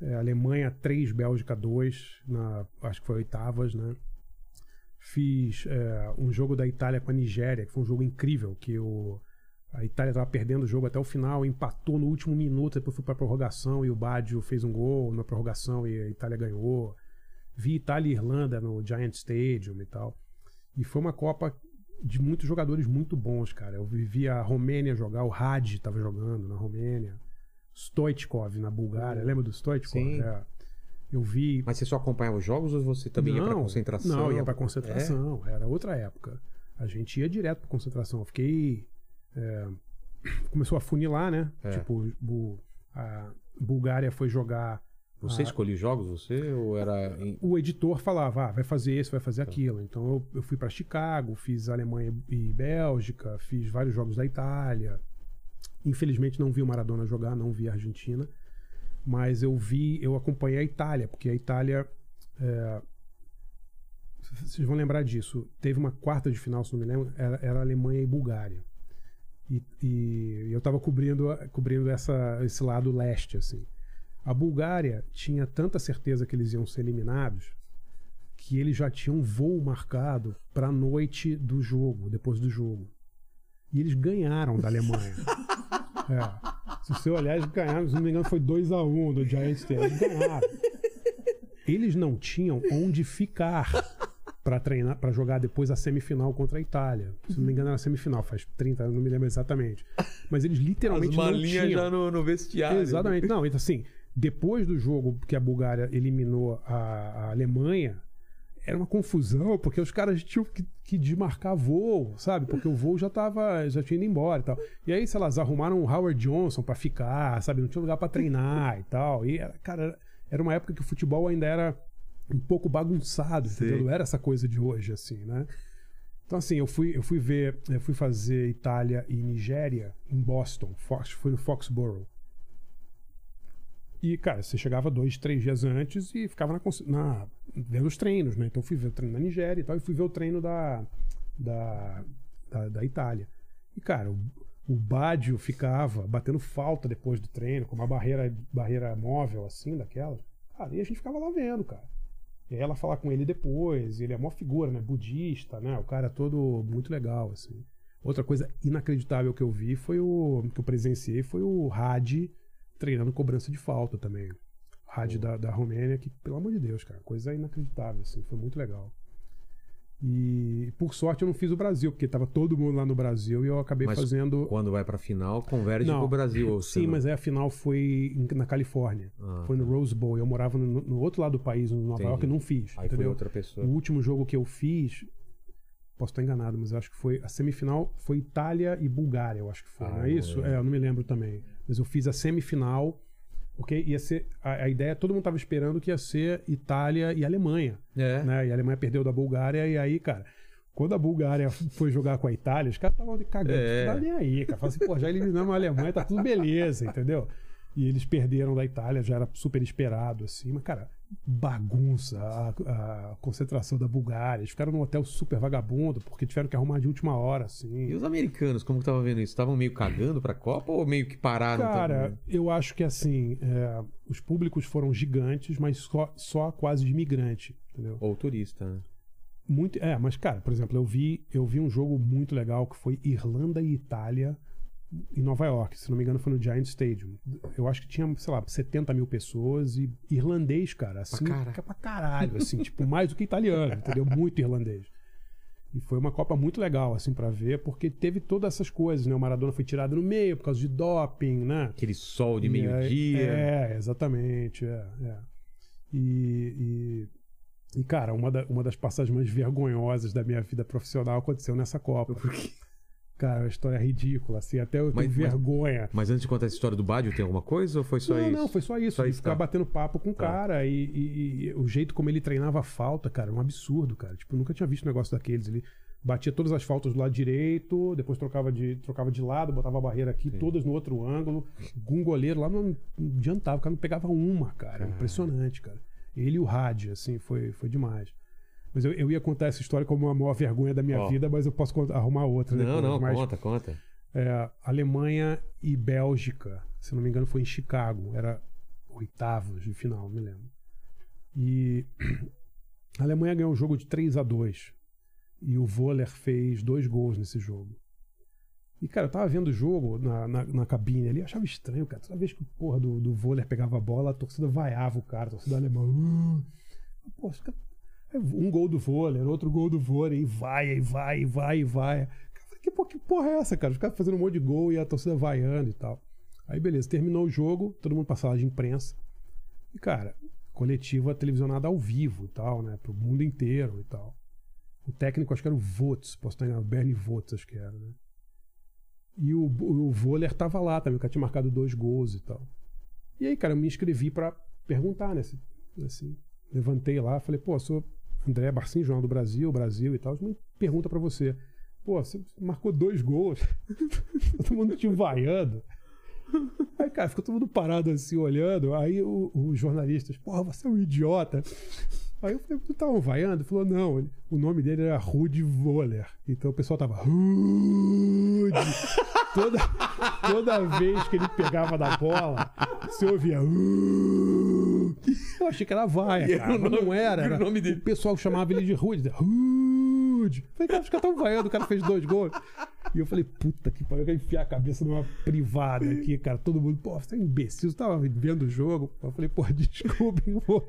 [0.00, 3.94] eh, Alemanha 3, Bélgica 2, na, acho que foi oitavas, né?
[5.04, 8.78] Fiz eh, um jogo da Itália com a Nigéria, que foi um jogo incrível, que
[8.78, 9.20] o,
[9.72, 13.04] a Itália estava perdendo o jogo até o final, empatou no último minuto, depois foi
[13.04, 16.94] para prorrogação e o Baggio fez um gol na prorrogação e a Itália ganhou.
[17.56, 20.16] Vi Itália e Irlanda no Giant Stadium e tal.
[20.76, 21.54] E foi uma Copa
[22.02, 23.76] de muitos jogadores muito bons, cara.
[23.76, 27.18] Eu vi a Romênia jogar, o Hadji estava jogando na Romênia.
[27.74, 30.02] Stoichkov na Bulgária, lembra do Stoichkov?
[30.02, 30.20] Sim.
[30.20, 30.44] É.
[31.12, 34.16] Eu vi Mas você só acompanhava os jogos ou você também ia pra não, concentração?
[34.16, 35.42] Não, ia pra concentração.
[35.46, 36.40] Era outra época.
[36.78, 38.20] A gente ia direto pra concentração.
[38.20, 38.86] Eu fiquei.
[39.36, 39.68] é,
[40.50, 41.52] começou a funilar, né?
[41.62, 41.70] É.
[41.70, 42.58] Tipo, bu-
[42.94, 44.82] a Bulgária foi jogar.
[45.20, 45.44] Você Ah.
[45.44, 46.52] escolhia os jogos, você?
[46.52, 47.16] Ou era.
[47.40, 49.80] O editor falava, ah, vai fazer isso, vai fazer aquilo.
[49.82, 54.98] Então eu, eu fui pra Chicago, fiz Alemanha e Bélgica, fiz vários jogos da Itália.
[55.84, 58.28] Infelizmente não vi o Maradona jogar, não vi a Argentina.
[59.04, 61.88] Mas eu vi, eu acompanhei a Itália, porque a Itália.
[62.40, 62.82] é,
[64.44, 65.48] vocês vão lembrar disso.
[65.60, 68.64] Teve uma quarta de final, se não me lembro, era, era Alemanha e Bulgária.
[69.50, 73.66] E, e eu estava cobrindo, cobrindo essa, esse lado leste, assim.
[74.24, 77.54] A Bulgária tinha tanta certeza que eles iam ser eliminados
[78.42, 82.90] que eles já tinham um voo marcado para a noite do jogo, depois do jogo.
[83.72, 85.14] E eles ganharam da Alemanha.
[86.10, 86.84] É.
[86.84, 89.68] Se você olhar, eles ganharam, se não me engano, foi 2x1 um do Giants.
[89.70, 90.40] Eles ganharam.
[91.66, 93.70] Eles não tinham onde ficar
[94.42, 97.14] para treinar, para jogar depois a semifinal contra a Itália.
[97.28, 99.84] Se não me engano, era a semifinal, faz 30 anos, não me lembro exatamente.
[100.28, 101.90] Mas eles literalmente não tinham.
[101.90, 102.80] no, no vestiário.
[102.80, 103.26] Exatamente.
[103.26, 108.02] Não, então assim, depois do jogo que a Bulgária eliminou a, a Alemanha,
[108.64, 112.46] era uma confusão, porque os caras tinham que, que desmarcar voo, sabe?
[112.46, 114.58] Porque o voo já tava, já tinha ido embora e tal.
[114.86, 117.60] E aí, sei lá, arrumaram o Howard Johnson pra ficar, sabe?
[117.60, 119.26] Não tinha lugar pra treinar e tal.
[119.26, 119.98] E, cara,
[120.30, 121.76] era uma época que o futebol ainda era
[122.32, 123.78] um pouco bagunçado, entendeu?
[123.78, 123.84] Sim.
[123.84, 125.46] Não era essa coisa de hoje, assim, né?
[126.24, 130.72] Então, assim, eu fui, eu fui ver, eu fui fazer Itália e Nigéria em Boston,
[130.76, 132.06] Fox, fui no Foxborough.
[134.02, 138.36] E, cara, você chegava dois, três dias antes e ficava na, na- vendo os treinos,
[138.36, 138.46] né?
[138.46, 140.84] Então fui ver o treino da Nigéria e tal, e fui ver o treino da,
[141.38, 142.04] da,
[142.50, 143.28] da, da Itália.
[143.76, 144.18] E, cara, o,
[144.68, 150.20] o Baggio ficava batendo falta depois do treino, com uma barreira, barreira móvel, assim, daquelas.
[150.58, 151.84] Cara, e a gente ficava lá vendo, cara.
[152.50, 154.80] E ela falar com ele depois, ele é uma figura, né?
[154.80, 155.78] Budista, né?
[155.78, 157.64] O cara é todo muito legal, assim.
[158.02, 160.42] Outra coisa inacreditável que eu vi foi o.
[160.52, 162.30] que eu presenciei foi o Hadi
[162.82, 164.28] treinando cobrança de falta também.
[164.88, 168.58] Hadi da, da Romênia, que, pelo amor de Deus, cara, coisa inacreditável, assim, foi muito
[168.58, 168.92] legal.
[170.02, 173.44] E por sorte eu não fiz o Brasil, porque tava todo mundo lá no Brasil
[173.44, 174.46] e eu acabei Mas fazendo.
[174.48, 176.00] Quando vai pra final, converge Não.
[176.00, 176.50] pro Brasil.
[176.50, 179.12] ou Sim, mas aí a final foi na Califórnia.
[179.20, 180.18] Ah, foi no Rose Bowl.
[180.18, 182.08] Eu morava no, no outro lado do país, no Nova Entendi.
[182.10, 182.70] York, e não fiz.
[182.70, 183.10] Aí foi entendeu?
[183.10, 183.64] outra pessoa.
[183.64, 185.06] O último jogo que eu fiz,
[185.96, 189.48] posso estar enganado, mas eu acho que foi a semifinal foi Itália e Bulgária, eu
[189.48, 190.38] acho que foi, Ah, não é isso?
[190.40, 190.50] lembro.
[190.50, 191.44] É, eu não me lembro também.
[191.68, 193.00] Mas eu fiz a semifinal,
[193.56, 197.24] porque ia ser a, a ideia, todo mundo estava esperando que ia ser Itália e
[197.24, 198.22] Alemanha, É.
[198.22, 198.46] né?
[198.46, 200.24] E a Alemanha perdeu da Bulgária e aí, cara,
[200.74, 203.80] quando a Bulgária foi jogar com a Itália, os caras estavam cagando, É.
[203.86, 204.58] não tava nem aí, cara.
[204.58, 207.28] Falaram assim, pô, já eliminamos a Alemanha, tá tudo beleza, entendeu?
[207.76, 210.50] E eles perderam da Itália, já era super esperado, assim.
[210.52, 210.90] Mas, cara,
[211.26, 212.48] bagunça a,
[213.12, 214.40] a concentração da Bulgária.
[214.42, 217.94] Eles ficaram num hotel super vagabundo, porque tiveram que arrumar de última hora, E assim.
[217.94, 219.32] os americanos, como que tava vendo isso?
[219.32, 221.64] Estavam meio cagando pra Copa ou meio que pararam?
[221.64, 222.18] Cara, também?
[222.28, 227.56] eu acho que, assim, é, os públicos foram gigantes, mas só, só quase de imigrante,
[227.72, 227.96] entendeu?
[228.00, 228.80] Ou turista, né?
[229.48, 232.76] Muito, é, mas cara, por exemplo, eu vi, eu vi um jogo muito legal que
[232.76, 234.38] foi Irlanda e Itália
[235.16, 235.78] em Nova York.
[235.78, 237.16] Se não me engano, foi no Giant Stadium.
[237.56, 241.62] Eu acho que tinha, sei lá, 70 mil pessoas e irlandês, cara, assim, Pra caralho.
[241.62, 244.04] pra caralho, assim, tipo, mais do que italiano, entendeu?
[244.04, 244.86] Muito irlandês.
[245.74, 249.14] E foi uma Copa muito legal, assim, para ver, porque teve todas essas coisas, né?
[249.14, 251.64] O Maradona foi tirado no meio por causa de doping, né?
[251.70, 253.22] Aquele sol de meio-dia.
[253.22, 254.66] É, exatamente.
[254.66, 255.18] É, é.
[255.94, 257.08] E,
[257.74, 261.56] e, e, cara, uma, da- uma das passagens mais vergonhosas da minha vida profissional aconteceu
[261.56, 262.14] nessa Copa.
[262.14, 262.50] Porque,
[263.18, 265.88] cara, é uma história ridícula, assim, até eu tenho Mas- mas- vergonha.
[265.92, 268.22] Mas antes de contar essa história do Bádio, tem alguma coisa ou foi só não,
[268.28, 268.32] isso?
[268.32, 268.96] não, foi só isso.
[268.96, 269.36] Só isso, ficar tá.
[269.36, 270.26] batendo papo com o Tá.
[270.26, 273.94] cara e, e- e o jeito como ele treinava a falta, cara, é um absurdo,
[273.96, 274.16] cara.
[274.16, 275.46] Tipo, eu nunca tinha visto um negócio daqueles.
[275.48, 275.62] Ele
[276.04, 279.80] batia todas as faltas do lado direito, depois trocava de, trocava de lado, botava a
[279.80, 281.46] barreira aqui, todas no outro ângulo.
[281.88, 284.88] Um goleiro lá não, não adiantava, o cara não pegava uma, cara.
[284.88, 285.78] Impressionante, cara.
[286.16, 288.08] Ele e o Rádio, assim, foi, foi demais.
[288.74, 291.08] Mas eu, eu ia contar essa história como a maior vergonha da minha Ó.
[291.08, 292.56] vida, mas eu posso contar- arrumar outra.
[292.56, 292.82] Não, depois.
[292.82, 293.78] não, mas, conta, conta.
[294.14, 298.12] é, Alemanha e Bélgica, se não me engano, foi em Chicago.
[298.14, 298.42] Era
[298.88, 300.50] oitavos de final, não me lembro.
[301.36, 301.86] E
[302.98, 304.72] a Alemanha ganhou o jogo de 3 a 2
[305.40, 307.76] E o Voller fez dois gols nesse jogo.
[308.80, 311.86] E, cara, eu tava vendo o jogo na, na, na cabine ali, eu achava estranho,
[311.86, 312.02] cara.
[312.02, 315.02] Toda vez que o porra do, do Voller pegava a bola, a torcida vaiava o
[315.02, 315.82] cara, a torcida alemã.
[315.84, 316.44] Uh!
[317.16, 317.30] Pô,
[318.18, 321.64] um gol do Voller, outro gol do Voller, e vai, e vai, e vai, e
[321.64, 322.08] vai.
[322.62, 323.74] Que, porra- que porra é essa, cara?
[323.76, 326.00] Caras fazendo um monte de gol e a torcida vaiando e tal.
[326.46, 328.94] Aí, beleza, terminou o jogo, todo mundo pra sala de imprensa.
[329.74, 330.14] E, cara,
[330.52, 332.78] coletiva televisionada ao vivo e tal, né?
[332.82, 334.14] Pro mundo inteiro e tal.
[334.86, 337.72] O técnico, acho que era o Votes, posso estar enganado, Bernie Votes, acho que era,
[337.72, 337.92] né?
[339.16, 342.48] E o, o Voller tava lá também, o cara tinha marcado dois gols e tal.
[343.20, 344.32] E aí, cara, eu me inscrevi pra
[344.66, 345.22] perguntar, né?
[345.84, 346.16] Assim,
[346.52, 347.84] levantei lá, falei, pô, sou
[348.26, 350.16] André Barcim, Jornal do Brasil, Brasil e tal.
[350.20, 351.36] Uma pergunta pra você.
[351.84, 353.40] Pô, você marcou dois gols.
[354.38, 355.62] todo mundo te vaiando.
[356.78, 358.74] Aí, cara, ficou todo mundo parado assim, olhando.
[358.74, 361.42] Aí os jornalistas, porra, você é um idiota.
[362.22, 363.34] Aí eu falei, tu estavam vaiando?
[363.42, 366.06] Ele falou, não, ele- o nome dele era Rudy Voller.
[366.28, 368.52] Então o pessoal tava, Rudy.
[369.34, 369.58] Toda,
[370.30, 372.50] toda vez que ele pegava na bola,
[372.86, 374.94] você ouvia, Rudy.
[375.40, 377.22] Eu achei que era vaia, cara, nome- não era.
[377.22, 377.76] era o nome dele.
[377.78, 379.08] O pessoal chamava ele de Rudy.
[379.08, 380.40] Rudy.
[380.44, 382.30] Eu Falei, cara, os caras estão vaiando, o cara fez dois gols.
[382.94, 386.36] E eu falei, puta que pariu, eu quero enfiar a cabeça numa privada aqui, cara.
[386.36, 388.92] Todo mundo, pô, você é um imbecil, você tava vendo o jogo.
[389.02, 390.62] Eu falei, pô, desculpe, pô.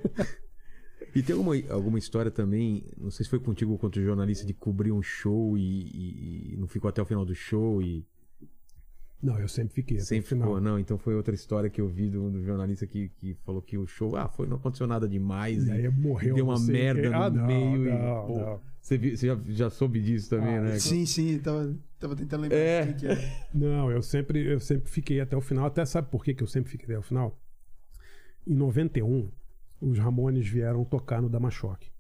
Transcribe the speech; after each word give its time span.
E 1.15 1.21
tem 1.21 1.35
alguma, 1.35 1.53
alguma 1.69 1.99
história 1.99 2.31
também, 2.31 2.83
não 2.97 3.11
sei 3.11 3.23
se 3.23 3.29
foi 3.29 3.39
contigo 3.39 3.71
ou 3.71 3.77
contra 3.77 4.01
o 4.01 4.03
jornalista, 4.03 4.45
de 4.45 4.53
cobrir 4.53 4.91
um 4.91 5.01
show 5.01 5.57
e, 5.57 5.61
e- 5.61 6.53
e 6.53 6.57
não 6.57 6.67
ficou 6.67 6.89
até 6.89 7.01
o 7.01 7.05
final 7.05 7.23
do 7.23 7.35
show 7.35 7.81
e 7.81 8.03
Não, 9.21 9.39
eu 9.39 9.47
sempre 9.47 9.73
fiquei. 9.75 9.97
até 9.97 10.03
o 10.03 10.07
sempre 10.07 10.29
ficou. 10.37 10.59
Não, 10.59 10.79
então 10.79 10.97
foi 10.97 11.13
outra 11.15 11.33
história 11.35 11.69
que 11.69 11.79
eu 11.79 11.87
vi 11.87 12.09
do, 12.09 12.29
do 12.31 12.43
jornalista 12.43 12.85
que, 12.87 13.09
que 13.09 13.35
falou 13.45 13.61
que 13.61 13.77
o 13.77 13.85
show, 13.87 14.15
ah, 14.17 14.27
foi, 14.27 14.47
não 14.47 14.57
aconteceu 14.57 14.87
nada 14.87 15.07
demais. 15.07 15.67
E 15.67 15.71
aí 15.71 15.87
morreu. 15.89 16.35
deu 16.35 16.45
uma 16.45 16.59
merda 16.59 17.01
quem. 17.01 17.09
no 17.11 17.15
ah, 17.15 17.29
não, 17.29 17.45
meio 17.47 17.79
não, 17.79 18.23
e. 18.23 18.27
pô, 18.27 18.39
não. 18.39 18.61
Você, 18.81 18.97
viu- 18.97 19.15
você 19.15 19.27
já, 19.27 19.39
já 19.47 19.69
soube 19.69 20.01
disso 20.01 20.29
também, 20.29 20.57
Ah, 20.57 20.61
né? 20.61 20.79
Sim, 20.79 21.05
sim, 21.05 21.39
tava, 21.39 21.73
tava 21.99 22.15
tentando 22.17 22.41
lembrar 22.41 22.57
É. 22.57 22.83
o 22.83 22.87
que 22.87 22.93
que 22.95 23.05
era. 23.07 23.21
Não, 23.53 23.89
eu 23.89 24.01
sempre, 24.01 24.45
eu 24.45 24.59
sempre 24.59 24.89
fiquei 24.89 25.21
até 25.21 25.37
o 25.37 25.41
final. 25.41 25.65
Até 25.65 25.85
sabe 25.85 26.09
por 26.11 26.21
que, 26.21 26.33
que 26.33 26.43
eu 26.43 26.47
sempre 26.47 26.69
fiquei 26.71 26.87
até 26.87 26.97
o 26.99 27.01
final? 27.01 27.39
Em 28.45 28.53
91, 28.55 29.29
os 29.89 29.97
Ramones 29.99 30.47
vieram 30.47 30.83
tocar 30.85 31.21
no 31.21 31.29
Damachoque. 31.29 31.91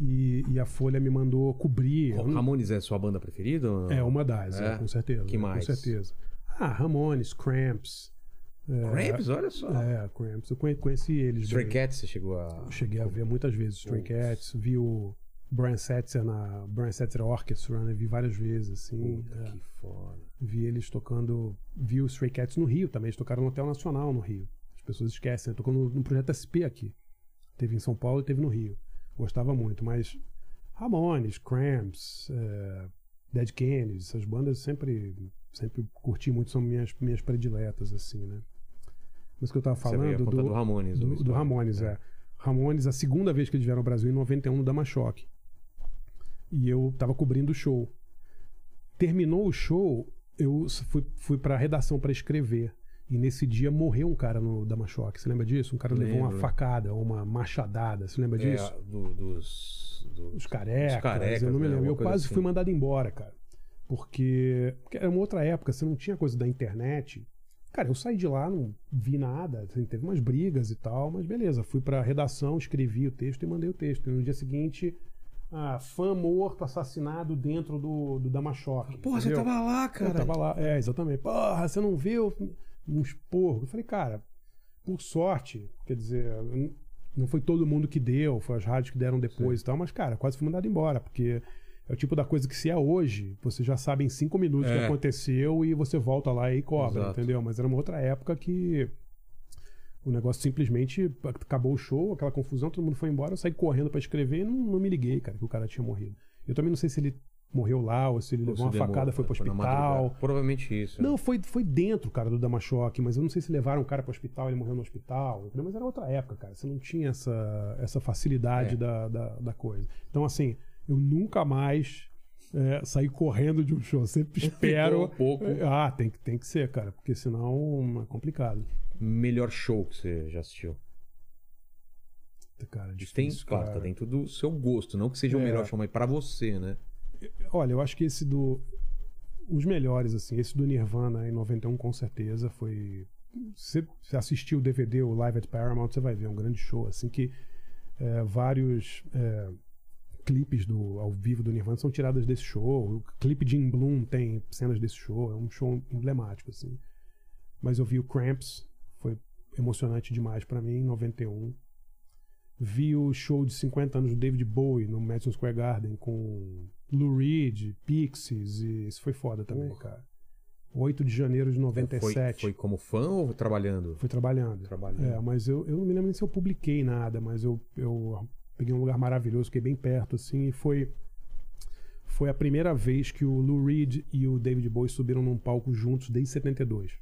E, 0.00 0.42
e 0.48 0.58
a 0.58 0.64
Folha 0.64 0.98
me 0.98 1.10
mandou 1.10 1.52
cobrir. 1.54 2.14
Ra- 2.14 2.22
Ramones 2.22 2.70
é 2.70 2.80
sua 2.80 2.98
banda 2.98 3.20
preferida? 3.20 3.68
É 3.90 4.02
uma 4.02 4.24
das, 4.24 4.58
é, 4.60 4.74
É? 4.74 4.78
com 4.78 4.88
certeza. 4.88 5.24
Que 5.24 5.36
é, 5.36 5.38
mais? 5.38 5.66
Com 5.66 5.74
certeza. 5.74 6.14
Ah, 6.58 6.68
Ramones, 6.68 7.32
Cramps. 7.34 8.12
É, 8.68 8.90
Cramps, 8.90 9.28
olha 9.28 9.50
só. 9.50 9.70
É, 9.82 10.08
Cramps. 10.14 10.48
Eu 10.50 10.56
conhe- 10.56 10.74
conheci 10.76 11.12
eles. 11.12 11.44
Stray 11.44 11.64
bem. 11.64 11.72
Cats, 11.72 11.98
você 11.98 12.06
chegou 12.06 12.38
a. 12.38 12.48
Eu 12.66 12.70
Cheguei 12.72 13.00
a 13.00 13.06
ver 13.06 13.24
muitas 13.24 13.54
vezes 13.54 13.78
Stray 13.78 14.00
Putz. 14.00 14.08
Cats, 14.14 14.52
vi 14.54 14.78
o 14.78 15.14
Brian 15.50 15.76
Setzer 15.76 16.22
na 16.24 16.64
Brian 16.68 16.92
Setzer 16.92 17.22
Orchestra, 17.22 17.82
né? 17.84 17.92
Vi 17.92 18.06
várias 18.06 18.36
vezes, 18.36 18.84
assim. 18.84 19.22
Puta, 19.22 19.38
é. 19.38 19.50
que 19.50 19.60
foda. 19.80 20.18
Vi 20.40 20.64
eles 20.64 20.88
tocando. 20.88 21.54
Vi 21.76 22.00
os 22.00 22.12
Stray 22.12 22.30
Cats 22.30 22.56
no 22.56 22.64
Rio 22.64 22.88
também. 22.88 23.08
Eles 23.08 23.16
tocaram 23.16 23.42
no 23.42 23.48
Hotel 23.48 23.66
Nacional 23.66 24.12
no 24.14 24.20
Rio. 24.20 24.48
As 24.90 24.96
pessoas 24.96 25.12
esquecem. 25.12 25.50
né? 25.50 25.54
Tocou 25.54 25.72
no, 25.72 25.88
no 25.88 26.02
projeto 26.02 26.32
SP 26.34 26.64
aqui. 26.64 26.94
Teve 27.56 27.76
em 27.76 27.78
São 27.78 27.94
Paulo 27.94 28.20
e 28.20 28.24
teve 28.24 28.40
no 28.40 28.48
Rio. 28.48 28.76
Gostava 29.16 29.54
muito, 29.54 29.84
mas. 29.84 30.18
Ramones, 30.74 31.36
Cramps, 31.36 32.30
é, 32.30 32.88
Dead 33.32 33.52
Kennedys, 33.52 34.08
essas 34.08 34.24
bandas 34.24 34.60
sempre, 34.60 35.14
sempre 35.52 35.86
curti 35.92 36.30
muito, 36.32 36.50
são 36.50 36.60
minhas, 36.60 36.94
minhas 36.98 37.20
prediletas, 37.20 37.92
assim, 37.92 38.26
né? 38.26 38.42
Mas 39.38 39.52
que 39.52 39.58
eu 39.58 39.62
tava 39.62 39.76
falando 39.76 40.24
do, 40.24 40.30
do 40.30 40.52
Ramones. 40.52 40.98
do, 40.98 41.16
do. 41.16 41.32
Ramones, 41.32 41.82
é. 41.82 41.98
Ramones, 42.36 42.86
a 42.86 42.92
segunda 42.92 43.32
vez 43.32 43.50
que 43.50 43.56
eles 43.56 43.64
vieram 43.64 43.80
ao 43.80 43.84
Brasil, 43.84 44.10
em 44.10 44.14
91, 44.14 44.56
no 44.56 44.64
Damachoque. 44.64 45.28
E 46.50 46.68
eu 46.68 46.94
tava 46.98 47.14
cobrindo 47.14 47.52
o 47.52 47.54
show. 47.54 47.94
Terminou 48.96 49.46
o 49.46 49.52
show, 49.52 50.10
eu 50.38 50.66
fui, 50.88 51.06
fui 51.16 51.38
pra 51.38 51.56
redação 51.56 52.00
pra 52.00 52.10
escrever. 52.10 52.74
E 53.10 53.18
nesse 53.18 53.44
dia 53.46 53.70
morreu 53.72 54.08
um 54.08 54.14
cara 54.14 54.40
no 54.40 54.64
Damachoque. 54.64 55.20
Você 55.20 55.28
lembra 55.28 55.44
disso? 55.44 55.74
Um 55.74 55.78
cara 55.78 55.94
levou 55.94 56.20
uma 56.20 56.30
facada, 56.30 56.94
uma 56.94 57.24
machadada. 57.24 58.06
Você 58.06 58.20
lembra 58.20 58.40
É, 58.40 58.50
disso? 58.52 58.72
do- 58.86 59.12
dos, 59.14 60.08
dos. 60.14 60.34
Os 60.34 60.46
carecas, 60.46 61.00
carecas, 61.02 61.42
eu 61.42 61.50
não 61.52 61.58
me 61.58 61.66
né? 61.66 61.74
lembro. 61.74 61.86
Eu 61.86 61.90
Alguma 61.90 61.96
coisa 61.96 62.10
quase 62.12 62.24
assim. 62.26 62.34
fui 62.34 62.42
mandado 62.42 62.70
embora, 62.70 63.10
cara. 63.10 63.34
Porque, 63.88 64.76
porque 64.84 64.96
era 64.98 65.10
uma 65.10 65.18
outra 65.18 65.44
época, 65.44 65.72
você 65.72 65.84
não 65.84 65.96
tinha 65.96 66.16
coisa 66.16 66.38
da 66.38 66.46
internet. 66.46 67.26
Cara, 67.72 67.88
eu 67.88 67.94
saí 67.94 68.16
de 68.16 68.26
lá, 68.28 68.48
não 68.48 68.72
vi 68.92 69.18
nada, 69.18 69.62
assim, 69.62 69.84
teve 69.84 70.04
umas 70.04 70.18
brigas 70.20 70.70
e 70.70 70.76
tal, 70.76 71.10
mas 71.10 71.24
beleza, 71.26 71.62
fui 71.62 71.80
pra 71.80 72.02
redação, 72.02 72.58
escrevi 72.58 73.06
o 73.06 73.12
texto 73.12 73.42
e 73.42 73.46
mandei 73.46 73.68
o 73.68 73.74
texto. 73.74 74.08
E 74.08 74.12
no 74.12 74.22
dia 74.22 74.34
seguinte, 74.34 74.96
ah, 75.52 75.78
fã 75.80 76.14
morto, 76.14 76.62
assassinado 76.64 77.34
dentro 77.36 77.78
do, 77.78 78.18
do 78.20 78.30
Damachoque. 78.30 78.98
Porra, 78.98 79.20
você 79.20 79.28
entendeu? 79.28 79.44
tava 79.44 79.60
lá, 79.64 79.84
Eu 79.84 79.90
cara. 79.90 80.14
tava 80.14 80.36
lá, 80.36 80.54
é, 80.56 80.78
exatamente. 80.78 81.18
Porra, 81.18 81.66
você 81.68 81.80
não 81.80 81.96
viu 81.96 82.32
um 82.86 83.00
esporro? 83.00 83.62
Eu 83.62 83.66
falei, 83.66 83.84
cara, 83.84 84.22
por 84.84 85.00
sorte, 85.00 85.70
quer 85.86 85.94
dizer, 85.96 86.26
não 87.16 87.26
foi 87.26 87.40
todo 87.40 87.66
mundo 87.66 87.86
que 87.88 88.00
deu, 88.00 88.40
foi 88.40 88.56
as 88.56 88.64
rádios 88.64 88.90
que 88.92 88.98
deram 88.98 89.20
depois 89.20 89.60
e 89.60 89.64
tal, 89.64 89.76
mas, 89.76 89.90
cara, 89.90 90.16
quase 90.16 90.36
fui 90.38 90.44
mandado 90.46 90.66
embora, 90.66 90.98
porque 91.00 91.42
é 91.88 91.92
o 91.92 91.96
tipo 91.96 92.14
da 92.16 92.24
coisa 92.24 92.48
que 92.48 92.56
se 92.56 92.70
é 92.70 92.76
hoje, 92.76 93.36
você 93.42 93.62
já 93.62 93.76
sabe 93.76 94.04
em 94.04 94.08
cinco 94.08 94.38
minutos 94.38 94.70
o 94.70 94.74
É. 94.74 94.78
que 94.78 94.84
aconteceu 94.84 95.64
e 95.64 95.74
você 95.74 95.98
volta 95.98 96.32
lá 96.32 96.52
e 96.54 96.62
cobra, 96.62 97.00
Exato. 97.02 97.20
entendeu? 97.20 97.42
Mas 97.42 97.58
era 97.58 97.66
uma 97.68 97.76
outra 97.76 97.98
época 98.00 98.34
que 98.36 98.88
o 100.04 100.10
negócio 100.10 100.40
simplesmente 100.40 101.12
acabou 101.24 101.74
o 101.74 101.78
show, 101.78 102.12
aquela 102.14 102.30
confusão, 102.30 102.70
todo 102.70 102.82
mundo 102.84 102.96
foi 102.96 103.10
embora, 103.10 103.32
eu 103.32 103.36
saí 103.36 103.52
correndo 103.52 103.90
pra 103.90 103.98
escrever 103.98 104.40
e 104.40 104.44
não, 104.44 104.52
não 104.52 104.80
me 104.80 104.88
liguei, 104.88 105.20
cara, 105.20 105.36
que 105.36 105.44
o 105.44 105.48
cara 105.48 105.66
tinha 105.66 105.84
morrido. 105.84 106.16
Eu 106.48 106.54
também 106.54 106.70
não 106.70 106.76
sei 106.76 106.88
se 106.88 107.00
ele 107.00 107.14
morreu 107.52 107.80
lá 107.80 108.08
ou 108.08 108.20
se 108.20 108.34
ele 108.34 108.42
Ou 108.44 108.50
levou 108.50 108.66
uma 108.66 108.72
demorou, 108.72 108.94
facada, 108.94 109.12
foi 109.12 109.24
pro 109.24 109.32
hospital. 109.32 110.16
Provavelmente 110.20 110.72
isso. 110.82 111.02
né? 111.02 111.08
Não, 111.08 111.16
foi, 111.16 111.40
foi 111.42 111.64
dentro, 111.64 112.10
cara, 112.10 112.30
do 112.30 112.38
Damachoque, 112.38 113.02
mas 113.02 113.16
eu 113.16 113.22
não 113.22 113.28
sei 113.30 113.42
se 113.42 113.50
levaram 113.50 113.82
o 113.82 113.84
cara 113.84 114.02
pro 114.02 114.10
hospital, 114.10 114.48
ele 114.48 114.56
morreu 114.56 114.74
no 114.74 114.82
hospital, 114.82 115.50
mas 115.54 115.74
era 115.74 115.84
outra 115.84 116.06
época, 116.08 116.36
cara. 116.36 116.54
Você 116.54 116.66
não 116.66 116.78
tinha 116.78 117.08
essa, 117.10 117.76
essa 117.80 118.00
facilidade 118.00 118.74
É. 118.74 118.76
da, 118.76 119.08
da, 119.08 119.28
da 119.36 119.52
coisa. 119.52 119.86
Então, 120.08 120.24
assim, 120.24 120.56
eu 120.88 120.96
nunca 120.96 121.44
mais 121.44 122.08
é, 122.54 122.84
sair 122.84 123.08
correndo 123.08 123.64
de 123.64 123.74
um 123.74 123.80
show. 123.80 124.06
Sempre 124.06 124.46
espero. 124.46 125.04
um 125.04 125.08
pouco. 125.08 125.44
Ah, 125.68 125.90
tem 125.90 126.08
que, 126.10 126.18
tem 126.18 126.38
que 126.38 126.46
ser, 126.46 126.70
cara, 126.70 126.92
porque 126.92 127.14
senão 127.14 128.00
é 128.02 128.06
complicado. 128.06 128.64
Melhor 129.00 129.50
show 129.50 129.84
que 129.86 129.96
você 129.96 130.28
já 130.28 130.40
assistiu? 130.40 130.76
Cara, 132.70 132.88
Tem, 132.88 132.96
difícil, 132.96 133.46
claro, 133.46 133.64
cara. 133.66 133.78
tá 133.78 133.82
dentro 133.82 134.04
do 134.04 134.28
seu 134.28 134.50
gosto. 134.50 134.98
Não 134.98 135.08
que 135.08 135.18
seja 135.18 135.36
o 135.36 135.40
É. 135.40 135.44
melhor 135.44 135.64
show, 135.64 135.78
mas 135.78 135.90
pra 135.90 136.04
você, 136.04 136.58
né? 136.58 136.76
Olha, 137.52 137.72
eu 137.72 137.80
acho 137.80 137.96
que 137.96 138.04
esse 138.04 138.24
do. 138.24 138.60
Os 139.48 139.64
melhores, 139.64 140.14
assim, 140.14 140.36
esse 140.38 140.56
do 140.56 140.64
Nirvana 140.64 141.28
em 141.28 141.32
91, 141.32 141.76
com 141.76 141.92
certeza, 141.92 142.48
foi. 142.48 143.06
Se 143.54 143.86
você 144.02 144.16
assistiu 144.16 144.58
o 144.58 144.62
DVD, 144.62 145.02
o 145.02 145.14
Live 145.14 145.38
at 145.38 145.46
Paramount, 145.46 145.88
você 145.88 146.00
vai 146.00 146.14
ver, 146.14 146.24
é 146.24 146.28
um 146.28 146.34
grande 146.34 146.58
show, 146.58 146.86
assim, 146.88 147.08
que 147.08 147.30
é, 147.98 148.24
vários 148.24 149.04
é, 149.14 149.50
clipes 150.24 150.66
do, 150.66 150.98
ao 150.98 151.12
vivo 151.12 151.42
do 151.42 151.52
Nirvana 151.52 151.76
são 151.76 151.90
tirados 151.90 152.26
desse 152.26 152.42
show. 152.42 152.96
O 152.96 153.04
clipe 153.18 153.44
de 153.44 153.56
In 153.56 153.70
Bloom 153.70 154.04
tem 154.04 154.42
cenas 154.50 154.78
desse 154.78 154.96
show, 154.96 155.30
é 155.30 155.36
um 155.36 155.50
show 155.50 155.82
emblemático, 155.90 156.50
assim. 156.50 156.78
Mas 157.60 157.78
eu 157.78 157.84
vi 157.84 157.98
o 157.98 158.04
Cramps, 158.04 158.66
foi 158.98 159.18
emocionante 159.58 160.12
demais 160.12 160.44
pra 160.44 160.62
mim, 160.62 160.78
em 160.78 160.84
91. 160.84 161.54
Vi 162.58 162.94
o 162.94 163.12
show 163.12 163.44
de 163.44 163.52
50 163.54 163.98
anos 163.98 164.10
do 164.12 164.18
David 164.18 164.44
Bowie 164.44 164.86
no 164.86 165.00
Madison 165.00 165.32
Square 165.32 165.56
Garden 165.56 165.96
com 165.96 166.68
Lou 166.92 167.16
Reed, 167.16 167.74
Pixies, 167.84 168.60
e 168.60 168.88
isso 168.88 169.02
foi 169.02 169.12
foda 169.12 169.44
também, 169.44 169.68
Porra. 169.68 169.80
cara. 169.80 170.10
8 170.72 171.04
de 171.04 171.12
janeiro 171.12 171.50
de 171.50 171.56
Foi, 171.56 171.64
97. 171.64 172.42
foi 172.42 172.52
como 172.52 172.76
fã 172.76 173.08
ou 173.08 173.34
trabalhando? 173.34 173.96
Fui 173.96 174.08
trabalhando. 174.08 174.62
Trabalhando. 174.62 175.04
É, 175.04 175.20
mas 175.20 175.48
eu, 175.48 175.66
eu 175.66 175.76
não 175.76 175.84
me 175.84 175.92
lembro 175.92 176.04
nem 176.04 176.12
se 176.12 176.22
eu 176.22 176.28
publiquei 176.28 176.84
nada, 176.84 177.20
mas 177.20 177.42
eu, 177.42 177.60
eu 177.76 178.28
peguei 178.56 178.72
um 178.72 178.78
lugar 178.78 178.96
maravilhoso, 178.96 179.46
fiquei 179.46 179.60
bem 179.60 179.74
perto, 179.74 180.16
assim, 180.16 180.48
e 180.48 180.52
foi. 180.52 180.92
Foi 182.04 182.28
a 182.28 182.34
primeira 182.34 182.74
vez 182.74 183.10
que 183.10 183.24
o 183.24 183.40
Lou 183.40 183.64
Reed 183.64 184.04
e 184.12 184.28
o 184.28 184.38
David 184.38 184.68
Bowie 184.68 184.90
subiram 184.90 185.22
num 185.22 185.38
palco 185.38 185.72
juntos 185.72 186.10
desde 186.10 186.30
72. 186.30 186.92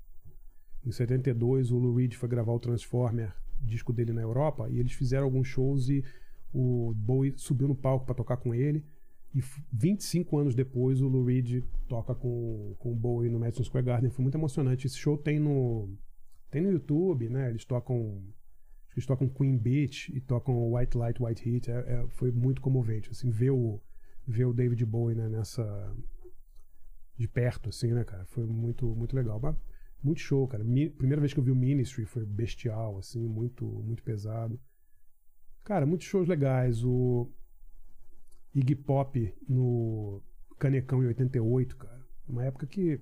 Em 0.84 0.92
72, 0.92 1.72
o 1.72 1.78
Lou 1.78 1.94
Reed 1.94 2.14
foi 2.14 2.28
gravar 2.28 2.52
o 2.52 2.60
Transformer, 2.60 3.34
disco 3.60 3.92
dele 3.92 4.12
na 4.12 4.22
Europa, 4.22 4.68
e 4.70 4.78
eles 4.78 4.92
fizeram 4.92 5.24
alguns 5.24 5.48
shows 5.48 5.88
e 5.88 6.04
o 6.52 6.92
Bowie 6.94 7.34
subiu 7.36 7.66
no 7.68 7.74
palco 7.74 8.06
para 8.06 8.14
tocar 8.14 8.36
com 8.36 8.54
ele. 8.54 8.84
E 9.38 9.40
f- 9.40 9.62
25 9.72 10.36
anos 10.38 10.54
depois, 10.54 11.00
o 11.00 11.08
Lou 11.08 11.24
Reed 11.24 11.64
toca 11.88 12.14
com, 12.14 12.74
com 12.78 12.92
o 12.92 12.96
Bowie 12.96 13.30
no 13.30 13.38
Madison 13.38 13.64
Square 13.64 13.86
Garden. 13.86 14.10
Foi 14.10 14.22
muito 14.22 14.36
emocionante. 14.36 14.86
Esse 14.86 14.98
show 14.98 15.16
tem 15.16 15.38
no, 15.38 15.88
tem 16.50 16.62
no 16.62 16.70
YouTube, 16.72 17.28
né? 17.28 17.48
Eles 17.50 17.64
tocam. 17.64 18.22
Eles 18.94 19.06
tocam 19.06 19.28
Queen 19.28 19.56
Beach 19.56 20.12
e 20.16 20.20
tocam 20.20 20.72
White 20.74 20.96
Light, 20.98 21.22
White 21.22 21.48
Heat. 21.48 21.70
É, 21.70 21.74
é- 21.74 22.06
foi 22.08 22.32
muito 22.32 22.60
comovente, 22.60 23.10
assim, 23.10 23.30
ver 23.30 23.50
o, 23.50 23.80
ver 24.26 24.46
o 24.46 24.52
David 24.52 24.84
Bowie 24.84 25.14
né, 25.14 25.28
nessa. 25.28 25.64
de 27.16 27.26
perto, 27.28 27.68
assim, 27.68 27.92
né, 27.92 28.04
cara? 28.04 28.24
Foi 28.26 28.44
muito, 28.46 28.86
muito 28.94 29.14
legal. 29.14 29.40
Mas 29.42 29.56
muito 30.02 30.20
show, 30.20 30.46
cara. 30.48 30.64
Mi- 30.64 30.90
primeira 30.90 31.20
vez 31.20 31.32
que 31.32 31.40
eu 31.40 31.44
vi 31.44 31.50
o 31.50 31.56
Ministry 31.56 32.04
foi 32.06 32.24
bestial, 32.24 32.98
assim, 32.98 33.26
muito, 33.26 33.64
muito 33.66 34.02
pesado. 34.02 34.58
Cara, 35.64 35.84
muitos 35.86 36.06
shows 36.06 36.28
legais. 36.28 36.84
O 36.84 37.30
Iggy 38.54 38.74
Pop 38.74 39.34
no 39.48 40.22
Canecão 40.58 41.02
em 41.02 41.06
88, 41.06 41.76
cara. 41.76 42.00
Uma 42.28 42.44
época 42.44 42.66
que 42.66 43.00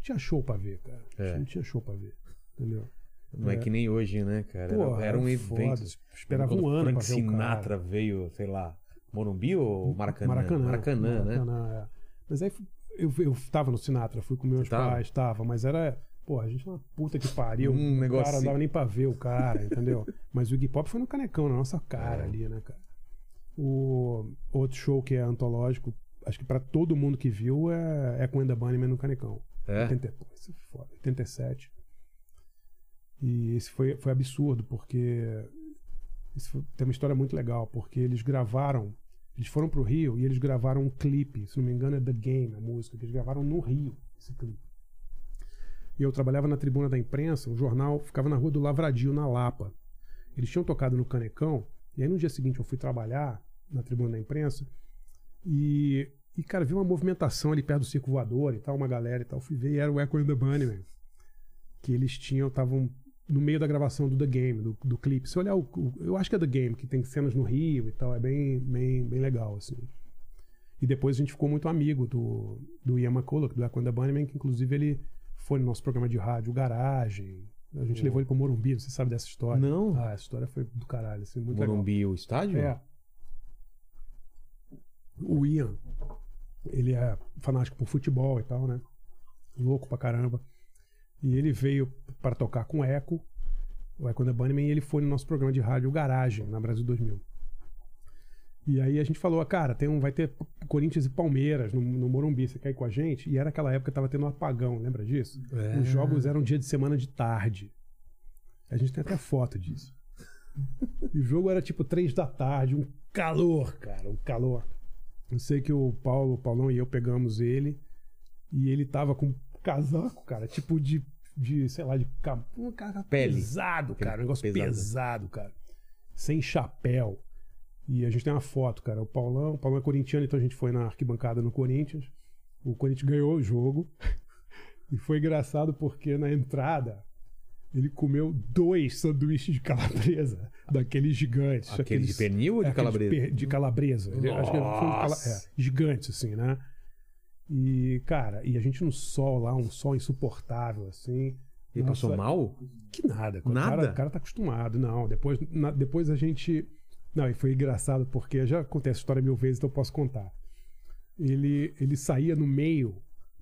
tinha 0.00 0.18
show 0.18 0.42
pra 0.42 0.56
ver, 0.56 0.78
cara. 0.80 1.04
É. 1.18 1.38
Não 1.38 1.44
tinha 1.44 1.62
show 1.62 1.80
pra 1.80 1.94
ver. 1.94 2.14
Entendeu? 2.58 2.88
Não 3.32 3.50
é, 3.50 3.54
É. 3.54 3.56
que 3.56 3.70
nem 3.70 3.88
hoje, 3.88 4.22
né, 4.24 4.42
cara? 4.42 4.74
Pô, 4.74 4.96
era, 4.96 5.06
era 5.06 5.18
um 5.18 5.28
evento. 5.28 5.82
Esperava 6.14 6.54
um 6.54 6.66
ano 6.68 6.90
Frank 6.90 6.98
pra 6.98 7.14
ver 7.14 7.22
o 7.22 7.30
Sinatra 7.30 7.78
veio, 7.78 8.30
sei 8.30 8.46
lá, 8.46 8.76
Morumbi 9.12 9.56
ou 9.56 9.94
Maracanã? 9.94 10.34
Maracanã. 10.34 10.64
Maracanã, 10.66 11.24
né? 11.24 11.36
Maracanã, 11.38 11.82
é. 11.82 11.88
Mas 12.28 12.42
aí 12.42 12.52
eu, 12.98 13.12
eu 13.18 13.36
tava 13.50 13.70
no 13.70 13.78
Sinatra, 13.78 14.20
fui 14.20 14.36
com 14.36 14.46
meus 14.46 14.68
Tava? 14.68 14.90
pais, 14.92 15.10
tava, 15.10 15.44
mas 15.44 15.64
era. 15.64 15.98
Pô, 16.26 16.38
a 16.40 16.48
gente 16.48 16.66
é 16.68 16.70
uma 16.70 16.80
puta 16.94 17.18
que 17.18 17.26
pariu. 17.28 17.72
Um 17.72 17.96
o 17.96 18.00
negocinho. 18.00 18.24
cara 18.24 18.36
não 18.36 18.44
dava 18.44 18.58
nem 18.58 18.68
pra 18.68 18.84
ver 18.84 19.06
o 19.06 19.14
cara, 19.14 19.64
entendeu? 19.64 20.06
Mas 20.32 20.50
o 20.50 20.54
Iggy 20.54 20.68
Pop 20.68 20.88
foi 20.88 21.00
no 21.00 21.06
canecão, 21.06 21.48
na 21.48 21.56
nossa 21.56 21.80
cara 21.88 22.22
É. 22.22 22.24
ali, 22.26 22.48
né, 22.48 22.60
cara? 22.60 22.78
O 23.56 24.32
outro 24.50 24.76
show 24.78 25.02
que 25.02 25.14
é 25.14 25.20
antológico, 25.20 25.94
acho 26.26 26.38
que 26.38 26.44
pra 26.44 26.58
todo 26.60 26.96
mundo 26.96 27.18
que 27.18 27.28
viu, 27.28 27.70
é 27.70 28.24
Echo 28.24 28.40
and 28.40 28.46
the 28.46 28.54
Bunnymen 28.54 28.88
no 28.88 28.96
canecão. 28.96 29.42
É? 29.66 29.82
80, 29.82 30.12
pô, 30.12 30.26
isso 30.34 30.50
é 30.50 30.54
foda. 30.70 30.88
87. 30.92 31.70
E 33.20 33.54
esse 33.54 33.70
foi, 33.70 33.96
foi 33.96 34.12
absurdo, 34.12 34.64
porque. 34.64 35.44
Isso 36.34 36.50
foi- 36.50 36.64
tem 36.76 36.86
uma 36.86 36.92
história 36.92 37.14
muito 37.14 37.36
legal, 37.36 37.66
porque 37.66 38.00
eles 38.00 38.22
gravaram. 38.22 38.94
Eles 39.36 39.48
foram 39.48 39.68
pro 39.68 39.82
Rio 39.82 40.18
e 40.18 40.24
eles 40.24 40.38
gravaram 40.38 40.82
um 40.82 40.90
clipe, 40.90 41.46
se 41.46 41.56
não 41.58 41.64
me 41.64 41.72
engano 41.72 41.96
é 41.96 42.00
The 42.00 42.12
Game, 42.12 42.54
a 42.54 42.60
música, 42.60 42.96
que 42.98 43.04
eles 43.04 43.12
gravaram 43.14 43.42
no 43.42 43.60
Rio, 43.60 43.96
esse 44.18 44.32
clipe. 44.34 44.58
E 45.98 46.02
eu 46.02 46.10
trabalhava 46.12 46.48
na 46.48 46.56
tribuna 46.56 46.88
da 46.88 46.98
imprensa, 46.98 47.48
o 47.50 47.56
jornal 47.56 47.98
ficava 47.98 48.28
na 48.28 48.36
rua 48.36 48.50
do 48.50 48.60
Lavradio, 48.60 49.12
na 49.12 49.26
Lapa. 49.26 49.72
Eles 50.36 50.50
tinham 50.50 50.64
tocado 50.64 50.96
no 50.96 51.04
Canecão, 51.04 51.66
e 51.96 52.02
aí 52.02 52.08
no 52.08 52.16
dia 52.18 52.28
seguinte 52.28 52.58
eu 52.58 52.64
fui 52.64 52.78
trabalhar 52.78 53.42
na 53.70 53.82
tribuna 53.82 54.10
da 54.12 54.18
imprensa, 54.18 54.66
e, 55.44 56.08
e 56.36 56.42
cara, 56.42 56.64
vi 56.64 56.72
uma 56.74 56.84
movimentação 56.84 57.52
ali 57.52 57.62
perto 57.62 57.80
do 57.80 57.86
Circo 57.86 58.10
Voador 58.10 58.54
e 58.54 58.58
tal, 58.60 58.76
uma 58.76 58.86
galera 58.88 59.22
e 59.22 59.26
tal. 59.26 59.40
Fui 59.40 59.56
ver 59.56 59.72
e 59.72 59.78
era 59.78 59.90
o 59.90 60.00
Echo 60.00 60.16
and 60.18 60.26
the 60.26 60.34
Bunnymen. 60.34 60.84
Que 61.80 61.92
eles 61.92 62.16
tinham, 62.16 62.48
estavam 62.48 62.88
no 63.28 63.40
meio 63.40 63.58
da 63.58 63.66
gravação 63.66 64.08
do 64.08 64.16
The 64.16 64.26
Game, 64.26 64.60
do, 64.62 64.76
do 64.84 64.96
clipe. 64.98 65.28
Se 65.28 65.38
olhar, 65.38 65.54
o, 65.56 65.60
o- 65.76 65.92
eu 66.00 66.16
acho 66.16 66.30
que 66.30 66.36
é 66.36 66.38
The 66.38 66.46
Game, 66.46 66.76
que 66.76 66.86
tem 66.86 67.02
cenas 67.02 67.34
no 67.34 67.42
Rio 67.42 67.88
e 67.88 67.92
tal, 67.92 68.14
é 68.14 68.20
bem, 68.20 68.60
bem, 68.60 69.04
bem 69.04 69.20
legal, 69.20 69.56
assim. 69.56 69.76
E 70.80 70.86
depois 70.86 71.16
a 71.16 71.18
gente 71.20 71.32
ficou 71.32 71.48
muito 71.48 71.68
amigo 71.68 72.06
do, 72.06 72.60
do 72.84 72.98
Ian 72.98 73.10
McCulloch, 73.12 73.54
do 73.54 73.64
Echo 73.64 73.80
and 73.80 73.84
the 73.84 73.92
Bunnymen, 73.92 74.26
que 74.26 74.36
inclusive 74.36 74.74
ele 74.74 75.00
foi 75.36 75.58
no 75.58 75.66
nosso 75.66 75.82
programa 75.82 76.08
de 76.08 76.18
rádio 76.18 76.52
Garagem. 76.52 77.48
A 77.74 77.84
gente 77.84 78.02
levou 78.02 78.20
ele 78.20 78.26
pro 78.26 78.34
Morumbi, 78.34 78.74
você 78.74 78.90
sabe 78.90 79.10
dessa 79.10 79.26
história? 79.26 79.60
Não. 79.60 79.96
Ah, 79.96 80.12
essa 80.12 80.22
história 80.22 80.46
foi 80.46 80.64
do 80.64 80.86
caralho, 80.86 81.22
assim, 81.22 81.40
muito 81.40 81.58
legal. 81.58 81.74
Morumbi, 81.74 82.04
o 82.04 82.14
estádio? 82.14 82.58
É. 82.58 82.80
O 85.20 85.46
Ian, 85.46 85.74
ele 86.66 86.92
é 86.92 87.16
fanático 87.38 87.76
por 87.76 87.86
futebol 87.86 88.38
e 88.40 88.42
tal, 88.42 88.66
né? 88.66 88.80
Louco 89.56 89.88
pra 89.88 89.96
caramba. 89.96 90.40
E 91.22 91.34
ele 91.34 91.52
veio 91.52 91.92
para 92.20 92.34
tocar 92.34 92.64
com 92.64 92.80
o 92.80 92.84
Echo, 92.84 93.20
o 93.98 94.08
Echo 94.08 94.22
and 94.22 94.26
the 94.26 94.32
Bunnymen, 94.32 94.66
e 94.66 94.70
ele 94.70 94.80
foi 94.80 95.02
no 95.02 95.08
nosso 95.08 95.26
programa 95.26 95.52
de 95.52 95.60
rádio 95.60 95.90
Garagem, 95.90 96.46
na 96.46 96.60
Brasil 96.60 96.84
2000. 96.84 97.20
E 98.66 98.80
aí 98.80 98.98
a 99.00 99.04
gente 99.04 99.18
falou, 99.18 99.40
ah, 99.40 99.46
cara, 99.46 99.74
tem 99.74 99.88
um, 99.88 99.98
vai 99.98 100.12
ter 100.12 100.32
Corinthians 100.68 101.04
e 101.04 101.10
Palmeiras 101.10 101.72
no, 101.72 101.80
no 101.80 102.08
Morumbi, 102.08 102.46
você 102.46 102.58
quer 102.58 102.70
ir 102.70 102.74
com 102.74 102.84
a 102.84 102.90
gente? 102.90 103.28
E 103.28 103.36
era 103.36 103.48
aquela 103.48 103.72
época 103.72 103.90
que 103.90 103.94
tava 103.94 104.08
tendo 104.08 104.24
um 104.24 104.28
apagão, 104.28 104.78
lembra 104.78 105.04
disso? 105.04 105.42
É. 105.52 105.78
Os 105.80 105.88
jogos 105.88 106.26
eram 106.26 106.40
dia 106.42 106.58
de 106.58 106.64
semana 106.64 106.96
de 106.96 107.08
tarde. 107.08 107.72
A 108.70 108.76
gente 108.76 108.92
tem 108.92 109.02
até 109.02 109.16
foto 109.16 109.58
disso. 109.58 109.94
E 111.12 111.18
o 111.18 111.22
jogo 111.22 111.50
era 111.50 111.60
tipo 111.60 111.82
três 111.82 112.14
da 112.14 112.26
tarde, 112.26 112.76
um 112.76 112.86
calor, 113.12 113.76
cara, 113.78 114.08
um 114.08 114.16
calor. 114.16 114.64
Eu 115.30 115.38
sei 115.38 115.60
que 115.60 115.72
o 115.72 115.92
Paulo, 116.02 116.34
o 116.34 116.38
Paulão 116.38 116.70
e 116.70 116.76
eu 116.76 116.86
pegamos 116.86 117.40
ele 117.40 117.80
e 118.50 118.68
ele 118.70 118.84
tava 118.84 119.14
com 119.14 119.26
um 119.26 119.34
casaco, 119.62 120.24
cara, 120.24 120.46
tipo 120.46 120.78
de, 120.78 121.02
de 121.36 121.68
sei 121.68 121.84
lá, 121.84 121.96
de 121.96 122.06
um 122.56 122.70
casaco 122.70 123.08
Pele. 123.08 123.34
pesado, 123.34 123.94
cara, 123.94 124.18
um 124.18 124.22
negócio 124.22 124.42
Pesado. 124.42 124.70
pesado. 124.70 125.28
cara. 125.28 125.52
Sem 126.14 126.40
chapéu. 126.40 127.18
E 127.88 128.04
a 128.06 128.10
gente 128.10 128.24
tem 128.24 128.32
uma 128.32 128.40
foto, 128.40 128.82
cara. 128.82 129.02
O 129.02 129.06
Paulão, 129.06 129.54
o 129.54 129.58
Paulão 129.58 129.78
é 129.78 129.82
corintiano, 129.82 130.24
então 130.24 130.38
a 130.38 130.42
gente 130.42 130.54
foi 130.54 130.72
na 130.72 130.84
arquibancada 130.84 131.42
no 131.42 131.50
Corinthians. 131.50 132.10
O 132.64 132.74
Corinthians 132.74 133.08
ganhou 133.08 133.34
o 133.34 133.42
jogo. 133.42 133.88
E 134.90 134.96
foi 134.98 135.16
engraçado 135.16 135.72
porque 135.72 136.18
na 136.18 136.30
entrada 136.30 137.02
ele 137.74 137.88
comeu 137.88 138.30
dois 138.50 139.00
sanduíches 139.00 139.54
de 139.54 139.60
calabresa, 139.62 140.50
daqueles 140.70 141.16
gigantes. 141.16 141.70
Aquele 141.70 141.82
aqueles- 142.00 142.06
de 142.08 142.14
pernil 142.14 142.56
ou 142.56 142.62
de 142.62 142.68
é, 142.68 142.74
calabresa? 142.74 143.30
De 143.30 143.46
calabresa. 143.46 144.14
Ele- 144.14 144.30
acho 144.30 144.50
que 144.50 144.56
ele 144.58 144.64
foi 144.66 144.86
um 144.86 144.90
cala- 144.90 145.16
é, 145.16 145.40
gigantes, 145.56 146.10
assim, 146.10 146.36
né? 146.36 146.58
E, 147.48 148.02
cara, 148.04 148.44
e 148.46 148.58
a 148.58 148.60
gente 148.60 148.84
no 148.84 148.92
sol 148.92 149.38
lá, 149.38 149.56
um 149.56 149.70
sol 149.70 149.96
insuportável, 149.96 150.86
assim. 150.88 151.38
Ele 151.74 151.86
Nossa, 151.86 152.02
passou 152.08 152.16
mal? 152.18 152.54
Que 152.90 153.06
nada. 153.06 153.40
O 153.46 153.48
Nada? 153.50 153.76
Cara, 153.76 153.92
o 153.92 153.94
cara 153.94 154.10
tá 154.10 154.18
acostumado, 154.18 154.78
não. 154.78 155.08
Depois, 155.08 155.38
na- 155.50 155.70
depois 155.70 156.10
a 156.10 156.16
gente. 156.16 156.68
Não, 157.14 157.28
e 157.28 157.34
foi 157.34 157.52
engraçado 157.52 158.06
porque 158.06 158.46
já 158.46 158.64
contei 158.64 158.90
essa 158.90 159.00
história 159.00 159.20
mil 159.20 159.36
vezes, 159.36 159.58
então 159.58 159.68
eu 159.68 159.74
posso 159.74 159.92
contar. 159.92 160.32
Ele, 161.18 161.74
ele 161.80 161.96
saía 161.96 162.34
no 162.34 162.46
meio 162.46 162.96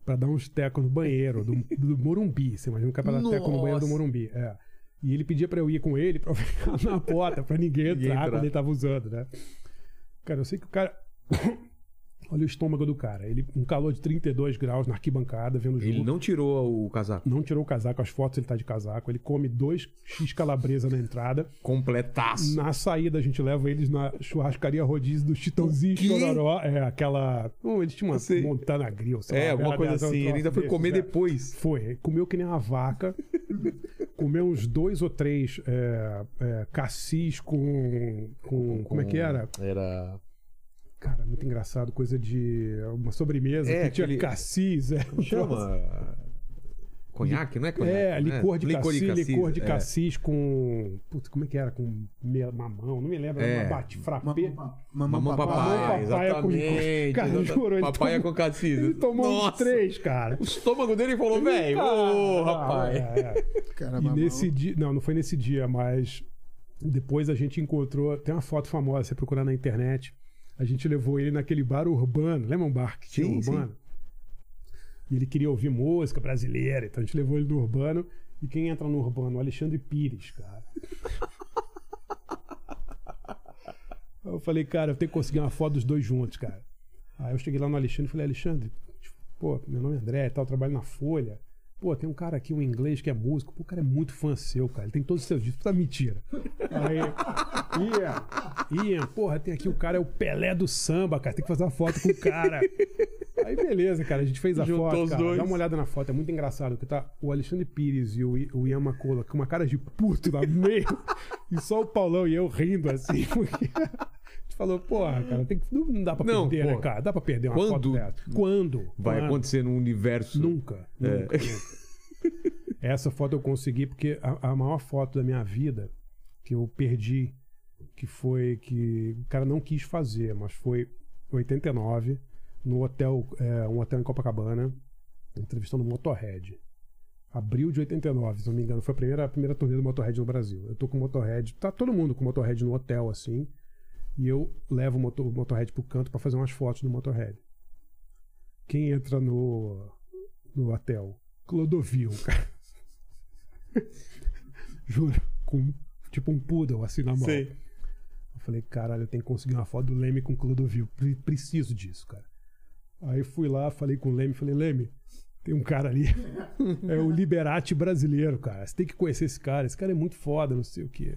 pra 0.04 0.16
dar 0.16 0.26
uns 0.26 0.48
tecos 0.48 0.82
no 0.82 0.90
banheiro 0.90 1.44
do, 1.44 1.54
do 1.78 1.96
Morumbi. 1.96 2.58
Você 2.58 2.68
imagina 2.68 2.88
um 2.90 2.92
cara 2.92 3.10
pra 3.10 3.20
dar 3.20 3.30
teco 3.30 3.50
no 3.50 3.60
banheiro 3.60 3.80
do. 3.80 3.86
Morumbi. 3.86 4.30
É. 4.34 4.56
E 5.02 5.14
ele 5.14 5.24
pedia 5.24 5.48
pra 5.48 5.60
eu 5.60 5.70
ir 5.70 5.78
com 5.80 5.96
ele 5.96 6.18
pra 6.18 6.34
ficar 6.34 6.82
na 6.82 7.00
porta, 7.00 7.42
pra 7.42 7.56
ninguém 7.56 7.86
entrar 7.86 7.94
Ninguém 7.96 8.10
entrar. 8.12 8.30
quando 8.30 8.42
ele 8.44 8.50
tava 8.50 8.68
usando, 8.68 9.08
né? 9.08 9.26
Cara, 10.24 10.40
eu 10.40 10.44
sei 10.44 10.58
que 10.58 10.66
o 10.66 10.68
cara. 10.68 10.94
Olha 12.30 12.42
o 12.42 12.46
estômago 12.46 12.86
do 12.86 12.94
cara. 12.94 13.26
Ele, 13.28 13.46
um 13.56 13.64
calor 13.64 13.92
de 13.92 14.00
32 14.00 14.56
graus 14.56 14.86
na 14.86 14.94
arquibancada, 14.94 15.58
vendo 15.58 15.76
o 15.76 15.80
jogo. 15.80 15.92
Ele 15.92 16.04
não 16.04 16.18
tirou 16.18 16.86
o 16.86 16.90
casaco. 16.90 17.28
Não 17.28 17.42
tirou 17.42 17.62
o 17.62 17.66
casaco, 17.66 18.00
as 18.00 18.08
fotos 18.08 18.38
ele 18.38 18.46
tá 18.46 18.56
de 18.56 18.64
casaco. 18.64 19.10
Ele 19.10 19.18
come 19.18 19.48
dois 19.48 19.88
X 20.04 20.32
calabresa 20.32 20.88
na 20.88 20.98
entrada. 20.98 21.46
Completaço. 21.62 22.56
Na 22.56 22.72
saída, 22.72 23.18
a 23.18 23.22
gente 23.22 23.42
leva 23.42 23.70
eles 23.70 23.88
na 23.88 24.12
churrascaria 24.20 24.84
rodízio 24.84 25.26
do 25.26 25.34
Chitãozinho 25.34 25.96
Chororó. 25.96 26.60
É, 26.60 26.80
aquela. 26.84 27.50
Não, 27.62 27.82
eles 27.82 27.94
tinham 27.94 28.12
uma 28.12 28.18
Sei. 28.18 28.42
Montana 28.42 28.88
Grill, 28.90 29.22
sei 29.22 29.38
É, 29.38 29.50
alguma 29.50 29.70
uma 29.70 29.76
coisa 29.76 29.94
assim. 29.94 30.26
um 30.26 30.28
Ele 30.28 30.32
ainda 30.38 30.52
foi 30.52 30.62
troço 30.62 30.76
comer 30.76 30.92
desses, 30.92 31.04
é. 31.04 31.06
depois. 31.06 31.54
Foi. 31.54 31.98
Comeu 32.02 32.26
que 32.26 32.36
nem 32.36 32.46
uma 32.46 32.58
vaca. 32.58 33.14
comeu 34.16 34.46
uns 34.46 34.66
dois 34.66 35.00
ou 35.00 35.08
três 35.08 35.60
é, 35.66 36.24
é, 36.40 36.66
cassis 36.70 37.40
com, 37.40 38.28
com. 38.42 38.84
Como 38.84 39.00
é 39.00 39.04
que 39.04 39.16
era? 39.16 39.48
Era. 39.58 40.20
Cara, 41.00 41.24
muito 41.24 41.44
engraçado. 41.44 41.90
Coisa 41.92 42.18
de. 42.18 42.74
Uma 42.94 43.10
sobremesa 43.10 43.70
É, 43.72 43.84
que 43.84 43.96
tinha 43.96 44.04
aquele- 44.04 44.20
cassis. 44.20 44.92
É, 44.92 45.00
chama? 45.22 46.16
Conhaque, 47.12 47.58
não 47.58 47.68
é 47.68 47.72
conhaque? 47.72 47.96
É, 47.96 48.10
né? 48.12 48.20
licor 48.20 48.58
de 48.58 48.66
cassis, 48.72 49.28
licor 49.28 49.50
de 49.52 49.60
é. 49.60 49.64
cassis 49.64 50.16
com. 50.16 50.98
Putz, 51.10 51.28
como 51.28 51.44
é 51.44 51.48
que 51.48 51.58
era? 51.58 51.70
Com 51.70 52.06
mamão, 52.22 53.00
não 53.00 53.08
me 53.08 53.18
lembro. 53.18 53.42
É. 53.42 53.50
Era 53.56 53.62
uma 53.64 53.76
bate, 53.76 53.98
frappé. 53.98 54.24
Mamão 54.94 55.20
Mamão 55.20 55.36
papai, 55.36 56.06
papai 56.06 56.42
com 56.42 56.50
licor. 56.50 56.68
exatamente. 56.70 57.12
Cara, 57.14 57.44
juro, 57.44 57.80
Papai 57.80 58.14
é 58.14 58.18
tomou- 58.18 58.32
com 58.32 58.36
cassis. 58.36 58.78
Ele 58.78 58.94
tomou 58.94 59.26
uns 59.26 59.44
Nossa, 59.44 59.64
três, 59.64 59.98
cara. 59.98 60.38
O 60.40 60.44
estômago 60.44 60.94
dele 60.96 61.16
falou, 61.16 61.42
velho, 61.42 61.78
ô, 61.78 62.44
Cara, 62.44 62.58
rapaz. 62.58 62.96
é, 62.96 63.00
é. 63.20 63.62
Cara, 63.74 63.98
E 63.98 64.02
mamão. 64.02 64.16
nesse 64.16 64.50
dia. 64.50 64.74
Não, 64.78 64.92
não 64.94 65.00
foi 65.00 65.12
nesse 65.14 65.36
dia, 65.36 65.66
mas 65.68 66.24
depois 66.80 67.28
a 67.28 67.34
gente 67.34 67.60
encontrou. 67.60 68.16
Tem 68.16 68.34
uma 68.34 68.40
foto 68.40 68.68
famosa, 68.68 69.04
você 69.08 69.14
procurar 69.14 69.44
na 69.44 69.52
internet. 69.52 70.14
A 70.60 70.64
gente 70.66 70.86
levou 70.86 71.18
ele 71.18 71.30
naquele 71.30 71.64
bar 71.64 71.88
urbano. 71.88 72.46
Lembra 72.46 72.66
um 72.66 72.70
bar 72.70 73.00
que 73.00 73.08
tinha 73.08 73.26
Sim, 73.26 73.40
sim. 73.40 73.50
urbano? 73.50 73.74
E 75.10 75.16
ele 75.16 75.24
queria 75.24 75.48
ouvir 75.48 75.70
música 75.70 76.20
brasileira, 76.20 76.84
então 76.84 77.02
a 77.02 77.06
gente 77.06 77.16
levou 77.16 77.38
ele 77.38 77.48
no 77.48 77.56
urbano. 77.56 78.06
E 78.42 78.46
quem 78.46 78.68
entra 78.68 78.86
no 78.86 78.98
urbano? 78.98 79.38
O 79.38 79.40
Alexandre 79.40 79.78
Pires, 79.78 80.32
cara. 80.32 80.62
Eu 84.22 84.38
falei, 84.38 84.66
cara, 84.66 84.92
eu 84.92 84.96
tenho 84.96 85.08
que 85.08 85.14
conseguir 85.14 85.40
uma 85.40 85.48
foto 85.48 85.72
dos 85.72 85.84
dois 85.84 86.04
juntos, 86.04 86.36
cara. 86.36 86.62
Aí 87.18 87.32
eu 87.32 87.38
cheguei 87.38 87.58
lá 87.58 87.68
no 87.68 87.74
Alexandre 87.76 88.04
e 88.04 88.10
falei, 88.10 88.26
Alexandre, 88.26 88.70
pô, 89.38 89.58
meu 89.66 89.80
nome 89.80 89.96
é 89.96 89.98
André 89.98 90.26
e 90.26 90.30
tal, 90.30 90.42
eu 90.44 90.46
trabalho 90.46 90.74
na 90.74 90.82
Folha. 90.82 91.40
Pô, 91.80 91.96
tem 91.96 92.08
um 92.08 92.12
cara 92.12 92.36
aqui, 92.36 92.52
um 92.52 92.60
inglês, 92.60 93.00
que 93.00 93.08
é 93.08 93.14
músico. 93.14 93.54
Pô, 93.54 93.62
o 93.62 93.64
cara 93.64 93.80
é 93.80 93.84
muito 93.84 94.12
fã 94.12 94.36
seu, 94.36 94.68
cara. 94.68 94.84
Ele 94.84 94.92
tem 94.92 95.02
todos 95.02 95.22
os 95.22 95.28
seus 95.28 95.42
discos. 95.42 95.62
Tá 95.62 95.72
mentira. 95.72 96.22
Aí, 96.70 96.98
Ian, 97.80 98.84
Ian, 98.84 99.06
porra, 99.06 99.40
tem 99.40 99.54
aqui 99.54 99.68
o 99.68 99.74
cara, 99.74 99.96
é 99.96 100.00
o 100.00 100.04
Pelé 100.04 100.54
do 100.54 100.68
samba, 100.68 101.18
cara. 101.18 101.34
Tem 101.34 101.42
que 101.42 101.48
fazer 101.48 101.64
uma 101.64 101.70
foto 101.70 101.98
com 102.00 102.08
o 102.10 102.16
cara. 102.16 102.60
Aí, 103.46 103.56
beleza, 103.56 104.04
cara. 104.04 104.20
A 104.20 104.24
gente 104.26 104.38
fez 104.38 104.58
a 104.60 104.64
Juntou 104.64 104.90
foto, 104.90 105.08
cara. 105.08 105.22
dois. 105.22 105.38
Dá 105.38 105.44
uma 105.44 105.54
olhada 105.54 105.74
na 105.76 105.86
foto. 105.86 106.10
É 106.10 106.12
muito 106.12 106.30
engraçado, 106.30 106.72
porque 106.72 106.84
tá 106.84 107.10
o 107.20 107.32
Alexandre 107.32 107.64
Pires 107.64 108.14
e 108.14 108.24
o, 108.24 108.34
o 108.52 108.68
Ian 108.68 108.80
Macola 108.80 109.24
com 109.24 109.38
uma 109.38 109.46
cara 109.46 109.66
de 109.66 109.78
puto 109.78 110.30
lá 110.34 110.42
no 110.42 110.68
meio. 110.68 110.86
e 111.50 111.58
só 111.62 111.80
o 111.80 111.86
Paulão 111.86 112.28
e 112.28 112.34
eu 112.34 112.46
rindo, 112.46 112.90
assim. 112.90 113.24
Porque... 113.24 113.70
Gente 114.50 114.56
falou, 114.56 114.80
porra, 114.80 115.22
cara, 115.22 115.44
tem 115.44 115.58
que... 115.58 115.66
não 115.72 116.02
dá 116.02 116.16
pra 116.16 116.26
Não, 116.26 116.48
perder, 116.48 116.66
né, 116.66 116.74
pô. 116.74 116.80
cara? 116.80 117.00
Dá 117.00 117.12
pra 117.12 117.22
perder 117.22 117.48
uma 117.48 117.54
Quando 117.56 117.70
foto 117.70 117.92
dessa. 117.92 118.30
Quando? 118.34 118.92
Vai 118.98 119.18
Quando? 119.20 119.26
acontecer 119.26 119.62
no 119.62 119.74
universo. 119.76 120.42
Nunca, 120.42 120.88
É. 121.00 121.18
nunca, 121.20 121.38
nunca. 121.38 121.80
Essa 122.82 123.10
foto 123.10 123.34
eu 123.34 123.40
consegui 123.40 123.86
porque 123.86 124.18
a, 124.22 124.50
a 124.50 124.56
maior 124.56 124.78
foto 124.78 125.18
da 125.18 125.24
minha 125.24 125.42
vida 125.44 125.90
que 126.42 126.54
eu 126.54 126.66
perdi, 126.76 127.32
que 127.94 128.06
foi 128.06 128.56
que 128.56 129.16
o 129.20 129.24
cara 129.28 129.44
não 129.44 129.60
quis 129.60 129.82
fazer, 129.82 130.34
mas 130.34 130.52
foi 130.52 130.88
em 131.32 131.36
89, 131.36 132.18
no 132.64 132.82
hotel, 132.82 133.26
é, 133.38 133.68
um 133.68 133.78
hotel 133.80 134.00
em 134.00 134.02
Copacabana, 134.02 134.72
entrevistando 135.38 135.84
o 135.84 135.86
Motorhead. 135.86 136.58
Abril 137.32 137.70
de 137.70 137.80
89, 137.80 138.40
se 138.42 138.48
não 138.48 138.54
me 138.56 138.62
engano, 138.62 138.82
foi 138.82 138.92
a 138.92 138.96
primeira, 138.96 139.24
a 139.24 139.28
primeira 139.28 139.54
turnê 139.54 139.76
do 139.76 139.82
Motorhead 139.82 140.18
no 140.18 140.24
Brasil. 140.24 140.64
Eu 140.68 140.74
tô 140.74 140.88
com 140.88 140.96
o 140.96 141.00
Motorhead, 141.00 141.54
tá 141.54 141.70
todo 141.70 141.92
mundo 141.92 142.14
com 142.14 142.22
o 142.22 142.24
Motorhead 142.24 142.64
no 142.64 142.74
hotel 142.74 143.08
assim, 143.08 143.46
e 144.16 144.26
eu 144.28 144.54
levo 144.70 144.98
o, 144.98 145.00
motor, 145.00 145.26
o 145.26 145.32
Motorhead 145.32 145.72
pro 145.72 145.82
canto 145.82 146.10
pra 146.10 146.20
fazer 146.20 146.36
umas 146.36 146.50
fotos 146.50 146.82
do 146.82 146.90
Motorhead. 146.90 147.38
Quem 148.66 148.90
entra 148.90 149.20
no, 149.20 149.90
no 150.54 150.72
hotel? 150.72 151.20
Clodovil, 151.46 152.10
cara. 152.24 152.48
Juro, 154.86 155.20
com 155.44 155.72
tipo 156.10 156.30
um 156.30 156.38
poodle 156.38 156.84
assim 156.84 157.02
na 157.02 157.12
mão. 157.16 157.24
Sei. 157.24 157.50
Eu 158.34 158.40
falei, 158.40 158.62
caralho, 158.62 159.02
eu 159.02 159.06
tenho 159.06 159.22
que 159.22 159.26
conseguir 159.28 159.54
uma 159.54 159.64
foto 159.64 159.86
do 159.86 159.94
Leme 159.94 160.22
com 160.22 160.36
Clodovil. 160.36 160.86
Pre- 160.96 161.16
Preciso 161.16 161.74
disso, 161.74 162.06
cara. 162.06 162.24
Aí 163.02 163.22
fui 163.24 163.48
lá, 163.48 163.70
falei 163.70 163.96
com 163.96 164.10
o 164.10 164.14
Leme, 164.14 164.34
falei, 164.34 164.54
Leme, 164.54 164.92
tem 165.42 165.54
um 165.54 165.62
cara 165.62 165.88
ali, 165.88 166.04
é 166.88 166.98
o 166.98 167.10
Liberati 167.10 167.74
brasileiro, 167.74 168.38
cara. 168.38 168.66
Você 168.66 168.76
tem 168.76 168.86
que 168.86 168.94
conhecer 168.94 169.24
esse 169.24 169.40
cara, 169.40 169.66
esse 169.66 169.76
cara 169.76 169.92
é 169.92 169.94
muito 169.94 170.16
foda, 170.16 170.54
não 170.54 170.64
sei 170.64 170.84
o 170.84 170.88
quê. 170.88 171.16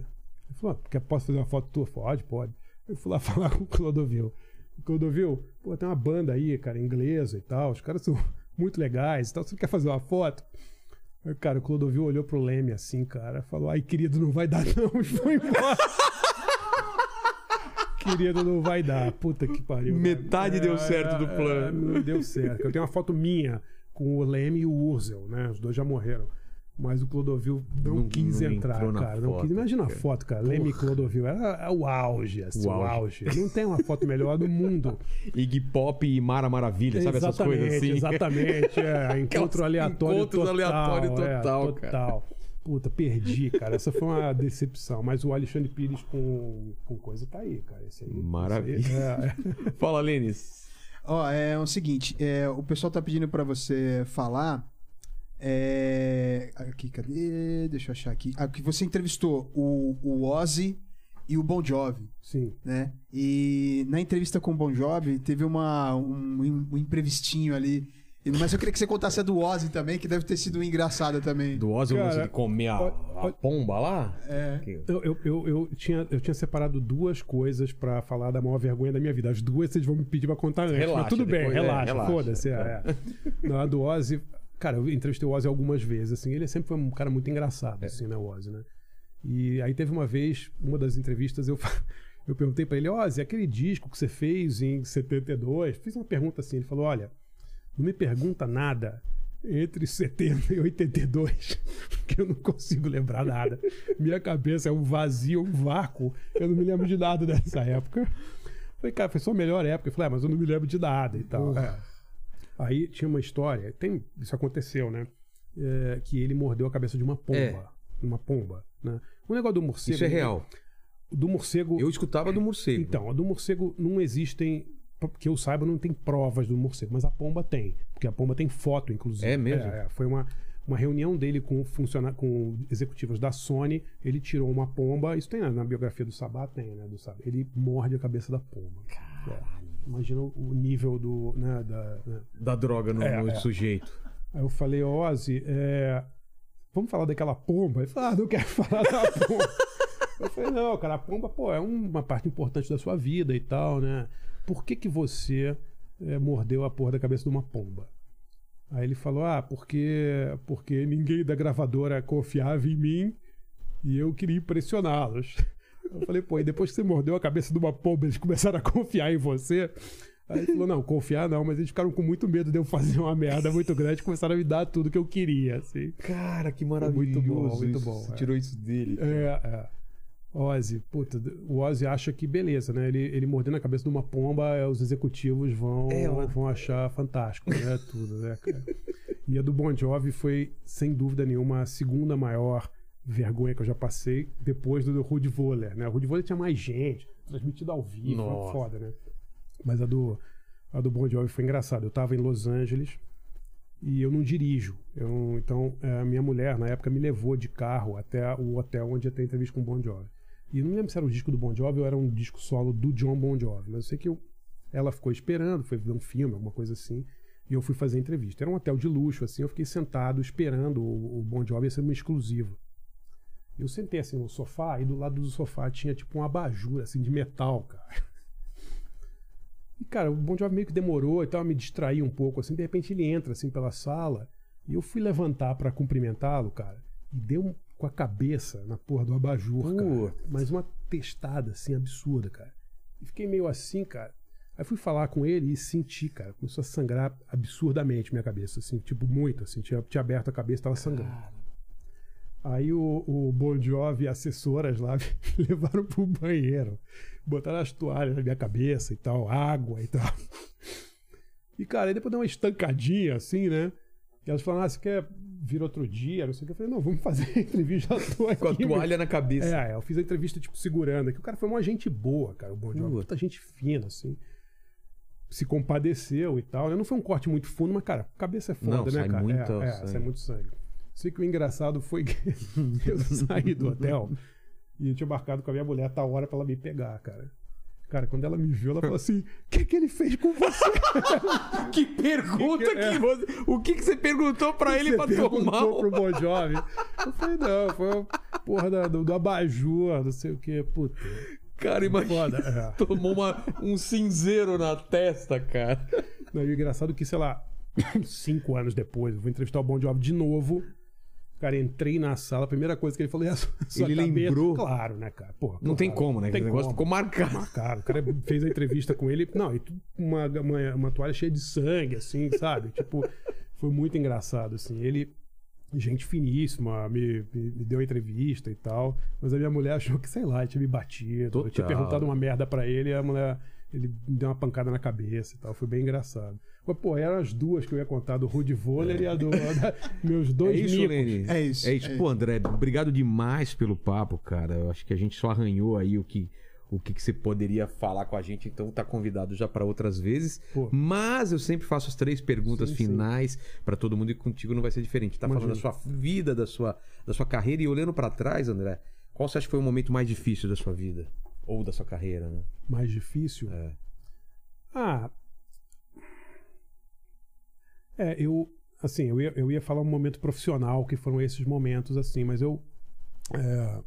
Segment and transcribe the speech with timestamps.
[0.50, 1.86] Ele falou, ah, quer, posso fazer uma foto tua?
[1.86, 2.54] Pode, pode.
[2.88, 4.34] Eu fui lá falar com o Clodovil.
[4.78, 8.18] O Clodovil, pô, tem uma banda aí, cara, inglesa e tal, os caras são
[8.58, 10.44] muito legais e tal, você quer fazer uma foto?
[11.26, 14.66] Aí, cara, o Clodovil olhou pro Leme assim, cara, falou, ai, querido, não vai dar
[14.76, 15.78] não, e foi embora.
[18.00, 19.14] Querido, não vai dar.
[19.14, 19.95] Puta que pariu.
[19.95, 21.94] Metade deu certo do plano.
[21.94, 22.66] Não deu certo.
[22.66, 23.62] Eu tenho uma foto minha
[23.94, 25.50] com o Leme e o Urzel, né?
[25.50, 26.28] Os dois já morreram.
[26.77, 29.22] Mas o Clodovil não, Não- quis não entrar, cara.
[29.22, 29.52] Não foto, quis.
[29.52, 30.00] Imagina a cara.
[30.00, 30.42] foto, cara.
[30.42, 31.27] Leme e Clodovil.
[31.27, 33.26] Era, era o auge, assim, O o auge.
[33.27, 33.40] auge.
[33.40, 34.98] Não tem uma foto melhor do mundo.
[35.35, 37.92] Iggy Pop e Mara Maravilha, sabe essas coisas assim?
[37.92, 39.18] Exatamente, é.
[39.22, 40.53] Encontro aleatório encontros total.
[40.53, 41.92] aleatório é, total, cara.
[41.92, 42.30] total.
[42.64, 43.76] Puta, perdi, cara.
[43.76, 45.03] Essa foi uma decepção.
[45.03, 47.84] Mas o Alexandre Pires com, com coisa tá aí, cara.
[47.85, 48.77] Esse aí, Maravilha.
[48.77, 49.35] esse aí, é,
[49.68, 49.72] é.
[49.77, 50.64] Fala, Lênis.
[51.06, 54.66] Ó, é o seguinte, é, o pessoal tá pedindo pra você falar.
[55.46, 57.68] É, aqui, cadê?
[57.68, 58.32] Deixa eu achar aqui.
[58.38, 60.80] Ah, que você entrevistou o, o Ozzy
[61.28, 62.54] e o Bon Jovi, Sim.
[62.64, 62.94] né?
[63.12, 67.90] E na entrevista com o Bon Jovi teve uma, um, um imprevistinho ali.
[68.40, 71.20] Mas eu queria que você contasse a do Ozzy também, que deve ter sido engraçada
[71.20, 71.58] também.
[71.58, 74.18] Do Ozzy, Cara, de comer a, a pomba lá?
[74.30, 74.62] É.
[74.88, 78.94] Eu, eu, eu, eu tinha, eu tinha separado duas coisas pra falar da maior vergonha
[78.94, 79.30] da minha vida.
[79.30, 80.78] As duas vocês vão me pedir pra contar antes.
[80.78, 82.12] Relaxa, mas tudo bem, é, relaxa, relaxa.
[82.12, 82.50] foda-se.
[82.50, 82.96] É, é.
[83.46, 84.22] Na do Ozzy,
[84.64, 87.83] cara, eu entrevistei o Ozzy algumas vezes, assim, ele sempre foi um cara muito engraçado,
[87.83, 88.64] assim, né, o Ozzy, né?
[89.22, 91.59] E aí teve uma vez, uma das entrevistas, eu,
[92.25, 96.40] eu perguntei pra ele, Ozzy, aquele disco que você fez em 72, fiz uma pergunta
[96.40, 97.11] assim, ele falou, olha,
[97.77, 99.03] não me pergunta nada
[99.43, 101.59] entre 70 e 82,
[101.92, 103.59] porque eu não consigo lembrar nada.
[104.00, 106.14] Minha cabeça é um vazio, um vácuo.
[106.33, 108.09] Eu não me lembro de nada dessa época.
[108.77, 109.90] Falei, cara, foi sua melhor época.
[109.90, 111.58] Eu falei, ah, mas eu não me lembro de nada e tal.
[111.58, 111.77] É.
[112.64, 115.08] Aí tinha uma história, tem, isso aconteceu, né?
[115.58, 117.38] É, que ele mordeu a cabeça de uma pomba.
[117.38, 118.06] É.
[118.06, 119.00] Uma pomba, né?
[119.27, 119.95] O negócio do morcego.
[119.95, 120.45] Isso é real.
[121.11, 121.80] Do morcego.
[121.80, 122.82] Eu escutava do morcego.
[122.82, 124.66] Então, a do morcego não existem,
[125.19, 128.33] que eu saiba, não tem provas do morcego, mas a pomba tem, porque a pomba
[128.33, 129.27] tem foto, inclusive.
[129.27, 129.72] É mesmo?
[129.72, 129.90] É, é.
[129.90, 130.25] foi uma,
[130.67, 135.42] uma reunião dele com funcionar com executivos da Sony, ele tirou uma pomba, isso tem
[135.42, 137.17] na, na biografia do Sabá, tem, né, do Sabá.
[137.25, 138.82] Ele morde a cabeça da pomba.
[139.86, 141.34] Imagina o nível do.
[141.38, 142.22] Né, da, né.
[142.40, 143.36] Da droga no, É, no é.
[143.36, 143.92] sujeito.
[144.34, 146.03] Aí eu falei, Ozzy, é,
[146.74, 147.82] vamos falar daquela pomba?
[147.82, 149.50] Ele falou, ah, não quero falar da pomba.
[150.20, 153.40] eu falei, não, cara, a pomba, pô, é uma parte importante da sua vida e
[153.40, 154.08] tal, né?
[154.45, 155.56] Por que que você
[156.02, 157.88] é, mordeu a porra da cabeça de uma pomba?
[158.72, 163.16] Aí ele falou, ah, porque, porque ninguém da gravadora confiava em mim
[163.84, 165.36] e eu queria impressioná-los.
[165.92, 168.58] Eu falei, pô, e depois que você mordeu a cabeça de uma pomba, eles começaram
[168.58, 169.70] a confiar em você?
[170.28, 173.00] Aí ele falou, não, confiar não, mas eles ficaram com muito medo de eu fazer
[173.00, 175.92] uma merda muito grande e começaram a me dar tudo que eu queria, assim.
[175.98, 178.16] Cara, que Muito bom, muito bom, Você é.
[178.16, 178.98] tirou isso dele.
[179.00, 179.68] É, é.
[180.34, 182.88] Ozzy, puta, o Ozzy acha que beleza, né?
[182.88, 186.90] Ele, ele mordendo a cabeça de uma pomba, é, os executivos vão, É, vão achar
[186.90, 187.80] fantástico, né?
[187.92, 188.64] Tudo, né, cara?
[189.28, 192.68] E a do Bon Jovi foi, sem dúvida nenhuma, a segunda maior
[193.06, 195.88] vergonha que eu já passei depois do Rude Voller, né?
[195.88, 198.51] O Rude Voller tinha mais gente, transmitido ao vivo, foi Nossa.
[198.53, 198.93] foda, né?
[199.64, 200.17] Mas a do,
[200.72, 201.85] a do Bon Jovi foi engraçada.
[201.85, 202.98] Eu tava em Los Angeles
[203.82, 204.77] e eu não dirijo.
[204.95, 208.57] Eu não- então, é, a minha mulher, na época, me levou de carro até o
[208.57, 210.07] hotel onde ia ter entrevista com o Bon Jovi.
[210.51, 212.40] E eu não lembro se era o disco do Bon Jovi ou era um disco
[212.40, 213.69] solo do John Bon Jovi.
[213.72, 214.22] Mas eu sei que eu-
[214.72, 217.06] ela ficou esperando, foi ver um filme, alguma coisa assim.
[217.49, 218.43] E eu fui fazer a entrevista.
[218.43, 219.41] Era um hotel de luxo, assim.
[219.41, 222.56] Eu fiquei sentado esperando o, o Bon Jovi ia ser uma exclusiva.
[223.57, 227.01] Eu sentei assim no sofá e do lado do sofá tinha tipo um abajur assim
[227.01, 228.03] de metal, cara.
[229.80, 232.56] E cara, o Bon Jovi meio que demorou e tal, me distraí um pouco assim,
[232.56, 234.30] de repente ele entra assim pela sala
[234.67, 239.14] e eu fui levantar pra cumprimentá-lo, cara, e deu com a cabeça na porra do
[239.14, 239.90] abajur, cara.
[240.30, 242.53] Mas uma testada assim absurda, cara.
[243.01, 244.14] E fiquei meio assim, cara.
[244.57, 248.77] Aí fui falar com ele e senti, cara, começou a sangrar absurdamente minha cabeça, assim,
[248.80, 251.11] tipo muito, assim, tinha, tinha aberto a cabeça, tava sangrando.
[252.44, 254.98] Aí o, o Bon Jovi e assessoras lá
[255.38, 256.78] levaram pro banheiro.
[257.26, 260.14] Botaram as toalhas na minha cabeça e tal, água e tal.
[261.58, 263.72] E, cara, aí depois deu uma estancadinha assim, né?
[264.26, 265.08] E elas falaram, ah, você quer
[265.42, 266.26] vir outro dia?
[266.26, 266.52] Não sei o que.
[266.52, 268.42] Eu falei, não, vamos fazer a entrevista, já tô aqui.
[268.42, 269.56] Com a toalha na cabeça.
[269.56, 271.20] É, eu fiz a entrevista, tipo, segurando aqui.
[271.20, 272.84] O cara foi uma gente boa, cara, o Bon Jovi.
[272.84, 272.94] Puta.
[272.96, 274.18] Muita gente fina, assim.
[275.30, 276.70] Se compadeceu e tal.
[276.76, 279.24] Não foi um corte muito fundo, mas, cara, cabeça é foda, Não, né, sai cara?
[279.24, 280.50] muito é, é, sai muito sangue.
[280.94, 282.16] Sei que o engraçado foi que
[282.88, 284.12] eu saí do hotel
[284.80, 286.98] e eu tinha marcado com a minha mulher a tal hora pra ela me pegar,
[287.00, 287.32] cara.
[287.90, 290.64] Cara, quando ela me viu, ela falou assim: O que, que ele fez com você?
[291.72, 292.98] Que pergunta que, é?
[293.00, 293.26] você.
[293.46, 295.66] O que, que você perguntou pra ele pra tomar?
[295.66, 296.56] pro Bon Jovi?
[297.06, 297.90] Eu falei: Não, foi
[298.32, 300.64] a porra da- do, do abajur, não sei o que.
[300.64, 300.96] Puta.
[301.58, 302.16] Cara, imagina.
[302.16, 302.72] Foda, é.
[302.84, 305.80] Tomou uma- um cinzeiro na testa, cara.
[306.34, 307.44] Não, e o engraçado é que, sei lá,
[308.06, 310.64] cinco anos depois, eu vou entrevistar o Bon Jovi de novo.
[311.44, 314.30] Cara, entrei na sala, a primeira coisa que ele falou é a sua, Ele cabeça.
[314.30, 314.54] lembrou?
[314.56, 315.34] Claro, né, cara?
[315.38, 316.32] Porra, Não tem como, né?
[316.32, 316.74] Tem Esse negócio como.
[316.74, 317.34] ficou marcado.
[317.34, 317.82] Marcado.
[317.82, 319.30] O cara fez a entrevista com ele.
[319.36, 319.62] Não, e
[319.98, 322.70] uma, uma, uma toalha cheia de sangue, assim, sabe?
[322.70, 323.06] Tipo,
[323.58, 324.82] foi muito engraçado, assim.
[324.82, 325.14] Ele,
[325.74, 328.98] gente finíssima, me, me, me deu a entrevista e tal.
[329.22, 331.40] Mas a minha mulher achou que, sei lá, tinha me batido.
[331.40, 331.68] Eu tinha Total.
[331.68, 333.38] perguntado uma merda pra ele e a mulher.
[333.74, 335.54] Ele me deu uma pancada na cabeça e tal.
[335.54, 336.40] Foi bem engraçado.
[336.66, 339.30] Mas, pô, eram as duas que eu ia contar, do Rude Voller e a do.
[339.30, 340.90] da- meus É dois isso, micos.
[340.90, 341.25] Lene?
[341.30, 341.92] É isso, É isso.
[341.92, 344.56] é Pô, André, obrigado demais pelo papo, cara.
[344.56, 346.30] Eu acho que a gente só arranhou aí o que,
[346.72, 350.00] o que, que você poderia falar com a gente, então tá convidado já pra outras
[350.00, 350.40] vezes.
[350.53, 350.69] Pô.
[350.72, 354.61] Mas eu sempre faço as três perguntas Sim, finais pra todo mundo e contigo não
[354.61, 355.19] vai ser diferente.
[355.19, 358.80] Tá falando da sua vida, da sua, da sua carreira e olhando pra trás, André,
[359.14, 361.08] qual você acha que foi o momento mais difícil da sua vida?
[361.45, 362.42] Ou da sua carreira, né?
[362.69, 363.51] Mais difícil?
[363.51, 363.72] É.
[364.74, 365.09] Ah.
[367.98, 368.50] É, eu.
[368.82, 372.42] Assim, eu ia, eu ia falar um momento profissional, que foram esses momentos, assim, mas
[372.42, 372.62] eu.
[373.34, 373.82] é,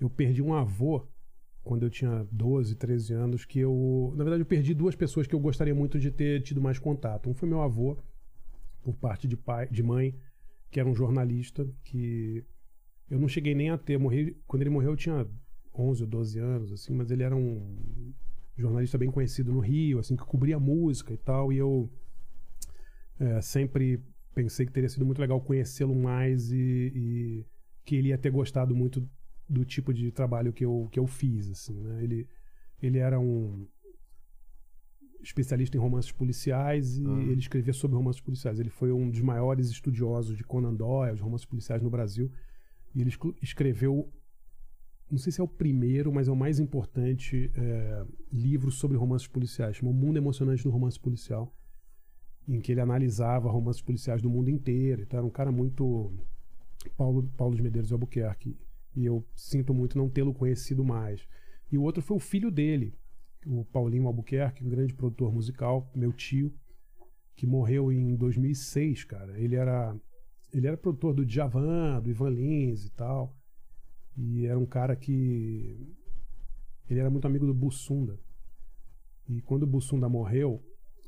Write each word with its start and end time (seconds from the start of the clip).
eu 0.00 0.08
perdi 0.08 0.40
um 0.40 0.54
avô 0.54 1.06
quando 1.62 1.82
eu 1.82 1.90
tinha 1.90 2.26
12, 2.32 2.74
13 2.76 3.12
anos, 3.12 3.44
que 3.44 3.58
eu. 3.58 4.12
Na 4.16 4.24
verdade, 4.24 4.42
eu 4.42 4.46
perdi 4.46 4.72
duas 4.74 4.94
pessoas 4.94 5.26
que 5.26 5.34
eu 5.34 5.40
gostaria 5.40 5.74
muito 5.74 5.98
de 5.98 6.10
ter 6.10 6.42
tido 6.42 6.60
mais 6.60 6.78
contato. 6.78 7.28
Um 7.28 7.34
foi 7.34 7.48
meu 7.48 7.60
avô, 7.60 7.98
por 8.82 8.94
parte 8.94 9.28
de 9.28 9.36
pai, 9.36 9.68
de 9.70 9.82
mãe, 9.82 10.14
que 10.70 10.80
era 10.80 10.88
um 10.88 10.94
jornalista, 10.94 11.68
que 11.84 12.44
eu 13.10 13.18
não 13.18 13.28
cheguei 13.28 13.54
nem 13.54 13.70
a 13.70 13.76
ter. 13.76 13.98
Morri, 13.98 14.36
quando 14.46 14.62
ele 14.62 14.70
morreu, 14.70 14.92
eu 14.92 14.96
tinha 14.96 15.26
11 15.74 16.02
ou 16.02 16.08
12 16.08 16.38
anos, 16.38 16.72
assim, 16.72 16.94
mas 16.94 17.10
ele 17.10 17.22
era 17.22 17.36
um 17.36 18.14
jornalista 18.56 18.98
bem 18.98 19.10
conhecido 19.10 19.52
no 19.52 19.60
Rio, 19.60 19.98
assim, 19.98 20.16
que 20.16 20.24
cobria 20.24 20.58
música 20.58 21.12
e 21.12 21.16
tal, 21.16 21.52
e 21.52 21.58
eu 21.58 21.90
é, 23.18 23.40
sempre 23.40 24.02
pensei 24.34 24.66
que 24.66 24.72
teria 24.72 24.88
sido 24.88 25.04
muito 25.04 25.20
legal 25.20 25.40
conhecê-lo 25.40 25.94
mais 25.94 26.50
e, 26.52 26.92
e 26.94 27.46
que 27.84 27.96
ele 27.96 28.08
ia 28.08 28.18
ter 28.18 28.30
gostado 28.30 28.74
muito 28.74 29.08
do 29.48 29.64
tipo 29.64 29.92
de 29.92 30.12
trabalho 30.12 30.52
que 30.52 30.64
eu, 30.64 30.88
que 30.92 30.98
eu 30.98 31.06
fiz, 31.06 31.50
assim, 31.50 31.80
né? 31.80 32.02
Ele, 32.04 32.28
ele 32.80 32.98
era 32.98 33.18
um 33.18 33.66
especialista 35.20 35.76
em 35.76 35.80
romances 35.80 36.12
policiais 36.12 36.98
e 36.98 37.04
Ah. 37.06 37.22
ele 37.22 37.40
escrevia 37.40 37.72
sobre 37.72 37.96
romances 37.96 38.20
policiais. 38.20 38.60
Ele 38.60 38.70
foi 38.70 38.92
um 38.92 39.10
dos 39.10 39.20
maiores 39.20 39.68
estudiosos 39.68 40.36
de 40.36 40.44
Conan 40.44 40.74
Doyle, 40.74 41.16
de 41.16 41.22
romances 41.22 41.46
policiais 41.46 41.82
no 41.82 41.90
Brasil, 41.90 42.30
e 42.94 43.00
ele 43.00 43.10
escreveu 43.42 44.12
não 45.10 45.16
sei 45.16 45.32
se 45.32 45.40
é 45.40 45.44
o 45.44 45.48
primeiro, 45.48 46.12
mas 46.12 46.28
é 46.28 46.30
o 46.30 46.36
mais 46.36 46.60
importante 46.60 47.50
é, 47.56 48.04
livro 48.30 48.70
sobre 48.70 48.94
romances 48.98 49.26
policiais. 49.26 49.76
Chama 49.76 49.90
O 49.90 49.94
Mundo 49.94 50.18
Emocionante 50.18 50.62
do 50.62 50.68
Romance 50.70 51.00
Policial, 51.00 51.50
em 52.48 52.60
que 52.60 52.72
ele 52.72 52.80
analisava 52.80 53.50
romances 53.50 53.82
policiais 53.82 54.22
do 54.22 54.30
mundo 54.30 54.48
inteiro. 54.48 55.02
Então 55.02 55.18
era 55.18 55.26
um 55.26 55.30
cara 55.30 55.52
muito. 55.52 56.10
Paulo, 56.96 57.28
Paulo 57.36 57.54
de 57.54 57.62
Medeiros 57.62 57.88
de 57.88 57.94
Albuquerque. 57.94 58.56
E 58.96 59.04
eu 59.04 59.24
sinto 59.34 59.74
muito 59.74 59.98
não 59.98 60.08
tê-lo 60.08 60.32
conhecido 60.32 60.84
mais. 60.84 61.28
E 61.70 61.76
o 61.76 61.82
outro 61.82 62.02
foi 62.02 62.16
o 62.16 62.20
filho 62.20 62.50
dele, 62.50 62.94
o 63.46 63.64
Paulinho 63.66 64.06
Albuquerque, 64.06 64.64
um 64.64 64.68
grande 64.68 64.94
produtor 64.94 65.32
musical, 65.32 65.90
meu 65.94 66.12
tio, 66.12 66.52
que 67.36 67.46
morreu 67.46 67.92
em 67.92 68.16
2006, 68.16 69.04
cara. 69.04 69.38
Ele 69.38 69.54
era 69.54 69.94
ele 70.52 70.66
era 70.66 70.78
produtor 70.78 71.14
do 71.14 71.26
Djavan, 71.26 72.00
do 72.00 72.08
Ivan 72.08 72.30
Lins 72.30 72.86
e 72.86 72.90
tal. 72.90 73.36
E 74.16 74.46
era 74.46 74.58
um 74.58 74.64
cara 74.64 74.96
que 74.96 75.94
ele 76.88 77.00
era 77.00 77.10
muito 77.10 77.26
amigo 77.26 77.46
do 77.46 77.52
Bussunda. 77.52 78.18
E 79.28 79.42
quando 79.42 79.64
o 79.64 79.66
Bussunda 79.66 80.08
morreu, 80.08 80.62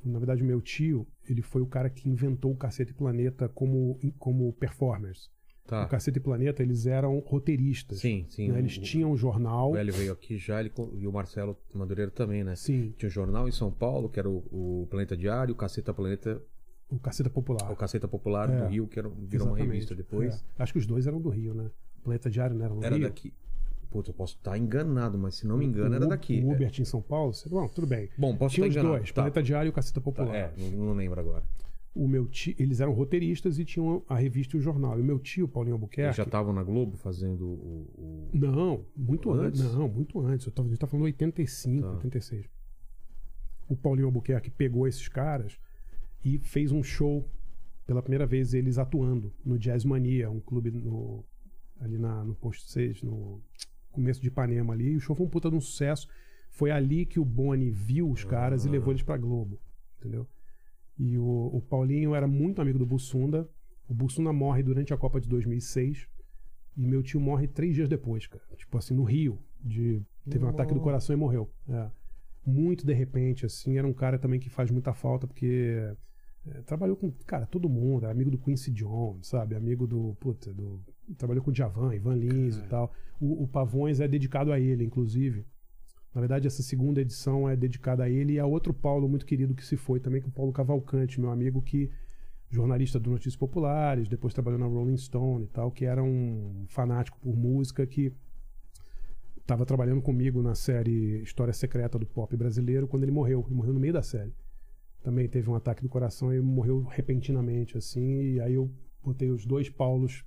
na 0.04 0.18
verdade, 0.18 0.42
meu 0.42 0.60
tio, 0.60 1.06
ele 1.28 1.42
foi 1.42 1.60
o 1.62 1.66
cara 1.66 1.88
que 1.90 2.08
inventou 2.08 2.52
o 2.52 2.56
Cacete 2.56 2.92
Planeta 2.94 3.48
como, 3.48 3.98
como 4.18 4.52
performers. 4.54 5.30
Tá. 5.66 5.84
O 5.84 5.88
Cacete 5.88 6.18
Planeta, 6.18 6.62
eles 6.62 6.84
eram 6.86 7.18
roteiristas. 7.20 8.00
Sim, 8.00 8.26
sim. 8.28 8.48
né? 8.48 8.54
o- 8.54 8.58
Eles 8.58 8.76
tinham 8.78 9.12
um 9.12 9.16
jornal. 9.16 9.70
O 9.72 9.76
Hélio 9.76 9.92
veio 9.94 10.12
aqui 10.12 10.36
já 10.36 10.58
ele 10.58 10.72
e 10.94 11.06
o 11.06 11.12
Marcelo 11.12 11.56
Madureira 11.72 12.10
também, 12.10 12.42
né? 12.42 12.56
Sim, 12.56 12.92
Tinha 12.98 13.06
um 13.08 13.12
jornal 13.12 13.48
em 13.48 13.52
São 13.52 13.70
Paulo, 13.70 14.08
que 14.08 14.18
era 14.18 14.28
o, 14.28 14.38
o 14.82 14.86
Planeta 14.90 15.16
Diário, 15.16 15.52
o 15.54 15.56
Caceta 15.56 15.94
Planeta, 15.94 16.42
o 16.90 16.98
Caceta 16.98 17.30
Popular. 17.30 17.70
o 17.70 17.76
Caceta 17.76 18.08
Popular 18.08 18.50
É. 18.50 18.56
do 18.62 18.66
Rio, 18.68 18.88
que 18.88 18.98
era, 18.98 19.08
virou 19.08 19.46
uma 19.46 19.52
Exatamente. 19.56 19.66
revista 19.72 19.94
depois. 19.94 20.34
É. 20.58 20.62
Acho 20.62 20.72
que 20.72 20.78
os 20.80 20.86
dois 20.86 21.06
eram 21.06 21.20
do 21.20 21.28
Rio, 21.28 21.54
né? 21.54 21.70
O 21.98 22.02
Planeta 22.02 22.28
Diário 22.28 22.56
não 22.56 22.64
era 22.64 22.74
no 22.74 22.84
Era 22.84 22.96
Rio. 22.96 23.06
daqui. 23.06 23.32
Putz, 23.90 24.08
eu 24.08 24.14
posso 24.14 24.36
estar 24.36 24.56
enganado, 24.56 25.18
mas 25.18 25.34
se 25.34 25.46
não 25.46 25.58
me 25.58 25.64
engano, 25.66 25.90
O 25.90 25.94
era 25.94 26.06
daqui. 26.06 26.40
O 26.44 26.50
É. 26.52 26.54
Uber 26.54 26.70
tinha 26.70 26.82
em 26.82 26.86
São 26.86 27.02
Paulo? 27.02 27.32
Bom, 27.48 27.66
tudo 27.68 27.86
bem. 27.86 28.08
Bom, 28.16 28.36
posso 28.36 28.54
Tinha 28.54 28.68
estar 28.68 28.80
os 28.82 28.86
dois, 28.86 29.08
Tá. 29.10 29.14
Planeta 29.14 29.42
Diário 29.42 29.68
e 29.68 29.70
o 29.70 29.72
Caceta 29.72 30.00
Tá, 30.00 30.04
Popular. 30.04 30.34
É, 30.34 30.52
não, 30.76 30.92
lembro 30.94 31.18
agora. 31.18 31.42
O 31.92 32.06
meu 32.06 32.28
tio, 32.28 32.54
eles 32.56 32.80
eram 32.80 32.92
roteiristas 32.92 33.58
e 33.58 33.64
tinham 33.64 34.04
a 34.08 34.14
revista 34.16 34.56
e 34.56 34.60
o 34.60 34.62
jornal. 34.62 34.96
E 34.96 35.02
o 35.02 35.04
meu 35.04 35.18
tio, 35.18 35.48
Paulinho 35.48 35.72
Eles 35.74 35.82
Albuquerque. 35.82 36.16
já 36.18 36.22
estavam 36.22 36.52
na 36.52 36.62
Globo 36.62 36.96
fazendo 36.96 37.44
o. 37.44 37.90
o- 37.98 38.30
Não, 38.32 38.84
muito 38.96 39.32
Antes? 39.32 39.60
antes. 39.60 39.74
Não, 39.74 39.88
muito 39.88 40.20
antes. 40.20 40.46
Eu 40.46 40.52
tava, 40.52 40.68
a 40.68 40.70
gente 40.70 40.78
tá 40.78 40.86
falando 40.86 41.06
85, 41.06 41.82
Tá. 41.82 41.90
86. 41.94 42.46
O 43.68 43.74
Paulinho 43.76 44.06
Albuquerque 44.06 44.50
pegou 44.50 44.86
esses 44.86 45.08
caras 45.08 45.58
e 46.24 46.38
fez 46.38 46.70
um 46.70 46.82
show 46.82 47.28
pela 47.86 48.00
primeira 48.02 48.24
vez 48.24 48.54
eles 48.54 48.78
atuando 48.78 49.32
no 49.44 49.58
Jazz 49.58 49.84
Mania, 49.84 50.30
um 50.30 50.38
clube 50.38 50.70
no, 50.70 51.24
ali 51.80 51.98
na, 51.98 52.24
no 52.24 52.36
posto 52.36 52.68
6, 52.70 53.02
no 53.02 53.40
começo 53.90 54.20
de 54.20 54.28
Ipanema 54.28 54.72
ali. 54.72 54.90
E 54.92 54.96
o 54.96 55.00
show 55.00 55.14
foi 55.16 55.26
um 55.26 55.28
puta 55.30 55.50
de 55.50 55.56
um 55.56 55.60
sucesso. 55.60 56.08
Foi 56.50 56.70
ali 56.70 57.06
que 57.06 57.20
o 57.20 57.24
Boni 57.24 57.70
viu 57.70 58.10
os 58.10 58.24
caras 58.24 58.64
e 58.64 58.68
Ah. 58.68 58.72
levou 58.72 58.92
eles 58.92 59.02
pra 59.02 59.16
Globo, 59.16 59.60
entendeu? 59.98 60.26
E 60.98 61.16
o, 61.18 61.50
o 61.52 61.60
Paulinho 61.62 62.14
era 62.14 62.26
muito 62.26 62.60
amigo 62.60 62.78
do 62.78 62.84
Bussunda. 62.86 63.48
O 63.88 63.94
Bussunda 63.94 64.32
morre 64.32 64.62
durante 64.62 64.92
a 64.92 64.96
Copa 64.96 65.20
de 65.20 65.28
2006. 65.28 66.06
E 66.76 66.86
meu 66.86 67.02
tio 67.02 67.20
morre 67.20 67.46
três 67.48 67.74
dias 67.74 67.88
depois, 67.88 68.26
cara. 68.26 68.44
Tipo 68.56 68.76
assim, 68.78 68.94
no 68.94 69.02
Rio. 69.04 69.38
De, 69.62 70.00
teve 70.28 70.44
um 70.44 70.48
ataque 70.48 70.72
do 70.74 70.80
coração 70.80 71.14
e 71.14 71.18
morreu. 71.18 71.50
É. 71.68 71.90
Muito 72.46 72.86
de 72.86 72.92
repente, 72.94 73.44
assim. 73.46 73.78
Era 73.78 73.86
um 73.86 73.92
cara 73.92 74.18
também 74.18 74.38
que 74.40 74.48
faz 74.48 74.70
muita 74.70 74.92
falta, 74.94 75.26
porque 75.26 75.94
é, 76.46 76.62
trabalhou 76.62 76.96
com, 76.96 77.10
cara, 77.26 77.46
todo 77.46 77.68
mundo. 77.68 78.04
Era 78.04 78.12
amigo 78.12 78.30
do 78.30 78.38
Quincy 78.38 78.70
Jones, 78.70 79.26
sabe? 79.26 79.54
Amigo 79.54 79.86
do. 79.86 80.14
Puta, 80.20 80.52
do. 80.52 80.80
Trabalhou 81.16 81.42
com 81.42 81.50
o 81.50 81.52
Djavan, 81.52 81.94
Ivan 81.94 82.14
Lins 82.14 82.56
e 82.56 82.62
tal. 82.62 82.92
O, 83.20 83.44
o 83.44 83.48
Pavões 83.48 84.00
é 84.00 84.08
dedicado 84.08 84.52
a 84.52 84.60
ele, 84.60 84.84
inclusive. 84.84 85.44
Na 86.14 86.20
verdade, 86.20 86.46
essa 86.46 86.62
segunda 86.62 87.00
edição 87.00 87.48
é 87.48 87.54
dedicada 87.54 88.04
a 88.04 88.10
ele 88.10 88.34
e 88.34 88.40
a 88.40 88.46
outro 88.46 88.74
Paulo 88.74 89.08
muito 89.08 89.24
querido 89.24 89.54
que 89.54 89.64
se 89.64 89.76
foi 89.76 90.00
também, 90.00 90.20
que 90.20 90.26
é 90.26 90.30
o 90.30 90.32
Paulo 90.32 90.52
Cavalcante, 90.52 91.20
meu 91.20 91.30
amigo 91.30 91.62
que 91.62 91.90
jornalista 92.50 92.98
do 92.98 93.10
Notícias 93.10 93.36
Populares, 93.36 94.08
depois 94.08 94.34
trabalhou 94.34 94.58
na 94.58 94.66
Rolling 94.66 94.96
Stone 94.96 95.44
e 95.44 95.46
tal, 95.48 95.70
que 95.70 95.84
era 95.84 96.02
um 96.02 96.64
fanático 96.66 97.16
por 97.20 97.36
música 97.36 97.86
que 97.86 98.12
estava 99.40 99.64
trabalhando 99.64 100.02
comigo 100.02 100.42
na 100.42 100.54
série 100.56 101.22
História 101.22 101.52
Secreta 101.52 101.96
do 101.98 102.06
Pop 102.06 102.36
Brasileiro 102.36 102.88
quando 102.88 103.04
ele 103.04 103.12
morreu. 103.12 103.44
Ele 103.46 103.54
morreu 103.54 103.72
no 103.72 103.80
meio 103.80 103.92
da 103.92 104.02
série. 104.02 104.34
Também 105.02 105.28
teve 105.28 105.48
um 105.48 105.54
ataque 105.54 105.82
do 105.82 105.88
coração 105.88 106.34
e 106.34 106.40
morreu 106.40 106.82
repentinamente, 106.82 107.78
assim. 107.78 108.34
E 108.34 108.40
aí 108.40 108.54
eu 108.54 108.70
botei 109.02 109.30
os 109.30 109.46
dois 109.46 109.70
Paulos 109.70 110.24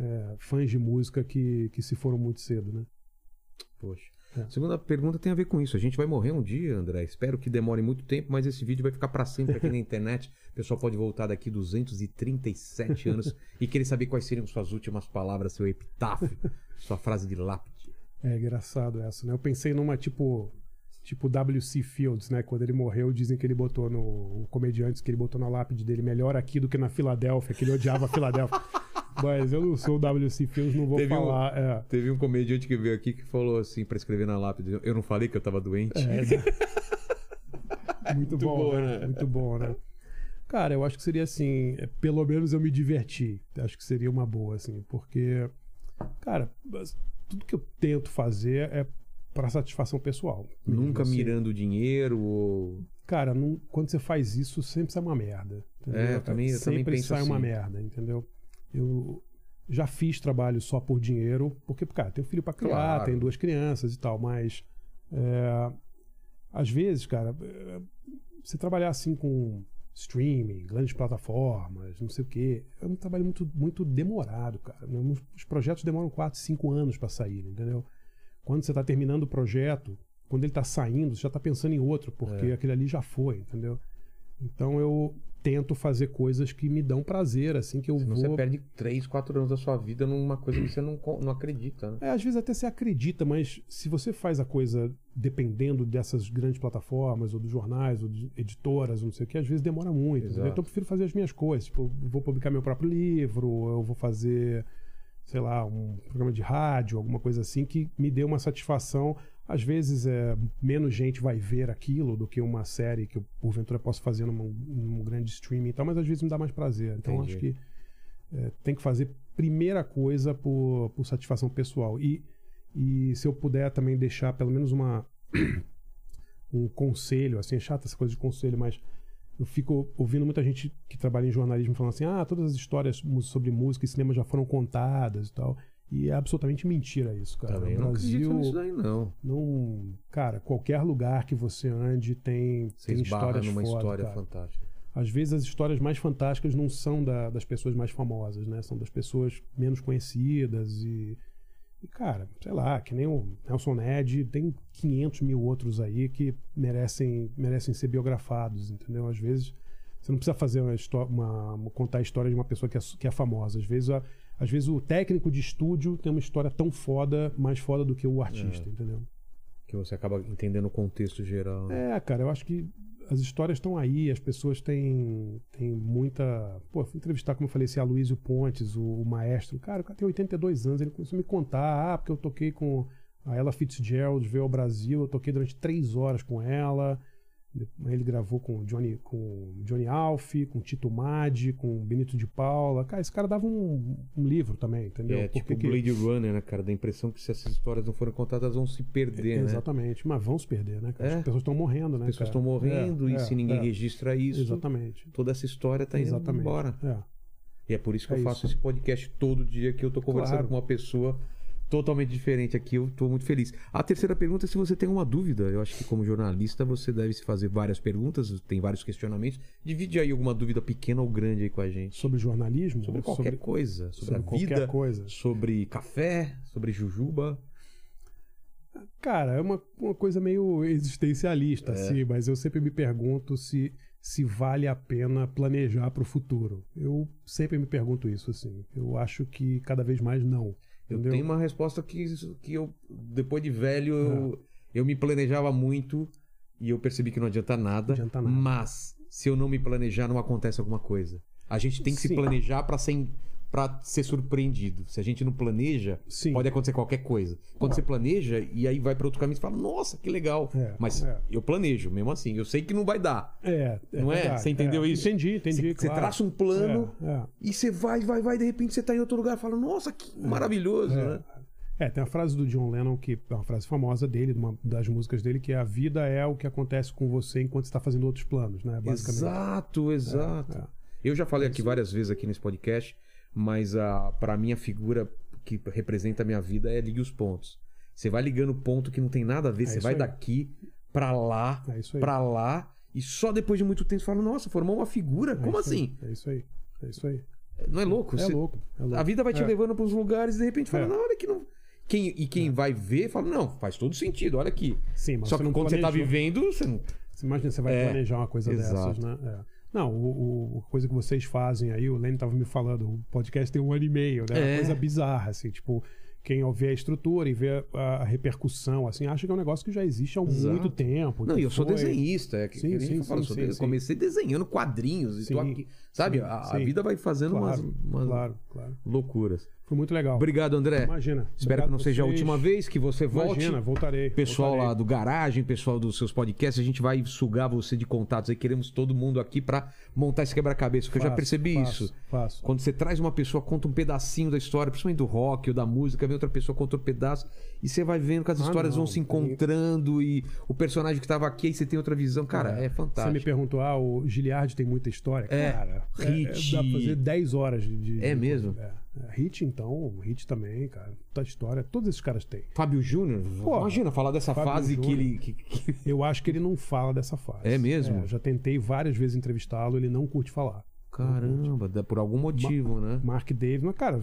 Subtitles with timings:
[0.00, 2.86] é, fãs de música que, que se foram muito cedo, né?
[3.78, 4.10] Poxa.
[4.36, 4.48] É.
[4.48, 5.76] Segunda pergunta tem a ver com isso.
[5.76, 7.02] A gente vai morrer um dia, André.
[7.02, 10.32] Espero que demore muito tempo, mas esse vídeo vai ficar pra sempre aqui na internet.
[10.52, 15.52] O pessoal pode voltar daqui 237 anos e querer saber quais seriam suas últimas palavras,
[15.52, 16.30] seu epitáfio,
[16.78, 17.92] sua frase de lápide.
[18.22, 19.32] É engraçado essa, né?
[19.32, 20.52] Eu pensei numa tipo.
[21.02, 21.82] Tipo W.C.
[21.82, 22.42] Fields, né?
[22.42, 24.00] Quando ele morreu, dizem que ele botou no.
[24.42, 27.64] O comediante que ele botou na lápide dele melhor aqui do que na Filadélfia, que
[27.64, 28.60] ele odiava a Filadélfia.
[29.22, 30.46] Mas eu não sou o W.C.
[30.46, 31.56] Fields, não vou Teve um- falar.
[31.58, 31.80] É.
[31.88, 35.02] Teve um comediante que veio aqui que falou assim pra escrever na lápide: Eu não
[35.02, 35.98] falei que eu tava doente.
[35.98, 36.42] É, exa-
[38.14, 38.98] Muito, bom, boa, né?
[38.98, 39.06] né?
[39.06, 39.74] Muito bom, né?
[40.48, 43.40] Cara, eu acho que seria assim, é, pelo menos eu me diverti.
[43.58, 45.48] Acho que seria uma boa, assim, porque,
[46.20, 46.50] cara,
[47.28, 48.86] tudo que eu tento fazer é
[49.32, 50.48] para satisfação pessoal.
[50.66, 52.82] Nunca Assim, mirando dinheiro ou.
[53.06, 55.64] Cara, não- quando você faz isso, sempre sai uma merda.
[55.82, 56.00] entendeu?
[56.00, 57.42] É, eu também- eu sempre também penso sai uma assim.
[57.42, 58.28] merda, entendeu?
[58.72, 59.22] Eu
[59.68, 63.04] já fiz trabalho só por dinheiro, porque, cara, tenho filho pra criar, Claro.
[63.04, 64.64] tenho duas crianças e tal, mas
[65.12, 65.72] é,
[66.52, 67.80] às vezes, cara, é,
[68.42, 69.62] você trabalhar assim com
[69.94, 74.86] streaming, grandes plataformas, não sei o quê, é um trabalho muito, muito demorado, cara.
[74.86, 74.98] né?
[75.12, 77.84] Os- Os projetos demoram 4, 5 anos pra sair, entendeu?
[78.44, 81.80] Quando você tá terminando o projeto, quando ele tá saindo, você já tá pensando em
[81.80, 82.52] outro, porque É.
[82.52, 83.78] aquele ali já foi, entendeu?
[84.40, 88.24] Então eu tento fazer coisas que me dão prazer, assim, que eu Senão vou.
[88.24, 91.90] você perde 3, 4 anos da sua vida numa coisa que você não, não acredita,
[91.90, 91.98] né?
[92.00, 96.58] É, às vezes até você acredita, mas se você faz a coisa dependendo dessas grandes
[96.58, 100.26] plataformas, ou dos jornais, ou de editoras, não sei o que, às vezes demora muito.
[100.26, 100.48] Exato.
[100.48, 101.66] Então eu prefiro fazer as minhas coisas.
[101.66, 104.64] Tipo, eu vou publicar meu próprio livro, eu vou fazer,
[105.24, 109.16] sei lá, um programa de rádio, alguma coisa assim, que me dê uma satisfação.
[109.50, 113.78] Às vezes é, menos gente vai ver aquilo do que uma série que eu, porventura,
[113.80, 116.96] posso fazer numa- num grande streaming e tal, mas às vezes me dá mais prazer.
[116.96, 117.30] Então Entendi.
[117.32, 117.56] acho que
[118.32, 122.00] é, tem que fazer primeira coisa por, por satisfação pessoal.
[122.00, 122.22] E,
[122.74, 125.04] e se eu puder também deixar pelo menos uma
[126.52, 128.80] um conselho, assim, é chata essa coisa de conselho, mas
[129.38, 133.02] eu fico ouvindo muita gente que trabalha em jornalismo falando assim: ah, todas as histórias
[133.22, 135.56] sobre música e cinema já foram contadas e tal.
[135.90, 137.54] E é absolutamente mentira isso, cara.
[137.54, 139.12] Também o não acredito Brasil nisso daí, não.
[139.24, 139.92] não.
[140.10, 144.14] Cara, qualquer lugar que você ande tem, Você tem histórias numa foda, história cara.
[144.14, 144.66] fantástica.
[144.94, 148.60] Às vezes as histórias mais fantásticas não são da- das pessoas mais famosas, né?
[148.62, 151.16] São das pessoas menos conhecidas e,
[151.82, 156.34] e, cara, sei lá, que nem o Nelson Ned, tem 500 mil outros aí que
[156.56, 159.08] merecem, merecem ser biografados, entendeu?
[159.08, 159.54] Às vezes
[160.00, 163.06] você não precisa fazer uma- uma- contar a história de uma pessoa que é, que
[163.06, 163.58] é famosa.
[163.58, 164.02] Às vezes, a-
[164.40, 168.06] às vezes o técnico de estúdio tem uma história tão foda, mais foda do que
[168.06, 168.72] o artista, É.
[168.72, 169.02] entendeu?
[169.68, 171.68] Que você acaba entendendo o contexto geral.
[171.68, 171.92] né?
[171.96, 172.66] É, cara, eu acho que
[173.10, 176.60] as histórias estão aí, as pessoas têm, têm muita.
[176.72, 179.58] Pô, fui entrevistar, como eu falei, esse Aloysio Pontes, o, o maestro.
[179.58, 182.50] Cara, o cara tem 82 anos, ele começou a me contar, ah, porque eu toquei
[182.52, 182.86] com
[183.24, 186.98] a Ella Fitzgerald, veio ao Brasil, eu toquei durante três horas com ela.
[187.86, 192.16] Ele gravou com o Johnny, com Johnny Alf, com o Tito Madi, com o Benito
[192.16, 192.84] de Paula.
[192.84, 195.18] Cara, esse cara dava um, um livro também, entendeu?
[195.18, 196.62] É, Por tipo que Blade Runner, né, cara?
[196.62, 199.44] Dá a impressão que se essas histórias não forem contadas, elas vão se perder, né?
[199.46, 200.92] Exatamente, mas vão se perder, né?
[200.92, 201.10] cara?
[201.10, 201.14] É.
[201.16, 202.04] As pessoas estão morrendo, né?
[202.04, 203.62] As pessoas estão morrendo É, e é, se ninguém é.
[203.62, 205.08] registra isso, Exatamente.
[205.12, 206.42] toda essa história tá indo Exatamente.
[206.42, 206.74] embora.
[206.84, 206.96] É.
[207.68, 208.54] E é por isso que É eu faço isso.
[208.54, 210.48] esse podcast todo dia que eu tô conversando Claro.
[210.48, 211.18] com uma pessoa
[211.70, 212.74] totalmente diferente aqui.
[212.76, 213.52] Eu tô muito feliz.
[213.72, 215.44] A terceira pergunta é se você tem uma dúvida.
[215.44, 219.38] Eu acho que como jornalista você deve se fazer várias perguntas, tem vários questionamentos.
[219.64, 221.96] Divide aí alguma dúvida pequena ou grande aí com a gente.
[221.96, 222.84] Sobre jornalismo?
[222.84, 225.08] Sobre qualquer coisa, sobre, sobre a qualquer vida, coisa.
[225.08, 227.40] sobre café, sobre jujuba.
[229.00, 230.70] Cara, é uma, uma coisa meio É.
[230.70, 236.06] existencialista, assim, mas eu sempre me pergunto se, se vale a pena planejar para o
[236.06, 236.64] futuro.
[236.76, 238.64] Eu sempre me pergunto isso, assim.
[238.76, 240.54] Eu acho que cada vez mais não.
[240.90, 241.12] Eu entendeu?
[241.12, 242.04] tenho uma resposta que,
[242.42, 244.44] que eu, depois de velho, eu,
[244.74, 246.08] eu me planejava muito
[246.60, 247.92] e eu percebi que não adianta nada.
[247.92, 248.34] Adianta nada.
[248.34, 251.20] Mas se eu não me planejar, não acontece alguma coisa.
[251.48, 252.14] A gente tem que se Sim.
[252.14, 253.08] planejar pra ser,
[253.50, 254.84] pra ser surpreendido.
[254.86, 256.32] Se a gente não planeja, Sim.
[256.32, 257.36] pode acontecer qualquer coisa.
[257.58, 260.50] Quando você planeja e aí vai para outro caminho, você fala, nossa, que legal.
[260.54, 261.18] É, Mas é.
[261.30, 262.34] eu planejo, mesmo assim.
[262.36, 263.36] Eu sei que não vai dar.
[263.42, 264.38] É, Não é?
[264.38, 264.88] Você entendeu é.
[264.88, 265.08] isso?
[265.08, 265.56] Entendi, entendi.
[265.56, 266.00] Você, você claro.
[266.02, 267.22] traça um plano É, é.
[267.40, 269.90] e você vai, vai, vai, de repente você tá em outro lugar e fala, nossa,
[269.92, 271.04] que maravilhoso, É.
[271.04, 271.20] né?
[271.80, 274.54] É, tem a frase do John Lennon, que é uma frase famosa dele, de uma
[274.62, 277.70] das músicas dele, que é a vida é o que acontece com você enquanto você
[277.70, 278.78] está fazendo outros planos, né?
[278.82, 279.16] Basicamente.
[279.22, 280.58] Exato, exato.
[280.58, 280.64] é.
[281.02, 282.94] Eu já falei aqui várias vezes aqui nesse podcast,
[283.34, 285.10] mas a para mim a figura
[285.44, 287.58] que representa a minha vida é ligue os pontos.
[287.94, 289.98] Você vai ligando ponto que não tem nada a ver, É você vai aí.
[289.98, 290.50] daqui
[290.92, 294.76] pra lá, É pra lá e só depois de muito tempo você fala, nossa, formou
[294.76, 295.32] uma figura.
[295.32, 295.96] É Como assim?
[296.02, 296.44] aí, É isso aí.
[296.82, 297.20] É isso aí.
[297.68, 298.16] Não é louco?
[298.16, 298.58] É Você- louco.
[298.78, 298.96] É louco.
[298.96, 299.46] A vida vai te É.
[299.46, 300.88] levando pros lugares e de repente fala, É.
[300.88, 301.46] não, olha que não.
[301.86, 304.78] Quem, e quem vai ver fala, não, faz todo sentido, olha aqui.
[304.94, 306.06] Sim, mas Só você que não quando você tá planejou.
[306.06, 306.80] vivendo, você não.
[307.12, 308.74] Você imagina, você vai É, planejar uma coisa exato.
[309.00, 309.18] dessas, né?
[309.22, 309.44] É.
[309.72, 313.00] Não, o, o- a coisa que vocês fazem aí, o Lenny tava me falando, o
[313.10, 314.36] podcast tem um ano e meio, né?
[314.38, 314.50] É.
[314.52, 315.82] Uma coisa bizarra, assim, tipo,
[316.22, 319.64] quem vê a estrutura e vê a, a repercussão, assim, acha que é um negócio
[319.64, 320.52] que já existe há Exato.
[320.54, 321.24] muito tempo.
[321.24, 322.36] Não, e eu sou foi- desenhista.
[322.36, 323.58] É que, Sim, que sim, eu falo, sim, sou sim, de- sim.
[323.60, 325.68] comecei desenhando quadrinhos e tô Sim, aqui.
[325.92, 326.20] Sabe?
[326.20, 328.76] a, a vida vai fazendo umas, Claro, umas claro, claro.
[328.84, 329.48] loucuras.
[329.70, 330.16] Foi muito legal.
[330.16, 330.82] Obrigado, André.
[330.82, 331.30] Imagina.
[331.38, 333.34] Espero que não seja a última vez que você volte.
[333.34, 334.10] Imagina, voltarei.
[334.10, 334.68] Pessoal voltarei.
[334.68, 338.34] lá do Garagem, pessoal dos seus podcasts, a gente vai sugar você de contatos aí.
[338.34, 341.94] Queremos todo mundo aqui pra montar esse quebra-cabeça, porque eu já Faço, percebi faço, isso.
[342.10, 342.42] Faço.
[342.42, 345.64] Quando você traz uma pessoa, conta um pedacinho da história, principalmente do rock ou da
[345.64, 347.30] música, vem outra pessoa, conta outro pedaço,
[347.62, 351.00] e você vai vendo que as Ah, histórias não, vão se encontrando e o personagem
[351.00, 352.26] que tava aqui, aí você tem outra visão.
[352.26, 353.14] Cara, é, Você fantástico.
[353.14, 355.28] me perguntou, ah, o Giliard tem muita história?
[355.30, 356.52] É, Cara, hit.
[356.56, 358.04] dá pra fazer 10 horas de.
[358.04, 358.56] É mesmo?
[358.58, 358.79] É.
[358.96, 360.92] É, Hit, então, Hit também, cara.
[361.14, 362.42] Toda história, todos esses caras têm.
[362.54, 363.22] Fábio Júnior,
[363.60, 365.18] imagina falar dessa Fábio fase que ele.
[365.18, 367.40] que- que- Eu acho que ele não fala dessa fase.
[367.44, 368.06] É mesmo?
[368.06, 370.64] já tentei várias vezes entrevistá-lo, ele não curte falar.
[370.90, 373.00] Caramba, dá por algum motivo, né?
[373.04, 374.00] Mark Davis, mas, cara,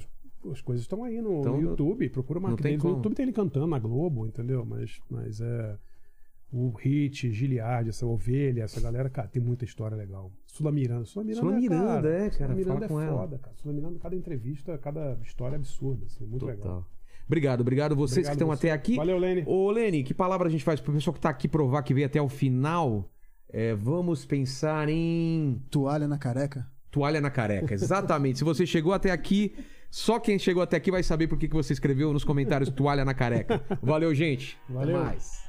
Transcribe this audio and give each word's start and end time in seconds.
as 0.52 0.62
coisas 0.62 0.84
estão 0.84 1.04
aí 1.04 1.22
no, 1.22 1.42
Então, 1.42 1.58
no 1.58 1.62
YouTube. 1.62 2.08
Procura 2.10 2.40
Mark 2.40 2.60
Davis. 2.62 2.80
como. 2.82 2.94
No 2.94 2.98
YouTube 3.00 3.16
tem 3.16 3.24
ele 3.24 3.34
cantando 3.34 3.68
na 3.68 3.78
Globo, 3.80 4.26
entendeu? 4.26 4.66
Mas, 4.66 5.00
mas 5.10 5.42
é. 5.42 5.78
O 6.52 6.72
Hit, 6.72 7.32
Giliard, 7.32 7.90
essa 7.90 8.06
ovelha, 8.06 8.64
essa 8.64 8.80
galera, 8.80 9.10
cara, 9.10 9.28
tem 9.28 9.42
muita 9.42 9.66
história 9.66 9.98
legal. 9.98 10.32
Sula 10.46 10.72
Miranda. 10.72 11.06
Sula 11.06 11.26
Miranda, 11.26 11.42
Sula 11.42 11.60
Miranda, 11.60 11.86
cara, 11.86 12.10
é, 12.10 12.20
cara, 12.20 12.32
Sula 12.32 12.56
Miranda 12.56 12.74
fala 12.74 12.86
é 12.86 12.88
com 12.88 13.02
ela. 13.02 13.22
foda, 13.22 13.38
cara. 13.40 13.56
Sula 13.58 13.74
Miranda, 13.74 14.00
cada 14.00 14.16
entrevista, 14.16 14.78
cada 14.78 15.18
história 15.24 15.56
é 15.56 15.58
absurda, 15.58 16.06
assim, 16.06 16.26
muito 16.26 16.46
legal. 16.46 16.64
Total. 16.64 16.90
Obrigado, 17.26 17.62
obrigado 17.62 17.96
vocês 17.96 18.26
Obrigado 18.26 18.32
que 18.32 18.36
estão 18.44 18.48
você. 18.48 18.68
até 18.68 18.72
aqui. 18.72 18.96
Valeu, 18.96 19.18
Lene. 19.18 19.44
Ô, 19.46 19.70
Lene, 19.70 20.04
que 20.04 20.14
palavra 20.14 20.48
a 20.48 20.52
gente 20.52 20.64
faz 20.64 20.80
pro 20.80 20.94
pessoal 20.94 21.14
que 21.14 21.20
tá 21.20 21.30
aqui 21.30 21.48
provar 21.48 21.84
que 21.84 21.94
veio 21.94 22.06
até 22.06 22.22
o 22.22 22.30
final? 22.30 23.12
É, 23.50 23.74
vamos 23.76 24.26
pensar 24.26 24.88
em 24.88 25.62
Toalha 25.70 26.08
na 26.08 26.18
careca? 26.18 26.66
toalha 26.90 27.22
na 27.22 27.30
careca. 27.30 27.74
Exatamente. 27.74 28.40
Se 28.40 28.44
você 28.44 28.66
chegou 28.66 28.92
até 28.94 29.12
aqui, 29.12 29.54
só 29.90 30.20
quem 30.20 30.40
chegou 30.40 30.64
até 30.64 30.78
aqui 30.78 30.90
vai 30.90 31.04
saber 31.04 31.28
por 31.28 31.38
que 31.38 31.48
que 31.48 31.54
você 31.54 31.74
escreveu 31.74 32.12
nos 32.12 32.24
comentários 32.24 32.70
toalha 32.70 33.06
na 33.06 33.14
careca. 33.14 33.62
Valeu, 33.84 34.16
gente. 34.16 34.58
Valeu. 34.68 34.96
Até 34.98 35.06
mais. 35.06 35.47